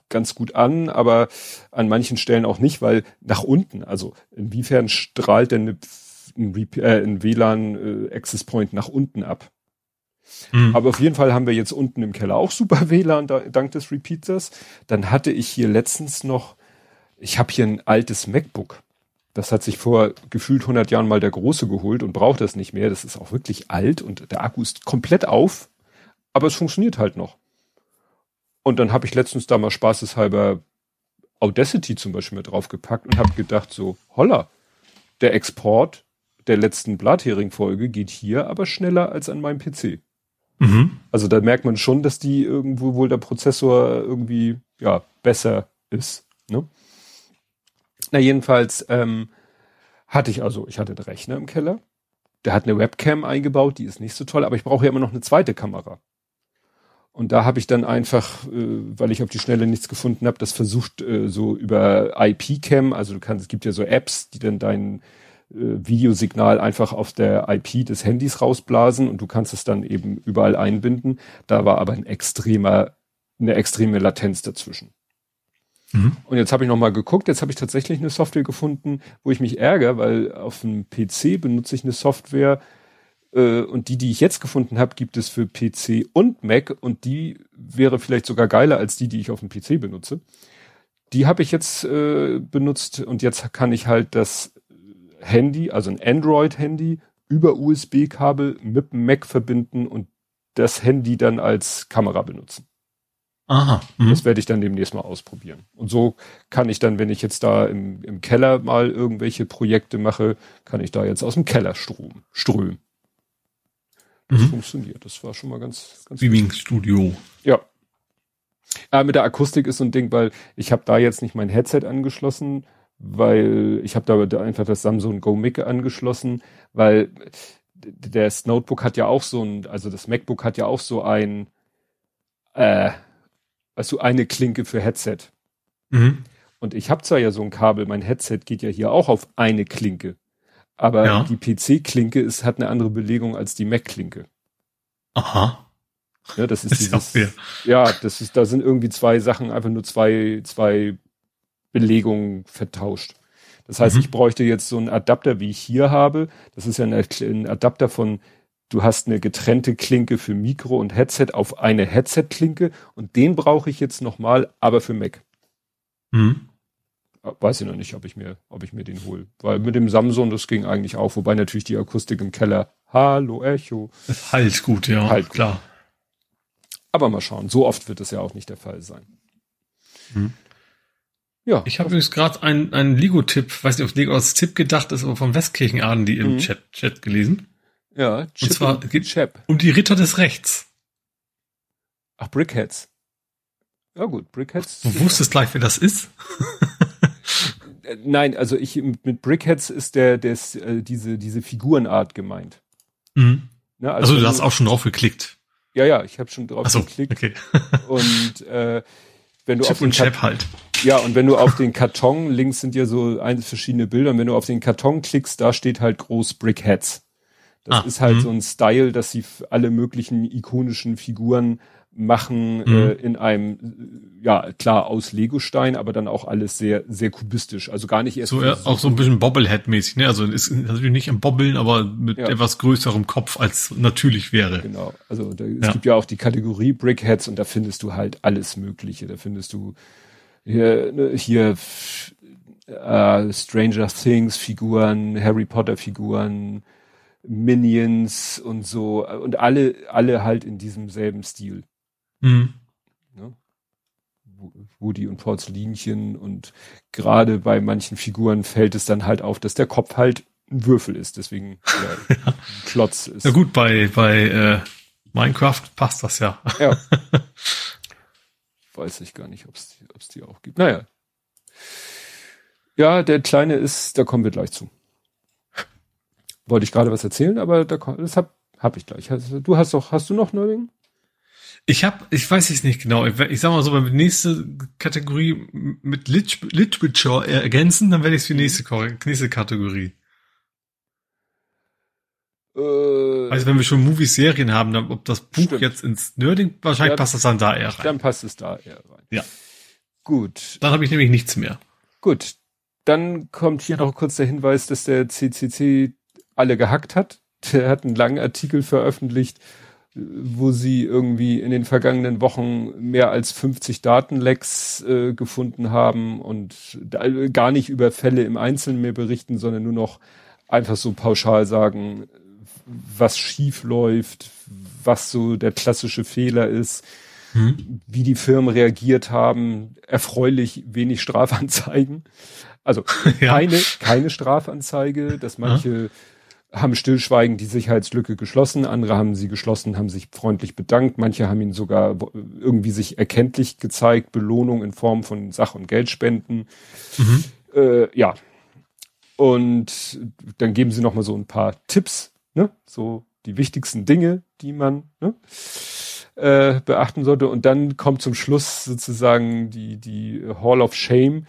ganz 0.10 0.36
gut 0.36 0.56
an, 0.56 0.90
aber 0.90 1.30
an 1.72 1.88
manchen 1.88 2.18
Stellen 2.18 2.46
auch 2.46 2.60
nicht, 2.60 2.82
weil 2.82 3.04
nach 3.22 3.44
unten, 3.44 3.84
also 3.84 4.14
inwiefern 4.32 4.90
strahlt 4.90 5.52
denn 5.52 5.80
ein, 6.38 6.56
äh, 6.78 7.02
ein 7.02 7.24
WLAN 7.24 8.10
äh, 8.10 8.16
Access 8.16 8.44
Point 8.44 8.74
nach 8.74 8.90
unten 8.90 9.24
ab? 9.24 9.50
Mhm. 10.52 10.76
Aber 10.76 10.90
auf 10.90 11.00
jeden 11.00 11.16
Fall 11.16 11.34
haben 11.34 11.48
wir 11.48 11.54
jetzt 11.54 11.72
unten 11.72 12.04
im 12.04 12.12
Keller 12.12 12.36
auch 12.36 12.52
super 12.52 12.90
WLAN 12.90 13.28
da, 13.28 13.40
dank 13.40 13.72
des 13.72 13.92
Repeaters. 13.92 14.52
Dann 14.88 15.10
hatte 15.10 15.32
ich 15.32 15.48
hier 15.48 15.68
letztens 15.68 16.24
noch 16.24 16.56
ich 17.22 17.40
habe 17.40 17.54
hier 17.54 17.66
ein 17.66 17.86
altes 17.86 18.28
MacBook. 18.28 18.82
Das 19.34 19.52
hat 19.52 19.64
sich 19.64 19.78
vor 19.78 20.14
gefühlt 20.30 20.64
100 20.64 20.92
Jahren 20.92 21.08
mal 21.08 21.22
der 21.22 21.32
Große 21.32 21.68
geholt 21.68 22.04
und 22.04 22.12
braucht 22.12 22.42
das 22.42 22.56
nicht 22.56 22.74
mehr. 22.74 22.90
Das 22.90 23.06
ist 23.06 23.18
auch 23.18 23.32
wirklich 23.32 23.72
alt 23.72 24.02
und 24.02 24.32
der 24.32 24.44
Akku 24.44 24.62
ist 24.62 24.84
komplett 24.84 25.26
auf, 25.26 25.70
aber 26.34 26.48
es 26.48 26.56
funktioniert 26.56 26.98
halt 26.98 27.16
noch. 27.16 27.38
Und 28.64 28.80
dann 28.80 28.92
habe 28.92 29.06
ich 29.06 29.16
letztens 29.16 29.48
da 29.48 29.58
mal 29.58 29.72
spaßeshalber 29.72 30.60
Audacity 31.40 31.96
zum 31.96 32.12
Beispiel 32.12 32.38
mit 32.38 32.48
draufgepackt 32.48 33.08
und 33.08 33.18
habe 33.18 33.32
gedacht 33.34 33.72
so, 33.72 33.98
holla, 34.16 34.50
der 35.22 35.34
Export 35.34 36.04
der 36.48 36.58
letzten 36.58 36.98
Blathering-Folge 36.98 37.90
geht 37.90 38.10
hier 38.10 38.48
aber 38.48 38.66
schneller 38.66 39.12
als 39.12 39.30
an 39.30 39.42
meinem 39.42 39.60
PC. 39.60 40.00
Mhm. 40.60 41.00
Also 41.12 41.28
da 41.28 41.40
merkt 41.40 41.66
man 41.66 41.78
schon, 41.78 42.04
dass 42.04 42.20
die 42.20 42.44
irgendwo 42.44 42.96
wohl 42.96 43.10
der 43.10 43.18
Prozessor 43.18 44.02
irgendwie 44.02 44.58
ja 44.80 45.04
besser 45.24 45.70
ist. 45.90 46.26
Ne? 46.50 46.68
Na, 48.12 48.20
jedenfalls 48.20 48.86
ähm, 48.90 49.30
hatte 50.08 50.32
ich 50.32 50.44
also, 50.44 50.68
ich 50.68 50.80
hatte 50.80 50.96
den 50.96 51.06
Rechner 51.06 51.38
im 51.38 51.46
Keller. 51.46 51.80
Der 52.46 52.54
hat 52.54 52.66
eine 52.66 52.78
Webcam 52.78 53.24
eingebaut, 53.24 53.78
die 53.78 53.86
ist 53.86 54.00
nicht 54.00 54.16
so 54.16 54.26
toll, 54.26 54.46
aber 54.46 54.56
ich 54.56 54.64
brauche 54.64 54.86
ja 54.86 54.92
immer 54.92 55.00
noch 55.00 55.12
eine 55.12 55.22
zweite 55.22 55.54
Kamera. 55.54 56.02
Und 57.14 57.32
da 57.34 57.44
habe 57.46 57.60
ich 57.60 57.68
dann 57.68 57.84
einfach, 57.84 58.48
äh, 58.48 58.52
weil 58.52 59.12
ich 59.12 59.22
auf 59.24 59.30
die 59.30 59.40
Schnelle 59.40 59.68
nichts 59.68 59.88
gefunden 59.90 60.28
habe, 60.28 60.38
das 60.38 60.52
versucht 60.54 61.02
äh, 61.02 61.28
so 61.28 61.58
über 61.58 62.14
IP-Cam, 62.18 62.94
also 62.94 63.14
du 63.14 63.20
kannst, 63.20 63.44
es 63.44 63.48
gibt 63.50 63.66
ja 63.66 63.72
so 63.72 63.84
Apps, 63.84 64.30
die 64.30 64.40
dann 64.40 64.60
dein 64.60 65.02
äh, 65.52 65.56
Videosignal 65.56 66.60
einfach 66.60 66.94
auf 66.94 67.14
der 67.14 67.48
IP 67.50 67.86
des 67.86 68.06
Handys 68.06 68.42
rausblasen 68.42 69.10
und 69.10 69.20
du 69.20 69.28
kannst 69.28 69.54
es 69.54 69.64
dann 69.66 69.84
eben 69.84 70.18
überall 70.18 70.56
einbinden. 70.56 71.20
Da 71.48 71.66
war 71.66 71.80
aber 71.80 71.94
ein 71.94 72.06
extremer, 72.06 72.96
eine 73.40 73.56
extreme 73.56 74.00
Latenz 74.00 74.42
dazwischen. 74.42 74.94
Mhm. 75.94 76.14
Und 76.26 76.38
jetzt 76.38 76.52
habe 76.52 76.64
ich 76.64 76.68
nochmal 76.68 76.94
geguckt, 76.94 77.28
jetzt 77.28 77.42
habe 77.42 77.52
ich 77.52 77.58
tatsächlich 77.58 78.00
eine 78.00 78.10
Software 78.10 78.44
gefunden, 78.44 79.02
wo 79.24 79.32
ich 79.32 79.40
mich 79.40 79.60
ärgere, 79.60 79.98
weil 79.98 80.32
auf 80.32 80.62
dem 80.62 80.90
PC 80.90 81.40
benutze 81.40 81.76
ich 81.76 81.84
eine 81.84 81.94
Software 81.94 82.62
äh, 83.34 83.62
und 83.62 83.90
die, 83.90 83.98
die 83.98 84.12
ich 84.12 84.20
jetzt 84.20 84.40
gefunden 84.40 84.80
habe, 84.80 84.96
gibt 84.96 85.18
es 85.18 85.30
für 85.30 85.48
PC 85.48 86.08
und 86.14 86.44
Mac 86.44 86.76
und 86.82 87.06
die 87.06 87.40
wäre 87.52 88.00
vielleicht 88.00 88.26
sogar 88.26 88.48
geiler 88.48 88.78
als 88.78 88.96
die, 88.96 89.08
die 89.08 89.20
ich 89.20 89.32
auf 89.32 89.40
dem 89.40 89.50
PC 89.50 89.80
benutze. 89.80 90.22
Die 91.14 91.26
habe 91.26 91.44
ich 91.44 91.52
jetzt 91.52 91.84
äh, 91.84 92.40
benutzt 92.40 93.02
und 93.02 93.22
jetzt 93.22 93.52
kann 93.54 93.72
ich 93.72 93.88
halt 93.88 94.16
das 94.16 94.54
Handy, 95.20 95.72
also 95.72 95.92
ein 95.92 96.02
Android-Handy, 96.02 97.00
über 97.28 97.56
USB-Kabel 97.58 98.58
mit 98.62 98.92
dem 98.92 99.06
Mac 99.06 99.26
verbinden 99.26 99.88
und 99.88 100.08
das 100.56 100.84
Handy 100.84 101.16
dann 101.16 101.40
als 101.40 101.88
Kamera 101.88 102.22
benutzen. 102.24 102.68
Aha. 103.52 103.82
Mhm. 103.98 104.10
Das 104.10 104.24
werde 104.24 104.40
ich 104.40 104.46
dann 104.46 104.62
demnächst 104.62 104.94
mal 104.94 105.02
ausprobieren. 105.02 105.66
Und 105.76 105.90
so 105.90 106.16
kann 106.50 106.70
ich 106.70 106.80
dann, 106.80 107.00
wenn 107.00 107.10
ich 107.10 107.22
jetzt 107.22 107.44
da 107.44 107.66
im, 107.66 108.02
im 108.04 108.22
Keller 108.22 108.60
mal 108.60 108.90
irgendwelche 108.90 109.46
Projekte 109.46 109.98
mache, 109.98 110.38
kann 110.64 110.80
ich 110.80 110.92
da 110.92 111.04
jetzt 111.04 111.22
aus 111.22 111.34
dem 111.34 111.44
Keller 111.44 111.76
strom, 111.76 112.24
strömen. 112.32 112.78
Das 114.30 114.40
mhm. 114.40 114.48
funktioniert. 114.48 115.04
Das 115.04 115.22
war 115.26 115.34
schon 115.34 115.50
mal 115.50 115.60
ganz, 115.60 116.06
ganz 116.08 116.22
Streaming-Studio. 116.22 117.14
Ja. 117.44 117.60
Aber 118.90 119.04
mit 119.04 119.16
der 119.16 119.24
Akustik 119.24 119.68
ist 119.68 119.80
so 119.80 119.84
ein 119.84 119.92
Ding, 119.92 120.14
weil 120.14 120.32
ich 120.56 120.72
habe 120.72 120.84
da 120.86 120.98
jetzt 120.98 121.22
nicht 121.22 121.36
mein 121.36 121.50
Headset 121.50 121.86
angeschlossen, 121.86 122.66
weil 123.00 123.82
ich 123.84 123.98
habe 123.98 124.06
da 124.06 124.40
einfach 124.40 124.64
das 124.64 124.82
Samsung 124.82 125.20
Go 125.20 125.36
Mic 125.36 125.62
angeschlossen, 125.62 126.42
weil 126.72 127.10
das 127.76 128.46
Notebook 128.46 128.82
hat 128.82 128.96
ja 128.96 129.08
auch 129.08 129.24
so 129.24 129.44
ein, 129.44 129.66
also 129.66 129.90
das 129.90 130.08
MacBook 130.08 130.46
hat 130.46 130.56
ja 130.56 130.68
auch 130.68 130.80
so 130.80 131.04
ein, 131.04 131.48
äh, 132.54 132.92
weißt 133.82 133.92
du, 133.94 134.00
eine 134.00 134.28
Klinke 134.28 134.64
für 134.64 134.80
Headset. 134.80 135.18
Mhm. 135.90 136.20
Und 136.60 136.76
ich 136.76 136.92
habe 136.92 137.02
zwar 137.02 137.18
ja 137.18 137.32
so 137.32 137.42
ein 137.42 137.50
Kabel, 137.50 137.88
mein 137.88 138.04
Headset 138.04 138.42
geht 138.46 138.62
ja 138.62 138.70
hier 138.70 138.92
auch 138.92 139.10
auf 139.10 139.28
eine 139.36 139.66
Klinke. 139.66 140.18
Aber 140.78 141.04
ja. 141.04 141.24
die 141.24 141.36
PC-Klinke 141.36 142.22
ist, 142.22 142.44
hat 142.44 142.58
eine 142.58 142.70
andere 142.70 142.92
Belegung 142.92 143.36
als 143.36 143.56
die 143.56 143.66
Mac-Klinke. 143.66 144.26
Aha. 145.16 145.66
Ja, 146.38 146.46
das 146.46 146.64
ist, 146.64 146.74
ist 146.80 146.94
dieses, 146.94 147.34
ja, 147.64 147.92
das 147.92 148.22
ist, 148.22 148.38
da 148.38 148.46
sind 148.46 148.62
irgendwie 148.62 148.90
zwei 148.90 149.18
Sachen, 149.18 149.50
einfach 149.50 149.72
nur 149.72 149.84
zwei, 149.84 150.42
zwei 150.44 150.96
Belegungen 151.72 152.46
vertauscht. 152.46 153.16
Das 153.66 153.80
heißt, 153.80 153.96
mhm. 153.96 154.02
ich 154.02 154.12
bräuchte 154.12 154.44
jetzt 154.44 154.70
so 154.70 154.78
einen 154.78 154.90
Adapter, 154.90 155.40
wie 155.40 155.50
ich 155.50 155.58
hier 155.58 155.90
habe. 155.90 156.28
Das 156.54 156.68
ist 156.68 156.78
ja 156.78 156.86
ein, 156.86 156.94
ein 156.94 157.48
Adapter 157.50 157.90
von 157.90 158.20
du 158.72 158.84
hast 158.84 159.08
eine 159.08 159.20
getrennte 159.20 159.76
Klinke 159.76 160.18
für 160.18 160.34
Mikro 160.34 160.78
und 160.78 160.96
Headset 160.96 161.28
auf 161.34 161.60
eine 161.60 161.86
Headset-Klinke 161.86 162.72
und 162.96 163.16
den 163.16 163.36
brauche 163.36 163.70
ich 163.70 163.80
jetzt 163.80 164.02
nochmal, 164.02 164.54
aber 164.60 164.82
für 164.82 164.94
Mac. 164.94 165.24
Hm. 166.12 166.48
Weiß 167.24 167.62
ich 167.62 167.68
noch 167.68 167.76
nicht, 167.76 167.94
ob 167.94 168.06
ich 168.06 168.16
mir, 168.16 168.38
ob 168.50 168.64
ich 168.64 168.74
mir 168.74 168.84
den 168.84 169.06
hole. 169.06 169.28
Weil 169.40 169.60
mit 169.60 169.76
dem 169.76 169.90
Samsung, 169.90 170.32
das 170.32 170.48
ging 170.48 170.66
eigentlich 170.66 170.96
auch, 170.96 171.16
wobei 171.16 171.36
natürlich 171.36 171.66
die 171.66 171.78
Akustik 171.78 172.20
im 172.20 172.32
Keller, 172.32 172.74
hallo 172.88 173.44
Echo. 173.44 173.92
Halt 174.32 174.64
gut, 174.64 174.88
ja. 174.88 175.08
Halt 175.08 175.30
klar. 175.30 175.62
Aber 176.92 177.10
mal 177.10 177.22
schauen, 177.22 177.48
so 177.48 177.68
oft 177.68 177.88
wird 177.88 178.00
das 178.00 178.12
ja 178.12 178.20
auch 178.20 178.34
nicht 178.34 178.50
der 178.50 178.58
Fall 178.58 178.82
sein. 178.82 179.06
Hm. 180.14 180.34
Ja. 181.46 181.64
Ich 181.66 181.80
habe 181.80 181.90
übrigens 181.90 182.12
gerade 182.12 182.44
einen, 182.44 182.74
einen 182.74 182.98
Lego-Tipp, 182.98 183.64
weiß 183.64 183.78
nicht, 183.78 183.90
ob 183.90 183.96
Lego 183.96 184.14
als 184.14 184.34
Tipp 184.34 184.56
gedacht 184.56 184.92
ist, 184.92 185.04
aber 185.04 185.16
vom 185.16 185.34
Westkirchen 185.34 186.06
die 186.06 186.18
im 186.18 186.34
mhm. 186.34 186.38
Chat, 186.38 186.72
Chat 186.72 187.02
gelesen. 187.02 187.51
Ja, 187.96 188.26
Chip 188.28 188.50
und 188.50 188.56
zwar 188.56 188.82
und 188.82 189.04
Chap. 189.04 189.44
um 189.48 189.58
die 189.58 189.70
Ritter 189.70 189.96
des 189.96 190.18
Rechts. 190.18 190.68
Ach, 192.18 192.30
Brickheads. 192.30 192.90
Ja 193.98 194.06
gut, 194.06 194.32
Brickheads. 194.32 194.82
Du 194.82 195.00
wusstest 195.02 195.32
gleich, 195.32 195.54
wer 195.54 195.62
das 195.62 195.78
ist? 195.78 196.10
Nein, 198.06 198.38
also 198.38 198.56
ich 198.56 198.76
mit 198.76 199.22
Brickheads 199.22 199.70
ist 199.70 199.96
der, 199.96 200.18
der 200.18 200.34
ist, 200.34 200.56
äh, 200.56 200.82
diese 200.82 201.18
diese 201.18 201.42
Figurenart 201.42 202.16
gemeint. 202.16 202.62
Mhm. 203.16 203.50
Na, 203.80 203.94
also, 203.94 204.14
also 204.14 204.22
du 204.22 204.28
hast 204.28 204.40
auch 204.40 204.52
schon 204.52 204.68
drauf 204.68 204.84
geklickt. 204.84 205.38
Ja, 205.74 205.86
ja, 205.86 206.04
ich 206.04 206.20
habe 206.20 206.30
schon 206.30 206.48
drauf 206.48 206.70
so, 206.70 206.84
geklickt. 206.84 207.12
Okay. 207.12 207.34
und 207.88 208.48
äh, 208.48 208.84
wenn 209.46 209.58
du 209.58 209.64
Chip 209.64 209.72
auf 209.72 209.78
den 209.80 209.86
und 209.86 209.92
Chap 209.96 210.22
halt. 210.22 210.46
Ja, 210.84 210.98
und 210.98 211.16
wenn 211.16 211.28
du 211.28 211.38
auf 211.38 211.56
den 211.56 211.74
Karton, 211.74 212.32
links 212.32 212.62
sind 212.62 212.76
ja 212.76 212.86
so 212.86 213.20
ein, 213.20 213.42
verschiedene 213.42 213.88
Bilder, 213.88 214.12
und 214.12 214.18
wenn 214.18 214.28
du 214.28 214.36
auf 214.36 214.46
den 214.46 214.60
Karton 214.60 215.02
klickst, 215.02 215.42
da 215.42 215.54
steht 215.54 215.80
halt 215.80 215.98
groß 216.00 216.36
Brickheads. 216.36 217.04
Das 217.64 217.84
ah, 217.84 217.88
ist 217.88 218.02
halt 218.02 218.18
mh. 218.18 218.22
so 218.22 218.30
ein 218.30 218.42
Style, 218.42 218.92
dass 218.92 219.12
sie 219.12 219.24
alle 219.50 219.70
möglichen 219.70 220.26
ikonischen 220.26 220.98
Figuren 220.98 221.60
machen 221.94 222.60
mhm. 222.60 222.76
äh, 222.76 222.92
in 222.94 223.16
einem 223.18 224.12
ja, 224.24 224.52
klar, 224.58 224.86
aus 224.86 225.14
Legostein, 225.14 225.76
aber 225.76 225.94
dann 225.94 226.08
auch 226.08 226.26
alles 226.26 226.58
sehr, 226.58 226.84
sehr 226.88 227.10
kubistisch. 227.10 227.70
Also 227.70 227.88
gar 227.88 228.04
nicht 228.04 228.18
erst. 228.18 228.30
So, 228.30 228.44
ja, 228.44 228.56
auch 228.66 228.78
so 228.78 228.88
ein 228.88 228.96
bisschen 228.96 229.20
Bobblehead-mäßig, 229.20 229.98
ne? 229.98 230.08
Also 230.08 230.26
ist 230.26 230.52
natürlich 230.52 230.92
nicht 230.92 231.08
im 231.08 231.20
Bobbeln, 231.20 231.58
aber 231.58 231.84
mit 231.84 232.20
ja. 232.20 232.30
etwas 232.30 232.60
größerem 232.60 233.08
Kopf 233.08 233.40
als 233.40 233.74
natürlich 233.76 234.32
wäre. 234.32 234.62
Genau. 234.62 234.94
Also 235.10 235.34
da, 235.34 235.44
es 235.44 235.66
ja. 235.66 235.72
gibt 235.74 235.86
ja 235.86 235.96
auch 235.96 236.06
die 236.06 236.18
Kategorie 236.18 236.72
Brickheads 236.72 237.28
und 237.28 237.40
da 237.40 237.44
findest 237.46 237.84
du 237.84 237.94
halt 237.94 238.20
alles 238.22 238.58
Mögliche. 238.58 239.08
Da 239.08 239.18
findest 239.18 239.54
du 239.54 239.74
hier, 240.46 240.92
ne, 240.94 241.12
hier 241.16 241.56
äh, 242.68 243.34
Stranger 243.34 243.88
Things 243.88 244.38
Figuren, 244.38 245.22
Harry 245.22 245.46
Potter 245.46 245.78
Figuren, 245.78 246.62
Minions 247.24 248.40
und 248.40 248.66
so 248.66 249.08
und 249.08 249.40
alle, 249.40 249.76
alle 249.90 250.24
halt 250.24 250.44
in 250.44 250.58
diesem 250.58 250.90
selben 250.90 251.24
Stil. 251.24 251.64
Mhm. 252.20 252.54
Ne? 253.14 253.34
Woody 254.80 255.08
und 255.08 255.18
Porzellinchen 255.18 256.16
und 256.16 256.54
gerade 256.92 257.40
bei 257.40 257.62
manchen 257.62 257.98
Figuren 257.98 258.44
fällt 258.44 258.76
es 258.76 258.86
dann 258.86 259.06
halt 259.06 259.22
auf, 259.22 259.40
dass 259.40 259.54
der 259.54 259.68
Kopf 259.68 259.98
halt 259.98 260.24
ein 260.50 260.66
Würfel 260.66 260.96
ist, 260.96 261.18
deswegen 261.18 261.60
ja, 262.10 262.26
ein 262.26 262.36
Klotz 262.66 263.08
ist. 263.08 263.24
Na 263.24 263.32
gut, 263.32 263.54
bei, 263.54 263.88
bei 263.88 264.28
äh, 264.28 264.60
Minecraft 265.14 265.62
passt 265.76 266.04
das 266.04 266.20
ja. 266.20 266.42
Ja. 266.60 266.78
Weiß 268.74 269.02
ich 269.02 269.14
gar 269.14 269.28
nicht, 269.28 269.48
ob 269.48 269.56
es 269.56 269.70
die, 269.70 269.86
die 270.14 270.24
auch 270.24 270.42
gibt. 270.42 270.58
Naja. 270.58 270.88
Ja, 272.78 273.04
der 273.04 273.22
Kleine 273.22 273.56
ist, 273.56 273.98
da 273.98 274.04
kommen 274.04 274.24
wir 274.24 274.32
gleich 274.32 274.52
zu. 274.52 274.70
Wollte 276.46 276.64
ich 276.64 276.72
gerade 276.72 276.92
was 276.92 277.04
erzählen, 277.04 277.38
aber 277.38 277.66
da, 277.66 277.78
das 277.78 278.18
hab, 278.18 278.36
hab 278.58 278.78
ich 278.78 278.86
gleich. 278.86 279.10
Du 279.44 279.58
hast 279.58 279.74
doch, 279.74 279.92
hast 279.92 280.10
du 280.10 280.14
noch 280.14 280.34
Neuling? 280.34 280.70
Ich 281.66 281.84
habe, 281.84 282.06
ich 282.10 282.30
weiß 282.30 282.50
es 282.50 282.64
nicht 282.64 282.82
genau. 282.82 283.06
Ich, 283.06 283.20
ich 283.20 283.40
sag 283.40 283.52
mal 283.52 283.62
so, 283.62 283.74
wenn 283.74 283.84
wir 283.84 283.92
die 283.92 283.98
nächste 283.98 284.48
Kategorie 284.80 285.48
mit 285.52 286.08
Lit 286.08 286.40
Literature 286.52 287.28
ergänzen, 287.28 287.92
dann 287.92 288.04
werde 288.04 288.16
ich 288.16 288.24
es 288.24 288.28
für 288.28 288.34
die 288.34 288.42
nächste, 288.42 288.98
nächste 289.06 289.30
Kategorie. 289.30 289.94
Äh, 292.56 293.30
also 293.30 293.46
wenn 293.46 293.58
wir 293.58 293.64
schon 293.64 293.84
Movies, 293.84 294.16
Serien 294.16 294.52
haben, 294.52 294.74
dann 294.74 294.92
ob 294.92 295.06
das 295.06 295.22
Buch 295.22 295.44
stimmt. 295.44 295.62
jetzt 295.62 295.84
ins 295.84 296.18
Nerding, 296.18 296.56
wahrscheinlich 296.62 296.92
ja, 296.92 296.98
passt 296.98 297.14
das 297.14 297.22
dann 297.22 297.38
da 297.38 297.56
eher 297.56 297.70
rein. 297.70 297.84
Dann 297.84 297.98
passt 298.00 298.24
es 298.24 298.36
da 298.36 298.58
eher 298.58 298.84
rein. 298.90 299.06
Ja. 299.12 299.24
Gut. 300.04 300.58
Dann 300.62 300.72
habe 300.72 300.84
ich 300.84 300.92
nämlich 300.92 301.10
nichts 301.10 301.36
mehr. 301.36 301.60
Gut. 302.02 302.36
Dann 302.86 303.30
kommt 303.32 303.62
hier 303.62 303.78
noch 303.78 303.94
kurz 303.94 304.16
der 304.16 304.26
Hinweis, 304.26 304.66
dass 304.66 304.86
der 304.86 305.08
CCC 305.08 305.94
alle 306.36 306.58
gehackt 306.58 306.96
hat. 306.96 307.20
Der 307.54 307.70
hat 307.70 307.86
einen 307.86 307.96
langen 307.96 308.20
Artikel 308.20 308.62
veröffentlicht, 308.62 309.40
wo 309.94 310.52
sie 310.52 310.84
irgendwie 310.84 311.42
in 311.42 311.52
den 311.52 311.66
vergangenen 311.66 312.22
Wochen 312.22 312.72
mehr 312.80 313.12
als 313.12 313.32
50 313.32 313.82
Datenlecks 313.82 314.82
äh, 314.84 315.14
gefunden 315.14 315.72
haben 315.72 316.22
und 316.22 316.78
da, 316.82 317.08
gar 317.28 317.52
nicht 317.52 317.70
über 317.70 317.92
Fälle 317.92 318.24
im 318.24 318.38
Einzelnen 318.38 318.82
mehr 318.82 318.94
berichten, 318.94 319.38
sondern 319.38 319.64
nur 319.64 319.74
noch 319.74 320.00
einfach 320.48 320.78
so 320.78 320.94
pauschal 320.94 321.46
sagen, 321.46 322.08
was 322.66 323.18
schief 323.18 323.64
läuft, 323.64 324.30
was 324.84 325.12
so 325.12 325.36
der 325.36 325.52
klassische 325.52 326.06
Fehler 326.06 326.48
ist, 326.48 326.86
hm. 327.34 327.82
wie 327.88 328.04
die 328.04 328.16
Firmen 328.16 328.54
reagiert 328.54 329.12
haben, 329.12 329.76
erfreulich 329.88 330.64
wenig 330.68 331.02
Strafanzeigen. 331.02 332.04
Also 332.64 332.84
ja. 333.20 333.34
keine, 333.34 333.60
keine 333.80 334.10
Strafanzeige, 334.10 335.18
dass 335.18 335.38
manche 335.38 335.90
haben 336.52 336.76
stillschweigend 336.76 337.40
die 337.40 337.46
Sicherheitslücke 337.46 338.16
geschlossen, 338.16 338.66
andere 338.66 338.98
haben 338.98 339.16
sie 339.16 339.30
geschlossen, 339.30 339.78
haben 339.78 339.90
sich 339.90 340.10
freundlich 340.12 340.56
bedankt, 340.56 340.98
manche 340.98 341.30
haben 341.30 341.42
ihn 341.42 341.54
sogar 341.54 341.96
irgendwie 342.40 342.72
sich 342.72 342.98
erkenntlich 342.98 343.58
gezeigt, 343.58 344.12
Belohnung 344.12 344.64
in 344.64 344.74
Form 344.74 345.04
von 345.04 345.32
Sach- 345.32 345.56
und 345.56 345.68
Geldspenden. 345.68 346.48
Mhm. 346.98 347.24
Äh, 347.54 347.98
ja. 347.98 348.16
Und 349.16 350.00
dann 350.40 350.54
geben 350.54 350.72
sie 350.72 350.82
nochmal 350.82 351.04
so 351.04 351.16
ein 351.16 351.26
paar 351.26 351.56
Tipps, 351.68 352.12
ne? 352.34 352.50
so 352.66 353.06
die 353.26 353.38
wichtigsten 353.38 353.86
Dinge, 353.86 354.24
die 354.42 354.52
man 354.52 354.84
ne? 355.00 355.14
äh, 356.16 356.60
beachten 356.66 357.06
sollte. 357.06 357.28
Und 357.28 357.46
dann 357.46 357.78
kommt 357.78 358.02
zum 358.02 358.14
Schluss 358.14 358.66
sozusagen 358.66 359.50
die, 359.52 359.78
die 359.78 360.22
Hall 360.42 360.62
of 360.62 360.76
Shame 360.76 361.26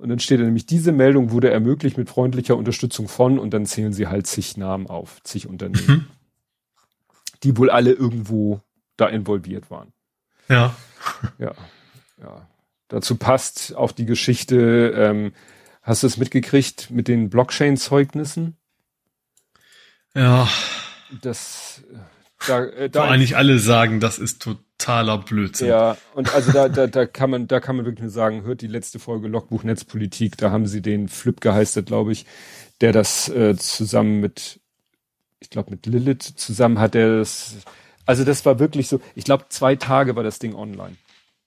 und 0.00 0.08
dann 0.08 0.18
steht 0.18 0.40
da 0.40 0.44
nämlich, 0.44 0.64
diese 0.64 0.92
Meldung 0.92 1.30
wurde 1.30 1.50
ermöglicht 1.50 1.98
mit 1.98 2.08
freundlicher 2.08 2.56
Unterstützung 2.56 3.06
von 3.06 3.38
und 3.38 3.50
dann 3.52 3.66
zählen 3.66 3.92
sie 3.92 4.06
halt 4.06 4.26
zig 4.26 4.56
Namen 4.56 4.86
auf, 4.86 5.22
zig 5.24 5.46
Unternehmen, 5.46 5.86
mhm. 5.86 6.06
die 7.42 7.56
wohl 7.56 7.70
alle 7.70 7.92
irgendwo 7.92 8.62
da 8.96 9.08
involviert 9.08 9.70
waren. 9.70 9.92
Ja. 10.48 10.74
Ja, 11.38 11.54
ja. 12.18 12.48
Dazu 12.88 13.16
passt 13.16 13.76
auch 13.76 13.92
die 13.92 14.06
Geschichte, 14.06 14.92
ähm, 14.96 15.32
hast 15.82 16.02
du 16.02 16.06
es 16.06 16.16
mitgekriegt 16.16 16.90
mit 16.90 17.06
den 17.06 17.28
Blockchain-Zeugnissen? 17.28 18.56
Ja. 20.14 20.48
Das, 21.22 21.82
äh, 21.92 21.98
da, 22.46 22.64
äh, 22.64 22.90
da 22.90 23.04
eigentlich 23.04 23.36
alle 23.36 23.58
sagen, 23.58 24.00
das 24.00 24.18
ist 24.18 24.42
total 24.42 24.64
totaler 24.80 25.18
Blödsinn. 25.18 25.68
Ja, 25.68 25.96
und 26.14 26.34
also 26.34 26.52
da, 26.52 26.68
da, 26.68 26.86
da 26.86 27.06
kann 27.06 27.30
man, 27.30 27.46
da 27.46 27.60
kann 27.60 27.76
man 27.76 27.84
wirklich 27.84 28.02
nur 28.02 28.10
sagen, 28.10 28.42
hört 28.42 28.62
die 28.62 28.66
letzte 28.66 28.98
Folge 28.98 29.28
Logbuch 29.28 29.62
Netzpolitik, 29.62 30.36
da 30.36 30.50
haben 30.50 30.66
sie 30.66 30.82
den 30.82 31.08
Flip 31.08 31.40
geheistet, 31.40 31.86
glaube 31.86 32.12
ich, 32.12 32.26
der 32.80 32.92
das 32.92 33.28
äh, 33.28 33.56
zusammen 33.56 34.20
mit, 34.20 34.60
ich 35.40 35.50
glaube 35.50 35.70
mit 35.70 35.86
Lilith 35.86 36.22
zusammen 36.22 36.78
hat 36.78 36.94
er 36.94 37.18
das, 37.18 37.56
also 38.06 38.24
das 38.24 38.44
war 38.46 38.58
wirklich 38.58 38.88
so, 38.88 39.00
ich 39.14 39.24
glaube 39.24 39.46
zwei 39.50 39.76
Tage 39.76 40.16
war 40.16 40.22
das 40.22 40.38
Ding 40.38 40.54
online. 40.54 40.96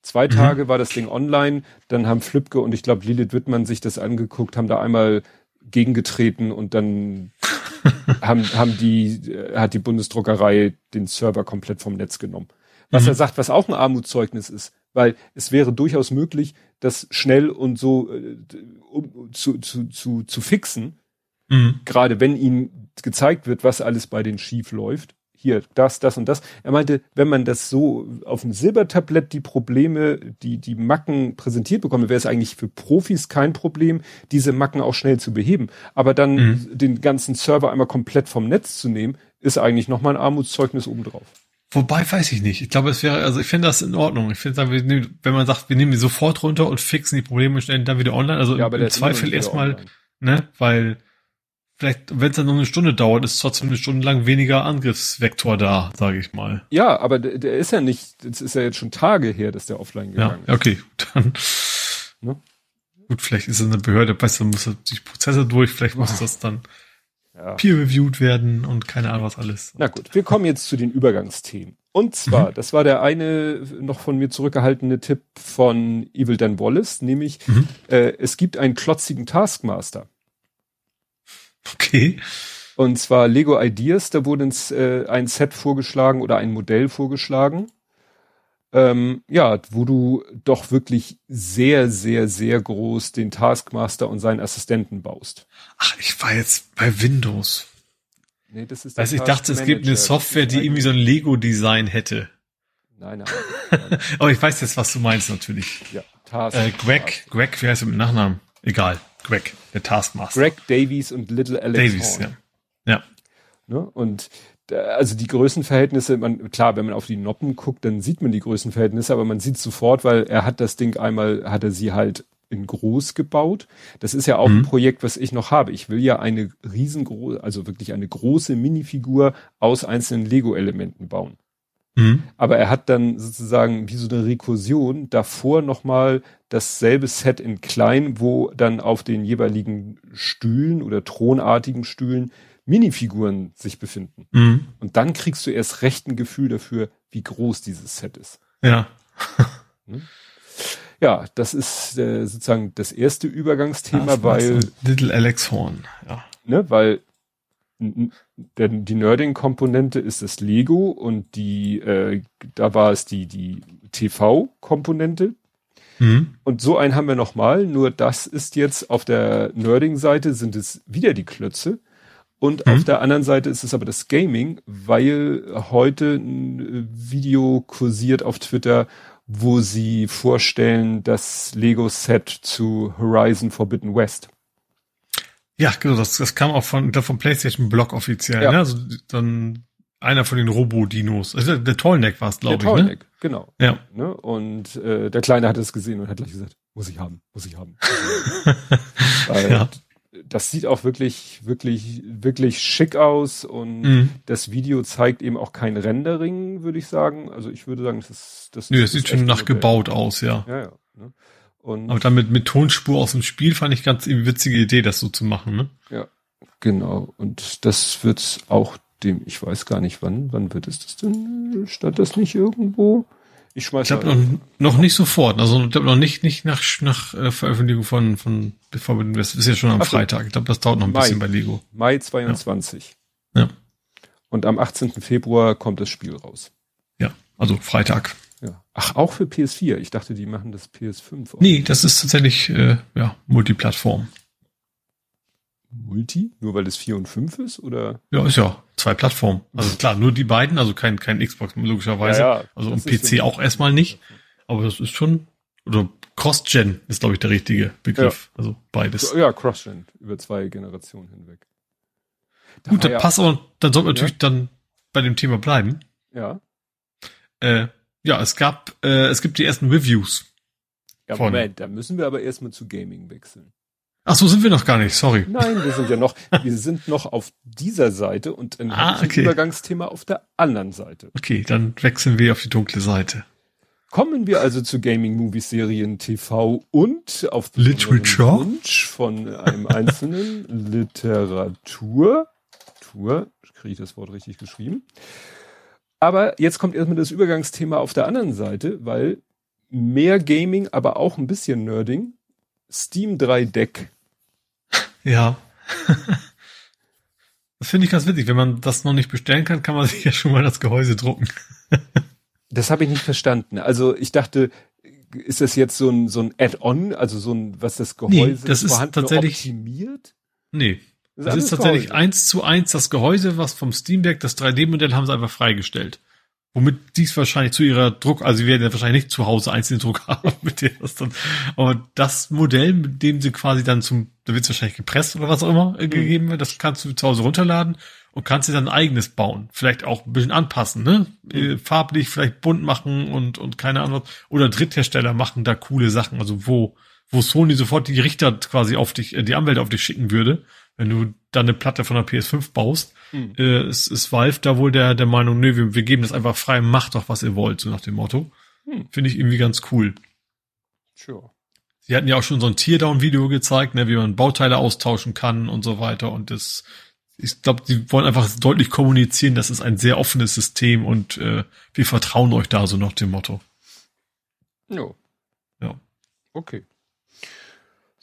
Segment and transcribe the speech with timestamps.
[0.02, 0.32] Zwei mhm.
[0.32, 3.98] Tage war das Ding online, dann haben Flipke und ich glaube Lilith Wittmann sich das
[3.98, 5.24] angeguckt, haben da einmal
[5.72, 7.32] gegengetreten und dann
[8.22, 12.48] haben, haben die, äh, hat die Bundesdruckerei den Server komplett vom Netz genommen.
[12.94, 13.10] Was mhm.
[13.10, 17.80] er sagt, was auch ein Armutszeugnis ist, weil es wäre durchaus möglich, das schnell und
[17.80, 18.38] so äh,
[18.92, 21.00] um, zu, zu, zu, zu fixen,
[21.50, 21.80] mhm.
[21.86, 22.70] gerade wenn ihm
[23.02, 25.16] gezeigt wird, was alles bei den schief läuft.
[25.36, 26.42] Hier, das, das und das.
[26.62, 31.82] Er meinte, wenn man das so auf dem Silbertablett die Probleme, die, die Macken präsentiert
[31.82, 35.68] bekomme, wäre es eigentlich für Profis kein Problem, diese Macken auch schnell zu beheben.
[35.96, 36.70] Aber dann mhm.
[36.72, 41.26] den ganzen Server einmal komplett vom Netz zu nehmen, ist eigentlich nochmal ein Armutszeugnis obendrauf.
[41.74, 42.62] Wobei weiß ich nicht.
[42.62, 44.32] Ich glaube, es wäre, also ich finde das in Ordnung.
[44.32, 47.62] Ich finde, wenn man sagt, wir nehmen die sofort runter und fixen die Probleme und
[47.62, 48.38] stellen dann wieder online.
[48.40, 49.78] Also ja, im Zweifel erstmal,
[50.20, 50.98] ne, weil
[51.78, 55.58] vielleicht, wenn es dann nur eine Stunde dauert, ist trotzdem eine Stunde lang weniger Angriffsvektor
[55.58, 56.66] da, sage ich mal.
[56.70, 59.66] Ja, aber der, der ist ja nicht, das ist ja jetzt schon Tage her, dass
[59.66, 61.34] der offline gegangen ja, okay, gut, dann.
[62.22, 62.42] Ne?
[63.10, 66.62] Gut, vielleicht ist es eine Behörde besser, muss die Prozesse durch, vielleicht muss das dann
[67.36, 67.56] ja.
[67.56, 69.74] peer-reviewed werden und keine Ahnung was alles.
[69.78, 71.78] Na gut, wir kommen jetzt zu den Übergangsthemen.
[71.92, 72.54] Und zwar, mhm.
[72.56, 77.68] das war der eine noch von mir zurückgehaltene Tipp von Evil Dan Wallace, nämlich mhm.
[77.88, 80.08] äh, es gibt einen klotzigen Taskmaster.
[81.74, 82.20] Okay.
[82.76, 87.68] Und zwar Lego Ideas, da wurde uns äh, ein Set vorgeschlagen oder ein Modell vorgeschlagen
[88.74, 95.02] ähm, ja, wo du doch wirklich sehr, sehr, sehr groß den Taskmaster und seinen Assistenten
[95.04, 95.48] baust.
[95.78, 97.68] Ach, ich war jetzt bei Windows.
[98.52, 101.88] Nee, das ist also ich dachte, es gibt eine Software, die irgendwie so ein Lego-Design
[101.88, 102.30] hätte.
[103.00, 103.28] Nein, nein.
[103.72, 104.00] nein.
[104.20, 105.82] Aber ich weiß jetzt, was du meinst natürlich.
[105.92, 106.58] Ja, Task.
[106.58, 108.40] Äh, Greg, Greg, wie heißt er mit Nachnamen?
[108.62, 109.00] Egal.
[109.24, 110.40] Greg, der Taskmaster.
[110.40, 112.38] Greg Davies und Little Alex Davies, Horn.
[112.86, 112.94] ja.
[112.96, 113.04] Ja.
[113.68, 113.80] Ne?
[113.80, 114.30] Und
[114.74, 118.40] also die Größenverhältnisse, man, klar, wenn man auf die Noppen guckt, dann sieht man die
[118.40, 122.26] Größenverhältnisse, aber man sieht sofort, weil er hat das Ding einmal, hat er sie halt
[122.50, 123.68] in groß gebaut.
[124.00, 124.60] Das ist ja auch mhm.
[124.60, 125.72] ein Projekt, was ich noch habe.
[125.72, 131.38] Ich will ja eine riesengroße, also wirklich eine große Minifigur aus einzelnen Lego-Elementen bauen.
[131.96, 132.24] Mhm.
[132.38, 138.20] Aber er hat dann sozusagen wie so eine Rekursion davor nochmal dasselbe Set in klein,
[138.20, 142.32] wo dann auf den jeweiligen Stühlen oder thronartigen Stühlen
[142.66, 144.28] Minifiguren sich befinden.
[144.32, 144.68] Mhm.
[144.80, 148.40] Und dann kriegst du erst recht ein Gefühl dafür, wie groß dieses Set ist.
[148.62, 148.88] Ja.
[149.88, 150.02] Hm?
[151.02, 156.24] ja, das ist äh, sozusagen das erste Übergangsthema, das weil Little Alex Horn, ja.
[156.46, 157.02] Ne, weil
[158.58, 162.22] denn die Nerding-Komponente ist das Lego und die, äh,
[162.56, 163.62] da war es die, die
[163.92, 165.34] TV-Komponente.
[166.00, 166.36] Mhm.
[166.44, 170.82] Und so einen haben wir nochmal, nur das ist jetzt auf der Nerding-Seite sind es
[170.86, 171.80] wieder die Klötze.
[172.44, 172.74] Und mhm.
[172.74, 178.38] auf der anderen Seite ist es aber das Gaming, weil heute ein Video kursiert auf
[178.38, 178.86] Twitter,
[179.28, 184.28] wo sie vorstellen das Lego-Set zu Horizon Forbidden West.
[185.58, 188.52] Ja, genau, das, das kam auch von, vom PlayStation Blog offiziell, ja.
[188.52, 188.58] ne?
[188.58, 189.64] Also dann
[190.02, 191.38] einer von den Robo-Dinos.
[191.38, 192.62] Also der Tollneck war es, glaube ich.
[192.64, 193.06] Der Tollneck, ne?
[193.22, 193.54] genau.
[193.62, 193.80] Ja.
[193.94, 194.14] Ne?
[194.14, 197.46] Und äh, der Kleine hat es gesehen und hat gleich gesagt, muss ich haben, muss
[197.46, 197.78] ich haben.
[199.28, 199.70] Weil ja.
[200.34, 204.10] Das sieht auch wirklich, wirklich, wirklich schick aus und mhm.
[204.26, 207.32] das Video zeigt eben auch kein Rendering, würde ich sagen.
[207.32, 208.72] Also ich würde sagen, das ist das.
[208.72, 210.44] Nö, es sieht schon nachgebaut aus, ja.
[210.48, 210.72] Ja, ja.
[210.96, 211.14] Ne?
[211.60, 215.00] Und Aber damit mit Tonspur aus dem Spiel fand ich ganz eine witzige Idee, das
[215.00, 215.70] so zu machen, ne?
[215.92, 216.08] Ja,
[216.60, 217.14] genau.
[217.18, 221.66] Und das wird auch dem, ich weiß gar nicht wann, wann wird es das denn?
[221.68, 223.06] Stand das nicht irgendwo?
[223.56, 226.62] Ich schmeiß Ich glaube noch, noch nicht sofort, also ich glaube noch nicht nicht nach
[226.82, 230.26] nach äh, Veröffentlichung von von bevor wir das ist ja schon am Ach Freitag.
[230.26, 231.62] Ich glaube, das dauert noch ein Mai, bisschen bei Lego.
[231.72, 232.96] Mai 22.
[233.36, 233.42] Ja.
[233.44, 233.50] ja.
[234.30, 234.94] Und am 18.
[234.94, 236.52] Februar kommt das Spiel raus.
[237.00, 238.16] Ja, also Freitag.
[238.42, 238.64] Ja.
[238.74, 239.78] Ach, auch für PS4.
[239.78, 241.36] Ich dachte, die machen das PS5.
[241.36, 241.40] Auch.
[241.40, 244.08] Nee, das ist tatsächlich äh, ja, Multiplattform.
[245.74, 246.32] Multi?
[246.40, 247.60] Nur weil es 4 und 5 ist?
[247.60, 248.00] Oder?
[248.12, 249.42] Ja, ist ja zwei Plattformen.
[249.56, 252.20] Also klar, nur die beiden, also kein, kein Xbox logischerweise.
[252.20, 254.00] Ja, ja, also und PC auch erstmal nicht.
[254.48, 255.28] Aber das ist schon,
[255.66, 258.30] oder Cross-Gen ist, glaube ich, der richtige Begriff.
[258.34, 258.40] Ja.
[258.40, 259.14] Also beides.
[259.16, 261.48] Ja, Cross-Gen, über zwei Generationen hinweg.
[262.64, 264.50] Da Gut, dann passt aber, dann sollte man natürlich dann
[264.92, 265.80] bei dem Thema bleiben.
[266.14, 266.40] Ja.
[267.40, 267.68] Äh,
[268.04, 270.26] ja, es gab, äh, es gibt die ersten Reviews.
[271.08, 271.18] Ja.
[271.18, 273.52] Moment, da müssen wir aber erstmal zu Gaming wechseln.
[274.06, 275.26] Ach so, sind wir noch gar nicht, sorry.
[275.30, 279.22] Nein, wir sind ja noch, wir sind noch auf dieser Seite und ein ah, okay.
[279.22, 281.10] Übergangsthema auf der anderen Seite.
[281.16, 283.24] Okay, dann wechseln wir auf die dunkle Seite.
[283.92, 290.48] Kommen wir also zu Gaming Movies Serien TV und auf Literature Wunsch von einem einzelnen
[290.72, 292.28] Literatur.
[292.82, 294.84] Tour, kriege ich das Wort richtig geschrieben?
[296.00, 299.22] Aber jetzt kommt erstmal das Übergangsthema auf der anderen Seite, weil
[299.70, 302.14] mehr Gaming, aber auch ein bisschen Nerding.
[302.74, 303.90] Steam 3 Deck.
[305.04, 305.38] Ja.
[307.60, 308.28] das finde ich ganz witzig.
[308.28, 310.96] Wenn man das noch nicht bestellen kann, kann man sich ja schon mal das Gehäuse
[310.96, 311.28] drucken.
[312.50, 313.60] das habe ich nicht verstanden.
[313.60, 314.50] Also ich dachte,
[315.14, 318.48] ist das jetzt so ein, so ein Add-on, also so ein, was das Gehäuse nee,
[318.48, 320.16] das ist tatsächlich optimiert?
[320.52, 320.82] Nee,
[321.16, 324.94] das, das ist tatsächlich eins zu eins das Gehäuse, was vom Steam Deck, das 3D-Modell
[324.94, 326.00] haben sie einfach freigestellt.
[326.56, 329.80] Womit dies wahrscheinlich zu ihrer Druck, also sie werden ja wahrscheinlich nicht zu Hause einzelnen
[329.80, 331.12] Druck haben, mit dem das dann,
[331.56, 335.28] aber das Modell, mit dem sie quasi dann zum, da wird es wahrscheinlich gepresst oder
[335.28, 335.90] was auch immer äh, mhm.
[335.90, 337.78] gegeben wird, das kannst du zu Hause runterladen
[338.12, 339.50] und kannst dir dann ein eigenes bauen.
[339.52, 341.08] Vielleicht auch ein bisschen anpassen, ne?
[341.24, 341.58] Mhm.
[341.58, 344.04] Farblich vielleicht bunt machen und, und keine Ahnung.
[344.30, 346.76] Oder Dritthersteller machen da coole Sachen, also wo,
[347.10, 350.46] wo Sony sofort die Richter quasi auf dich, äh, die Anwälte auf dich schicken würde
[350.78, 353.34] wenn du dann eine Platte von der PS5 baust, mhm.
[353.38, 356.36] äh, ist, ist Valve da wohl der, der Meinung, nö, wir, wir geben das einfach
[356.36, 358.32] frei, macht doch, was ihr wollt, so nach dem Motto.
[358.66, 358.88] Mhm.
[358.90, 359.94] Finde ich irgendwie ganz cool.
[360.96, 361.30] Sure.
[361.82, 365.50] Sie hatten ja auch schon so ein Teardown-Video gezeigt, ne, wie man Bauteile austauschen kann
[365.50, 366.12] und so weiter.
[366.12, 366.64] Und das,
[367.18, 371.44] ich glaube, sie wollen einfach deutlich kommunizieren, das ist ein sehr offenes System und äh,
[371.74, 373.42] wir vertrauen euch da so nach dem Motto.
[374.70, 374.96] Jo.
[375.62, 375.78] Ja.
[376.34, 376.64] Okay.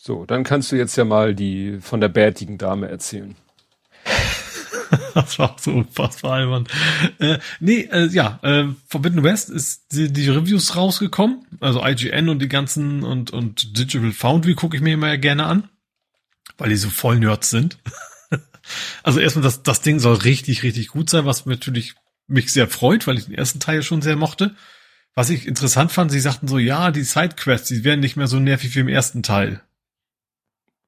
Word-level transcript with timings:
So, 0.03 0.25
dann 0.25 0.45
kannst 0.45 0.73
du 0.73 0.77
jetzt 0.77 0.97
ja 0.97 1.05
mal 1.05 1.35
die 1.35 1.77
von 1.83 2.01
der 2.01 2.09
bärtigen 2.09 2.57
Dame 2.57 2.89
erzählen. 2.89 3.37
das 5.15 5.39
war 5.39 5.57
so 5.61 5.73
unfassbar 5.73 6.33
albern. 6.33 6.67
Äh, 7.19 7.39
nee, 7.61 7.83
äh, 7.93 8.07
ja, 8.07 8.41
äh, 8.43 8.69
Forbidden 8.89 9.23
West 9.23 9.51
ist 9.51 9.93
die, 9.93 10.11
die 10.11 10.31
Reviews 10.31 10.75
rausgekommen. 10.75 11.45
Also 11.61 11.85
IGN 11.85 12.31
und 12.31 12.39
die 12.39 12.49
ganzen 12.49 13.03
und, 13.03 13.31
und 13.31 13.77
Digital 13.77 14.13
Foundry 14.13 14.55
gucke 14.55 14.75
ich 14.75 14.83
mir 14.83 14.95
immer 14.95 15.19
gerne 15.19 15.45
an, 15.45 15.69
weil 16.57 16.71
die 16.71 16.77
so 16.77 16.89
voll 16.89 17.19
Nerds 17.19 17.51
sind. 17.51 17.77
also 19.03 19.21
erstmal, 19.21 19.43
das, 19.43 19.63
das 19.63 19.83
Ding 19.83 19.99
soll 19.99 20.15
richtig, 20.15 20.63
richtig 20.63 20.89
gut 20.89 21.11
sein, 21.11 21.27
was 21.27 21.45
natürlich 21.45 21.93
mich 22.27 22.55
sehr 22.55 22.69
freut, 22.69 23.07
weil 23.07 23.19
ich 23.19 23.27
den 23.27 23.35
ersten 23.35 23.61
Teil 23.61 23.83
schon 23.83 24.01
sehr 24.01 24.17
mochte. 24.17 24.57
Was 25.15 25.29
ich 25.29 25.47
interessant 25.47 25.93
fand, 25.93 26.11
sie 26.11 26.21
sagten 26.21 26.49
so, 26.49 26.57
ja, 26.57 26.91
die 26.91 27.03
Sidequests, 27.03 27.69
die 27.69 27.85
werden 27.85 28.01
nicht 28.01 28.17
mehr 28.17 28.29
so 28.29 28.41
nervig 28.41 28.75
wie 28.75 28.81
im 28.81 28.89
ersten 28.89 29.23
Teil. 29.23 29.61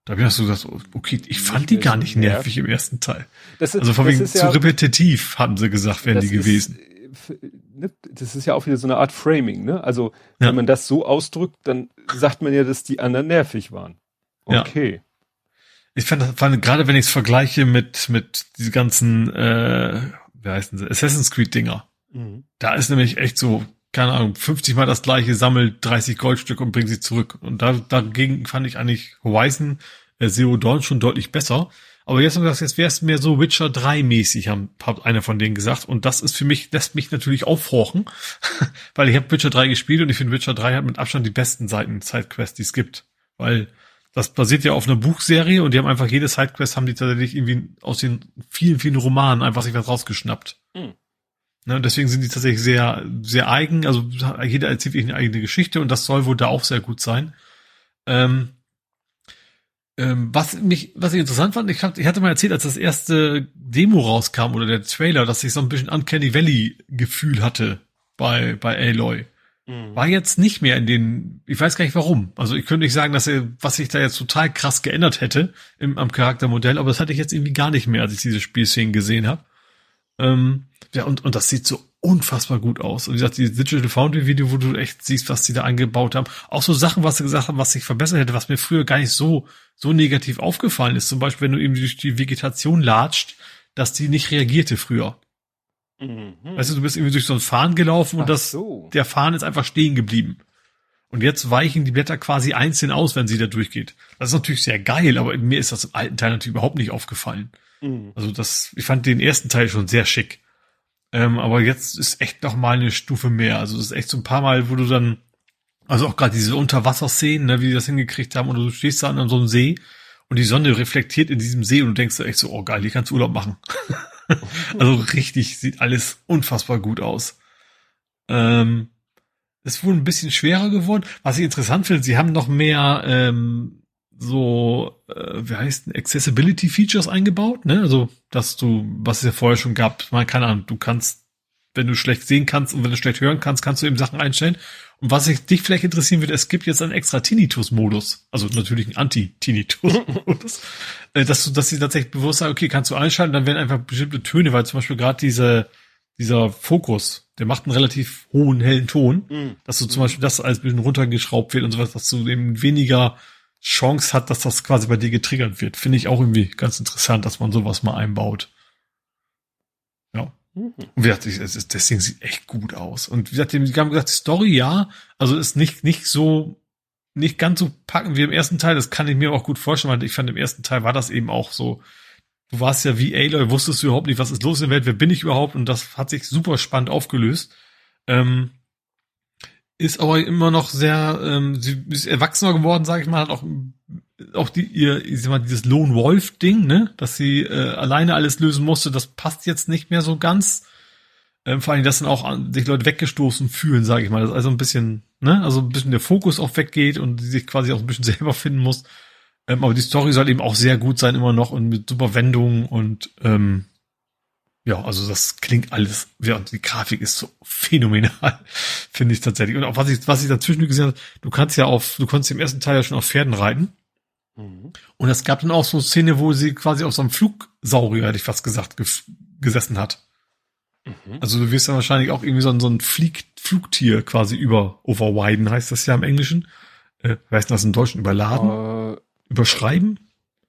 Da 0.05 0.13
habe 0.13 0.23
ich 0.23 0.31
so 0.31 0.45
gesagt, 0.45 0.67
okay, 0.95 1.21
ich 1.27 1.41
fand 1.41 1.71
die 1.71 1.79
gar 1.79 1.97
nicht 1.97 2.17
nervig 2.17 2.59
im 2.59 2.67
ersten 2.67 2.99
Teil. 2.99 3.27
Ist, 3.61 3.77
also 3.77 3.93
von 3.93 4.07
wegen 4.07 4.27
zu 4.27 4.39
ja, 4.39 4.49
repetitiv, 4.49 5.39
hatten 5.39 5.57
sie 5.57 5.71
gesagt, 5.71 6.05
wären 6.05 6.21
die 6.21 6.29
gewesen. 6.29 6.77
Ist, 6.77 7.41
ne, 7.73 7.91
das 8.11 8.35
ist 8.35 8.47
ja 8.47 8.55
auch 8.55 8.67
wieder 8.67 8.77
so 8.77 8.87
eine 8.89 8.97
Art 8.97 9.13
Framing, 9.13 9.65
ne? 9.65 9.85
Also, 9.85 10.13
wenn 10.39 10.49
ja. 10.49 10.53
man 10.53 10.67
das 10.67 10.89
so 10.89 11.07
ausdrückt, 11.07 11.57
dann 11.63 11.89
sagt 12.13 12.43
man 12.43 12.53
ja, 12.53 12.65
dass 12.65 12.83
die 12.83 12.99
anderen 12.99 13.29
nervig 13.29 13.71
waren. 13.71 13.97
Okay. 14.45 14.95
Ja. 14.97 15.01
Ich 15.95 16.05
fand, 16.05 16.23
fand 16.39 16.63
gerade 16.63 16.87
wenn 16.87 16.97
ich 16.97 17.07
es 17.07 17.13
vergleiche 17.13 17.65
mit, 17.65 18.09
mit 18.09 18.47
diese 18.59 18.71
ganzen, 18.71 19.33
äh, 19.33 20.01
wie 20.35 20.49
heißen 20.49 20.79
sie, 20.79 20.91
Assassin's 20.91 21.31
Creed 21.31 21.55
Dinger. 21.55 21.89
Mhm. 22.13 22.45
Da 22.59 22.75
ist 22.75 22.89
nämlich 22.89 23.19
echt 23.19 23.39
so, 23.39 23.65
keine 23.93 24.13
Ahnung, 24.13 24.35
50 24.35 24.75
mal 24.75 24.87
das 24.87 25.03
gleiche, 25.03 25.35
sammelt 25.35 25.77
30 25.83 26.17
Goldstücke 26.17 26.63
und 26.63 26.73
bringt 26.73 26.89
sie 26.89 27.01
zurück. 27.01 27.39
Und 27.41 27.61
da, 27.61 27.73
dagegen 27.73 28.47
fand 28.47 28.67
ich 28.67 28.79
eigentlich 28.79 29.17
Horizon 29.23 29.79
äh, 30.19 30.29
Zero 30.29 30.57
Dawn 30.57 30.83
schon 30.83 31.01
deutlich 31.01 31.31
besser. 31.31 31.71
Aber 32.05 32.21
jetzt 32.21 32.35
haben 32.35 32.43
wir 32.43 32.51
gesagt, 32.51 32.63
jetzt 32.63 32.79
wäre 32.79 32.89
es 32.89 33.03
mehr 33.03 33.19
so 33.19 33.39
Witcher 33.39 33.71
3 33.71 34.03
mäßig, 34.03 34.49
haben, 34.49 34.71
hat 34.83 35.05
einer 35.05 35.23
von 35.23 35.39
denen 35.39 35.55
gesagt. 35.55 35.85
Und 35.85 36.05
das 36.05 36.21
ist 36.21 36.37
für 36.37 36.45
mich, 36.45 36.73
lässt 36.73 36.95
mich 36.95 37.11
natürlich 37.13 37.45
aufhorchen, 37.47 38.07
weil 38.95 39.09
ich 39.09 39.17
habe 39.17 39.31
Witcher 39.31 39.51
3 39.51 39.69
gespielt 39.69 40.01
und 40.01 40.09
ich 40.09 40.17
finde 40.17 40.33
Witcher 40.33 40.55
3 40.55 40.75
hat 40.77 40.85
mit 40.85 40.99
Abstand 40.99 41.27
die 41.27 41.31
besten 41.31 41.69
Seiten 41.69 42.01
Sidequests, 42.01 42.55
die 42.55 42.63
es 42.63 42.73
gibt. 42.73 43.05
Weil 43.37 43.69
das 44.15 44.33
basiert 44.33 44.65
ja 44.65 44.73
auf 44.73 44.87
einer 44.87 44.97
Buchserie 44.97 45.63
und 45.63 45.73
die 45.73 45.79
haben 45.79 45.87
einfach 45.87 46.09
jede 46.09 46.29
Sidequest 46.29 46.77
haben 46.77 46.87
die 46.87 46.95
tatsächlich 46.95 47.37
irgendwie 47.37 47.69
aus 47.81 47.99
den 47.99 48.25
vielen, 48.51 48.79
vielen 48.79 48.97
Romanen 48.97 49.43
einfach 49.43 49.63
sich 49.63 49.75
was 49.75 49.89
rausgeschnappt. 49.89 50.59
Mhm. 50.75 50.95
Ne, 51.65 51.81
deswegen 51.81 52.09
sind 52.09 52.23
die 52.23 52.29
tatsächlich 52.29 52.61
sehr, 52.61 53.05
sehr 53.23 53.49
eigen. 53.49 53.87
Also 53.87 54.09
jeder 54.45 54.69
erzählt 54.69 54.97
eine 54.97 55.15
eigene 55.15 55.41
Geschichte 55.41 55.81
und 55.81 55.89
das 55.91 56.05
soll 56.05 56.25
wohl 56.25 56.37
da 56.37 56.47
auch 56.47 56.65
sehr 56.65 56.81
gut 56.81 57.01
sein. 57.01 57.35
Ähm, 58.07 58.49
ähm, 59.97 60.31
was 60.33 60.61
mich, 60.61 60.93
was 60.97 61.13
ich 61.13 61.21
interessant 61.21 61.55
fand, 61.55 61.71
ich, 61.71 61.85
hab, 61.85 61.99
ich 61.99 62.07
hatte 62.07 62.21
mal 62.21 62.31
erzählt, 62.31 62.53
als 62.53 62.65
das 62.65 62.77
erste 62.77 63.47
Demo 63.55 64.01
rauskam 64.01 64.55
oder 64.55 64.67
der 64.67 64.83
Trailer, 64.83 65.25
dass 65.27 65.45
ich 65.45 65.53
so 65.53 65.61
ein 65.61 65.69
bisschen 65.69 65.89
Uncanny 65.89 66.35
Valley 66.35 66.79
Gefühl 66.89 67.43
hatte 67.43 67.81
bei, 68.17 68.57
bei 68.57 68.77
Aloy. 68.77 69.27
Mhm. 69.67 69.95
War 69.95 70.09
jetzt 70.09 70.39
nicht 70.39 70.63
mehr 70.63 70.77
in 70.77 70.87
den, 70.87 71.43
ich 71.47 71.61
weiß 71.61 71.77
gar 71.77 71.85
nicht 71.85 71.95
warum. 71.95 72.33
Also 72.37 72.57
ich 72.57 72.67
könnte 72.67 72.85
nicht 72.85 72.93
sagen, 72.93 73.13
dass 73.13 73.29
er, 73.29 73.47
was 73.61 73.77
sich 73.77 73.89
da 73.89 74.01
jetzt 74.01 74.19
total 74.19 74.53
krass 74.53 74.83
geändert 74.83 75.21
hätte 75.21 75.53
im, 75.79 75.99
am 75.99 76.11
Charaktermodell, 76.11 76.79
aber 76.79 76.89
das 76.89 76.99
hatte 76.99 77.13
ich 77.13 77.19
jetzt 77.19 77.33
irgendwie 77.33 77.53
gar 77.53 77.71
nicht 77.71 77.87
mehr, 77.87 78.03
als 78.03 78.15
ich 78.15 78.23
diese 78.23 78.41
Spielszenen 78.41 78.93
gesehen 78.93 79.29
habe. 79.29 79.45
Ähm, 80.19 80.65
ja, 80.95 81.05
und, 81.05 81.25
und 81.25 81.35
das 81.35 81.49
sieht 81.49 81.67
so 81.67 81.83
unfassbar 82.01 82.59
gut 82.59 82.81
aus. 82.81 83.09
Und 83.09 83.15
wie 83.15 83.19
gesagt, 83.19 83.39
die 83.39 83.51
Digital 83.51 83.89
Foundry 83.89 84.27
Video, 84.27 84.51
wo 84.51 84.59
du 84.59 84.75
echt 84.75 85.05
siehst, 85.05 85.29
was 85.29 85.45
die 85.45 85.53
da 85.53 85.63
eingebaut 85.63 86.15
haben. 86.15 86.27
Auch 86.49 86.63
so 86.63 86.75
Sachen, 86.75 87.03
was 87.03 87.17
sie 87.17 87.23
gesagt 87.23 87.49
haben, 87.49 87.59
was 87.59 87.73
sich 87.73 87.85
verbessert 87.85 88.19
hätte, 88.19 88.35
was 88.35 88.49
mir 88.49 88.59
früher 88.59 88.85
gar 88.85 88.99
nicht 88.99 89.13
so, 89.13 89.47
so 89.75 89.93
negativ 89.93 90.39
aufgefallen 90.39 90.97
ist. 90.97 91.09
Zum 91.09 91.19
Beispiel, 91.19 91.47
wenn 91.47 91.53
du 91.53 91.63
eben 91.63 91.75
durch 91.75 91.97
die 91.97 92.19
Vegetation 92.19 92.83
latscht, 92.83 93.37
dass 93.75 93.93
die 93.95 94.09
nicht 94.09 94.31
reagierte 94.31 94.77
früher. 94.77 95.19
Mhm. 95.99 96.35
Weißt 96.43 96.71
du, 96.71 96.75
du 96.75 96.83
bist 96.83 96.97
irgendwie 96.97 97.13
durch 97.13 97.27
so 97.27 97.35
ein 97.35 97.41
Fahnen 97.41 97.75
gelaufen 97.75 98.21
und 98.21 98.29
das, 98.29 98.51
so. 98.51 98.91
der 98.93 99.05
Fahnen 99.05 99.35
ist 99.35 99.45
einfach 99.45 99.65
stehen 99.65 99.95
geblieben. 99.95 100.39
Und 101.09 101.23
jetzt 101.23 101.51
weichen 101.51 101.85
die 101.85 101.91
Blätter 101.91 102.17
quasi 102.17 102.55
einzeln 102.55 102.91
aus, 102.91 103.15
wenn 103.17 103.29
sie 103.29 103.39
da 103.39 103.47
durchgeht. 103.47 103.95
Das 104.19 104.31
ist 104.31 104.35
natürlich 104.35 104.63
sehr 104.63 104.79
geil, 104.79 105.19
aber 105.19 105.37
mir 105.37 105.59
ist 105.59 105.71
das 105.71 105.85
im 105.85 105.91
alten 105.93 106.17
Teil 106.17 106.31
natürlich 106.31 106.55
überhaupt 106.55 106.77
nicht 106.77 106.91
aufgefallen. 106.91 107.51
Mhm. 107.81 108.13
Also 108.15 108.31
das, 108.33 108.73
ich 108.77 108.85
fand 108.85 109.07
den 109.07 109.21
ersten 109.21 109.49
Teil 109.49 109.69
schon 109.69 109.89
sehr 109.89 110.05
schick. 110.05 110.42
Ähm, 111.13 111.39
aber 111.39 111.61
jetzt 111.61 111.99
ist 111.99 112.21
echt 112.21 112.43
noch 112.43 112.57
mal 112.57 112.73
eine 112.73 112.91
Stufe 112.91 113.31
mehr. 113.31 113.59
Also 113.59 113.77
das 113.77 113.87
ist 113.87 113.93
echt 113.93 114.09
so 114.09 114.17
ein 114.17 114.25
paar 114.25 114.41
Mal, 114.41 114.71
wo 114.71 114.77
du 114.77 114.87
dann, 114.87 115.19
also 115.87 116.09
auch 116.09 116.17
gerade 116.17 116.35
diese 116.35 116.57
Unterwasserszenen, 116.57 117.47
ne, 117.47 117.61
wie 117.61 117.69
die 117.69 117.75
das 117.75 117.87
hingekriegt 117.87 118.35
haben, 118.35 118.49
und 118.49 118.57
du 118.57 118.71
stehst 118.71 119.03
da 119.03 119.11
an 119.11 119.29
so 119.29 119.37
einem 119.37 119.49
See 119.49 119.77
und 120.29 120.39
die 120.39 120.45
Sonne 120.45 120.77
reflektiert 120.79 121.29
in 121.29 121.39
diesem 121.39 121.65
See 121.65 121.83
und 121.83 121.89
du 121.89 121.95
denkst 121.95 122.17
da 122.17 122.25
echt 122.25 122.39
so, 122.39 122.51
oh 122.51 122.63
geil, 122.63 122.81
hier 122.81 122.91
kannst 122.91 123.11
du 123.11 123.15
Urlaub 123.15 123.35
machen. 123.35 123.57
also 124.79 124.95
richtig, 124.95 125.59
sieht 125.59 125.81
alles 125.83 126.23
unfassbar 126.27 126.79
gut 126.81 127.01
aus. 127.01 127.39
Ähm, 128.29 128.89
es 129.65 129.85
wurde 129.85 129.99
ein 129.99 130.05
bisschen 130.05 130.31
schwerer 130.31 130.71
geworden. 130.71 131.05
Was 131.23 131.39
ich 131.39 131.45
interessant 131.45 131.87
finde, 131.87 132.03
sie 132.03 132.17
haben 132.17 132.33
noch 132.33 132.49
mehr 132.49 133.05
ähm, 133.07 133.82
so, 134.23 135.03
äh, 135.09 135.41
wie 135.43 135.57
heißt 135.57 135.87
denn, 135.87 135.97
Accessibility 135.97 136.69
Features 136.69 137.09
eingebaut, 137.09 137.65
ne? 137.65 137.81
Also, 137.81 138.09
dass 138.31 138.57
du, 138.57 138.87
was 138.99 139.19
es 139.19 139.25
ja 139.25 139.33
vorher 139.33 139.57
schon 139.57 139.75
gab, 139.75 140.11
mal 140.13 140.25
keine 140.25 140.47
Ahnung, 140.47 140.65
du 140.67 140.77
kannst, 140.77 141.25
wenn 141.75 141.89
du 141.89 141.95
schlecht 141.95 142.23
sehen 142.23 142.47
kannst 142.47 142.73
und 142.73 142.85
wenn 142.85 142.91
du 142.91 142.97
schlecht 142.97 143.21
hören 143.21 143.41
kannst, 143.41 143.63
kannst 143.63 143.83
du 143.83 143.87
eben 143.87 143.97
Sachen 143.97 144.21
einstellen. 144.21 144.57
Und 145.01 145.11
was 145.11 145.25
sich 145.25 145.45
dich 145.45 145.63
vielleicht 145.63 145.83
interessieren 145.83 146.21
würde, 146.21 146.35
es 146.35 146.49
gibt 146.49 146.67
jetzt 146.67 146.83
einen 146.83 146.93
extra 146.93 147.19
Tinnitus-Modus, 147.19 148.29
also 148.31 148.47
natürlich 148.47 148.87
einen 148.87 148.97
Anti-Tinnitus-Modus, 148.97 150.61
äh, 151.15 151.25
dass 151.25 151.45
du, 151.45 151.51
dass 151.51 151.69
sie 151.69 151.81
tatsächlich 151.81 152.13
bewusst 152.13 152.39
sagen, 152.39 152.53
okay, 152.53 152.69
kannst 152.69 152.93
du 152.93 152.95
einschalten, 152.95 153.33
dann 153.33 153.47
werden 153.47 153.59
einfach 153.59 153.79
bestimmte 153.79 154.23
Töne, 154.23 154.53
weil 154.53 154.65
zum 154.67 154.79
Beispiel 154.79 154.97
gerade 154.97 155.19
diese, 155.19 155.69
dieser 156.19 156.51
Fokus, 156.51 157.33
der 157.41 157.47
macht 157.47 157.65
einen 157.65 157.75
relativ 157.75 158.29
hohen, 158.33 158.61
hellen 158.61 158.87
Ton, 158.87 159.25
mhm. 159.29 159.57
dass 159.65 159.79
du 159.81 159.87
zum 159.87 160.03
Beispiel 160.03 160.23
das 160.23 160.41
alles 160.41 160.61
ein 160.61 160.63
bisschen 160.63 160.79
runtergeschraubt 160.79 161.55
wird 161.55 161.65
und 161.65 161.73
sowas, 161.73 161.93
dass 161.93 162.09
du 162.09 162.29
eben 162.29 162.63
weniger 162.63 163.17
Chance 163.63 164.13
hat, 164.13 164.29
dass 164.29 164.41
das 164.41 164.65
quasi 164.65 164.89
bei 164.89 164.97
dir 164.97 165.11
getriggert 165.11 165.61
wird. 165.61 165.77
Finde 165.77 165.97
ich 165.97 166.09
auch 166.09 166.19
irgendwie 166.19 166.49
ganz 166.49 166.81
interessant, 166.81 167.25
dass 167.25 167.39
man 167.39 167.53
sowas 167.53 167.85
mal 167.85 167.95
einbaut. 167.95 168.51
Ja. 170.15 170.33
Mhm. 170.55 170.75
Und 170.77 170.93
wie 170.97 171.09
gesagt, 171.09 171.27
das, 171.75 171.87
Ding 171.87 172.01
sieht 172.01 172.21
echt 172.23 172.49
gut 172.49 172.75
aus. 172.75 173.07
Und 173.07 173.29
wie 173.29 173.37
gesagt, 173.37 173.53
die 173.53 173.59
haben 173.59 173.91
gesagt, 173.91 174.09
die 174.09 174.13
Story, 174.13 174.53
ja, 174.53 174.91
also 175.17 175.39
ist 175.39 175.57
nicht, 175.57 175.85
nicht 175.85 176.07
so, 176.07 176.61
nicht 177.15 177.39
ganz 177.39 177.61
so 177.61 177.71
packen 177.87 178.17
wie 178.17 178.23
im 178.23 178.33
ersten 178.33 178.59
Teil. 178.59 178.75
Das 178.75 178.91
kann 178.91 179.07
ich 179.07 179.17
mir 179.17 179.31
auch 179.31 179.45
gut 179.45 179.61
vorstellen, 179.61 179.95
weil 179.95 180.03
ich 180.03 180.13
fand, 180.13 180.29
im 180.29 180.37
ersten 180.37 180.65
Teil 180.65 180.83
war 180.83 180.93
das 180.93 181.11
eben 181.11 181.31
auch 181.31 181.53
so. 181.53 181.81
Du 182.51 182.59
warst 182.59 182.85
ja 182.85 182.99
wie 182.99 183.15
Aloy, 183.15 183.49
wusstest 183.49 183.83
du 183.83 183.87
überhaupt 183.87 184.09
nicht, 184.09 184.19
was 184.19 184.33
ist 184.33 184.43
los 184.43 184.61
in 184.61 184.69
der 184.69 184.77
Welt, 184.77 184.87
wer 184.87 184.93
bin 184.93 185.11
ich 185.11 185.23
überhaupt? 185.23 185.55
Und 185.55 185.67
das 185.67 185.97
hat 185.97 186.11
sich 186.11 186.27
super 186.27 186.59
spannend 186.59 186.91
aufgelöst. 186.91 187.55
Ähm, 188.09 188.51
ist 189.83 190.01
aber 190.01 190.25
immer 190.25 190.51
noch 190.51 190.71
sehr, 190.71 191.21
ähm, 191.23 191.61
sie 191.61 191.85
ist 191.91 192.07
erwachsener 192.07 192.55
geworden, 192.55 192.85
sage 192.85 193.03
ich 193.03 193.09
mal, 193.09 193.21
hat 193.21 193.31
auch 193.31 193.45
auch 194.35 194.51
die 194.51 194.63
ihr, 194.63 195.05
ich 195.05 195.23
sag 195.23 195.31
mal, 195.31 195.39
dieses 195.41 195.65
Lone 195.65 195.95
Wolf 195.95 196.39
Ding, 196.39 196.67
ne, 196.67 196.93
dass 196.97 197.17
sie 197.17 197.43
äh, 197.43 197.71
alleine 197.71 198.15
alles 198.15 198.41
lösen 198.41 198.65
musste, 198.65 198.91
das 198.91 199.09
passt 199.09 199.47
jetzt 199.47 199.69
nicht 199.69 199.91
mehr 199.91 200.03
so 200.03 200.17
ganz. 200.17 200.65
Ähm, 201.45 201.61
vor 201.61 201.75
allem, 201.75 201.83
dass 201.83 201.99
dann 201.99 202.09
auch 202.09 202.39
sich 202.53 202.67
Leute 202.69 202.87
weggestoßen 202.87 203.49
fühlen, 203.49 203.85
sage 203.85 204.05
ich 204.05 204.11
mal, 204.11 204.23
dass 204.23 204.31
also 204.31 204.49
ein 204.49 204.57
bisschen, 204.57 205.03
ne, 205.21 205.43
also 205.43 205.61
ein 205.61 205.71
bisschen 205.71 205.91
der 205.91 206.01
Fokus 206.01 206.39
auch 206.39 206.57
weggeht 206.57 206.99
und 206.99 207.21
sie 207.21 207.31
sich 207.31 207.47
quasi 207.47 207.73
auch 207.73 207.81
ein 207.81 207.87
bisschen 207.87 208.05
selber 208.15 208.33
finden 208.33 208.61
muss. 208.61 208.85
Ähm, 209.49 209.65
aber 209.65 209.75
die 209.75 209.81
Story 209.81 210.13
soll 210.13 210.29
eben 210.29 210.41
auch 210.41 210.55
sehr 210.55 210.79
gut 210.79 210.99
sein 210.99 211.17
immer 211.17 211.33
noch 211.33 211.51
und 211.51 211.69
mit 211.69 211.91
super 211.91 212.15
Wendungen 212.15 212.67
und 212.67 213.11
ähm, 213.23 213.65
ja, 214.65 214.85
also 214.85 215.09
das 215.09 215.37
klingt 215.37 215.73
alles, 215.73 216.09
ja, 216.21 216.37
und 216.37 216.53
die 216.53 216.63
Grafik 216.63 217.01
ist 217.01 217.17
so 217.17 217.31
phänomenal, 217.43 218.39
finde 218.93 219.15
ich 219.15 219.21
tatsächlich. 219.21 219.57
Und 219.57 219.65
auch 219.65 219.77
was 219.77 219.89
ich, 219.89 220.07
was 220.07 220.23
ich 220.23 220.29
dazwischen 220.29 220.67
gesehen 220.69 220.87
habe, 220.87 220.99
du 221.21 221.31
kannst 221.31 221.57
ja 221.57 221.65
auf, 221.65 221.97
du 221.99 222.07
konntest 222.07 222.31
im 222.31 222.39
ersten 222.39 222.61
Teil 222.61 222.77
ja 222.77 222.83
schon 222.83 222.99
auf 222.99 223.07
Pferden 223.07 223.35
reiten. 223.35 223.73
Mhm. 224.37 224.73
Und 224.97 225.09
es 225.09 225.25
gab 225.25 225.41
dann 225.41 225.51
auch 225.51 225.65
so 225.65 225.79
eine 225.79 225.85
Szene, 225.85 226.19
wo 226.19 226.33
sie 226.33 226.55
quasi 226.55 226.85
auf 226.85 226.93
so 226.93 227.03
einem 227.03 227.11
Flugsaurier, 227.11 228.07
hätte 228.07 228.17
ich 228.17 228.23
fast 228.23 228.45
gesagt, 228.45 228.81
gesessen 229.41 229.79
hat. 229.79 230.07
Mhm. 230.85 231.19
Also 231.21 231.39
du 231.39 231.51
wirst 231.51 231.69
dann 231.69 231.75
wahrscheinlich 231.75 232.13
auch 232.13 232.23
irgendwie 232.23 232.43
so 232.43 232.51
ein, 232.51 232.61
so 232.61 232.69
ein 232.69 232.81
Flieg, 232.81 233.25
Flugtier 233.41 234.03
quasi 234.03 234.37
über 234.37 234.79
overwiden, 234.85 235.51
heißt 235.51 235.73
das 235.73 235.87
ja 235.87 235.95
im 235.95 236.05
Englischen. 236.05 236.47
Äh, 237.03 237.17
heißt 237.33 237.51
das 237.51 237.65
im 237.65 237.73
Deutschen 237.73 238.01
überladen? 238.01 238.95
Äh, 238.95 239.01
Überschreiben? 239.29 239.99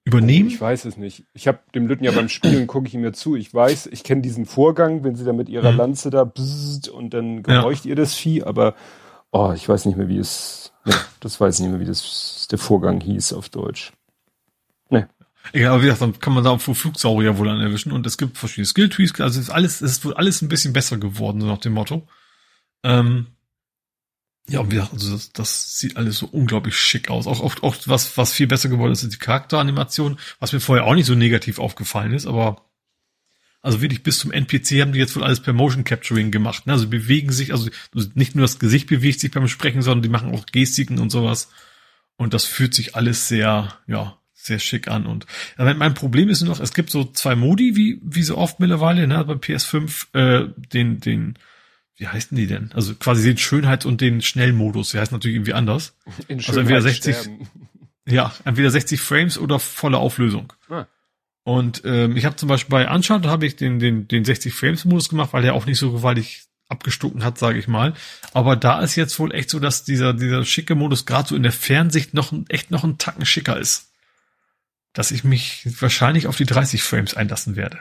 Übernehmen? 0.06 0.49
Oh, 0.49 0.53
ich 0.53 0.61
weiß 0.61 0.85
es 0.85 0.98
nicht. 0.98 1.25
Ich 1.33 1.48
habe 1.48 1.59
dem 1.73 1.88
Lütten 1.88 2.03
ja 2.03 2.11
beim 2.11 2.30
Spielen 2.30 2.67
gucke 2.67 2.88
ich 2.88 2.93
ihm 2.93 3.03
ja 3.03 3.14
zu. 3.14 3.35
Ich 3.35 3.53
weiß, 3.53 3.88
ich 3.88 4.03
kenne 4.03 4.22
diesen 4.22 4.45
Vorgang, 4.45 5.03
wenn 5.03 5.15
sie 5.15 5.23
da 5.25 5.33
mit 5.33 5.49
ihrer 5.49 5.72
mhm. 5.72 5.77
Lanze 5.77 6.09
da 6.09 6.23
bzzzt 6.23 6.90
und 6.90 7.14
dann 7.14 7.43
gehorcht 7.43 7.85
ja. 7.85 7.90
ihr 7.90 7.95
das 7.95 8.14
Vieh, 8.14 8.43
aber 8.43 8.75
oh, 9.32 9.53
ich 9.56 9.67
weiß 9.67 9.85
nicht 9.85 9.98
mehr, 9.98 10.09
wie 10.09 10.17
es, 10.17 10.73
ne, 10.85 10.93
das 11.19 11.40
weiß 11.40 11.56
ich 11.56 11.61
nicht 11.61 11.72
mehr, 11.72 11.80
wie 11.80 11.85
das 11.85 12.48
der 12.51 12.59
Vorgang 12.59 12.99
hieß 13.01 13.33
auf 13.33 13.49
Deutsch. 13.49 13.93
Ne. 14.90 15.07
Egal, 15.51 15.72
aber 15.72 15.82
wie 15.82 15.85
gesagt, 15.85 16.01
dann 16.01 16.19
kann 16.19 16.33
man 16.33 16.43
da 16.43 16.51
auch 16.51 16.61
Flugsaurier 16.61 17.38
wohl 17.38 17.48
dann 17.48 17.59
erwischen 17.59 17.91
und 17.91 18.06
es 18.06 18.17
gibt 18.17 18.38
verschiedene 18.38 18.65
Skill-Tweaks, 18.65 19.19
also 19.19 19.40
es 19.40 19.48
ist 19.48 19.53
alles, 19.53 19.82
es 19.82 19.91
ist 19.91 20.06
wohl 20.06 20.14
alles 20.14 20.41
ein 20.41 20.49
bisschen 20.49 20.72
besser 20.72 20.98
geworden, 20.98 21.41
so 21.41 21.48
nach 21.48 21.57
dem 21.57 21.73
Motto. 21.73 22.07
Ähm, 22.83 23.27
ja, 24.47 24.59
und 24.59 24.69
gesagt, 24.69 24.93
also 24.93 25.11
das, 25.11 25.31
das 25.31 25.80
sieht 25.80 25.95
alles 25.95 26.17
so 26.17 26.27
unglaublich 26.27 26.75
schick 26.75 27.09
aus. 27.09 27.27
Auch, 27.27 27.41
auch, 27.41 27.63
auch 27.63 27.75
was, 27.85 28.17
was 28.17 28.33
viel 28.33 28.47
besser 28.47 28.69
geworden 28.69 28.91
ist, 28.91 29.03
ist 29.03 29.13
die 29.13 29.17
Charakteranimation, 29.17 30.19
was 30.39 30.51
mir 30.51 30.59
vorher 30.59 30.85
auch 30.85 30.95
nicht 30.95 31.05
so 31.05 31.15
negativ 31.15 31.59
aufgefallen 31.59 32.13
ist, 32.13 32.25
aber 32.25 32.69
also 33.61 33.81
wirklich 33.81 34.03
bis 34.03 34.19
zum 34.19 34.33
NPC 34.33 34.81
haben 34.81 34.91
die 34.91 34.99
jetzt 34.99 35.15
wohl 35.15 35.23
alles 35.23 35.39
per 35.39 35.53
Motion 35.53 35.85
Capturing 35.85 36.31
gemacht. 36.31 36.67
Ne? 36.67 36.73
Also 36.73 36.89
bewegen 36.89 37.31
sich, 37.31 37.53
also 37.53 37.69
nicht 38.13 38.35
nur 38.35 38.43
das 38.43 38.59
Gesicht 38.59 38.89
bewegt 38.89 39.22
sich 39.22 39.31
beim 39.31 39.47
Sprechen, 39.47 39.81
sondern 39.81 40.03
die 40.03 40.09
machen 40.09 40.35
auch 40.35 40.45
Gestiken 40.47 40.99
und 40.99 41.09
sowas. 41.09 41.49
Und 42.17 42.33
das 42.33 42.43
fühlt 42.43 42.73
sich 42.73 42.95
alles 42.95 43.30
sehr, 43.30 43.73
ja, 43.88 44.19
sehr 44.33 44.59
schick 44.59 44.89
an. 44.89 45.05
Und 45.05 45.25
mein 45.57 45.93
Problem 45.93 46.27
ist 46.27 46.41
nur 46.41 46.49
noch, 46.49 46.59
es 46.59 46.73
gibt 46.73 46.89
so 46.89 47.05
zwei 47.05 47.38
Modi, 47.38 47.77
wie, 47.77 48.01
wie 48.03 48.23
so 48.23 48.38
oft 48.38 48.59
mittlerweile, 48.59 49.07
ne, 49.07 49.23
beim 49.23 49.39
PS5, 49.39 50.13
äh, 50.13 50.49
den, 50.73 50.99
den 50.99 51.39
wie 51.97 52.07
heißen 52.07 52.35
die 52.35 52.47
denn? 52.47 52.72
Also 52.73 52.95
quasi 52.95 53.23
den 53.23 53.38
Schönheits- 53.38 53.85
und 53.85 54.01
den 54.01 54.22
Schnellmodus. 54.22 54.91
Der 54.91 55.01
heißt 55.01 55.11
natürlich 55.11 55.35
irgendwie 55.35 55.53
anders. 55.53 55.95
In 56.27 56.39
also 56.39 56.59
entweder 56.59 56.81
60, 56.81 57.15
sterben. 57.15 57.49
Ja, 58.05 58.33
entweder 58.43 58.69
60 58.69 58.99
Frames 58.99 59.38
oder 59.38 59.59
volle 59.59 59.97
Auflösung. 59.97 60.51
Ah. 60.69 60.88
Und 61.45 61.83
ähm, 61.85 62.17
ich 62.17 62.25
habe 62.25 62.35
zum 62.35 62.49
Beispiel 62.49 62.72
bei 62.72 62.93
Uncharted 62.93 63.30
habe 63.30 63.45
ich 63.45 63.55
den, 63.55 63.80
den, 63.80 64.09
den 64.09 64.25
60 64.25 64.53
Frames 64.53 64.83
Modus 64.83 65.07
gemacht, 65.07 65.31
weil 65.31 65.41
der 65.41 65.53
auch 65.53 65.65
nicht 65.65 65.77
so 65.77 65.93
gewaltig 65.93 66.43
abgestucken 66.67 67.23
hat, 67.23 67.38
sage 67.38 67.59
ich 67.59 67.67
mal. 67.69 67.93
Aber 68.33 68.57
da 68.57 68.81
ist 68.81 68.95
jetzt 68.95 69.17
wohl 69.19 69.33
echt 69.33 69.49
so, 69.49 69.59
dass 69.59 69.85
dieser, 69.85 70.13
dieser 70.13 70.43
schicke 70.43 70.75
Modus 70.75 71.05
gerade 71.05 71.30
so 71.30 71.35
in 71.35 71.43
der 71.43 71.51
Fernsicht 71.53 72.13
noch 72.13 72.33
echt 72.49 72.72
noch 72.72 72.83
ein 72.83 72.97
Tacken 72.97 73.25
schicker 73.25 73.57
ist. 73.57 73.92
Dass 74.93 75.11
ich 75.11 75.23
mich 75.23 75.67
wahrscheinlich 75.81 76.27
auf 76.27 76.38
die 76.38 76.45
30 76.45 76.83
Frames 76.83 77.15
einlassen 77.15 77.55
werde. 77.55 77.80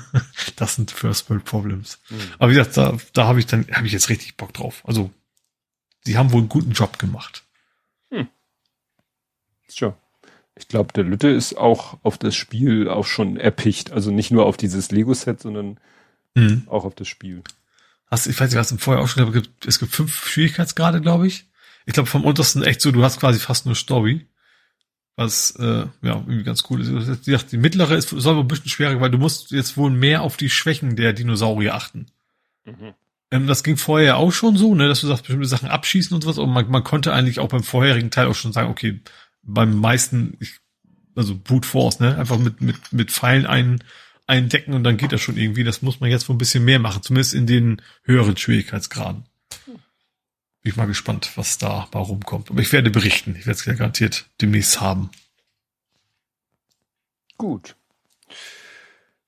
das 0.56 0.76
sind 0.76 0.90
First 0.90 1.28
World 1.28 1.44
Problems. 1.44 2.00
Mhm. 2.08 2.16
Aber 2.38 2.50
wie 2.50 2.54
gesagt, 2.54 2.76
da, 2.76 2.96
da 3.12 3.26
habe 3.26 3.38
ich 3.38 3.46
dann, 3.46 3.66
habe 3.70 3.86
ich 3.86 3.92
jetzt 3.92 4.08
richtig 4.08 4.36
Bock 4.36 4.54
drauf. 4.54 4.82
Also, 4.86 5.10
die 6.06 6.16
haben 6.16 6.32
wohl 6.32 6.40
einen 6.40 6.48
guten 6.48 6.72
Job 6.72 6.98
gemacht. 6.98 7.44
Hm. 8.10 8.28
Sure. 9.68 9.96
Ich 10.58 10.66
glaube, 10.68 10.92
der 10.92 11.04
Lütte 11.04 11.28
ist 11.28 11.56
auch 11.56 11.98
auf 12.02 12.18
das 12.18 12.34
Spiel 12.34 12.88
auch 12.88 13.06
schon 13.06 13.36
erpicht. 13.36 13.92
Also 13.92 14.10
nicht 14.10 14.30
nur 14.30 14.46
auf 14.46 14.56
dieses 14.56 14.90
Lego-Set, 14.90 15.40
sondern 15.40 15.78
mhm. 16.34 16.64
auch 16.66 16.84
auf 16.84 16.94
das 16.94 17.08
Spiel. 17.08 17.42
Hast, 18.10 18.26
ich 18.26 18.40
weiß 18.40 18.50
nicht, 18.50 18.58
was 18.58 18.72
im 18.72 18.78
Vorher 18.78 19.02
auch 19.02 19.08
schon, 19.08 19.22
aber 19.22 19.40
es 19.66 19.78
gibt 19.78 19.94
fünf 19.94 20.26
Schwierigkeitsgrade, 20.26 21.00
glaube 21.00 21.26
ich. 21.26 21.46
Ich 21.86 21.94
glaube, 21.94 22.08
vom 22.08 22.24
untersten 22.24 22.62
echt 22.62 22.80
so, 22.80 22.90
du 22.90 23.04
hast 23.04 23.20
quasi 23.20 23.38
fast 23.38 23.66
nur 23.66 23.74
Story. 23.74 24.26
Was, 25.18 25.50
äh, 25.56 25.64
ja, 25.64 25.90
irgendwie 26.02 26.44
ganz 26.44 26.62
cool 26.70 26.80
ist. 26.80 27.26
Die, 27.26 27.36
die 27.36 27.56
mittlere 27.56 27.96
ist, 27.96 28.10
soll 28.10 28.36
wohl 28.36 28.44
ein 28.44 28.48
bisschen 28.48 28.68
schwerer, 28.68 29.00
weil 29.00 29.10
du 29.10 29.18
musst 29.18 29.50
jetzt 29.50 29.76
wohl 29.76 29.90
mehr 29.90 30.22
auf 30.22 30.36
die 30.36 30.48
Schwächen 30.48 30.94
der 30.94 31.12
Dinosaurier 31.12 31.74
achten. 31.74 32.06
Mhm. 32.64 32.94
Ähm, 33.32 33.48
das 33.48 33.64
ging 33.64 33.76
vorher 33.76 34.18
auch 34.18 34.30
schon 34.30 34.56
so, 34.56 34.76
ne, 34.76 34.86
dass 34.86 35.00
du 35.00 35.08
sagst, 35.08 35.24
bestimmte 35.24 35.48
Sachen 35.48 35.70
abschießen 35.70 36.14
und 36.14 36.22
sowas, 36.22 36.38
aber 36.38 36.46
man, 36.46 36.70
man 36.70 36.84
konnte 36.84 37.12
eigentlich 37.12 37.40
auch 37.40 37.48
beim 37.48 37.64
vorherigen 37.64 38.12
Teil 38.12 38.28
auch 38.28 38.36
schon 38.36 38.52
sagen, 38.52 38.70
okay, 38.70 39.00
beim 39.42 39.76
meisten, 39.76 40.36
ich, 40.38 40.60
also 41.16 41.36
Brute 41.36 41.66
Force, 41.66 41.98
ne, 41.98 42.16
einfach 42.16 42.38
mit, 42.38 42.60
mit, 42.60 42.76
mit 42.92 43.10
Pfeilen 43.10 43.44
ein, 43.44 43.82
eindecken 44.28 44.72
und 44.72 44.84
dann 44.84 44.98
geht 44.98 45.10
das 45.10 45.20
schon 45.20 45.36
irgendwie. 45.36 45.64
Das 45.64 45.82
muss 45.82 45.98
man 45.98 46.10
jetzt 46.10 46.28
wohl 46.28 46.36
ein 46.36 46.38
bisschen 46.38 46.64
mehr 46.64 46.78
machen, 46.78 47.02
zumindest 47.02 47.34
in 47.34 47.48
den 47.48 47.82
höheren 48.04 48.36
Schwierigkeitsgraden. 48.36 49.24
Bin 50.68 50.74
ich 50.74 50.76
mal 50.76 50.86
gespannt, 50.86 51.30
was 51.36 51.56
da 51.56 51.88
bei 51.92 51.98
rumkommt. 51.98 52.50
Aber 52.50 52.60
ich 52.60 52.70
werde 52.74 52.90
berichten. 52.90 53.34
Ich 53.38 53.46
werde 53.46 53.58
es 53.58 53.64
ja 53.64 53.72
garantiert 53.72 54.26
demnächst 54.42 54.82
haben. 54.82 55.08
Gut. 57.38 57.74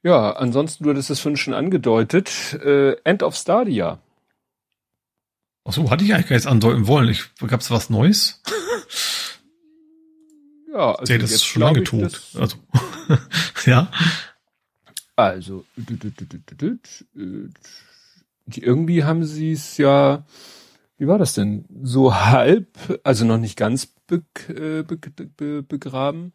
Ja, 0.03 0.33
ansonsten, 0.33 0.85
du 0.85 0.91
hattest 0.91 1.09
es 1.09 1.21
vorhin 1.21 1.39
schon 1.39 1.55
angedeutet. 1.55 2.59
Äh, 2.63 2.97
End 3.05 3.23
of 3.23 3.35
Stadia. 3.35 3.99
Ach 5.65 5.73
so, 5.73 5.91
hatte 5.91 6.05
ich 6.05 6.13
eigentlich 6.13 6.29
gar 6.29 6.37
jetzt 6.37 6.47
andeuten 6.47 6.87
wollen. 6.87 7.09
Ich, 7.09 7.25
gab's 7.47 7.71
was 7.71 7.89
Neues? 7.89 8.43
ja, 10.75 10.95
also. 10.95 11.11
Der 11.11 11.23
ist 11.23 11.47
schon 11.47 11.63
lange 11.63 11.85
tot. 11.85 12.21
Also, 12.35 12.59
ja. 13.65 13.91
Also, 15.17 15.65
irgendwie 18.47 19.05
haben 19.05 19.25
sie 19.25 19.53
es 19.53 19.79
ja, 19.79 20.23
wie 21.01 21.07
war 21.07 21.19
das 21.19 21.33
denn? 21.33 21.65
So 21.83 22.15
halb, 22.15 22.69
also 23.05 23.25
noch 23.25 23.39
nicht 23.39 23.57
ganz 23.57 23.87
be, 23.87 24.23
äh, 24.49 24.83
be, 24.83 24.99
be, 24.99 25.63
begraben. 25.63 26.35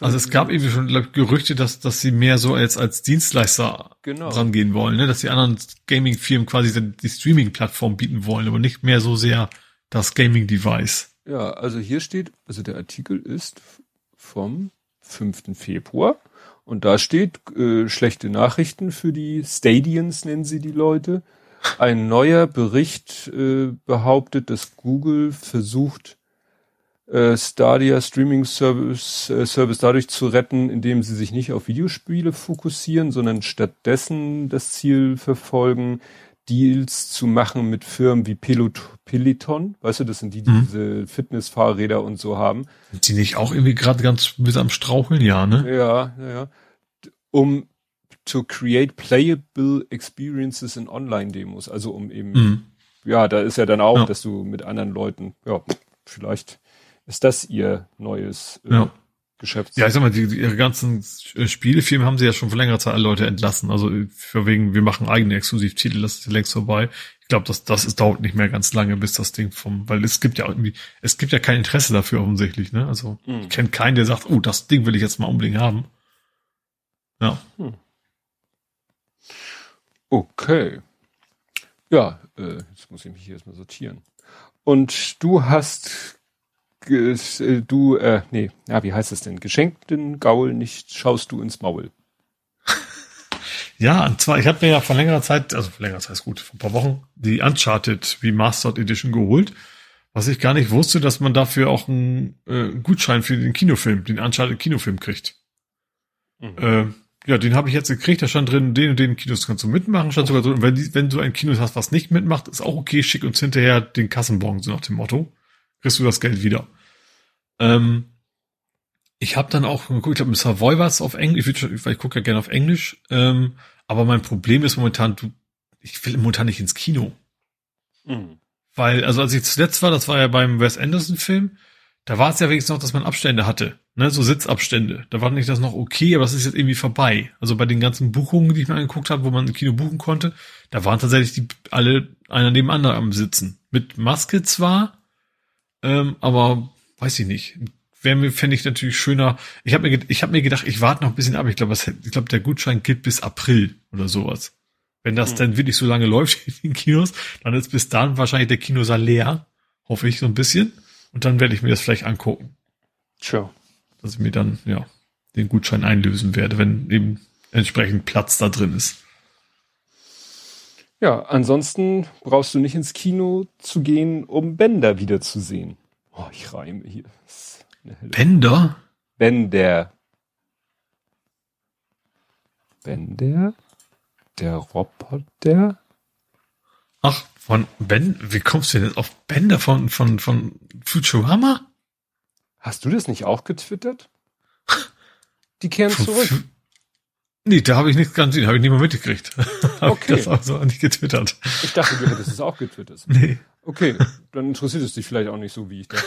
Also 0.00 0.16
es 0.16 0.30
gab 0.30 0.50
irgendwie 0.50 0.70
schon 0.70 0.86
glaub, 0.86 1.12
Gerüchte, 1.12 1.54
dass, 1.54 1.78
dass 1.78 2.00
sie 2.00 2.10
mehr 2.10 2.38
so 2.38 2.54
als, 2.54 2.78
als 2.78 3.02
Dienstleister 3.02 3.96
genau. 4.00 4.30
rangehen 4.30 4.72
wollen, 4.72 4.96
ne? 4.96 5.06
dass 5.06 5.20
die 5.20 5.28
anderen 5.28 5.58
Gaming-Firmen 5.86 6.46
quasi 6.46 6.72
die, 6.72 6.96
die 6.96 7.08
Streaming-Plattform 7.08 7.98
bieten 7.98 8.24
wollen, 8.24 8.48
aber 8.48 8.58
nicht 8.58 8.82
mehr 8.82 9.00
so 9.00 9.14
sehr 9.14 9.50
das 9.90 10.14
Gaming-Device. 10.14 11.14
Ja, 11.26 11.50
also 11.50 11.78
hier 11.78 12.00
steht, 12.00 12.32
also 12.46 12.62
der 12.62 12.76
Artikel 12.76 13.18
ist 13.18 13.60
vom 14.16 14.70
5. 15.00 15.54
Februar. 15.54 16.16
Und 16.64 16.86
da 16.86 16.96
steht 16.96 17.40
äh, 17.56 17.90
schlechte 17.90 18.30
Nachrichten 18.30 18.90
für 18.90 19.12
die 19.12 19.44
Stadians, 19.44 20.24
nennen 20.24 20.44
sie 20.44 20.60
die 20.60 20.70
Leute. 20.70 21.22
Ein 21.78 22.08
neuer 22.08 22.46
Bericht 22.46 23.28
äh, 23.28 23.72
behauptet, 23.86 24.50
dass 24.50 24.76
Google 24.76 25.32
versucht, 25.32 26.16
äh, 27.06 27.36
Stadia 27.36 28.00
Streaming 28.00 28.44
Service, 28.44 29.30
äh, 29.30 29.46
Service 29.46 29.78
dadurch 29.78 30.08
zu 30.08 30.28
retten, 30.28 30.70
indem 30.70 31.02
sie 31.02 31.14
sich 31.14 31.32
nicht 31.32 31.52
auf 31.52 31.68
Videospiele 31.68 32.32
fokussieren, 32.32 33.12
sondern 33.12 33.42
stattdessen 33.42 34.48
das 34.48 34.72
Ziel 34.72 35.16
verfolgen, 35.16 36.00
Deals 36.48 37.10
zu 37.10 37.26
machen 37.26 37.70
mit 37.70 37.84
Firmen 37.84 38.26
wie 38.26 38.34
Pelot 38.34 38.80
Peloton, 39.04 39.76
weißt 39.80 40.00
du, 40.00 40.04
das 40.04 40.18
sind 40.18 40.34
die, 40.34 40.42
die 40.42 40.50
mhm. 40.50 40.60
diese 40.62 41.06
Fitnessfahrräder 41.06 42.02
und 42.02 42.18
so 42.18 42.36
haben. 42.36 42.66
Sind 42.90 43.08
die 43.08 43.12
nicht 43.14 43.36
auch 43.36 43.52
irgendwie 43.52 43.74
gerade 43.74 44.02
ganz 44.02 44.34
bis 44.38 44.56
am 44.56 44.70
Straucheln, 44.70 45.20
ja, 45.20 45.46
ne? 45.46 45.64
Ja, 45.68 46.14
ja, 46.18 46.28
ja. 46.28 46.48
Um 47.30 47.68
to 48.24 48.44
create 48.44 48.96
playable 48.96 49.84
experiences 49.90 50.76
in 50.76 50.88
Online-Demos, 50.88 51.68
also 51.68 51.92
um 51.92 52.10
eben, 52.10 52.32
mhm. 52.32 52.62
ja, 53.04 53.28
da 53.28 53.40
ist 53.40 53.56
ja 53.56 53.66
dann 53.66 53.80
auch, 53.80 53.98
ja. 53.98 54.06
dass 54.06 54.22
du 54.22 54.44
mit 54.44 54.62
anderen 54.62 54.90
Leuten, 54.90 55.34
ja, 55.44 55.62
vielleicht 56.06 56.60
ist 57.06 57.24
das 57.24 57.44
ihr 57.44 57.88
neues 57.98 58.60
äh, 58.64 58.74
ja. 58.74 58.92
Geschäfts. 59.38 59.76
Ja, 59.76 59.88
ich 59.88 59.92
sag 59.92 60.00
mal, 60.00 60.10
die, 60.10 60.22
ihre 60.22 60.56
ganzen 60.56 61.04
äh, 61.34 61.48
Spielefirmen 61.48 62.06
haben 62.06 62.16
sie 62.16 62.26
ja 62.26 62.32
schon 62.32 62.50
vor 62.50 62.58
längerer 62.58 62.78
Zeit 62.78 62.94
alle 62.94 63.02
Leute 63.02 63.26
entlassen. 63.26 63.72
Also 63.72 63.90
äh, 63.90 64.06
für 64.14 64.46
wegen, 64.46 64.72
wir 64.72 64.82
machen 64.82 65.08
eigene 65.08 65.34
Exklusivtitel, 65.34 66.00
das 66.00 66.20
ist 66.20 66.30
längst 66.30 66.52
vorbei. 66.52 66.90
Ich 67.22 67.28
glaube, 67.28 67.46
das, 67.46 67.64
das 67.64 67.84
ist, 67.84 67.98
dauert 67.98 68.20
nicht 68.20 68.36
mehr 68.36 68.48
ganz 68.48 68.72
lange, 68.72 68.96
bis 68.96 69.14
das 69.14 69.32
Ding 69.32 69.50
vom, 69.50 69.88
weil 69.88 70.04
es 70.04 70.20
gibt 70.20 70.38
ja 70.38 70.46
irgendwie, 70.46 70.74
es 71.00 71.18
gibt 71.18 71.32
ja 71.32 71.40
kein 71.40 71.58
Interesse 71.58 71.92
dafür 71.92 72.20
offensichtlich, 72.20 72.72
ne? 72.72 72.86
Also 72.86 73.18
mhm. 73.26 73.40
ich 73.40 73.48
kenne 73.48 73.70
keinen, 73.70 73.96
der 73.96 74.06
sagt, 74.06 74.30
oh, 74.30 74.38
das 74.38 74.68
Ding 74.68 74.86
will 74.86 74.94
ich 74.94 75.02
jetzt 75.02 75.18
mal 75.18 75.26
unbedingt 75.26 75.58
haben. 75.58 75.86
Ja. 77.20 77.38
Hm. 77.56 77.74
Okay. 80.12 80.82
Ja, 81.88 82.20
äh, 82.36 82.58
jetzt 82.74 82.90
muss 82.90 83.02
ich 83.06 83.12
mich 83.12 83.24
hier 83.24 83.32
erstmal 83.32 83.56
sortieren. 83.56 84.02
Und 84.62 85.22
du 85.22 85.44
hast 85.46 86.20
äh, 86.86 87.62
du, 87.66 87.96
äh, 87.96 88.20
nee, 88.30 88.50
ja, 88.68 88.82
wie 88.82 88.92
heißt 88.92 89.10
es 89.12 89.22
denn? 89.22 89.40
Geschenkten 89.40 90.20
Gaul 90.20 90.52
nicht 90.52 90.92
schaust 90.92 91.32
du 91.32 91.40
ins 91.40 91.62
Maul. 91.62 91.90
Ja, 93.78 94.06
und 94.06 94.20
zwar, 94.20 94.38
ich 94.38 94.46
habe 94.46 94.58
mir 94.64 94.70
ja 94.70 94.80
vor 94.80 94.94
längerer 94.94 95.22
Zeit, 95.22 95.54
also 95.54 95.70
vor 95.70 95.82
längerer 95.82 95.98
Zeit 95.98 96.12
ist 96.12 96.24
gut, 96.24 96.38
vor 96.38 96.54
ein 96.54 96.58
paar 96.58 96.72
Wochen, 96.72 97.02
die 97.16 97.40
Uncharted 97.40 98.18
Remastered 98.22 98.78
Edition 98.78 99.10
geholt. 99.10 99.54
Was 100.12 100.28
ich 100.28 100.38
gar 100.38 100.54
nicht 100.54 100.70
wusste, 100.70 101.00
dass 101.00 101.18
man 101.18 101.34
dafür 101.34 101.68
auch 101.68 101.88
einen 101.88 102.38
äh, 102.46 102.68
Gutschein 102.68 103.24
für 103.24 103.36
den 103.36 103.54
Kinofilm, 103.54 104.04
den 104.04 104.20
Uncharted 104.20 104.60
Kinofilm 104.60 105.00
kriegt. 105.00 105.34
Mhm. 106.38 106.58
Äh, 106.58 106.92
ja, 107.26 107.38
den 107.38 107.54
habe 107.54 107.68
ich 107.68 107.74
jetzt 107.74 107.88
gekriegt, 107.88 108.20
da 108.22 108.28
stand 108.28 108.50
drin, 108.50 108.74
den 108.74 108.90
und 108.90 108.98
den 108.98 109.16
Kinos 109.16 109.46
kannst 109.46 109.62
du 109.62 109.68
mitmachen, 109.68 110.10
stand 110.10 110.28
sogar 110.28 110.42
drin, 110.42 110.60
wenn, 110.60 110.94
wenn 110.94 111.08
du 111.08 111.20
ein 111.20 111.32
Kino 111.32 111.56
hast, 111.58 111.76
was 111.76 111.92
nicht 111.92 112.10
mitmacht, 112.10 112.48
ist 112.48 112.60
auch 112.60 112.74
okay, 112.74 113.02
schick 113.02 113.22
uns 113.22 113.38
hinterher 113.38 113.80
den 113.80 114.08
Kassenbon, 114.08 114.60
so 114.60 114.72
nach 114.72 114.80
dem 114.80 114.96
Motto 114.96 115.32
kriegst 115.80 115.98
du 115.98 116.04
das 116.04 116.20
Geld 116.20 116.42
wieder. 116.42 116.66
Ähm, 117.58 118.06
ich 119.18 119.36
habe 119.36 119.50
dann 119.50 119.64
auch 119.64 119.88
geguckt, 119.88 120.18
ich 120.18 120.26
habe 120.26 120.34
Savoy 120.34 120.78
was 120.78 121.00
auf 121.00 121.14
Englisch, 121.14 121.46
ich, 121.46 121.62
ich, 121.62 121.86
ich 121.86 121.98
gucke 121.98 122.18
ja 122.18 122.22
gerne 122.24 122.38
auf 122.38 122.48
Englisch, 122.48 122.96
ähm, 123.10 123.54
aber 123.86 124.04
mein 124.04 124.22
Problem 124.22 124.64
ist 124.64 124.76
momentan, 124.76 125.16
du, 125.16 125.30
ich 125.80 126.04
will 126.04 126.16
momentan 126.16 126.46
nicht 126.46 126.60
ins 126.60 126.74
Kino. 126.74 127.12
Mhm. 128.04 128.38
Weil, 128.74 129.04
also 129.04 129.20
als 129.20 129.32
ich 129.32 129.44
zuletzt 129.44 129.82
war, 129.82 129.90
das 129.90 130.08
war 130.08 130.18
ja 130.18 130.28
beim 130.28 130.58
Wes 130.58 130.78
Anderson-Film, 130.78 131.58
da 132.04 132.18
war 132.18 132.30
es 132.30 132.40
ja 132.40 132.48
wenigstens 132.48 132.74
noch, 132.74 132.80
dass 132.80 132.94
man 132.94 133.04
Abstände 133.04 133.46
hatte, 133.46 133.78
ne, 133.94 134.10
so 134.10 134.22
Sitzabstände. 134.22 135.06
Da 135.10 135.20
war 135.20 135.30
nicht 135.30 135.48
das 135.48 135.60
noch 135.60 135.74
okay, 135.74 136.14
aber 136.14 136.24
es 136.24 136.32
ist 136.32 136.44
jetzt 136.44 136.54
irgendwie 136.54 136.74
vorbei. 136.74 137.30
Also 137.40 137.56
bei 137.56 137.66
den 137.66 137.80
ganzen 137.80 138.12
Buchungen, 138.12 138.54
die 138.54 138.62
ich 138.62 138.68
mir 138.68 138.74
angeguckt 138.74 139.10
habe, 139.10 139.24
wo 139.24 139.30
man 139.30 139.46
ein 139.46 139.52
Kino 139.52 139.72
buchen 139.72 139.98
konnte, 139.98 140.32
da 140.70 140.84
waren 140.84 140.98
tatsächlich 140.98 141.32
die 141.32 141.48
alle 141.70 142.08
einer 142.28 142.50
neben 142.50 142.70
anderen 142.70 142.96
am 142.96 143.12
Sitzen. 143.12 143.58
Mit 143.70 143.98
Maske 143.98 144.42
zwar, 144.42 144.98
ähm, 145.82 146.16
aber 146.20 146.70
weiß 146.98 147.18
ich 147.20 147.26
nicht. 147.26 147.58
Wäre 148.00 148.16
mir, 148.16 148.32
fände 148.32 148.56
ich 148.56 148.64
natürlich 148.64 148.96
schöner. 148.96 149.38
Ich 149.64 149.74
habe 149.74 149.88
mir, 149.88 150.00
ich 150.08 150.22
hab 150.22 150.30
mir 150.30 150.42
gedacht, 150.42 150.66
ich 150.66 150.80
warte 150.80 151.04
noch 151.04 151.10
ein 151.10 151.14
bisschen 151.14 151.36
ab. 151.36 151.46
Ich 151.46 151.56
glaube, 151.56 151.74
ich 151.74 152.10
glaube, 152.10 152.28
der 152.28 152.40
Gutschein 152.40 152.82
gilt 152.82 153.02
bis 153.02 153.20
April 153.20 153.76
oder 153.92 154.08
sowas. 154.08 154.56
Wenn 155.04 155.16
das 155.16 155.32
mhm. 155.32 155.36
dann 155.36 155.56
wirklich 155.56 155.76
so 155.76 155.86
lange 155.86 156.06
läuft 156.16 156.46
in 156.46 156.54
den 156.62 156.72
Kinos, 156.72 157.12
dann 157.42 157.54
ist 157.54 157.70
bis 157.70 157.88
dann 157.88 158.16
wahrscheinlich 158.16 158.48
der 158.48 158.56
Kinosaal 158.56 159.00
leer. 159.00 159.46
Hoffe 159.88 160.08
ich 160.08 160.18
so 160.18 160.26
ein 160.26 160.34
bisschen. 160.34 160.72
Und 161.12 161.24
dann 161.24 161.40
werde 161.40 161.54
ich 161.54 161.62
mir 161.62 161.68
das 161.68 161.80
vielleicht 161.80 162.04
angucken. 162.04 162.56
Sure. 163.20 163.50
Dass 164.02 164.14
ich 164.14 164.18
mir 164.18 164.32
dann, 164.32 164.58
ja, 164.64 164.86
den 165.36 165.48
Gutschein 165.48 165.84
einlösen 165.84 166.36
werde, 166.36 166.58
wenn 166.58 166.90
eben 166.90 167.20
entsprechend 167.52 168.04
Platz 168.04 168.38
da 168.38 168.48
drin 168.48 168.76
ist. 168.76 169.04
Ja, 171.00 171.22
ansonsten 171.22 172.06
brauchst 172.22 172.54
du 172.54 172.60
nicht 172.60 172.74
ins 172.74 172.92
Kino 172.92 173.46
zu 173.58 173.82
gehen, 173.82 174.24
um 174.24 174.56
Bänder 174.56 174.98
wiederzusehen. 174.98 175.76
Oh, 176.12 176.26
ich 176.30 176.52
reime 176.52 176.84
hier. 176.86 177.04
Bänder? 178.02 178.76
Bänder. 179.18 179.92
Bänder? 182.84 183.54
Der 184.38 184.56
Roboter? 184.56 185.80
Ach, 187.00 187.26
von 187.36 187.66
Ben, 187.80 188.16
wie 188.22 188.40
kommst 188.40 188.74
du 188.74 188.78
denn 188.78 188.96
auf 188.96 189.10
Bänder 189.26 189.58
von, 189.58 189.88
von, 189.88 190.20
von 190.20 190.60
Futurama? 190.84 191.66
Hast 192.62 192.84
du 192.84 192.90
das 192.90 193.08
nicht 193.08 193.24
auch 193.24 193.42
getwittert? 193.42 194.08
Die 195.62 195.68
kehren 195.68 195.90
zurück. 195.92 196.28
Nee, 197.44 197.60
da 197.60 197.74
habe 197.74 197.90
ich 197.90 197.96
nichts 197.96 198.14
ganz, 198.14 198.36
habe 198.36 198.54
ich 198.54 198.62
nicht 198.62 198.70
mal 198.70 198.78
mitgekriegt. 198.78 199.32
okay. 199.80 200.14
ich 200.14 200.24
das 200.24 200.28
also 200.28 200.58
nicht 200.58 200.80
getwittert. 200.80 201.36
Ich 201.64 201.72
dachte, 201.72 201.96
du 201.96 202.08
hättest 202.08 202.28
es 202.28 202.40
auch 202.40 202.56
getwittert. 202.56 203.04
Nee. 203.08 203.38
Okay, 203.64 203.96
dann 204.32 204.48
interessiert 204.48 204.82
es 204.82 204.94
dich 204.94 205.06
vielleicht 205.06 205.28
auch 205.28 205.36
nicht 205.36 205.52
so, 205.52 205.70
wie 205.70 205.82
ich 205.82 205.88
dachte. 205.88 206.06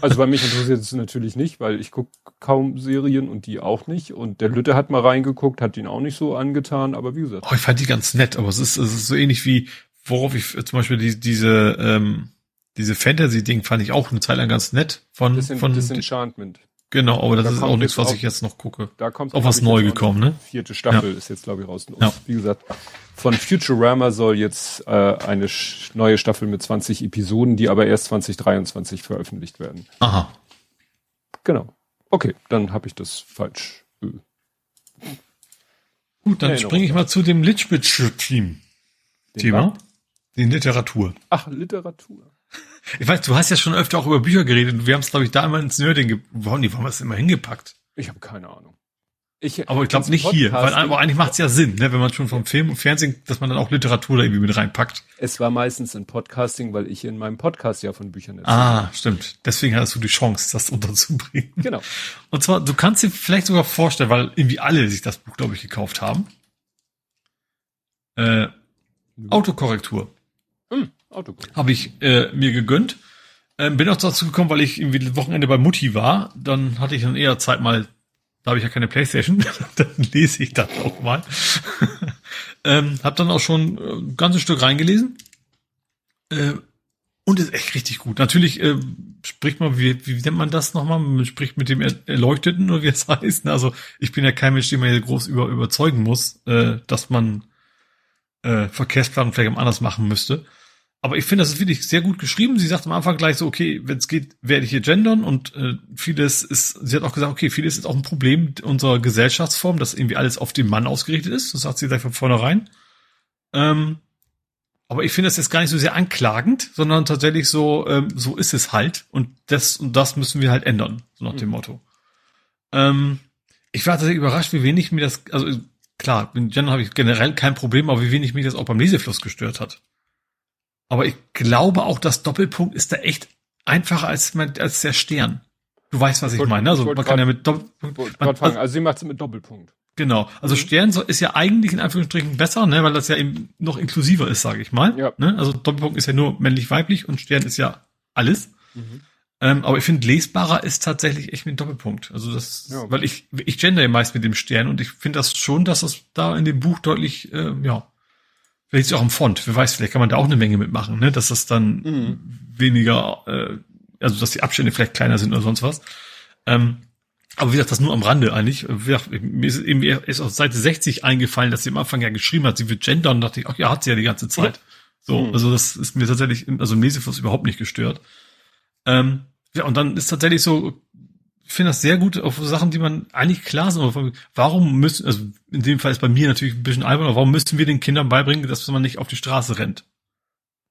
Also 0.00 0.16
bei 0.16 0.26
mich 0.26 0.42
interessiert 0.42 0.80
es 0.80 0.90
natürlich 0.92 1.36
nicht, 1.36 1.60
weil 1.60 1.80
ich 1.80 1.92
gucke 1.92 2.10
kaum 2.40 2.78
Serien 2.78 3.28
und 3.28 3.46
die 3.46 3.60
auch 3.60 3.86
nicht. 3.86 4.12
Und 4.12 4.40
der 4.40 4.48
Lütte 4.48 4.74
hat 4.74 4.90
mal 4.90 5.00
reingeguckt, 5.00 5.60
hat 5.60 5.76
ihn 5.76 5.86
auch 5.86 6.00
nicht 6.00 6.16
so 6.16 6.34
angetan, 6.36 6.96
aber 6.96 7.14
wie 7.14 7.20
gesagt. 7.20 7.46
Oh, 7.48 7.54
ich 7.54 7.60
fand 7.60 7.78
die 7.78 7.86
ganz 7.86 8.14
nett, 8.14 8.36
aber 8.36 8.48
es 8.48 8.58
ist, 8.58 8.76
es 8.76 8.92
ist 8.92 9.06
so 9.06 9.14
ähnlich 9.14 9.44
wie, 9.44 9.68
worauf 10.04 10.34
ich 10.34 10.52
zum 10.66 10.78
Beispiel 10.78 10.96
die, 10.96 11.20
diese, 11.20 11.76
ähm, 11.78 12.30
diese 12.80 12.94
Fantasy-Ding 12.94 13.62
fand 13.62 13.82
ich 13.82 13.92
auch 13.92 14.10
eine 14.10 14.20
Zeit 14.20 14.38
lang 14.38 14.48
ganz 14.48 14.72
nett 14.72 15.02
von, 15.12 15.34
Disin 15.34 15.58
von 15.58 15.74
Disenchantment. 15.74 16.60
Genau, 16.88 17.22
aber 17.22 17.36
das 17.36 17.44
da 17.44 17.50
ist 17.52 17.62
auch 17.62 17.76
nichts, 17.76 17.98
was 17.98 18.08
auch, 18.08 18.14
ich 18.14 18.22
jetzt 18.22 18.42
noch 18.42 18.56
gucke. 18.56 18.88
Da 18.96 19.10
kommt 19.10 19.34
auch 19.34 19.44
was 19.44 19.60
neu 19.60 19.82
gekommen, 19.82 20.18
ne? 20.18 20.34
Vierte 20.40 20.74
Staffel 20.74 21.12
ja. 21.12 21.18
ist 21.18 21.28
jetzt, 21.28 21.44
glaube 21.44 21.60
ich, 21.60 21.68
raus. 21.68 21.84
Und 21.88 22.00
ja. 22.00 22.10
wie 22.24 22.32
gesagt, 22.32 22.64
von 23.14 23.34
Futurama 23.34 24.10
soll 24.12 24.38
jetzt 24.38 24.86
äh, 24.86 24.90
eine 24.90 25.46
neue 25.92 26.16
Staffel 26.16 26.48
mit 26.48 26.62
20 26.62 27.04
Episoden, 27.04 27.56
die 27.56 27.68
aber 27.68 27.86
erst 27.86 28.06
2023 28.06 29.02
veröffentlicht 29.02 29.60
werden. 29.60 29.86
Aha. 29.98 30.32
Genau. 31.44 31.68
Okay, 32.08 32.34
dann 32.48 32.72
habe 32.72 32.88
ich 32.88 32.94
das 32.94 33.20
falsch. 33.20 33.84
Äh. 34.02 34.06
Gut, 36.22 36.42
dann 36.42 36.56
springe 36.56 36.86
ich 36.86 36.94
mal 36.94 37.06
zu 37.06 37.22
dem 37.22 37.42
Litschbitsch-Team. 37.42 38.62
Thema? 39.36 39.74
Die 40.36 40.44
Literatur. 40.44 41.14
Ach, 41.28 41.46
Literatur. 41.46 42.32
Ich 42.98 43.06
weiß, 43.06 43.20
du 43.22 43.34
hast 43.34 43.50
ja 43.50 43.56
schon 43.56 43.74
öfter 43.74 43.98
auch 43.98 44.06
über 44.06 44.20
Bücher 44.20 44.44
geredet 44.44 44.74
und 44.74 44.86
wir 44.86 44.94
haben 44.94 45.00
es, 45.00 45.10
glaube 45.10 45.24
ich, 45.24 45.30
da 45.30 45.44
immer 45.44 45.58
ins 45.58 45.78
Nerding 45.78 46.22
gehauen. 46.32 46.62
Die 46.62 46.72
haben 46.72 46.86
es 46.86 47.00
immer 47.00 47.16
hingepackt. 47.16 47.76
Ich 47.94 48.08
habe 48.08 48.18
keine 48.20 48.48
Ahnung. 48.48 48.76
Ich, 49.42 49.70
aber 49.70 49.82
ich 49.82 49.88
glaube 49.88 50.10
nicht 50.10 50.28
hier, 50.28 50.52
weil 50.52 50.74
aber 50.74 50.98
eigentlich 50.98 51.16
macht 51.16 51.32
es 51.32 51.38
ja 51.38 51.48
Sinn, 51.48 51.76
ne, 51.76 51.90
wenn 51.92 51.98
man 51.98 52.12
schon 52.12 52.28
vom 52.28 52.44
Film 52.44 52.68
und 52.68 52.76
Fernsehen, 52.76 53.22
dass 53.26 53.40
man 53.40 53.48
dann 53.48 53.58
auch 53.58 53.70
Literatur 53.70 54.18
da 54.18 54.22
irgendwie 54.22 54.42
mit 54.42 54.54
reinpackt. 54.54 55.02
Es 55.16 55.40
war 55.40 55.50
meistens 55.50 55.94
in 55.94 56.04
Podcasting, 56.04 56.74
weil 56.74 56.86
ich 56.86 57.06
in 57.06 57.16
meinem 57.16 57.38
Podcast 57.38 57.82
ja 57.82 57.94
von 57.94 58.12
Büchern 58.12 58.38
erzähle. 58.38 58.54
Ah, 58.54 58.90
stimmt. 58.92 59.38
Deswegen 59.46 59.76
hattest 59.76 59.94
du 59.94 59.98
die 59.98 60.08
Chance, 60.08 60.52
das 60.52 60.68
unterzubringen. 60.68 61.52
Genau. 61.56 61.80
Und 62.28 62.42
zwar, 62.42 62.60
du 62.60 62.74
kannst 62.74 63.02
dir 63.02 63.10
vielleicht 63.10 63.46
sogar 63.46 63.64
vorstellen, 63.64 64.10
weil 64.10 64.30
irgendwie 64.36 64.60
alle 64.60 64.86
sich 64.90 65.00
das 65.00 65.16
Buch, 65.16 65.38
glaube 65.38 65.54
ich, 65.54 65.62
gekauft 65.62 66.02
haben. 66.02 66.26
Äh, 68.16 68.48
Autokorrektur. 69.30 70.14
Hm, 70.70 70.90
Autokorrektur. 71.10 71.56
Habe 71.56 71.72
ich 71.72 72.00
äh, 72.00 72.32
mir 72.32 72.52
gegönnt. 72.52 72.96
Ähm, 73.58 73.76
bin 73.76 73.88
auch 73.88 73.96
dazu 73.96 74.26
gekommen, 74.26 74.48
weil 74.48 74.60
ich 74.60 74.80
irgendwie 74.80 75.00
das 75.00 75.16
Wochenende 75.16 75.46
bei 75.46 75.58
Mutti 75.58 75.94
war. 75.94 76.32
Dann 76.36 76.78
hatte 76.78 76.94
ich 76.94 77.02
dann 77.02 77.16
eher 77.16 77.38
Zeit 77.38 77.60
mal 77.60 77.86
da 78.42 78.50
habe 78.50 78.58
ich 78.58 78.64
ja 78.64 78.70
keine 78.70 78.88
Playstation, 78.88 79.44
dann 79.76 79.90
lese 80.12 80.42
ich 80.42 80.54
das 80.54 80.68
auch 80.82 81.02
mal. 81.02 81.22
ähm, 82.64 82.98
hab 83.02 83.16
dann 83.16 83.30
auch 83.30 83.40
schon 83.40 83.78
äh, 83.78 83.92
ein 83.98 84.16
ganzes 84.16 84.42
Stück 84.42 84.62
reingelesen. 84.62 85.18
Äh, 86.30 86.54
und 87.24 87.38
ist 87.38 87.52
echt 87.52 87.74
richtig 87.74 87.98
gut. 87.98 88.18
Natürlich 88.18 88.60
äh, 88.60 88.76
spricht 89.24 89.60
man, 89.60 89.78
wie, 89.78 90.06
wie 90.06 90.20
nennt 90.22 90.38
man 90.38 90.50
das 90.50 90.72
nochmal? 90.72 90.98
Man 90.98 91.26
spricht 91.26 91.58
mit 91.58 91.68
dem 91.68 91.82
Erleuchteten 91.82 92.70
oder 92.70 92.82
wie 92.82 92.88
es 92.88 93.08
heißt. 93.08 93.46
Also 93.46 93.74
ich 93.98 94.12
bin 94.12 94.24
ja 94.24 94.32
kein 94.32 94.54
Mensch, 94.54 94.70
den 94.70 94.80
man 94.80 94.88
hier 94.88 95.00
groß 95.00 95.26
über, 95.26 95.46
überzeugen 95.46 96.02
muss, 96.02 96.40
äh, 96.46 96.78
dass 96.86 97.10
man 97.10 97.44
äh, 98.42 98.68
Verkehrsplanung 98.68 99.34
vielleicht 99.34 99.56
anders 99.56 99.82
machen 99.82 100.08
müsste. 100.08 100.46
Aber 101.02 101.16
ich 101.16 101.24
finde, 101.24 101.42
das 101.42 101.52
ist 101.52 101.60
wirklich 101.60 101.88
sehr 101.88 102.02
gut 102.02 102.18
geschrieben. 102.18 102.58
Sie 102.58 102.66
sagt 102.66 102.86
am 102.86 102.92
Anfang 102.92 103.16
gleich 103.16 103.36
so, 103.36 103.46
okay, 103.46 103.80
wenn 103.84 103.98
es 103.98 104.06
geht, 104.06 104.36
werde 104.42 104.64
ich 104.64 104.70
hier 104.70 104.80
gendern 104.80 105.24
und 105.24 105.54
äh, 105.56 105.78
vieles 105.96 106.42
ist, 106.42 106.78
sie 106.82 106.94
hat 106.94 107.02
auch 107.04 107.14
gesagt, 107.14 107.32
okay, 107.32 107.48
vieles 107.48 107.78
ist 107.78 107.86
auch 107.86 107.96
ein 107.96 108.02
Problem 108.02 108.54
unserer 108.62 108.98
Gesellschaftsform, 108.98 109.78
dass 109.78 109.94
irgendwie 109.94 110.16
alles 110.16 110.36
auf 110.36 110.52
den 110.52 110.68
Mann 110.68 110.86
ausgerichtet 110.86 111.32
ist. 111.32 111.54
Das 111.54 111.62
sagt 111.62 111.78
sie 111.78 111.88
gleich 111.88 112.02
von 112.02 112.12
vornherein. 112.12 112.68
Ähm, 113.54 113.98
aber 114.88 115.04
ich 115.04 115.12
finde 115.12 115.28
das 115.28 115.38
jetzt 115.38 115.50
gar 115.50 115.60
nicht 115.60 115.70
so 115.70 115.78
sehr 115.78 115.94
anklagend, 115.94 116.70
sondern 116.74 117.06
tatsächlich 117.06 117.48
so, 117.48 117.86
ähm, 117.88 118.08
so 118.14 118.36
ist 118.36 118.52
es 118.52 118.72
halt 118.72 119.06
und 119.10 119.30
das 119.46 119.76
und 119.76 119.94
das 119.96 120.16
müssen 120.16 120.42
wir 120.42 120.50
halt 120.50 120.64
ändern, 120.64 121.02
so 121.14 121.24
nach 121.24 121.32
mhm. 121.32 121.38
dem 121.38 121.48
Motto. 121.48 121.80
Ähm, 122.72 123.20
ich 123.72 123.86
war 123.86 123.94
tatsächlich 123.94 124.18
überrascht, 124.18 124.52
wie 124.52 124.64
wenig 124.64 124.92
mir 124.92 125.02
das, 125.02 125.22
also 125.30 125.60
klar, 125.96 126.30
mit 126.34 126.52
Gender 126.52 126.72
habe 126.72 126.82
ich 126.82 126.92
generell 126.92 127.34
kein 127.34 127.54
Problem, 127.54 127.88
aber 127.88 128.02
wie 128.02 128.10
wenig 128.10 128.34
mich 128.34 128.44
das 128.44 128.54
auch 128.54 128.64
beim 128.64 128.80
Lesefluss 128.80 129.20
gestört 129.20 129.60
hat. 129.60 129.80
Aber 130.90 131.06
ich 131.06 131.14
glaube 131.32 131.84
auch, 131.84 131.98
das 131.98 132.22
Doppelpunkt 132.22 132.74
ist 132.74 132.92
da 132.92 132.96
echt 132.96 133.28
einfacher 133.64 134.08
als, 134.08 134.36
als 134.36 134.82
der 134.82 134.92
Stern. 134.92 135.40
Du 135.90 135.98
weißt, 135.98 136.22
was 136.22 136.34
ich, 136.34 136.40
ich 136.40 136.46
meine. 136.46 136.64
Ne? 136.64 136.70
Also 136.70 136.84
man 136.84 137.04
kann 137.04 137.18
ja 137.18 137.24
mit 137.24 137.46
Doppelpunkt. 137.46 138.20
Man, 138.20 138.28
also, 138.28 138.58
also 138.58 138.72
sie 138.72 138.80
macht 138.80 138.98
es 138.98 139.04
mit 139.04 139.20
Doppelpunkt. 139.20 139.72
Genau. 139.96 140.28
Also 140.40 140.54
mhm. 140.54 140.58
Stern 140.58 140.90
ist 141.06 141.20
ja 141.20 141.34
eigentlich 141.34 141.72
in 141.72 141.80
Anführungsstrichen 141.80 142.36
besser, 142.36 142.66
ne, 142.66 142.82
weil 142.82 142.92
das 142.92 143.08
ja 143.08 143.16
eben 143.16 143.50
noch 143.58 143.76
inklusiver 143.76 144.28
ist, 144.28 144.42
sage 144.42 144.62
ich 144.62 144.72
mal. 144.72 144.98
Ja. 144.98 145.12
Ne? 145.16 145.36
Also 145.38 145.52
Doppelpunkt 145.52 145.96
ist 145.96 146.06
ja 146.06 146.12
nur 146.12 146.40
männlich-weiblich 146.40 147.08
und 147.08 147.20
Stern 147.20 147.42
ist 147.42 147.56
ja 147.56 147.84
alles. 148.14 148.50
Mhm. 148.74 149.02
Ähm, 149.42 149.64
aber 149.64 149.78
ich 149.78 149.84
finde, 149.84 150.06
lesbarer 150.06 150.64
ist 150.64 150.84
tatsächlich 150.84 151.32
echt 151.32 151.46
mit 151.46 151.58
Doppelpunkt. 151.58 152.12
Also 152.12 152.32
das, 152.32 152.68
ja. 152.70 152.90
weil 152.90 153.04
ich, 153.04 153.28
ich 153.44 153.58
gender 153.58 153.82
ja 153.82 153.88
meist 153.88 154.14
mit 154.14 154.22
dem 154.22 154.34
Stern 154.34 154.68
und 154.68 154.80
ich 154.80 154.90
finde 154.90 155.18
das 155.18 155.36
schon, 155.36 155.64
dass 155.64 155.82
es 155.82 156.04
da 156.12 156.36
in 156.36 156.44
dem 156.44 156.60
Buch 156.60 156.78
deutlich, 156.78 157.32
äh, 157.32 157.52
ja, 157.62 157.89
Vielleicht 158.70 158.86
ist 158.86 158.92
es 158.92 158.98
auch 158.98 159.02
im 159.02 159.10
Font. 159.10 159.46
Wer 159.46 159.56
weiß, 159.56 159.74
vielleicht 159.74 159.92
kann 159.92 160.00
man 160.00 160.08
da 160.08 160.16
auch 160.16 160.24
eine 160.24 160.36
Menge 160.36 160.56
mitmachen, 160.56 161.00
ne? 161.00 161.10
Dass 161.10 161.28
das 161.28 161.46
dann 161.46 161.80
mhm. 161.80 162.38
weniger, 162.52 163.24
äh, 163.26 163.56
also 163.98 164.20
dass 164.20 164.30
die 164.30 164.44
Abstände 164.44 164.70
vielleicht 164.70 164.94
kleiner 164.94 165.18
sind 165.18 165.32
oder 165.32 165.42
sonst 165.42 165.62
was. 165.62 165.80
Ähm, 166.46 166.78
aber 167.34 167.50
wie 167.50 167.56
gesagt, 167.56 167.72
das 167.72 167.80
nur 167.80 167.92
am 167.92 168.02
Rande 168.02 168.32
eigentlich. 168.32 168.66
Wie 168.68 168.92
gesagt, 168.92 169.10
mir 169.10 169.46
ist 169.46 169.60
eben 169.60 169.82
erst 169.82 170.20
auf 170.20 170.30
Seite 170.30 170.56
60 170.56 171.04
eingefallen, 171.04 171.50
dass 171.50 171.64
sie 171.64 171.70
am 171.70 171.78
Anfang 171.78 172.00
ja 172.00 172.10
geschrieben 172.10 172.46
hat, 172.46 172.58
sie 172.58 172.68
wird 172.68 172.82
gendern 172.82 173.16
und 173.16 173.20
dachte 173.22 173.40
ich, 173.40 173.46
ach 173.48 173.58
ja, 173.58 173.70
hat 173.70 173.82
sie 173.82 173.90
ja 173.90 173.96
die 173.96 174.02
ganze 174.02 174.28
Zeit. 174.28 174.60
So, 175.00 175.26
mhm. 175.26 175.32
also 175.32 175.50
das 175.50 175.76
ist 175.76 175.96
mir 175.96 176.06
tatsächlich, 176.06 176.46
also 176.58 176.74
im 176.74 176.82
Lesefluss 176.82 177.18
überhaupt 177.18 177.46
nicht 177.46 177.58
gestört. 177.58 178.00
Ähm, 178.86 179.22
ja, 179.54 179.64
und 179.64 179.76
dann 179.76 179.96
ist 179.96 180.06
tatsächlich 180.06 180.42
so, 180.42 180.80
finde 181.52 181.70
das 181.70 181.82
sehr 181.82 181.98
gut 181.98 182.18
auf 182.18 182.38
Sachen, 182.38 182.70
die 182.70 182.78
man 182.78 183.06
eigentlich 183.12 183.42
klar 183.42 183.70
sind. 183.70 184.14
Warum 184.34 184.76
müssen, 184.76 185.06
also 185.06 185.20
in 185.50 185.62
dem 185.62 185.78
Fall 185.78 185.90
ist 185.90 186.00
bei 186.00 186.08
mir 186.08 186.28
natürlich 186.28 186.54
ein 186.54 186.62
bisschen 186.62 186.82
albern, 186.82 187.06
aber 187.06 187.16
warum 187.16 187.30
müssen 187.30 187.58
wir 187.58 187.66
den 187.66 187.80
Kindern 187.80 188.08
beibringen, 188.08 188.46
dass 188.48 188.68
man 188.68 188.82
nicht 188.82 188.98
auf 188.98 189.08
die 189.08 189.16
Straße 189.16 189.58
rennt? 189.58 189.84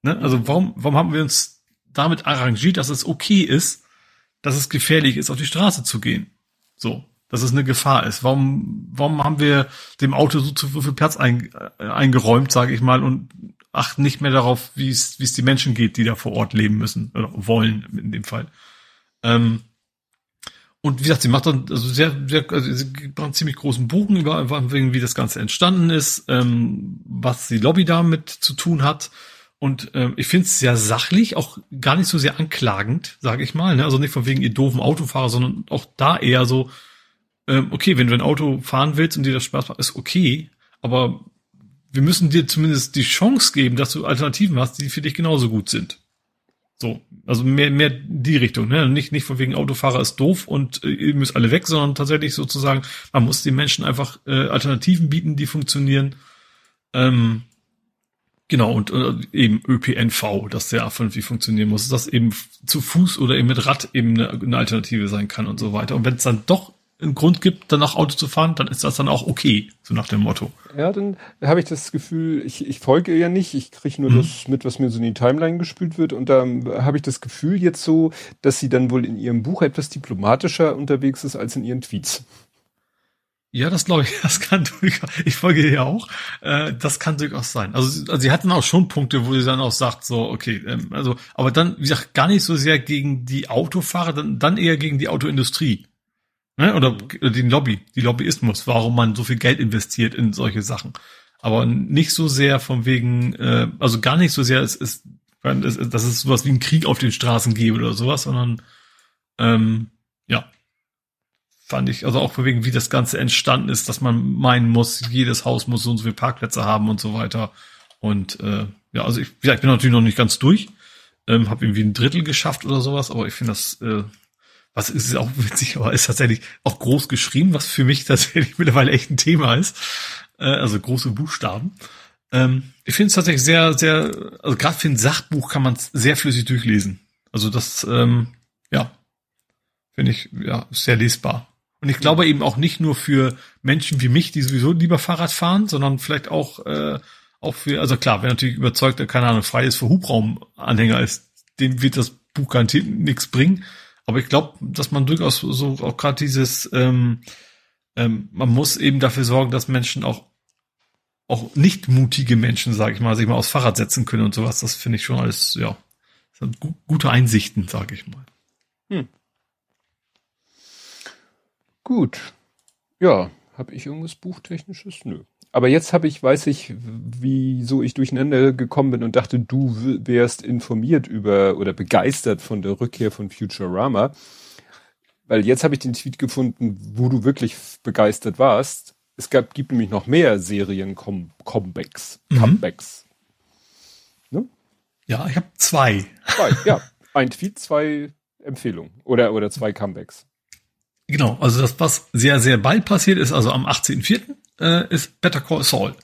Ne? 0.02 0.18
Also 0.18 0.48
warum, 0.48 0.72
warum 0.76 0.96
haben 0.96 1.12
wir 1.12 1.22
uns 1.22 1.62
damit 1.92 2.26
arrangiert, 2.26 2.76
dass 2.76 2.88
es 2.88 3.04
okay 3.04 3.42
ist, 3.42 3.84
dass 4.42 4.56
es 4.56 4.70
gefährlich 4.70 5.16
ist, 5.16 5.30
auf 5.30 5.36
die 5.36 5.46
Straße 5.46 5.84
zu 5.84 6.00
gehen? 6.00 6.30
So, 6.76 7.04
dass 7.28 7.42
es 7.42 7.52
eine 7.52 7.64
Gefahr 7.64 8.06
ist. 8.06 8.24
Warum, 8.24 8.88
warum 8.90 9.22
haben 9.22 9.38
wir 9.38 9.66
dem 10.00 10.14
Auto 10.14 10.40
so 10.40 10.50
zu 10.52 10.80
viel 10.80 10.92
Platz 10.92 11.16
ein, 11.16 11.50
äh, 11.78 11.84
eingeräumt, 11.84 12.50
sage 12.50 12.72
ich 12.72 12.80
mal, 12.80 13.02
und 13.02 13.28
achten 13.72 14.02
nicht 14.02 14.20
mehr 14.20 14.32
darauf, 14.32 14.70
wie 14.74 14.88
es, 14.88 15.20
wie 15.20 15.24
es 15.24 15.34
die 15.34 15.42
Menschen 15.42 15.74
geht, 15.74 15.96
die 15.96 16.04
da 16.04 16.14
vor 16.14 16.32
Ort 16.32 16.54
leben 16.54 16.78
müssen 16.78 17.12
oder 17.14 17.30
wollen 17.34 17.86
in 17.96 18.12
dem 18.12 18.24
Fall. 18.24 18.46
Ähm, 19.22 19.62
und 20.82 21.00
wie 21.00 21.04
gesagt, 21.04 21.22
sie 21.22 21.28
macht 21.28 21.46
dann 21.46 21.66
also 21.68 21.88
sehr, 21.88 22.16
sehr, 22.26 22.50
also 22.50 22.72
sie 22.72 22.86
macht 23.08 23.18
einen 23.18 23.32
ziemlich 23.34 23.56
großen 23.56 23.86
Bogen 23.86 24.16
über, 24.16 24.70
wie 24.70 25.00
das 25.00 25.14
Ganze 25.14 25.40
entstanden 25.40 25.90
ist, 25.90 26.24
ähm, 26.28 27.00
was 27.04 27.48
die 27.48 27.58
Lobby 27.58 27.84
damit 27.84 28.30
zu 28.30 28.54
tun 28.54 28.82
hat. 28.82 29.10
Und 29.58 29.90
ähm, 29.92 30.14
ich 30.16 30.26
finde 30.26 30.46
es 30.46 30.58
sehr 30.58 30.78
sachlich, 30.78 31.36
auch 31.36 31.58
gar 31.82 31.96
nicht 31.96 32.08
so 32.08 32.16
sehr 32.16 32.40
anklagend, 32.40 33.18
sage 33.20 33.42
ich 33.42 33.54
mal. 33.54 33.76
Ne? 33.76 33.84
Also 33.84 33.98
nicht 33.98 34.12
von 34.12 34.24
wegen 34.24 34.40
ihr 34.40 34.54
doofen 34.54 34.80
Autofahrer, 34.80 35.28
sondern 35.28 35.66
auch 35.68 35.84
da 35.98 36.16
eher 36.16 36.46
so, 36.46 36.70
ähm, 37.46 37.68
okay, 37.72 37.98
wenn 37.98 38.06
du 38.06 38.14
ein 38.14 38.22
Auto 38.22 38.60
fahren 38.62 38.96
willst 38.96 39.18
und 39.18 39.24
dir 39.24 39.34
das 39.34 39.44
Spaß 39.44 39.68
macht, 39.68 39.78
ist 39.78 39.96
okay, 39.96 40.50
aber 40.80 41.26
wir 41.92 42.00
müssen 42.00 42.30
dir 42.30 42.46
zumindest 42.46 42.96
die 42.96 43.02
Chance 43.02 43.52
geben, 43.52 43.76
dass 43.76 43.92
du 43.92 44.06
Alternativen 44.06 44.58
hast, 44.58 44.80
die 44.80 44.88
für 44.88 45.02
dich 45.02 45.12
genauso 45.12 45.50
gut 45.50 45.68
sind. 45.68 45.98
So, 46.80 47.02
also 47.26 47.44
mehr, 47.44 47.70
mehr 47.70 47.90
die 47.90 48.38
Richtung, 48.38 48.68
ne? 48.68 48.88
Nicht, 48.88 49.12
nicht 49.12 49.24
von 49.24 49.38
wegen 49.38 49.54
Autofahrer 49.54 50.00
ist 50.00 50.16
doof 50.16 50.48
und 50.48 50.82
äh, 50.82 50.88
ihr 50.88 51.14
müsst 51.14 51.36
alle 51.36 51.50
weg, 51.50 51.66
sondern 51.66 51.94
tatsächlich 51.94 52.34
sozusagen, 52.34 52.82
man 53.12 53.24
muss 53.24 53.42
den 53.42 53.54
Menschen 53.54 53.84
einfach 53.84 54.18
äh, 54.26 54.48
Alternativen 54.48 55.10
bieten, 55.10 55.36
die 55.36 55.46
funktionieren. 55.46 56.16
Ähm, 56.94 57.42
genau, 58.48 58.72
und 58.72 58.90
äh, 58.92 59.12
eben 59.32 59.62
ÖPNV, 59.68 60.48
dass 60.48 60.70
der 60.70 60.88
vernünftig 60.88 61.26
funktionieren 61.26 61.68
muss, 61.68 61.88
dass 61.88 62.08
eben 62.08 62.30
zu 62.64 62.80
Fuß 62.80 63.18
oder 63.18 63.36
eben 63.36 63.48
mit 63.48 63.66
Rad 63.66 63.90
eben 63.92 64.18
eine, 64.18 64.30
eine 64.30 64.56
Alternative 64.56 65.06
sein 65.08 65.28
kann 65.28 65.46
und 65.46 65.60
so 65.60 65.74
weiter. 65.74 65.96
Und 65.96 66.06
wenn 66.06 66.14
es 66.14 66.22
dann 66.22 66.44
doch 66.46 66.72
einen 67.00 67.14
Grund 67.14 67.40
gibt, 67.40 67.72
danach 67.72 67.96
Auto 67.96 68.14
zu 68.14 68.28
fahren, 68.28 68.54
dann 68.54 68.68
ist 68.68 68.84
das 68.84 68.96
dann 68.96 69.08
auch 69.08 69.26
okay, 69.26 69.70
so 69.82 69.94
nach 69.94 70.08
dem 70.08 70.20
Motto. 70.20 70.50
Ja, 70.76 70.92
dann 70.92 71.16
habe 71.42 71.60
ich 71.60 71.66
das 71.66 71.92
Gefühl, 71.92 72.44
ich, 72.44 72.66
ich 72.66 72.80
folge 72.80 73.14
ja 73.16 73.28
nicht, 73.28 73.54
ich 73.54 73.70
kriege 73.70 74.00
nur 74.02 74.10
mhm. 74.10 74.16
das 74.18 74.48
mit, 74.48 74.64
was 74.64 74.78
mir 74.78 74.90
so 74.90 74.98
in 74.98 75.04
die 75.04 75.14
Timeline 75.14 75.58
gespült 75.58 75.98
wird 75.98 76.12
und 76.12 76.28
da 76.28 76.46
habe 76.82 76.96
ich 76.96 77.02
das 77.02 77.20
Gefühl 77.20 77.60
jetzt 77.60 77.82
so, 77.82 78.12
dass 78.42 78.58
sie 78.58 78.68
dann 78.68 78.90
wohl 78.90 79.04
in 79.04 79.16
ihrem 79.16 79.42
Buch 79.42 79.62
etwas 79.62 79.88
diplomatischer 79.88 80.76
unterwegs 80.76 81.24
ist 81.24 81.36
als 81.36 81.56
in 81.56 81.64
ihren 81.64 81.80
Tweets. 81.80 82.24
Ja, 83.52 83.68
das 83.68 83.84
glaube 83.84 84.02
ich, 84.02 84.12
das 84.22 84.40
kann 84.40 84.64
durchaus, 84.80 85.10
ich 85.24 85.34
folge 85.34 85.62
dir 85.62 85.72
ja 85.72 85.82
auch, 85.82 86.08
äh, 86.40 86.72
das 86.72 87.00
kann 87.00 87.16
durchaus 87.16 87.52
sein. 87.52 87.74
Also, 87.74 88.10
also 88.10 88.20
sie 88.20 88.30
hatten 88.30 88.52
auch 88.52 88.62
schon 88.62 88.88
Punkte, 88.88 89.26
wo 89.26 89.34
sie 89.34 89.44
dann 89.44 89.60
auch 89.60 89.72
sagt, 89.72 90.04
so, 90.04 90.30
okay, 90.30 90.62
ähm, 90.66 90.88
also, 90.92 91.16
aber 91.34 91.50
dann, 91.50 91.76
wie 91.76 91.82
gesagt, 91.82 92.14
gar 92.14 92.28
nicht 92.28 92.44
so 92.44 92.56
sehr 92.56 92.78
gegen 92.78 93.24
die 93.24 93.48
Autofahrer, 93.48 94.12
dann, 94.12 94.38
dann 94.38 94.56
eher 94.56 94.76
gegen 94.76 94.98
die 94.98 95.08
Autoindustrie. 95.08 95.86
Ne? 96.60 96.74
Oder 96.74 96.92
den 96.92 97.48
Lobby, 97.48 97.80
die 97.96 98.02
Lobbyismus, 98.02 98.66
warum 98.66 98.94
man 98.94 99.14
so 99.14 99.24
viel 99.24 99.36
Geld 99.36 99.60
investiert 99.60 100.14
in 100.14 100.34
solche 100.34 100.60
Sachen. 100.60 100.92
Aber 101.38 101.64
nicht 101.64 102.12
so 102.12 102.28
sehr 102.28 102.60
von 102.60 102.84
wegen, 102.84 103.34
äh, 103.36 103.68
also 103.78 104.02
gar 104.02 104.18
nicht 104.18 104.32
so 104.32 104.42
sehr, 104.42 104.60
es 104.60 104.76
ist, 104.76 105.04
dass 105.42 106.04
es 106.04 106.20
sowas 106.20 106.44
wie 106.44 106.50
einen 106.50 106.60
Krieg 106.60 106.84
auf 106.84 106.98
den 106.98 107.12
Straßen 107.12 107.54
gäbe 107.54 107.78
oder 107.78 107.94
sowas, 107.94 108.24
sondern 108.24 108.60
ähm, 109.38 109.86
ja, 110.26 110.50
fand 111.64 111.88
ich, 111.88 112.04
also 112.04 112.20
auch 112.20 112.36
wegen, 112.36 112.66
wie 112.66 112.72
das 112.72 112.90
Ganze 112.90 113.18
entstanden 113.18 113.70
ist, 113.70 113.88
dass 113.88 114.02
man 114.02 114.34
meinen 114.34 114.68
muss, 114.68 115.08
jedes 115.08 115.46
Haus 115.46 115.66
muss 115.66 115.84
so 115.84 115.92
und 115.92 115.96
so 115.96 116.02
viele 116.02 116.14
Parkplätze 116.14 116.66
haben 116.66 116.90
und 116.90 117.00
so 117.00 117.14
weiter. 117.14 117.52
Und 118.00 118.38
äh, 118.40 118.66
ja, 118.92 119.04
also 119.06 119.22
ich, 119.22 119.28
ja, 119.42 119.54
ich 119.54 119.62
bin 119.62 119.70
natürlich 119.70 119.94
noch 119.94 120.02
nicht 120.02 120.18
ganz 120.18 120.38
durch, 120.38 120.68
ähm, 121.26 121.48
habe 121.48 121.64
irgendwie 121.64 121.84
ein 121.84 121.94
Drittel 121.94 122.22
geschafft 122.22 122.66
oder 122.66 122.82
sowas, 122.82 123.10
aber 123.10 123.26
ich 123.26 123.32
finde 123.32 123.52
das, 123.52 123.80
äh, 123.80 124.04
was 124.74 124.90
ist 124.90 125.14
auch 125.16 125.30
witzig, 125.36 125.76
aber 125.76 125.92
ist 125.92 126.06
tatsächlich 126.06 126.42
auch 126.64 126.78
groß 126.78 127.08
geschrieben, 127.08 127.52
was 127.54 127.66
für 127.66 127.84
mich 127.84 128.04
tatsächlich 128.04 128.58
mittlerweile 128.58 128.92
echt 128.92 129.10
ein 129.10 129.16
Thema 129.16 129.54
ist. 129.54 129.76
Äh, 130.38 130.44
also 130.44 130.78
große 130.78 131.10
Buchstaben. 131.10 131.72
Ähm, 132.32 132.72
ich 132.84 132.94
finde 132.94 133.08
es 133.08 133.14
tatsächlich 133.14 133.42
sehr, 133.42 133.74
sehr, 133.74 134.10
also 134.42 134.56
gerade 134.56 134.76
für 134.76 134.88
ein 134.88 134.96
Sachbuch 134.96 135.50
kann 135.50 135.62
man 135.62 135.74
es 135.74 135.90
sehr 135.92 136.16
flüssig 136.16 136.44
durchlesen. 136.44 137.00
Also 137.32 137.50
das, 137.50 137.84
ähm, 137.88 138.28
ja, 138.70 138.92
finde 139.92 140.12
ich 140.12 140.30
ja 140.32 140.66
sehr 140.70 140.96
lesbar. 140.96 141.48
Und 141.80 141.88
ich 141.88 141.98
glaube 141.98 142.26
eben 142.26 142.42
auch 142.42 142.56
nicht 142.56 142.78
nur 142.78 142.94
für 142.94 143.36
Menschen 143.62 144.00
wie 144.00 144.08
mich, 144.08 144.32
die 144.32 144.42
sowieso 144.42 144.72
lieber 144.72 144.98
Fahrrad 144.98 145.32
fahren, 145.32 145.66
sondern 145.66 145.98
vielleicht 145.98 146.28
auch, 146.28 146.64
äh, 146.66 146.98
auch 147.40 147.54
für, 147.54 147.80
also 147.80 147.96
klar, 147.96 148.22
wer 148.22 148.28
natürlich 148.28 148.56
überzeugt, 148.56 149.06
keine 149.08 149.26
Ahnung, 149.26 149.42
frei 149.42 149.64
ist 149.64 149.76
für 149.76 149.88
Hubraumanhänger 149.88 151.00
ist, 151.00 151.30
dem 151.58 151.80
wird 151.80 151.96
das 151.96 152.10
Buch 152.34 152.48
garantiert 152.48 152.86
nichts 152.86 153.26
bringen. 153.28 153.64
Aber 154.10 154.18
ich 154.18 154.28
glaube, 154.28 154.58
dass 154.60 154.90
man 154.90 155.06
durchaus 155.06 155.38
so 155.38 155.78
auch 155.82 155.96
gerade 155.96 156.16
dieses, 156.16 156.68
ähm, 156.72 157.20
ähm, 157.94 158.28
man 158.32 158.48
muss 158.48 158.76
eben 158.76 158.98
dafür 158.98 159.22
sorgen, 159.22 159.52
dass 159.52 159.68
Menschen 159.68 160.02
auch 160.02 160.24
auch 161.28 161.54
nicht 161.54 161.86
mutige 161.86 162.34
Menschen, 162.34 162.74
sage 162.74 162.94
ich 162.94 163.00
mal, 163.00 163.14
sich 163.14 163.28
mal 163.28 163.36
aufs 163.36 163.50
Fahrrad 163.50 163.76
setzen 163.76 164.06
können 164.06 164.24
und 164.24 164.34
sowas. 164.34 164.58
Das 164.58 164.74
finde 164.74 164.96
ich 164.96 165.04
schon 165.04 165.20
alles, 165.20 165.54
ja, 165.54 165.76
gute 166.88 167.08
Einsichten, 167.08 167.68
sage 167.68 167.94
ich 167.94 168.08
mal. 168.08 168.26
Hm. 168.88 169.08
Gut. 171.84 172.34
Ja, 172.98 173.30
habe 173.56 173.72
ich 173.76 173.86
irgendwas 173.86 174.16
Buchtechnisches? 174.16 175.04
Nö. 175.04 175.22
Aber 175.52 175.68
jetzt 175.68 175.92
habe 175.92 176.06
ich, 176.06 176.22
weiß 176.22 176.46
ich, 176.46 176.74
wieso 176.78 177.82
ich 177.82 177.94
durcheinander 177.94 178.52
gekommen 178.52 178.92
bin 178.92 179.02
und 179.02 179.16
dachte, 179.16 179.40
du 179.40 179.74
wärst 180.06 180.42
informiert 180.42 181.08
über 181.08 181.56
oder 181.56 181.72
begeistert 181.72 182.40
von 182.40 182.62
der 182.62 182.80
Rückkehr 182.80 183.10
von 183.10 183.30
Futurama. 183.30 184.12
Weil 185.26 185.44
jetzt 185.44 185.64
habe 185.64 185.74
ich 185.74 185.80
den 185.80 185.92
Tweet 185.92 186.18
gefunden, 186.18 186.76
wo 186.94 187.08
du 187.08 187.24
wirklich 187.24 187.56
begeistert 187.82 188.38
warst. 188.38 188.94
Es 189.16 189.28
gab, 189.28 189.54
gibt 189.54 189.72
nämlich 189.72 189.90
noch 189.90 190.06
mehr 190.06 190.38
Serien-Comebacks. 190.38 192.20
Mhm. 192.30 192.38
Comebacks. 192.38 193.06
Ne? 194.30 194.46
Ja, 195.06 195.26
ich 195.28 195.36
habe 195.36 195.46
zwei. 195.56 196.04
Zwei, 196.26 196.50
ja. 196.64 196.80
Ein 197.14 197.30
Tweet, 197.30 197.58
zwei 197.58 198.12
Empfehlungen. 198.42 198.92
Oder, 199.04 199.32
oder 199.32 199.50
zwei 199.50 199.72
Comebacks. 199.72 200.26
Genau, 201.08 201.36
also 201.40 201.60
das, 201.60 201.78
was 201.80 202.08
sehr, 202.12 202.38
sehr 202.38 202.56
bald 202.56 202.84
passiert 202.84 203.18
ist, 203.18 203.32
also 203.32 203.50
am 203.50 203.66
18.04. 203.66 204.36
Äh, 204.60 204.86
ist 204.92 205.20
Better 205.20 205.40
Call 205.40 205.64
Saul. 205.64 205.94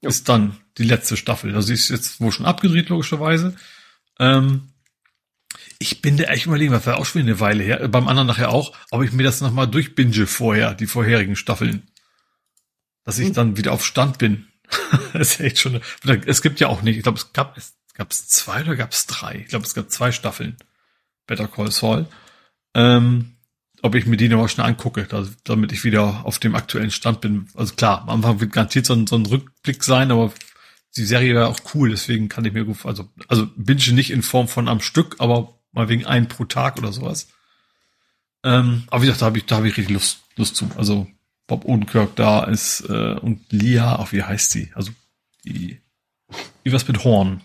Ja. 0.00 0.08
Ist 0.08 0.28
dann 0.28 0.58
die 0.78 0.84
letzte 0.84 1.16
Staffel. 1.16 1.54
Also 1.54 1.68
sie 1.68 1.74
ist 1.74 1.88
jetzt 1.88 2.20
wohl 2.20 2.32
schon 2.32 2.46
abgedreht, 2.46 2.88
logischerweise. 2.88 3.56
Ähm, 4.18 4.72
ich 5.78 6.00
bin 6.00 6.16
da 6.16 6.24
echt 6.24 6.46
überlegen, 6.46 6.72
was 6.72 6.86
war 6.86 6.98
auch 6.98 7.06
schon 7.06 7.22
eine 7.22 7.40
Weile 7.40 7.62
her, 7.62 7.88
beim 7.88 8.08
anderen 8.08 8.26
nachher 8.26 8.50
auch, 8.50 8.74
ob 8.90 9.02
ich 9.02 9.12
mir 9.12 9.24
das 9.24 9.40
nochmal 9.40 9.68
durchbinge 9.68 10.26
vorher, 10.26 10.74
die 10.74 10.86
vorherigen 10.86 11.36
Staffeln. 11.36 11.88
Dass 13.04 13.18
ich 13.18 13.28
hm. 13.28 13.34
dann 13.34 13.56
wieder 13.56 13.72
auf 13.72 13.84
Stand 13.84 14.18
bin. 14.18 14.46
das 15.12 15.32
ist 15.32 15.40
echt 15.40 15.58
schon, 15.58 15.80
es 16.04 16.42
gibt 16.42 16.60
ja 16.60 16.68
auch 16.68 16.82
nicht, 16.82 16.96
ich 16.96 17.02
glaube, 17.02 17.18
es 17.18 17.32
gab, 17.32 17.56
es 17.56 17.74
gab 17.94 18.10
es 18.10 18.28
zwei 18.28 18.62
oder 18.62 18.76
gab 18.76 18.92
es 18.92 19.06
drei? 19.06 19.36
Ich 19.36 19.48
glaube, 19.48 19.64
es 19.64 19.74
gab 19.74 19.90
zwei 19.90 20.12
Staffeln. 20.12 20.56
Better 21.26 21.48
Call 21.48 21.70
Saul. 21.70 22.06
Ähm, 22.74 23.35
ob 23.82 23.94
ich 23.94 24.06
mir 24.06 24.16
die 24.16 24.28
nochmal 24.28 24.48
schnell 24.48 24.66
angucke, 24.66 25.06
damit 25.44 25.72
ich 25.72 25.84
wieder 25.84 26.24
auf 26.24 26.38
dem 26.38 26.54
aktuellen 26.54 26.90
Stand 26.90 27.20
bin. 27.20 27.48
Also 27.54 27.74
klar, 27.74 28.02
am 28.02 28.10
Anfang 28.10 28.40
wird 28.40 28.52
garantiert 28.52 28.86
so 28.86 28.94
ein, 28.94 29.06
so 29.06 29.16
ein 29.16 29.26
Rückblick 29.26 29.84
sein, 29.84 30.10
aber 30.10 30.32
die 30.96 31.04
Serie 31.04 31.34
war 31.34 31.48
auch 31.48 31.60
cool, 31.74 31.90
deswegen 31.90 32.28
kann 32.28 32.44
ich 32.44 32.52
mir 32.52 32.64
gut, 32.64 32.84
also, 32.84 33.08
also 33.28 33.46
binge 33.56 33.92
nicht 33.92 34.10
in 34.10 34.22
Form 34.22 34.48
von 34.48 34.68
am 34.68 34.80
Stück, 34.80 35.16
aber 35.18 35.58
mal 35.72 35.88
wegen 35.88 36.06
ein 36.06 36.28
pro 36.28 36.44
Tag 36.46 36.78
oder 36.78 36.92
sowas. 36.92 37.28
Ähm, 38.44 38.84
aber 38.88 39.02
wie 39.02 39.06
gesagt, 39.06 39.22
da 39.22 39.26
habe 39.26 39.38
ich, 39.38 39.46
da 39.46 39.56
habe 39.56 39.68
ich 39.68 39.76
richtig 39.76 39.92
Lust, 39.92 40.20
Lust 40.36 40.56
zu. 40.56 40.70
Also 40.76 41.06
Bob 41.46 41.64
Odenkirk 41.64 42.16
da 42.16 42.44
ist 42.44 42.80
äh, 42.88 43.14
und 43.14 43.52
Lia, 43.52 43.96
auch 43.96 44.12
wie 44.12 44.22
heißt 44.22 44.50
sie? 44.50 44.72
Also 44.74 44.92
die, 45.44 45.80
wie 46.62 46.72
was 46.72 46.88
mit 46.88 47.04
Horn? 47.04 47.42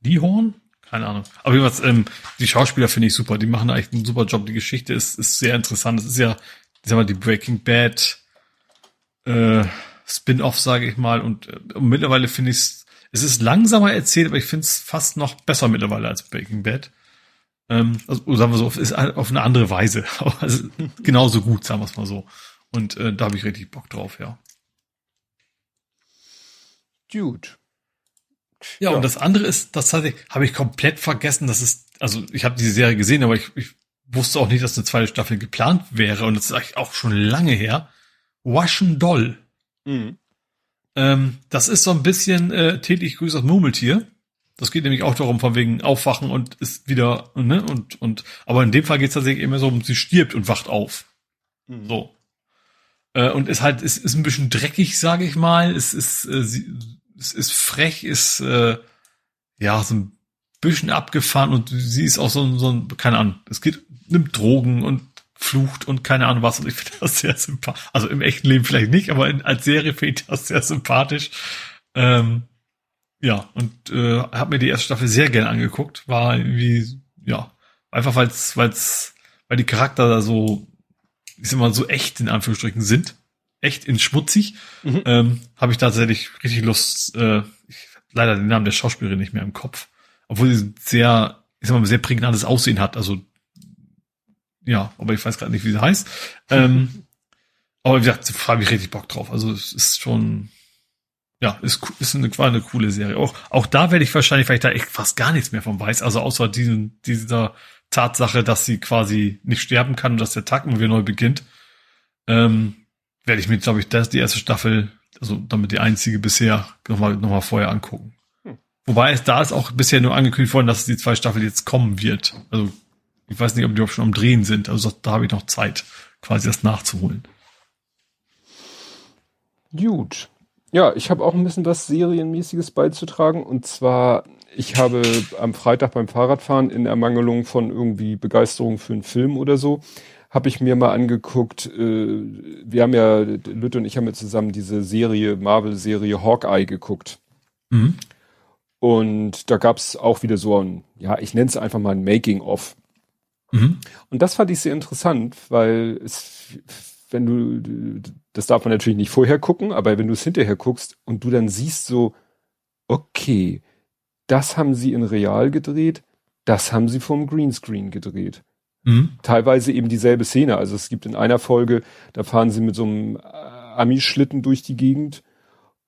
Die 0.00 0.20
Horn? 0.20 0.54
Keine 0.96 1.08
Ahnung. 1.08 1.24
Aber 1.42 1.54
jedenfalls, 1.54 1.86
ähm, 1.86 2.06
die 2.38 2.46
Schauspieler 2.46 2.88
finde 2.88 3.08
ich 3.08 3.14
super. 3.14 3.36
Die 3.36 3.44
machen 3.44 3.68
eigentlich 3.68 3.92
einen 3.92 4.06
super 4.06 4.24
Job. 4.24 4.46
Die 4.46 4.54
Geschichte 4.54 4.94
ist, 4.94 5.18
ist 5.18 5.38
sehr 5.38 5.54
interessant. 5.54 6.00
Es 6.00 6.06
ist 6.06 6.16
ja, 6.16 6.38
ich 6.82 6.88
sag 6.88 6.96
mal, 6.96 7.04
die 7.04 7.12
Breaking 7.12 7.62
Bad 7.62 8.18
äh, 9.26 9.64
Spin-off, 10.06 10.58
sage 10.58 10.88
ich 10.88 10.96
mal. 10.96 11.20
Und, 11.20 11.48
äh, 11.48 11.58
und 11.74 11.90
mittlerweile 11.90 12.28
finde 12.28 12.50
ich 12.50 12.56
es, 12.56 12.86
es 13.12 13.22
ist 13.22 13.42
langsamer 13.42 13.92
erzählt, 13.92 14.28
aber 14.28 14.38
ich 14.38 14.46
finde 14.46 14.64
es 14.64 14.78
fast 14.78 15.18
noch 15.18 15.34
besser 15.42 15.68
mittlerweile 15.68 16.08
als 16.08 16.22
Breaking 16.22 16.62
Bad. 16.62 16.90
Ähm, 17.68 17.98
also 18.06 18.34
sagen 18.34 18.52
wir 18.52 18.58
so, 18.58 18.70
ist 18.70 18.94
auf 18.94 19.28
eine 19.28 19.42
andere 19.42 19.68
Weise. 19.68 20.06
also, 20.40 20.70
genauso 21.02 21.42
gut, 21.42 21.64
sagen 21.64 21.82
wir 21.82 21.84
es 21.84 21.98
mal 21.98 22.06
so. 22.06 22.26
Und 22.72 22.96
äh, 22.96 23.12
da 23.12 23.26
habe 23.26 23.36
ich 23.36 23.44
richtig 23.44 23.70
Bock 23.70 23.90
drauf, 23.90 24.18
ja. 24.18 24.38
Dude. 27.12 27.48
Ja, 28.78 28.90
ja, 28.90 28.96
und 28.96 29.04
das 29.04 29.16
andere 29.16 29.44
ist, 29.44 29.76
das 29.76 29.92
habe 29.92 30.14
ich 30.44 30.54
komplett 30.54 30.98
vergessen, 30.98 31.46
dass 31.46 31.60
es, 31.60 31.86
also 32.00 32.24
ich 32.32 32.44
habe 32.44 32.56
diese 32.56 32.72
Serie 32.72 32.96
gesehen, 32.96 33.22
aber 33.22 33.34
ich, 33.34 33.50
ich 33.54 33.74
wusste 34.06 34.40
auch 34.40 34.48
nicht, 34.48 34.62
dass 34.62 34.76
eine 34.76 34.84
zweite 34.84 35.08
Staffel 35.08 35.38
geplant 35.38 35.84
wäre 35.90 36.24
und 36.24 36.34
das 36.34 36.46
ist 36.46 36.52
eigentlich 36.52 36.76
auch 36.76 36.94
schon 36.94 37.12
lange 37.12 37.52
her. 37.52 37.90
Waschen 38.44 38.98
Doll. 38.98 39.38
Mhm. 39.84 40.18
Ähm, 40.94 41.38
das 41.50 41.68
ist 41.68 41.84
so 41.84 41.90
ein 41.90 42.02
bisschen 42.02 42.50
äh, 42.50 42.80
täglich 42.80 43.16
grüßt 43.16 43.34
das 43.34 43.42
Murmeltier. 43.42 44.06
Das 44.56 44.70
geht 44.70 44.84
nämlich 44.84 45.02
auch 45.02 45.14
darum, 45.14 45.38
von 45.38 45.54
wegen 45.54 45.82
aufwachen 45.82 46.30
und 46.30 46.54
ist 46.54 46.88
wieder, 46.88 47.30
ne, 47.34 47.62
und, 47.62 48.00
und, 48.00 48.24
aber 48.46 48.62
in 48.62 48.72
dem 48.72 48.84
Fall 48.84 48.98
geht 48.98 49.08
es 49.08 49.14
tatsächlich 49.14 49.44
immer 49.44 49.58
so 49.58 49.68
um, 49.68 49.82
sie 49.82 49.94
stirbt 49.94 50.34
und 50.34 50.48
wacht 50.48 50.68
auf. 50.68 51.04
Mhm. 51.66 51.88
So. 51.88 52.16
Äh, 53.12 53.30
und 53.30 53.48
ist 53.48 53.60
halt, 53.60 53.82
ist, 53.82 53.98
ist 53.98 54.14
ein 54.14 54.22
bisschen 54.22 54.48
dreckig, 54.48 54.98
sage 54.98 55.24
ich 55.26 55.36
mal. 55.36 55.74
Es 55.76 55.92
ist, 55.92 56.24
äh, 56.24 56.42
sie, 56.42 56.66
es 57.18 57.32
ist 57.32 57.52
frech, 57.52 58.04
ist 58.04 58.40
äh, 58.40 58.78
ja 59.58 59.82
so 59.82 59.94
ein 59.94 60.12
bisschen 60.60 60.90
abgefahren 60.90 61.52
und 61.52 61.70
sie 61.70 62.04
ist 62.04 62.18
auch 62.18 62.30
so, 62.30 62.58
so 62.58 62.70
ein, 62.70 62.88
keine 62.96 63.18
Ahnung, 63.18 63.36
es 63.48 63.60
geht, 63.60 63.82
nimmt 64.08 64.36
Drogen 64.36 64.82
und 64.82 65.02
flucht 65.34 65.86
und 65.86 66.02
keine 66.02 66.26
Ahnung 66.26 66.42
was 66.42 66.60
und 66.60 66.68
ich 66.68 66.74
finde 66.74 66.98
das 67.00 67.20
sehr 67.20 67.36
sympathisch. 67.36 67.88
Also 67.92 68.08
im 68.08 68.22
echten 68.22 68.48
Leben 68.48 68.64
vielleicht 68.64 68.90
nicht, 68.90 69.10
aber 69.10 69.28
in, 69.28 69.42
als 69.42 69.64
Serie 69.64 69.94
finde 69.94 70.20
ich 70.20 70.26
das 70.26 70.48
sehr 70.48 70.62
sympathisch. 70.62 71.30
Ähm, 71.94 72.42
ja, 73.20 73.48
und 73.54 73.90
äh, 73.90 74.20
habe 74.20 74.50
mir 74.50 74.58
die 74.58 74.68
erste 74.68 74.86
Staffel 74.86 75.08
sehr 75.08 75.30
gern 75.30 75.46
angeguckt. 75.46 76.06
War 76.06 76.36
irgendwie, 76.36 77.00
ja, 77.24 77.52
einfach 77.90 78.14
weil's, 78.14 78.56
weil's, 78.56 79.14
weil 79.48 79.56
die 79.56 79.64
Charakter 79.64 80.08
da 80.08 80.20
so, 80.20 80.66
ich 81.36 81.48
sag 81.48 81.58
mal, 81.58 81.72
so 81.72 81.86
echt 81.88 82.20
in 82.20 82.28
Anführungsstrichen 82.28 82.82
sind 82.82 83.14
echt 83.60 83.84
in 83.84 83.98
schmutzig, 83.98 84.54
mhm. 84.82 85.02
ähm, 85.04 85.40
habe 85.56 85.72
ich 85.72 85.78
tatsächlich 85.78 86.30
richtig 86.44 86.64
Lust, 86.64 87.16
äh, 87.16 87.42
ich 87.68 87.88
leider 88.12 88.36
den 88.36 88.46
Namen 88.46 88.64
der 88.64 88.72
Schauspielerin 88.72 89.18
nicht 89.18 89.32
mehr 89.32 89.42
im 89.42 89.52
Kopf, 89.52 89.88
obwohl 90.28 90.52
sie 90.52 90.74
sehr, 90.80 91.44
ich 91.60 91.68
sag 91.68 91.78
mal, 91.78 91.86
sehr 91.86 91.98
prägnantes 91.98 92.44
Aussehen 92.44 92.80
hat, 92.80 92.96
also 92.96 93.20
ja, 94.66 94.92
aber 94.98 95.14
ich 95.14 95.24
weiß 95.24 95.38
gerade 95.38 95.52
nicht, 95.52 95.64
wie 95.64 95.70
sie 95.70 95.80
heißt. 95.80 96.08
Ähm, 96.50 97.06
aber 97.84 97.96
wie 97.96 98.00
gesagt, 98.00 98.48
habe 98.48 98.62
ich 98.62 98.70
richtig 98.70 98.90
Bock 98.90 99.08
drauf. 99.08 99.30
Also 99.30 99.52
es 99.52 99.72
ist 99.72 100.00
schon, 100.00 100.48
ja, 101.40 101.58
ist, 101.62 101.80
ist 102.00 102.16
eine, 102.16 102.36
war 102.36 102.48
eine 102.48 102.60
coole 102.60 102.90
Serie. 102.90 103.16
Auch, 103.16 103.34
auch 103.48 103.66
da 103.66 103.92
werde 103.92 104.04
ich 104.04 104.14
wahrscheinlich, 104.14 104.48
weil 104.48 104.56
ich 104.56 104.62
da 104.62 104.70
echt 104.70 104.86
fast 104.86 105.16
gar 105.16 105.32
nichts 105.32 105.52
mehr 105.52 105.62
von 105.62 105.78
weiß, 105.78 106.02
also 106.02 106.20
außer 106.20 106.48
diesen, 106.48 107.00
dieser 107.02 107.54
Tatsache, 107.90 108.42
dass 108.42 108.64
sie 108.64 108.78
quasi 108.78 109.40
nicht 109.44 109.62
sterben 109.62 109.94
kann 109.94 110.12
und 110.12 110.20
dass 110.20 110.32
der 110.32 110.44
Tag 110.44 110.64
immer 110.64 110.78
wieder 110.78 110.88
neu 110.88 111.02
beginnt. 111.02 111.44
Ähm, 112.26 112.85
werde 113.26 113.40
ich 113.40 113.48
mir, 113.48 113.58
glaube 113.58 113.80
ich, 113.80 113.88
das 113.88 114.08
die 114.08 114.18
erste 114.18 114.38
Staffel, 114.38 114.90
also 115.20 115.36
damit 115.36 115.72
die 115.72 115.80
einzige 115.80 116.18
bisher, 116.18 116.68
nochmal 116.88 117.16
noch 117.16 117.28
mal 117.28 117.40
vorher 117.40 117.70
angucken. 117.70 118.14
Hm. 118.44 118.58
Wobei 118.86 119.12
es 119.12 119.24
da 119.24 119.42
ist 119.42 119.52
auch 119.52 119.72
bisher 119.72 120.00
nur 120.00 120.14
angekündigt 120.14 120.54
worden, 120.54 120.68
dass 120.68 120.86
die 120.86 120.96
zwei 120.96 121.14
Staffel 121.14 121.42
jetzt 121.42 121.64
kommen 121.64 122.00
wird. 122.00 122.34
Also 122.50 122.70
ich 123.28 123.38
weiß 123.38 123.56
nicht, 123.56 123.64
ob 123.64 123.74
die 123.74 123.82
auch 123.82 123.88
schon 123.88 124.04
am 124.04 124.14
Drehen 124.14 124.44
sind. 124.44 124.68
Also 124.68 124.92
da 125.02 125.12
habe 125.12 125.26
ich 125.26 125.32
noch 125.32 125.46
Zeit, 125.46 125.84
quasi 126.22 126.46
das 126.46 126.62
nachzuholen. 126.62 127.24
Gut. 129.74 130.28
Ja, 130.72 130.94
ich 130.94 131.10
habe 131.10 131.24
auch 131.24 131.34
ein 131.34 131.44
bisschen 131.44 131.64
was 131.64 131.86
Serienmäßiges 131.86 132.70
beizutragen. 132.70 133.42
Und 133.42 133.66
zwar, 133.66 134.24
ich 134.54 134.76
habe 134.76 135.02
am 135.40 135.54
Freitag 135.54 135.92
beim 135.92 136.08
Fahrradfahren 136.08 136.70
in 136.70 136.86
Ermangelung 136.86 137.44
von 137.44 137.70
irgendwie 137.70 138.16
Begeisterung 138.16 138.78
für 138.78 138.92
einen 138.92 139.02
Film 139.02 139.36
oder 139.36 139.56
so, 139.56 139.80
habe 140.30 140.48
ich 140.48 140.60
mir 140.60 140.76
mal 140.76 140.92
angeguckt, 140.92 141.66
äh, 141.66 142.22
wir 142.64 142.82
haben 142.82 142.94
ja, 142.94 143.18
Lütte 143.20 143.78
und 143.78 143.84
ich 143.84 143.96
haben 143.96 144.06
ja 144.06 144.12
zusammen 144.12 144.52
diese 144.52 144.82
Serie, 144.82 145.36
Marvel-Serie 145.36 146.22
Hawkeye 146.22 146.66
geguckt. 146.66 147.18
Mhm. 147.70 147.94
Und 148.78 149.50
da 149.50 149.56
gab's 149.56 149.96
auch 149.96 150.22
wieder 150.22 150.36
so 150.36 150.62
ein, 150.62 150.84
ja, 150.98 151.18
ich 151.18 151.34
nenne 151.34 151.48
es 151.48 151.56
einfach 151.56 151.78
mal 151.78 151.90
ein 151.90 152.04
Making-of. 152.04 152.76
Mhm. 153.52 153.78
Und 154.10 154.22
das 154.22 154.34
fand 154.34 154.50
ich 154.50 154.60
sehr 154.60 154.72
interessant, 154.72 155.36
weil 155.48 156.00
es, 156.04 156.58
wenn 157.10 157.26
du, 157.26 158.12
das 158.32 158.46
darf 158.46 158.64
man 158.64 158.72
natürlich 158.72 158.96
nicht 158.96 159.10
vorher 159.10 159.38
gucken, 159.38 159.72
aber 159.72 159.96
wenn 159.98 160.08
du 160.08 160.12
es 160.12 160.24
hinterher 160.24 160.56
guckst 160.56 160.98
und 161.04 161.24
du 161.24 161.30
dann 161.30 161.48
siehst 161.48 161.86
so, 161.86 162.14
okay, 162.88 163.62
das 164.26 164.56
haben 164.56 164.74
sie 164.74 164.92
in 164.92 165.02
real 165.02 165.50
gedreht, 165.50 166.02
das 166.44 166.72
haben 166.72 166.88
sie 166.88 167.00
vom 167.00 167.26
Greenscreen 167.26 167.90
gedreht. 167.90 168.42
Mhm. 168.86 169.10
Teilweise 169.22 169.72
eben 169.72 169.88
dieselbe 169.88 170.24
Szene. 170.24 170.56
Also 170.56 170.76
es 170.76 170.88
gibt 170.88 171.06
in 171.06 171.16
einer 171.16 171.40
Folge, 171.40 171.82
da 172.12 172.22
fahren 172.22 172.50
sie 172.50 172.60
mit 172.60 172.76
so 172.76 172.84
einem 172.84 173.16
Ami-Schlitten 173.16 174.42
durch 174.42 174.62
die 174.62 174.76
Gegend 174.76 175.24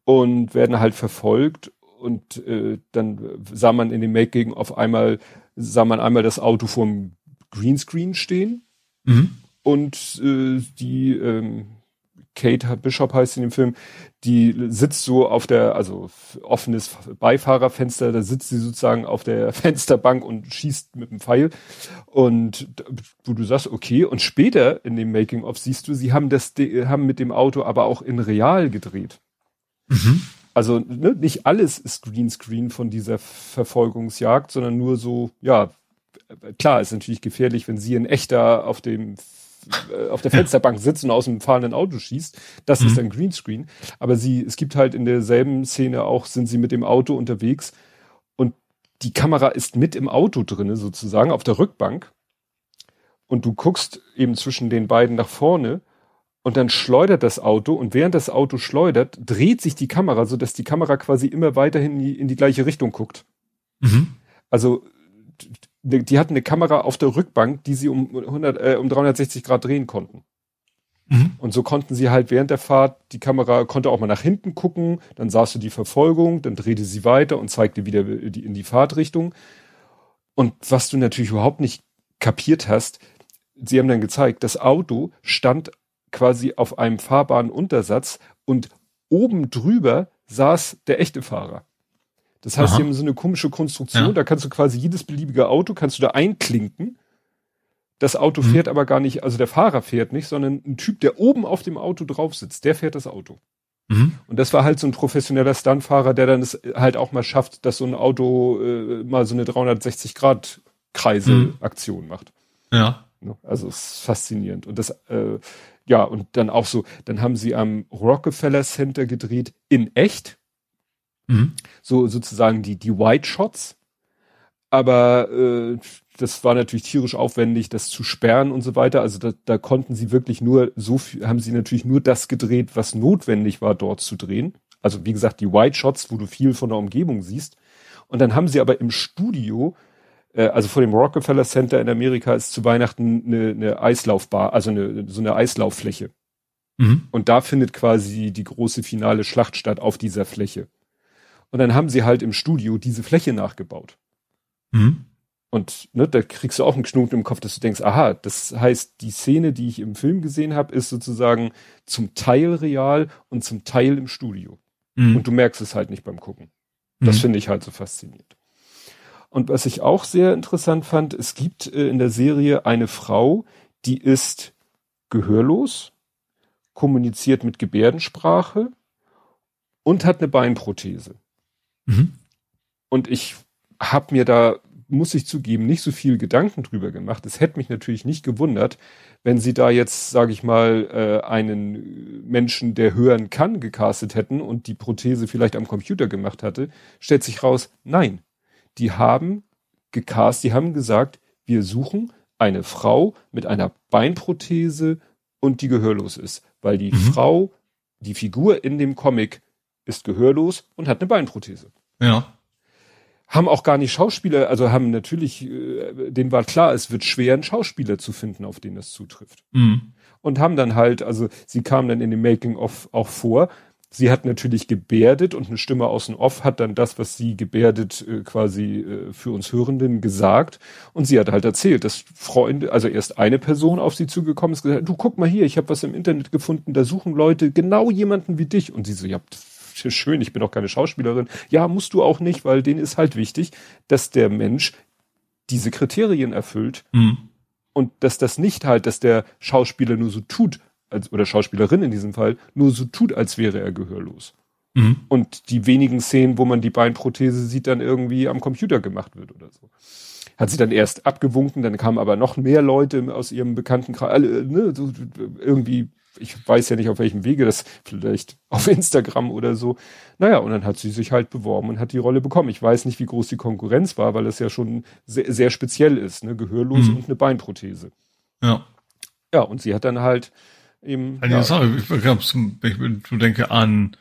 und 0.04 0.54
werden 0.54 0.80
halt 0.80 0.94
verfolgt 0.94 1.72
und 2.00 2.44
äh, 2.46 2.78
dann 2.90 3.44
sah 3.52 3.72
man 3.72 3.92
in 3.92 4.00
dem 4.00 4.12
Making 4.12 4.52
auf 4.52 4.76
einmal, 4.76 5.20
sah 5.54 5.84
man 5.84 6.00
einmal 6.00 6.24
das 6.24 6.40
Auto 6.40 6.66
vorm 6.66 7.12
Greenscreen 7.50 8.14
stehen 8.14 8.66
mhm. 9.04 9.30
und 9.62 10.20
äh, 10.22 10.60
die 10.78 11.12
ähm, 11.12 11.66
Kate 12.38 12.76
Bishop 12.76 13.12
heißt 13.12 13.36
in 13.36 13.42
dem 13.42 13.50
Film, 13.50 13.74
die 14.24 14.54
sitzt 14.68 15.02
so 15.02 15.28
auf 15.28 15.46
der, 15.46 15.74
also 15.74 16.08
offenes 16.42 16.90
Beifahrerfenster, 17.18 18.12
da 18.12 18.22
sitzt 18.22 18.48
sie 18.48 18.58
sozusagen 18.58 19.04
auf 19.04 19.24
der 19.24 19.52
Fensterbank 19.52 20.24
und 20.24 20.52
schießt 20.52 20.96
mit 20.96 21.10
dem 21.10 21.20
Pfeil. 21.20 21.50
Und 22.06 22.68
wo 23.24 23.32
du 23.32 23.42
sagst, 23.44 23.66
okay, 23.66 24.04
und 24.04 24.22
später 24.22 24.84
in 24.84 24.96
dem 24.96 25.12
Making-of 25.12 25.58
siehst 25.58 25.88
du, 25.88 25.94
sie 25.94 26.12
haben 26.12 26.28
das, 26.28 26.54
haben 26.56 27.06
mit 27.06 27.18
dem 27.18 27.32
Auto 27.32 27.64
aber 27.64 27.84
auch 27.84 28.02
in 28.02 28.20
real 28.20 28.70
gedreht. 28.70 29.20
Mhm. 29.88 30.22
Also 30.54 30.78
ne, 30.78 31.14
nicht 31.14 31.46
alles 31.46 31.78
ist 31.78 32.02
Greenscreen 32.02 32.70
von 32.70 32.90
dieser 32.90 33.18
Verfolgungsjagd, 33.18 34.50
sondern 34.50 34.76
nur 34.76 34.96
so, 34.96 35.30
ja, 35.40 35.70
klar, 36.58 36.80
ist 36.80 36.92
natürlich 36.92 37.20
gefährlich, 37.20 37.68
wenn 37.68 37.78
sie 37.78 37.94
in 37.94 38.06
echter 38.06 38.66
auf 38.66 38.80
dem 38.80 39.16
auf 40.10 40.22
der 40.22 40.30
Fensterbank 40.30 40.78
sitzt 40.78 41.04
und 41.04 41.10
aus 41.10 41.26
dem 41.26 41.40
fahrenden 41.40 41.74
Auto 41.74 41.98
schießt. 41.98 42.38
Das 42.66 42.80
mhm. 42.80 42.86
ist 42.86 42.98
dann 42.98 43.10
Greenscreen. 43.10 43.66
Aber 43.98 44.16
sie, 44.16 44.42
es 44.44 44.56
gibt 44.56 44.76
halt 44.76 44.94
in 44.94 45.04
derselben 45.04 45.64
Szene 45.64 46.04
auch, 46.04 46.26
sind 46.26 46.46
sie 46.46 46.58
mit 46.58 46.72
dem 46.72 46.84
Auto 46.84 47.14
unterwegs 47.16 47.72
und 48.36 48.54
die 49.02 49.12
Kamera 49.12 49.48
ist 49.48 49.76
mit 49.76 49.94
im 49.94 50.08
Auto 50.08 50.42
drinne 50.42 50.76
sozusagen 50.76 51.30
auf 51.30 51.44
der 51.44 51.58
Rückbank. 51.58 52.12
Und 53.26 53.44
du 53.44 53.52
guckst 53.52 54.00
eben 54.16 54.34
zwischen 54.34 54.70
den 54.70 54.86
beiden 54.86 55.16
nach 55.16 55.28
vorne 55.28 55.82
und 56.42 56.56
dann 56.56 56.70
schleudert 56.70 57.22
das 57.22 57.38
Auto 57.38 57.74
und 57.74 57.92
während 57.92 58.14
das 58.14 58.30
Auto 58.30 58.56
schleudert, 58.56 59.18
dreht 59.20 59.60
sich 59.60 59.74
die 59.74 59.88
Kamera, 59.88 60.24
so 60.24 60.38
dass 60.38 60.54
die 60.54 60.64
Kamera 60.64 60.96
quasi 60.96 61.26
immer 61.26 61.56
weiterhin 61.56 61.92
in 61.92 61.98
die, 61.98 62.18
in 62.18 62.28
die 62.28 62.36
gleiche 62.36 62.64
Richtung 62.64 62.90
guckt. 62.90 63.26
Mhm. 63.80 64.14
Also 64.50 64.82
die 65.88 66.18
hatten 66.18 66.32
eine 66.32 66.42
Kamera 66.42 66.80
auf 66.80 66.98
der 66.98 67.14
Rückbank, 67.16 67.64
die 67.64 67.74
sie 67.74 67.88
um 67.88 68.14
100, 68.16 68.60
äh, 68.60 68.76
um 68.76 68.88
360 68.88 69.42
Grad 69.42 69.64
drehen 69.64 69.86
konnten. 69.86 70.24
Mhm. 71.08 71.32
Und 71.38 71.52
so 71.52 71.62
konnten 71.62 71.94
sie 71.94 72.10
halt 72.10 72.30
während 72.30 72.50
der 72.50 72.58
Fahrt, 72.58 73.00
die 73.12 73.20
Kamera 73.20 73.64
konnte 73.64 73.90
auch 73.90 73.98
mal 73.98 74.06
nach 74.06 74.20
hinten 74.20 74.54
gucken, 74.54 75.00
dann 75.16 75.30
sahst 75.30 75.54
du 75.54 75.58
die 75.58 75.70
Verfolgung, 75.70 76.42
dann 76.42 76.54
drehte 76.54 76.84
sie 76.84 77.04
weiter 77.04 77.38
und 77.38 77.48
zeigte 77.48 77.86
wieder 77.86 78.04
die, 78.04 78.44
in 78.44 78.54
die 78.54 78.64
Fahrtrichtung. 78.64 79.34
Und 80.34 80.54
was 80.68 80.88
du 80.88 80.98
natürlich 80.98 81.30
überhaupt 81.30 81.60
nicht 81.60 81.82
kapiert 82.20 82.68
hast, 82.68 83.00
sie 83.54 83.78
haben 83.78 83.88
dann 83.88 84.00
gezeigt, 84.00 84.44
das 84.44 84.58
Auto 84.58 85.10
stand 85.22 85.70
quasi 86.12 86.54
auf 86.56 86.78
einem 86.78 86.98
Fahrbahnuntersatz 86.98 88.18
und 88.44 88.68
oben 89.08 89.50
drüber 89.50 90.10
saß 90.26 90.78
der 90.86 91.00
echte 91.00 91.22
Fahrer. 91.22 91.64
Das 92.40 92.56
heißt, 92.56 92.72
Aha. 92.72 92.76
sie 92.76 92.82
haben 92.84 92.92
so 92.92 93.02
eine 93.02 93.14
komische 93.14 93.50
Konstruktion, 93.50 94.06
ja. 94.06 94.12
da 94.12 94.24
kannst 94.24 94.44
du 94.44 94.48
quasi 94.48 94.78
jedes 94.78 95.04
beliebige 95.04 95.48
Auto, 95.48 95.74
kannst 95.74 95.98
du 95.98 96.02
da 96.02 96.08
einklinken. 96.08 96.98
Das 97.98 98.14
Auto 98.14 98.42
mhm. 98.42 98.52
fährt 98.52 98.68
aber 98.68 98.86
gar 98.86 99.00
nicht, 99.00 99.24
also 99.24 99.38
der 99.38 99.48
Fahrer 99.48 99.82
fährt 99.82 100.12
nicht, 100.12 100.28
sondern 100.28 100.62
ein 100.64 100.76
Typ, 100.76 101.00
der 101.00 101.18
oben 101.18 101.44
auf 101.44 101.62
dem 101.62 101.76
Auto 101.76 102.04
drauf 102.04 102.34
sitzt, 102.36 102.64
der 102.64 102.76
fährt 102.76 102.94
das 102.94 103.08
Auto. 103.08 103.40
Mhm. 103.88 104.12
Und 104.28 104.38
das 104.38 104.52
war 104.52 104.62
halt 104.62 104.78
so 104.78 104.86
ein 104.86 104.92
professioneller 104.92 105.54
Stuntfahrer, 105.54 106.14
der 106.14 106.26
dann 106.26 106.42
es 106.42 106.60
halt 106.74 106.96
auch 106.96 107.10
mal 107.10 107.24
schafft, 107.24 107.64
dass 107.66 107.78
so 107.78 107.86
ein 107.86 107.94
Auto 107.94 108.62
äh, 108.62 109.02
mal 109.02 109.26
so 109.26 109.34
eine 109.34 109.44
360 109.44 110.14
Grad 110.14 110.60
Kreise 110.92 111.32
mhm. 111.32 111.54
Aktion 111.60 112.08
macht. 112.08 112.32
Ja. 112.72 113.04
Ne? 113.20 113.36
Also 113.42 113.68
es 113.68 113.94
ist 113.94 114.04
faszinierend. 114.04 114.66
Und 114.66 114.78
das, 114.78 114.90
äh, 115.08 115.38
ja, 115.86 116.02
und 116.02 116.26
dann 116.32 116.50
auch 116.50 116.66
so, 116.66 116.84
dann 117.06 117.20
haben 117.20 117.36
sie 117.36 117.54
am 117.54 117.86
Rockefeller 117.90 118.62
Center 118.62 119.06
gedreht 119.06 119.54
in 119.68 119.94
echt. 119.96 120.37
Mhm. 121.28 121.52
So 121.82 122.06
sozusagen 122.08 122.62
die, 122.62 122.76
die 122.76 122.98
White 122.98 123.28
Shots. 123.28 123.76
Aber 124.70 125.30
äh, 125.30 125.78
das 126.18 126.44
war 126.44 126.54
natürlich 126.54 126.82
tierisch 126.82 127.14
aufwendig, 127.14 127.68
das 127.68 127.88
zu 127.88 128.02
sperren 128.02 128.50
und 128.50 128.62
so 128.62 128.76
weiter. 128.76 129.00
Also 129.00 129.18
da, 129.18 129.32
da 129.44 129.56
konnten 129.56 129.94
sie 129.94 130.10
wirklich 130.10 130.40
nur 130.40 130.72
so 130.76 130.98
viel, 130.98 131.26
haben 131.26 131.38
sie 131.38 131.52
natürlich 131.52 131.84
nur 131.84 132.00
das 132.00 132.28
gedreht, 132.28 132.70
was 132.74 132.94
notwendig 132.94 133.62
war, 133.62 133.74
dort 133.74 134.00
zu 134.00 134.16
drehen. 134.16 134.54
Also 134.82 135.06
wie 135.06 135.12
gesagt, 135.12 135.40
die 135.40 135.52
White 135.52 135.76
Shots, 135.76 136.10
wo 136.10 136.16
du 136.16 136.26
viel 136.26 136.54
von 136.54 136.68
der 136.68 136.78
Umgebung 136.78 137.22
siehst. 137.22 137.56
Und 138.08 138.20
dann 138.20 138.34
haben 138.34 138.48
sie 138.48 138.60
aber 138.60 138.80
im 138.80 138.90
Studio, 138.90 139.74
äh, 140.34 140.48
also 140.48 140.68
vor 140.68 140.82
dem 140.82 140.92
Rockefeller 140.92 141.44
Center 141.44 141.80
in 141.80 141.88
Amerika 141.88 142.34
ist 142.34 142.52
zu 142.52 142.64
Weihnachten 142.64 143.24
eine, 143.26 143.50
eine 143.50 143.82
Eislaufbar, 143.82 144.52
also 144.52 144.70
eine, 144.70 145.08
so 145.08 145.20
eine 145.20 145.34
Eislauffläche. 145.34 146.10
Mhm. 146.78 147.08
Und 147.10 147.28
da 147.28 147.40
findet 147.40 147.72
quasi 147.72 148.32
die 148.32 148.44
große 148.44 148.82
finale 148.82 149.24
Schlacht 149.24 149.56
statt 149.56 149.80
auf 149.80 149.98
dieser 149.98 150.24
Fläche. 150.24 150.68
Und 151.50 151.58
dann 151.58 151.74
haben 151.74 151.88
sie 151.88 152.04
halt 152.04 152.22
im 152.22 152.32
Studio 152.32 152.78
diese 152.78 153.02
Fläche 153.02 153.32
nachgebaut. 153.32 153.98
Mhm. 154.70 155.06
Und 155.50 155.88
ne, 155.94 156.06
da 156.06 156.20
kriegst 156.20 156.58
du 156.58 156.64
auch 156.64 156.74
einen 156.74 156.82
Knoten 156.82 157.14
im 157.14 157.24
Kopf, 157.24 157.40
dass 157.40 157.54
du 157.54 157.60
denkst, 157.60 157.80
aha, 157.80 158.12
das 158.12 158.52
heißt, 158.52 159.00
die 159.00 159.10
Szene, 159.10 159.52
die 159.54 159.68
ich 159.68 159.78
im 159.78 159.94
Film 159.94 160.20
gesehen 160.20 160.54
habe, 160.54 160.74
ist 160.74 160.90
sozusagen 160.90 161.52
zum 161.86 162.14
Teil 162.14 162.54
real 162.54 163.08
und 163.30 163.44
zum 163.44 163.64
Teil 163.64 163.96
im 163.96 164.08
Studio. 164.08 164.58
Mhm. 164.94 165.16
Und 165.16 165.26
du 165.26 165.30
merkst 165.30 165.62
es 165.62 165.74
halt 165.74 165.88
nicht 165.88 166.04
beim 166.04 166.20
Gucken. 166.20 166.50
Das 167.00 167.16
mhm. 167.16 167.20
finde 167.20 167.38
ich 167.38 167.48
halt 167.48 167.64
so 167.64 167.70
faszinierend. 167.70 168.36
Und 169.30 169.48
was 169.48 169.66
ich 169.66 169.80
auch 169.80 170.04
sehr 170.04 170.34
interessant 170.34 170.84
fand, 170.84 171.14
es 171.14 171.34
gibt 171.34 171.66
äh, 171.66 171.88
in 171.88 171.98
der 171.98 172.10
Serie 172.10 172.66
eine 172.66 172.88
Frau, 172.88 173.44
die 173.84 173.98
ist 173.98 174.52
gehörlos, 175.10 175.92
kommuniziert 176.74 177.44
mit 177.44 177.58
Gebärdensprache 177.58 178.70
und 179.82 180.04
hat 180.04 180.18
eine 180.18 180.28
Beinprothese. 180.28 181.14
Mhm. 181.88 182.12
Und 182.90 183.08
ich 183.08 183.36
habe 183.80 184.14
mir 184.14 184.24
da, 184.24 184.56
muss 184.88 185.14
ich 185.14 185.26
zugeben, 185.26 185.66
nicht 185.66 185.82
so 185.82 185.92
viel 185.92 186.18
Gedanken 186.18 186.62
drüber 186.62 186.90
gemacht. 186.90 187.26
Es 187.26 187.40
hätte 187.40 187.58
mich 187.58 187.68
natürlich 187.68 188.04
nicht 188.04 188.24
gewundert, 188.24 188.78
wenn 189.22 189.38
sie 189.38 189.54
da 189.54 189.70
jetzt, 189.70 190.10
sage 190.10 190.32
ich 190.32 190.42
mal, 190.42 190.88
äh, 190.92 191.26
einen 191.26 192.26
Menschen, 192.28 192.74
der 192.74 192.94
hören 192.94 193.30
kann, 193.30 193.60
gecastet 193.60 194.14
hätten 194.14 194.40
und 194.40 194.66
die 194.66 194.74
Prothese 194.74 195.28
vielleicht 195.28 195.56
am 195.56 195.68
Computer 195.68 196.06
gemacht 196.06 196.42
hatte. 196.42 196.68
Stellt 197.00 197.24
sich 197.24 197.42
raus, 197.42 197.70
nein. 197.84 198.20
Die 198.78 198.92
haben 198.92 199.42
gecast, 199.92 200.44
die 200.44 200.52
haben 200.52 200.72
gesagt, 200.72 201.18
wir 201.44 201.62
suchen 201.62 202.12
eine 202.38 202.62
Frau 202.62 203.14
mit 203.32 203.46
einer 203.46 203.72
Beinprothese 203.90 204.98
und 205.40 205.60
die 205.60 205.68
gehörlos 205.68 206.16
ist, 206.16 206.44
weil 206.60 206.78
die 206.78 206.92
mhm. 206.92 206.96
Frau, 206.96 207.52
die 208.00 208.14
Figur 208.14 208.64
in 208.64 208.78
dem 208.78 208.94
Comic 208.94 209.42
ist 209.84 210.04
gehörlos 210.04 210.68
und 210.76 210.88
hat 210.88 211.00
eine 211.00 211.08
Beinprothese. 211.08 211.72
Ja. 212.00 212.32
Haben 213.26 213.48
auch 213.48 213.62
gar 213.62 213.76
nicht 213.76 213.92
Schauspieler, 213.92 214.48
also 214.48 214.70
haben 214.70 214.90
natürlich, 214.90 215.44
äh, 215.44 216.10
denen 216.10 216.32
war 216.32 216.44
klar, 216.44 216.72
es 216.72 216.90
wird 216.90 217.04
schwer, 217.04 217.34
einen 217.34 217.42
Schauspieler 217.42 217.98
zu 217.98 218.12
finden, 218.12 218.44
auf 218.44 218.58
den 218.58 218.74
das 218.74 218.90
zutrifft. 218.90 219.44
Mhm. 219.52 219.92
Und 220.22 220.38
haben 220.38 220.56
dann 220.56 220.74
halt, 220.74 221.02
also 221.02 221.28
sie 221.46 221.62
kam 221.62 221.88
dann 221.88 222.00
in 222.00 222.10
dem 222.10 222.22
Making-of 222.22 222.88
auch 222.92 223.08
vor, 223.08 223.50
sie 223.90 224.10
hat 224.10 224.24
natürlich 224.24 224.68
gebärdet 224.68 225.34
und 225.34 225.48
eine 225.48 225.58
Stimme 225.58 225.86
aus 225.86 226.06
dem 226.06 226.14
Off 226.16 226.44
hat 226.44 226.60
dann 226.60 226.74
das, 226.74 226.98
was 226.98 227.16
sie 227.16 227.36
gebärdet, 227.36 228.04
äh, 228.06 228.20
quasi 228.22 228.80
äh, 228.80 229.12
für 229.12 229.30
uns 229.30 229.52
Hörenden 229.52 230.00
gesagt. 230.00 230.58
Und 230.92 231.06
sie 231.06 231.18
hat 231.18 231.30
halt 231.30 231.44
erzählt, 231.44 231.84
dass 231.84 232.04
Freunde, 232.14 232.72
also 232.72 232.88
erst 232.88 233.18
eine 233.18 233.38
Person 233.38 233.78
auf 233.78 233.94
sie 233.94 234.06
zugekommen 234.06 234.54
ist, 234.54 234.62
gesagt, 234.62 234.88
du 234.88 234.94
guck 234.94 235.18
mal 235.18 235.28
hier, 235.28 235.44
ich 235.44 235.56
habe 235.56 235.68
was 235.68 235.82
im 235.82 235.94
Internet 235.94 236.32
gefunden, 236.32 236.72
da 236.72 236.84
suchen 236.84 237.14
Leute 237.14 237.50
genau 237.50 237.90
jemanden 237.90 238.38
wie 238.38 238.46
dich. 238.46 238.72
Und 238.72 238.86
sie 238.86 238.92
so, 238.92 239.06
ja, 239.06 239.20
schön, 239.78 240.20
ich 240.20 240.32
bin 240.32 240.42
auch 240.42 240.50
keine 240.50 240.68
Schauspielerin. 240.68 241.28
Ja, 241.48 241.68
musst 241.68 241.94
du 241.94 242.02
auch 242.02 242.20
nicht, 242.20 242.44
weil 242.44 242.62
denen 242.62 242.80
ist 242.80 242.98
halt 242.98 243.16
wichtig, 243.16 243.52
dass 243.88 244.10
der 244.10 244.28
Mensch 244.28 244.72
diese 245.50 245.70
Kriterien 245.70 246.32
erfüllt. 246.32 246.84
Mhm. 246.92 247.18
Und 247.72 247.92
dass 248.00 248.18
das 248.18 248.38
nicht 248.38 248.64
halt, 248.64 248.86
dass 248.86 249.00
der 249.00 249.24
Schauspieler 249.38 249.96
nur 249.96 250.10
so 250.10 250.20
tut, 250.20 250.60
als, 250.90 251.12
oder 251.12 251.26
Schauspielerin 251.26 251.82
in 251.82 251.90
diesem 251.90 252.12
Fall, 252.12 252.36
nur 252.54 252.70
so 252.70 252.84
tut, 252.86 253.12
als 253.12 253.38
wäre 253.38 253.60
er 253.60 253.72
gehörlos. 253.72 254.34
Mhm. 254.74 254.96
Und 255.08 255.50
die 255.50 255.66
wenigen 255.66 256.00
Szenen, 256.00 256.38
wo 256.38 256.44
man 256.44 256.60
die 256.60 256.70
Beinprothese 256.70 257.46
sieht, 257.46 257.66
dann 257.66 257.80
irgendwie 257.80 258.28
am 258.28 258.40
Computer 258.40 258.80
gemacht 258.80 259.16
wird 259.16 259.34
oder 259.34 259.50
so. 259.50 259.70
Hat 260.36 260.50
sie 260.50 260.56
dann 260.56 260.70
erst 260.70 261.06
abgewunken, 261.06 261.62
dann 261.62 261.76
kamen 261.76 261.98
aber 261.98 262.16
noch 262.16 262.36
mehr 262.36 262.62
Leute 262.62 263.14
aus 263.14 263.32
ihrem 263.32 263.54
Bekanntenkreis, 263.54 264.10
alle, 264.10 264.44
ne, 264.44 264.72
so, 264.74 264.92
irgendwie, 265.40 265.88
ich 266.20 266.48
weiß 266.48 266.68
ja 266.68 266.76
nicht 266.76 266.88
auf 266.88 266.98
welchem 266.98 267.24
Wege, 267.24 267.44
das 267.44 267.64
vielleicht 267.84 268.36
auf 268.48 268.66
Instagram 268.66 269.30
oder 269.30 269.54
so. 269.54 269.76
Naja, 270.18 270.38
und 270.38 270.50
dann 270.50 270.64
hat 270.64 270.78
sie 270.78 270.90
sich 270.90 271.12
halt 271.12 271.30
beworben 271.30 271.68
und 271.68 271.78
hat 271.78 271.92
die 271.92 271.98
Rolle 271.98 272.20
bekommen. 272.20 272.48
Ich 272.48 272.62
weiß 272.62 272.84
nicht, 272.84 272.98
wie 272.98 273.06
groß 273.06 273.28
die 273.28 273.36
Konkurrenz 273.36 273.98
war, 273.98 274.14
weil 274.14 274.26
es 274.26 274.38
ja 274.38 274.50
schon 274.50 274.84
sehr, 275.06 275.32
sehr 275.32 275.50
speziell 275.50 275.96
ist, 275.96 276.24
ne, 276.24 276.36
gehörlos 276.36 276.88
mhm. 276.88 276.96
und 276.96 277.04
eine 277.06 277.16
Beinprothese. 277.16 277.90
Ja. 278.42 278.66
Ja, 279.32 279.42
und 279.42 279.60
sie 279.60 279.74
hat 279.74 279.84
dann 279.84 280.00
halt 280.00 280.32
eben. 280.82 281.20
Ja, 281.22 281.40
ich, 281.40 281.90
ich, 281.90 283.10
ich 283.12 283.18
denke 283.18 283.50
an 283.50 283.96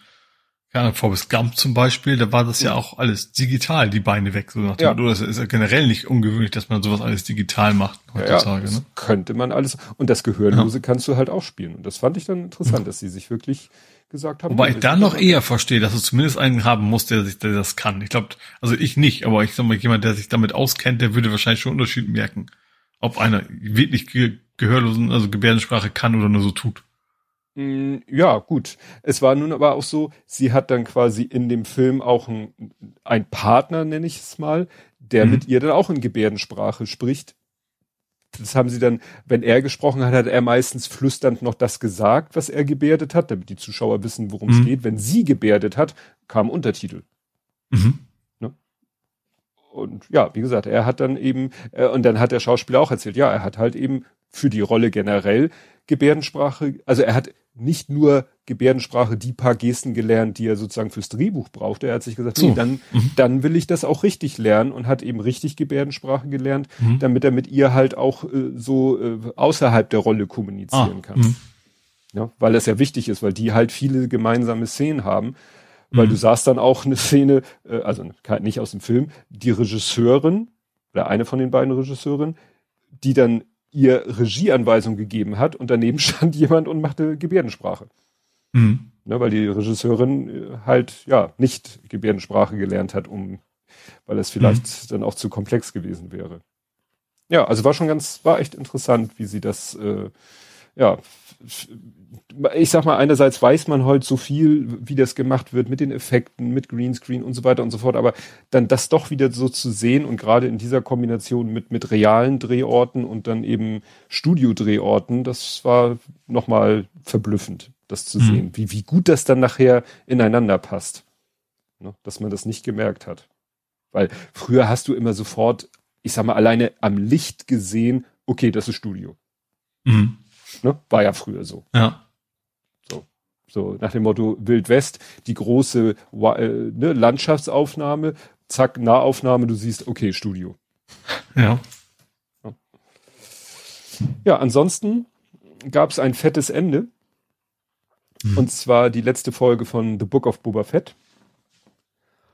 ja, 0.77 0.91
Forrest 0.91 1.29
Gump 1.29 1.55
zum 1.55 1.73
Beispiel, 1.73 2.17
da 2.17 2.31
war 2.31 2.43
das 2.43 2.61
ja 2.61 2.73
auch 2.73 2.97
alles 2.97 3.31
digital, 3.31 3.89
die 3.89 3.99
Beine 3.99 4.33
weg. 4.33 4.51
So 4.51 4.59
nach 4.59 4.75
dem, 4.75 4.85
ja. 4.85 4.93
Oder 4.93 5.09
das 5.09 5.21
ist 5.21 5.39
ja 5.39 5.45
generell 5.45 5.87
nicht 5.87 6.07
ungewöhnlich, 6.07 6.51
dass 6.51 6.69
man 6.69 6.83
sowas 6.83 7.01
alles 7.01 7.23
digital 7.23 7.73
macht 7.73 7.99
heutzutage. 8.13 8.65
Ja. 8.65 8.71
Ne? 8.71 8.85
Könnte 8.95 9.33
man 9.33 9.51
alles. 9.51 9.77
Und 9.97 10.09
das 10.09 10.23
Gehörlose 10.23 10.77
ja. 10.77 10.81
kannst 10.81 11.07
du 11.07 11.17
halt 11.17 11.29
auch 11.29 11.43
spielen. 11.43 11.75
Und 11.75 11.85
das 11.85 11.97
fand 11.97 12.17
ich 12.17 12.25
dann 12.25 12.43
interessant, 12.43 12.87
dass 12.87 12.99
sie 12.99 13.09
sich 13.09 13.29
wirklich 13.29 13.69
gesagt 14.09 14.43
haben. 14.43 14.53
Wobei 14.53 14.69
ich 14.69 14.79
da 14.79 14.95
noch 14.95 15.17
eher 15.17 15.41
verstehe, 15.41 15.79
dass 15.79 15.93
du 15.93 15.99
zumindest 15.99 16.37
einen 16.37 16.63
haben 16.63 16.85
musst, 16.85 17.11
der 17.11 17.25
sich, 17.25 17.39
der 17.39 17.53
das 17.53 17.75
kann. 17.75 18.01
Ich 18.01 18.09
glaube, 18.09 18.29
also 18.61 18.75
ich 18.75 18.97
nicht, 18.97 19.25
aber 19.25 19.43
ich 19.43 19.53
sag 19.53 19.65
mal, 19.65 19.77
jemand, 19.77 20.03
der 20.03 20.13
sich 20.13 20.29
damit 20.29 20.53
auskennt, 20.53 21.01
der 21.01 21.15
würde 21.15 21.31
wahrscheinlich 21.31 21.61
schon 21.61 21.73
Unterschied 21.73 22.07
merken, 22.07 22.47
ob 22.99 23.17
einer 23.17 23.43
wirklich 23.49 24.07
Gehörlosen, 24.57 25.11
also 25.11 25.29
Gebärdensprache 25.29 25.89
kann 25.89 26.15
oder 26.15 26.29
nur 26.29 26.41
so 26.41 26.51
tut. 26.51 26.83
Mm, 27.57 28.03
ja, 28.07 28.37
gut. 28.37 28.77
Es 29.01 29.23
war 29.23 29.33
nun 29.33 29.51
aber 29.51 29.73
auch 29.73 29.81
so, 29.81 30.11
sie 30.27 30.53
hat 30.53 30.69
dann 30.69 30.83
quasi 30.83 31.23
in 31.23 31.49
dem 31.49 31.65
Film 31.65 32.03
auch 32.03 32.27
ein, 32.27 32.53
ein 33.03 33.27
Partner, 33.27 33.83
nenne 33.83 34.05
ich 34.05 34.19
es 34.19 34.37
mal, 34.37 34.67
der 34.99 35.25
mhm. 35.25 35.31
mit 35.31 35.47
ihr 35.47 35.59
dann 35.59 35.71
auch 35.71 35.89
in 35.89 35.99
Gebärdensprache 35.99 36.85
spricht. 36.85 37.35
Das 38.37 38.53
haben 38.53 38.69
sie 38.69 38.77
dann, 38.77 39.01
wenn 39.25 39.41
er 39.41 39.63
gesprochen 39.63 40.05
hat, 40.05 40.13
hat 40.13 40.27
er 40.27 40.41
meistens 40.41 40.85
flüsternd 40.85 41.41
noch 41.41 41.55
das 41.55 41.79
gesagt, 41.79 42.35
was 42.35 42.49
er 42.49 42.63
gebärdet 42.63 43.15
hat, 43.15 43.31
damit 43.31 43.49
die 43.49 43.55
Zuschauer 43.55 44.03
wissen, 44.03 44.31
worum 44.31 44.49
es 44.49 44.57
mhm. 44.57 44.65
geht. 44.65 44.83
Wenn 44.83 44.99
sie 44.99 45.23
gebärdet 45.23 45.77
hat, 45.77 45.95
kam 46.27 46.51
Untertitel. 46.51 47.01
Mhm. 47.71 47.97
Ne? 48.39 48.53
Und 49.73 50.05
ja, 50.09 50.29
wie 50.35 50.41
gesagt, 50.41 50.67
er 50.67 50.85
hat 50.85 50.99
dann 50.99 51.17
eben, 51.17 51.49
äh, 51.71 51.87
und 51.87 52.03
dann 52.03 52.19
hat 52.19 52.31
der 52.31 52.39
Schauspieler 52.39 52.81
auch 52.81 52.91
erzählt, 52.91 53.17
ja, 53.17 53.31
er 53.31 53.41
hat 53.41 53.57
halt 53.57 53.75
eben 53.75 54.05
für 54.29 54.49
die 54.49 54.61
Rolle 54.61 54.91
generell 54.91 55.49
Gebärdensprache, 55.87 56.75
also 56.85 57.01
er 57.01 57.15
hat 57.15 57.29
nicht 57.59 57.89
nur 57.89 58.27
Gebärdensprache, 58.45 59.17
die 59.17 59.33
paar 59.33 59.55
Gesten 59.55 59.93
gelernt, 59.93 60.37
die 60.37 60.47
er 60.47 60.55
sozusagen 60.55 60.91
fürs 60.91 61.09
Drehbuch 61.09 61.49
brauchte. 61.49 61.87
Er 61.87 61.95
hat 61.95 62.03
sich 62.03 62.15
gesagt, 62.15 62.37
so. 62.37 62.49
nee, 62.49 62.53
dann, 62.53 62.79
mhm. 62.91 63.11
dann 63.15 63.43
will 63.43 63.55
ich 63.55 63.67
das 63.67 63.83
auch 63.83 64.03
richtig 64.03 64.37
lernen 64.37 64.71
und 64.71 64.85
hat 64.85 65.01
eben 65.01 65.19
richtig 65.19 65.55
Gebärdensprache 65.55 66.27
gelernt, 66.29 66.67
mhm. 66.79 66.99
damit 66.99 67.23
er 67.23 67.31
mit 67.31 67.47
ihr 67.47 67.73
halt 67.73 67.97
auch 67.97 68.23
äh, 68.25 68.51
so 68.55 69.01
äh, 69.01 69.17
außerhalb 69.35 69.89
der 69.89 69.99
Rolle 69.99 70.27
kommunizieren 70.27 70.99
ah. 70.99 71.01
kann. 71.01 71.19
Mhm. 71.19 71.35
Ja, 72.13 72.31
weil 72.39 72.53
das 72.53 72.65
ja 72.65 72.79
wichtig 72.79 73.09
ist, 73.09 73.23
weil 73.23 73.33
die 73.33 73.53
halt 73.53 73.71
viele 73.71 74.07
gemeinsame 74.07 74.67
Szenen 74.67 75.03
haben. 75.03 75.35
Weil 75.89 76.07
du 76.07 76.13
mhm. 76.13 76.17
sahst 76.17 76.47
dann 76.47 76.59
auch 76.59 76.85
eine 76.85 76.97
Szene, 76.97 77.43
äh, 77.67 77.79
also 77.79 78.03
nicht 78.41 78.59
aus 78.59 78.71
dem 78.71 78.81
Film, 78.81 79.09
die 79.29 79.51
Regisseurin, 79.51 80.49
oder 80.93 81.07
eine 81.07 81.25
von 81.25 81.39
den 81.39 81.49
beiden 81.49 81.73
Regisseuren, 81.73 82.35
die 83.03 83.13
dann 83.13 83.43
ihr 83.71 84.03
Regieanweisung 84.19 84.97
gegeben 84.97 85.37
hat 85.37 85.55
und 85.55 85.69
daneben 85.69 85.99
stand 85.99 86.35
jemand 86.35 86.67
und 86.67 86.81
machte 86.81 87.17
Gebärdensprache. 87.17 87.87
Mhm. 88.53 88.91
Ne, 89.05 89.19
weil 89.19 89.29
die 89.29 89.47
Regisseurin 89.47 90.29
äh, 90.29 90.57
halt 90.65 91.05
ja 91.05 91.33
nicht 91.37 91.79
Gebärdensprache 91.89 92.57
gelernt 92.57 92.93
hat, 92.93 93.07
um 93.07 93.39
weil 94.05 94.19
es 94.19 94.29
vielleicht 94.29 94.65
mhm. 94.65 94.87
dann 94.89 95.03
auch 95.03 95.15
zu 95.15 95.29
komplex 95.29 95.73
gewesen 95.73 96.11
wäre. 96.11 96.41
Ja, 97.29 97.45
also 97.45 97.63
war 97.63 97.73
schon 97.73 97.87
ganz, 97.87 98.21
war 98.23 98.39
echt 98.39 98.55
interessant, 98.55 99.19
wie 99.19 99.25
sie 99.25 99.41
das 99.41 99.75
äh, 99.75 100.09
ja 100.77 100.97
ich 102.55 102.69
sag 102.69 102.85
mal, 102.85 102.97
einerseits 102.97 103.41
weiß 103.41 103.67
man 103.67 103.85
heute 103.85 104.05
so 104.05 104.17
viel, 104.17 104.67
wie 104.87 104.95
das 104.95 105.15
gemacht 105.15 105.53
wird 105.53 105.69
mit 105.69 105.79
den 105.79 105.91
Effekten, 105.91 106.51
mit 106.51 106.69
Greenscreen 106.69 107.23
und 107.23 107.33
so 107.33 107.43
weiter 107.43 107.63
und 107.63 107.71
so 107.71 107.79
fort, 107.79 107.95
aber 107.95 108.13
dann 108.49 108.67
das 108.67 108.89
doch 108.89 109.09
wieder 109.09 109.31
so 109.31 109.49
zu 109.49 109.71
sehen 109.71 110.05
und 110.05 110.17
gerade 110.17 110.47
in 110.47 110.57
dieser 110.57 110.81
Kombination 110.81 111.51
mit, 111.51 111.71
mit 111.71 111.91
realen 111.91 112.39
Drehorten 112.39 113.05
und 113.05 113.27
dann 113.27 113.43
eben 113.43 113.81
Studiodrehorten, 114.07 115.23
das 115.23 115.63
war 115.65 115.97
nochmal 116.27 116.87
verblüffend, 117.03 117.71
das 117.87 118.05
zu 118.05 118.19
mhm. 118.19 118.23
sehen, 118.23 118.51
wie, 118.53 118.71
wie 118.71 118.83
gut 118.83 119.09
das 119.09 119.23
dann 119.23 119.39
nachher 119.39 119.83
ineinander 120.05 120.57
passt. 120.57 121.05
Ne? 121.79 121.93
Dass 122.03 122.19
man 122.19 122.29
das 122.29 122.45
nicht 122.45 122.63
gemerkt 122.63 123.07
hat. 123.07 123.27
Weil 123.91 124.09
früher 124.33 124.69
hast 124.69 124.87
du 124.87 124.93
immer 124.93 125.13
sofort, 125.13 125.69
ich 126.03 126.13
sag 126.13 126.25
mal, 126.25 126.33
alleine 126.33 126.73
am 126.81 126.97
Licht 126.97 127.47
gesehen, 127.47 128.05
okay, 128.25 128.51
das 128.51 128.67
ist 128.67 128.75
Studio. 128.75 129.15
Mhm. 129.85 130.17
Ne? 130.63 130.77
War 130.89 131.03
ja 131.03 131.13
früher 131.13 131.43
so. 131.45 131.65
Ja. 131.73 132.03
So, 132.89 133.05
so 133.49 133.77
nach 133.79 133.91
dem 133.91 134.03
Motto 134.03 134.37
Wild 134.39 134.69
West, 134.69 134.99
die 135.27 135.33
große 135.33 135.95
äh, 136.11 136.47
ne, 136.47 136.93
Landschaftsaufnahme, 136.93 138.13
zack, 138.47 138.77
Nahaufnahme, 138.77 139.47
du 139.47 139.55
siehst, 139.55 139.87
okay, 139.87 140.13
Studio. 140.13 140.55
Ja. 141.35 141.59
Ja, 144.25 144.37
ansonsten 144.37 145.07
gab 145.71 145.89
es 145.91 145.99
ein 145.99 146.13
fettes 146.13 146.49
Ende. 146.49 146.87
Mhm. 148.23 148.37
Und 148.37 148.51
zwar 148.51 148.89
die 148.89 149.01
letzte 149.01 149.31
Folge 149.31 149.65
von 149.65 149.99
The 149.99 150.05
Book 150.05 150.25
of 150.25 150.39
Boba 150.39 150.63
Fett. 150.63 150.95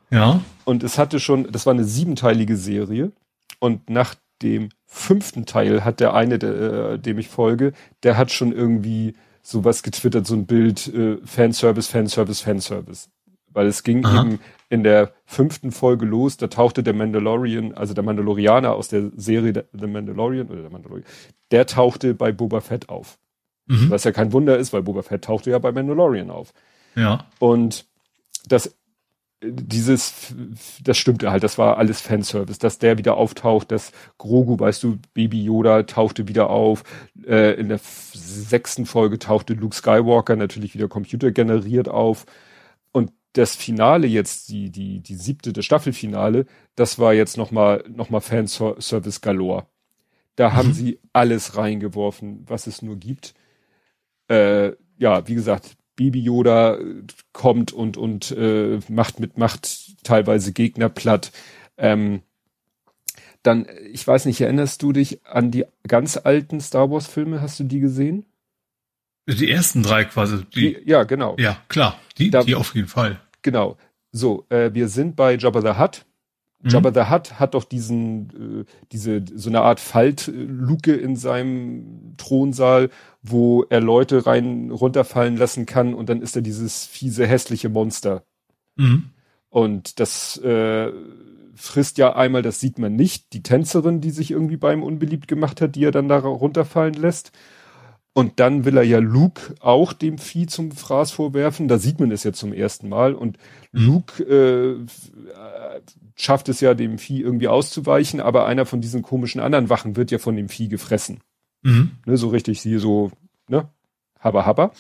Ja. 0.10 0.42
Und 0.66 0.84
es 0.84 0.98
hatte 0.98 1.19
schon, 1.19 1.52
das 1.52 1.66
war 1.66 1.74
eine 1.74 1.84
siebenteilige 1.84 2.56
Serie. 2.56 3.11
Und 3.60 3.90
nach 3.90 4.16
dem 4.43 4.69
fünften 4.85 5.45
Teil 5.45 5.83
hat 5.83 5.99
der 5.99 6.13
eine, 6.13 6.38
der, 6.38 6.53
äh, 6.53 6.99
dem 6.99 7.17
ich 7.17 7.30
folge, 7.30 7.73
der 8.03 8.17
hat 8.17 8.31
schon 8.31 8.51
irgendwie 8.51 9.15
sowas 9.41 9.83
getwittert, 9.83 10.27
so 10.27 10.35
ein 10.35 10.45
Bild, 10.45 10.93
äh, 10.93 11.17
Fanservice, 11.25 11.89
Fanservice, 11.89 12.41
Fanservice. 12.41 13.09
Weil 13.49 13.67
es 13.67 13.83
ging 13.83 14.05
Aha. 14.05 14.22
eben 14.22 14.39
in 14.69 14.83
der 14.83 15.13
fünften 15.25 15.72
Folge 15.72 16.05
los, 16.05 16.38
da 16.38 16.47
tauchte 16.47 16.81
der 16.81 16.93
Mandalorian, 16.93 17.73
also 17.73 17.93
der 17.93 18.03
Mandalorianer 18.03 18.73
aus 18.73 18.88
der 18.88 19.11
Serie 19.15 19.65
The 19.73 19.88
Mandalorian, 19.88 20.47
oder 20.47 20.61
der 20.61 20.72
Mandalorian, 20.72 21.05
der 21.51 21.67
tauchte 21.67 22.13
bei 22.13 22.31
Boba 22.31 22.61
Fett 22.61 22.89
auf. 22.89 23.19
Mhm. 23.67 23.89
Was 23.89 24.03
ja 24.03 24.11
kein 24.11 24.33
Wunder 24.33 24.57
ist, 24.57 24.73
weil 24.73 24.83
Boba 24.83 25.03
Fett 25.03 25.23
tauchte 25.23 25.51
ja 25.51 25.59
bei 25.59 25.72
Mandalorian 25.72 26.30
auf. 26.30 26.53
Ja. 26.95 27.25
Und 27.39 27.85
das 28.47 28.75
dieses, 29.43 30.33
das 30.83 30.97
stimmte 30.97 31.31
halt, 31.31 31.43
das 31.43 31.57
war 31.57 31.77
alles 31.77 32.01
Fanservice, 32.01 32.59
dass 32.59 32.80
der 32.80 32.97
wieder 32.97 33.17
auftaucht, 33.17 33.72
dass 33.72 33.91
Grogu, 34.17 34.59
weißt 34.59 34.83
du, 34.83 34.97
Baby 35.13 35.43
Yoda 35.43 35.83
tauchte 35.83 36.27
wieder 36.27 36.49
auf, 36.49 36.83
äh, 37.25 37.53
in 37.59 37.69
der 37.69 37.80
sechsten 37.83 38.85
Folge 38.85 39.19
tauchte 39.19 39.53
Luke 39.53 39.75
Skywalker 39.75 40.35
natürlich 40.35 40.73
wieder 40.73 40.88
computergeneriert 40.88 41.89
auf 41.89 42.25
und 42.91 43.11
das 43.33 43.55
Finale 43.55 44.07
jetzt, 44.07 44.49
die, 44.49 44.69
die, 44.69 44.99
die 44.99 45.15
siebte, 45.15 45.53
das 45.53 45.65
Staffelfinale, 45.65 46.45
das 46.75 46.99
war 46.99 47.13
jetzt 47.13 47.38
nochmal, 47.38 47.83
nochmal 47.88 48.22
Fanservice 48.22 49.22
galore. 49.22 49.65
Da 50.35 50.49
mhm. 50.49 50.53
haben 50.53 50.73
sie 50.73 50.99
alles 51.13 51.57
reingeworfen, 51.57 52.43
was 52.47 52.67
es 52.67 52.81
nur 52.81 52.97
gibt. 52.97 53.33
Äh, 54.30 54.73
ja, 54.97 55.27
wie 55.27 55.35
gesagt, 55.35 55.75
Baby 55.95 56.22
Yoda 56.22 56.75
äh, 56.75 57.03
kommt 57.31 57.72
und 57.72 57.97
und 57.97 58.31
äh, 58.31 58.80
macht 58.89 59.19
mit 59.19 59.38
Macht 59.38 60.03
teilweise 60.03 60.53
Gegner 60.53 60.89
platt. 60.89 61.31
Ähm, 61.77 62.22
dann, 63.43 63.67
ich 63.91 64.07
weiß 64.07 64.25
nicht, 64.25 64.39
erinnerst 64.39 64.81
du 64.81 64.93
dich 64.93 65.25
an 65.25 65.51
die 65.51 65.65
ganz 65.88 66.17
alten 66.17 66.61
Star 66.61 66.89
Wars 66.89 67.07
Filme? 67.07 67.41
Hast 67.41 67.59
du 67.59 67.65
die 67.65 67.81
gesehen? 67.81 68.25
Die 69.27 69.51
ersten 69.51 69.83
drei 69.83 70.05
quasi. 70.05 70.45
Die, 70.53 70.75
die 70.75 70.89
ja, 70.89 71.03
genau. 71.03 71.35
Ja, 71.38 71.57
klar. 71.67 71.99
Die, 72.17 72.30
da, 72.30 72.43
die 72.43 72.55
auf 72.55 72.73
jeden 72.75 72.88
Fall. 72.88 73.19
Genau. 73.41 73.77
So, 74.11 74.45
äh, 74.49 74.73
wir 74.73 74.88
sind 74.88 75.15
bei 75.15 75.35
Jabba 75.35 75.61
the 75.61 75.80
Hutt. 75.80 76.05
Mhm. 76.64 76.69
Jabba 76.69 76.92
the 76.93 77.11
Hutt 77.11 77.40
hat 77.40 77.53
doch 77.53 77.66
diesen, 77.66 78.61
äh, 78.61 78.66
diese, 78.92 79.24
so 79.35 79.50
eine 79.50 79.61
Art 79.61 79.80
Faltluke 79.80 80.93
in 80.93 81.16
seinem 81.16 82.16
Thronsaal, 82.17 82.90
wo 83.22 83.64
er 83.64 83.82
Leute 83.82 84.25
rein 84.25 84.72
runterfallen 84.72 85.38
lassen 85.38 85.66
kann 85.66 85.93
und 85.93 86.09
dann 86.09 86.22
ist 86.22 86.35
er 86.35 86.42
dieses 86.42 86.85
fiese, 86.85 87.27
hässliche 87.27 87.69
Monster. 87.69 88.24
Mhm. 88.75 89.09
Und 89.50 90.00
das 90.00 90.38
äh, 90.38 90.92
frisst 91.56 91.98
ja 91.98 92.16
einmal, 92.16 92.42
das 92.42 92.59
sieht 92.59 92.80
man 92.80 92.95
nicht, 92.95 93.33
die 93.33 93.43
Tänzerin, 93.43 94.01
die 94.01 94.11
sich 94.11 94.32
irgendwie 94.32 94.58
bei 94.58 94.74
ihm 94.74 94.83
unbeliebt 94.83 95.27
gemacht 95.27 95.61
hat, 95.61 95.75
die 95.75 95.83
er 95.83 95.92
dann 95.92 96.08
da 96.08 96.17
runterfallen 96.19 96.95
lässt. 96.95 97.32
Und 98.16 98.40
dann 98.40 98.64
will 98.64 98.77
er 98.77 98.83
ja 98.83 99.00
Luke 99.00 99.56
auch 99.59 99.92
dem 99.92 100.19
Vieh 100.19 100.45
zum 100.45 100.72
Fraß 100.72 101.11
vorwerfen. 101.11 101.67
Da 101.67 101.80
sieht 101.80 102.00
man 102.00 102.11
es 102.11 102.24
ja 102.24 102.32
zum 102.32 102.53
ersten 102.53 102.88
Mal. 102.88 103.16
Und 103.16 103.38
mhm. 103.72 103.85
Luke 103.85 104.24
äh, 104.24 104.85
schafft 106.16 106.48
es 106.48 106.61
ja, 106.61 106.75
dem 106.75 107.00
Vieh 107.00 107.22
irgendwie 107.22 107.48
auszuweichen, 107.48 108.22
aber 108.22 108.45
einer 108.45 108.67
von 108.67 108.82
diesen 108.82 109.01
komischen 109.01 109.42
anderen 109.42 109.69
Wachen 109.69 109.95
wird 109.95 110.11
ja 110.11 110.19
von 110.19 110.35
dem 110.35 110.48
Vieh 110.48 110.67
gefressen. 110.67 111.22
Mhm. 111.64 111.92
Ne, 112.06 112.17
so 112.17 112.27
richtig, 112.27 112.61
sie 112.61 112.77
so, 112.77 113.11
ne? 113.48 113.67
habba 114.19 114.45
habba. 114.45 114.72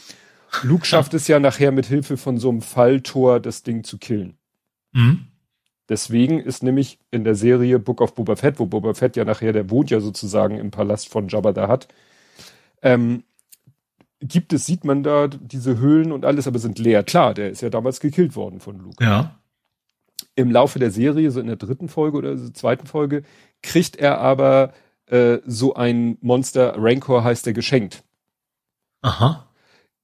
Luke 0.61 0.85
schafft 0.85 1.15
es 1.15 1.27
ja 1.27 1.39
nachher 1.39 1.71
mit 1.71 1.87
Hilfe 1.87 2.17
von 2.17 2.37
so 2.37 2.49
einem 2.49 2.61
Falltor, 2.61 3.39
das 3.39 3.63
Ding 3.63 3.83
zu 3.83 3.97
killen. 3.97 4.37
Mhm. 4.91 5.25
Deswegen 5.89 6.39
ist 6.39 6.63
nämlich 6.63 6.99
in 7.09 7.23
der 7.23 7.35
Serie 7.35 7.79
Book 7.79 7.99
of 7.99 8.13
Boba 8.13 8.35
Fett, 8.35 8.59
wo 8.59 8.67
Boba 8.67 8.93
Fett 8.93 9.15
ja 9.15 9.25
nachher, 9.25 9.51
der 9.53 9.69
wohnt 9.69 9.89
ja 9.89 9.99
sozusagen 9.99 10.57
im 10.57 10.71
Palast 10.71 11.09
von 11.09 11.27
Jabba 11.27 11.51
da 11.51 11.67
hat, 11.67 11.87
ähm, 12.83 13.23
gibt 14.19 14.53
es, 14.53 14.65
sieht 14.65 14.85
man 14.85 15.03
da 15.03 15.27
diese 15.27 15.79
Höhlen 15.79 16.11
und 16.11 16.25
alles, 16.25 16.47
aber 16.47 16.59
sind 16.59 16.79
leer. 16.79 17.03
Klar, 17.03 17.33
der 17.33 17.49
ist 17.49 17.61
ja 17.61 17.69
damals 17.69 17.99
gekillt 17.99 18.35
worden 18.35 18.59
von 18.59 18.79
Luke. 18.79 19.03
Ja. 19.03 19.39
Im 20.35 20.51
Laufe 20.51 20.79
der 20.79 20.91
Serie, 20.91 21.31
so 21.31 21.39
in 21.39 21.47
der 21.47 21.55
dritten 21.55 21.89
Folge 21.89 22.17
oder 22.17 22.37
so 22.37 22.49
zweiten 22.49 22.87
Folge, 22.87 23.23
kriegt 23.61 23.95
er 23.95 24.19
aber 24.19 24.73
äh, 25.07 25.39
so 25.45 25.75
ein 25.75 26.17
Monster, 26.21 26.75
Rancor 26.77 27.23
heißt 27.23 27.45
der, 27.45 27.53
geschenkt. 27.53 28.03
Aha. 29.01 29.47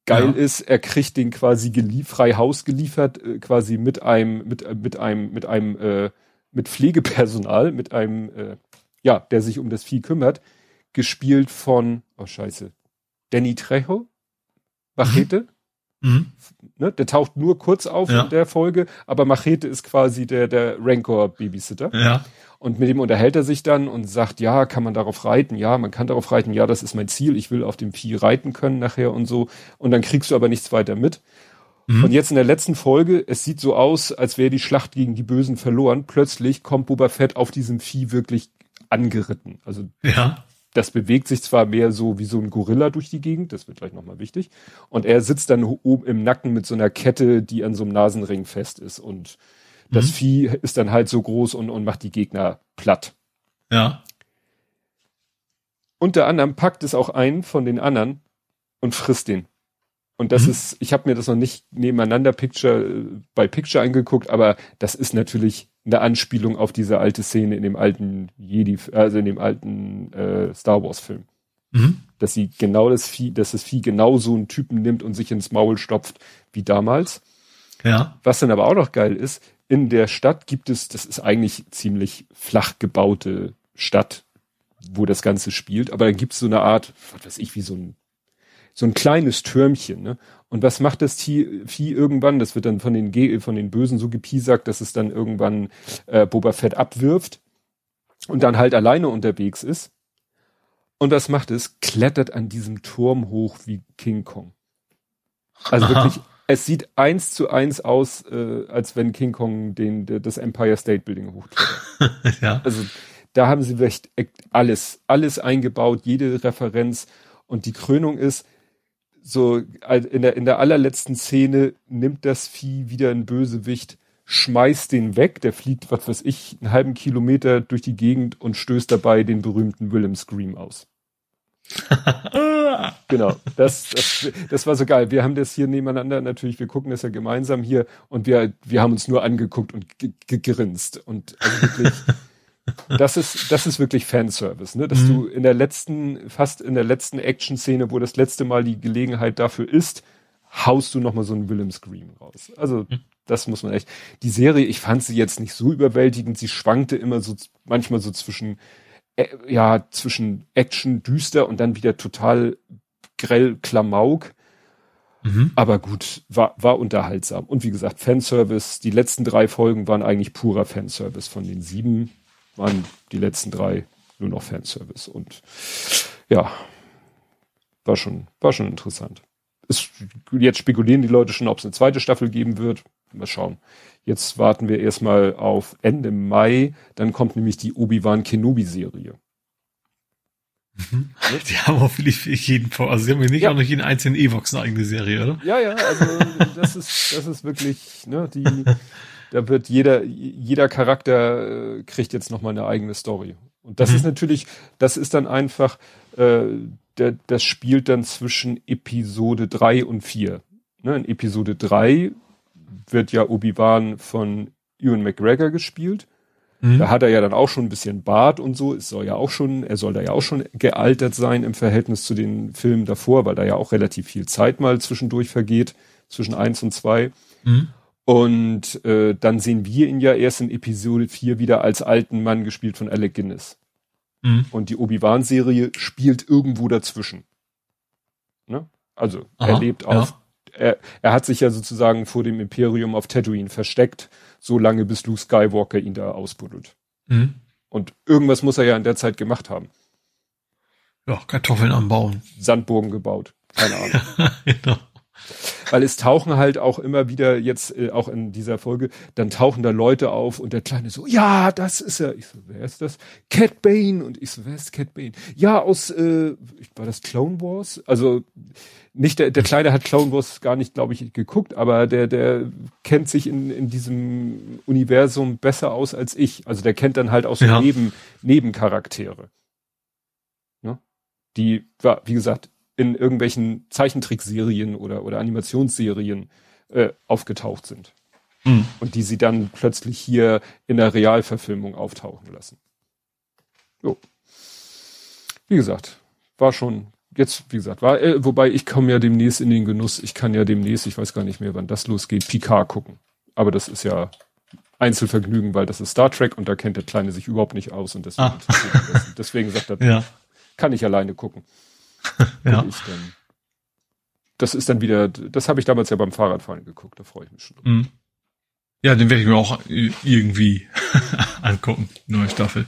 Geil 0.06 0.34
ja. 0.36 0.44
ist, 0.44 0.62
er 0.62 0.80
kriegt 0.80 1.18
den 1.18 1.30
quasi 1.30 1.72
frei 2.04 2.34
Haus 2.34 2.66
geliefert, 2.66 3.24
äh, 3.24 3.40
quasi 3.40 3.78
mit 3.78 4.04
einem, 4.04 4.48
mit, 4.48 4.64
äh, 4.64 4.76
mit 4.76 4.98
einem, 4.98 5.32
mit 5.32 5.46
einem, 5.46 5.78
äh, 5.78 6.10
mit 6.52 6.68
Pflegepersonal, 6.68 7.72
mit 7.72 7.94
einem, 7.94 8.30
äh, 8.36 8.58
ja, 9.04 9.20
der 9.20 9.42
sich 9.42 9.60
um 9.60 9.70
das 9.70 9.84
Vieh 9.84 10.02
kümmert, 10.02 10.42
gespielt 10.94 11.52
von, 11.52 12.04
oh 12.18 12.26
scheiße, 12.26 12.72
Danny 13.30 13.56
Trejo, 13.56 14.08
Machete. 14.96 15.48
Mhm. 16.02 16.10
mhm. 16.12 16.26
Ne, 16.78 16.94
der 16.94 17.06
taucht 17.06 17.36
nur 17.36 17.60
kurz 17.60 17.88
auf 17.88 18.10
ja. 18.10 18.24
in 18.24 18.30
der 18.30 18.46
Folge, 18.46 18.86
aber 19.06 19.26
Machete 19.26 19.68
ist 19.68 19.84
quasi 19.84 20.26
der, 20.26 20.48
der 20.48 20.78
Rancor-Babysitter. 20.80 21.90
Ja. 21.94 22.26
Und 22.58 22.80
mit 22.80 22.88
dem 22.88 23.00
unterhält 23.00 23.36
er 23.36 23.44
sich 23.44 23.64
dann 23.64 23.88
und 23.88 24.06
sagt, 24.06 24.40
ja, 24.40 24.66
kann 24.66 24.84
man 24.84 24.94
darauf 24.94 25.26
reiten? 25.26 25.56
Ja, 25.56 25.78
man 25.78 25.92
kann 25.92 26.08
darauf 26.08 26.32
reiten. 26.32 26.54
Ja, 26.54 26.68
das 26.68 26.84
ist 26.84 26.94
mein 26.94 27.08
Ziel. 27.08 27.36
Ich 27.38 27.52
will 27.52 27.64
auf 27.64 27.78
dem 27.78 27.94
Vieh 27.94 28.16
reiten 28.16 28.54
können 28.54 28.80
nachher 28.80 29.14
und 29.14 29.26
so. 29.26 29.50
Und 29.78 29.92
dann 29.92 30.02
kriegst 30.02 30.32
du 30.32 30.36
aber 30.36 30.50
nichts 30.50 30.72
weiter 30.72 30.96
mit. 30.96 31.22
Mhm. 31.88 32.06
Und 32.06 32.12
jetzt 32.12 32.32
in 32.32 32.36
der 32.36 32.44
letzten 32.46 32.76
Folge, 32.76 33.24
es 33.26 33.44
sieht 33.44 33.60
so 33.60 33.76
aus, 33.76 34.12
als 34.12 34.38
wäre 34.38 34.50
die 34.50 34.60
Schlacht 34.60 34.94
gegen 34.94 35.16
die 35.16 35.24
Bösen 35.24 35.58
verloren. 35.58 36.06
Plötzlich 36.06 36.64
kommt 36.64 36.88
Boba 36.88 37.10
Fett 37.10 37.36
auf 37.36 37.52
diesem 37.52 37.80
Vieh 37.80 38.12
wirklich 38.12 38.52
angeritten. 38.90 39.60
Also 39.66 39.88
ja 40.04 40.44
das 40.80 40.92
bewegt 40.92 41.28
sich 41.28 41.44
zwar 41.44 41.66
mehr 41.66 41.92
so 41.92 42.20
wie 42.20 42.24
so 42.24 42.40
ein 42.40 42.50
Gorilla 42.50 42.90
durch 42.90 43.10
die 43.10 43.20
Gegend, 43.20 43.52
das 43.52 43.68
wird 43.68 43.80
gleich 43.80 43.92
nochmal 43.92 44.18
wichtig. 44.18 44.50
Und 44.88 45.06
er 45.06 45.20
sitzt 45.20 45.50
dann 45.50 45.66
oben 45.66 46.06
im 46.06 46.24
Nacken 46.24 46.54
mit 46.54 46.66
so 46.66 46.74
einer 46.74 46.90
Kette, 46.90 47.44
die 47.44 47.66
an 47.66 47.76
so 47.76 47.84
einem 47.84 47.92
Nasenring 47.92 48.46
fest 48.46 48.80
ist. 48.80 48.98
Und 48.98 49.38
das 49.92 50.06
mhm. 50.06 50.10
Vieh 50.12 50.46
ist 50.62 50.78
dann 50.78 50.92
halt 50.92 51.10
so 51.10 51.22
groß 51.22 51.54
und, 51.56 51.70
und 51.70 51.84
macht 51.84 52.02
die 52.04 52.12
Gegner 52.12 52.62
platt. 52.78 53.14
Ja. 53.70 54.02
Unter 55.98 56.28
anderem 56.28 56.56
packt 56.56 56.86
es 56.86 56.96
auch 56.96 57.10
einen 57.10 57.44
von 57.44 57.66
den 57.66 57.78
anderen 57.78 58.22
und 58.80 58.96
frisst 58.96 59.28
den. 59.28 59.50
Und 60.16 60.32
das 60.32 60.46
mhm. 60.46 60.52
ist, 60.52 60.78
ich 60.80 60.94
habe 60.94 61.10
mir 61.10 61.16
das 61.16 61.28
noch 61.28 61.36
nicht 61.36 61.66
nebeneinander 61.72 62.32
Picture 62.32 62.86
äh, 62.86 63.06
bei 63.36 63.50
Picture 63.50 63.84
angeguckt, 63.84 64.30
aber 64.30 64.56
das 64.78 64.96
ist 64.96 65.14
natürlich 65.14 65.69
eine 65.86 66.02
Anspielung 66.02 66.58
auf 66.58 66.72
diese 66.72 67.00
alte 67.00 67.24
Szene 67.24 67.56
in 67.56 67.64
dem 67.64 67.76
alten 67.76 68.30
Jedi, 68.38 68.78
also 68.92 69.20
in 69.20 69.26
dem 69.26 69.38
alten 69.38 70.14
äh, 70.14 70.54
Star 70.54 70.84
Wars 70.84 71.00
Film. 71.00 71.24
Mhm. 71.72 72.02
Dass 72.18 72.34
sie 72.34 72.50
genau 72.58 72.90
das 72.90 73.08
Vieh, 73.08 73.32
dass 73.32 73.52
das 73.52 73.64
Vieh 73.64 73.82
genau 73.82 74.18
so 74.18 74.36
einen 74.36 74.48
Typen 74.48 74.82
nimmt 74.82 75.04
und 75.04 75.14
sich 75.14 75.32
ins 75.32 75.52
Maul 75.52 75.78
stopft 75.78 76.20
wie 76.52 76.64
damals. 76.64 77.22
Ja. 77.84 78.18
Was 78.24 78.40
dann 78.40 78.52
aber 78.52 78.68
auch 78.68 78.76
noch 78.76 78.92
geil 78.92 79.16
ist, 79.16 79.42
in 79.68 79.90
der 79.90 80.08
Stadt 80.08 80.48
gibt 80.48 80.70
es, 80.70 80.88
das 80.88 81.06
ist 81.06 81.20
eigentlich 81.20 81.64
ziemlich 81.72 82.26
flach 82.34 82.74
gebaute 82.80 83.54
Stadt, 83.76 84.24
wo 84.92 85.06
das 85.06 85.22
Ganze 85.22 85.52
spielt, 85.52 85.94
aber 85.94 86.06
dann 86.06 86.18
gibt 86.18 86.34
es 86.34 86.40
so 86.40 86.48
eine 86.48 86.62
Art, 86.62 86.94
was 87.14 87.26
weiß 87.26 87.38
ich, 87.38 87.56
wie 87.56 87.62
so 87.62 87.76
ein 87.76 87.96
so 88.74 88.86
ein 88.86 88.94
kleines 88.94 89.44
Türmchen, 89.44 90.02
ne? 90.02 90.18
Und 90.50 90.64
was 90.64 90.80
macht 90.80 91.02
das 91.02 91.16
Vieh, 91.16 91.62
Vieh 91.66 91.92
irgendwann? 91.92 92.40
Das 92.40 92.56
wird 92.56 92.66
dann 92.66 92.80
von 92.80 92.94
den, 92.94 93.12
Ge 93.12 93.40
von 93.40 93.56
den 93.56 93.70
Bösen 93.70 94.00
so 94.00 94.10
gepiesackt, 94.10 94.68
dass 94.68 94.82
es 94.82 94.94
dann 94.94 95.12
irgendwann 95.12 95.70
äh, 96.08 96.26
Boba 96.26 96.54
Fett 96.54 96.76
abwirft 96.76 97.40
und 98.28 98.42
dann 98.42 98.58
halt 98.58 98.74
alleine 98.74 99.10
unterwegs 99.10 99.64
ist. 99.64 99.92
Und 100.98 101.12
was 101.12 101.30
macht 101.30 101.52
es? 101.52 101.80
Klettert 101.80 102.34
an 102.34 102.50
diesem 102.50 102.82
Turm 102.82 103.30
hoch 103.30 103.58
wie 103.66 103.84
King 103.98 104.26
Kong. 104.26 104.54
Also 105.64 105.86
Aha. 105.86 105.96
wirklich, 105.96 106.24
es 106.48 106.66
sieht 106.66 106.90
eins 106.96 107.32
zu 107.34 107.50
eins 107.50 107.80
aus, 107.80 108.24
äh, 108.30 108.66
als 108.70 108.96
wenn 108.96 109.12
King 109.12 109.32
Kong 109.32 109.76
den, 109.76 110.06
das 110.06 110.38
Empire 110.38 110.76
State 110.78 111.04
Building 111.04 111.34
hochklettert. 111.34 112.42
ja. 112.42 112.62
Also 112.64 112.84
da 113.34 113.48
haben 113.48 113.62
sie 113.62 113.82
echt 113.84 114.10
alles, 114.50 115.02
alles 115.06 115.38
eingebaut, 115.38 116.02
jede 116.04 116.44
Referenz. 116.44 117.08
Und 117.46 117.66
die 117.66 117.72
Krönung 117.72 118.18
ist, 118.18 118.46
so 119.22 119.58
in 119.58 120.22
der, 120.22 120.36
in 120.36 120.46
der 120.46 120.60
allerletzten 120.60 121.16
Szene 121.16 121.74
nimmt 121.88 122.26
das 122.26 122.48
Vieh 122.48 122.90
wieder 122.90 123.12
ein 123.12 123.26
Bösewicht, 123.26 123.98
schmeißt 124.26 124.92
den 124.92 125.16
weg, 125.16 125.42
der 125.42 125.54
fliegt, 125.54 125.92
was 125.92 126.08
weiß 126.08 126.22
ich, 126.24 126.58
einen 126.62 126.72
halben 126.72 126.94
Kilometer 126.94 127.62
durch 127.62 127.82
die 127.82 127.96
Gegend 127.96 128.40
und 128.40 128.56
stößt 128.56 128.92
dabei 128.92 129.24
den 129.24 129.42
berühmten 129.42 129.92
Willem 129.92 130.16
Scream 130.16 130.56
aus. 130.56 130.88
genau, 133.08 133.36
das, 133.56 133.90
das, 133.90 134.32
das 134.50 134.68
war 134.68 134.76
so 134.76 134.86
geil. 134.86 135.12
Wir 135.12 135.24
haben 135.24 135.36
das 135.36 135.54
hier 135.54 135.68
nebeneinander 135.68 136.22
natürlich, 136.22 136.60
wir 136.60 136.68
gucken 136.68 136.92
das 136.92 137.02
ja 137.02 137.10
gemeinsam 137.10 137.64
hier 137.64 137.86
und 138.08 138.28
wir, 138.28 138.54
wir 138.64 138.82
haben 138.82 138.92
uns 138.92 139.08
nur 139.08 139.24
angeguckt 139.24 139.74
und 139.74 139.86
gegrinst. 140.28 140.98
Und 141.08 141.36
also 141.40 141.62
wirklich, 141.62 141.94
das 142.90 143.18
ist, 143.18 143.52
das 143.52 143.68
ist 143.68 143.80
wirklich 143.80 144.06
Fanservice, 144.06 144.78
ne? 144.78 144.88
Dass 144.88 145.02
mhm. 145.02 145.08
du 145.08 145.26
in 145.28 145.44
der 145.44 145.54
letzten, 145.54 146.30
fast 146.30 146.62
in 146.62 146.74
der 146.74 146.84
letzten 146.84 147.20
Action-Szene, 147.20 147.92
wo 147.92 148.00
das 148.00 148.16
letzte 148.16 148.46
Mal 148.46 148.64
die 148.64 148.80
Gelegenheit 148.80 149.40
dafür 149.40 149.68
ist, 149.72 150.04
haust 150.52 150.96
du 150.96 151.00
nochmal 151.00 151.24
so 151.24 151.34
einen 151.34 151.50
Willem 151.50 151.72
Scream 151.72 152.12
raus. 152.20 152.52
Also, 152.58 152.86
mhm. 152.90 153.02
das 153.26 153.48
muss 153.48 153.64
man 153.64 153.74
echt. 153.74 153.88
Die 154.24 154.30
Serie, 154.30 154.66
ich 154.66 154.80
fand 154.80 155.04
sie 155.04 155.16
jetzt 155.16 155.40
nicht 155.40 155.54
so 155.54 155.72
überwältigend. 155.72 156.38
Sie 156.38 156.48
schwankte 156.48 156.96
immer 156.96 157.22
so, 157.22 157.36
manchmal 157.66 158.00
so 158.00 158.12
zwischen, 158.12 158.60
äh, 159.16 159.28
ja, 159.48 159.86
zwischen 159.92 160.46
Action, 160.54 161.04
düster 161.04 161.48
und 161.48 161.60
dann 161.60 161.76
wieder 161.76 161.98
total 161.98 162.58
grell, 163.18 163.58
Klamauk. 163.62 164.34
Mhm. 165.24 165.52
Aber 165.56 165.80
gut, 165.80 166.24
war, 166.30 166.56
war 166.58 166.80
unterhaltsam. 166.80 167.46
Und 167.46 167.64
wie 167.64 167.72
gesagt, 167.72 168.00
Fanservice, 168.00 168.80
die 168.80 168.92
letzten 168.92 169.24
drei 169.26 169.48
Folgen 169.48 169.88
waren 169.88 170.02
eigentlich 170.02 170.34
purer 170.34 170.66
Fanservice 170.66 171.28
von 171.28 171.44
den 171.44 171.62
sieben 171.62 172.12
waren 172.60 172.86
die 173.12 173.18
letzten 173.18 173.50
drei 173.50 173.88
nur 174.20 174.30
noch 174.30 174.44
Fanservice. 174.44 175.10
Und 175.10 175.42
ja, 176.30 176.52
war 177.86 177.96
schon, 177.96 178.28
war 178.40 178.54
schon 178.54 178.68
interessant. 178.68 179.24
Ist, 179.68 179.90
jetzt 180.32 180.60
spekulieren 180.60 181.02
die 181.02 181.08
Leute 181.08 181.34
schon, 181.34 181.48
ob 181.48 181.60
es 181.60 181.66
eine 181.66 181.72
zweite 181.72 182.00
Staffel 182.00 182.30
geben 182.30 182.58
wird. 182.58 182.84
Mal 183.14 183.26
schauen. 183.26 183.58
Jetzt 184.04 184.38
warten 184.38 184.70
wir 184.70 184.80
erstmal 184.80 185.36
auf 185.36 185.76
Ende 185.82 186.12
Mai. 186.12 186.74
Dann 186.96 187.14
kommt 187.14 187.36
nämlich 187.36 187.58
die 187.58 187.74
Obi-Wan 187.74 188.24
Kenobi-Serie. 188.24 189.16
Mhm. 190.92 191.10
Die 191.50 191.58
haben 191.58 191.78
auch 191.80 191.98
wirklich 191.98 192.48
jeden 192.48 192.72
Fall, 192.72 192.90
also 192.90 193.04
sie 193.04 193.12
haben 193.12 193.22
ja 193.22 193.30
nicht 193.30 193.42
ja. 193.44 193.52
auch 193.52 193.56
noch 193.56 193.62
jeden 193.62 193.82
einzelnen 193.82 194.16
Evox 194.16 194.54
eine 194.54 194.64
eigene 194.64 194.86
Serie, 194.86 195.24
oder? 195.24 195.42
Ja, 195.44 195.60
ja, 195.60 195.76
also 195.76 196.06
das 196.56 196.76
ist, 196.76 197.18
das 197.18 197.28
ist 197.28 197.44
wirklich, 197.44 198.08
ne, 198.08 198.30
die, 198.34 198.44
da 199.32 199.48
wird 199.48 199.70
jeder, 199.70 200.04
jeder 200.04 200.68
Charakter 200.70 201.78
äh, 201.78 201.84
kriegt 201.84 202.14
jetzt 202.14 202.32
nochmal 202.32 202.52
eine 202.52 202.66
eigene 202.66 202.94
Story. 202.94 203.36
Und 203.62 203.80
das 203.80 203.92
mhm. 203.92 203.96
ist 203.98 204.06
natürlich, 204.06 204.48
das 204.78 204.98
ist 204.98 205.14
dann 205.14 205.28
einfach, 205.28 205.78
äh, 206.18 206.44
der, 206.98 207.16
das 207.28 207.44
spielt 207.44 207.90
dann 207.90 208.04
zwischen 208.04 208.62
Episode 208.68 209.48
drei 209.48 209.86
und 209.86 210.02
vier. 210.02 210.42
Ne, 210.82 210.96
in 210.96 211.06
Episode 211.06 211.56
drei 211.56 212.12
wird 212.90 213.12
ja 213.12 213.28
Obi-Wan 213.28 213.98
von 213.98 214.52
Ewan 214.80 215.04
McGregor 215.04 215.50
gespielt. 215.50 216.08
Mhm. 216.62 216.80
Da 216.80 216.90
hat 216.90 217.04
er 217.04 217.10
ja 217.10 217.22
dann 217.22 217.34
auch 217.34 217.48
schon 217.48 217.66
ein 217.66 217.70
bisschen 217.70 218.04
Bart 218.04 218.40
und 218.40 218.56
so. 218.56 218.74
Es 218.74 218.90
soll 218.90 219.06
ja 219.06 219.16
auch 219.16 219.30
schon, 219.30 219.64
er 219.64 219.78
soll 219.78 219.94
da 219.94 220.02
ja 220.02 220.12
auch 220.12 220.22
schon 220.22 220.44
gealtert 220.54 221.16
sein 221.16 221.44
im 221.44 221.54
Verhältnis 221.54 222.04
zu 222.04 222.14
den 222.14 222.54
Filmen 222.54 222.86
davor, 222.86 223.26
weil 223.26 223.36
da 223.36 223.44
ja 223.46 223.56
auch 223.56 223.72
relativ 223.72 224.08
viel 224.08 224.26
Zeit 224.26 224.60
mal 224.60 224.80
zwischendurch 224.80 225.30
vergeht, 225.30 225.76
zwischen 226.10 226.34
eins 226.34 226.64
und 226.64 226.74
zwei. 226.74 227.12
Mhm. 227.44 227.70
Und 228.10 228.84
äh, 228.86 229.14
dann 229.14 229.38
sehen 229.38 229.66
wir 229.66 229.88
ihn 229.88 230.00
ja 230.00 230.16
erst 230.16 230.42
in 230.42 230.50
Episode 230.50 231.08
4 231.08 231.38
wieder 231.38 231.64
als 231.64 231.84
alten 231.84 232.24
Mann 232.24 232.44
gespielt 232.44 232.76
von 232.76 232.90
Alec 232.90 233.14
Guinness. 233.14 233.60
Mhm. 234.24 234.48
Und 234.50 234.72
die 234.72 234.78
Obi-Wan-Serie 234.78 235.72
spielt 235.78 236.28
irgendwo 236.28 236.68
dazwischen. 236.68 237.24
Ne? 238.48 238.68
Also 238.96 239.28
Aha, 239.38 239.50
er 239.50 239.60
lebt 239.60 239.86
auf, 239.86 240.16
ja. 240.54 240.58
er, 240.58 240.78
er 241.04 241.14
hat 241.14 241.28
sich 241.28 241.42
ja 241.42 241.52
sozusagen 241.52 242.08
vor 242.08 242.24
dem 242.24 242.40
Imperium 242.40 242.96
auf 242.96 243.06
Tatooine 243.06 243.50
versteckt, 243.50 244.10
so 244.40 244.58
lange 244.58 244.86
bis 244.86 245.06
Luke 245.06 245.20
Skywalker 245.20 245.78
ihn 245.78 245.94
da 245.94 246.10
ausbuddelt. 246.10 246.78
Mhm. 247.06 247.36
Und 247.70 247.94
irgendwas 248.08 248.42
muss 248.42 248.58
er 248.58 248.64
ja 248.64 248.76
in 248.76 248.84
der 248.84 248.96
Zeit 248.96 249.18
gemacht 249.18 249.52
haben. 249.52 249.70
Ja, 251.08 251.22
Kartoffeln 251.28 251.72
anbauen. 251.72 252.24
Sandburgen 252.40 252.90
gebaut. 252.90 253.36
Keine 253.54 253.76
Ahnung. 254.18 254.32
genau. 254.46 254.78
Weil 255.72 255.84
es 255.84 255.98
tauchen 255.98 256.38
halt 256.38 256.58
auch 256.58 256.80
immer 256.80 257.10
wieder 257.10 257.38
jetzt, 257.38 257.76
äh, 257.78 257.92
auch 257.92 258.08
in 258.08 258.32
dieser 258.32 258.58
Folge, 258.58 258.90
dann 259.16 259.30
tauchen 259.30 259.64
da 259.64 259.72
Leute 259.72 260.12
auf 260.12 260.40
und 260.40 260.54
der 260.54 260.62
Kleine 260.62 260.90
so, 260.90 261.06
ja, 261.08 261.52
das 261.52 261.82
ist 261.82 262.00
er. 262.00 262.16
Ich 262.16 262.28
so, 262.28 262.40
wer 262.48 262.62
ist 262.62 262.82
das? 262.82 262.98
Cat 263.30 263.62
Bane. 263.62 264.04
Und 264.04 264.22
ich 264.22 264.32
so, 264.32 264.46
wer 264.46 264.56
ist 264.56 264.72
Cat 264.72 264.94
Bane? 264.94 265.12
Ja, 265.36 265.62
aus, 265.62 265.90
äh, 265.90 266.36
war 266.76 266.86
das 266.86 267.02
Clone 267.02 267.42
Wars? 267.42 267.82
Also, 267.86 268.24
nicht 268.94 269.20
der, 269.20 269.32
der 269.32 269.44
Kleine 269.44 269.72
hat 269.72 269.84
Clone 269.84 270.12
Wars 270.12 270.42
gar 270.42 270.56
nicht, 270.56 270.74
glaube 270.74 270.94
ich, 270.94 271.14
geguckt, 271.14 271.54
aber 271.54 271.88
der, 271.88 272.08
der 272.08 272.52
kennt 272.84 273.08
sich 273.08 273.28
in, 273.28 273.52
in 273.52 273.70
diesem 273.70 274.60
Universum 274.66 275.38
besser 275.38 275.72
aus 275.72 275.94
als 275.94 276.16
ich. 276.16 276.48
Also 276.48 276.64
der 276.64 276.74
kennt 276.74 276.98
dann 276.98 277.12
halt 277.12 277.26
auch 277.26 277.38
so 277.38 277.46
ja. 277.46 277.62
Neben, 277.62 277.94
Nebencharaktere. 278.22 279.30
Ne? 280.62 280.80
Die, 281.38 281.66
wie 282.06 282.14
gesagt, 282.14 282.50
in 282.80 282.96
irgendwelchen 282.96 283.66
Zeichentrickserien 283.70 284.74
oder, 284.74 285.04
oder 285.04 285.20
Animationsserien 285.20 286.30
äh, 286.70 286.92
aufgetaucht 287.08 287.66
sind. 287.66 287.94
Mhm. 288.46 288.66
Und 288.80 288.96
die 288.96 289.02
sie 289.02 289.18
dann 289.18 289.50
plötzlich 289.50 290.00
hier 290.00 290.40
in 290.66 290.78
der 290.78 290.94
Realverfilmung 290.94 291.76
auftauchen 291.76 292.32
lassen. 292.32 292.58
Jo. 293.84 293.98
Wie 295.50 295.58
gesagt, 295.58 295.98
war 296.38 296.54
schon 296.54 296.88
jetzt, 297.18 297.44
wie 297.50 297.58
gesagt, 297.58 297.82
war, 297.82 298.00
äh, 298.00 298.24
wobei 298.24 298.50
ich 298.50 298.66
komme 298.66 298.94
ja 298.94 299.00
demnächst 299.00 299.42
in 299.42 299.50
den 299.50 299.66
Genuss, 299.66 300.00
ich 300.00 300.14
kann 300.14 300.34
ja 300.34 300.46
demnächst, 300.46 300.88
ich 300.88 300.98
weiß 300.98 301.14
gar 301.14 301.26
nicht 301.26 301.42
mehr, 301.42 301.54
wann 301.56 301.68
das 301.68 301.88
losgeht, 301.88 302.30
Picard 302.30 302.70
gucken. 302.70 302.98
Aber 303.36 303.52
das 303.52 303.68
ist 303.68 303.84
ja 303.84 304.10
Einzelvergnügen, 304.78 305.54
weil 305.54 305.66
das 305.66 305.82
ist 305.82 305.92
Star 305.92 306.12
Trek 306.12 306.38
und 306.38 306.48
da 306.48 306.56
kennt 306.56 306.78
der 306.78 306.86
Kleine 306.86 307.12
sich 307.12 307.28
überhaupt 307.28 307.56
nicht 307.56 307.74
aus 307.74 307.96
und 307.96 308.06
deswegen, 308.06 308.30
ah. 308.30 308.40
deswegen 309.18 309.52
sagt 309.52 309.70
er, 309.70 309.82
ja. 309.86 310.04
kann 310.56 310.72
ich 310.72 310.86
alleine 310.86 311.14
gucken. 311.14 311.44
ja. 312.44 312.66
Ich 312.68 312.76
dann, 312.82 313.14
das 314.38 314.56
ist 314.56 314.70
dann 314.70 314.82
wieder, 314.82 315.08
das 315.08 315.50
habe 315.50 315.60
ich 315.60 315.66
damals 315.66 315.90
ja 315.90 315.96
beim 315.96 316.12
Fahrradfahren 316.12 316.66
geguckt, 316.66 317.00
da 317.00 317.04
freue 317.04 317.26
ich 317.26 317.32
mich 317.32 317.44
schon. 317.44 317.58
Mhm. 317.64 317.88
Ja, 318.82 318.96
den 318.96 319.10
werde 319.10 319.22
ich 319.22 319.28
mir 319.28 319.36
auch 319.36 319.60
irgendwie 319.68 320.70
angucken, 321.42 321.90
neue 322.08 322.30
Staffel. 322.30 322.66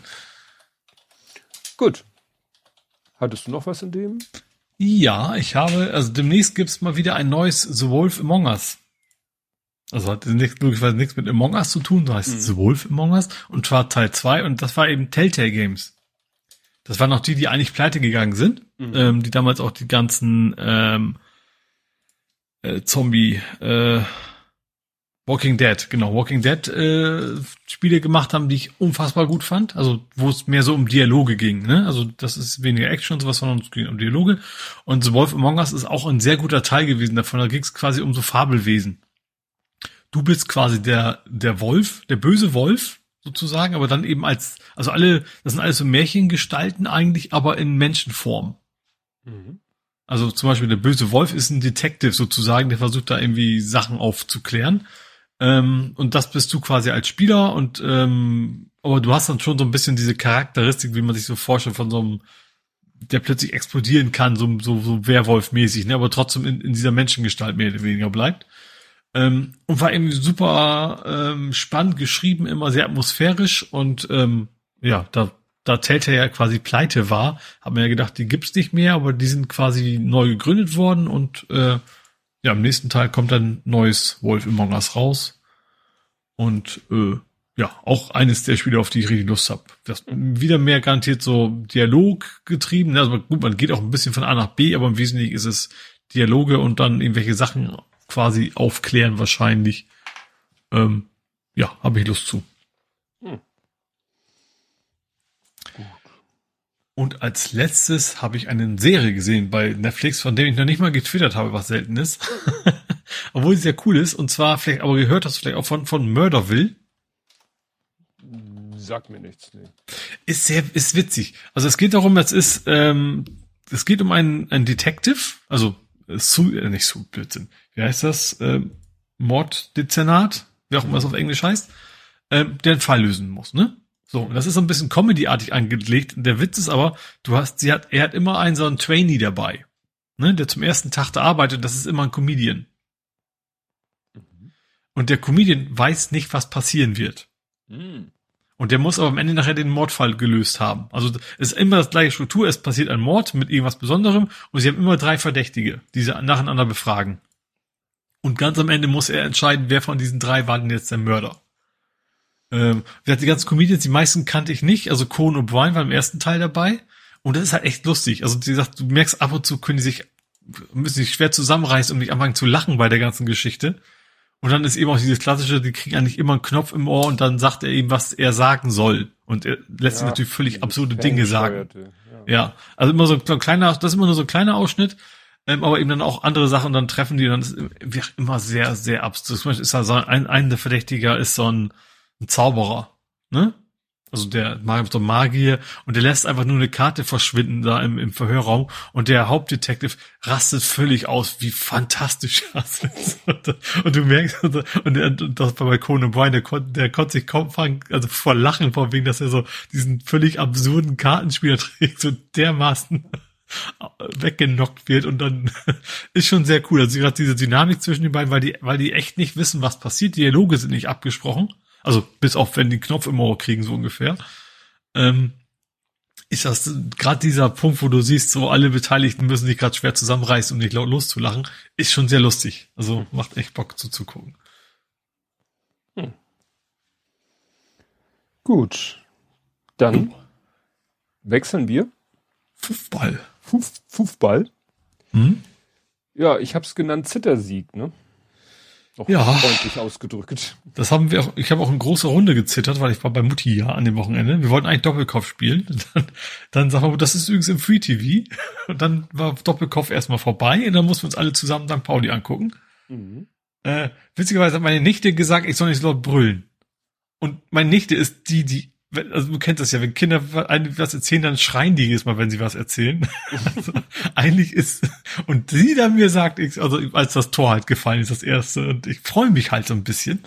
Gut, 1.78 2.04
Hattest 3.22 3.46
du 3.46 3.52
noch 3.52 3.68
was 3.68 3.84
in 3.84 3.92
dem? 3.92 4.18
Ja, 4.80 5.36
ich 5.36 5.56
habe, 5.56 5.92
also 5.94 6.12
demnächst 6.12 6.56
gibt's 6.56 6.82
mal 6.82 6.96
wieder 6.96 7.16
ein 7.16 7.30
neues 7.30 7.62
The 7.62 7.88
Wolf 7.90 8.20
Among 8.20 8.48
Us. 8.48 8.80
Also 9.92 10.12
hat 10.12 10.26
nichts, 10.26 10.60
möglicherweise 10.60 10.98
nichts 10.98 11.16
mit 11.16 11.30
Among 11.30 11.54
Us 11.54 11.70
zu 11.70 11.82
tun, 11.82 12.06
da 12.06 12.16
heißt 12.16 12.34
mhm. 12.34 12.40
The 12.40 12.56
Wolf 12.56 12.88
Among 12.90 13.12
Us 13.12 13.30
und 13.48 13.68
zwar 13.68 13.90
Teil 13.90 14.10
2 14.10 14.44
und 14.44 14.64
das 14.64 14.76
war 14.76 14.90
eben 14.90 15.12
Telltale 15.12 15.52
Games. 15.52 15.96
Das 16.84 17.00
waren 17.00 17.14
auch 17.14 17.20
die, 17.20 17.36
die 17.36 17.48
eigentlich 17.48 17.74
pleite 17.74 18.00
gegangen 18.00 18.34
sind, 18.34 18.64
mhm. 18.78 18.96
ähm, 18.96 19.24
die 19.24 19.32
damals 19.32 19.60
auch 19.60 19.72
die 19.72 19.88
ganzen 19.88 20.56
ähm, 20.58 21.18
äh, 22.64 22.82
Zombie, 22.82 23.42
äh, 23.60 24.02
Walking 25.28 25.58
Dead, 25.58 25.90
genau, 25.90 26.16
Walking 26.16 26.42
Dead 26.42 26.68
äh, 26.68 27.36
Spiele 27.68 28.02
gemacht 28.02 28.34
haben, 28.34 28.50
die 28.50 28.56
ich 28.56 28.82
unfassbar 28.82 29.28
gut 29.28 29.44
fand. 29.44 29.76
Also 29.76 30.06
wo 30.16 30.30
es 30.30 30.48
mehr 30.48 30.64
so 30.64 30.74
um 30.74 30.88
Dialoge 30.88 31.38
ging. 31.38 31.62
Ne? 31.62 31.86
Also 31.86 32.06
das 32.18 32.38
ist 32.38 32.64
weniger 32.64 32.90
Action 32.90 33.16
und 33.16 33.22
sowas, 33.22 33.38
sondern 33.38 33.60
es 33.60 33.70
ging 33.70 33.88
um 33.88 34.00
Dialoge. 34.00 34.40
Und 34.84 35.04
The 35.04 35.14
Wolf 35.14 35.34
Among 35.34 35.60
Us 35.60 35.74
ist 35.74 35.86
auch 35.86 36.08
ein 36.08 36.20
sehr 36.20 36.38
guter 36.38 36.64
Teil 36.64 36.88
gewesen 36.88 37.16
davon. 37.16 37.40
Da 37.40 37.48
ging 37.48 37.62
es 37.62 37.74
quasi 37.74 38.02
um 38.02 38.14
so 38.14 38.22
Fabelwesen. 38.22 39.04
Du 40.10 40.24
bist 40.24 40.50
quasi 40.50 40.82
der 40.82 41.20
der 41.28 41.62
Wolf, 41.62 42.04
der 42.10 42.16
böse 42.16 42.54
Wolf 42.54 43.01
sozusagen, 43.24 43.76
aber 43.76 43.88
dann 43.88 44.04
eben 44.04 44.26
als 44.26 44.58
also 44.76 44.92
alle, 44.92 45.24
das 45.44 45.54
sind 45.54 45.62
alles 45.62 45.78
so 45.78 45.86
Märchengestalten 45.86 46.88
eigentlich, 46.88 47.34
aber 47.34 47.58
in 47.58 47.76
Menschenform. 47.76 48.56
Mhm. 49.24 49.60
Also 50.08 50.32
zum 50.32 50.50
Beispiel 50.50 50.68
der 50.68 50.76
böse 50.76 51.12
Wolf 51.12 51.34
ist 51.34 51.52
ein 51.52 51.62
Detective 51.62 52.12
sozusagen, 52.12 52.70
der 52.70 52.80
versucht 52.80 53.10
da 53.10 53.20
irgendwie 53.20 53.62
Sachen 53.62 53.98
aufzuklären. 53.98 54.88
Ähm, 55.40 55.94
und 55.96 56.16
das 56.16 56.32
bist 56.32 56.54
du 56.54 56.60
quasi 56.60 56.92
als 56.92 57.08
Spieler 57.08 57.54
und 57.54 57.82
ähm, 57.86 58.72
aber 58.84 59.00
du 59.00 59.14
hast 59.14 59.30
dann 59.30 59.40
schon 59.40 59.58
so 59.58 59.64
ein 59.64 59.72
bisschen 59.72 59.96
diese 59.96 60.16
Charakteristik, 60.16 60.96
wie 60.96 61.02
man 61.02 61.16
sich 61.16 61.26
so 61.26 61.36
vorstellt 61.36 61.76
von 61.76 61.92
so 61.92 62.00
einem, 62.00 62.22
der 62.96 63.20
plötzlich 63.20 63.54
explodieren 63.54 64.12
kann, 64.12 64.36
so, 64.36 64.58
so, 64.60 64.80
so 64.82 65.06
Werwolf-mäßig, 65.06 65.86
ne, 65.86 65.94
aber 65.94 66.10
trotzdem 66.10 66.46
in, 66.46 66.62
in 66.62 66.74
dieser 66.74 66.92
Menschengestalt 66.92 67.58
mehr 67.58 67.72
oder 67.72 67.84
weniger 67.84 68.10
bleibt. 68.10 68.46
Ähm, 69.14 69.54
und 69.66 69.82
war 69.82 69.92
irgendwie 69.92 70.14
super 70.14 71.04
ähm, 71.06 71.54
spannend 71.54 71.98
geschrieben, 71.98 72.48
immer 72.48 72.72
sehr 72.72 72.86
atmosphärisch 72.86 73.64
und 73.72 74.08
ähm, 74.10 74.48
ja, 74.82 75.06
da 75.12 75.32
da 75.64 75.78
Telltale 75.78 76.18
ja 76.18 76.28
quasi 76.28 76.60
pleite 76.60 77.10
war, 77.10 77.40
haben 77.62 77.76
wir 77.76 77.84
ja 77.84 77.90
gedacht, 77.90 78.18
die 78.18 78.28
gibt's 78.28 78.56
nicht 78.56 78.74
mehr, 78.74 78.94
aber 78.96 79.14
die 79.14 79.28
sind 79.28 79.48
quasi 79.48 80.00
neu 80.02 80.30
gegründet 80.30 80.76
worden 80.76 81.08
und 81.08 81.46
äh, 81.50 81.78
ja, 82.44 82.54
im 82.54 82.62
nächsten 82.62 82.90
Teil 82.90 83.10
kommt 83.10 83.32
dann 83.32 83.62
neues 83.66 84.18
Wolf 84.22 84.48
Among 84.48 84.74
Us 84.74 84.96
raus. 84.96 85.42
Und 86.36 86.82
äh, 86.90 87.18
ja, 87.58 87.80
auch 87.84 88.12
eines 88.12 88.44
der 88.44 88.58
Spiele, 88.58 88.80
auf 88.80 88.90
die 88.90 89.00
ich 89.00 89.10
richtig 89.10 89.28
Lust 89.28 89.50
habe. 89.52 89.62
Das 89.84 90.04
wieder 90.08 90.58
mehr 90.58 90.82
garantiert 90.82 91.22
so 91.22 91.50
Dialog 91.50 92.42
getrieben. 92.46 92.98
Also 92.98 93.20
gut, 93.20 93.44
man 93.44 93.58
geht 93.58 93.72
auch 93.72 93.80
ein 93.80 93.92
bisschen 93.92 94.14
von 94.14 94.24
A 94.24 94.34
nach 94.34 94.56
B, 94.56 94.74
aber 94.74 94.88
im 94.88 94.98
Wesentlichen 94.98 95.36
ist 95.36 95.46
es 95.46 95.70
Dialoge 96.16 96.58
und 96.58 96.80
dann 96.80 97.02
irgendwelche 97.02 97.36
Sachen 97.36 97.78
quasi 98.12 98.52
aufklären 98.56 99.20
wahrscheinlich. 99.20 99.88
Ähm, 100.72 101.10
ja, 101.56 101.78
habe 101.82 102.02
ich 102.02 102.08
Lust 102.08 102.28
zu. 102.28 102.44
Hm. 103.22 103.40
Und 106.94 107.22
als 107.22 107.54
letztes 107.54 108.22
habe 108.22 108.36
ich 108.36 108.50
eine 108.50 108.78
Serie 108.78 109.14
gesehen 109.14 109.50
bei 109.50 109.70
Netflix, 109.70 110.20
von 110.20 110.36
der 110.36 110.46
ich 110.46 110.58
noch 110.58 110.66
nicht 110.66 110.80
mal 110.80 110.92
getwittert 110.92 111.36
habe, 111.36 111.54
was 111.54 111.68
selten 111.68 111.96
ist. 111.96 112.22
Obwohl 113.34 113.56
sie 113.56 113.62
sehr 113.62 113.76
cool 113.86 113.98
ist. 113.98 114.14
Und 114.14 114.30
zwar, 114.30 114.58
vielleicht, 114.58 114.82
aber 114.82 114.96
gehört 114.96 115.26
hast 115.26 115.38
du 115.38 115.40
vielleicht 115.42 115.58
auch 115.58 115.66
von, 115.66 115.86
von 115.86 116.12
Murderville. 116.12 116.76
Sagt 118.76 119.10
mir 119.10 119.20
nichts, 119.20 119.54
nee. 119.54 119.70
Ist 120.26 120.48
sehr, 120.48 120.64
ist 120.74 120.96
witzig. 120.96 121.36
Also 121.54 121.68
es 121.68 121.78
geht 121.78 121.94
darum, 121.94 122.18
es 122.18 122.34
ist, 122.34 122.64
ähm, 122.66 123.24
es 123.72 123.86
geht 123.86 124.02
um 124.02 124.12
einen, 124.12 124.52
einen 124.52 124.66
Detective, 124.66 125.20
also 125.48 125.76
Su, 126.20 126.52
äh, 126.56 126.70
nicht 126.70 126.86
Su, 126.86 127.06
Blödsinn. 127.06 127.50
Wie 127.74 127.82
heißt 127.82 128.04
das? 128.04 128.38
Ähm, 128.42 128.72
Morddezernat, 129.18 130.48
wie 130.70 130.78
auch 130.78 130.84
immer 130.84 130.98
es 130.98 131.06
auf 131.06 131.14
Englisch 131.14 131.44
heißt, 131.44 131.70
ähm, 132.32 132.58
der 132.64 132.74
einen 132.74 132.82
Fall 132.82 133.02
lösen 133.02 133.30
muss, 133.30 133.54
ne? 133.54 133.78
So, 134.06 134.24
und 134.24 134.34
das 134.34 134.46
ist 134.46 134.56
so 134.56 134.62
ein 134.62 134.68
bisschen 134.68 134.90
Comedy-artig 134.90 135.54
angelegt. 135.54 136.16
Der 136.18 136.40
Witz 136.40 136.58
ist 136.58 136.68
aber, 136.68 136.98
du 137.24 137.38
hast, 137.38 137.60
sie 137.60 137.72
hat, 137.72 137.88
er 137.92 138.04
hat 138.04 138.14
immer 138.14 138.40
einen 138.40 138.58
so 138.58 138.66
einen 138.66 138.78
Trainee 138.78 139.18
dabei, 139.18 139.66
ne, 140.18 140.34
der 140.34 140.50
zum 140.50 140.64
ersten 140.64 140.92
Tag 140.92 141.12
da 141.12 141.22
arbeitet, 141.22 141.64
das 141.64 141.76
ist 141.76 141.88
immer 141.88 142.04
ein 142.04 142.12
Comedian. 142.12 142.66
Mhm. 144.14 144.52
Und 144.94 145.10
der 145.10 145.18
Comedian 145.18 145.68
weiß 145.70 146.12
nicht, 146.12 146.34
was 146.34 146.50
passieren 146.50 146.98
wird. 146.98 147.30
Mhm. 147.68 148.12
Und 148.62 148.72
der 148.72 148.78
muss 148.78 149.00
aber 149.00 149.08
am 149.08 149.18
Ende 149.18 149.34
nachher 149.34 149.56
den 149.56 149.70
Mordfall 149.70 150.16
gelöst 150.16 150.60
haben. 150.60 150.88
Also 150.92 151.10
es 151.40 151.52
ist 151.52 151.58
immer 151.58 151.78
das 151.78 151.90
gleiche 151.90 152.12
Struktur, 152.12 152.48
es 152.48 152.60
passiert 152.60 152.90
ein 152.90 153.00
Mord 153.00 153.34
mit 153.34 153.50
irgendwas 153.50 153.80
Besonderem 153.80 154.30
und 154.52 154.60
sie 154.60 154.68
haben 154.68 154.78
immer 154.78 154.98
drei 154.98 155.18
Verdächtige, 155.18 155.82
die 155.96 156.04
sie 156.04 156.12
nacheinander 156.22 156.68
befragen. 156.68 157.20
Und 158.22 158.38
ganz 158.38 158.60
am 158.60 158.70
Ende 158.70 158.88
muss 158.88 159.10
er 159.10 159.24
entscheiden, 159.24 159.66
wer 159.70 159.82
von 159.82 159.98
diesen 159.98 160.20
drei 160.20 160.46
war 160.46 160.60
denn 160.60 160.70
jetzt 160.70 160.92
der 160.92 161.00
Mörder. 161.00 161.42
Ähm, 162.52 162.84
die 163.08 163.26
ganzen 163.26 163.50
Comedians, 163.50 163.82
die 163.82 163.90
meisten 163.90 164.26
kannte 164.26 164.54
ich 164.54 164.62
nicht. 164.62 164.92
Also 164.92 165.08
Cohen 165.08 165.38
und 165.38 165.48
Brian 165.48 165.74
waren 165.74 165.88
im 165.88 165.92
ersten 165.92 166.20
Teil 166.20 166.38
dabei. 166.38 166.84
Und 167.24 167.38
das 167.38 167.42
ist 167.42 167.54
halt 167.54 167.64
echt 167.64 167.84
lustig. 167.88 168.22
Also, 168.22 168.46
wie 168.46 168.52
gesagt, 168.52 168.80
du 168.80 168.86
merkst 168.86 169.24
ab 169.24 169.32
und 169.32 169.44
zu 169.44 169.58
können 169.58 169.78
die 169.78 169.84
sich, 169.84 170.04
müssen 170.72 170.94
sich 170.94 171.16
schwer 171.16 171.32
zusammenreißen, 171.32 171.94
um 171.94 171.98
nicht 171.98 172.12
anfangen 172.12 172.36
zu 172.36 172.46
lachen 172.46 172.78
bei 172.78 172.90
der 172.90 173.00
ganzen 173.00 173.26
Geschichte. 173.26 173.82
Und 174.42 174.52
dann 174.52 174.64
ist 174.64 174.76
eben 174.76 174.90
auch 174.90 174.98
dieses 174.98 175.20
klassische, 175.20 175.62
die 175.62 175.72
kriegen 175.72 175.96
eigentlich 175.96 176.18
immer 176.18 176.34
einen 176.34 176.42
Knopf 176.42 176.74
im 176.74 176.88
Ohr 176.88 177.06
und 177.06 177.22
dann 177.22 177.38
sagt 177.38 177.64
er 177.64 177.70
eben, 177.70 177.92
was 177.92 178.12
er 178.12 178.34
sagen 178.34 178.72
soll. 178.72 179.12
Und 179.26 179.46
er 179.46 179.58
lässt 179.68 179.98
ja, 179.98 180.00
sich 180.00 180.06
natürlich 180.08 180.32
völlig 180.32 180.64
absurde 180.64 180.96
Dinge 180.96 181.28
sagen. 181.28 181.70
Ja. 182.26 182.34
ja. 182.34 182.54
also 182.76 182.92
immer 182.92 183.06
so 183.06 183.14
ein 183.14 183.40
kleiner, 183.40 183.72
das 183.72 183.92
ist 183.92 183.94
immer 183.94 184.08
nur 184.08 184.16
so 184.16 184.22
ein 184.22 184.28
kleiner 184.28 184.56
Ausschnitt, 184.56 184.98
ähm, 185.46 185.64
aber 185.64 185.80
eben 185.80 185.90
dann 185.90 186.02
auch 186.02 186.24
andere 186.24 186.48
Sachen 186.48 186.74
dann 186.74 186.88
treffen 186.88 187.18
die 187.18 187.28
dann 187.28 187.42
ist 187.42 187.56
immer 188.18 188.40
sehr, 188.40 188.76
sehr 188.76 189.04
abstrus. 189.04 189.42
Zum 189.42 189.50
Beispiel 189.50 189.62
ist 189.62 189.74
da 189.76 189.84
so 189.84 189.94
ein, 189.94 190.26
ein 190.26 190.50
der 190.50 190.58
Verdächtiger 190.58 191.18
ist 191.18 191.36
so 191.36 191.52
ein, 191.52 191.72
ein 192.20 192.28
Zauberer, 192.28 192.98
ne? 193.30 193.54
Also 194.12 194.28
der 194.28 194.60
so 194.92 195.00
Magier 195.00 195.60
und 195.86 195.96
der 195.96 196.04
lässt 196.04 196.26
einfach 196.26 196.44
nur 196.44 196.58
eine 196.58 196.68
Karte 196.68 197.06
verschwinden 197.06 197.62
da 197.62 197.82
im, 197.82 197.98
im 197.98 198.12
Verhörraum 198.12 198.70
und 198.92 199.08
der 199.08 199.30
Hauptdetektiv 199.30 199.98
rastet 200.24 200.64
völlig 200.64 201.08
aus, 201.08 201.38
wie 201.40 201.50
fantastisch 201.50 202.44
das 202.54 202.84
ist. 202.84 203.20
Und 203.86 203.96
du 203.96 204.04
merkst, 204.04 204.44
und, 204.44 204.94
der, 204.96 205.12
das 205.12 205.58
war 205.58 205.68
bei 205.68 205.78
Conan 205.78 206.12
O'Brien, 206.12 206.32
der, 206.32 206.42
konnte, 206.42 206.74
der 206.74 206.90
konnte 206.92 207.14
sich 207.14 207.26
kaum 207.26 207.52
fangen, 207.52 207.80
also 207.90 208.10
vor 208.10 208.36
Lachen, 208.36 208.74
vor 208.74 208.92
wegen, 208.92 209.06
dass 209.06 209.22
er 209.22 209.30
so 209.30 209.46
diesen 209.72 210.02
völlig 210.02 210.40
absurden 210.40 210.98
Kartenspieler 210.98 211.58
trägt, 211.80 212.02
so 212.02 212.12
dermaßen 212.12 213.06
weggenockt 214.18 214.90
wird 214.90 215.06
und 215.06 215.20
dann 215.20 215.52
ist 216.14 216.28
schon 216.28 216.44
sehr 216.44 216.62
cool. 216.70 216.82
Also 216.82 217.00
gerade 217.00 217.16
diese 217.16 217.36
Dynamik 217.36 217.82
zwischen 217.82 218.04
den 218.04 218.12
beiden, 218.12 218.32
weil 218.32 218.42
die, 218.42 218.58
weil 218.60 218.78
die 218.78 218.92
echt 218.92 219.18
nicht 219.18 219.38
wissen, 219.38 219.62
was 219.62 219.80
passiert. 219.80 220.18
Die 220.18 220.22
Dialoge 220.22 220.58
sind 220.58 220.72
nicht 220.72 220.90
abgesprochen 220.90 221.54
also 221.84 222.08
bis 222.20 222.36
auf 222.36 222.58
wenn 222.58 222.70
die 222.70 222.80
Knopf 222.80 223.08
im 223.08 223.20
Ohr 223.20 223.38
kriegen, 223.38 223.64
so 223.64 223.74
ungefähr. 223.74 224.18
Ähm, 224.94 225.34
ist 226.30 226.46
das 226.46 226.74
gerade 226.98 227.20
dieser 227.20 227.50
Punkt, 227.50 227.82
wo 227.82 227.90
du 227.90 228.02
siehst, 228.02 228.32
so 228.32 228.50
alle 228.50 228.70
Beteiligten 228.70 229.26
müssen 229.26 229.48
sich 229.48 229.58
gerade 229.58 229.76
schwer 229.76 229.94
zusammenreißen, 229.94 230.56
um 230.56 230.60
nicht 230.60 230.74
laut 230.74 230.88
loszulachen, 230.88 231.48
ist 231.76 231.92
schon 231.92 232.08
sehr 232.08 232.22
lustig. 232.22 232.70
Also 232.76 233.06
macht 233.12 233.36
echt 233.36 233.54
Bock 233.54 233.78
zuzugucken. 233.78 234.38
Hm. 235.96 236.14
Gut. 238.44 239.04
Dann 239.76 240.14
wechseln 241.24 241.68
wir. 241.68 241.90
Fußball. 242.56 243.20
Fußball. 243.88 244.50
Hm? 245.12 245.44
Ja, 246.14 246.40
ich 246.40 246.56
habe 246.56 246.66
es 246.66 246.76
genannt 246.76 247.10
Zittersieg, 247.10 247.76
ne? 247.76 247.92
Auch 249.02 249.10
ja. 249.10 249.24
freundlich 249.24 249.80
ausgedrückt. 249.80 250.56
Das 250.76 250.92
haben 250.92 251.10
wir 251.10 251.22
auch, 251.22 251.34
ich 251.36 251.52
habe 251.52 251.62
auch 251.62 251.72
in 251.72 251.80
großer 251.80 252.08
Runde 252.08 252.36
gezittert, 252.36 252.80
weil 252.80 252.92
ich 252.92 253.04
war 253.04 253.12
bei 253.12 253.24
Mutti 253.24 253.56
ja 253.56 253.68
an 253.68 253.84
dem 253.84 253.96
Wochenende. 253.96 254.42
Wir 254.42 254.50
wollten 254.50 254.68
eigentlich 254.68 254.84
Doppelkopf 254.84 255.28
spielen. 255.28 255.66
Dann, 255.94 256.06
dann 256.52 256.70
sagen 256.70 256.92
wir, 256.92 256.98
das 256.98 257.16
ist 257.16 257.28
übrigens 257.28 257.48
im 257.48 257.60
Free 257.60 257.80
TV. 257.80 258.24
Und 258.68 258.82
dann 258.82 259.08
war 259.12 259.34
Doppelkopf 259.44 259.90
erstmal 259.90 260.20
vorbei 260.20 260.68
und 260.68 260.74
dann 260.74 260.86
mussten 260.86 261.04
wir 261.04 261.08
uns 261.08 261.16
alle 261.16 261.34
zusammen 261.34 261.68
St. 261.68 261.84
Pauli 261.84 262.10
angucken. 262.12 262.54
Mhm. 262.88 263.28
Äh, 263.64 263.90
witzigerweise 264.16 264.56
hat 264.56 264.62
meine 264.62 264.82
Nichte 264.82 265.14
gesagt, 265.14 265.48
ich 265.48 265.58
soll 265.58 265.70
nicht 265.70 265.82
so 265.82 265.92
laut 265.92 266.02
brüllen. 266.02 266.50
Und 267.20 267.40
meine 267.52 267.70
Nichte 267.70 267.96
ist 267.96 268.30
die, 268.30 268.46
die 268.46 268.71
also 269.12 269.32
du 269.32 269.40
kennst 269.40 269.62
das 269.62 269.72
ja, 269.72 269.82
wenn 269.82 269.94
Kinder 269.94 270.22
was 270.32 270.94
erzählen, 270.94 271.22
dann 271.22 271.38
schreien 271.38 271.76
die 271.76 271.86
jedes 271.86 272.06
Mal, 272.06 272.18
wenn 272.18 272.30
sie 272.30 272.40
was 272.40 272.56
erzählen. 272.56 273.08
also, 273.56 273.74
eigentlich 274.16 274.54
ist, 274.54 274.90
und 275.28 275.50
sie 275.52 275.76
dann 275.76 275.96
mir 275.96 276.10
sagt, 276.10 276.40
ich, 276.40 276.62
also 276.62 276.80
als 276.94 277.14
das 277.14 277.32
Tor 277.32 277.52
halt 277.52 277.68
gefallen 277.68 278.02
ist, 278.02 278.12
das 278.12 278.24
erste, 278.24 278.68
und 278.68 278.88
ich 278.88 279.00
freue 279.00 279.32
mich 279.32 279.52
halt 279.52 279.68
so 279.68 279.74
ein 279.74 279.84
bisschen. 279.84 280.20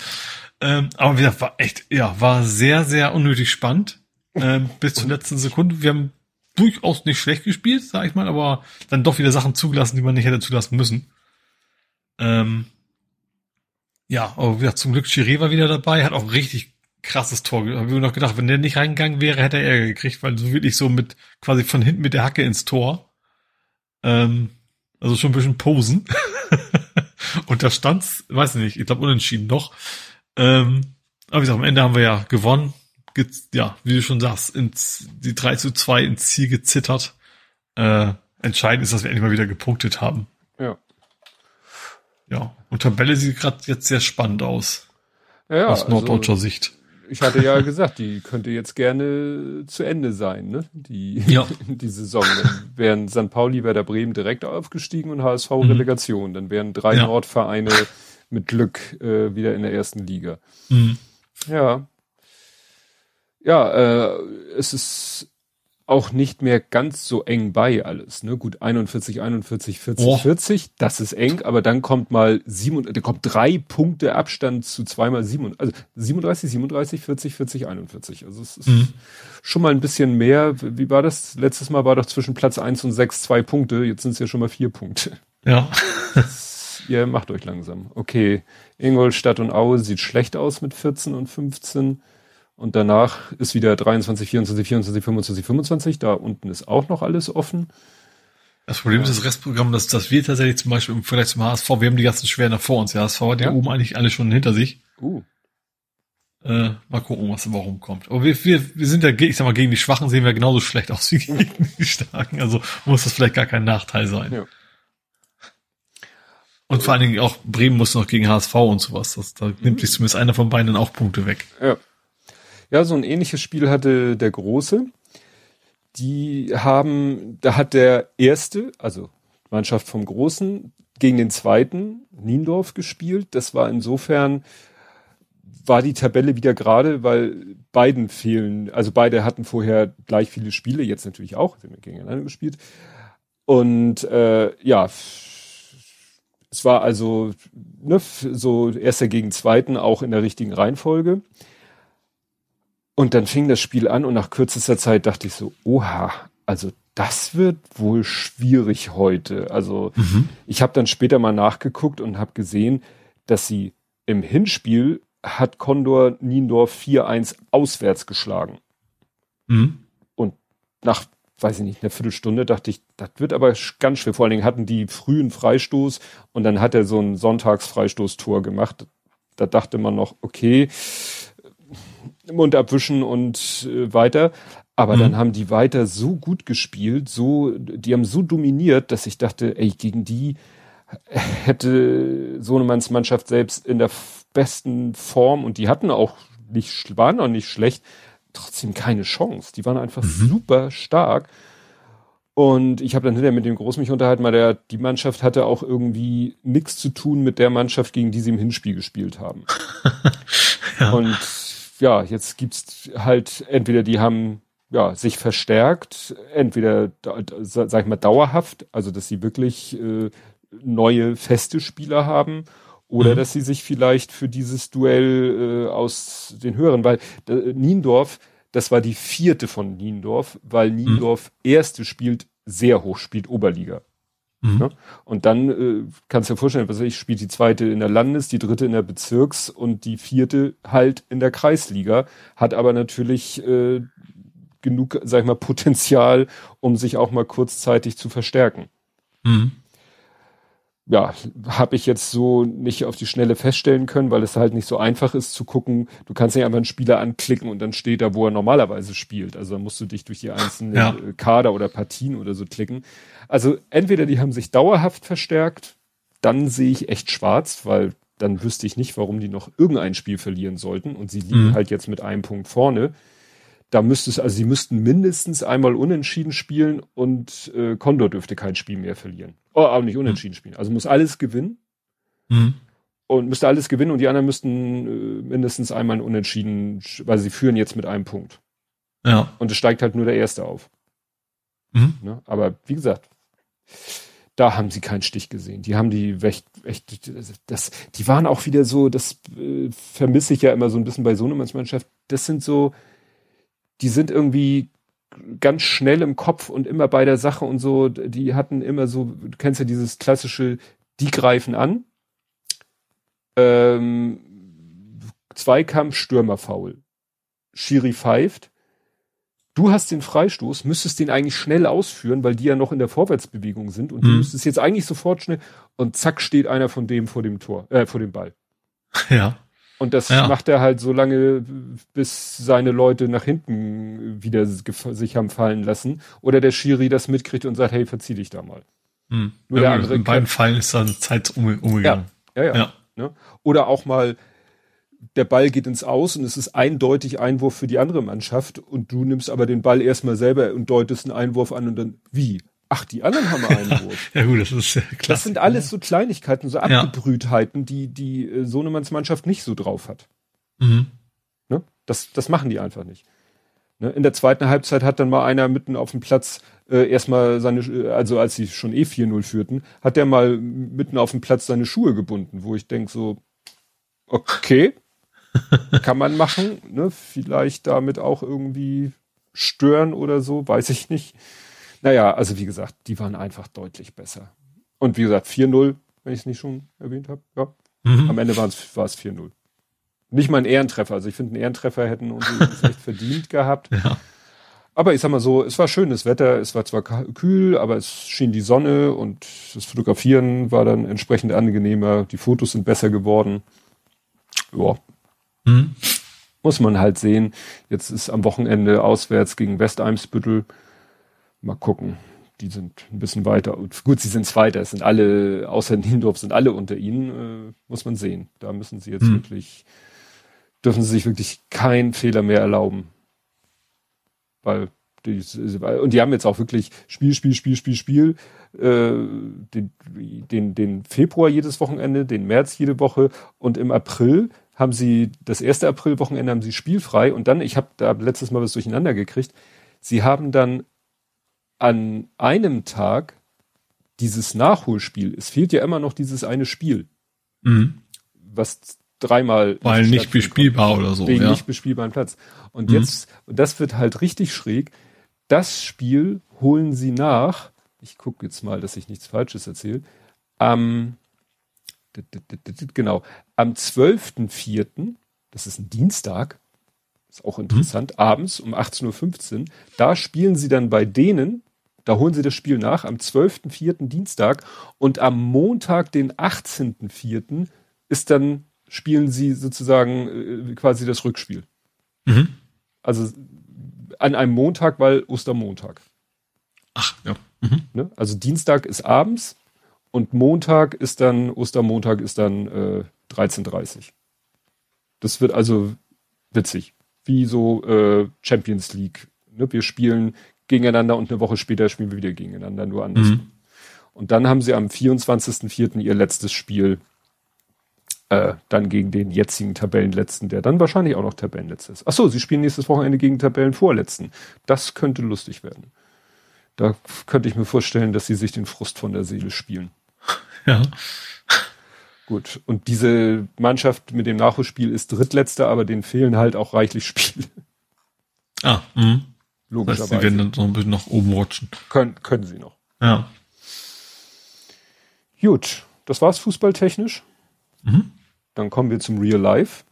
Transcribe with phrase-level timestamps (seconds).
[0.61, 4.01] Ähm, aber wie gesagt, war echt, ja, war sehr, sehr unnötig spannend.
[4.35, 5.83] Ähm, bis zur letzten Sekunde.
[5.83, 6.13] Wir haben
[6.57, 10.15] durchaus nicht schlecht gespielt, sag ich mal, aber dann doch wieder Sachen zugelassen, die man
[10.15, 11.11] nicht hätte zulassen müssen.
[12.19, 12.67] Ähm,
[14.09, 16.74] ja, aber wie gesagt, zum Glück Chiré war wieder dabei, hat auch richtig
[17.05, 17.61] krasses Tor.
[17.61, 20.53] Habe ich noch gedacht, wenn der nicht reingegangen wäre, hätte er Ärger gekriegt, weil so
[20.53, 23.13] wirklich so mit quasi von hinten mit der Hacke ins Tor.
[24.03, 24.51] Ähm,
[25.01, 26.05] also schon ein bisschen posen.
[27.47, 29.75] und da stand's, weiß nicht, ich glaube unentschieden noch.
[30.37, 30.81] Ähm,
[31.29, 32.75] aber wie gesagt, am Ende haben wir ja gewonnen.
[33.15, 37.15] Ge ja, wie du schon sagst, ins, die 3 zu 2 ins Ziel gezittert.
[37.77, 40.27] Äh, entscheidend ist, dass wir endlich mal wieder gepunktet haben.
[40.59, 40.79] Ja.
[42.29, 42.57] Ja.
[42.71, 44.89] Und Tabelle sieht gerade jetzt sehr spannend aus.
[45.49, 46.73] Ja, aus norddeutscher also, Sicht
[47.09, 50.65] ich hatte ja gesagt, die könnte jetzt gerne zu Ende sein, ne?
[50.73, 51.47] Die, ja.
[51.69, 52.25] die Saison.
[52.25, 53.31] Dann wären St.
[53.31, 55.71] Pauli, Werder Bremen direkt aufgestiegen und HSV mhm.
[55.71, 56.35] Relegation.
[56.35, 57.07] Dann wären drei ja.
[57.07, 57.71] Nordvereine
[58.31, 60.39] mit Glück äh, wieder in der ersten Liga.
[60.69, 60.99] Mhm.
[61.49, 61.87] Ja.
[63.41, 64.19] Ja, äh,
[64.57, 65.31] es ist
[65.87, 68.23] auch nicht mehr ganz so eng bei alles.
[68.23, 68.39] Ne?
[68.39, 70.17] Gut, 41, 41, 40, oh.
[70.17, 74.85] 40, das ist eng, aber dann kommt mal sieben, da kommt drei Punkte Abstand zu
[74.85, 78.25] zweimal sieben, also 37, 37, 40, 40, 41.
[78.25, 78.89] Also es ist mhm.
[79.43, 80.55] schon mal ein bisschen mehr.
[80.61, 81.35] Wie war das?
[81.35, 84.27] Letztes Mal war doch zwischen Platz eins und sechs zwei Punkte, jetzt sind es ja
[84.27, 85.19] schon mal vier Punkte.
[85.45, 85.71] Ja.
[86.89, 87.91] ihr macht euch langsam.
[87.95, 88.43] Okay,
[88.79, 92.01] Ingolstadt und Aue sieht schlecht aus mit 14 und 15.
[92.57, 95.99] Und danach ist wieder 23, 24, 24, 25, 25.
[95.99, 97.69] Da unten ist auch noch alles offen.
[98.67, 101.69] Das Problem ist das Restprogramm, dass, dass wir tatsächlich zum Beispiel im Vergleich zum HSV,
[101.69, 102.93] wir haben die ganzen schwer nach vor uns.
[102.93, 104.81] Der HSV hat ja, oben eigentlich alle schon hinter sich.
[105.01, 105.23] Uh.
[106.45, 108.11] Äh, mal gucken, was warum kommt.
[108.11, 110.61] Aber wir, wir, wir sind ja, ich sag mal, gegen die Schwachen sehen wir genauso
[110.61, 112.41] schlecht aus wie gegen die Starken.
[112.41, 114.33] Also muss das vielleicht gar kein Nachteil sein.
[114.33, 114.47] Ja.
[116.67, 119.15] Und vor allen Dingen auch Bremen muss noch gegen HSV und sowas.
[119.15, 121.47] Das, da nimmt sich zumindest einer von beiden dann auch Punkte weg.
[121.61, 121.77] Ja.
[122.71, 124.87] Ja, so ein ähnliches Spiel hatte der Große.
[125.97, 129.11] Die haben, da hat der erste, also
[129.51, 133.29] Mannschaft vom Großen, gegen den zweiten, Niendorf, gespielt.
[133.33, 134.45] Das war insofern,
[135.67, 140.83] war die Tabelle wieder gerade, weil beiden fehlen, also beide hatten vorher gleich viele Spiele,
[140.83, 142.57] jetzt natürlich auch, sie haben gegeneinander gespielt.
[143.47, 147.33] Und äh, ja, es war also
[147.83, 151.21] ne, so erster gegen zweiten auch in der richtigen Reihenfolge.
[152.95, 156.13] Und dann fing das Spiel an und nach kürzester Zeit dachte ich so, oha,
[156.47, 159.51] also das wird wohl schwierig heute.
[159.51, 160.29] Also mhm.
[160.47, 162.83] ich habe dann später mal nachgeguckt und habe gesehen,
[163.27, 163.73] dass sie
[164.07, 168.59] im Hinspiel hat Condor Niendorf 4-1 auswärts geschlagen.
[169.47, 169.79] Mhm.
[170.15, 170.35] Und
[170.85, 171.07] nach,
[171.41, 174.15] weiß ich nicht, einer Viertelstunde dachte ich, das wird aber ganz schwer.
[174.15, 175.99] Vor allen Dingen hatten die frühen Freistoß
[176.33, 178.87] und dann hat er so ein Sonntagsfreistoßtor gemacht.
[179.37, 180.69] Da dachte man noch, okay,
[182.33, 184.33] Mund abwischen und äh, weiter.
[184.77, 185.01] Aber mhm.
[185.01, 189.57] dann haben die weiter so gut gespielt, so, die haben so dominiert, dass ich dachte,
[189.57, 190.35] ey, gegen die
[191.09, 193.91] hätte Sohnemanns Mannschaft selbst in der
[194.33, 196.17] besten Form und die hatten auch
[196.51, 197.83] nicht, waren auch nicht schlecht,
[198.33, 199.53] trotzdem keine Chance.
[199.55, 200.29] Die waren einfach mhm.
[200.29, 201.29] super stark.
[202.35, 205.47] Und ich habe dann hinterher mit dem Groß mich unterhalten, weil der, die Mannschaft hatte
[205.47, 209.45] auch irgendwie nichts zu tun mit der Mannschaft, gegen die sie im Hinspiel gespielt haben.
[210.81, 210.91] ja.
[210.91, 211.17] Und
[211.81, 216.93] ja, jetzt gibt's halt entweder die haben ja sich verstärkt, entweder
[217.41, 220.11] sag ich mal dauerhaft, also dass sie wirklich äh,
[220.63, 222.45] neue feste Spieler haben
[222.89, 223.17] oder mhm.
[223.17, 228.19] dass sie sich vielleicht für dieses Duell äh, aus den höheren, weil äh, Niendorf,
[228.53, 230.77] das war die vierte von Niendorf, weil mhm.
[230.77, 231.51] Niendorf mhm.
[231.51, 233.83] erste spielt sehr hoch, spielt Oberliga.
[234.45, 234.61] Mhm.
[234.61, 234.71] Ja?
[235.05, 238.29] Und dann äh, kannst du dir vorstellen, was ich spiele die zweite in der Landes,
[238.29, 242.07] die dritte in der Bezirks und die vierte halt in der Kreisliga,
[242.37, 243.81] hat aber natürlich äh,
[244.61, 246.27] genug, sag ich mal, Potenzial,
[246.61, 248.67] um sich auch mal kurzzeitig zu verstärken.
[249.23, 249.53] Mhm.
[250.87, 251.15] Ja,
[251.49, 254.77] habe ich jetzt so nicht auf die Schnelle feststellen können, weil es halt nicht so
[254.77, 255.89] einfach ist zu gucken.
[256.05, 259.35] Du kannst nicht einfach einen Spieler anklicken und dann steht da, wo er normalerweise spielt.
[259.35, 260.95] Also dann musst du dich durch die einzelnen ja.
[261.17, 262.85] Kader oder Partien oder so klicken.
[263.29, 265.77] Also entweder die haben sich dauerhaft verstärkt,
[266.21, 270.19] dann sehe ich echt schwarz, weil dann wüsste ich nicht, warum die noch irgendein Spiel
[270.19, 271.55] verlieren sollten und sie liegen mhm.
[271.55, 272.93] halt jetzt mit einem Punkt vorne.
[273.75, 278.55] Da müsste es, also sie müssten mindestens einmal unentschieden spielen und äh, Condor dürfte kein
[278.55, 279.35] Spiel mehr verlieren.
[279.53, 280.37] Oh, aber nicht unentschieden mhm.
[280.37, 280.55] spielen.
[280.55, 281.59] Also muss alles gewinnen.
[282.29, 282.55] Mhm.
[283.09, 287.57] Und müsste alles gewinnen und die anderen müssten äh, mindestens einmal unentschieden, weil sie führen
[287.57, 288.41] jetzt mit einem Punkt.
[289.05, 289.33] Ja.
[289.41, 290.71] Und es steigt halt nur der Erste auf.
[291.73, 291.95] Mhm.
[292.01, 292.23] Ne?
[292.27, 293.11] Aber wie gesagt,
[294.37, 295.63] da haben sie keinen Stich gesehen.
[295.63, 297.11] Die haben die echt, echt
[297.47, 301.03] das, die waren auch wieder so, das äh, vermisse ich ja immer so ein bisschen
[301.03, 301.89] bei so einer Mannschaft.
[302.07, 302.73] Das sind so,
[303.81, 304.71] die sind irgendwie
[305.41, 307.89] ganz schnell im Kopf und immer bei der Sache und so.
[307.89, 310.59] Die hatten immer so, du kennst ja dieses klassische,
[311.01, 311.85] die greifen an.
[313.37, 314.21] Ähm,
[315.35, 316.83] Zweikampf, Stürmerfaul.
[317.53, 318.51] Schiri pfeift
[319.55, 322.89] du hast den Freistoß, müsstest den eigentlich schnell ausführen, weil die ja noch in der
[322.89, 324.09] Vorwärtsbewegung sind und mhm.
[324.09, 325.39] du müsstest jetzt eigentlich sofort schnell
[325.77, 328.35] und zack steht einer von dem vor dem Tor, äh, vor dem Ball.
[329.09, 329.39] Ja.
[329.85, 330.27] Und das ja.
[330.27, 331.45] macht er halt so lange,
[331.93, 336.01] bis seine Leute nach hinten wieder sich haben fallen lassen.
[336.21, 338.63] Oder der Schiri das mitkriegt und sagt, hey, verzieh dich da mal.
[339.11, 339.33] Hm.
[339.49, 342.07] Nur der andere in beiden Fällen ist dann Zeit umgegangen.
[342.37, 342.45] Ja, ja.
[342.45, 342.57] ja.
[342.57, 342.73] ja.
[342.97, 343.13] Ne?
[343.43, 344.17] Oder auch mal,
[345.17, 348.91] der Ball geht ins Aus und es ist eindeutig Einwurf für die andere Mannschaft und
[348.91, 352.41] du nimmst aber den Ball erstmal selber und deutest einen Einwurf an und dann, wie?
[352.77, 354.11] Ach, die anderen haben einen Einwurf.
[354.15, 354.99] ja gut, das ist ja klar.
[355.07, 359.89] Das sind alles so Kleinigkeiten, so Abgebrühtheiten, die die äh, Sohnemanns Mannschaft nicht so drauf
[359.89, 360.09] hat.
[360.59, 360.87] Mhm.
[361.49, 361.63] Ne?
[361.87, 363.07] Das, das machen die einfach nicht.
[363.79, 363.91] Ne?
[363.91, 367.61] In der zweiten Halbzeit hat dann mal einer mitten auf dem Platz äh, erstmal seine,
[367.61, 371.47] äh, also als sie schon eh 4-0 führten, hat der mal mitten auf dem Platz
[371.47, 373.19] seine Schuhe gebunden, wo ich denk so,
[374.09, 374.75] okay,
[375.83, 376.91] kann man machen, ne?
[376.91, 378.91] Vielleicht damit auch irgendwie
[379.33, 381.15] stören oder so, weiß ich nicht.
[381.85, 384.33] Naja, also wie gesagt, die waren einfach deutlich besser.
[384.79, 387.21] Und wie gesagt, 4-0, wenn ich es nicht schon erwähnt habe.
[387.37, 387.55] Ja.
[387.83, 388.09] Mhm.
[388.09, 389.31] Am Ende war es 4-0.
[390.11, 390.95] Nicht mal ein Ehrentreffer.
[390.95, 392.27] Also ich finde, einen Ehrentreffer hätten uns
[392.63, 393.71] echt verdient gehabt.
[393.85, 393.99] Ja.
[394.77, 398.09] Aber ich sag mal so, es war schönes Wetter, es war zwar kühl, aber es
[398.09, 403.45] schien die Sonne und das Fotografieren war dann entsprechend angenehmer, die Fotos sind besser geworden.
[404.53, 404.77] Ja,
[405.47, 405.77] hm.
[406.43, 407.35] Muss man halt sehen.
[407.71, 410.45] Jetzt ist am Wochenende auswärts gegen Westeimsbüttel.
[411.45, 411.97] Mal gucken.
[412.41, 413.57] Die sind ein bisschen weiter.
[413.85, 414.61] Gut, sie sind Zweiter.
[414.61, 417.49] Es sind alle, außer Niendorf sind alle unter ihnen.
[417.49, 418.29] Äh, muss man sehen.
[418.39, 419.15] Da müssen sie jetzt hm.
[419.15, 419.65] wirklich,
[420.65, 422.89] dürfen sie sich wirklich keinen Fehler mehr erlauben.
[424.43, 424.69] Weil
[425.07, 425.23] die,
[425.81, 428.17] und die haben jetzt auch wirklich Spiel, Spiel, Spiel, Spiel, Spiel.
[428.59, 428.93] Äh,
[429.53, 429.73] den,
[430.31, 435.41] den, den Februar jedes Wochenende, den März jede Woche und im April haben sie das
[435.41, 439.35] erste Aprilwochenende haben sie spielfrei und dann, ich habe da letztes Mal was durcheinander gekriegt,
[439.81, 440.65] sie haben dann
[441.65, 443.15] an einem Tag
[443.99, 446.89] dieses Nachholspiel, es fehlt ja immer noch dieses eine Spiel,
[447.41, 447.79] mhm.
[448.13, 451.31] was dreimal weil nicht bespielbar oder so, wegen ja.
[451.31, 452.19] nicht bespielbaren Platz.
[452.53, 452.77] Und mhm.
[452.77, 454.73] jetzt, und das wird halt richtig schräg.
[455.29, 457.51] Das Spiel holen sie nach.
[457.81, 459.81] Ich gucke jetzt mal, dass ich nichts Falsches erzähle.
[460.37, 460.99] Am
[462.75, 463.05] Genau.
[463.37, 464.97] Am 12.04.,
[465.31, 466.39] das ist ein Dienstag,
[467.09, 467.99] ist auch interessant, mhm.
[468.01, 469.45] abends um 18.15 Uhr,
[469.79, 471.43] da spielen sie dann bei denen,
[471.85, 473.89] da holen sie das Spiel nach, am 12.04.
[473.89, 474.45] Dienstag
[474.79, 477.49] und am Montag, den 18.04.
[477.89, 481.45] ist dann, spielen sie sozusagen äh, quasi das Rückspiel.
[482.07, 482.29] Mhm.
[482.83, 483.13] Also
[483.99, 485.81] an einem Montag, weil Ostermontag.
[486.75, 487.15] Ach, ja.
[487.41, 487.63] Mhm.
[487.73, 487.91] Ne?
[487.97, 489.37] Also Dienstag ist abends,
[489.95, 493.91] und Montag ist dann, Ostermontag ist dann äh, 13.30
[494.99, 495.77] Das wird also
[496.33, 496.75] witzig.
[497.05, 499.07] Wie so äh, Champions League.
[499.31, 499.53] Ne?
[499.53, 500.17] Wir spielen
[500.49, 503.09] gegeneinander und eine Woche später spielen wir wieder gegeneinander, nur anders.
[503.09, 503.31] Mhm.
[503.93, 505.81] Und dann haben sie am 24.04.
[505.81, 506.79] ihr letztes Spiel
[508.09, 511.87] äh, dann gegen den jetzigen Tabellenletzten, der dann wahrscheinlich auch noch Tabellenletzter ist.
[511.87, 514.13] Achso, sie spielen nächstes Wochenende gegen Tabellenvorletzten.
[514.47, 515.73] Das könnte lustig werden.
[516.57, 519.71] Da könnte ich mir vorstellen, dass sie sich den Frust von der Seele spielen.
[520.47, 520.61] Ja.
[522.05, 522.43] Gut.
[522.45, 527.29] Und diese Mannschaft mit dem Nachholspiel ist drittletzter, aber denen fehlen halt auch reichlich Spiele.
[528.43, 529.01] Ah, mh.
[529.55, 529.83] Logischerweise.
[529.83, 531.49] Das heißt, sie werden dann so ein bisschen nach oben rutschen.
[531.69, 532.57] Können, können sie noch.
[532.81, 533.09] Ja.
[535.21, 535.65] Gut.
[535.85, 537.03] Das war's fußballtechnisch.
[537.63, 537.93] Mhm.
[538.35, 539.65] Dann kommen wir zum Real Life.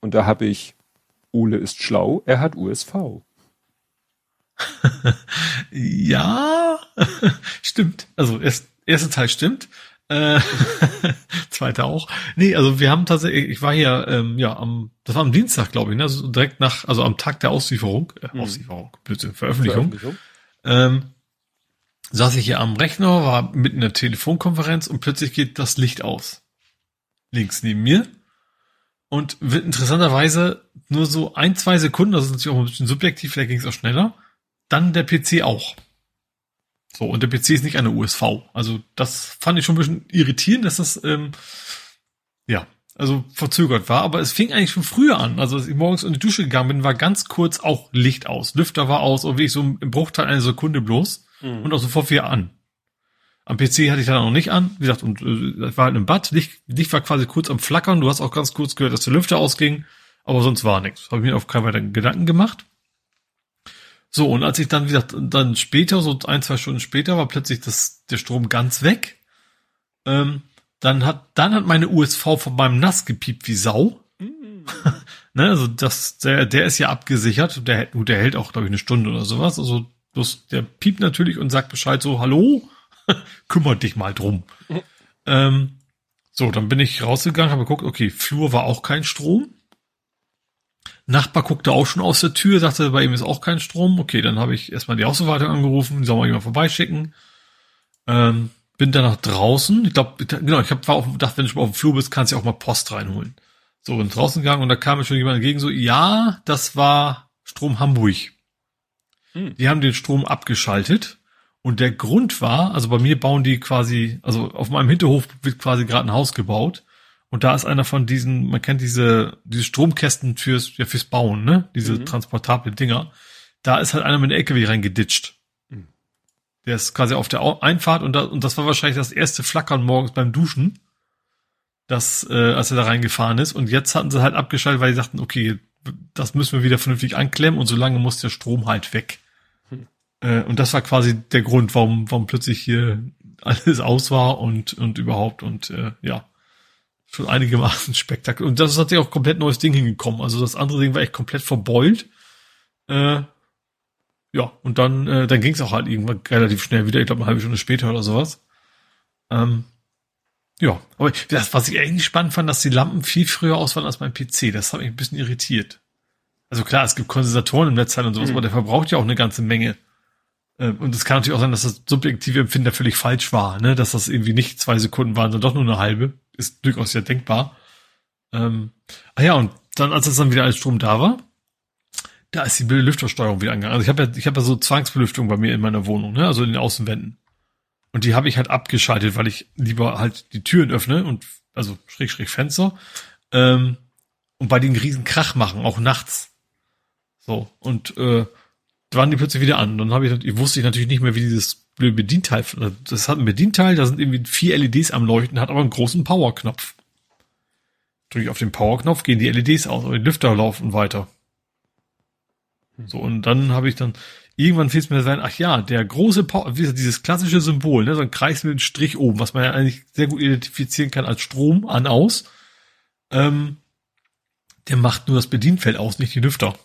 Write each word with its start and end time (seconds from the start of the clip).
Und 0.00 0.14
da 0.14 0.26
habe 0.26 0.46
ich, 0.46 0.74
Ole 1.30 1.58
ist 1.58 1.80
schlau, 1.80 2.22
er 2.26 2.40
hat 2.40 2.56
USV. 2.56 3.22
ja, 5.70 6.78
stimmt. 7.62 8.08
Also 8.16 8.40
erst, 8.40 8.66
erster 8.84 9.10
Teil 9.10 9.28
stimmt. 9.28 9.68
Äh, 10.08 10.40
zweiter 11.50 11.84
auch. 11.86 12.08
Nee, 12.36 12.54
also 12.54 12.78
wir 12.78 12.90
haben 12.90 13.06
tatsächlich, 13.06 13.48
ich 13.48 13.62
war 13.62 13.74
hier, 13.74 14.06
ähm, 14.08 14.38
ja, 14.38 14.56
am, 14.56 14.92
das 15.04 15.16
war 15.16 15.22
am 15.22 15.32
Dienstag, 15.32 15.72
glaube 15.72 15.92
ich, 15.92 15.96
ne? 15.96 16.04
also 16.04 16.28
direkt 16.28 16.60
nach, 16.60 16.86
also 16.86 17.02
am 17.02 17.16
Tag 17.16 17.40
der 17.40 17.50
Auslieferung, 17.50 18.12
äh, 18.22 18.28
hm. 18.28 18.40
Auslieferung, 18.40 18.96
bitte, 19.04 19.32
Veröffentlichung, 19.32 19.90
Veröffentlichung. 19.90 20.16
Ähm, 20.64 21.14
saß 22.10 22.36
ich 22.36 22.44
hier 22.44 22.60
am 22.60 22.76
Rechner, 22.76 23.24
war 23.24 23.54
mitten 23.54 23.76
in 23.76 23.80
der 23.80 23.92
Telefonkonferenz 23.92 24.86
und 24.86 25.00
plötzlich 25.00 25.32
geht 25.32 25.58
das 25.58 25.76
Licht 25.76 26.02
aus. 26.02 26.42
Links 27.32 27.62
neben 27.62 27.82
mir. 27.82 28.06
Und 29.08 29.36
wird 29.40 29.64
interessanterweise 29.64 30.68
nur 30.88 31.06
so 31.06 31.34
ein, 31.34 31.54
zwei 31.54 31.78
Sekunden, 31.78 32.12
das 32.12 32.26
ist 32.26 32.32
natürlich 32.32 32.56
auch 32.56 32.60
ein 32.60 32.66
bisschen 32.66 32.88
subjektiv, 32.88 33.32
vielleicht 33.32 33.50
ging 33.50 33.58
es 33.58 33.66
auch 33.66 33.72
schneller, 33.72 34.14
dann 34.68 34.92
der 34.92 35.04
PC 35.04 35.42
auch. 35.42 35.76
So, 36.96 37.04
und 37.04 37.22
der 37.22 37.28
PC 37.28 37.50
ist 37.50 37.64
nicht 37.64 37.76
eine 37.76 37.90
USV. 37.90 38.22
Also 38.54 38.80
das 38.94 39.36
fand 39.38 39.58
ich 39.58 39.66
schon 39.66 39.74
ein 39.74 39.78
bisschen 39.78 40.04
irritierend, 40.10 40.64
dass 40.64 40.76
das, 40.76 41.02
ähm, 41.04 41.32
ja, 42.46 42.66
also 42.94 43.24
verzögert 43.34 43.90
war. 43.90 44.00
Aber 44.00 44.20
es 44.20 44.32
fing 44.32 44.50
eigentlich 44.52 44.70
schon 44.70 44.82
früher 44.82 45.18
an. 45.18 45.38
Also 45.38 45.56
als 45.56 45.68
ich 45.68 45.74
morgens 45.74 46.04
in 46.04 46.14
die 46.14 46.18
Dusche 46.18 46.44
gegangen 46.44 46.68
bin, 46.68 46.84
war 46.84 46.94
ganz 46.94 47.26
kurz 47.26 47.60
auch 47.60 47.90
Licht 47.92 48.26
aus. 48.26 48.54
Lüfter 48.54 48.88
war 48.88 49.00
aus, 49.00 49.26
und 49.26 49.34
wirklich 49.36 49.52
so 49.52 49.60
im 49.60 49.90
Bruchteil 49.90 50.26
einer 50.26 50.40
Sekunde 50.40 50.80
bloß. 50.80 51.26
Mhm. 51.42 51.62
Und 51.64 51.74
auch 51.74 51.78
sofort 51.78 52.08
wieder 52.08 52.30
an. 52.30 52.50
Am 53.44 53.58
PC 53.58 53.90
hatte 53.90 54.00
ich 54.00 54.06
dann 54.06 54.24
noch 54.24 54.30
nicht 54.30 54.50
an. 54.50 54.74
Wie 54.78 54.86
gesagt, 54.86 55.02
und 55.02 55.20
äh, 55.20 55.76
war 55.76 55.84
halt 55.84 55.96
im 55.96 56.06
Bad. 56.06 56.30
Licht, 56.30 56.62
Licht 56.66 56.94
war 56.94 57.02
quasi 57.02 57.26
kurz 57.26 57.50
am 57.50 57.58
Flackern. 57.58 58.00
Du 58.00 58.08
hast 58.08 58.22
auch 58.22 58.32
ganz 58.32 58.54
kurz 58.54 58.74
gehört, 58.74 58.94
dass 58.94 59.04
der 59.04 59.12
Lüfter 59.12 59.36
ausging. 59.36 59.84
Aber 60.24 60.40
sonst 60.40 60.64
war 60.64 60.80
nichts. 60.80 61.10
Habe 61.10 61.18
ich 61.18 61.30
mir 61.30 61.36
auf 61.36 61.46
keinen 61.46 61.64
weiteren 61.64 61.92
Gedanken 61.92 62.24
gemacht. 62.24 62.64
So, 64.10 64.30
und 64.30 64.42
als 64.42 64.58
ich 64.58 64.68
dann, 64.68 64.84
wie 64.84 64.92
gesagt, 64.92 65.14
dann 65.18 65.56
später, 65.56 66.00
so 66.00 66.18
ein, 66.26 66.42
zwei 66.42 66.56
Stunden 66.56 66.80
später, 66.80 67.16
war 67.16 67.28
plötzlich 67.28 67.60
das, 67.60 68.04
der 68.06 68.16
Strom 68.16 68.48
ganz 68.48 68.82
weg. 68.82 69.18
Ähm, 70.06 70.42
dann 70.80 71.04
hat, 71.04 71.26
dann 71.34 71.54
hat 71.54 71.66
meine 71.66 71.88
USV 71.88 72.38
von 72.38 72.56
meinem 72.56 72.78
Nass 72.78 73.04
gepiept 73.04 73.46
wie 73.48 73.54
Sau. 73.54 74.00
Mm. 74.18 74.64
ne, 75.34 75.50
also 75.50 75.66
das, 75.66 76.18
der, 76.18 76.46
der 76.46 76.66
ist 76.66 76.78
ja 76.78 76.88
abgesichert. 76.88 77.66
Der, 77.66 77.86
der 77.86 78.18
hält 78.18 78.36
auch, 78.36 78.52
glaube 78.52 78.66
ich, 78.66 78.70
eine 78.70 78.78
Stunde 78.78 79.10
oder 79.10 79.24
sowas. 79.24 79.58
Also 79.58 79.86
bloß 80.12 80.46
der 80.48 80.62
piept 80.62 81.00
natürlich 81.00 81.38
und 81.38 81.50
sagt 81.50 81.68
Bescheid 81.68 82.02
so, 82.02 82.20
hallo, 82.20 82.68
kümmert 83.48 83.82
dich 83.82 83.96
mal 83.96 84.14
drum. 84.14 84.44
Ähm, 85.26 85.78
so, 86.32 86.50
dann 86.50 86.68
bin 86.68 86.78
ich 86.78 87.02
rausgegangen, 87.02 87.50
habe 87.50 87.64
geguckt, 87.64 87.82
okay, 87.82 88.10
Flur 88.10 88.52
war 88.52 88.64
auch 88.64 88.82
kein 88.82 89.04
Strom. 89.04 89.54
Nachbar 91.06 91.44
guckte 91.44 91.70
auch 91.70 91.86
schon 91.86 92.02
aus 92.02 92.20
der 92.20 92.34
Tür, 92.34 92.58
sagte, 92.58 92.90
bei 92.90 93.04
ihm 93.04 93.12
ist 93.12 93.22
auch 93.22 93.40
kein 93.40 93.60
Strom. 93.60 93.98
Okay, 94.00 94.22
dann 94.22 94.38
habe 94.38 94.54
ich 94.54 94.72
erstmal 94.72 94.96
die 94.96 95.04
Hausverwaltung 95.04 95.48
angerufen, 95.48 96.00
die 96.00 96.06
soll 96.06 96.16
mal 96.16 96.26
jemand 96.26 96.42
vorbeischicken. 96.42 97.14
Ähm, 98.08 98.50
bin 98.76 98.92
dann 98.92 99.04
nach 99.04 99.16
draußen. 99.16 99.84
Ich 99.84 99.94
glaube, 99.94 100.26
genau, 100.26 100.60
ich 100.60 100.70
habe 100.70 100.92
auch 100.92 101.10
gedacht, 101.12 101.36
wenn 101.36 101.46
du 101.46 101.52
schon 101.52 101.62
auf 101.62 101.70
dem 101.70 101.74
Flur 101.74 101.94
bist, 101.94 102.10
kannst 102.10 102.32
du 102.32 102.36
auch 102.36 102.44
mal 102.44 102.52
Post 102.52 102.90
reinholen. 102.92 103.36
So, 103.82 103.96
bin 103.96 104.10
draußen 104.10 104.42
gegangen 104.42 104.62
und 104.62 104.68
da 104.68 104.76
kam 104.76 104.98
mir 104.98 105.04
schon 105.04 105.16
jemand 105.16 105.36
entgegen, 105.36 105.60
so, 105.60 105.70
ja, 105.70 106.40
das 106.44 106.74
war 106.74 107.30
Strom 107.44 107.78
Hamburg. 107.78 108.16
Hm. 109.32 109.54
Die 109.56 109.68
haben 109.68 109.80
den 109.80 109.94
Strom 109.94 110.24
abgeschaltet. 110.24 111.18
Und 111.62 111.80
der 111.80 111.90
Grund 111.90 112.40
war, 112.40 112.74
also 112.74 112.88
bei 112.88 112.98
mir 112.98 113.18
bauen 113.18 113.42
die 113.42 113.58
quasi, 113.58 114.20
also 114.22 114.50
auf 114.52 114.70
meinem 114.70 114.88
Hinterhof 114.88 115.26
wird 115.42 115.58
quasi 115.58 115.84
gerade 115.84 116.08
ein 116.08 116.12
Haus 116.12 116.32
gebaut. 116.32 116.84
Und 117.30 117.44
da 117.44 117.54
ist 117.54 117.64
einer 117.64 117.84
von 117.84 118.06
diesen, 118.06 118.46
man 118.46 118.62
kennt 118.62 118.80
diese, 118.80 119.38
diese 119.44 119.64
Stromkästen 119.64 120.36
fürs, 120.36 120.76
ja, 120.76 120.84
fürs 120.84 121.04
Bauen, 121.04 121.44
ne? 121.44 121.68
Diese 121.74 121.94
mhm. 121.94 122.06
transportable 122.06 122.72
Dinger. 122.72 123.10
Da 123.62 123.78
ist 123.78 123.94
halt 123.94 124.04
einer 124.04 124.18
mit 124.18 124.30
einem 124.30 124.38
LKW 124.38 124.64
reingeditscht. 124.64 125.34
Mhm. 125.68 125.88
Der 126.66 126.76
ist 126.76 126.94
quasi 126.94 127.14
auf 127.14 127.28
der 127.28 127.62
Einfahrt 127.62 128.02
und, 128.02 128.12
da, 128.14 128.22
und 128.22 128.44
das 128.44 128.56
war 128.56 128.66
wahrscheinlich 128.66 128.96
das 128.96 129.12
erste 129.12 129.42
Flackern 129.42 129.82
morgens 129.82 130.12
beim 130.12 130.32
Duschen. 130.32 130.78
Das, 131.88 132.26
äh, 132.28 132.52
als 132.52 132.72
er 132.72 132.76
da 132.76 132.82
reingefahren 132.82 133.38
ist. 133.38 133.52
Und 133.52 133.70
jetzt 133.70 133.94
hatten 133.94 134.10
sie 134.10 134.20
halt 134.20 134.34
abgeschaltet, 134.34 134.80
weil 134.80 134.90
sie 134.90 134.96
sagten, 134.96 135.20
okay, 135.20 135.60
das 136.14 136.34
müssen 136.34 136.58
wir 136.58 136.64
wieder 136.64 136.78
vernünftig 136.78 137.16
anklemmen 137.16 137.60
und 137.60 137.66
solange 137.66 138.00
muss 138.00 138.20
der 138.20 138.28
Strom 138.28 138.66
halt 138.66 138.92
weg. 138.92 139.20
Hm. 139.68 139.86
Äh, 140.20 140.42
und 140.42 140.58
das 140.58 140.74
war 140.74 140.80
quasi 140.80 141.14
der 141.14 141.42
Grund, 141.42 141.76
warum, 141.76 142.10
warum 142.10 142.26
plötzlich 142.26 142.60
hier 142.60 143.04
alles 143.42 143.78
aus 143.78 144.10
war 144.10 144.40
und, 144.40 144.74
und 144.74 144.98
überhaupt 144.98 145.44
und 145.44 145.70
äh, 145.70 145.92
ja 146.02 146.24
schon 147.16 147.28
einigermaßen 147.28 147.94
spektakulär. 147.94 148.48
Und 148.48 148.60
das 148.60 148.72
ist 148.72 148.78
natürlich 148.78 149.04
auch 149.04 149.10
komplett 149.10 149.38
neues 149.38 149.58
Ding 149.58 149.72
hingekommen. 149.72 150.20
Also 150.20 150.40
das 150.40 150.54
andere 150.54 150.80
Ding 150.80 150.94
war 150.94 151.02
echt 151.02 151.12
komplett 151.12 151.42
verbeult. 151.42 152.06
Äh, 152.88 153.22
ja, 154.32 154.52
und 154.62 154.78
dann, 154.78 155.06
äh, 155.06 155.26
dann 155.26 155.40
ging 155.40 155.54
es 155.54 155.60
auch 155.60 155.72
halt 155.72 155.88
irgendwann 155.88 156.20
relativ 156.28 156.62
schnell 156.62 156.86
wieder, 156.86 157.00
ich 157.00 157.06
glaube 157.06 157.22
eine 157.22 157.26
halbe 157.26 157.40
Stunde 157.40 157.56
später 157.56 157.90
oder 157.90 158.02
sowas. 158.02 158.44
Ähm, 159.30 159.64
ja, 160.60 160.80
aber 160.98 161.12
das, 161.28 161.52
was 161.52 161.68
ich 161.68 161.78
eigentlich 161.78 162.04
spannend 162.04 162.32
fand, 162.32 162.48
dass 162.48 162.62
die 162.62 162.70
Lampen 162.70 163.02
viel 163.02 163.26
früher 163.26 163.56
aus 163.56 163.76
waren 163.76 163.84
als 163.84 164.00
mein 164.00 164.14
PC. 164.14 164.52
Das 164.52 164.72
hat 164.72 164.80
mich 164.80 164.88
ein 164.88 164.96
bisschen 164.96 165.18
irritiert. 165.18 165.80
Also 166.48 166.64
klar, 166.64 166.84
es 166.84 166.94
gibt 166.94 167.08
Kondensatoren 167.08 167.68
im 167.68 167.74
Netzteil 167.74 168.06
und 168.06 168.14
sowas, 168.14 168.28
mhm. 168.28 168.34
aber 168.34 168.40
der 168.42 168.50
verbraucht 168.50 168.90
ja 168.90 168.98
auch 168.98 169.02
eine 169.02 169.16
ganze 169.16 169.42
Menge. 169.42 169.76
Äh, 170.58 170.70
und 170.70 170.94
es 170.94 171.04
kann 171.04 171.18
natürlich 171.18 171.36
auch 171.36 171.40
sein, 171.40 171.50
dass 171.50 171.62
das 171.62 171.82
subjektive 171.88 172.40
Empfinden 172.40 172.72
völlig 172.72 172.96
falsch 172.96 173.32
war, 173.32 173.60
ne? 173.60 173.74
Dass 173.74 173.92
das 173.92 174.08
irgendwie 174.08 174.32
nicht 174.32 174.60
zwei 174.60 174.78
Sekunden 174.78 175.16
waren, 175.16 175.32
sondern 175.32 175.50
doch 175.50 175.54
nur 175.54 175.64
eine 175.64 175.78
halbe 175.78 176.14
ist 176.36 176.64
durchaus 176.64 176.92
ja 176.92 177.00
denkbar. 177.00 177.56
Ähm, 178.32 178.72
ah 179.14 179.22
ja, 179.22 179.34
und 179.34 179.50
dann, 179.74 179.92
als 179.92 180.06
es 180.06 180.16
dann 180.16 180.32
wieder 180.32 180.44
als 180.44 180.56
Strom 180.56 180.78
da 180.78 181.00
war, 181.00 181.18
da 182.30 182.42
ist 182.42 182.58
die 182.58 182.64
Belüftersteuerung 182.64 183.40
wieder 183.40 183.52
angegangen. 183.52 183.74
Also 183.74 183.82
ich 183.82 183.88
habe 183.88 184.04
ja, 184.04 184.16
ich 184.16 184.26
habe 184.26 184.40
ja 184.40 184.44
so 184.44 184.56
Zwangsbelüftung 184.56 185.28
bei 185.28 185.36
mir 185.36 185.54
in 185.54 185.60
meiner 185.60 185.86
Wohnung, 185.86 186.12
ne? 186.12 186.26
also 186.26 186.42
in 186.42 186.52
den 186.52 186.60
Außenwänden. 186.60 187.18
Und 187.92 188.04
die 188.04 188.14
habe 188.14 188.28
ich 188.28 188.36
halt 188.36 188.50
abgeschaltet, 188.50 189.16
weil 189.16 189.26
ich 189.26 189.48
lieber 189.56 189.98
halt 189.98 190.32
die 190.32 190.44
Türen 190.44 190.70
öffne 190.70 191.04
und 191.04 191.24
also 191.54 191.78
schräg 191.86 192.10
schräg 192.10 192.28
Fenster 192.28 192.76
ähm, 193.32 193.78
und 194.38 194.48
bei 194.48 194.58
den 194.58 194.76
riesen 194.76 195.04
Krach 195.04 195.34
machen, 195.34 195.64
auch 195.64 195.78
nachts. 195.78 196.32
So 197.20 197.50
und 197.58 197.96
äh, 197.96 198.26
waren 198.92 199.10
die 199.10 199.16
plötzlich 199.16 199.42
wieder 199.42 199.58
an. 199.58 199.78
Dann 199.78 199.92
habe 199.92 200.06
ich, 200.06 200.24
ich 200.24 200.36
wusste 200.36 200.60
ich 200.60 200.64
natürlich 200.64 200.88
nicht 200.88 201.00
mehr, 201.00 201.14
wie 201.14 201.20
dieses 201.20 201.65
Bedienteil, 201.76 202.44
das 202.84 203.08
hat 203.08 203.18
ein 203.18 203.24
Bedienteil, 203.24 203.76
da 203.76 203.84
sind 203.84 204.00
irgendwie 204.00 204.24
vier 204.24 204.56
LEDs 204.56 204.90
am 204.90 205.04
Leuchten, 205.04 205.38
hat 205.38 205.50
aber 205.50 205.60
einen 205.60 205.70
großen 205.70 206.04
Powerknopf. 206.04 206.74
Drücke 208.08 208.24
ich 208.24 208.30
auf 208.30 208.38
den 208.38 208.52
Powerknopf, 208.52 209.02
gehen 209.02 209.18
die 209.18 209.28
LEDs 209.28 209.66
aus, 209.66 209.84
aber 209.84 209.98
die 209.98 210.04
Lüfter 210.04 210.34
laufen 210.34 210.72
weiter. 210.72 211.08
Hm. 212.76 212.88
So, 212.88 212.98
und 212.98 213.22
dann 213.22 213.52
habe 213.52 213.68
ich 213.68 213.74
dann, 213.74 213.92
irgendwann 214.36 214.68
es 214.68 214.90
mir 214.90 215.02
sein, 215.02 215.20
ach 215.20 215.38
ja, 215.38 215.60
der 215.60 215.84
große 215.84 216.24
Power, 216.24 216.52
dieses 216.52 217.02
klassische 217.02 217.42
Symbol, 217.42 217.84
ne, 217.84 217.94
so 217.94 218.00
ein 218.00 218.10
Kreis 218.10 218.42
mit 218.44 218.52
einem 218.52 218.58
Strich 218.58 218.96
oben, 218.96 219.18
was 219.18 219.34
man 219.34 219.44
ja 219.44 219.50
eigentlich 219.50 219.82
sehr 219.92 220.06
gut 220.06 220.22
identifizieren 220.22 220.90
kann 220.90 221.04
als 221.04 221.20
Strom 221.20 221.68
an 221.68 221.86
aus, 221.86 222.24
ähm, 223.10 223.58
der 224.68 224.78
macht 224.78 225.08
nur 225.08 225.16
das 225.16 225.26
Bedienfeld 225.26 225.76
aus, 225.76 225.98
nicht 225.98 226.14
die 226.14 226.20
Lüfter. 226.20 226.58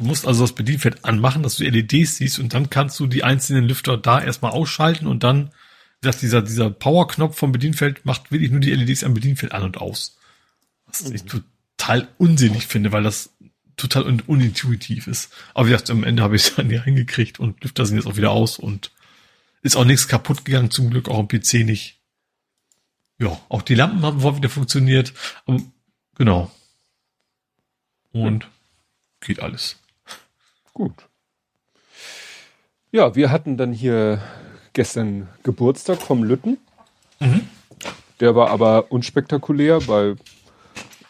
Du 0.00 0.06
musst 0.06 0.26
also 0.26 0.44
das 0.44 0.54
Bedienfeld 0.54 1.04
anmachen, 1.04 1.42
dass 1.42 1.56
du 1.56 1.64
LEDs 1.64 2.16
siehst 2.16 2.38
und 2.38 2.54
dann 2.54 2.70
kannst 2.70 2.98
du 2.98 3.06
die 3.06 3.22
einzelnen 3.22 3.68
Lüfter 3.68 3.98
da 3.98 4.18
erstmal 4.18 4.52
ausschalten 4.52 5.06
und 5.06 5.22
dann, 5.24 5.50
dass 6.00 6.16
dieser, 6.16 6.40
dieser 6.40 6.70
Powerknopf 6.70 7.36
vom 7.36 7.52
Bedienfeld 7.52 8.06
macht 8.06 8.32
wirklich 8.32 8.50
nur 8.50 8.60
die 8.60 8.72
LEDs 8.72 9.04
am 9.04 9.12
Bedienfeld 9.12 9.52
an 9.52 9.62
und 9.62 9.76
aus. 9.76 10.16
Was 10.86 11.06
mhm. 11.06 11.16
ich 11.16 11.24
total 11.24 12.08
unsinnig 12.16 12.66
finde, 12.66 12.92
weil 12.92 13.02
das 13.02 13.34
total 13.76 14.04
un 14.04 14.22
unintuitiv 14.26 15.06
ist. 15.06 15.34
Aber 15.52 15.66
wie 15.66 15.72
gesagt, 15.72 15.90
am 15.90 16.02
Ende 16.02 16.22
habe 16.22 16.34
ich 16.34 16.46
es 16.46 16.54
dann 16.54 16.70
hier 16.70 16.82
hingekriegt 16.82 17.38
und 17.38 17.62
Lüfter 17.62 17.84
sind 17.84 17.96
jetzt 17.96 18.06
auch 18.06 18.16
wieder 18.16 18.30
aus 18.30 18.58
und 18.58 18.92
ist 19.60 19.76
auch 19.76 19.84
nichts 19.84 20.08
kaputt 20.08 20.46
gegangen, 20.46 20.70
zum 20.70 20.88
Glück 20.88 21.10
auch 21.10 21.18
am 21.18 21.28
PC 21.28 21.66
nicht. 21.66 21.98
Ja, 23.18 23.38
auch 23.50 23.60
die 23.60 23.74
Lampen 23.74 24.00
haben 24.00 24.36
wieder 24.36 24.48
funktioniert. 24.48 25.12
Aber, 25.44 25.60
genau. 26.16 26.50
Und 28.12 28.48
geht 29.20 29.40
alles. 29.40 29.76
Gut. 30.74 31.08
Ja, 32.92 33.14
wir 33.14 33.30
hatten 33.30 33.56
dann 33.56 33.72
hier 33.72 34.20
gestern 34.72 35.28
Geburtstag 35.42 36.00
vom 36.00 36.24
Lütten. 36.24 36.58
Mhm. 37.20 37.42
Der 38.20 38.34
war 38.34 38.50
aber 38.50 38.90
unspektakulär, 38.90 39.86
weil 39.88 40.16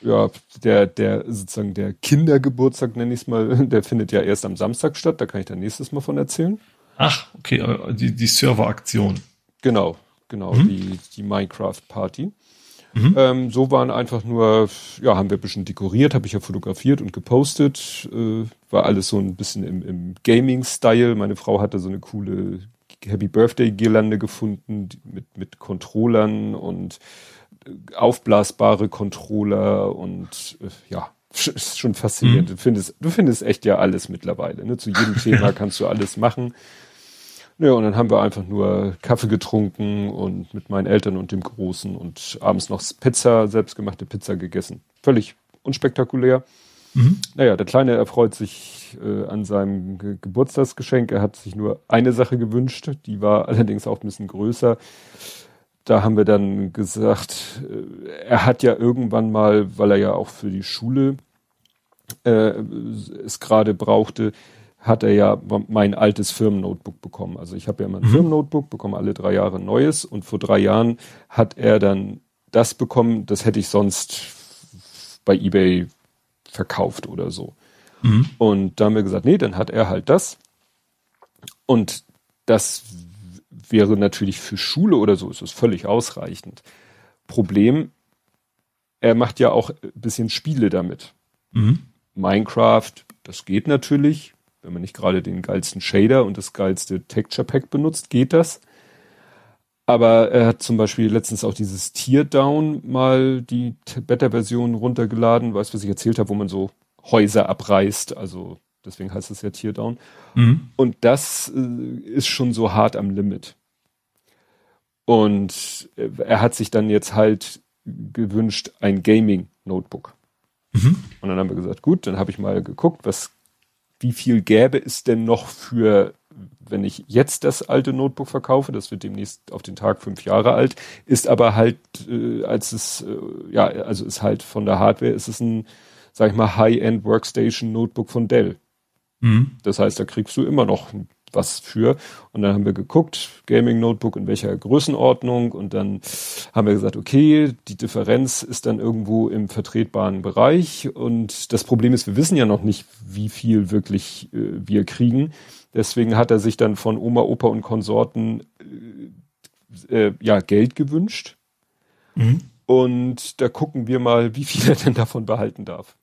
ja, 0.02 0.30
der, 0.62 0.86
der 0.86 1.24
sozusagen 1.26 1.74
der 1.74 1.92
Kindergeburtstag, 1.92 2.96
nenne 2.96 3.14
ich 3.14 3.22
es 3.22 3.26
mal, 3.26 3.66
der 3.66 3.82
findet 3.82 4.12
ja 4.12 4.20
erst 4.20 4.44
am 4.44 4.56
Samstag 4.56 4.96
statt, 4.96 5.20
da 5.20 5.26
kann 5.26 5.40
ich 5.40 5.46
dann 5.46 5.58
nächstes 5.58 5.92
Mal 5.92 6.00
von 6.00 6.16
erzählen. 6.16 6.60
Ach, 6.96 7.28
okay, 7.34 7.62
die, 7.92 8.14
die 8.14 8.26
Serveraktion. 8.26 9.20
Genau, 9.62 9.96
genau, 10.28 10.54
mhm. 10.54 10.68
die, 10.68 10.98
die 11.16 11.22
Minecraft-Party. 11.22 12.32
Mhm. 12.92 13.14
Ähm, 13.16 13.50
so 13.50 13.70
waren 13.70 13.90
einfach 13.90 14.24
nur, 14.24 14.68
ja, 15.00 15.16
haben 15.16 15.30
wir 15.30 15.38
ein 15.38 15.40
bisschen 15.40 15.64
dekoriert, 15.64 16.14
habe 16.14 16.26
ich 16.26 16.32
ja 16.32 16.40
fotografiert 16.40 17.00
und 17.00 17.12
gepostet. 17.12 18.08
Äh, 18.12 18.44
war 18.70 18.84
alles 18.84 19.08
so 19.08 19.18
ein 19.18 19.36
bisschen 19.36 19.64
im, 19.64 19.82
im 19.82 20.14
Gaming-Style. 20.24 21.14
Meine 21.14 21.36
Frau 21.36 21.60
hatte 21.60 21.78
so 21.78 21.88
eine 21.88 22.00
coole 22.00 22.60
Happy 23.04 23.28
Birthday-Girlande 23.28 24.18
gefunden 24.18 24.88
mit, 25.04 25.36
mit 25.36 25.58
Controllern 25.58 26.54
und 26.54 26.98
äh, 27.66 27.94
aufblasbare 27.94 28.88
Controller 28.88 29.94
und 29.94 30.58
äh, 30.60 30.68
ja, 30.92 31.10
ist 31.32 31.78
schon 31.78 31.94
faszinierend. 31.94 32.50
Mhm. 32.50 32.54
Du 32.54 32.60
findest, 32.60 32.94
du 33.00 33.10
findest 33.10 33.42
echt 33.42 33.64
ja 33.64 33.78
alles 33.78 34.08
mittlerweile. 34.08 34.64
Ne? 34.64 34.76
Zu 34.76 34.90
jedem 34.90 35.16
Thema 35.22 35.52
kannst 35.52 35.78
du 35.80 35.86
alles 35.86 36.16
machen. 36.16 36.54
Ja, 37.60 37.72
und 37.72 37.84
dann 37.84 37.94
haben 37.94 38.08
wir 38.08 38.22
einfach 38.22 38.42
nur 38.42 38.96
Kaffee 39.02 39.28
getrunken 39.28 40.08
und 40.08 40.54
mit 40.54 40.70
meinen 40.70 40.86
Eltern 40.86 41.18
und 41.18 41.30
dem 41.30 41.40
Großen 41.40 41.94
und 41.94 42.38
abends 42.40 42.70
noch 42.70 42.82
Pizza, 43.00 43.48
selbstgemachte 43.48 44.06
Pizza 44.06 44.36
gegessen. 44.36 44.80
Völlig 45.02 45.36
unspektakulär. 45.62 46.42
Mhm. 46.94 47.20
Naja, 47.34 47.56
der 47.56 47.66
Kleine 47.66 47.96
erfreut 47.96 48.34
sich 48.34 48.96
äh, 49.04 49.26
an 49.26 49.44
seinem 49.44 49.98
Ge 49.98 50.16
Geburtstagsgeschenk. 50.22 51.12
Er 51.12 51.20
hat 51.20 51.36
sich 51.36 51.54
nur 51.54 51.82
eine 51.86 52.14
Sache 52.14 52.38
gewünscht, 52.38 52.90
die 53.04 53.20
war 53.20 53.48
allerdings 53.48 53.86
auch 53.86 54.00
ein 54.00 54.06
bisschen 54.06 54.28
größer. 54.28 54.78
Da 55.84 56.02
haben 56.02 56.16
wir 56.16 56.24
dann 56.24 56.72
gesagt, 56.72 57.62
äh, 57.68 58.08
er 58.26 58.46
hat 58.46 58.62
ja 58.62 58.74
irgendwann 58.74 59.30
mal, 59.32 59.76
weil 59.76 59.90
er 59.90 59.98
ja 59.98 60.12
auch 60.14 60.28
für 60.28 60.50
die 60.50 60.62
Schule 60.62 61.18
äh, 62.24 62.54
es 63.22 63.38
gerade 63.38 63.74
brauchte, 63.74 64.32
hat 64.80 65.02
er 65.02 65.12
ja 65.12 65.40
mein 65.68 65.94
altes 65.94 66.30
Firmennotebook 66.30 67.00
bekommen. 67.02 67.36
Also 67.36 67.54
ich 67.54 67.68
habe 67.68 67.82
ja 67.82 67.88
mein 67.88 68.02
mhm. 68.02 68.08
Firmennotebook, 68.08 68.70
bekomme 68.70 68.96
alle 68.96 69.14
drei 69.14 69.34
Jahre 69.34 69.56
ein 69.56 69.64
neues 69.64 70.04
und 70.04 70.24
vor 70.24 70.38
drei 70.38 70.58
Jahren 70.58 70.96
hat 71.28 71.58
er 71.58 71.78
dann 71.78 72.20
das 72.50 72.74
bekommen, 72.74 73.26
das 73.26 73.44
hätte 73.44 73.60
ich 73.60 73.68
sonst 73.68 75.20
bei 75.24 75.34
eBay 75.36 75.86
verkauft 76.48 77.06
oder 77.06 77.30
so. 77.30 77.54
Mhm. 78.02 78.26
Und 78.38 78.80
da 78.80 78.86
haben 78.86 78.94
wir 78.94 79.02
gesagt, 79.02 79.26
nee, 79.26 79.38
dann 79.38 79.56
hat 79.56 79.70
er 79.70 79.88
halt 79.88 80.08
das. 80.08 80.38
Und 81.66 82.04
das 82.46 82.84
wäre 83.68 83.96
natürlich 83.96 84.40
für 84.40 84.56
Schule 84.56 84.96
oder 84.96 85.16
so, 85.16 85.30
ist 85.30 85.42
es 85.42 85.52
völlig 85.52 85.86
ausreichend. 85.86 86.62
Problem, 87.26 87.92
er 89.00 89.14
macht 89.14 89.40
ja 89.40 89.52
auch 89.52 89.70
ein 89.70 89.92
bisschen 89.94 90.30
Spiele 90.30 90.70
damit. 90.70 91.14
Mhm. 91.52 91.80
Minecraft, 92.14 92.92
das 93.22 93.44
geht 93.44 93.68
natürlich, 93.68 94.34
wenn 94.62 94.72
man 94.72 94.82
nicht 94.82 94.94
gerade 94.94 95.22
den 95.22 95.42
geilsten 95.42 95.80
Shader 95.80 96.24
und 96.24 96.36
das 96.36 96.52
geilste 96.52 97.02
Texture 97.02 97.44
Pack 97.44 97.70
benutzt, 97.70 98.10
geht 98.10 98.32
das. 98.32 98.60
Aber 99.86 100.30
er 100.30 100.46
hat 100.46 100.62
zum 100.62 100.76
Beispiel 100.76 101.12
letztens 101.12 101.42
auch 101.42 101.54
dieses 101.54 101.92
Teardown 101.92 102.80
mal 102.84 103.42
die 103.42 103.74
Beta-Version 104.06 104.74
runtergeladen, 104.74 105.52
weißt 105.52 105.72
du, 105.72 105.76
was 105.76 105.82
ich 105.82 105.88
erzählt 105.88 106.18
habe, 106.18 106.28
wo 106.28 106.34
man 106.34 106.48
so 106.48 106.70
Häuser 107.02 107.48
abreißt, 107.48 108.16
also 108.16 108.58
deswegen 108.84 109.12
heißt 109.12 109.30
es 109.30 109.42
ja 109.42 109.50
Teardown. 109.50 109.98
Mhm. 110.34 110.68
Und 110.76 110.98
das 111.00 111.52
äh, 111.54 111.60
ist 112.04 112.28
schon 112.28 112.52
so 112.52 112.72
hart 112.72 112.94
am 112.94 113.10
Limit. 113.10 113.56
Und 115.06 115.88
äh, 115.96 116.10
er 116.18 116.40
hat 116.40 116.54
sich 116.54 116.70
dann 116.70 116.88
jetzt 116.88 117.14
halt 117.14 117.60
gewünscht, 117.84 118.70
ein 118.78 119.02
Gaming-Notebook. 119.02 120.14
Mhm. 120.72 121.02
Und 121.20 121.28
dann 121.28 121.38
haben 121.38 121.48
wir 121.48 121.56
gesagt, 121.56 121.82
gut, 121.82 122.06
dann 122.06 122.16
habe 122.16 122.30
ich 122.30 122.38
mal 122.38 122.62
geguckt, 122.62 123.04
was 123.04 123.32
wie 124.00 124.12
viel 124.12 124.42
gäbe 124.42 124.78
es 124.78 125.04
denn 125.04 125.24
noch 125.24 125.46
für, 125.46 126.14
wenn 126.60 126.84
ich 126.84 127.04
jetzt 127.06 127.44
das 127.44 127.62
alte 127.68 127.92
Notebook 127.92 128.28
verkaufe, 128.28 128.72
das 128.72 128.90
wird 128.90 129.02
demnächst 129.02 129.52
auf 129.52 129.62
den 129.62 129.76
Tag 129.76 130.02
fünf 130.02 130.24
Jahre 130.24 130.54
alt, 130.54 130.74
ist 131.06 131.28
aber 131.28 131.54
halt, 131.54 131.78
äh, 132.08 132.44
als 132.44 132.72
es, 132.72 133.02
äh, 133.02 133.52
ja, 133.52 133.66
also 133.66 134.04
ist 134.04 134.22
halt 134.22 134.42
von 134.42 134.64
der 134.66 134.78
Hardware, 134.78 135.12
ist 135.12 135.28
es 135.28 135.40
ein, 135.40 135.66
sag 136.12 136.30
ich 136.30 136.36
mal, 136.36 136.56
High-End 136.56 137.04
Workstation 137.04 137.72
Notebook 137.72 138.10
von 138.10 138.26
Dell. 138.26 138.56
Mhm. 139.20 139.52
Das 139.62 139.78
heißt, 139.78 140.00
da 140.00 140.04
kriegst 140.04 140.36
du 140.36 140.44
immer 140.44 140.64
noch 140.64 140.94
ein 140.94 141.08
was 141.32 141.60
für. 141.60 141.96
Und 142.32 142.42
dann 142.42 142.54
haben 142.54 142.64
wir 142.64 142.72
geguckt, 142.72 143.30
Gaming 143.46 143.80
Notebook 143.80 144.16
in 144.16 144.26
welcher 144.26 144.56
Größenordnung. 144.56 145.52
Und 145.52 145.74
dann 145.74 146.00
haben 146.52 146.66
wir 146.66 146.74
gesagt, 146.74 146.96
okay, 146.96 147.54
die 147.68 147.76
Differenz 147.76 148.42
ist 148.42 148.66
dann 148.66 148.78
irgendwo 148.78 149.28
im 149.28 149.48
vertretbaren 149.48 150.22
Bereich. 150.22 150.94
Und 150.94 151.52
das 151.52 151.64
Problem 151.64 151.92
ist, 151.92 152.06
wir 152.06 152.16
wissen 152.16 152.36
ja 152.36 152.46
noch 152.46 152.62
nicht, 152.62 152.86
wie 153.06 153.28
viel 153.28 153.70
wirklich 153.70 154.32
äh, 154.32 154.52
wir 154.66 154.84
kriegen. 154.84 155.32
Deswegen 155.74 156.16
hat 156.16 156.30
er 156.30 156.38
sich 156.38 156.56
dann 156.56 156.76
von 156.76 156.98
Oma, 156.98 157.22
Opa 157.22 157.48
und 157.48 157.62
Konsorten 157.62 158.44
äh, 159.88 160.06
äh, 160.06 160.14
ja 160.20 160.40
Geld 160.40 160.74
gewünscht. 160.74 161.36
Mhm. 162.14 162.40
Und 162.66 163.40
da 163.40 163.48
gucken 163.48 163.86
wir 163.86 163.98
mal, 163.98 164.36
wie 164.36 164.44
viel 164.44 164.68
er 164.68 164.76
denn 164.76 164.94
davon 164.94 165.26
behalten 165.26 165.64
darf. 165.64 165.96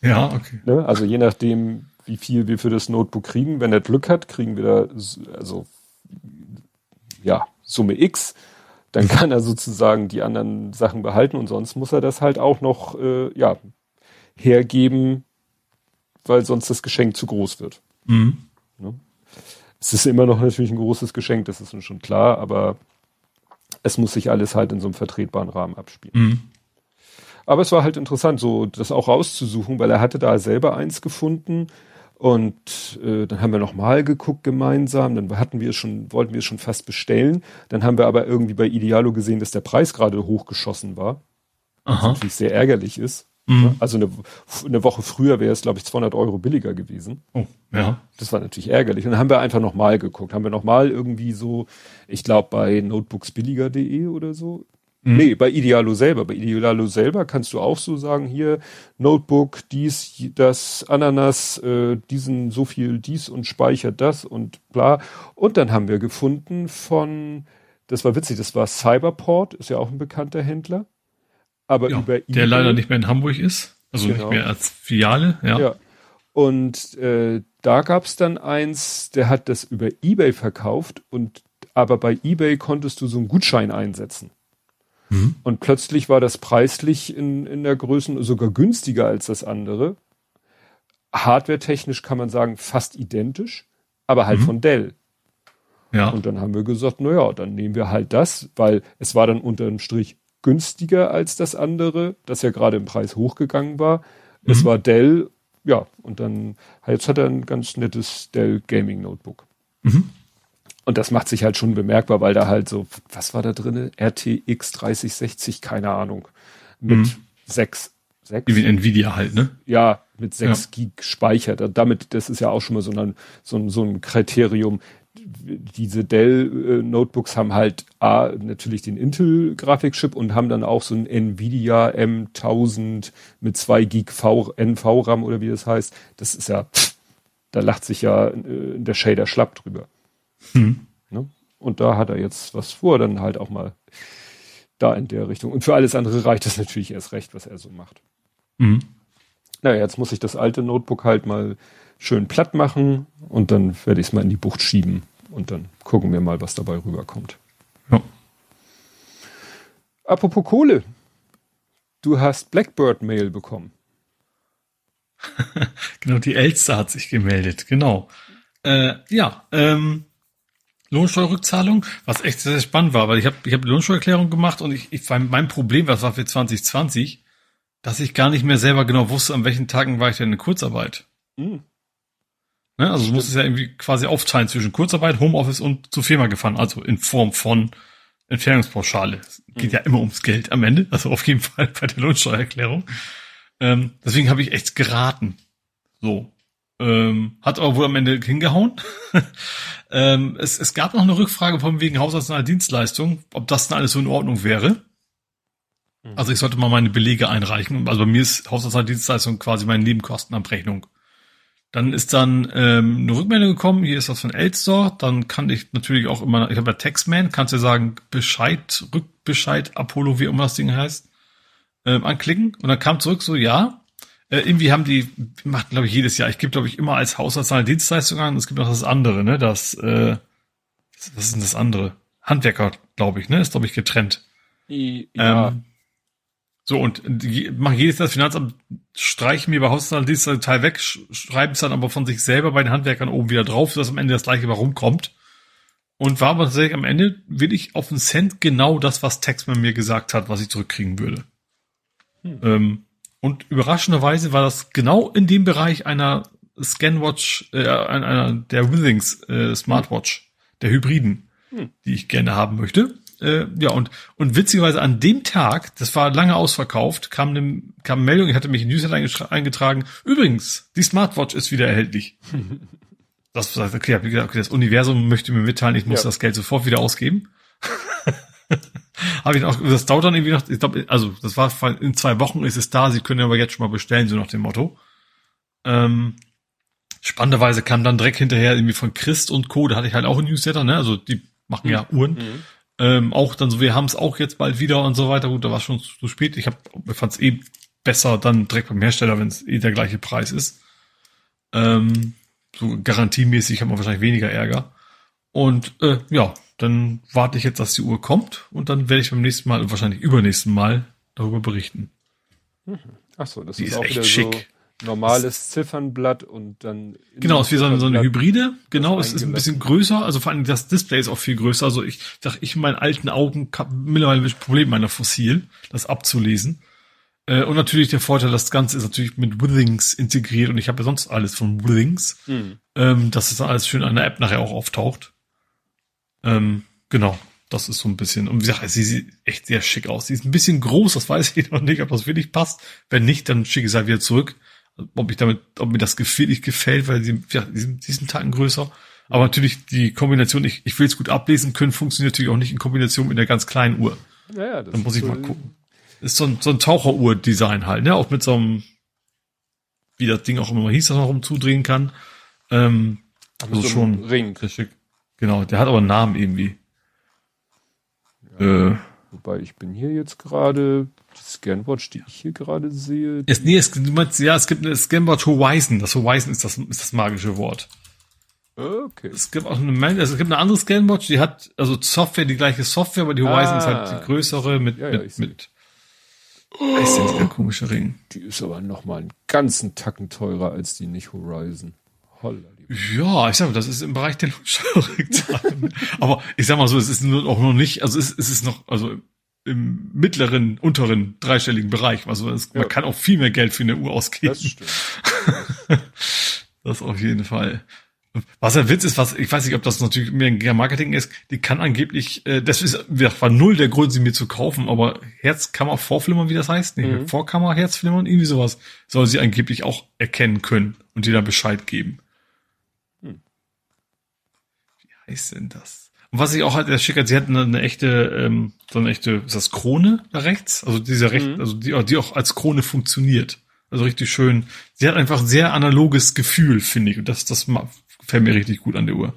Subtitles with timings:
[0.00, 0.60] Ja, okay.
[0.64, 0.86] Ne?
[0.86, 3.60] Also je nachdem, wie viel wir für das Notebook kriegen.
[3.60, 4.88] Wenn er Glück hat, kriegen wir da,
[5.34, 5.66] also,
[7.22, 8.34] ja, Summe X.
[8.92, 9.08] Dann mhm.
[9.08, 12.98] kann er sozusagen die anderen Sachen behalten und sonst muss er das halt auch noch,
[12.98, 13.58] äh, ja,
[14.36, 15.24] hergeben,
[16.24, 17.82] weil sonst das Geschenk zu groß wird.
[18.06, 18.38] Mhm.
[18.78, 18.94] Ne?
[19.80, 22.76] Es ist immer noch natürlich ein großes Geschenk, das ist uns schon klar, aber
[23.82, 26.14] es muss sich alles halt in so einem vertretbaren Rahmen abspielen.
[26.14, 26.40] Mhm.
[27.46, 31.00] Aber es war halt interessant, so das auch rauszusuchen, weil er hatte da selber eins
[31.00, 31.68] gefunden,
[32.18, 36.38] und äh, dann haben wir nochmal geguckt gemeinsam, dann hatten wir es schon, wollten wir
[36.38, 37.44] es schon fast bestellen.
[37.68, 41.22] Dann haben wir aber irgendwie bei Idealo gesehen, dass der Preis gerade hochgeschossen war.
[41.84, 41.96] Aha.
[41.96, 43.28] Was natürlich sehr ärgerlich ist.
[43.46, 43.76] Mhm.
[43.78, 44.10] Also eine,
[44.66, 47.22] eine Woche früher wäre es, glaube ich, 200 Euro billiger gewesen.
[47.32, 48.00] Oh, ja.
[48.18, 49.06] Das war natürlich ärgerlich.
[49.06, 50.34] Und dann haben wir einfach nochmal geguckt.
[50.34, 51.66] Haben wir nochmal irgendwie so,
[52.08, 54.66] ich glaube bei notebooksbilliger.de oder so,
[55.02, 55.16] Mhm.
[55.16, 56.24] Nee, bei Idealo selber.
[56.24, 58.58] Bei Idealo selber kannst du auch so sagen, hier
[58.98, 65.00] Notebook, dies, das, Ananas, äh, diesen so viel dies und speichert das und bla.
[65.34, 67.46] Und dann haben wir gefunden von,
[67.86, 70.86] das war witzig, das war Cyberport, ist ja auch ein bekannter Händler.
[71.68, 73.76] Aber ja, über Der leider nicht mehr in Hamburg ist.
[73.92, 74.24] Also genau.
[74.24, 75.58] nicht mehr als Filiale, ja.
[75.58, 75.74] ja.
[76.32, 81.42] Und äh, da gab's dann eins, der hat das über Ebay verkauft und
[81.74, 84.30] aber bei Ebay konntest du so einen Gutschein einsetzen.
[85.10, 85.36] Mhm.
[85.42, 89.96] Und plötzlich war das preislich in, in der Größen sogar günstiger als das andere.
[91.14, 93.66] Hardware-technisch kann man sagen fast identisch,
[94.06, 94.44] aber halt mhm.
[94.44, 94.94] von Dell.
[95.92, 96.10] Ja.
[96.10, 99.26] Und dann haben wir gesagt, na ja, dann nehmen wir halt das, weil es war
[99.26, 104.02] dann unter dem Strich günstiger als das andere, das ja gerade im Preis hochgegangen war.
[104.42, 104.52] Mhm.
[104.52, 105.30] Es war Dell,
[105.64, 106.56] ja, und dann,
[106.86, 109.46] jetzt hat er ein ganz nettes Dell Gaming Notebook.
[109.82, 110.10] Mhm.
[110.88, 113.90] Und das macht sich halt schon bemerkbar, weil da halt so, was war da drinne?
[114.00, 116.28] RTX 3060, keine Ahnung.
[116.80, 117.12] Mit mhm.
[117.44, 117.92] sechs,
[118.24, 118.44] sechs.
[118.46, 119.50] Wie Nvidia halt, ne?
[119.66, 120.68] Ja, mit sechs ja.
[120.70, 121.56] Gig Speicher.
[121.56, 124.80] Damit, das ist ja auch schon mal so ein, so ein, so ein Kriterium.
[125.14, 130.80] Diese Dell äh, Notebooks haben halt A, natürlich den Intel Grafikchip und haben dann auch
[130.80, 135.94] so ein Nvidia M1000 mit zwei Gig v, NV RAM oder wie das heißt.
[136.16, 136.96] Das ist ja, pff,
[137.50, 139.86] da lacht sich ja äh, der Shader schlapp drüber.
[140.52, 140.86] Hm.
[141.10, 141.28] Ne?
[141.58, 143.72] Und da hat er jetzt was vor, dann halt auch mal
[144.78, 145.52] da in der Richtung.
[145.52, 148.00] Und für alles andere reicht es natürlich erst recht, was er so macht.
[148.58, 148.80] Mhm.
[149.62, 151.56] Naja, jetzt muss ich das alte Notebook halt mal
[151.98, 155.68] schön platt machen und dann werde ich es mal in die Bucht schieben und dann
[155.82, 157.38] gucken wir mal, was dabei rüberkommt.
[157.90, 158.00] Ja.
[160.04, 160.84] Apropos Kohle.
[162.00, 163.72] Du hast Blackbird Mail bekommen.
[166.00, 168.08] genau, die Elster hat sich gemeldet, genau.
[168.62, 170.04] Äh, ja, ähm,
[170.90, 174.72] Lohnsteuerrückzahlung, was echt sehr, sehr spannend war, weil ich habe ich hab Lohnsteuererklärung gemacht und
[174.72, 177.24] ich, ich mein Problem, was war für 2020,
[177.82, 180.38] dass ich gar nicht mehr selber genau wusste, an welchen Tagen war ich denn in
[180.38, 181.06] Kurzarbeit.
[181.36, 181.62] Mhm.
[182.78, 186.28] Ne, also du musst es ja irgendwie quasi aufteilen zwischen Kurzarbeit, Homeoffice und zur Firma
[186.28, 187.70] gefahren, also in Form von
[188.28, 189.18] Entfernungspauschale.
[189.18, 189.78] Es geht mhm.
[189.78, 192.84] ja immer ums Geld am Ende, also auf jeden Fall bei der Lohnsteuererklärung.
[193.60, 195.36] Ähm, deswegen habe ich echt geraten.
[196.00, 196.32] So.
[196.80, 198.80] Ähm, hat aber wohl am Ende hingehauen.
[199.90, 203.92] ähm, es, es gab noch eine Rückfrage von wegen haushaltsnahe Dienstleistung, ob das dann alles
[203.92, 204.82] so in Ordnung wäre.
[206.04, 206.12] Mhm.
[206.14, 207.88] Also ich sollte mal meine Belege einreichen.
[207.88, 210.86] Also bei mir ist haushaltsnahe Dienstleistung quasi meine Nebenkostenabrechnung.
[211.72, 215.72] Dann ist dann ähm, eine Rückmeldung gekommen, hier ist das von Elster, dann kann ich
[215.74, 220.44] natürlich auch immer, ich habe ja Textman, kannst du sagen, Bescheid, Rückbescheid, Apollo, wie immer
[220.44, 221.10] das Ding heißt,
[221.84, 222.56] ähm, anklicken.
[222.62, 223.77] Und dann kam zurück so, ja,
[224.30, 225.08] äh, irgendwie haben die,
[225.44, 228.46] macht glaube ich jedes Jahr, ich gebe glaube ich immer als Haushaltszahl Dienstleistung an, es
[228.46, 230.16] gibt noch das andere, ne, das, äh,
[231.14, 231.96] was ist denn das andere?
[232.22, 234.24] Handwerker, glaube ich, ne, ist glaube ich getrennt.
[234.68, 235.48] Ja.
[235.48, 235.64] Ähm,
[236.68, 238.54] so, und die, machen jedes Jahr das Finanzamt,
[238.94, 242.70] streichen mir bei Haushaltsdienst Teil weg, schreiben es dann aber von sich selber bei den
[242.70, 245.14] Handwerkern oben wieder drauf, dass am Ende das gleiche warum kommt.
[245.96, 249.72] Und war aber tatsächlich am Ende wirklich auf einen Cent genau das, was Textman mir
[249.72, 251.24] gesagt hat, was ich zurückkriegen würde.
[252.20, 252.40] Hm.
[252.42, 252.84] Ähm,
[253.20, 256.24] und überraschenderweise war das genau in dem Bereich einer
[256.62, 260.30] Scanwatch, äh, einer der Withings äh, Smartwatch,
[260.62, 261.70] der Hybriden, hm.
[261.84, 262.94] die ich gerne haben möchte.
[263.20, 267.98] Äh, ja, und, und witzigerweise an dem Tag, das war lange ausverkauft, kam eine, kam
[267.98, 272.18] eine Meldung, ich hatte mich in Newsletter eingetragen, übrigens, die Smartwatch ist wieder erhältlich.
[273.32, 276.08] das sagt, okay, okay, okay, das Universum möchte mir mitteilen, ich muss ja.
[276.08, 277.28] das Geld sofort wieder ausgeben.
[279.24, 282.18] Habe ich auch, das dauert dann irgendwie noch, ich glaube, also das war in zwei
[282.20, 284.78] Wochen ist es da, Sie können aber jetzt schon mal bestellen, so nach dem Motto.
[285.64, 286.16] Ähm,
[287.00, 290.18] spannenderweise kam dann direkt hinterher irgendwie von Christ und Co., da hatte ich halt auch
[290.18, 290.76] ein Newsletter, ne?
[290.76, 291.98] Also die machen ja mhm.
[291.98, 292.12] Uhren.
[292.12, 292.42] Mhm.
[292.80, 295.28] Ähm, auch dann so, wir haben es auch jetzt bald wieder und so weiter.
[295.28, 296.36] Gut, da war schon zu spät.
[296.36, 297.40] Ich hab, ich fand es eh
[297.82, 300.60] besser dann direkt beim Hersteller, wenn es eh der gleiche Preis ist.
[301.52, 302.14] Ähm,
[302.54, 304.72] so garantiemäßig hat man wahrscheinlich weniger Ärger.
[305.32, 309.10] Und äh, ja, dann warte ich jetzt, dass die Uhr kommt und dann werde ich
[309.10, 311.90] beim nächsten Mal, wahrscheinlich übernächsten Mal, darüber berichten.
[312.66, 312.78] Mhm.
[313.16, 314.34] Ach so, das die ist, ist auch echt wieder schick.
[314.34, 316.96] So normales Ziffernblatt und dann.
[317.16, 318.54] Genau, es ist wie so eine, so eine Hybride.
[318.70, 320.04] Genau, es ist ein bisschen größer.
[320.04, 321.66] Also vor allem das Display ist auch viel größer.
[321.66, 326.60] Also ich sag, ich in meinen alten Augen mittlerweile ein Problem meiner Fossil, das abzulesen.
[327.26, 330.78] Äh, und natürlich der Vorteil, das Ganze ist natürlich mit Withings integriert und ich habe
[330.78, 332.58] ja sonst alles von Withings, mhm.
[332.76, 335.12] ähm, dass es alles schön an der App nachher auch auftaucht.
[336.22, 339.88] Ähm, genau, das ist so ein bisschen, und wie gesagt, sie sieht echt sehr schick
[339.88, 340.08] aus.
[340.08, 342.60] Sie ist ein bisschen groß, das weiß ich noch nicht, ob das wirklich passt.
[342.90, 344.36] Wenn nicht, dann schicke ich sie halt wieder zurück
[344.94, 348.30] ob ich damit, ob mir das nicht gefällt, weil sie, ja, die sind, sind Tacken
[348.30, 348.70] größer.
[349.08, 352.52] Aber natürlich die Kombination, ich, ich will es gut ablesen können, funktioniert natürlich auch nicht
[352.52, 353.96] in Kombination mit einer ganz kleinen Uhr.
[354.34, 355.56] Ja, ja, das Dann muss ich so mal gucken.
[356.00, 357.94] Ist so ein, so ein Taucheruhr-Design halt, ne?
[357.94, 358.62] Auch mit so einem,
[359.96, 361.90] wie das Ding auch immer hieß, dass man rumzudrehen kann.
[362.50, 362.98] Ähm,
[363.42, 364.36] also so schon Ring.
[364.36, 364.68] Richtig.
[365.18, 366.56] Genau, der hat aber einen Namen irgendwie.
[368.38, 368.76] Ja, äh,
[369.10, 373.24] wobei ich bin hier jetzt gerade die Scanwatch, die ich hier gerade sehe.
[373.26, 375.78] Es, nee, es, du meinst, ja, es gibt eine Scanwatch Horizon.
[375.80, 377.68] Das Horizon ist das, ist das magische Wort.
[378.56, 379.10] Okay.
[379.12, 382.36] Es gibt auch eine, also es gibt eine andere Scanwatch, die hat, also Software, die
[382.36, 385.50] gleiche Software, aber die Horizon ah, ist halt die größere mit, ja, ja, mit, mit,
[386.58, 387.96] Oh, ist denn der komische Ring?
[388.12, 391.74] Die ist aber noch mal einen ganzen Tacken teurer als die nicht Horizon.
[392.22, 392.48] Holla.
[392.68, 395.70] Ja, ich sag mal, das ist im Bereich der Lohnsteuerrückzahlung.
[396.00, 398.44] aber ich sag mal so, es ist nur auch noch nicht, also es, es ist
[398.44, 398.96] noch, also
[399.44, 402.06] im mittleren, unteren dreistelligen Bereich.
[402.06, 402.60] Also es, ja.
[402.60, 404.34] man kann auch viel mehr Geld für eine Uhr ausgeben.
[404.34, 404.70] Das stimmt.
[406.64, 407.64] das auf jeden Fall.
[408.40, 411.38] Was ein Witz ist, was ich weiß nicht, ob das natürlich mehr Marketing ist, die
[411.40, 415.00] kann angeblich, äh, das ist, das war null der Grund, sie mir zu kaufen, aber
[415.20, 417.08] Herzkammer Vorflimmern, wie das heißt, nee, mhm.
[417.08, 421.98] Vorkammer Herzflimmern, irgendwie sowas, soll sie angeblich auch erkennen können und dir dann Bescheid geben.
[423.02, 423.20] Hm.
[425.08, 425.90] Heißt denn das?
[426.10, 429.22] Und was ich auch halt, der Schicker, sie hatten eine, echte, ähm, so eine echte,
[429.26, 430.64] ist das Krone da rechts?
[430.64, 431.40] Also diese recht, mhm.
[431.40, 433.38] also die, die auch als Krone funktioniert.
[433.70, 434.46] Also richtig schön.
[434.74, 436.98] Sie hat einfach ein sehr analoges Gefühl, finde ich.
[436.98, 437.46] Und das, das
[437.98, 439.14] gefällt mir richtig gut an der Uhr.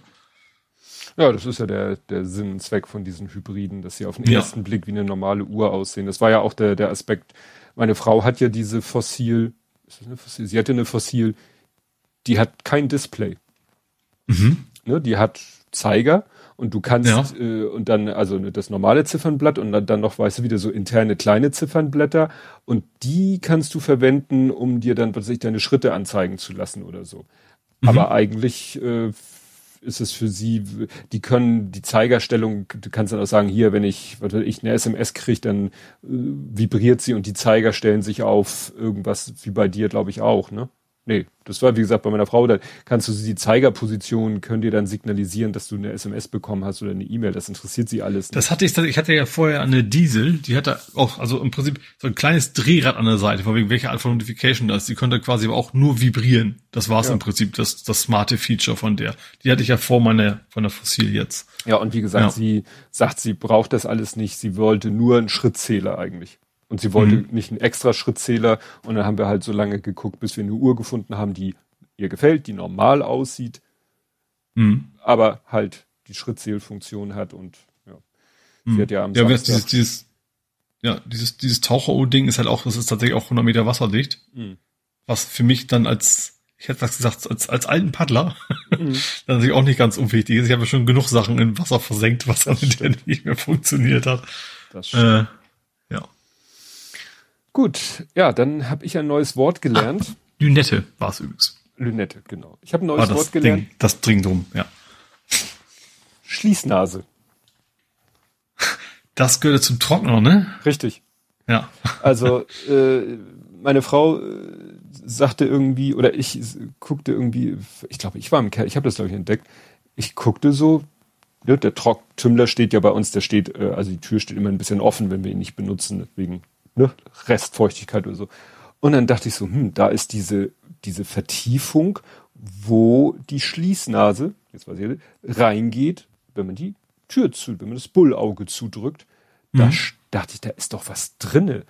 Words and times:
Ja, 1.17 1.31
das 1.31 1.45
ist 1.45 1.59
ja 1.59 1.65
der, 1.65 1.97
der 2.09 2.25
Sinn 2.25 2.51
und 2.51 2.61
Zweck 2.61 2.87
von 2.87 3.03
diesen 3.03 3.33
Hybriden, 3.33 3.81
dass 3.81 3.97
sie 3.97 4.05
auf 4.05 4.17
den 4.17 4.29
ja. 4.29 4.39
ersten 4.39 4.63
Blick 4.63 4.87
wie 4.87 4.91
eine 4.91 5.03
normale 5.03 5.43
Uhr 5.43 5.71
aussehen. 5.71 6.05
Das 6.05 6.19
war 6.19 6.29
ja 6.29 6.39
auch 6.39 6.53
der, 6.53 6.75
der 6.75 6.89
Aspekt. 6.89 7.33
Meine 7.75 7.95
Frau 7.95 8.23
hat 8.23 8.39
ja 8.39 8.49
diese 8.49 8.81
Fossil, 8.81 9.53
ist 9.87 10.01
das 10.01 10.07
eine 10.07 10.17
Fossil? 10.17 10.47
Sie 10.47 10.57
hatte 10.57 10.71
eine 10.73 10.85
Fossil, 10.85 11.35
die 12.27 12.39
hat 12.39 12.65
kein 12.65 12.87
Display. 12.89 13.37
Mhm. 14.27 14.65
Ne, 14.85 14.99
die 14.99 15.17
hat 15.17 15.41
Zeiger 15.71 16.25
und 16.57 16.73
du 16.73 16.81
kannst 16.81 17.09
ja. 17.09 17.25
äh, 17.39 17.63
und 17.65 17.89
dann 17.89 18.07
also 18.07 18.37
das 18.37 18.69
normale 18.69 19.03
Ziffernblatt 19.03 19.57
und 19.57 19.71
dann, 19.71 19.85
dann 19.85 19.99
noch 19.99 20.19
weißt 20.19 20.39
du 20.39 20.43
wieder 20.43 20.57
so 20.57 20.69
interne 20.69 21.15
kleine 21.15 21.51
Ziffernblätter 21.51 22.29
und 22.65 22.83
die 23.03 23.39
kannst 23.39 23.73
du 23.73 23.79
verwenden, 23.79 24.51
um 24.51 24.79
dir 24.79 24.95
dann 24.95 25.15
was 25.15 25.29
ich 25.29 25.39
deine 25.39 25.59
Schritte 25.59 25.93
anzeigen 25.93 26.37
zu 26.37 26.53
lassen 26.53 26.83
oder 26.83 27.05
so. 27.05 27.25
Mhm. 27.81 27.89
Aber 27.89 28.11
eigentlich 28.11 28.81
äh, 28.81 29.11
ist 29.81 29.99
es 29.99 30.11
für 30.11 30.27
sie, 30.27 30.63
die 31.11 31.21
können 31.21 31.71
die 31.71 31.81
Zeigerstellung, 31.81 32.67
du 32.79 32.89
kannst 32.89 33.13
dann 33.13 33.19
auch 33.19 33.25
sagen, 33.25 33.47
hier, 33.47 33.73
wenn 33.73 33.83
ich, 33.83 34.21
was 34.21 34.33
weiß 34.33 34.43
ich, 34.45 34.63
eine 34.63 34.73
SMS 34.73 35.13
kriege, 35.13 35.41
dann 35.41 35.67
äh, 35.67 35.71
vibriert 36.03 37.01
sie 37.01 37.13
und 37.13 37.25
die 37.25 37.33
Zeiger 37.33 37.73
stellen 37.73 38.03
sich 38.03 38.21
auf 38.21 38.71
irgendwas, 38.77 39.33
wie 39.43 39.51
bei 39.51 39.67
dir, 39.67 39.89
glaube 39.89 40.11
ich, 40.11 40.21
auch, 40.21 40.51
ne? 40.51 40.69
Nee, 41.05 41.25
das 41.45 41.63
war 41.63 41.75
wie 41.75 41.81
gesagt 41.81 42.03
bei 42.03 42.11
meiner 42.11 42.27
Frau, 42.27 42.45
da 42.45 42.59
kannst 42.85 43.07
du 43.07 43.13
die 43.13 43.33
Zeigerposition, 43.33 44.39
können 44.39 44.61
dir 44.61 44.69
dann 44.69 44.85
signalisieren, 44.85 45.51
dass 45.51 45.67
du 45.67 45.75
eine 45.75 45.91
SMS 45.91 46.27
bekommen 46.27 46.63
hast 46.63 46.83
oder 46.83 46.91
eine 46.91 47.03
E-Mail, 47.03 47.31
das 47.31 47.49
interessiert 47.49 47.89
sie 47.89 48.03
alles. 48.03 48.27
Nicht. 48.27 48.35
Das 48.35 48.51
hatte 48.51 48.65
ich, 48.65 48.77
ich 48.77 48.97
hatte 48.99 49.11
ja 49.11 49.25
vorher 49.25 49.61
eine 49.61 49.83
Diesel, 49.83 50.33
die 50.33 50.55
hatte 50.55 50.79
auch, 50.93 51.17
also 51.17 51.41
im 51.41 51.49
Prinzip 51.49 51.79
so 51.97 52.07
ein 52.07 52.13
kleines 52.13 52.53
Drehrad 52.53 52.97
an 52.97 53.05
der 53.05 53.17
Seite, 53.17 53.41
von 53.41 53.55
wegen 53.55 53.71
welcher 53.71 53.89
Art 53.89 53.99
von 53.99 54.11
Notification 54.11 54.67
das 54.67 54.83
ist. 54.83 54.89
Die 54.89 54.95
konnte 54.95 55.19
quasi 55.19 55.47
aber 55.47 55.55
auch 55.55 55.73
nur 55.73 55.99
vibrieren. 55.99 56.61
Das 56.69 56.87
war 56.87 57.01
es 57.01 57.07
ja. 57.07 57.13
im 57.13 57.19
Prinzip, 57.19 57.55
das, 57.55 57.83
das 57.83 58.01
smarte 58.01 58.37
Feature 58.37 58.77
von 58.77 58.95
der. 58.95 59.15
Die 59.43 59.51
hatte 59.51 59.63
ich 59.63 59.69
ja 59.69 59.77
vor 59.77 60.01
meiner, 60.01 60.41
von 60.49 60.61
der 60.61 60.69
Fossil 60.69 61.13
jetzt. 61.15 61.49
Ja, 61.65 61.77
und 61.77 61.93
wie 61.93 62.01
gesagt, 62.01 62.25
ja. 62.25 62.29
sie 62.29 62.63
sagt, 62.91 63.19
sie 63.19 63.33
braucht 63.33 63.73
das 63.73 63.87
alles 63.87 64.15
nicht, 64.15 64.37
sie 64.37 64.55
wollte 64.55 64.91
nur 64.91 65.17
einen 65.17 65.29
Schrittzähler 65.29 65.97
eigentlich. 65.97 66.37
Und 66.71 66.79
sie 66.79 66.93
wollte 66.93 67.17
mhm. 67.17 67.27
nicht 67.31 67.51
einen 67.51 67.59
extra 67.59 67.91
Schrittzähler. 67.91 68.57
Und 68.85 68.95
dann 68.95 69.05
haben 69.05 69.17
wir 69.17 69.27
halt 69.27 69.43
so 69.43 69.51
lange 69.51 69.81
geguckt, 69.81 70.21
bis 70.21 70.37
wir 70.37 70.45
eine 70.45 70.53
Uhr 70.53 70.73
gefunden 70.77 71.17
haben, 71.17 71.33
die 71.33 71.53
ihr 71.97 72.07
gefällt, 72.07 72.47
die 72.47 72.53
normal 72.53 73.01
aussieht, 73.01 73.61
mhm. 74.55 74.85
aber 75.03 75.41
halt 75.45 75.85
die 76.07 76.13
Schrittzählfunktion 76.13 77.13
hat 77.13 77.33
und 77.33 77.57
ja. 77.85 77.97
Mhm. 78.63 78.75
Sie 78.75 78.81
hat 78.81 78.91
ja 78.91 79.03
am 79.03 79.13
ja, 79.13 79.27
Samstag, 79.27 79.45
dieses, 79.45 79.65
dieses, 79.65 80.05
ja, 80.81 81.01
dieses, 81.05 81.35
dieses 81.37 81.59
Taucher-O-Ding 81.59 82.29
ist 82.29 82.37
halt 82.37 82.47
auch, 82.47 82.63
das 82.63 82.77
ist 82.77 82.87
tatsächlich 82.87 83.15
auch 83.17 83.25
100 83.25 83.43
Meter 83.43 83.65
wasserdicht. 83.65 84.21
Mhm. 84.33 84.57
Was 85.05 85.25
für 85.25 85.43
mich 85.43 85.67
dann 85.67 85.85
als, 85.87 86.39
ich 86.57 86.69
hätte 86.69 86.81
was 86.81 86.95
gesagt, 86.95 87.29
als, 87.29 87.49
als 87.49 87.65
alten 87.65 87.91
Paddler, 87.91 88.37
mhm. 88.71 88.93
dann 89.27 89.35
natürlich 89.35 89.51
auch 89.51 89.63
nicht 89.63 89.77
ganz 89.77 89.97
unwichtig 89.97 90.37
ist. 90.37 90.45
Ich 90.45 90.53
habe 90.53 90.65
schon 90.65 90.85
genug 90.85 91.09
Sachen 91.09 91.37
in 91.37 91.57
Wasser 91.59 91.81
versenkt, 91.81 92.29
was 92.29 92.45
dann 92.45 92.57
nicht 93.05 93.25
mehr 93.25 93.35
funktioniert 93.35 94.05
hat. 94.05 94.23
Das 94.71 94.87
stimmt. 94.87 95.27
Äh, 95.27 95.40
Gut, 97.53 98.05
ja, 98.15 98.31
dann 98.31 98.69
habe 98.69 98.85
ich 98.85 98.97
ein 98.97 99.07
neues 99.07 99.35
Wort 99.35 99.61
gelernt. 99.61 100.07
Ah, 100.09 100.15
Lünette 100.39 100.85
war 100.99 101.09
es 101.09 101.19
übrigens. 101.19 101.61
Lünette, 101.77 102.21
genau. 102.27 102.57
Ich 102.61 102.73
habe 102.73 102.85
ein 102.85 102.87
neues 102.87 103.09
Wort 103.13 103.31
gelernt. 103.31 103.63
Ding, 103.63 103.69
das 103.79 103.99
dringt 104.01 104.25
drum, 104.25 104.45
ja. 104.53 104.65
Schließnase. 106.23 107.03
Das 109.15 109.41
gehört 109.41 109.63
zum 109.63 109.79
Trockner, 109.79 110.21
ne? 110.21 110.47
Richtig. 110.65 111.01
Ja. 111.47 111.69
Also 112.01 112.45
äh, 112.69 113.17
meine 113.61 113.81
Frau 113.81 114.19
äh, 114.19 114.21
sagte 115.03 115.45
irgendwie, 115.45 115.93
oder 115.93 116.13
ich 116.13 116.39
guckte 116.79 117.11
irgendwie, 117.11 117.57
ich 117.89 117.97
glaube, 117.97 118.17
ich 118.17 118.31
war 118.31 118.39
im 118.39 118.51
Keller, 118.51 118.67
ich 118.67 118.75
habe 118.77 118.85
das 118.85 118.95
glaube 118.95 119.09
ich 119.09 119.15
entdeckt. 119.15 119.47
Ich 119.95 120.15
guckte 120.15 120.53
so, 120.53 120.83
ne, 121.45 121.57
der 121.57 121.75
Trocktümmler 121.75 122.47
steht 122.47 122.73
ja 122.73 122.79
bei 122.79 122.89
uns, 122.89 123.11
der 123.11 123.21
steht, 123.21 123.57
äh, 123.57 123.73
also 123.75 123.91
die 123.91 123.99
Tür 123.99 124.19
steht 124.19 124.37
immer 124.37 124.49
ein 124.49 124.57
bisschen 124.57 124.79
offen, 124.79 125.11
wenn 125.11 125.23
wir 125.23 125.31
ihn 125.31 125.39
nicht 125.39 125.55
benutzen, 125.55 125.99
deswegen 125.99 126.41
ne, 126.75 126.91
Restfeuchtigkeit 127.27 128.07
oder 128.07 128.15
so. 128.15 128.27
Und 128.79 128.93
dann 128.93 129.07
dachte 129.07 129.29
ich 129.29 129.35
so, 129.35 129.45
hm, 129.45 129.73
da 129.73 129.87
ist 129.87 130.13
diese, 130.13 130.51
diese 130.85 131.05
Vertiefung, 131.05 131.99
wo 132.33 133.15
die 133.29 133.39
Schließnase, 133.39 134.33
jetzt 134.53 134.67
weiß 134.67 134.79
ich, 134.79 134.99
reingeht, 135.23 136.07
wenn 136.33 136.47
man 136.47 136.55
die 136.55 136.73
Tür 137.07 137.31
zu, 137.31 137.59
wenn 137.59 137.69
man 137.69 137.77
das 137.77 137.87
Bullauge 137.87 138.45
zudrückt. 138.45 139.05
Mhm. 139.51 139.59
Da 139.59 139.69
dachte 140.11 140.33
ich, 140.35 140.41
da 140.41 140.49
ist 140.49 140.73
doch 140.73 140.89
was 140.89 141.17
drinne. 141.17 141.63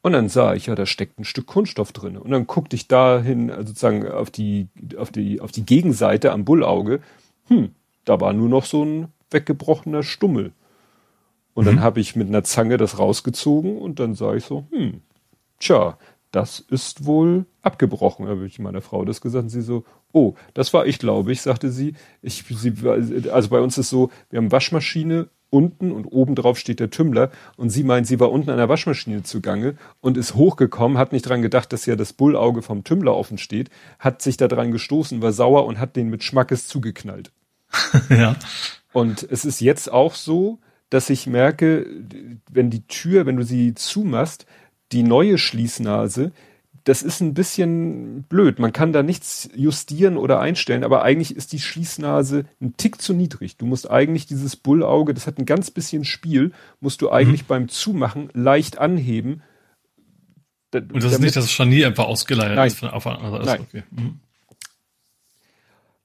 Und 0.00 0.12
dann 0.12 0.28
sah 0.28 0.54
ich, 0.54 0.66
ja, 0.66 0.74
da 0.74 0.86
steckt 0.86 1.18
ein 1.18 1.24
Stück 1.24 1.46
Kunststoff 1.46 1.92
drinne. 1.92 2.20
Und 2.20 2.30
dann 2.30 2.46
guckte 2.46 2.76
ich 2.76 2.86
dahin, 2.86 3.50
also 3.50 3.68
sozusagen 3.68 4.06
auf 4.06 4.30
die, 4.30 4.68
auf 4.96 5.10
die, 5.10 5.40
auf 5.40 5.50
die 5.50 5.66
Gegenseite 5.66 6.32
am 6.32 6.44
Bullauge. 6.44 7.00
Hm, 7.46 7.74
da 8.04 8.20
war 8.20 8.32
nur 8.32 8.48
noch 8.48 8.64
so 8.64 8.84
ein 8.84 9.08
weggebrochener 9.30 10.04
Stummel. 10.04 10.52
Und 11.56 11.64
mhm. 11.64 11.68
dann 11.68 11.80
habe 11.80 12.00
ich 12.00 12.14
mit 12.14 12.28
einer 12.28 12.44
Zange 12.44 12.76
das 12.76 12.98
rausgezogen 12.98 13.78
und 13.78 13.98
dann 13.98 14.14
sah 14.14 14.34
ich 14.34 14.44
so, 14.44 14.66
hm, 14.70 15.00
tja, 15.58 15.96
das 16.30 16.60
ist 16.60 17.06
wohl 17.06 17.46
abgebrochen. 17.62 18.26
Da 18.26 18.32
habe 18.32 18.46
ich 18.46 18.58
meiner 18.58 18.82
Frau 18.82 19.06
das 19.06 19.22
gesagt 19.22 19.44
und 19.44 19.48
sie 19.48 19.62
so, 19.62 19.84
oh, 20.12 20.34
das 20.52 20.74
war 20.74 20.86
ich, 20.86 20.98
glaube 20.98 21.32
ich, 21.32 21.40
sagte 21.40 21.70
sie. 21.70 21.94
Ich, 22.20 22.44
sie. 22.46 22.74
Also 23.32 23.48
bei 23.48 23.60
uns 23.60 23.78
ist 23.78 23.88
so, 23.88 24.10
wir 24.28 24.36
haben 24.36 24.52
Waschmaschine 24.52 25.30
unten 25.48 25.92
und 25.92 26.04
oben 26.04 26.34
drauf 26.34 26.58
steht 26.58 26.78
der 26.78 26.90
Tümmler 26.90 27.30
und 27.56 27.70
sie 27.70 27.84
meint, 27.84 28.06
sie 28.06 28.20
war 28.20 28.30
unten 28.30 28.50
an 28.50 28.58
der 28.58 28.68
Waschmaschine 28.68 29.22
zugange 29.22 29.76
und 30.02 30.18
ist 30.18 30.34
hochgekommen, 30.34 30.98
hat 30.98 31.12
nicht 31.12 31.26
dran 31.26 31.40
gedacht, 31.40 31.72
dass 31.72 31.86
ja 31.86 31.96
das 31.96 32.12
Bullauge 32.12 32.60
vom 32.60 32.84
Tümmler 32.84 33.16
offen 33.16 33.38
steht, 33.38 33.70
hat 33.98 34.20
sich 34.20 34.36
da 34.36 34.46
dran 34.46 34.72
gestoßen, 34.72 35.22
war 35.22 35.32
sauer 35.32 35.64
und 35.64 35.78
hat 35.78 35.96
den 35.96 36.10
mit 36.10 36.22
Schmackes 36.22 36.68
zugeknallt. 36.68 37.32
ja. 38.10 38.36
Und 38.92 39.26
es 39.30 39.46
ist 39.46 39.60
jetzt 39.60 39.90
auch 39.90 40.14
so, 40.14 40.58
dass 40.90 41.10
ich 41.10 41.26
merke, 41.26 41.86
wenn 42.50 42.70
die 42.70 42.86
Tür, 42.86 43.26
wenn 43.26 43.36
du 43.36 43.42
sie 43.42 43.74
zumachst, 43.74 44.46
die 44.92 45.02
neue 45.02 45.38
Schließnase, 45.38 46.32
das 46.84 47.02
ist 47.02 47.20
ein 47.20 47.34
bisschen 47.34 48.22
blöd. 48.28 48.60
Man 48.60 48.72
kann 48.72 48.92
da 48.92 49.02
nichts 49.02 49.50
justieren 49.56 50.16
oder 50.16 50.38
einstellen, 50.38 50.84
aber 50.84 51.02
eigentlich 51.02 51.34
ist 51.34 51.52
die 51.52 51.58
Schließnase 51.58 52.44
ein 52.60 52.76
Tick 52.76 53.02
zu 53.02 53.12
niedrig. 53.12 53.56
Du 53.56 53.66
musst 53.66 53.90
eigentlich 53.90 54.26
dieses 54.26 54.54
Bullauge, 54.54 55.12
das 55.12 55.26
hat 55.26 55.38
ein 55.38 55.46
ganz 55.46 55.72
bisschen 55.72 56.04
Spiel, 56.04 56.52
musst 56.78 57.02
du 57.02 57.10
eigentlich 57.10 57.42
mhm. 57.42 57.48
beim 57.48 57.68
Zumachen 57.68 58.28
leicht 58.34 58.78
anheben. 58.78 59.42
Und 60.72 61.02
das 61.02 61.14
ist 61.14 61.20
nicht 61.20 61.34
das 61.34 61.50
Scharnier 61.50 61.88
einfach 61.88 62.04
ausgeleiert 62.04 62.54
Nein. 62.54 62.68
ist 62.68 62.78
von 62.78 62.90
auf, 62.90 63.04
also 63.06 63.38
Nein. 63.38 63.60
Okay. 63.62 63.82
Mhm. 63.90 64.20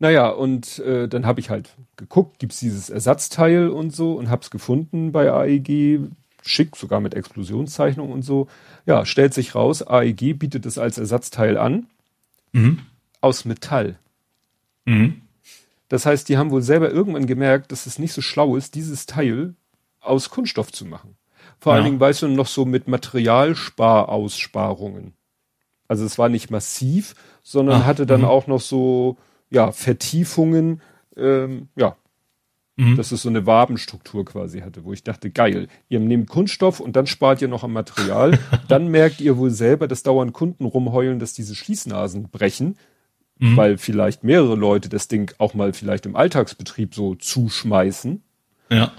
Naja, 0.01 0.27
und 0.30 0.80
äh, 0.80 1.07
dann 1.07 1.25
habe 1.27 1.39
ich 1.41 1.51
halt 1.51 1.69
geguckt, 1.95 2.39
gibt's 2.39 2.59
dieses 2.59 2.89
Ersatzteil 2.89 3.69
und 3.69 3.95
so 3.95 4.13
und 4.13 4.31
hab's 4.31 4.49
gefunden 4.49 5.11
bei 5.11 5.31
AEG, 5.31 5.99
schick, 6.41 6.75
sogar 6.75 7.01
mit 7.01 7.13
Explosionszeichnung 7.13 8.11
und 8.11 8.23
so. 8.23 8.47
Ja, 8.88 9.05
stellt 9.05 9.35
sich 9.35 9.53
raus, 9.53 9.85
AEG 9.85 10.39
bietet 10.39 10.65
es 10.65 10.80
als 10.80 10.97
Ersatzteil 10.97 11.55
an. 11.55 11.85
Mhm. 12.51 12.80
Aus 13.21 13.45
Metall. 13.45 13.99
Mhm. 14.85 15.21
Das 15.88 16.07
heißt, 16.07 16.27
die 16.30 16.39
haben 16.39 16.49
wohl 16.49 16.63
selber 16.63 16.89
irgendwann 16.89 17.27
gemerkt, 17.27 17.71
dass 17.71 17.85
es 17.85 17.99
nicht 17.99 18.13
so 18.13 18.23
schlau 18.23 18.55
ist, 18.55 18.73
dieses 18.73 19.05
Teil 19.05 19.53
aus 19.99 20.31
Kunststoff 20.31 20.71
zu 20.71 20.88
machen. 20.88 21.15
Vor 21.59 21.73
ja. 21.73 21.75
allen 21.75 21.85
Dingen, 21.85 21.99
weißt 21.99 22.23
du, 22.23 22.27
noch 22.27 22.47
so 22.47 22.65
mit 22.65 22.88
Materialsparaussparungen. 22.88 25.13
Also 25.88 26.05
es 26.05 26.17
war 26.17 26.30
nicht 26.30 26.49
massiv, 26.49 27.13
sondern 27.43 27.83
Ach, 27.83 27.85
hatte 27.85 28.07
dann 28.07 28.21
mhm. 28.21 28.27
auch 28.27 28.47
noch 28.47 28.61
so 28.61 29.17
ja, 29.51 29.71
Vertiefungen, 29.71 30.81
ähm, 31.15 31.67
ja, 31.75 31.95
mhm. 32.77 32.97
dass 32.97 33.11
es 33.11 33.21
so 33.21 33.30
eine 33.30 33.45
Wabenstruktur 33.45 34.25
quasi 34.25 34.61
hatte, 34.61 34.83
wo 34.83 34.93
ich 34.93 35.03
dachte, 35.03 35.30
geil, 35.30 35.67
ihr 35.89 35.99
nehmt 35.99 36.30
Kunststoff 36.30 36.80
und 36.80 36.95
dann 36.95 37.05
spart 37.05 37.41
ihr 37.41 37.47
noch 37.47 37.63
am 37.63 37.73
Material, 37.73 38.39
dann 38.67 38.88
merkt 38.88 39.21
ihr 39.21 39.38
wohl 39.38 39.51
selber, 39.51 39.88
dass 39.88 40.03
dauernd 40.03 40.33
Kunden 40.33 40.65
rumheulen, 40.65 41.19
dass 41.19 41.33
diese 41.33 41.53
Schließnasen 41.53 42.30
brechen, 42.30 42.77
mhm. 43.38 43.57
weil 43.57 43.77
vielleicht 43.77 44.23
mehrere 44.23 44.55
Leute 44.55 44.89
das 44.89 45.07
Ding 45.07 45.33
auch 45.38 45.53
mal 45.53 45.73
vielleicht 45.73 46.05
im 46.05 46.15
Alltagsbetrieb 46.15 46.95
so 46.95 47.15
zuschmeißen. 47.15 48.23
Ja. 48.69 48.91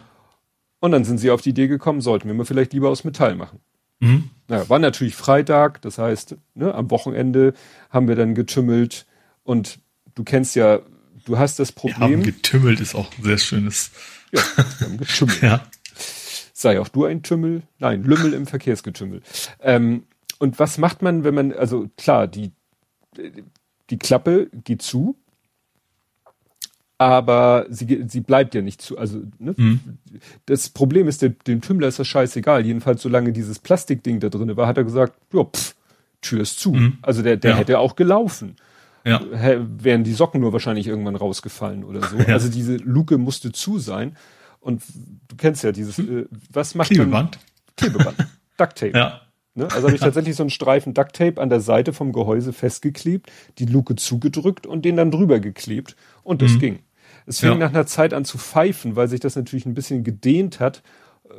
Und 0.81 0.93
dann 0.93 1.05
sind 1.05 1.19
sie 1.19 1.31
auf 1.31 1.43
die 1.43 1.51
Idee 1.51 1.69
gekommen, 1.69 2.01
sollten 2.01 2.29
wir 2.29 2.35
mal 2.35 2.45
vielleicht 2.45 2.73
lieber 2.73 2.91
aus 2.91 3.05
Metall 3.05 3.37
machen. 3.37 3.61
Mhm. 4.01 4.31
Naja, 4.49 4.69
war 4.69 4.81
natürlich 4.81 5.15
Freitag, 5.15 5.81
das 5.83 5.97
heißt, 5.97 6.37
ne, 6.55 6.75
am 6.75 6.91
Wochenende 6.91 7.55
haben 7.89 8.09
wir 8.09 8.17
dann 8.17 8.35
getümmelt 8.35 9.07
und 9.45 9.79
du 10.15 10.25
kennst 10.25 10.57
ja, 10.57 10.81
du 11.25 11.39
hast 11.39 11.59
das 11.59 11.73
Problem. 11.73 12.11
Wir 12.11 12.17
haben 12.17 12.23
getümmelt 12.23 12.81
ist 12.81 12.95
auch 12.95 13.11
ein 13.17 13.23
sehr 13.23 13.39
schönes. 13.39 13.91
Ja, 14.33 14.43
wir 14.79 14.87
haben 14.87 14.99
getümmelt. 14.99 15.43
ja. 15.43 15.67
Sei 16.53 16.81
auch 16.81 16.89
du 16.89 17.05
ein 17.05 17.23
Tümmel? 17.23 17.63
Nein, 17.79 18.05
Lümmel 18.05 18.35
im 18.35 18.47
Verkehrsgetümmel. 18.47 19.23
Ähm, 19.61 20.05
und 20.39 20.59
was 20.59 20.79
macht 20.79 21.03
man, 21.03 21.25
wenn 21.25 21.35
man, 21.35 21.53
also 21.53 21.89
klar, 21.97 22.29
die, 22.29 22.53
die 23.91 23.99
Klappe 23.99 24.49
geht 24.65 24.83
zu, 24.83 25.17
aber 26.99 27.67
sie, 27.69 28.05
sie 28.07 28.21
bleibt 28.21 28.55
ja 28.55 28.63
nicht 28.63 28.81
zu. 28.81 28.97
Also 28.97 29.23
ne? 29.39 29.55
Mhm. 29.57 29.81
das 30.47 30.69
Problem 30.69 31.09
ist, 31.09 31.23
dem 31.23 31.61
Tümmler 31.61 31.89
ist 31.89 31.99
das 31.99 32.07
scheißegal. 32.07 32.65
Jedenfalls, 32.65 33.03
solange 33.03 33.33
dieses 33.33 33.59
Plastikding 33.59 34.21
da 34.21 34.29
drin 34.29 34.57
war, 34.57 34.69
hat 34.69 34.79
er 34.79 34.85
gesagt, 34.85 35.15
ja, 35.33 35.45
pff, 35.45 35.75
Tür 36.21 36.43
ist 36.43 36.61
zu. 36.61 36.73
Mhm. 36.73 36.99
Also 37.03 37.23
der, 37.23 37.37
der 37.37 37.53
ja. 37.53 37.57
hätte 37.57 37.79
auch 37.81 37.97
gelaufen 37.97 38.57
ja. 39.05 39.21
wären 39.61 40.05
die 40.05 40.13
Socken 40.13 40.41
nur 40.41 40.53
wahrscheinlich 40.53 40.87
irgendwann 40.87 41.17
rausgefallen 41.17 41.85
oder 41.85 42.03
so. 42.03 42.17
Ja. 42.27 42.35
Also 42.35 42.49
diese 42.49 42.77
Luke 42.77 43.19
musste 43.19 43.53
zu 43.53 43.79
sein. 43.79 44.17
Und 44.61 44.83
du 45.29 45.37
kennst 45.37 45.65
ja 45.65 45.73
dieses, 45.73 45.99
äh, 45.99 46.27
was 46.51 46.75
macht 46.75 46.89
Klebeband? 46.89 47.37
Man? 47.37 47.45
Klebeband. 47.77 48.17
Ducktape. 48.57 48.97
Ja. 48.97 49.23
Ne? 49.55 49.65
Also 49.65 49.89
habe 49.89 49.95
ich 49.95 50.01
tatsächlich 50.01 50.37
so 50.37 50.45
einen 50.45 50.51
Streifen 50.51 50.95
Ducktape 50.95 51.41
an 51.41 51.51
der 51.51 51.61
Seite 51.61 51.93
vom 51.93 52.13
Gehäuse 52.13 52.53
festgeklebt, 52.53 53.31
die 53.59 53.67
Luke 53.67 53.97
zugedrückt 53.97 54.67
und 54.67 54.85
den 54.85 54.97
dann 54.97 55.11
drüber 55.11 55.41
geklebt 55.41 55.97
und 56.23 56.41
das 56.41 56.53
mhm. 56.53 56.59
ging. 56.59 56.79
Es 57.27 57.41
fing 57.41 57.51
ja. 57.51 57.57
nach 57.57 57.71
einer 57.71 57.87
Zeit 57.87 58.15
an 58.15 58.25
zu 58.25 58.39
pfeifen, 58.39 58.97
weil 58.97 59.09
sich 59.09 59.21
das 59.21 59.37
natürlich 59.37 59.67
ein 59.67 59.75
bisschen 59.75 60.05
gedehnt 60.05 60.59
hat, 60.61 60.83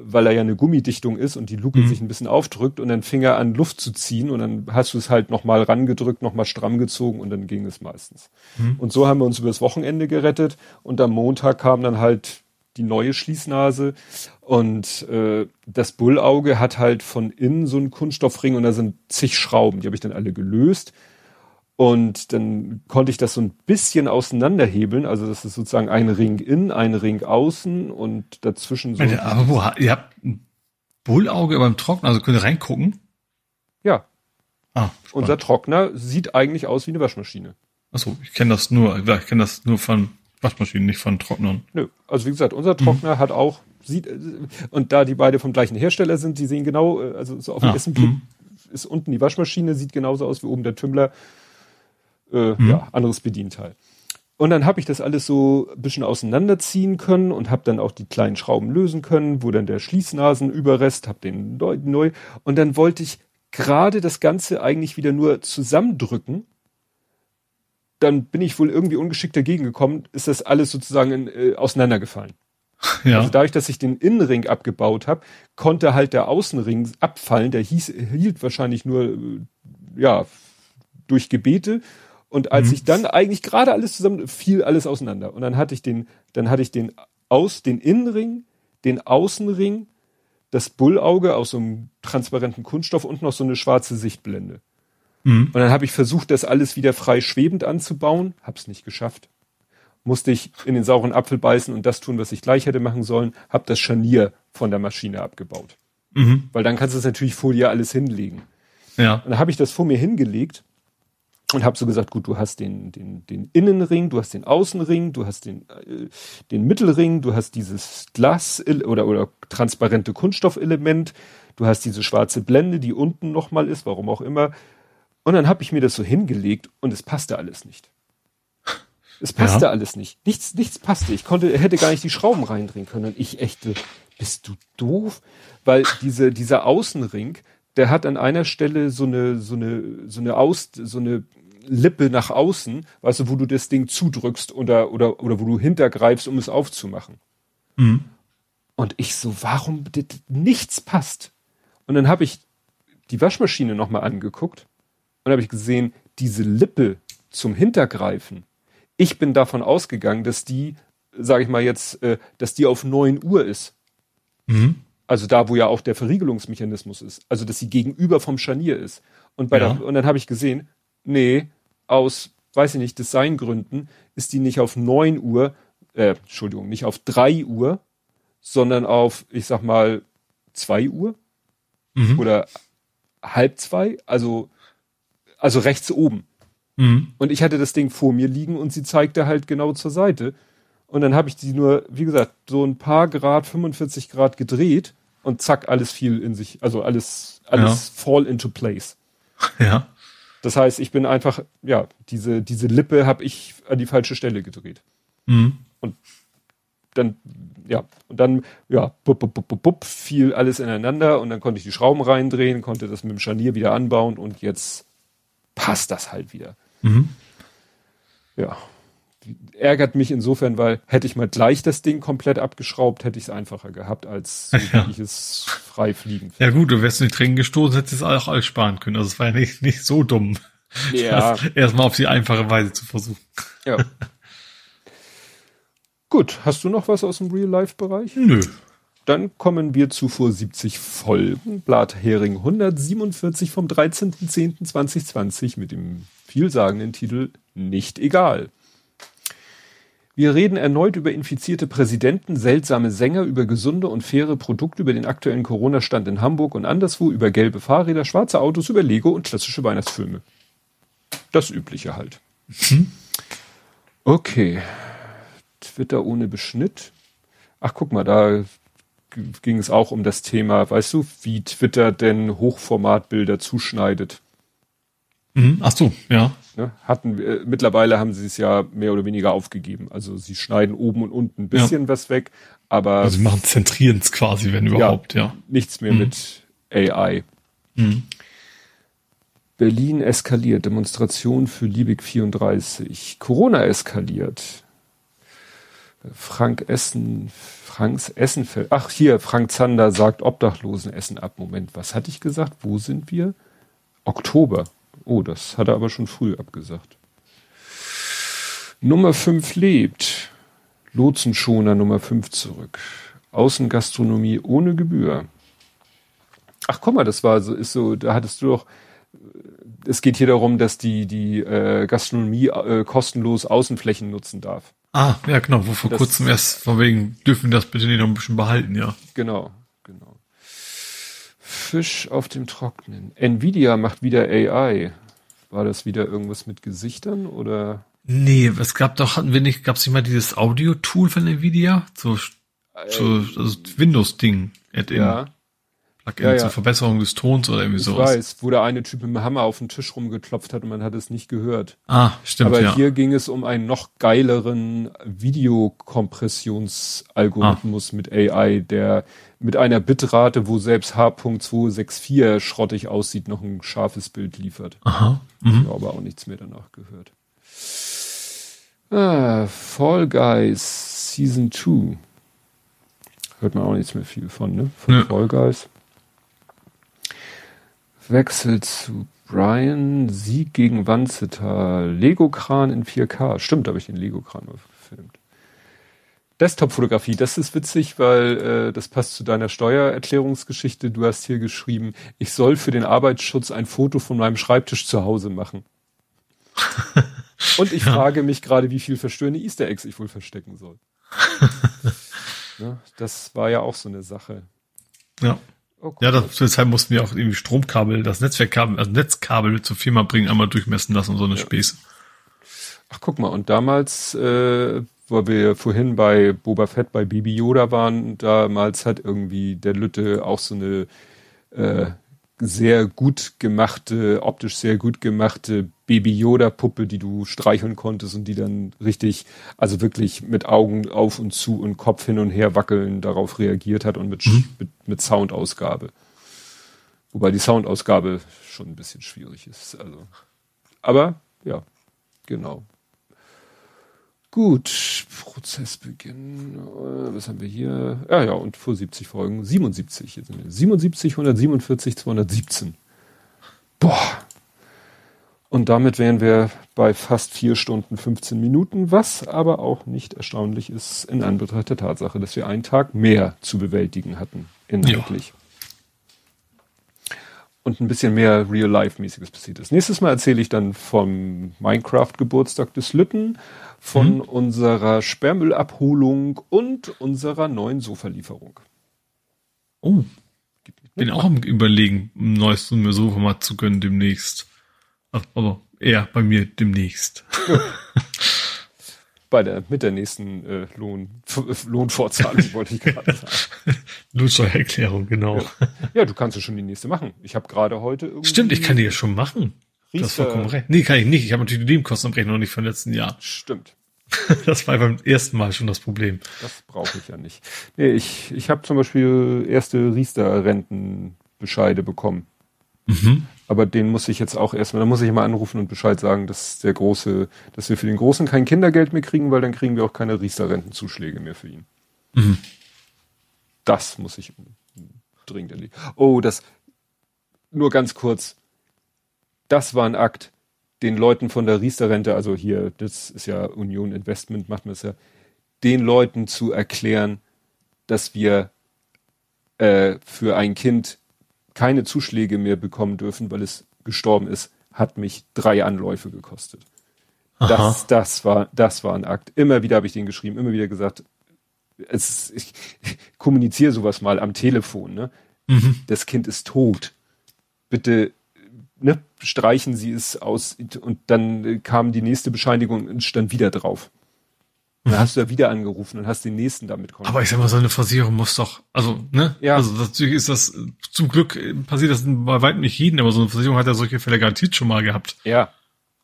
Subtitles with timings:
[0.02, 1.88] weil er ja eine Gummidichtung ist und die Luke mhm.
[1.88, 4.94] sich ein bisschen aufdrückt und dann fing er an Luft zu ziehen und dann hast
[4.94, 8.30] du es halt nochmal rangedrückt, nochmal stramm gezogen und dann ging es meistens.
[8.58, 8.76] Mhm.
[8.78, 12.44] Und so haben wir uns übers Wochenende gerettet und am Montag kam dann halt
[12.78, 13.94] die neue Schließnase
[14.42, 19.38] und äh, das Bullauge hat halt von innen so einen Kunststoffring und da sind zig
[19.38, 20.94] Schrauben, die habe ich dann alle gelöst
[21.76, 26.40] und dann konnte ich das so ein bisschen auseinanderhebeln, also das ist sozusagen ein Ring
[26.40, 29.04] innen, ein Ring außen und dazwischen so.
[29.04, 30.46] Aber wo, ihr habt ein
[31.04, 33.00] Bullauge beim Trockner, also könnt ihr reingucken?
[33.84, 34.06] Ja.
[34.76, 37.56] Ah, Unser Trockner sieht eigentlich aus wie eine Waschmaschine.
[37.92, 40.10] Achso, ich kenne das nur, ich kenne das nur von
[40.42, 41.64] Waschmaschinen, nicht von Trocknern.
[41.74, 43.20] Nö, also wie gesagt, unser Trockner mhm.
[43.20, 44.08] hat auch, sieht,
[44.72, 47.62] und da die beide vom gleichen Hersteller sind, die sehen genau, äh, also so auf
[47.62, 48.22] dem ah, ersten Blick mhm.
[48.72, 51.12] ist unten die Waschmaschine, sieht genauso aus wie oben der Tümmler.
[52.34, 52.70] Äh, mhm.
[52.70, 53.76] Ja, anderes Bedienteil.
[54.36, 57.92] Und dann habe ich das alles so ein bisschen auseinanderziehen können und habe dann auch
[57.92, 62.12] die kleinen Schrauben lösen können, wo dann der Schließnasenüberrest, habe den neu, neu.
[62.44, 63.20] Und dann wollte ich
[63.52, 66.48] gerade das Ganze eigentlich wieder nur zusammendrücken
[68.04, 72.34] dann bin ich wohl irgendwie ungeschickt dagegen gekommen, ist das alles sozusagen in, äh, auseinandergefallen.
[73.06, 73.20] Ja.
[73.20, 75.22] Also dadurch, dass ich den Innenring abgebaut habe,
[75.56, 77.50] konnte halt der Außenring abfallen.
[77.52, 79.40] Der hieß, hielt wahrscheinlich nur äh,
[79.96, 80.26] ja
[81.08, 81.80] durch Gebete.
[82.34, 82.74] Und als mhm.
[82.74, 85.36] ich dann eigentlich gerade alles zusammen fiel alles auseinander.
[85.36, 86.92] Und dann hatte ich den, dann hatte ich den
[87.30, 88.46] aus den Innenring,
[88.86, 89.86] den Außenring,
[90.50, 94.62] das Bullauge aus so einem transparenten Kunststoff und noch so eine schwarze Sichtblende.
[95.24, 95.52] Mhm.
[95.54, 99.30] Und dann habe ich versucht, das alles wieder frei schwebend anzubauen, hab's nicht geschafft.
[100.04, 103.04] Musste ich in den sauren Apfel beißen und das tun, was ich gleich hätte machen
[103.04, 105.78] sollen, hab das Scharnier von der Maschine abgebaut.
[106.16, 106.50] Mhm.
[106.52, 108.42] Weil dann kannst du es natürlich vor dir alles hinlegen.
[108.98, 109.18] Ja.
[109.18, 110.64] Und dann habe ich das vor mir hingelegt
[111.54, 115.14] und habe so gesagt, gut, du hast den, den, den Innenring, du hast den Außenring,
[115.14, 116.08] du hast den, äh,
[116.52, 121.14] den Mittelring, du hast dieses Glas oder, oder transparente Kunststoffelement,
[121.56, 124.52] du hast diese schwarze Blende, die unten nochmal ist, warum auch immer.
[125.24, 127.90] Und dann habe ich mir das so hingelegt und es passte alles nicht.
[129.24, 129.72] Es passte ja.
[129.72, 130.26] alles nicht.
[130.26, 131.14] Nichts, nichts passte.
[131.14, 133.06] Ich konnte, hätte gar nicht die Schrauben reindrehen können.
[133.06, 133.74] Und ich echte,
[134.20, 135.22] bist du doof?
[135.64, 137.38] Weil diese, dieser Außenring,
[137.78, 141.24] der hat an einer Stelle so eine, so eine, so eine Aus, so eine
[141.66, 145.60] Lippe nach außen, weißt du, wo du das Ding zudrückst oder, oder, oder wo du
[145.60, 147.16] hintergreifst, um es aufzumachen.
[147.76, 148.06] Mhm.
[148.76, 149.84] Und ich so, warum
[150.28, 151.32] nichts passt?
[151.86, 152.40] Und dann habe ich
[153.12, 154.68] die Waschmaschine nochmal angeguckt
[155.24, 156.98] und habe ich gesehen, diese Lippe
[157.30, 158.44] zum Hintergreifen.
[158.98, 160.76] Ich bin davon ausgegangen, dass die,
[161.18, 163.76] sage ich mal jetzt, äh, dass die auf neun Uhr ist.
[164.48, 164.76] Mhm.
[165.08, 167.26] Also da, wo ja auch der Verriegelungsmechanismus ist.
[167.30, 169.02] Also dass sie gegenüber vom Scharnier ist.
[169.36, 169.74] Und bei ja.
[169.74, 170.70] der, und dann habe ich gesehen,
[171.04, 171.50] nee,
[171.88, 175.56] aus, weiß ich nicht, Designgründen ist die nicht auf neun Uhr,
[175.94, 177.80] äh, Entschuldigung, nicht auf drei Uhr,
[178.42, 180.02] sondern auf, ich sag mal,
[180.54, 181.16] zwei Uhr
[181.94, 182.20] mhm.
[182.20, 182.48] oder
[183.24, 183.98] halb zwei.
[184.06, 184.50] Also
[185.44, 186.24] also rechts oben.
[186.78, 187.14] Mhm.
[187.18, 190.34] Und ich hatte das Ding vor mir liegen und sie zeigte halt genau zur Seite.
[190.88, 194.94] Und dann habe ich die nur, wie gesagt, so ein paar Grad, 45 Grad gedreht
[195.22, 198.04] und zack, alles fiel in sich, also alles, alles ja.
[198.04, 198.98] fall into place.
[199.60, 199.88] Ja.
[200.44, 204.44] Das heißt, ich bin einfach, ja, diese, diese Lippe habe ich an die falsche Stelle
[204.44, 204.82] gedreht.
[205.26, 205.58] Mhm.
[205.80, 205.96] Und
[206.96, 207.16] dann,
[207.66, 211.64] ja, und dann, ja, bup, bup, bup, bup, fiel alles ineinander und dann konnte ich
[211.64, 214.86] die Schrauben reindrehen, konnte das mit dem Scharnier wieder anbauen und jetzt
[215.56, 216.58] passt das halt wieder.
[216.82, 217.08] Mhm.
[218.36, 218.58] Ja.
[219.58, 223.30] Ärgert mich insofern, weil hätte ich mal gleich das Ding komplett abgeschraubt, hätte ich es
[223.30, 224.88] einfacher gehabt, als so, ja.
[224.90, 226.32] ich es frei fliegen.
[226.40, 228.98] Ja gut, du wärst nicht drin gestoßen, hättest es auch alles sparen können.
[228.98, 230.38] Also es war ja nicht, nicht so dumm.
[230.92, 231.36] Ja.
[231.56, 233.22] Erstmal auf die einfache Weise zu versuchen.
[233.66, 233.78] Ja.
[236.10, 238.16] Gut, hast du noch was aus dem Real-Life-Bereich?
[238.16, 238.42] Nö.
[239.06, 241.62] Dann kommen wir zu vor 70 Folgen.
[241.62, 248.50] Blathering 147 vom 13.10.2020 mit dem vielsagenden Titel Nicht egal.
[250.16, 255.06] Wir reden erneut über infizierte Präsidenten, seltsame Sänger, über gesunde und faire Produkte, über den
[255.08, 259.64] aktuellen Corona-Stand in Hamburg und anderswo, über gelbe Fahrräder, schwarze Autos, über Lego und klassische
[259.64, 260.22] Weihnachtsfilme.
[261.32, 262.20] Das Übliche halt.
[262.48, 262.92] Mhm.
[264.04, 264.62] Okay.
[265.60, 266.92] Twitter ohne Beschnitt.
[267.60, 268.44] Ach, guck mal, da
[269.42, 274.22] ging es auch um das Thema, weißt du, wie Twitter denn Hochformatbilder zuschneidet.
[275.34, 276.36] Mhm, ach so, ja.
[276.56, 279.88] Ne, hatten äh, mittlerweile haben sie es ja mehr oder weniger aufgegeben.
[279.92, 281.88] Also sie schneiden oben und unten ein bisschen ja.
[281.88, 282.32] was weg,
[282.70, 285.26] aber also sie machen zentrieren es quasi, wenn überhaupt, ja.
[285.26, 285.36] ja.
[285.48, 286.00] Nichts mehr mhm.
[286.00, 287.24] mit AI.
[287.76, 288.04] Mhm.
[289.58, 293.18] Berlin eskaliert, Demonstration für Liebig 34.
[293.20, 294.64] Corona eskaliert.
[296.14, 297.32] Frank Essen,
[297.64, 298.68] Franks Essenfeld.
[298.72, 301.40] Ach, hier, Frank Zander sagt Obdachlosenessen ab.
[301.40, 302.58] Moment, was hatte ich gesagt?
[302.62, 303.34] Wo sind wir?
[304.04, 304.66] Oktober.
[305.06, 306.98] Oh, das hat er aber schon früh abgesagt.
[308.82, 310.30] Nummer 5 lebt.
[310.94, 312.80] Lotsenschoner Nummer 5 zurück.
[313.32, 315.26] Außengastronomie ohne Gebühr.
[316.68, 318.66] Ach, guck mal, das war so, ist so, da hattest du doch,
[319.86, 324.74] es geht hier darum, dass die, die äh, Gastronomie äh, kostenlos Außenflächen nutzen darf.
[324.94, 328.00] Ah, ja, genau, wo vor das, kurzem erst von wegen, dürfen wir das bitte nicht
[328.00, 328.96] noch ein bisschen behalten, ja.
[329.14, 329.52] Genau, genau.
[331.54, 333.12] Fisch auf dem Trocknen.
[333.16, 334.92] Nvidia macht wieder AI.
[335.50, 337.86] War das wieder irgendwas mit Gesichtern oder?
[338.04, 341.86] Nee, es gab doch, hatten wir nicht, gab es nicht mal dieses Audio-Tool von Nvidia?
[341.96, 342.18] So,
[342.88, 344.52] so das Windows-Ding.
[344.90, 345.28] Ja.
[346.06, 346.40] Plugin ja, ja.
[346.40, 348.12] zur Verbesserung des Tons oder irgendwie ich sowas.
[348.12, 350.70] Ich weiß, wo der eine Typ mit dem Hammer auf den Tisch rumgeklopft hat und
[350.70, 351.78] man hat es nicht gehört.
[351.88, 352.48] Ah, stimmt.
[352.48, 352.76] Aber ja.
[352.76, 357.96] hier ging es um einen noch geileren Videokompressionsalgorithmus ah.
[357.96, 359.06] mit AI, der
[359.40, 364.78] mit einer Bitrate, wo selbst H.264 schrottig aussieht, noch ein scharfes Bild liefert.
[364.84, 365.22] Aha.
[365.42, 365.52] Mhm.
[365.52, 367.12] Ich habe aber auch nichts mehr danach gehört.
[368.90, 371.98] Ah, Fall Guys Season 2.
[373.40, 374.70] Hört man auch nichts mehr viel von, ne?
[374.78, 375.04] Von ja.
[375.06, 375.68] Fall Guys.
[378.10, 383.40] Wechsel zu Brian, Sieg gegen Wanzeta, Lego-Kran in 4K.
[383.40, 385.18] Stimmt, da habe ich den Lego-Kran gefilmt.
[386.40, 388.38] Desktop-Fotografie, das ist witzig, weil
[388.70, 390.92] äh, das passt zu deiner Steuererklärungsgeschichte.
[390.92, 395.04] Du hast hier geschrieben, ich soll für den Arbeitsschutz ein Foto von meinem Schreibtisch zu
[395.04, 395.64] Hause machen.
[397.58, 397.94] Und ich ja.
[397.94, 400.80] frage mich gerade, wie viel verstörende Easter Eggs ich wohl verstecken soll.
[402.58, 402.80] ne?
[402.98, 404.44] Das war ja auch so eine Sache.
[405.22, 405.38] Ja.
[405.84, 410.04] Oh, ja, das, deshalb mussten wir auch irgendwie Stromkabel, das Netzwerkkabel, also Netzkabel zur Firma
[410.04, 411.42] bringen, einmal durchmessen lassen und so eine ja.
[411.42, 411.76] Späße.
[412.88, 417.72] Ach, guck mal, und damals, äh, wo wir vorhin bei Boba Fett bei Baby Yoda
[417.72, 420.88] waren, damals hat irgendwie der Lütte auch so eine
[421.52, 421.92] äh,
[422.46, 428.26] sehr gut gemachte, optisch sehr gut gemachte Baby Yoda Puppe, die du streicheln konntest und
[428.26, 429.26] die dann richtig,
[429.58, 433.86] also wirklich mit Augen auf und zu und Kopf hin und her wackeln darauf reagiert
[433.86, 434.46] hat und mit, mhm.
[434.60, 435.90] mit, mit Soundausgabe.
[437.12, 439.76] Wobei die Soundausgabe schon ein bisschen schwierig ist.
[439.76, 440.08] Also,
[440.82, 441.64] aber ja,
[442.26, 442.64] genau.
[444.34, 448.00] Gut, Prozessbeginn, äh, was haben wir hier?
[448.10, 452.74] Ja, ja, und vor 70 Folgen, 77, jetzt sind wir 77, 147, 217.
[453.80, 454.02] Boah.
[455.50, 460.72] Und damit wären wir bei fast vier Stunden 15 Minuten, was aber auch nicht erstaunlich
[460.72, 465.28] ist in Anbetracht der Tatsache, dass wir einen Tag mehr zu bewältigen hatten, inhaltlich.
[465.28, 465.34] Ja
[467.64, 469.72] und ein bisschen mehr Real-Life-mäßiges passiert ist.
[469.72, 473.38] Nächstes Mal erzähle ich dann vom Minecraft-Geburtstag des Lütten,
[473.84, 474.22] von mhm.
[474.22, 478.62] unserer Sperrmüllabholung und unserer neuen Sofa-Lieferung.
[479.82, 480.06] Oh,
[480.96, 484.48] bin auch am überlegen, ein neues Sofa mal zu gönnen demnächst.
[485.12, 487.26] Ach, aber eher bei mir demnächst.
[489.30, 491.24] Bei der, mit der nächsten äh, Lohn,
[491.68, 493.80] Lohnfortzahlung, wollte ich gerade sagen.
[494.14, 495.40] Lohnsteuererklärung, genau.
[495.40, 495.68] Ja.
[495.96, 496.06] ja.
[496.06, 497.16] du kannst ja schon die nächste machen.
[497.24, 498.30] Ich habe gerade heute irgendwie.
[498.30, 499.54] Stimmt, ich kann die ja schon machen.
[499.94, 500.00] Riester.
[500.00, 500.70] Du hast vollkommen recht.
[500.70, 501.26] Nee, kann ich nicht.
[501.26, 503.18] Ich habe natürlich die Nebenkostenabrechnung noch nicht vom letzten Jahr.
[503.20, 503.76] Stimmt.
[504.46, 506.20] Das war beim ersten Mal schon das Problem.
[506.42, 507.42] Das brauche ich ja nicht.
[507.78, 512.28] Nee, ich, ich habe zum Beispiel erste Riester-Rentenbescheide bekommen.
[512.86, 513.26] Mhm.
[513.48, 516.28] Aber den muss ich jetzt auch erstmal, da muss ich mal anrufen und Bescheid sagen,
[516.28, 519.76] dass der große, dass wir für den Großen kein Kindergeld mehr kriegen, weil dann kriegen
[519.76, 521.66] wir auch keine Riester-Rentenzuschläge mehr für ihn.
[522.14, 522.38] Mhm.
[523.66, 524.34] Das muss ich
[525.26, 525.76] dringend erledigen.
[525.96, 526.44] Oh, das,
[527.52, 528.36] nur ganz kurz.
[529.54, 530.32] Das war ein Akt,
[530.82, 534.82] den Leuten von der Riester-Rente, also hier, das ist ja Union Investment, macht man es
[534.82, 534.96] ja,
[535.64, 537.22] den Leuten zu erklären,
[537.86, 538.50] dass wir
[539.60, 540.98] äh, für ein Kind
[541.54, 546.66] keine Zuschläge mehr bekommen dürfen, weil es gestorben ist, hat mich drei Anläufe gekostet.
[547.38, 549.32] Das, das war, das war ein Akt.
[549.36, 551.04] Immer wieder habe ich den geschrieben, immer wieder gesagt,
[551.78, 555.12] es, ich, ich kommuniziere sowas mal am Telefon, ne?
[555.46, 555.82] Mhm.
[555.86, 556.96] Das Kind ist tot.
[557.70, 558.14] Bitte,
[558.80, 560.58] ne, streichen Sie es aus.
[560.82, 563.92] Und dann kam die nächste Bescheinigung und stand wieder drauf.
[564.86, 567.16] Dann hast du ja wieder angerufen und hast den nächsten damit konfrontiert.
[567.16, 569.36] Aber ich sag mal, so eine Versicherung muss doch, also, ne?
[569.40, 569.56] Ja.
[569.56, 570.54] Also natürlich ist das,
[570.92, 574.02] zum Glück passiert das bei weitem nicht jeden, aber so eine Versicherung hat ja solche
[574.02, 575.16] Fälle garantiert schon mal gehabt.
[575.24, 575.54] Ja.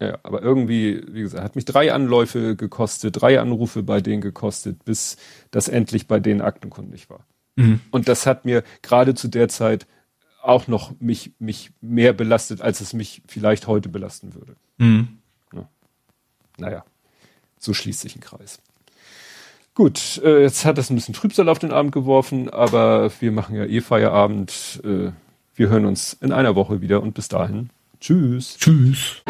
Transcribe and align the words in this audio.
Ja, 0.01 0.17
aber 0.23 0.41
irgendwie, 0.41 1.03
wie 1.09 1.19
gesagt, 1.19 1.43
hat 1.43 1.57
mich 1.57 1.65
drei 1.65 1.91
Anläufe 1.91 2.55
gekostet, 2.55 3.21
drei 3.21 3.41
Anrufe 3.41 3.83
bei 3.83 3.99
denen 3.99 4.21
gekostet, 4.21 4.85
bis 4.85 5.17
das 5.51 5.67
endlich 5.67 6.07
bei 6.07 6.21
denen 6.21 6.39
aktenkundig 6.39 7.09
war. 7.09 7.25
Mhm. 7.57 7.81
Und 7.91 8.07
das 8.07 8.25
hat 8.25 8.45
mir 8.45 8.63
gerade 8.81 9.13
zu 9.13 9.27
der 9.27 9.49
Zeit 9.49 9.87
auch 10.41 10.67
noch 10.67 10.93
mich, 10.99 11.31
mich 11.39 11.71
mehr 11.81 12.13
belastet, 12.13 12.61
als 12.61 12.81
es 12.81 12.93
mich 12.93 13.21
vielleicht 13.27 13.67
heute 13.67 13.89
belasten 13.89 14.33
würde. 14.33 14.55
Mhm. 14.77 15.19
Ja. 15.53 15.67
Naja, 16.57 16.85
so 17.57 17.73
schließt 17.73 17.99
sich 17.99 18.15
ein 18.15 18.21
Kreis. 18.21 18.59
Gut, 19.75 20.21
äh, 20.23 20.41
jetzt 20.41 20.65
hat 20.65 20.77
das 20.77 20.89
ein 20.89 20.95
bisschen 20.95 21.13
Trübsal 21.13 21.47
auf 21.47 21.59
den 21.59 21.71
Abend 21.71 21.91
geworfen, 21.91 22.49
aber 22.49 23.11
wir 23.21 23.31
machen 23.31 23.55
ja 23.55 23.65
eh 23.65 23.81
Feierabend. 23.81 24.81
Äh, 24.83 25.11
wir 25.55 25.69
hören 25.69 25.85
uns 25.85 26.17
in 26.19 26.31
einer 26.31 26.55
Woche 26.55 26.81
wieder 26.81 27.01
und 27.01 27.13
bis 27.13 27.27
dahin. 27.27 27.69
Tschüss. 27.99 28.57
Tschüss. 28.57 29.23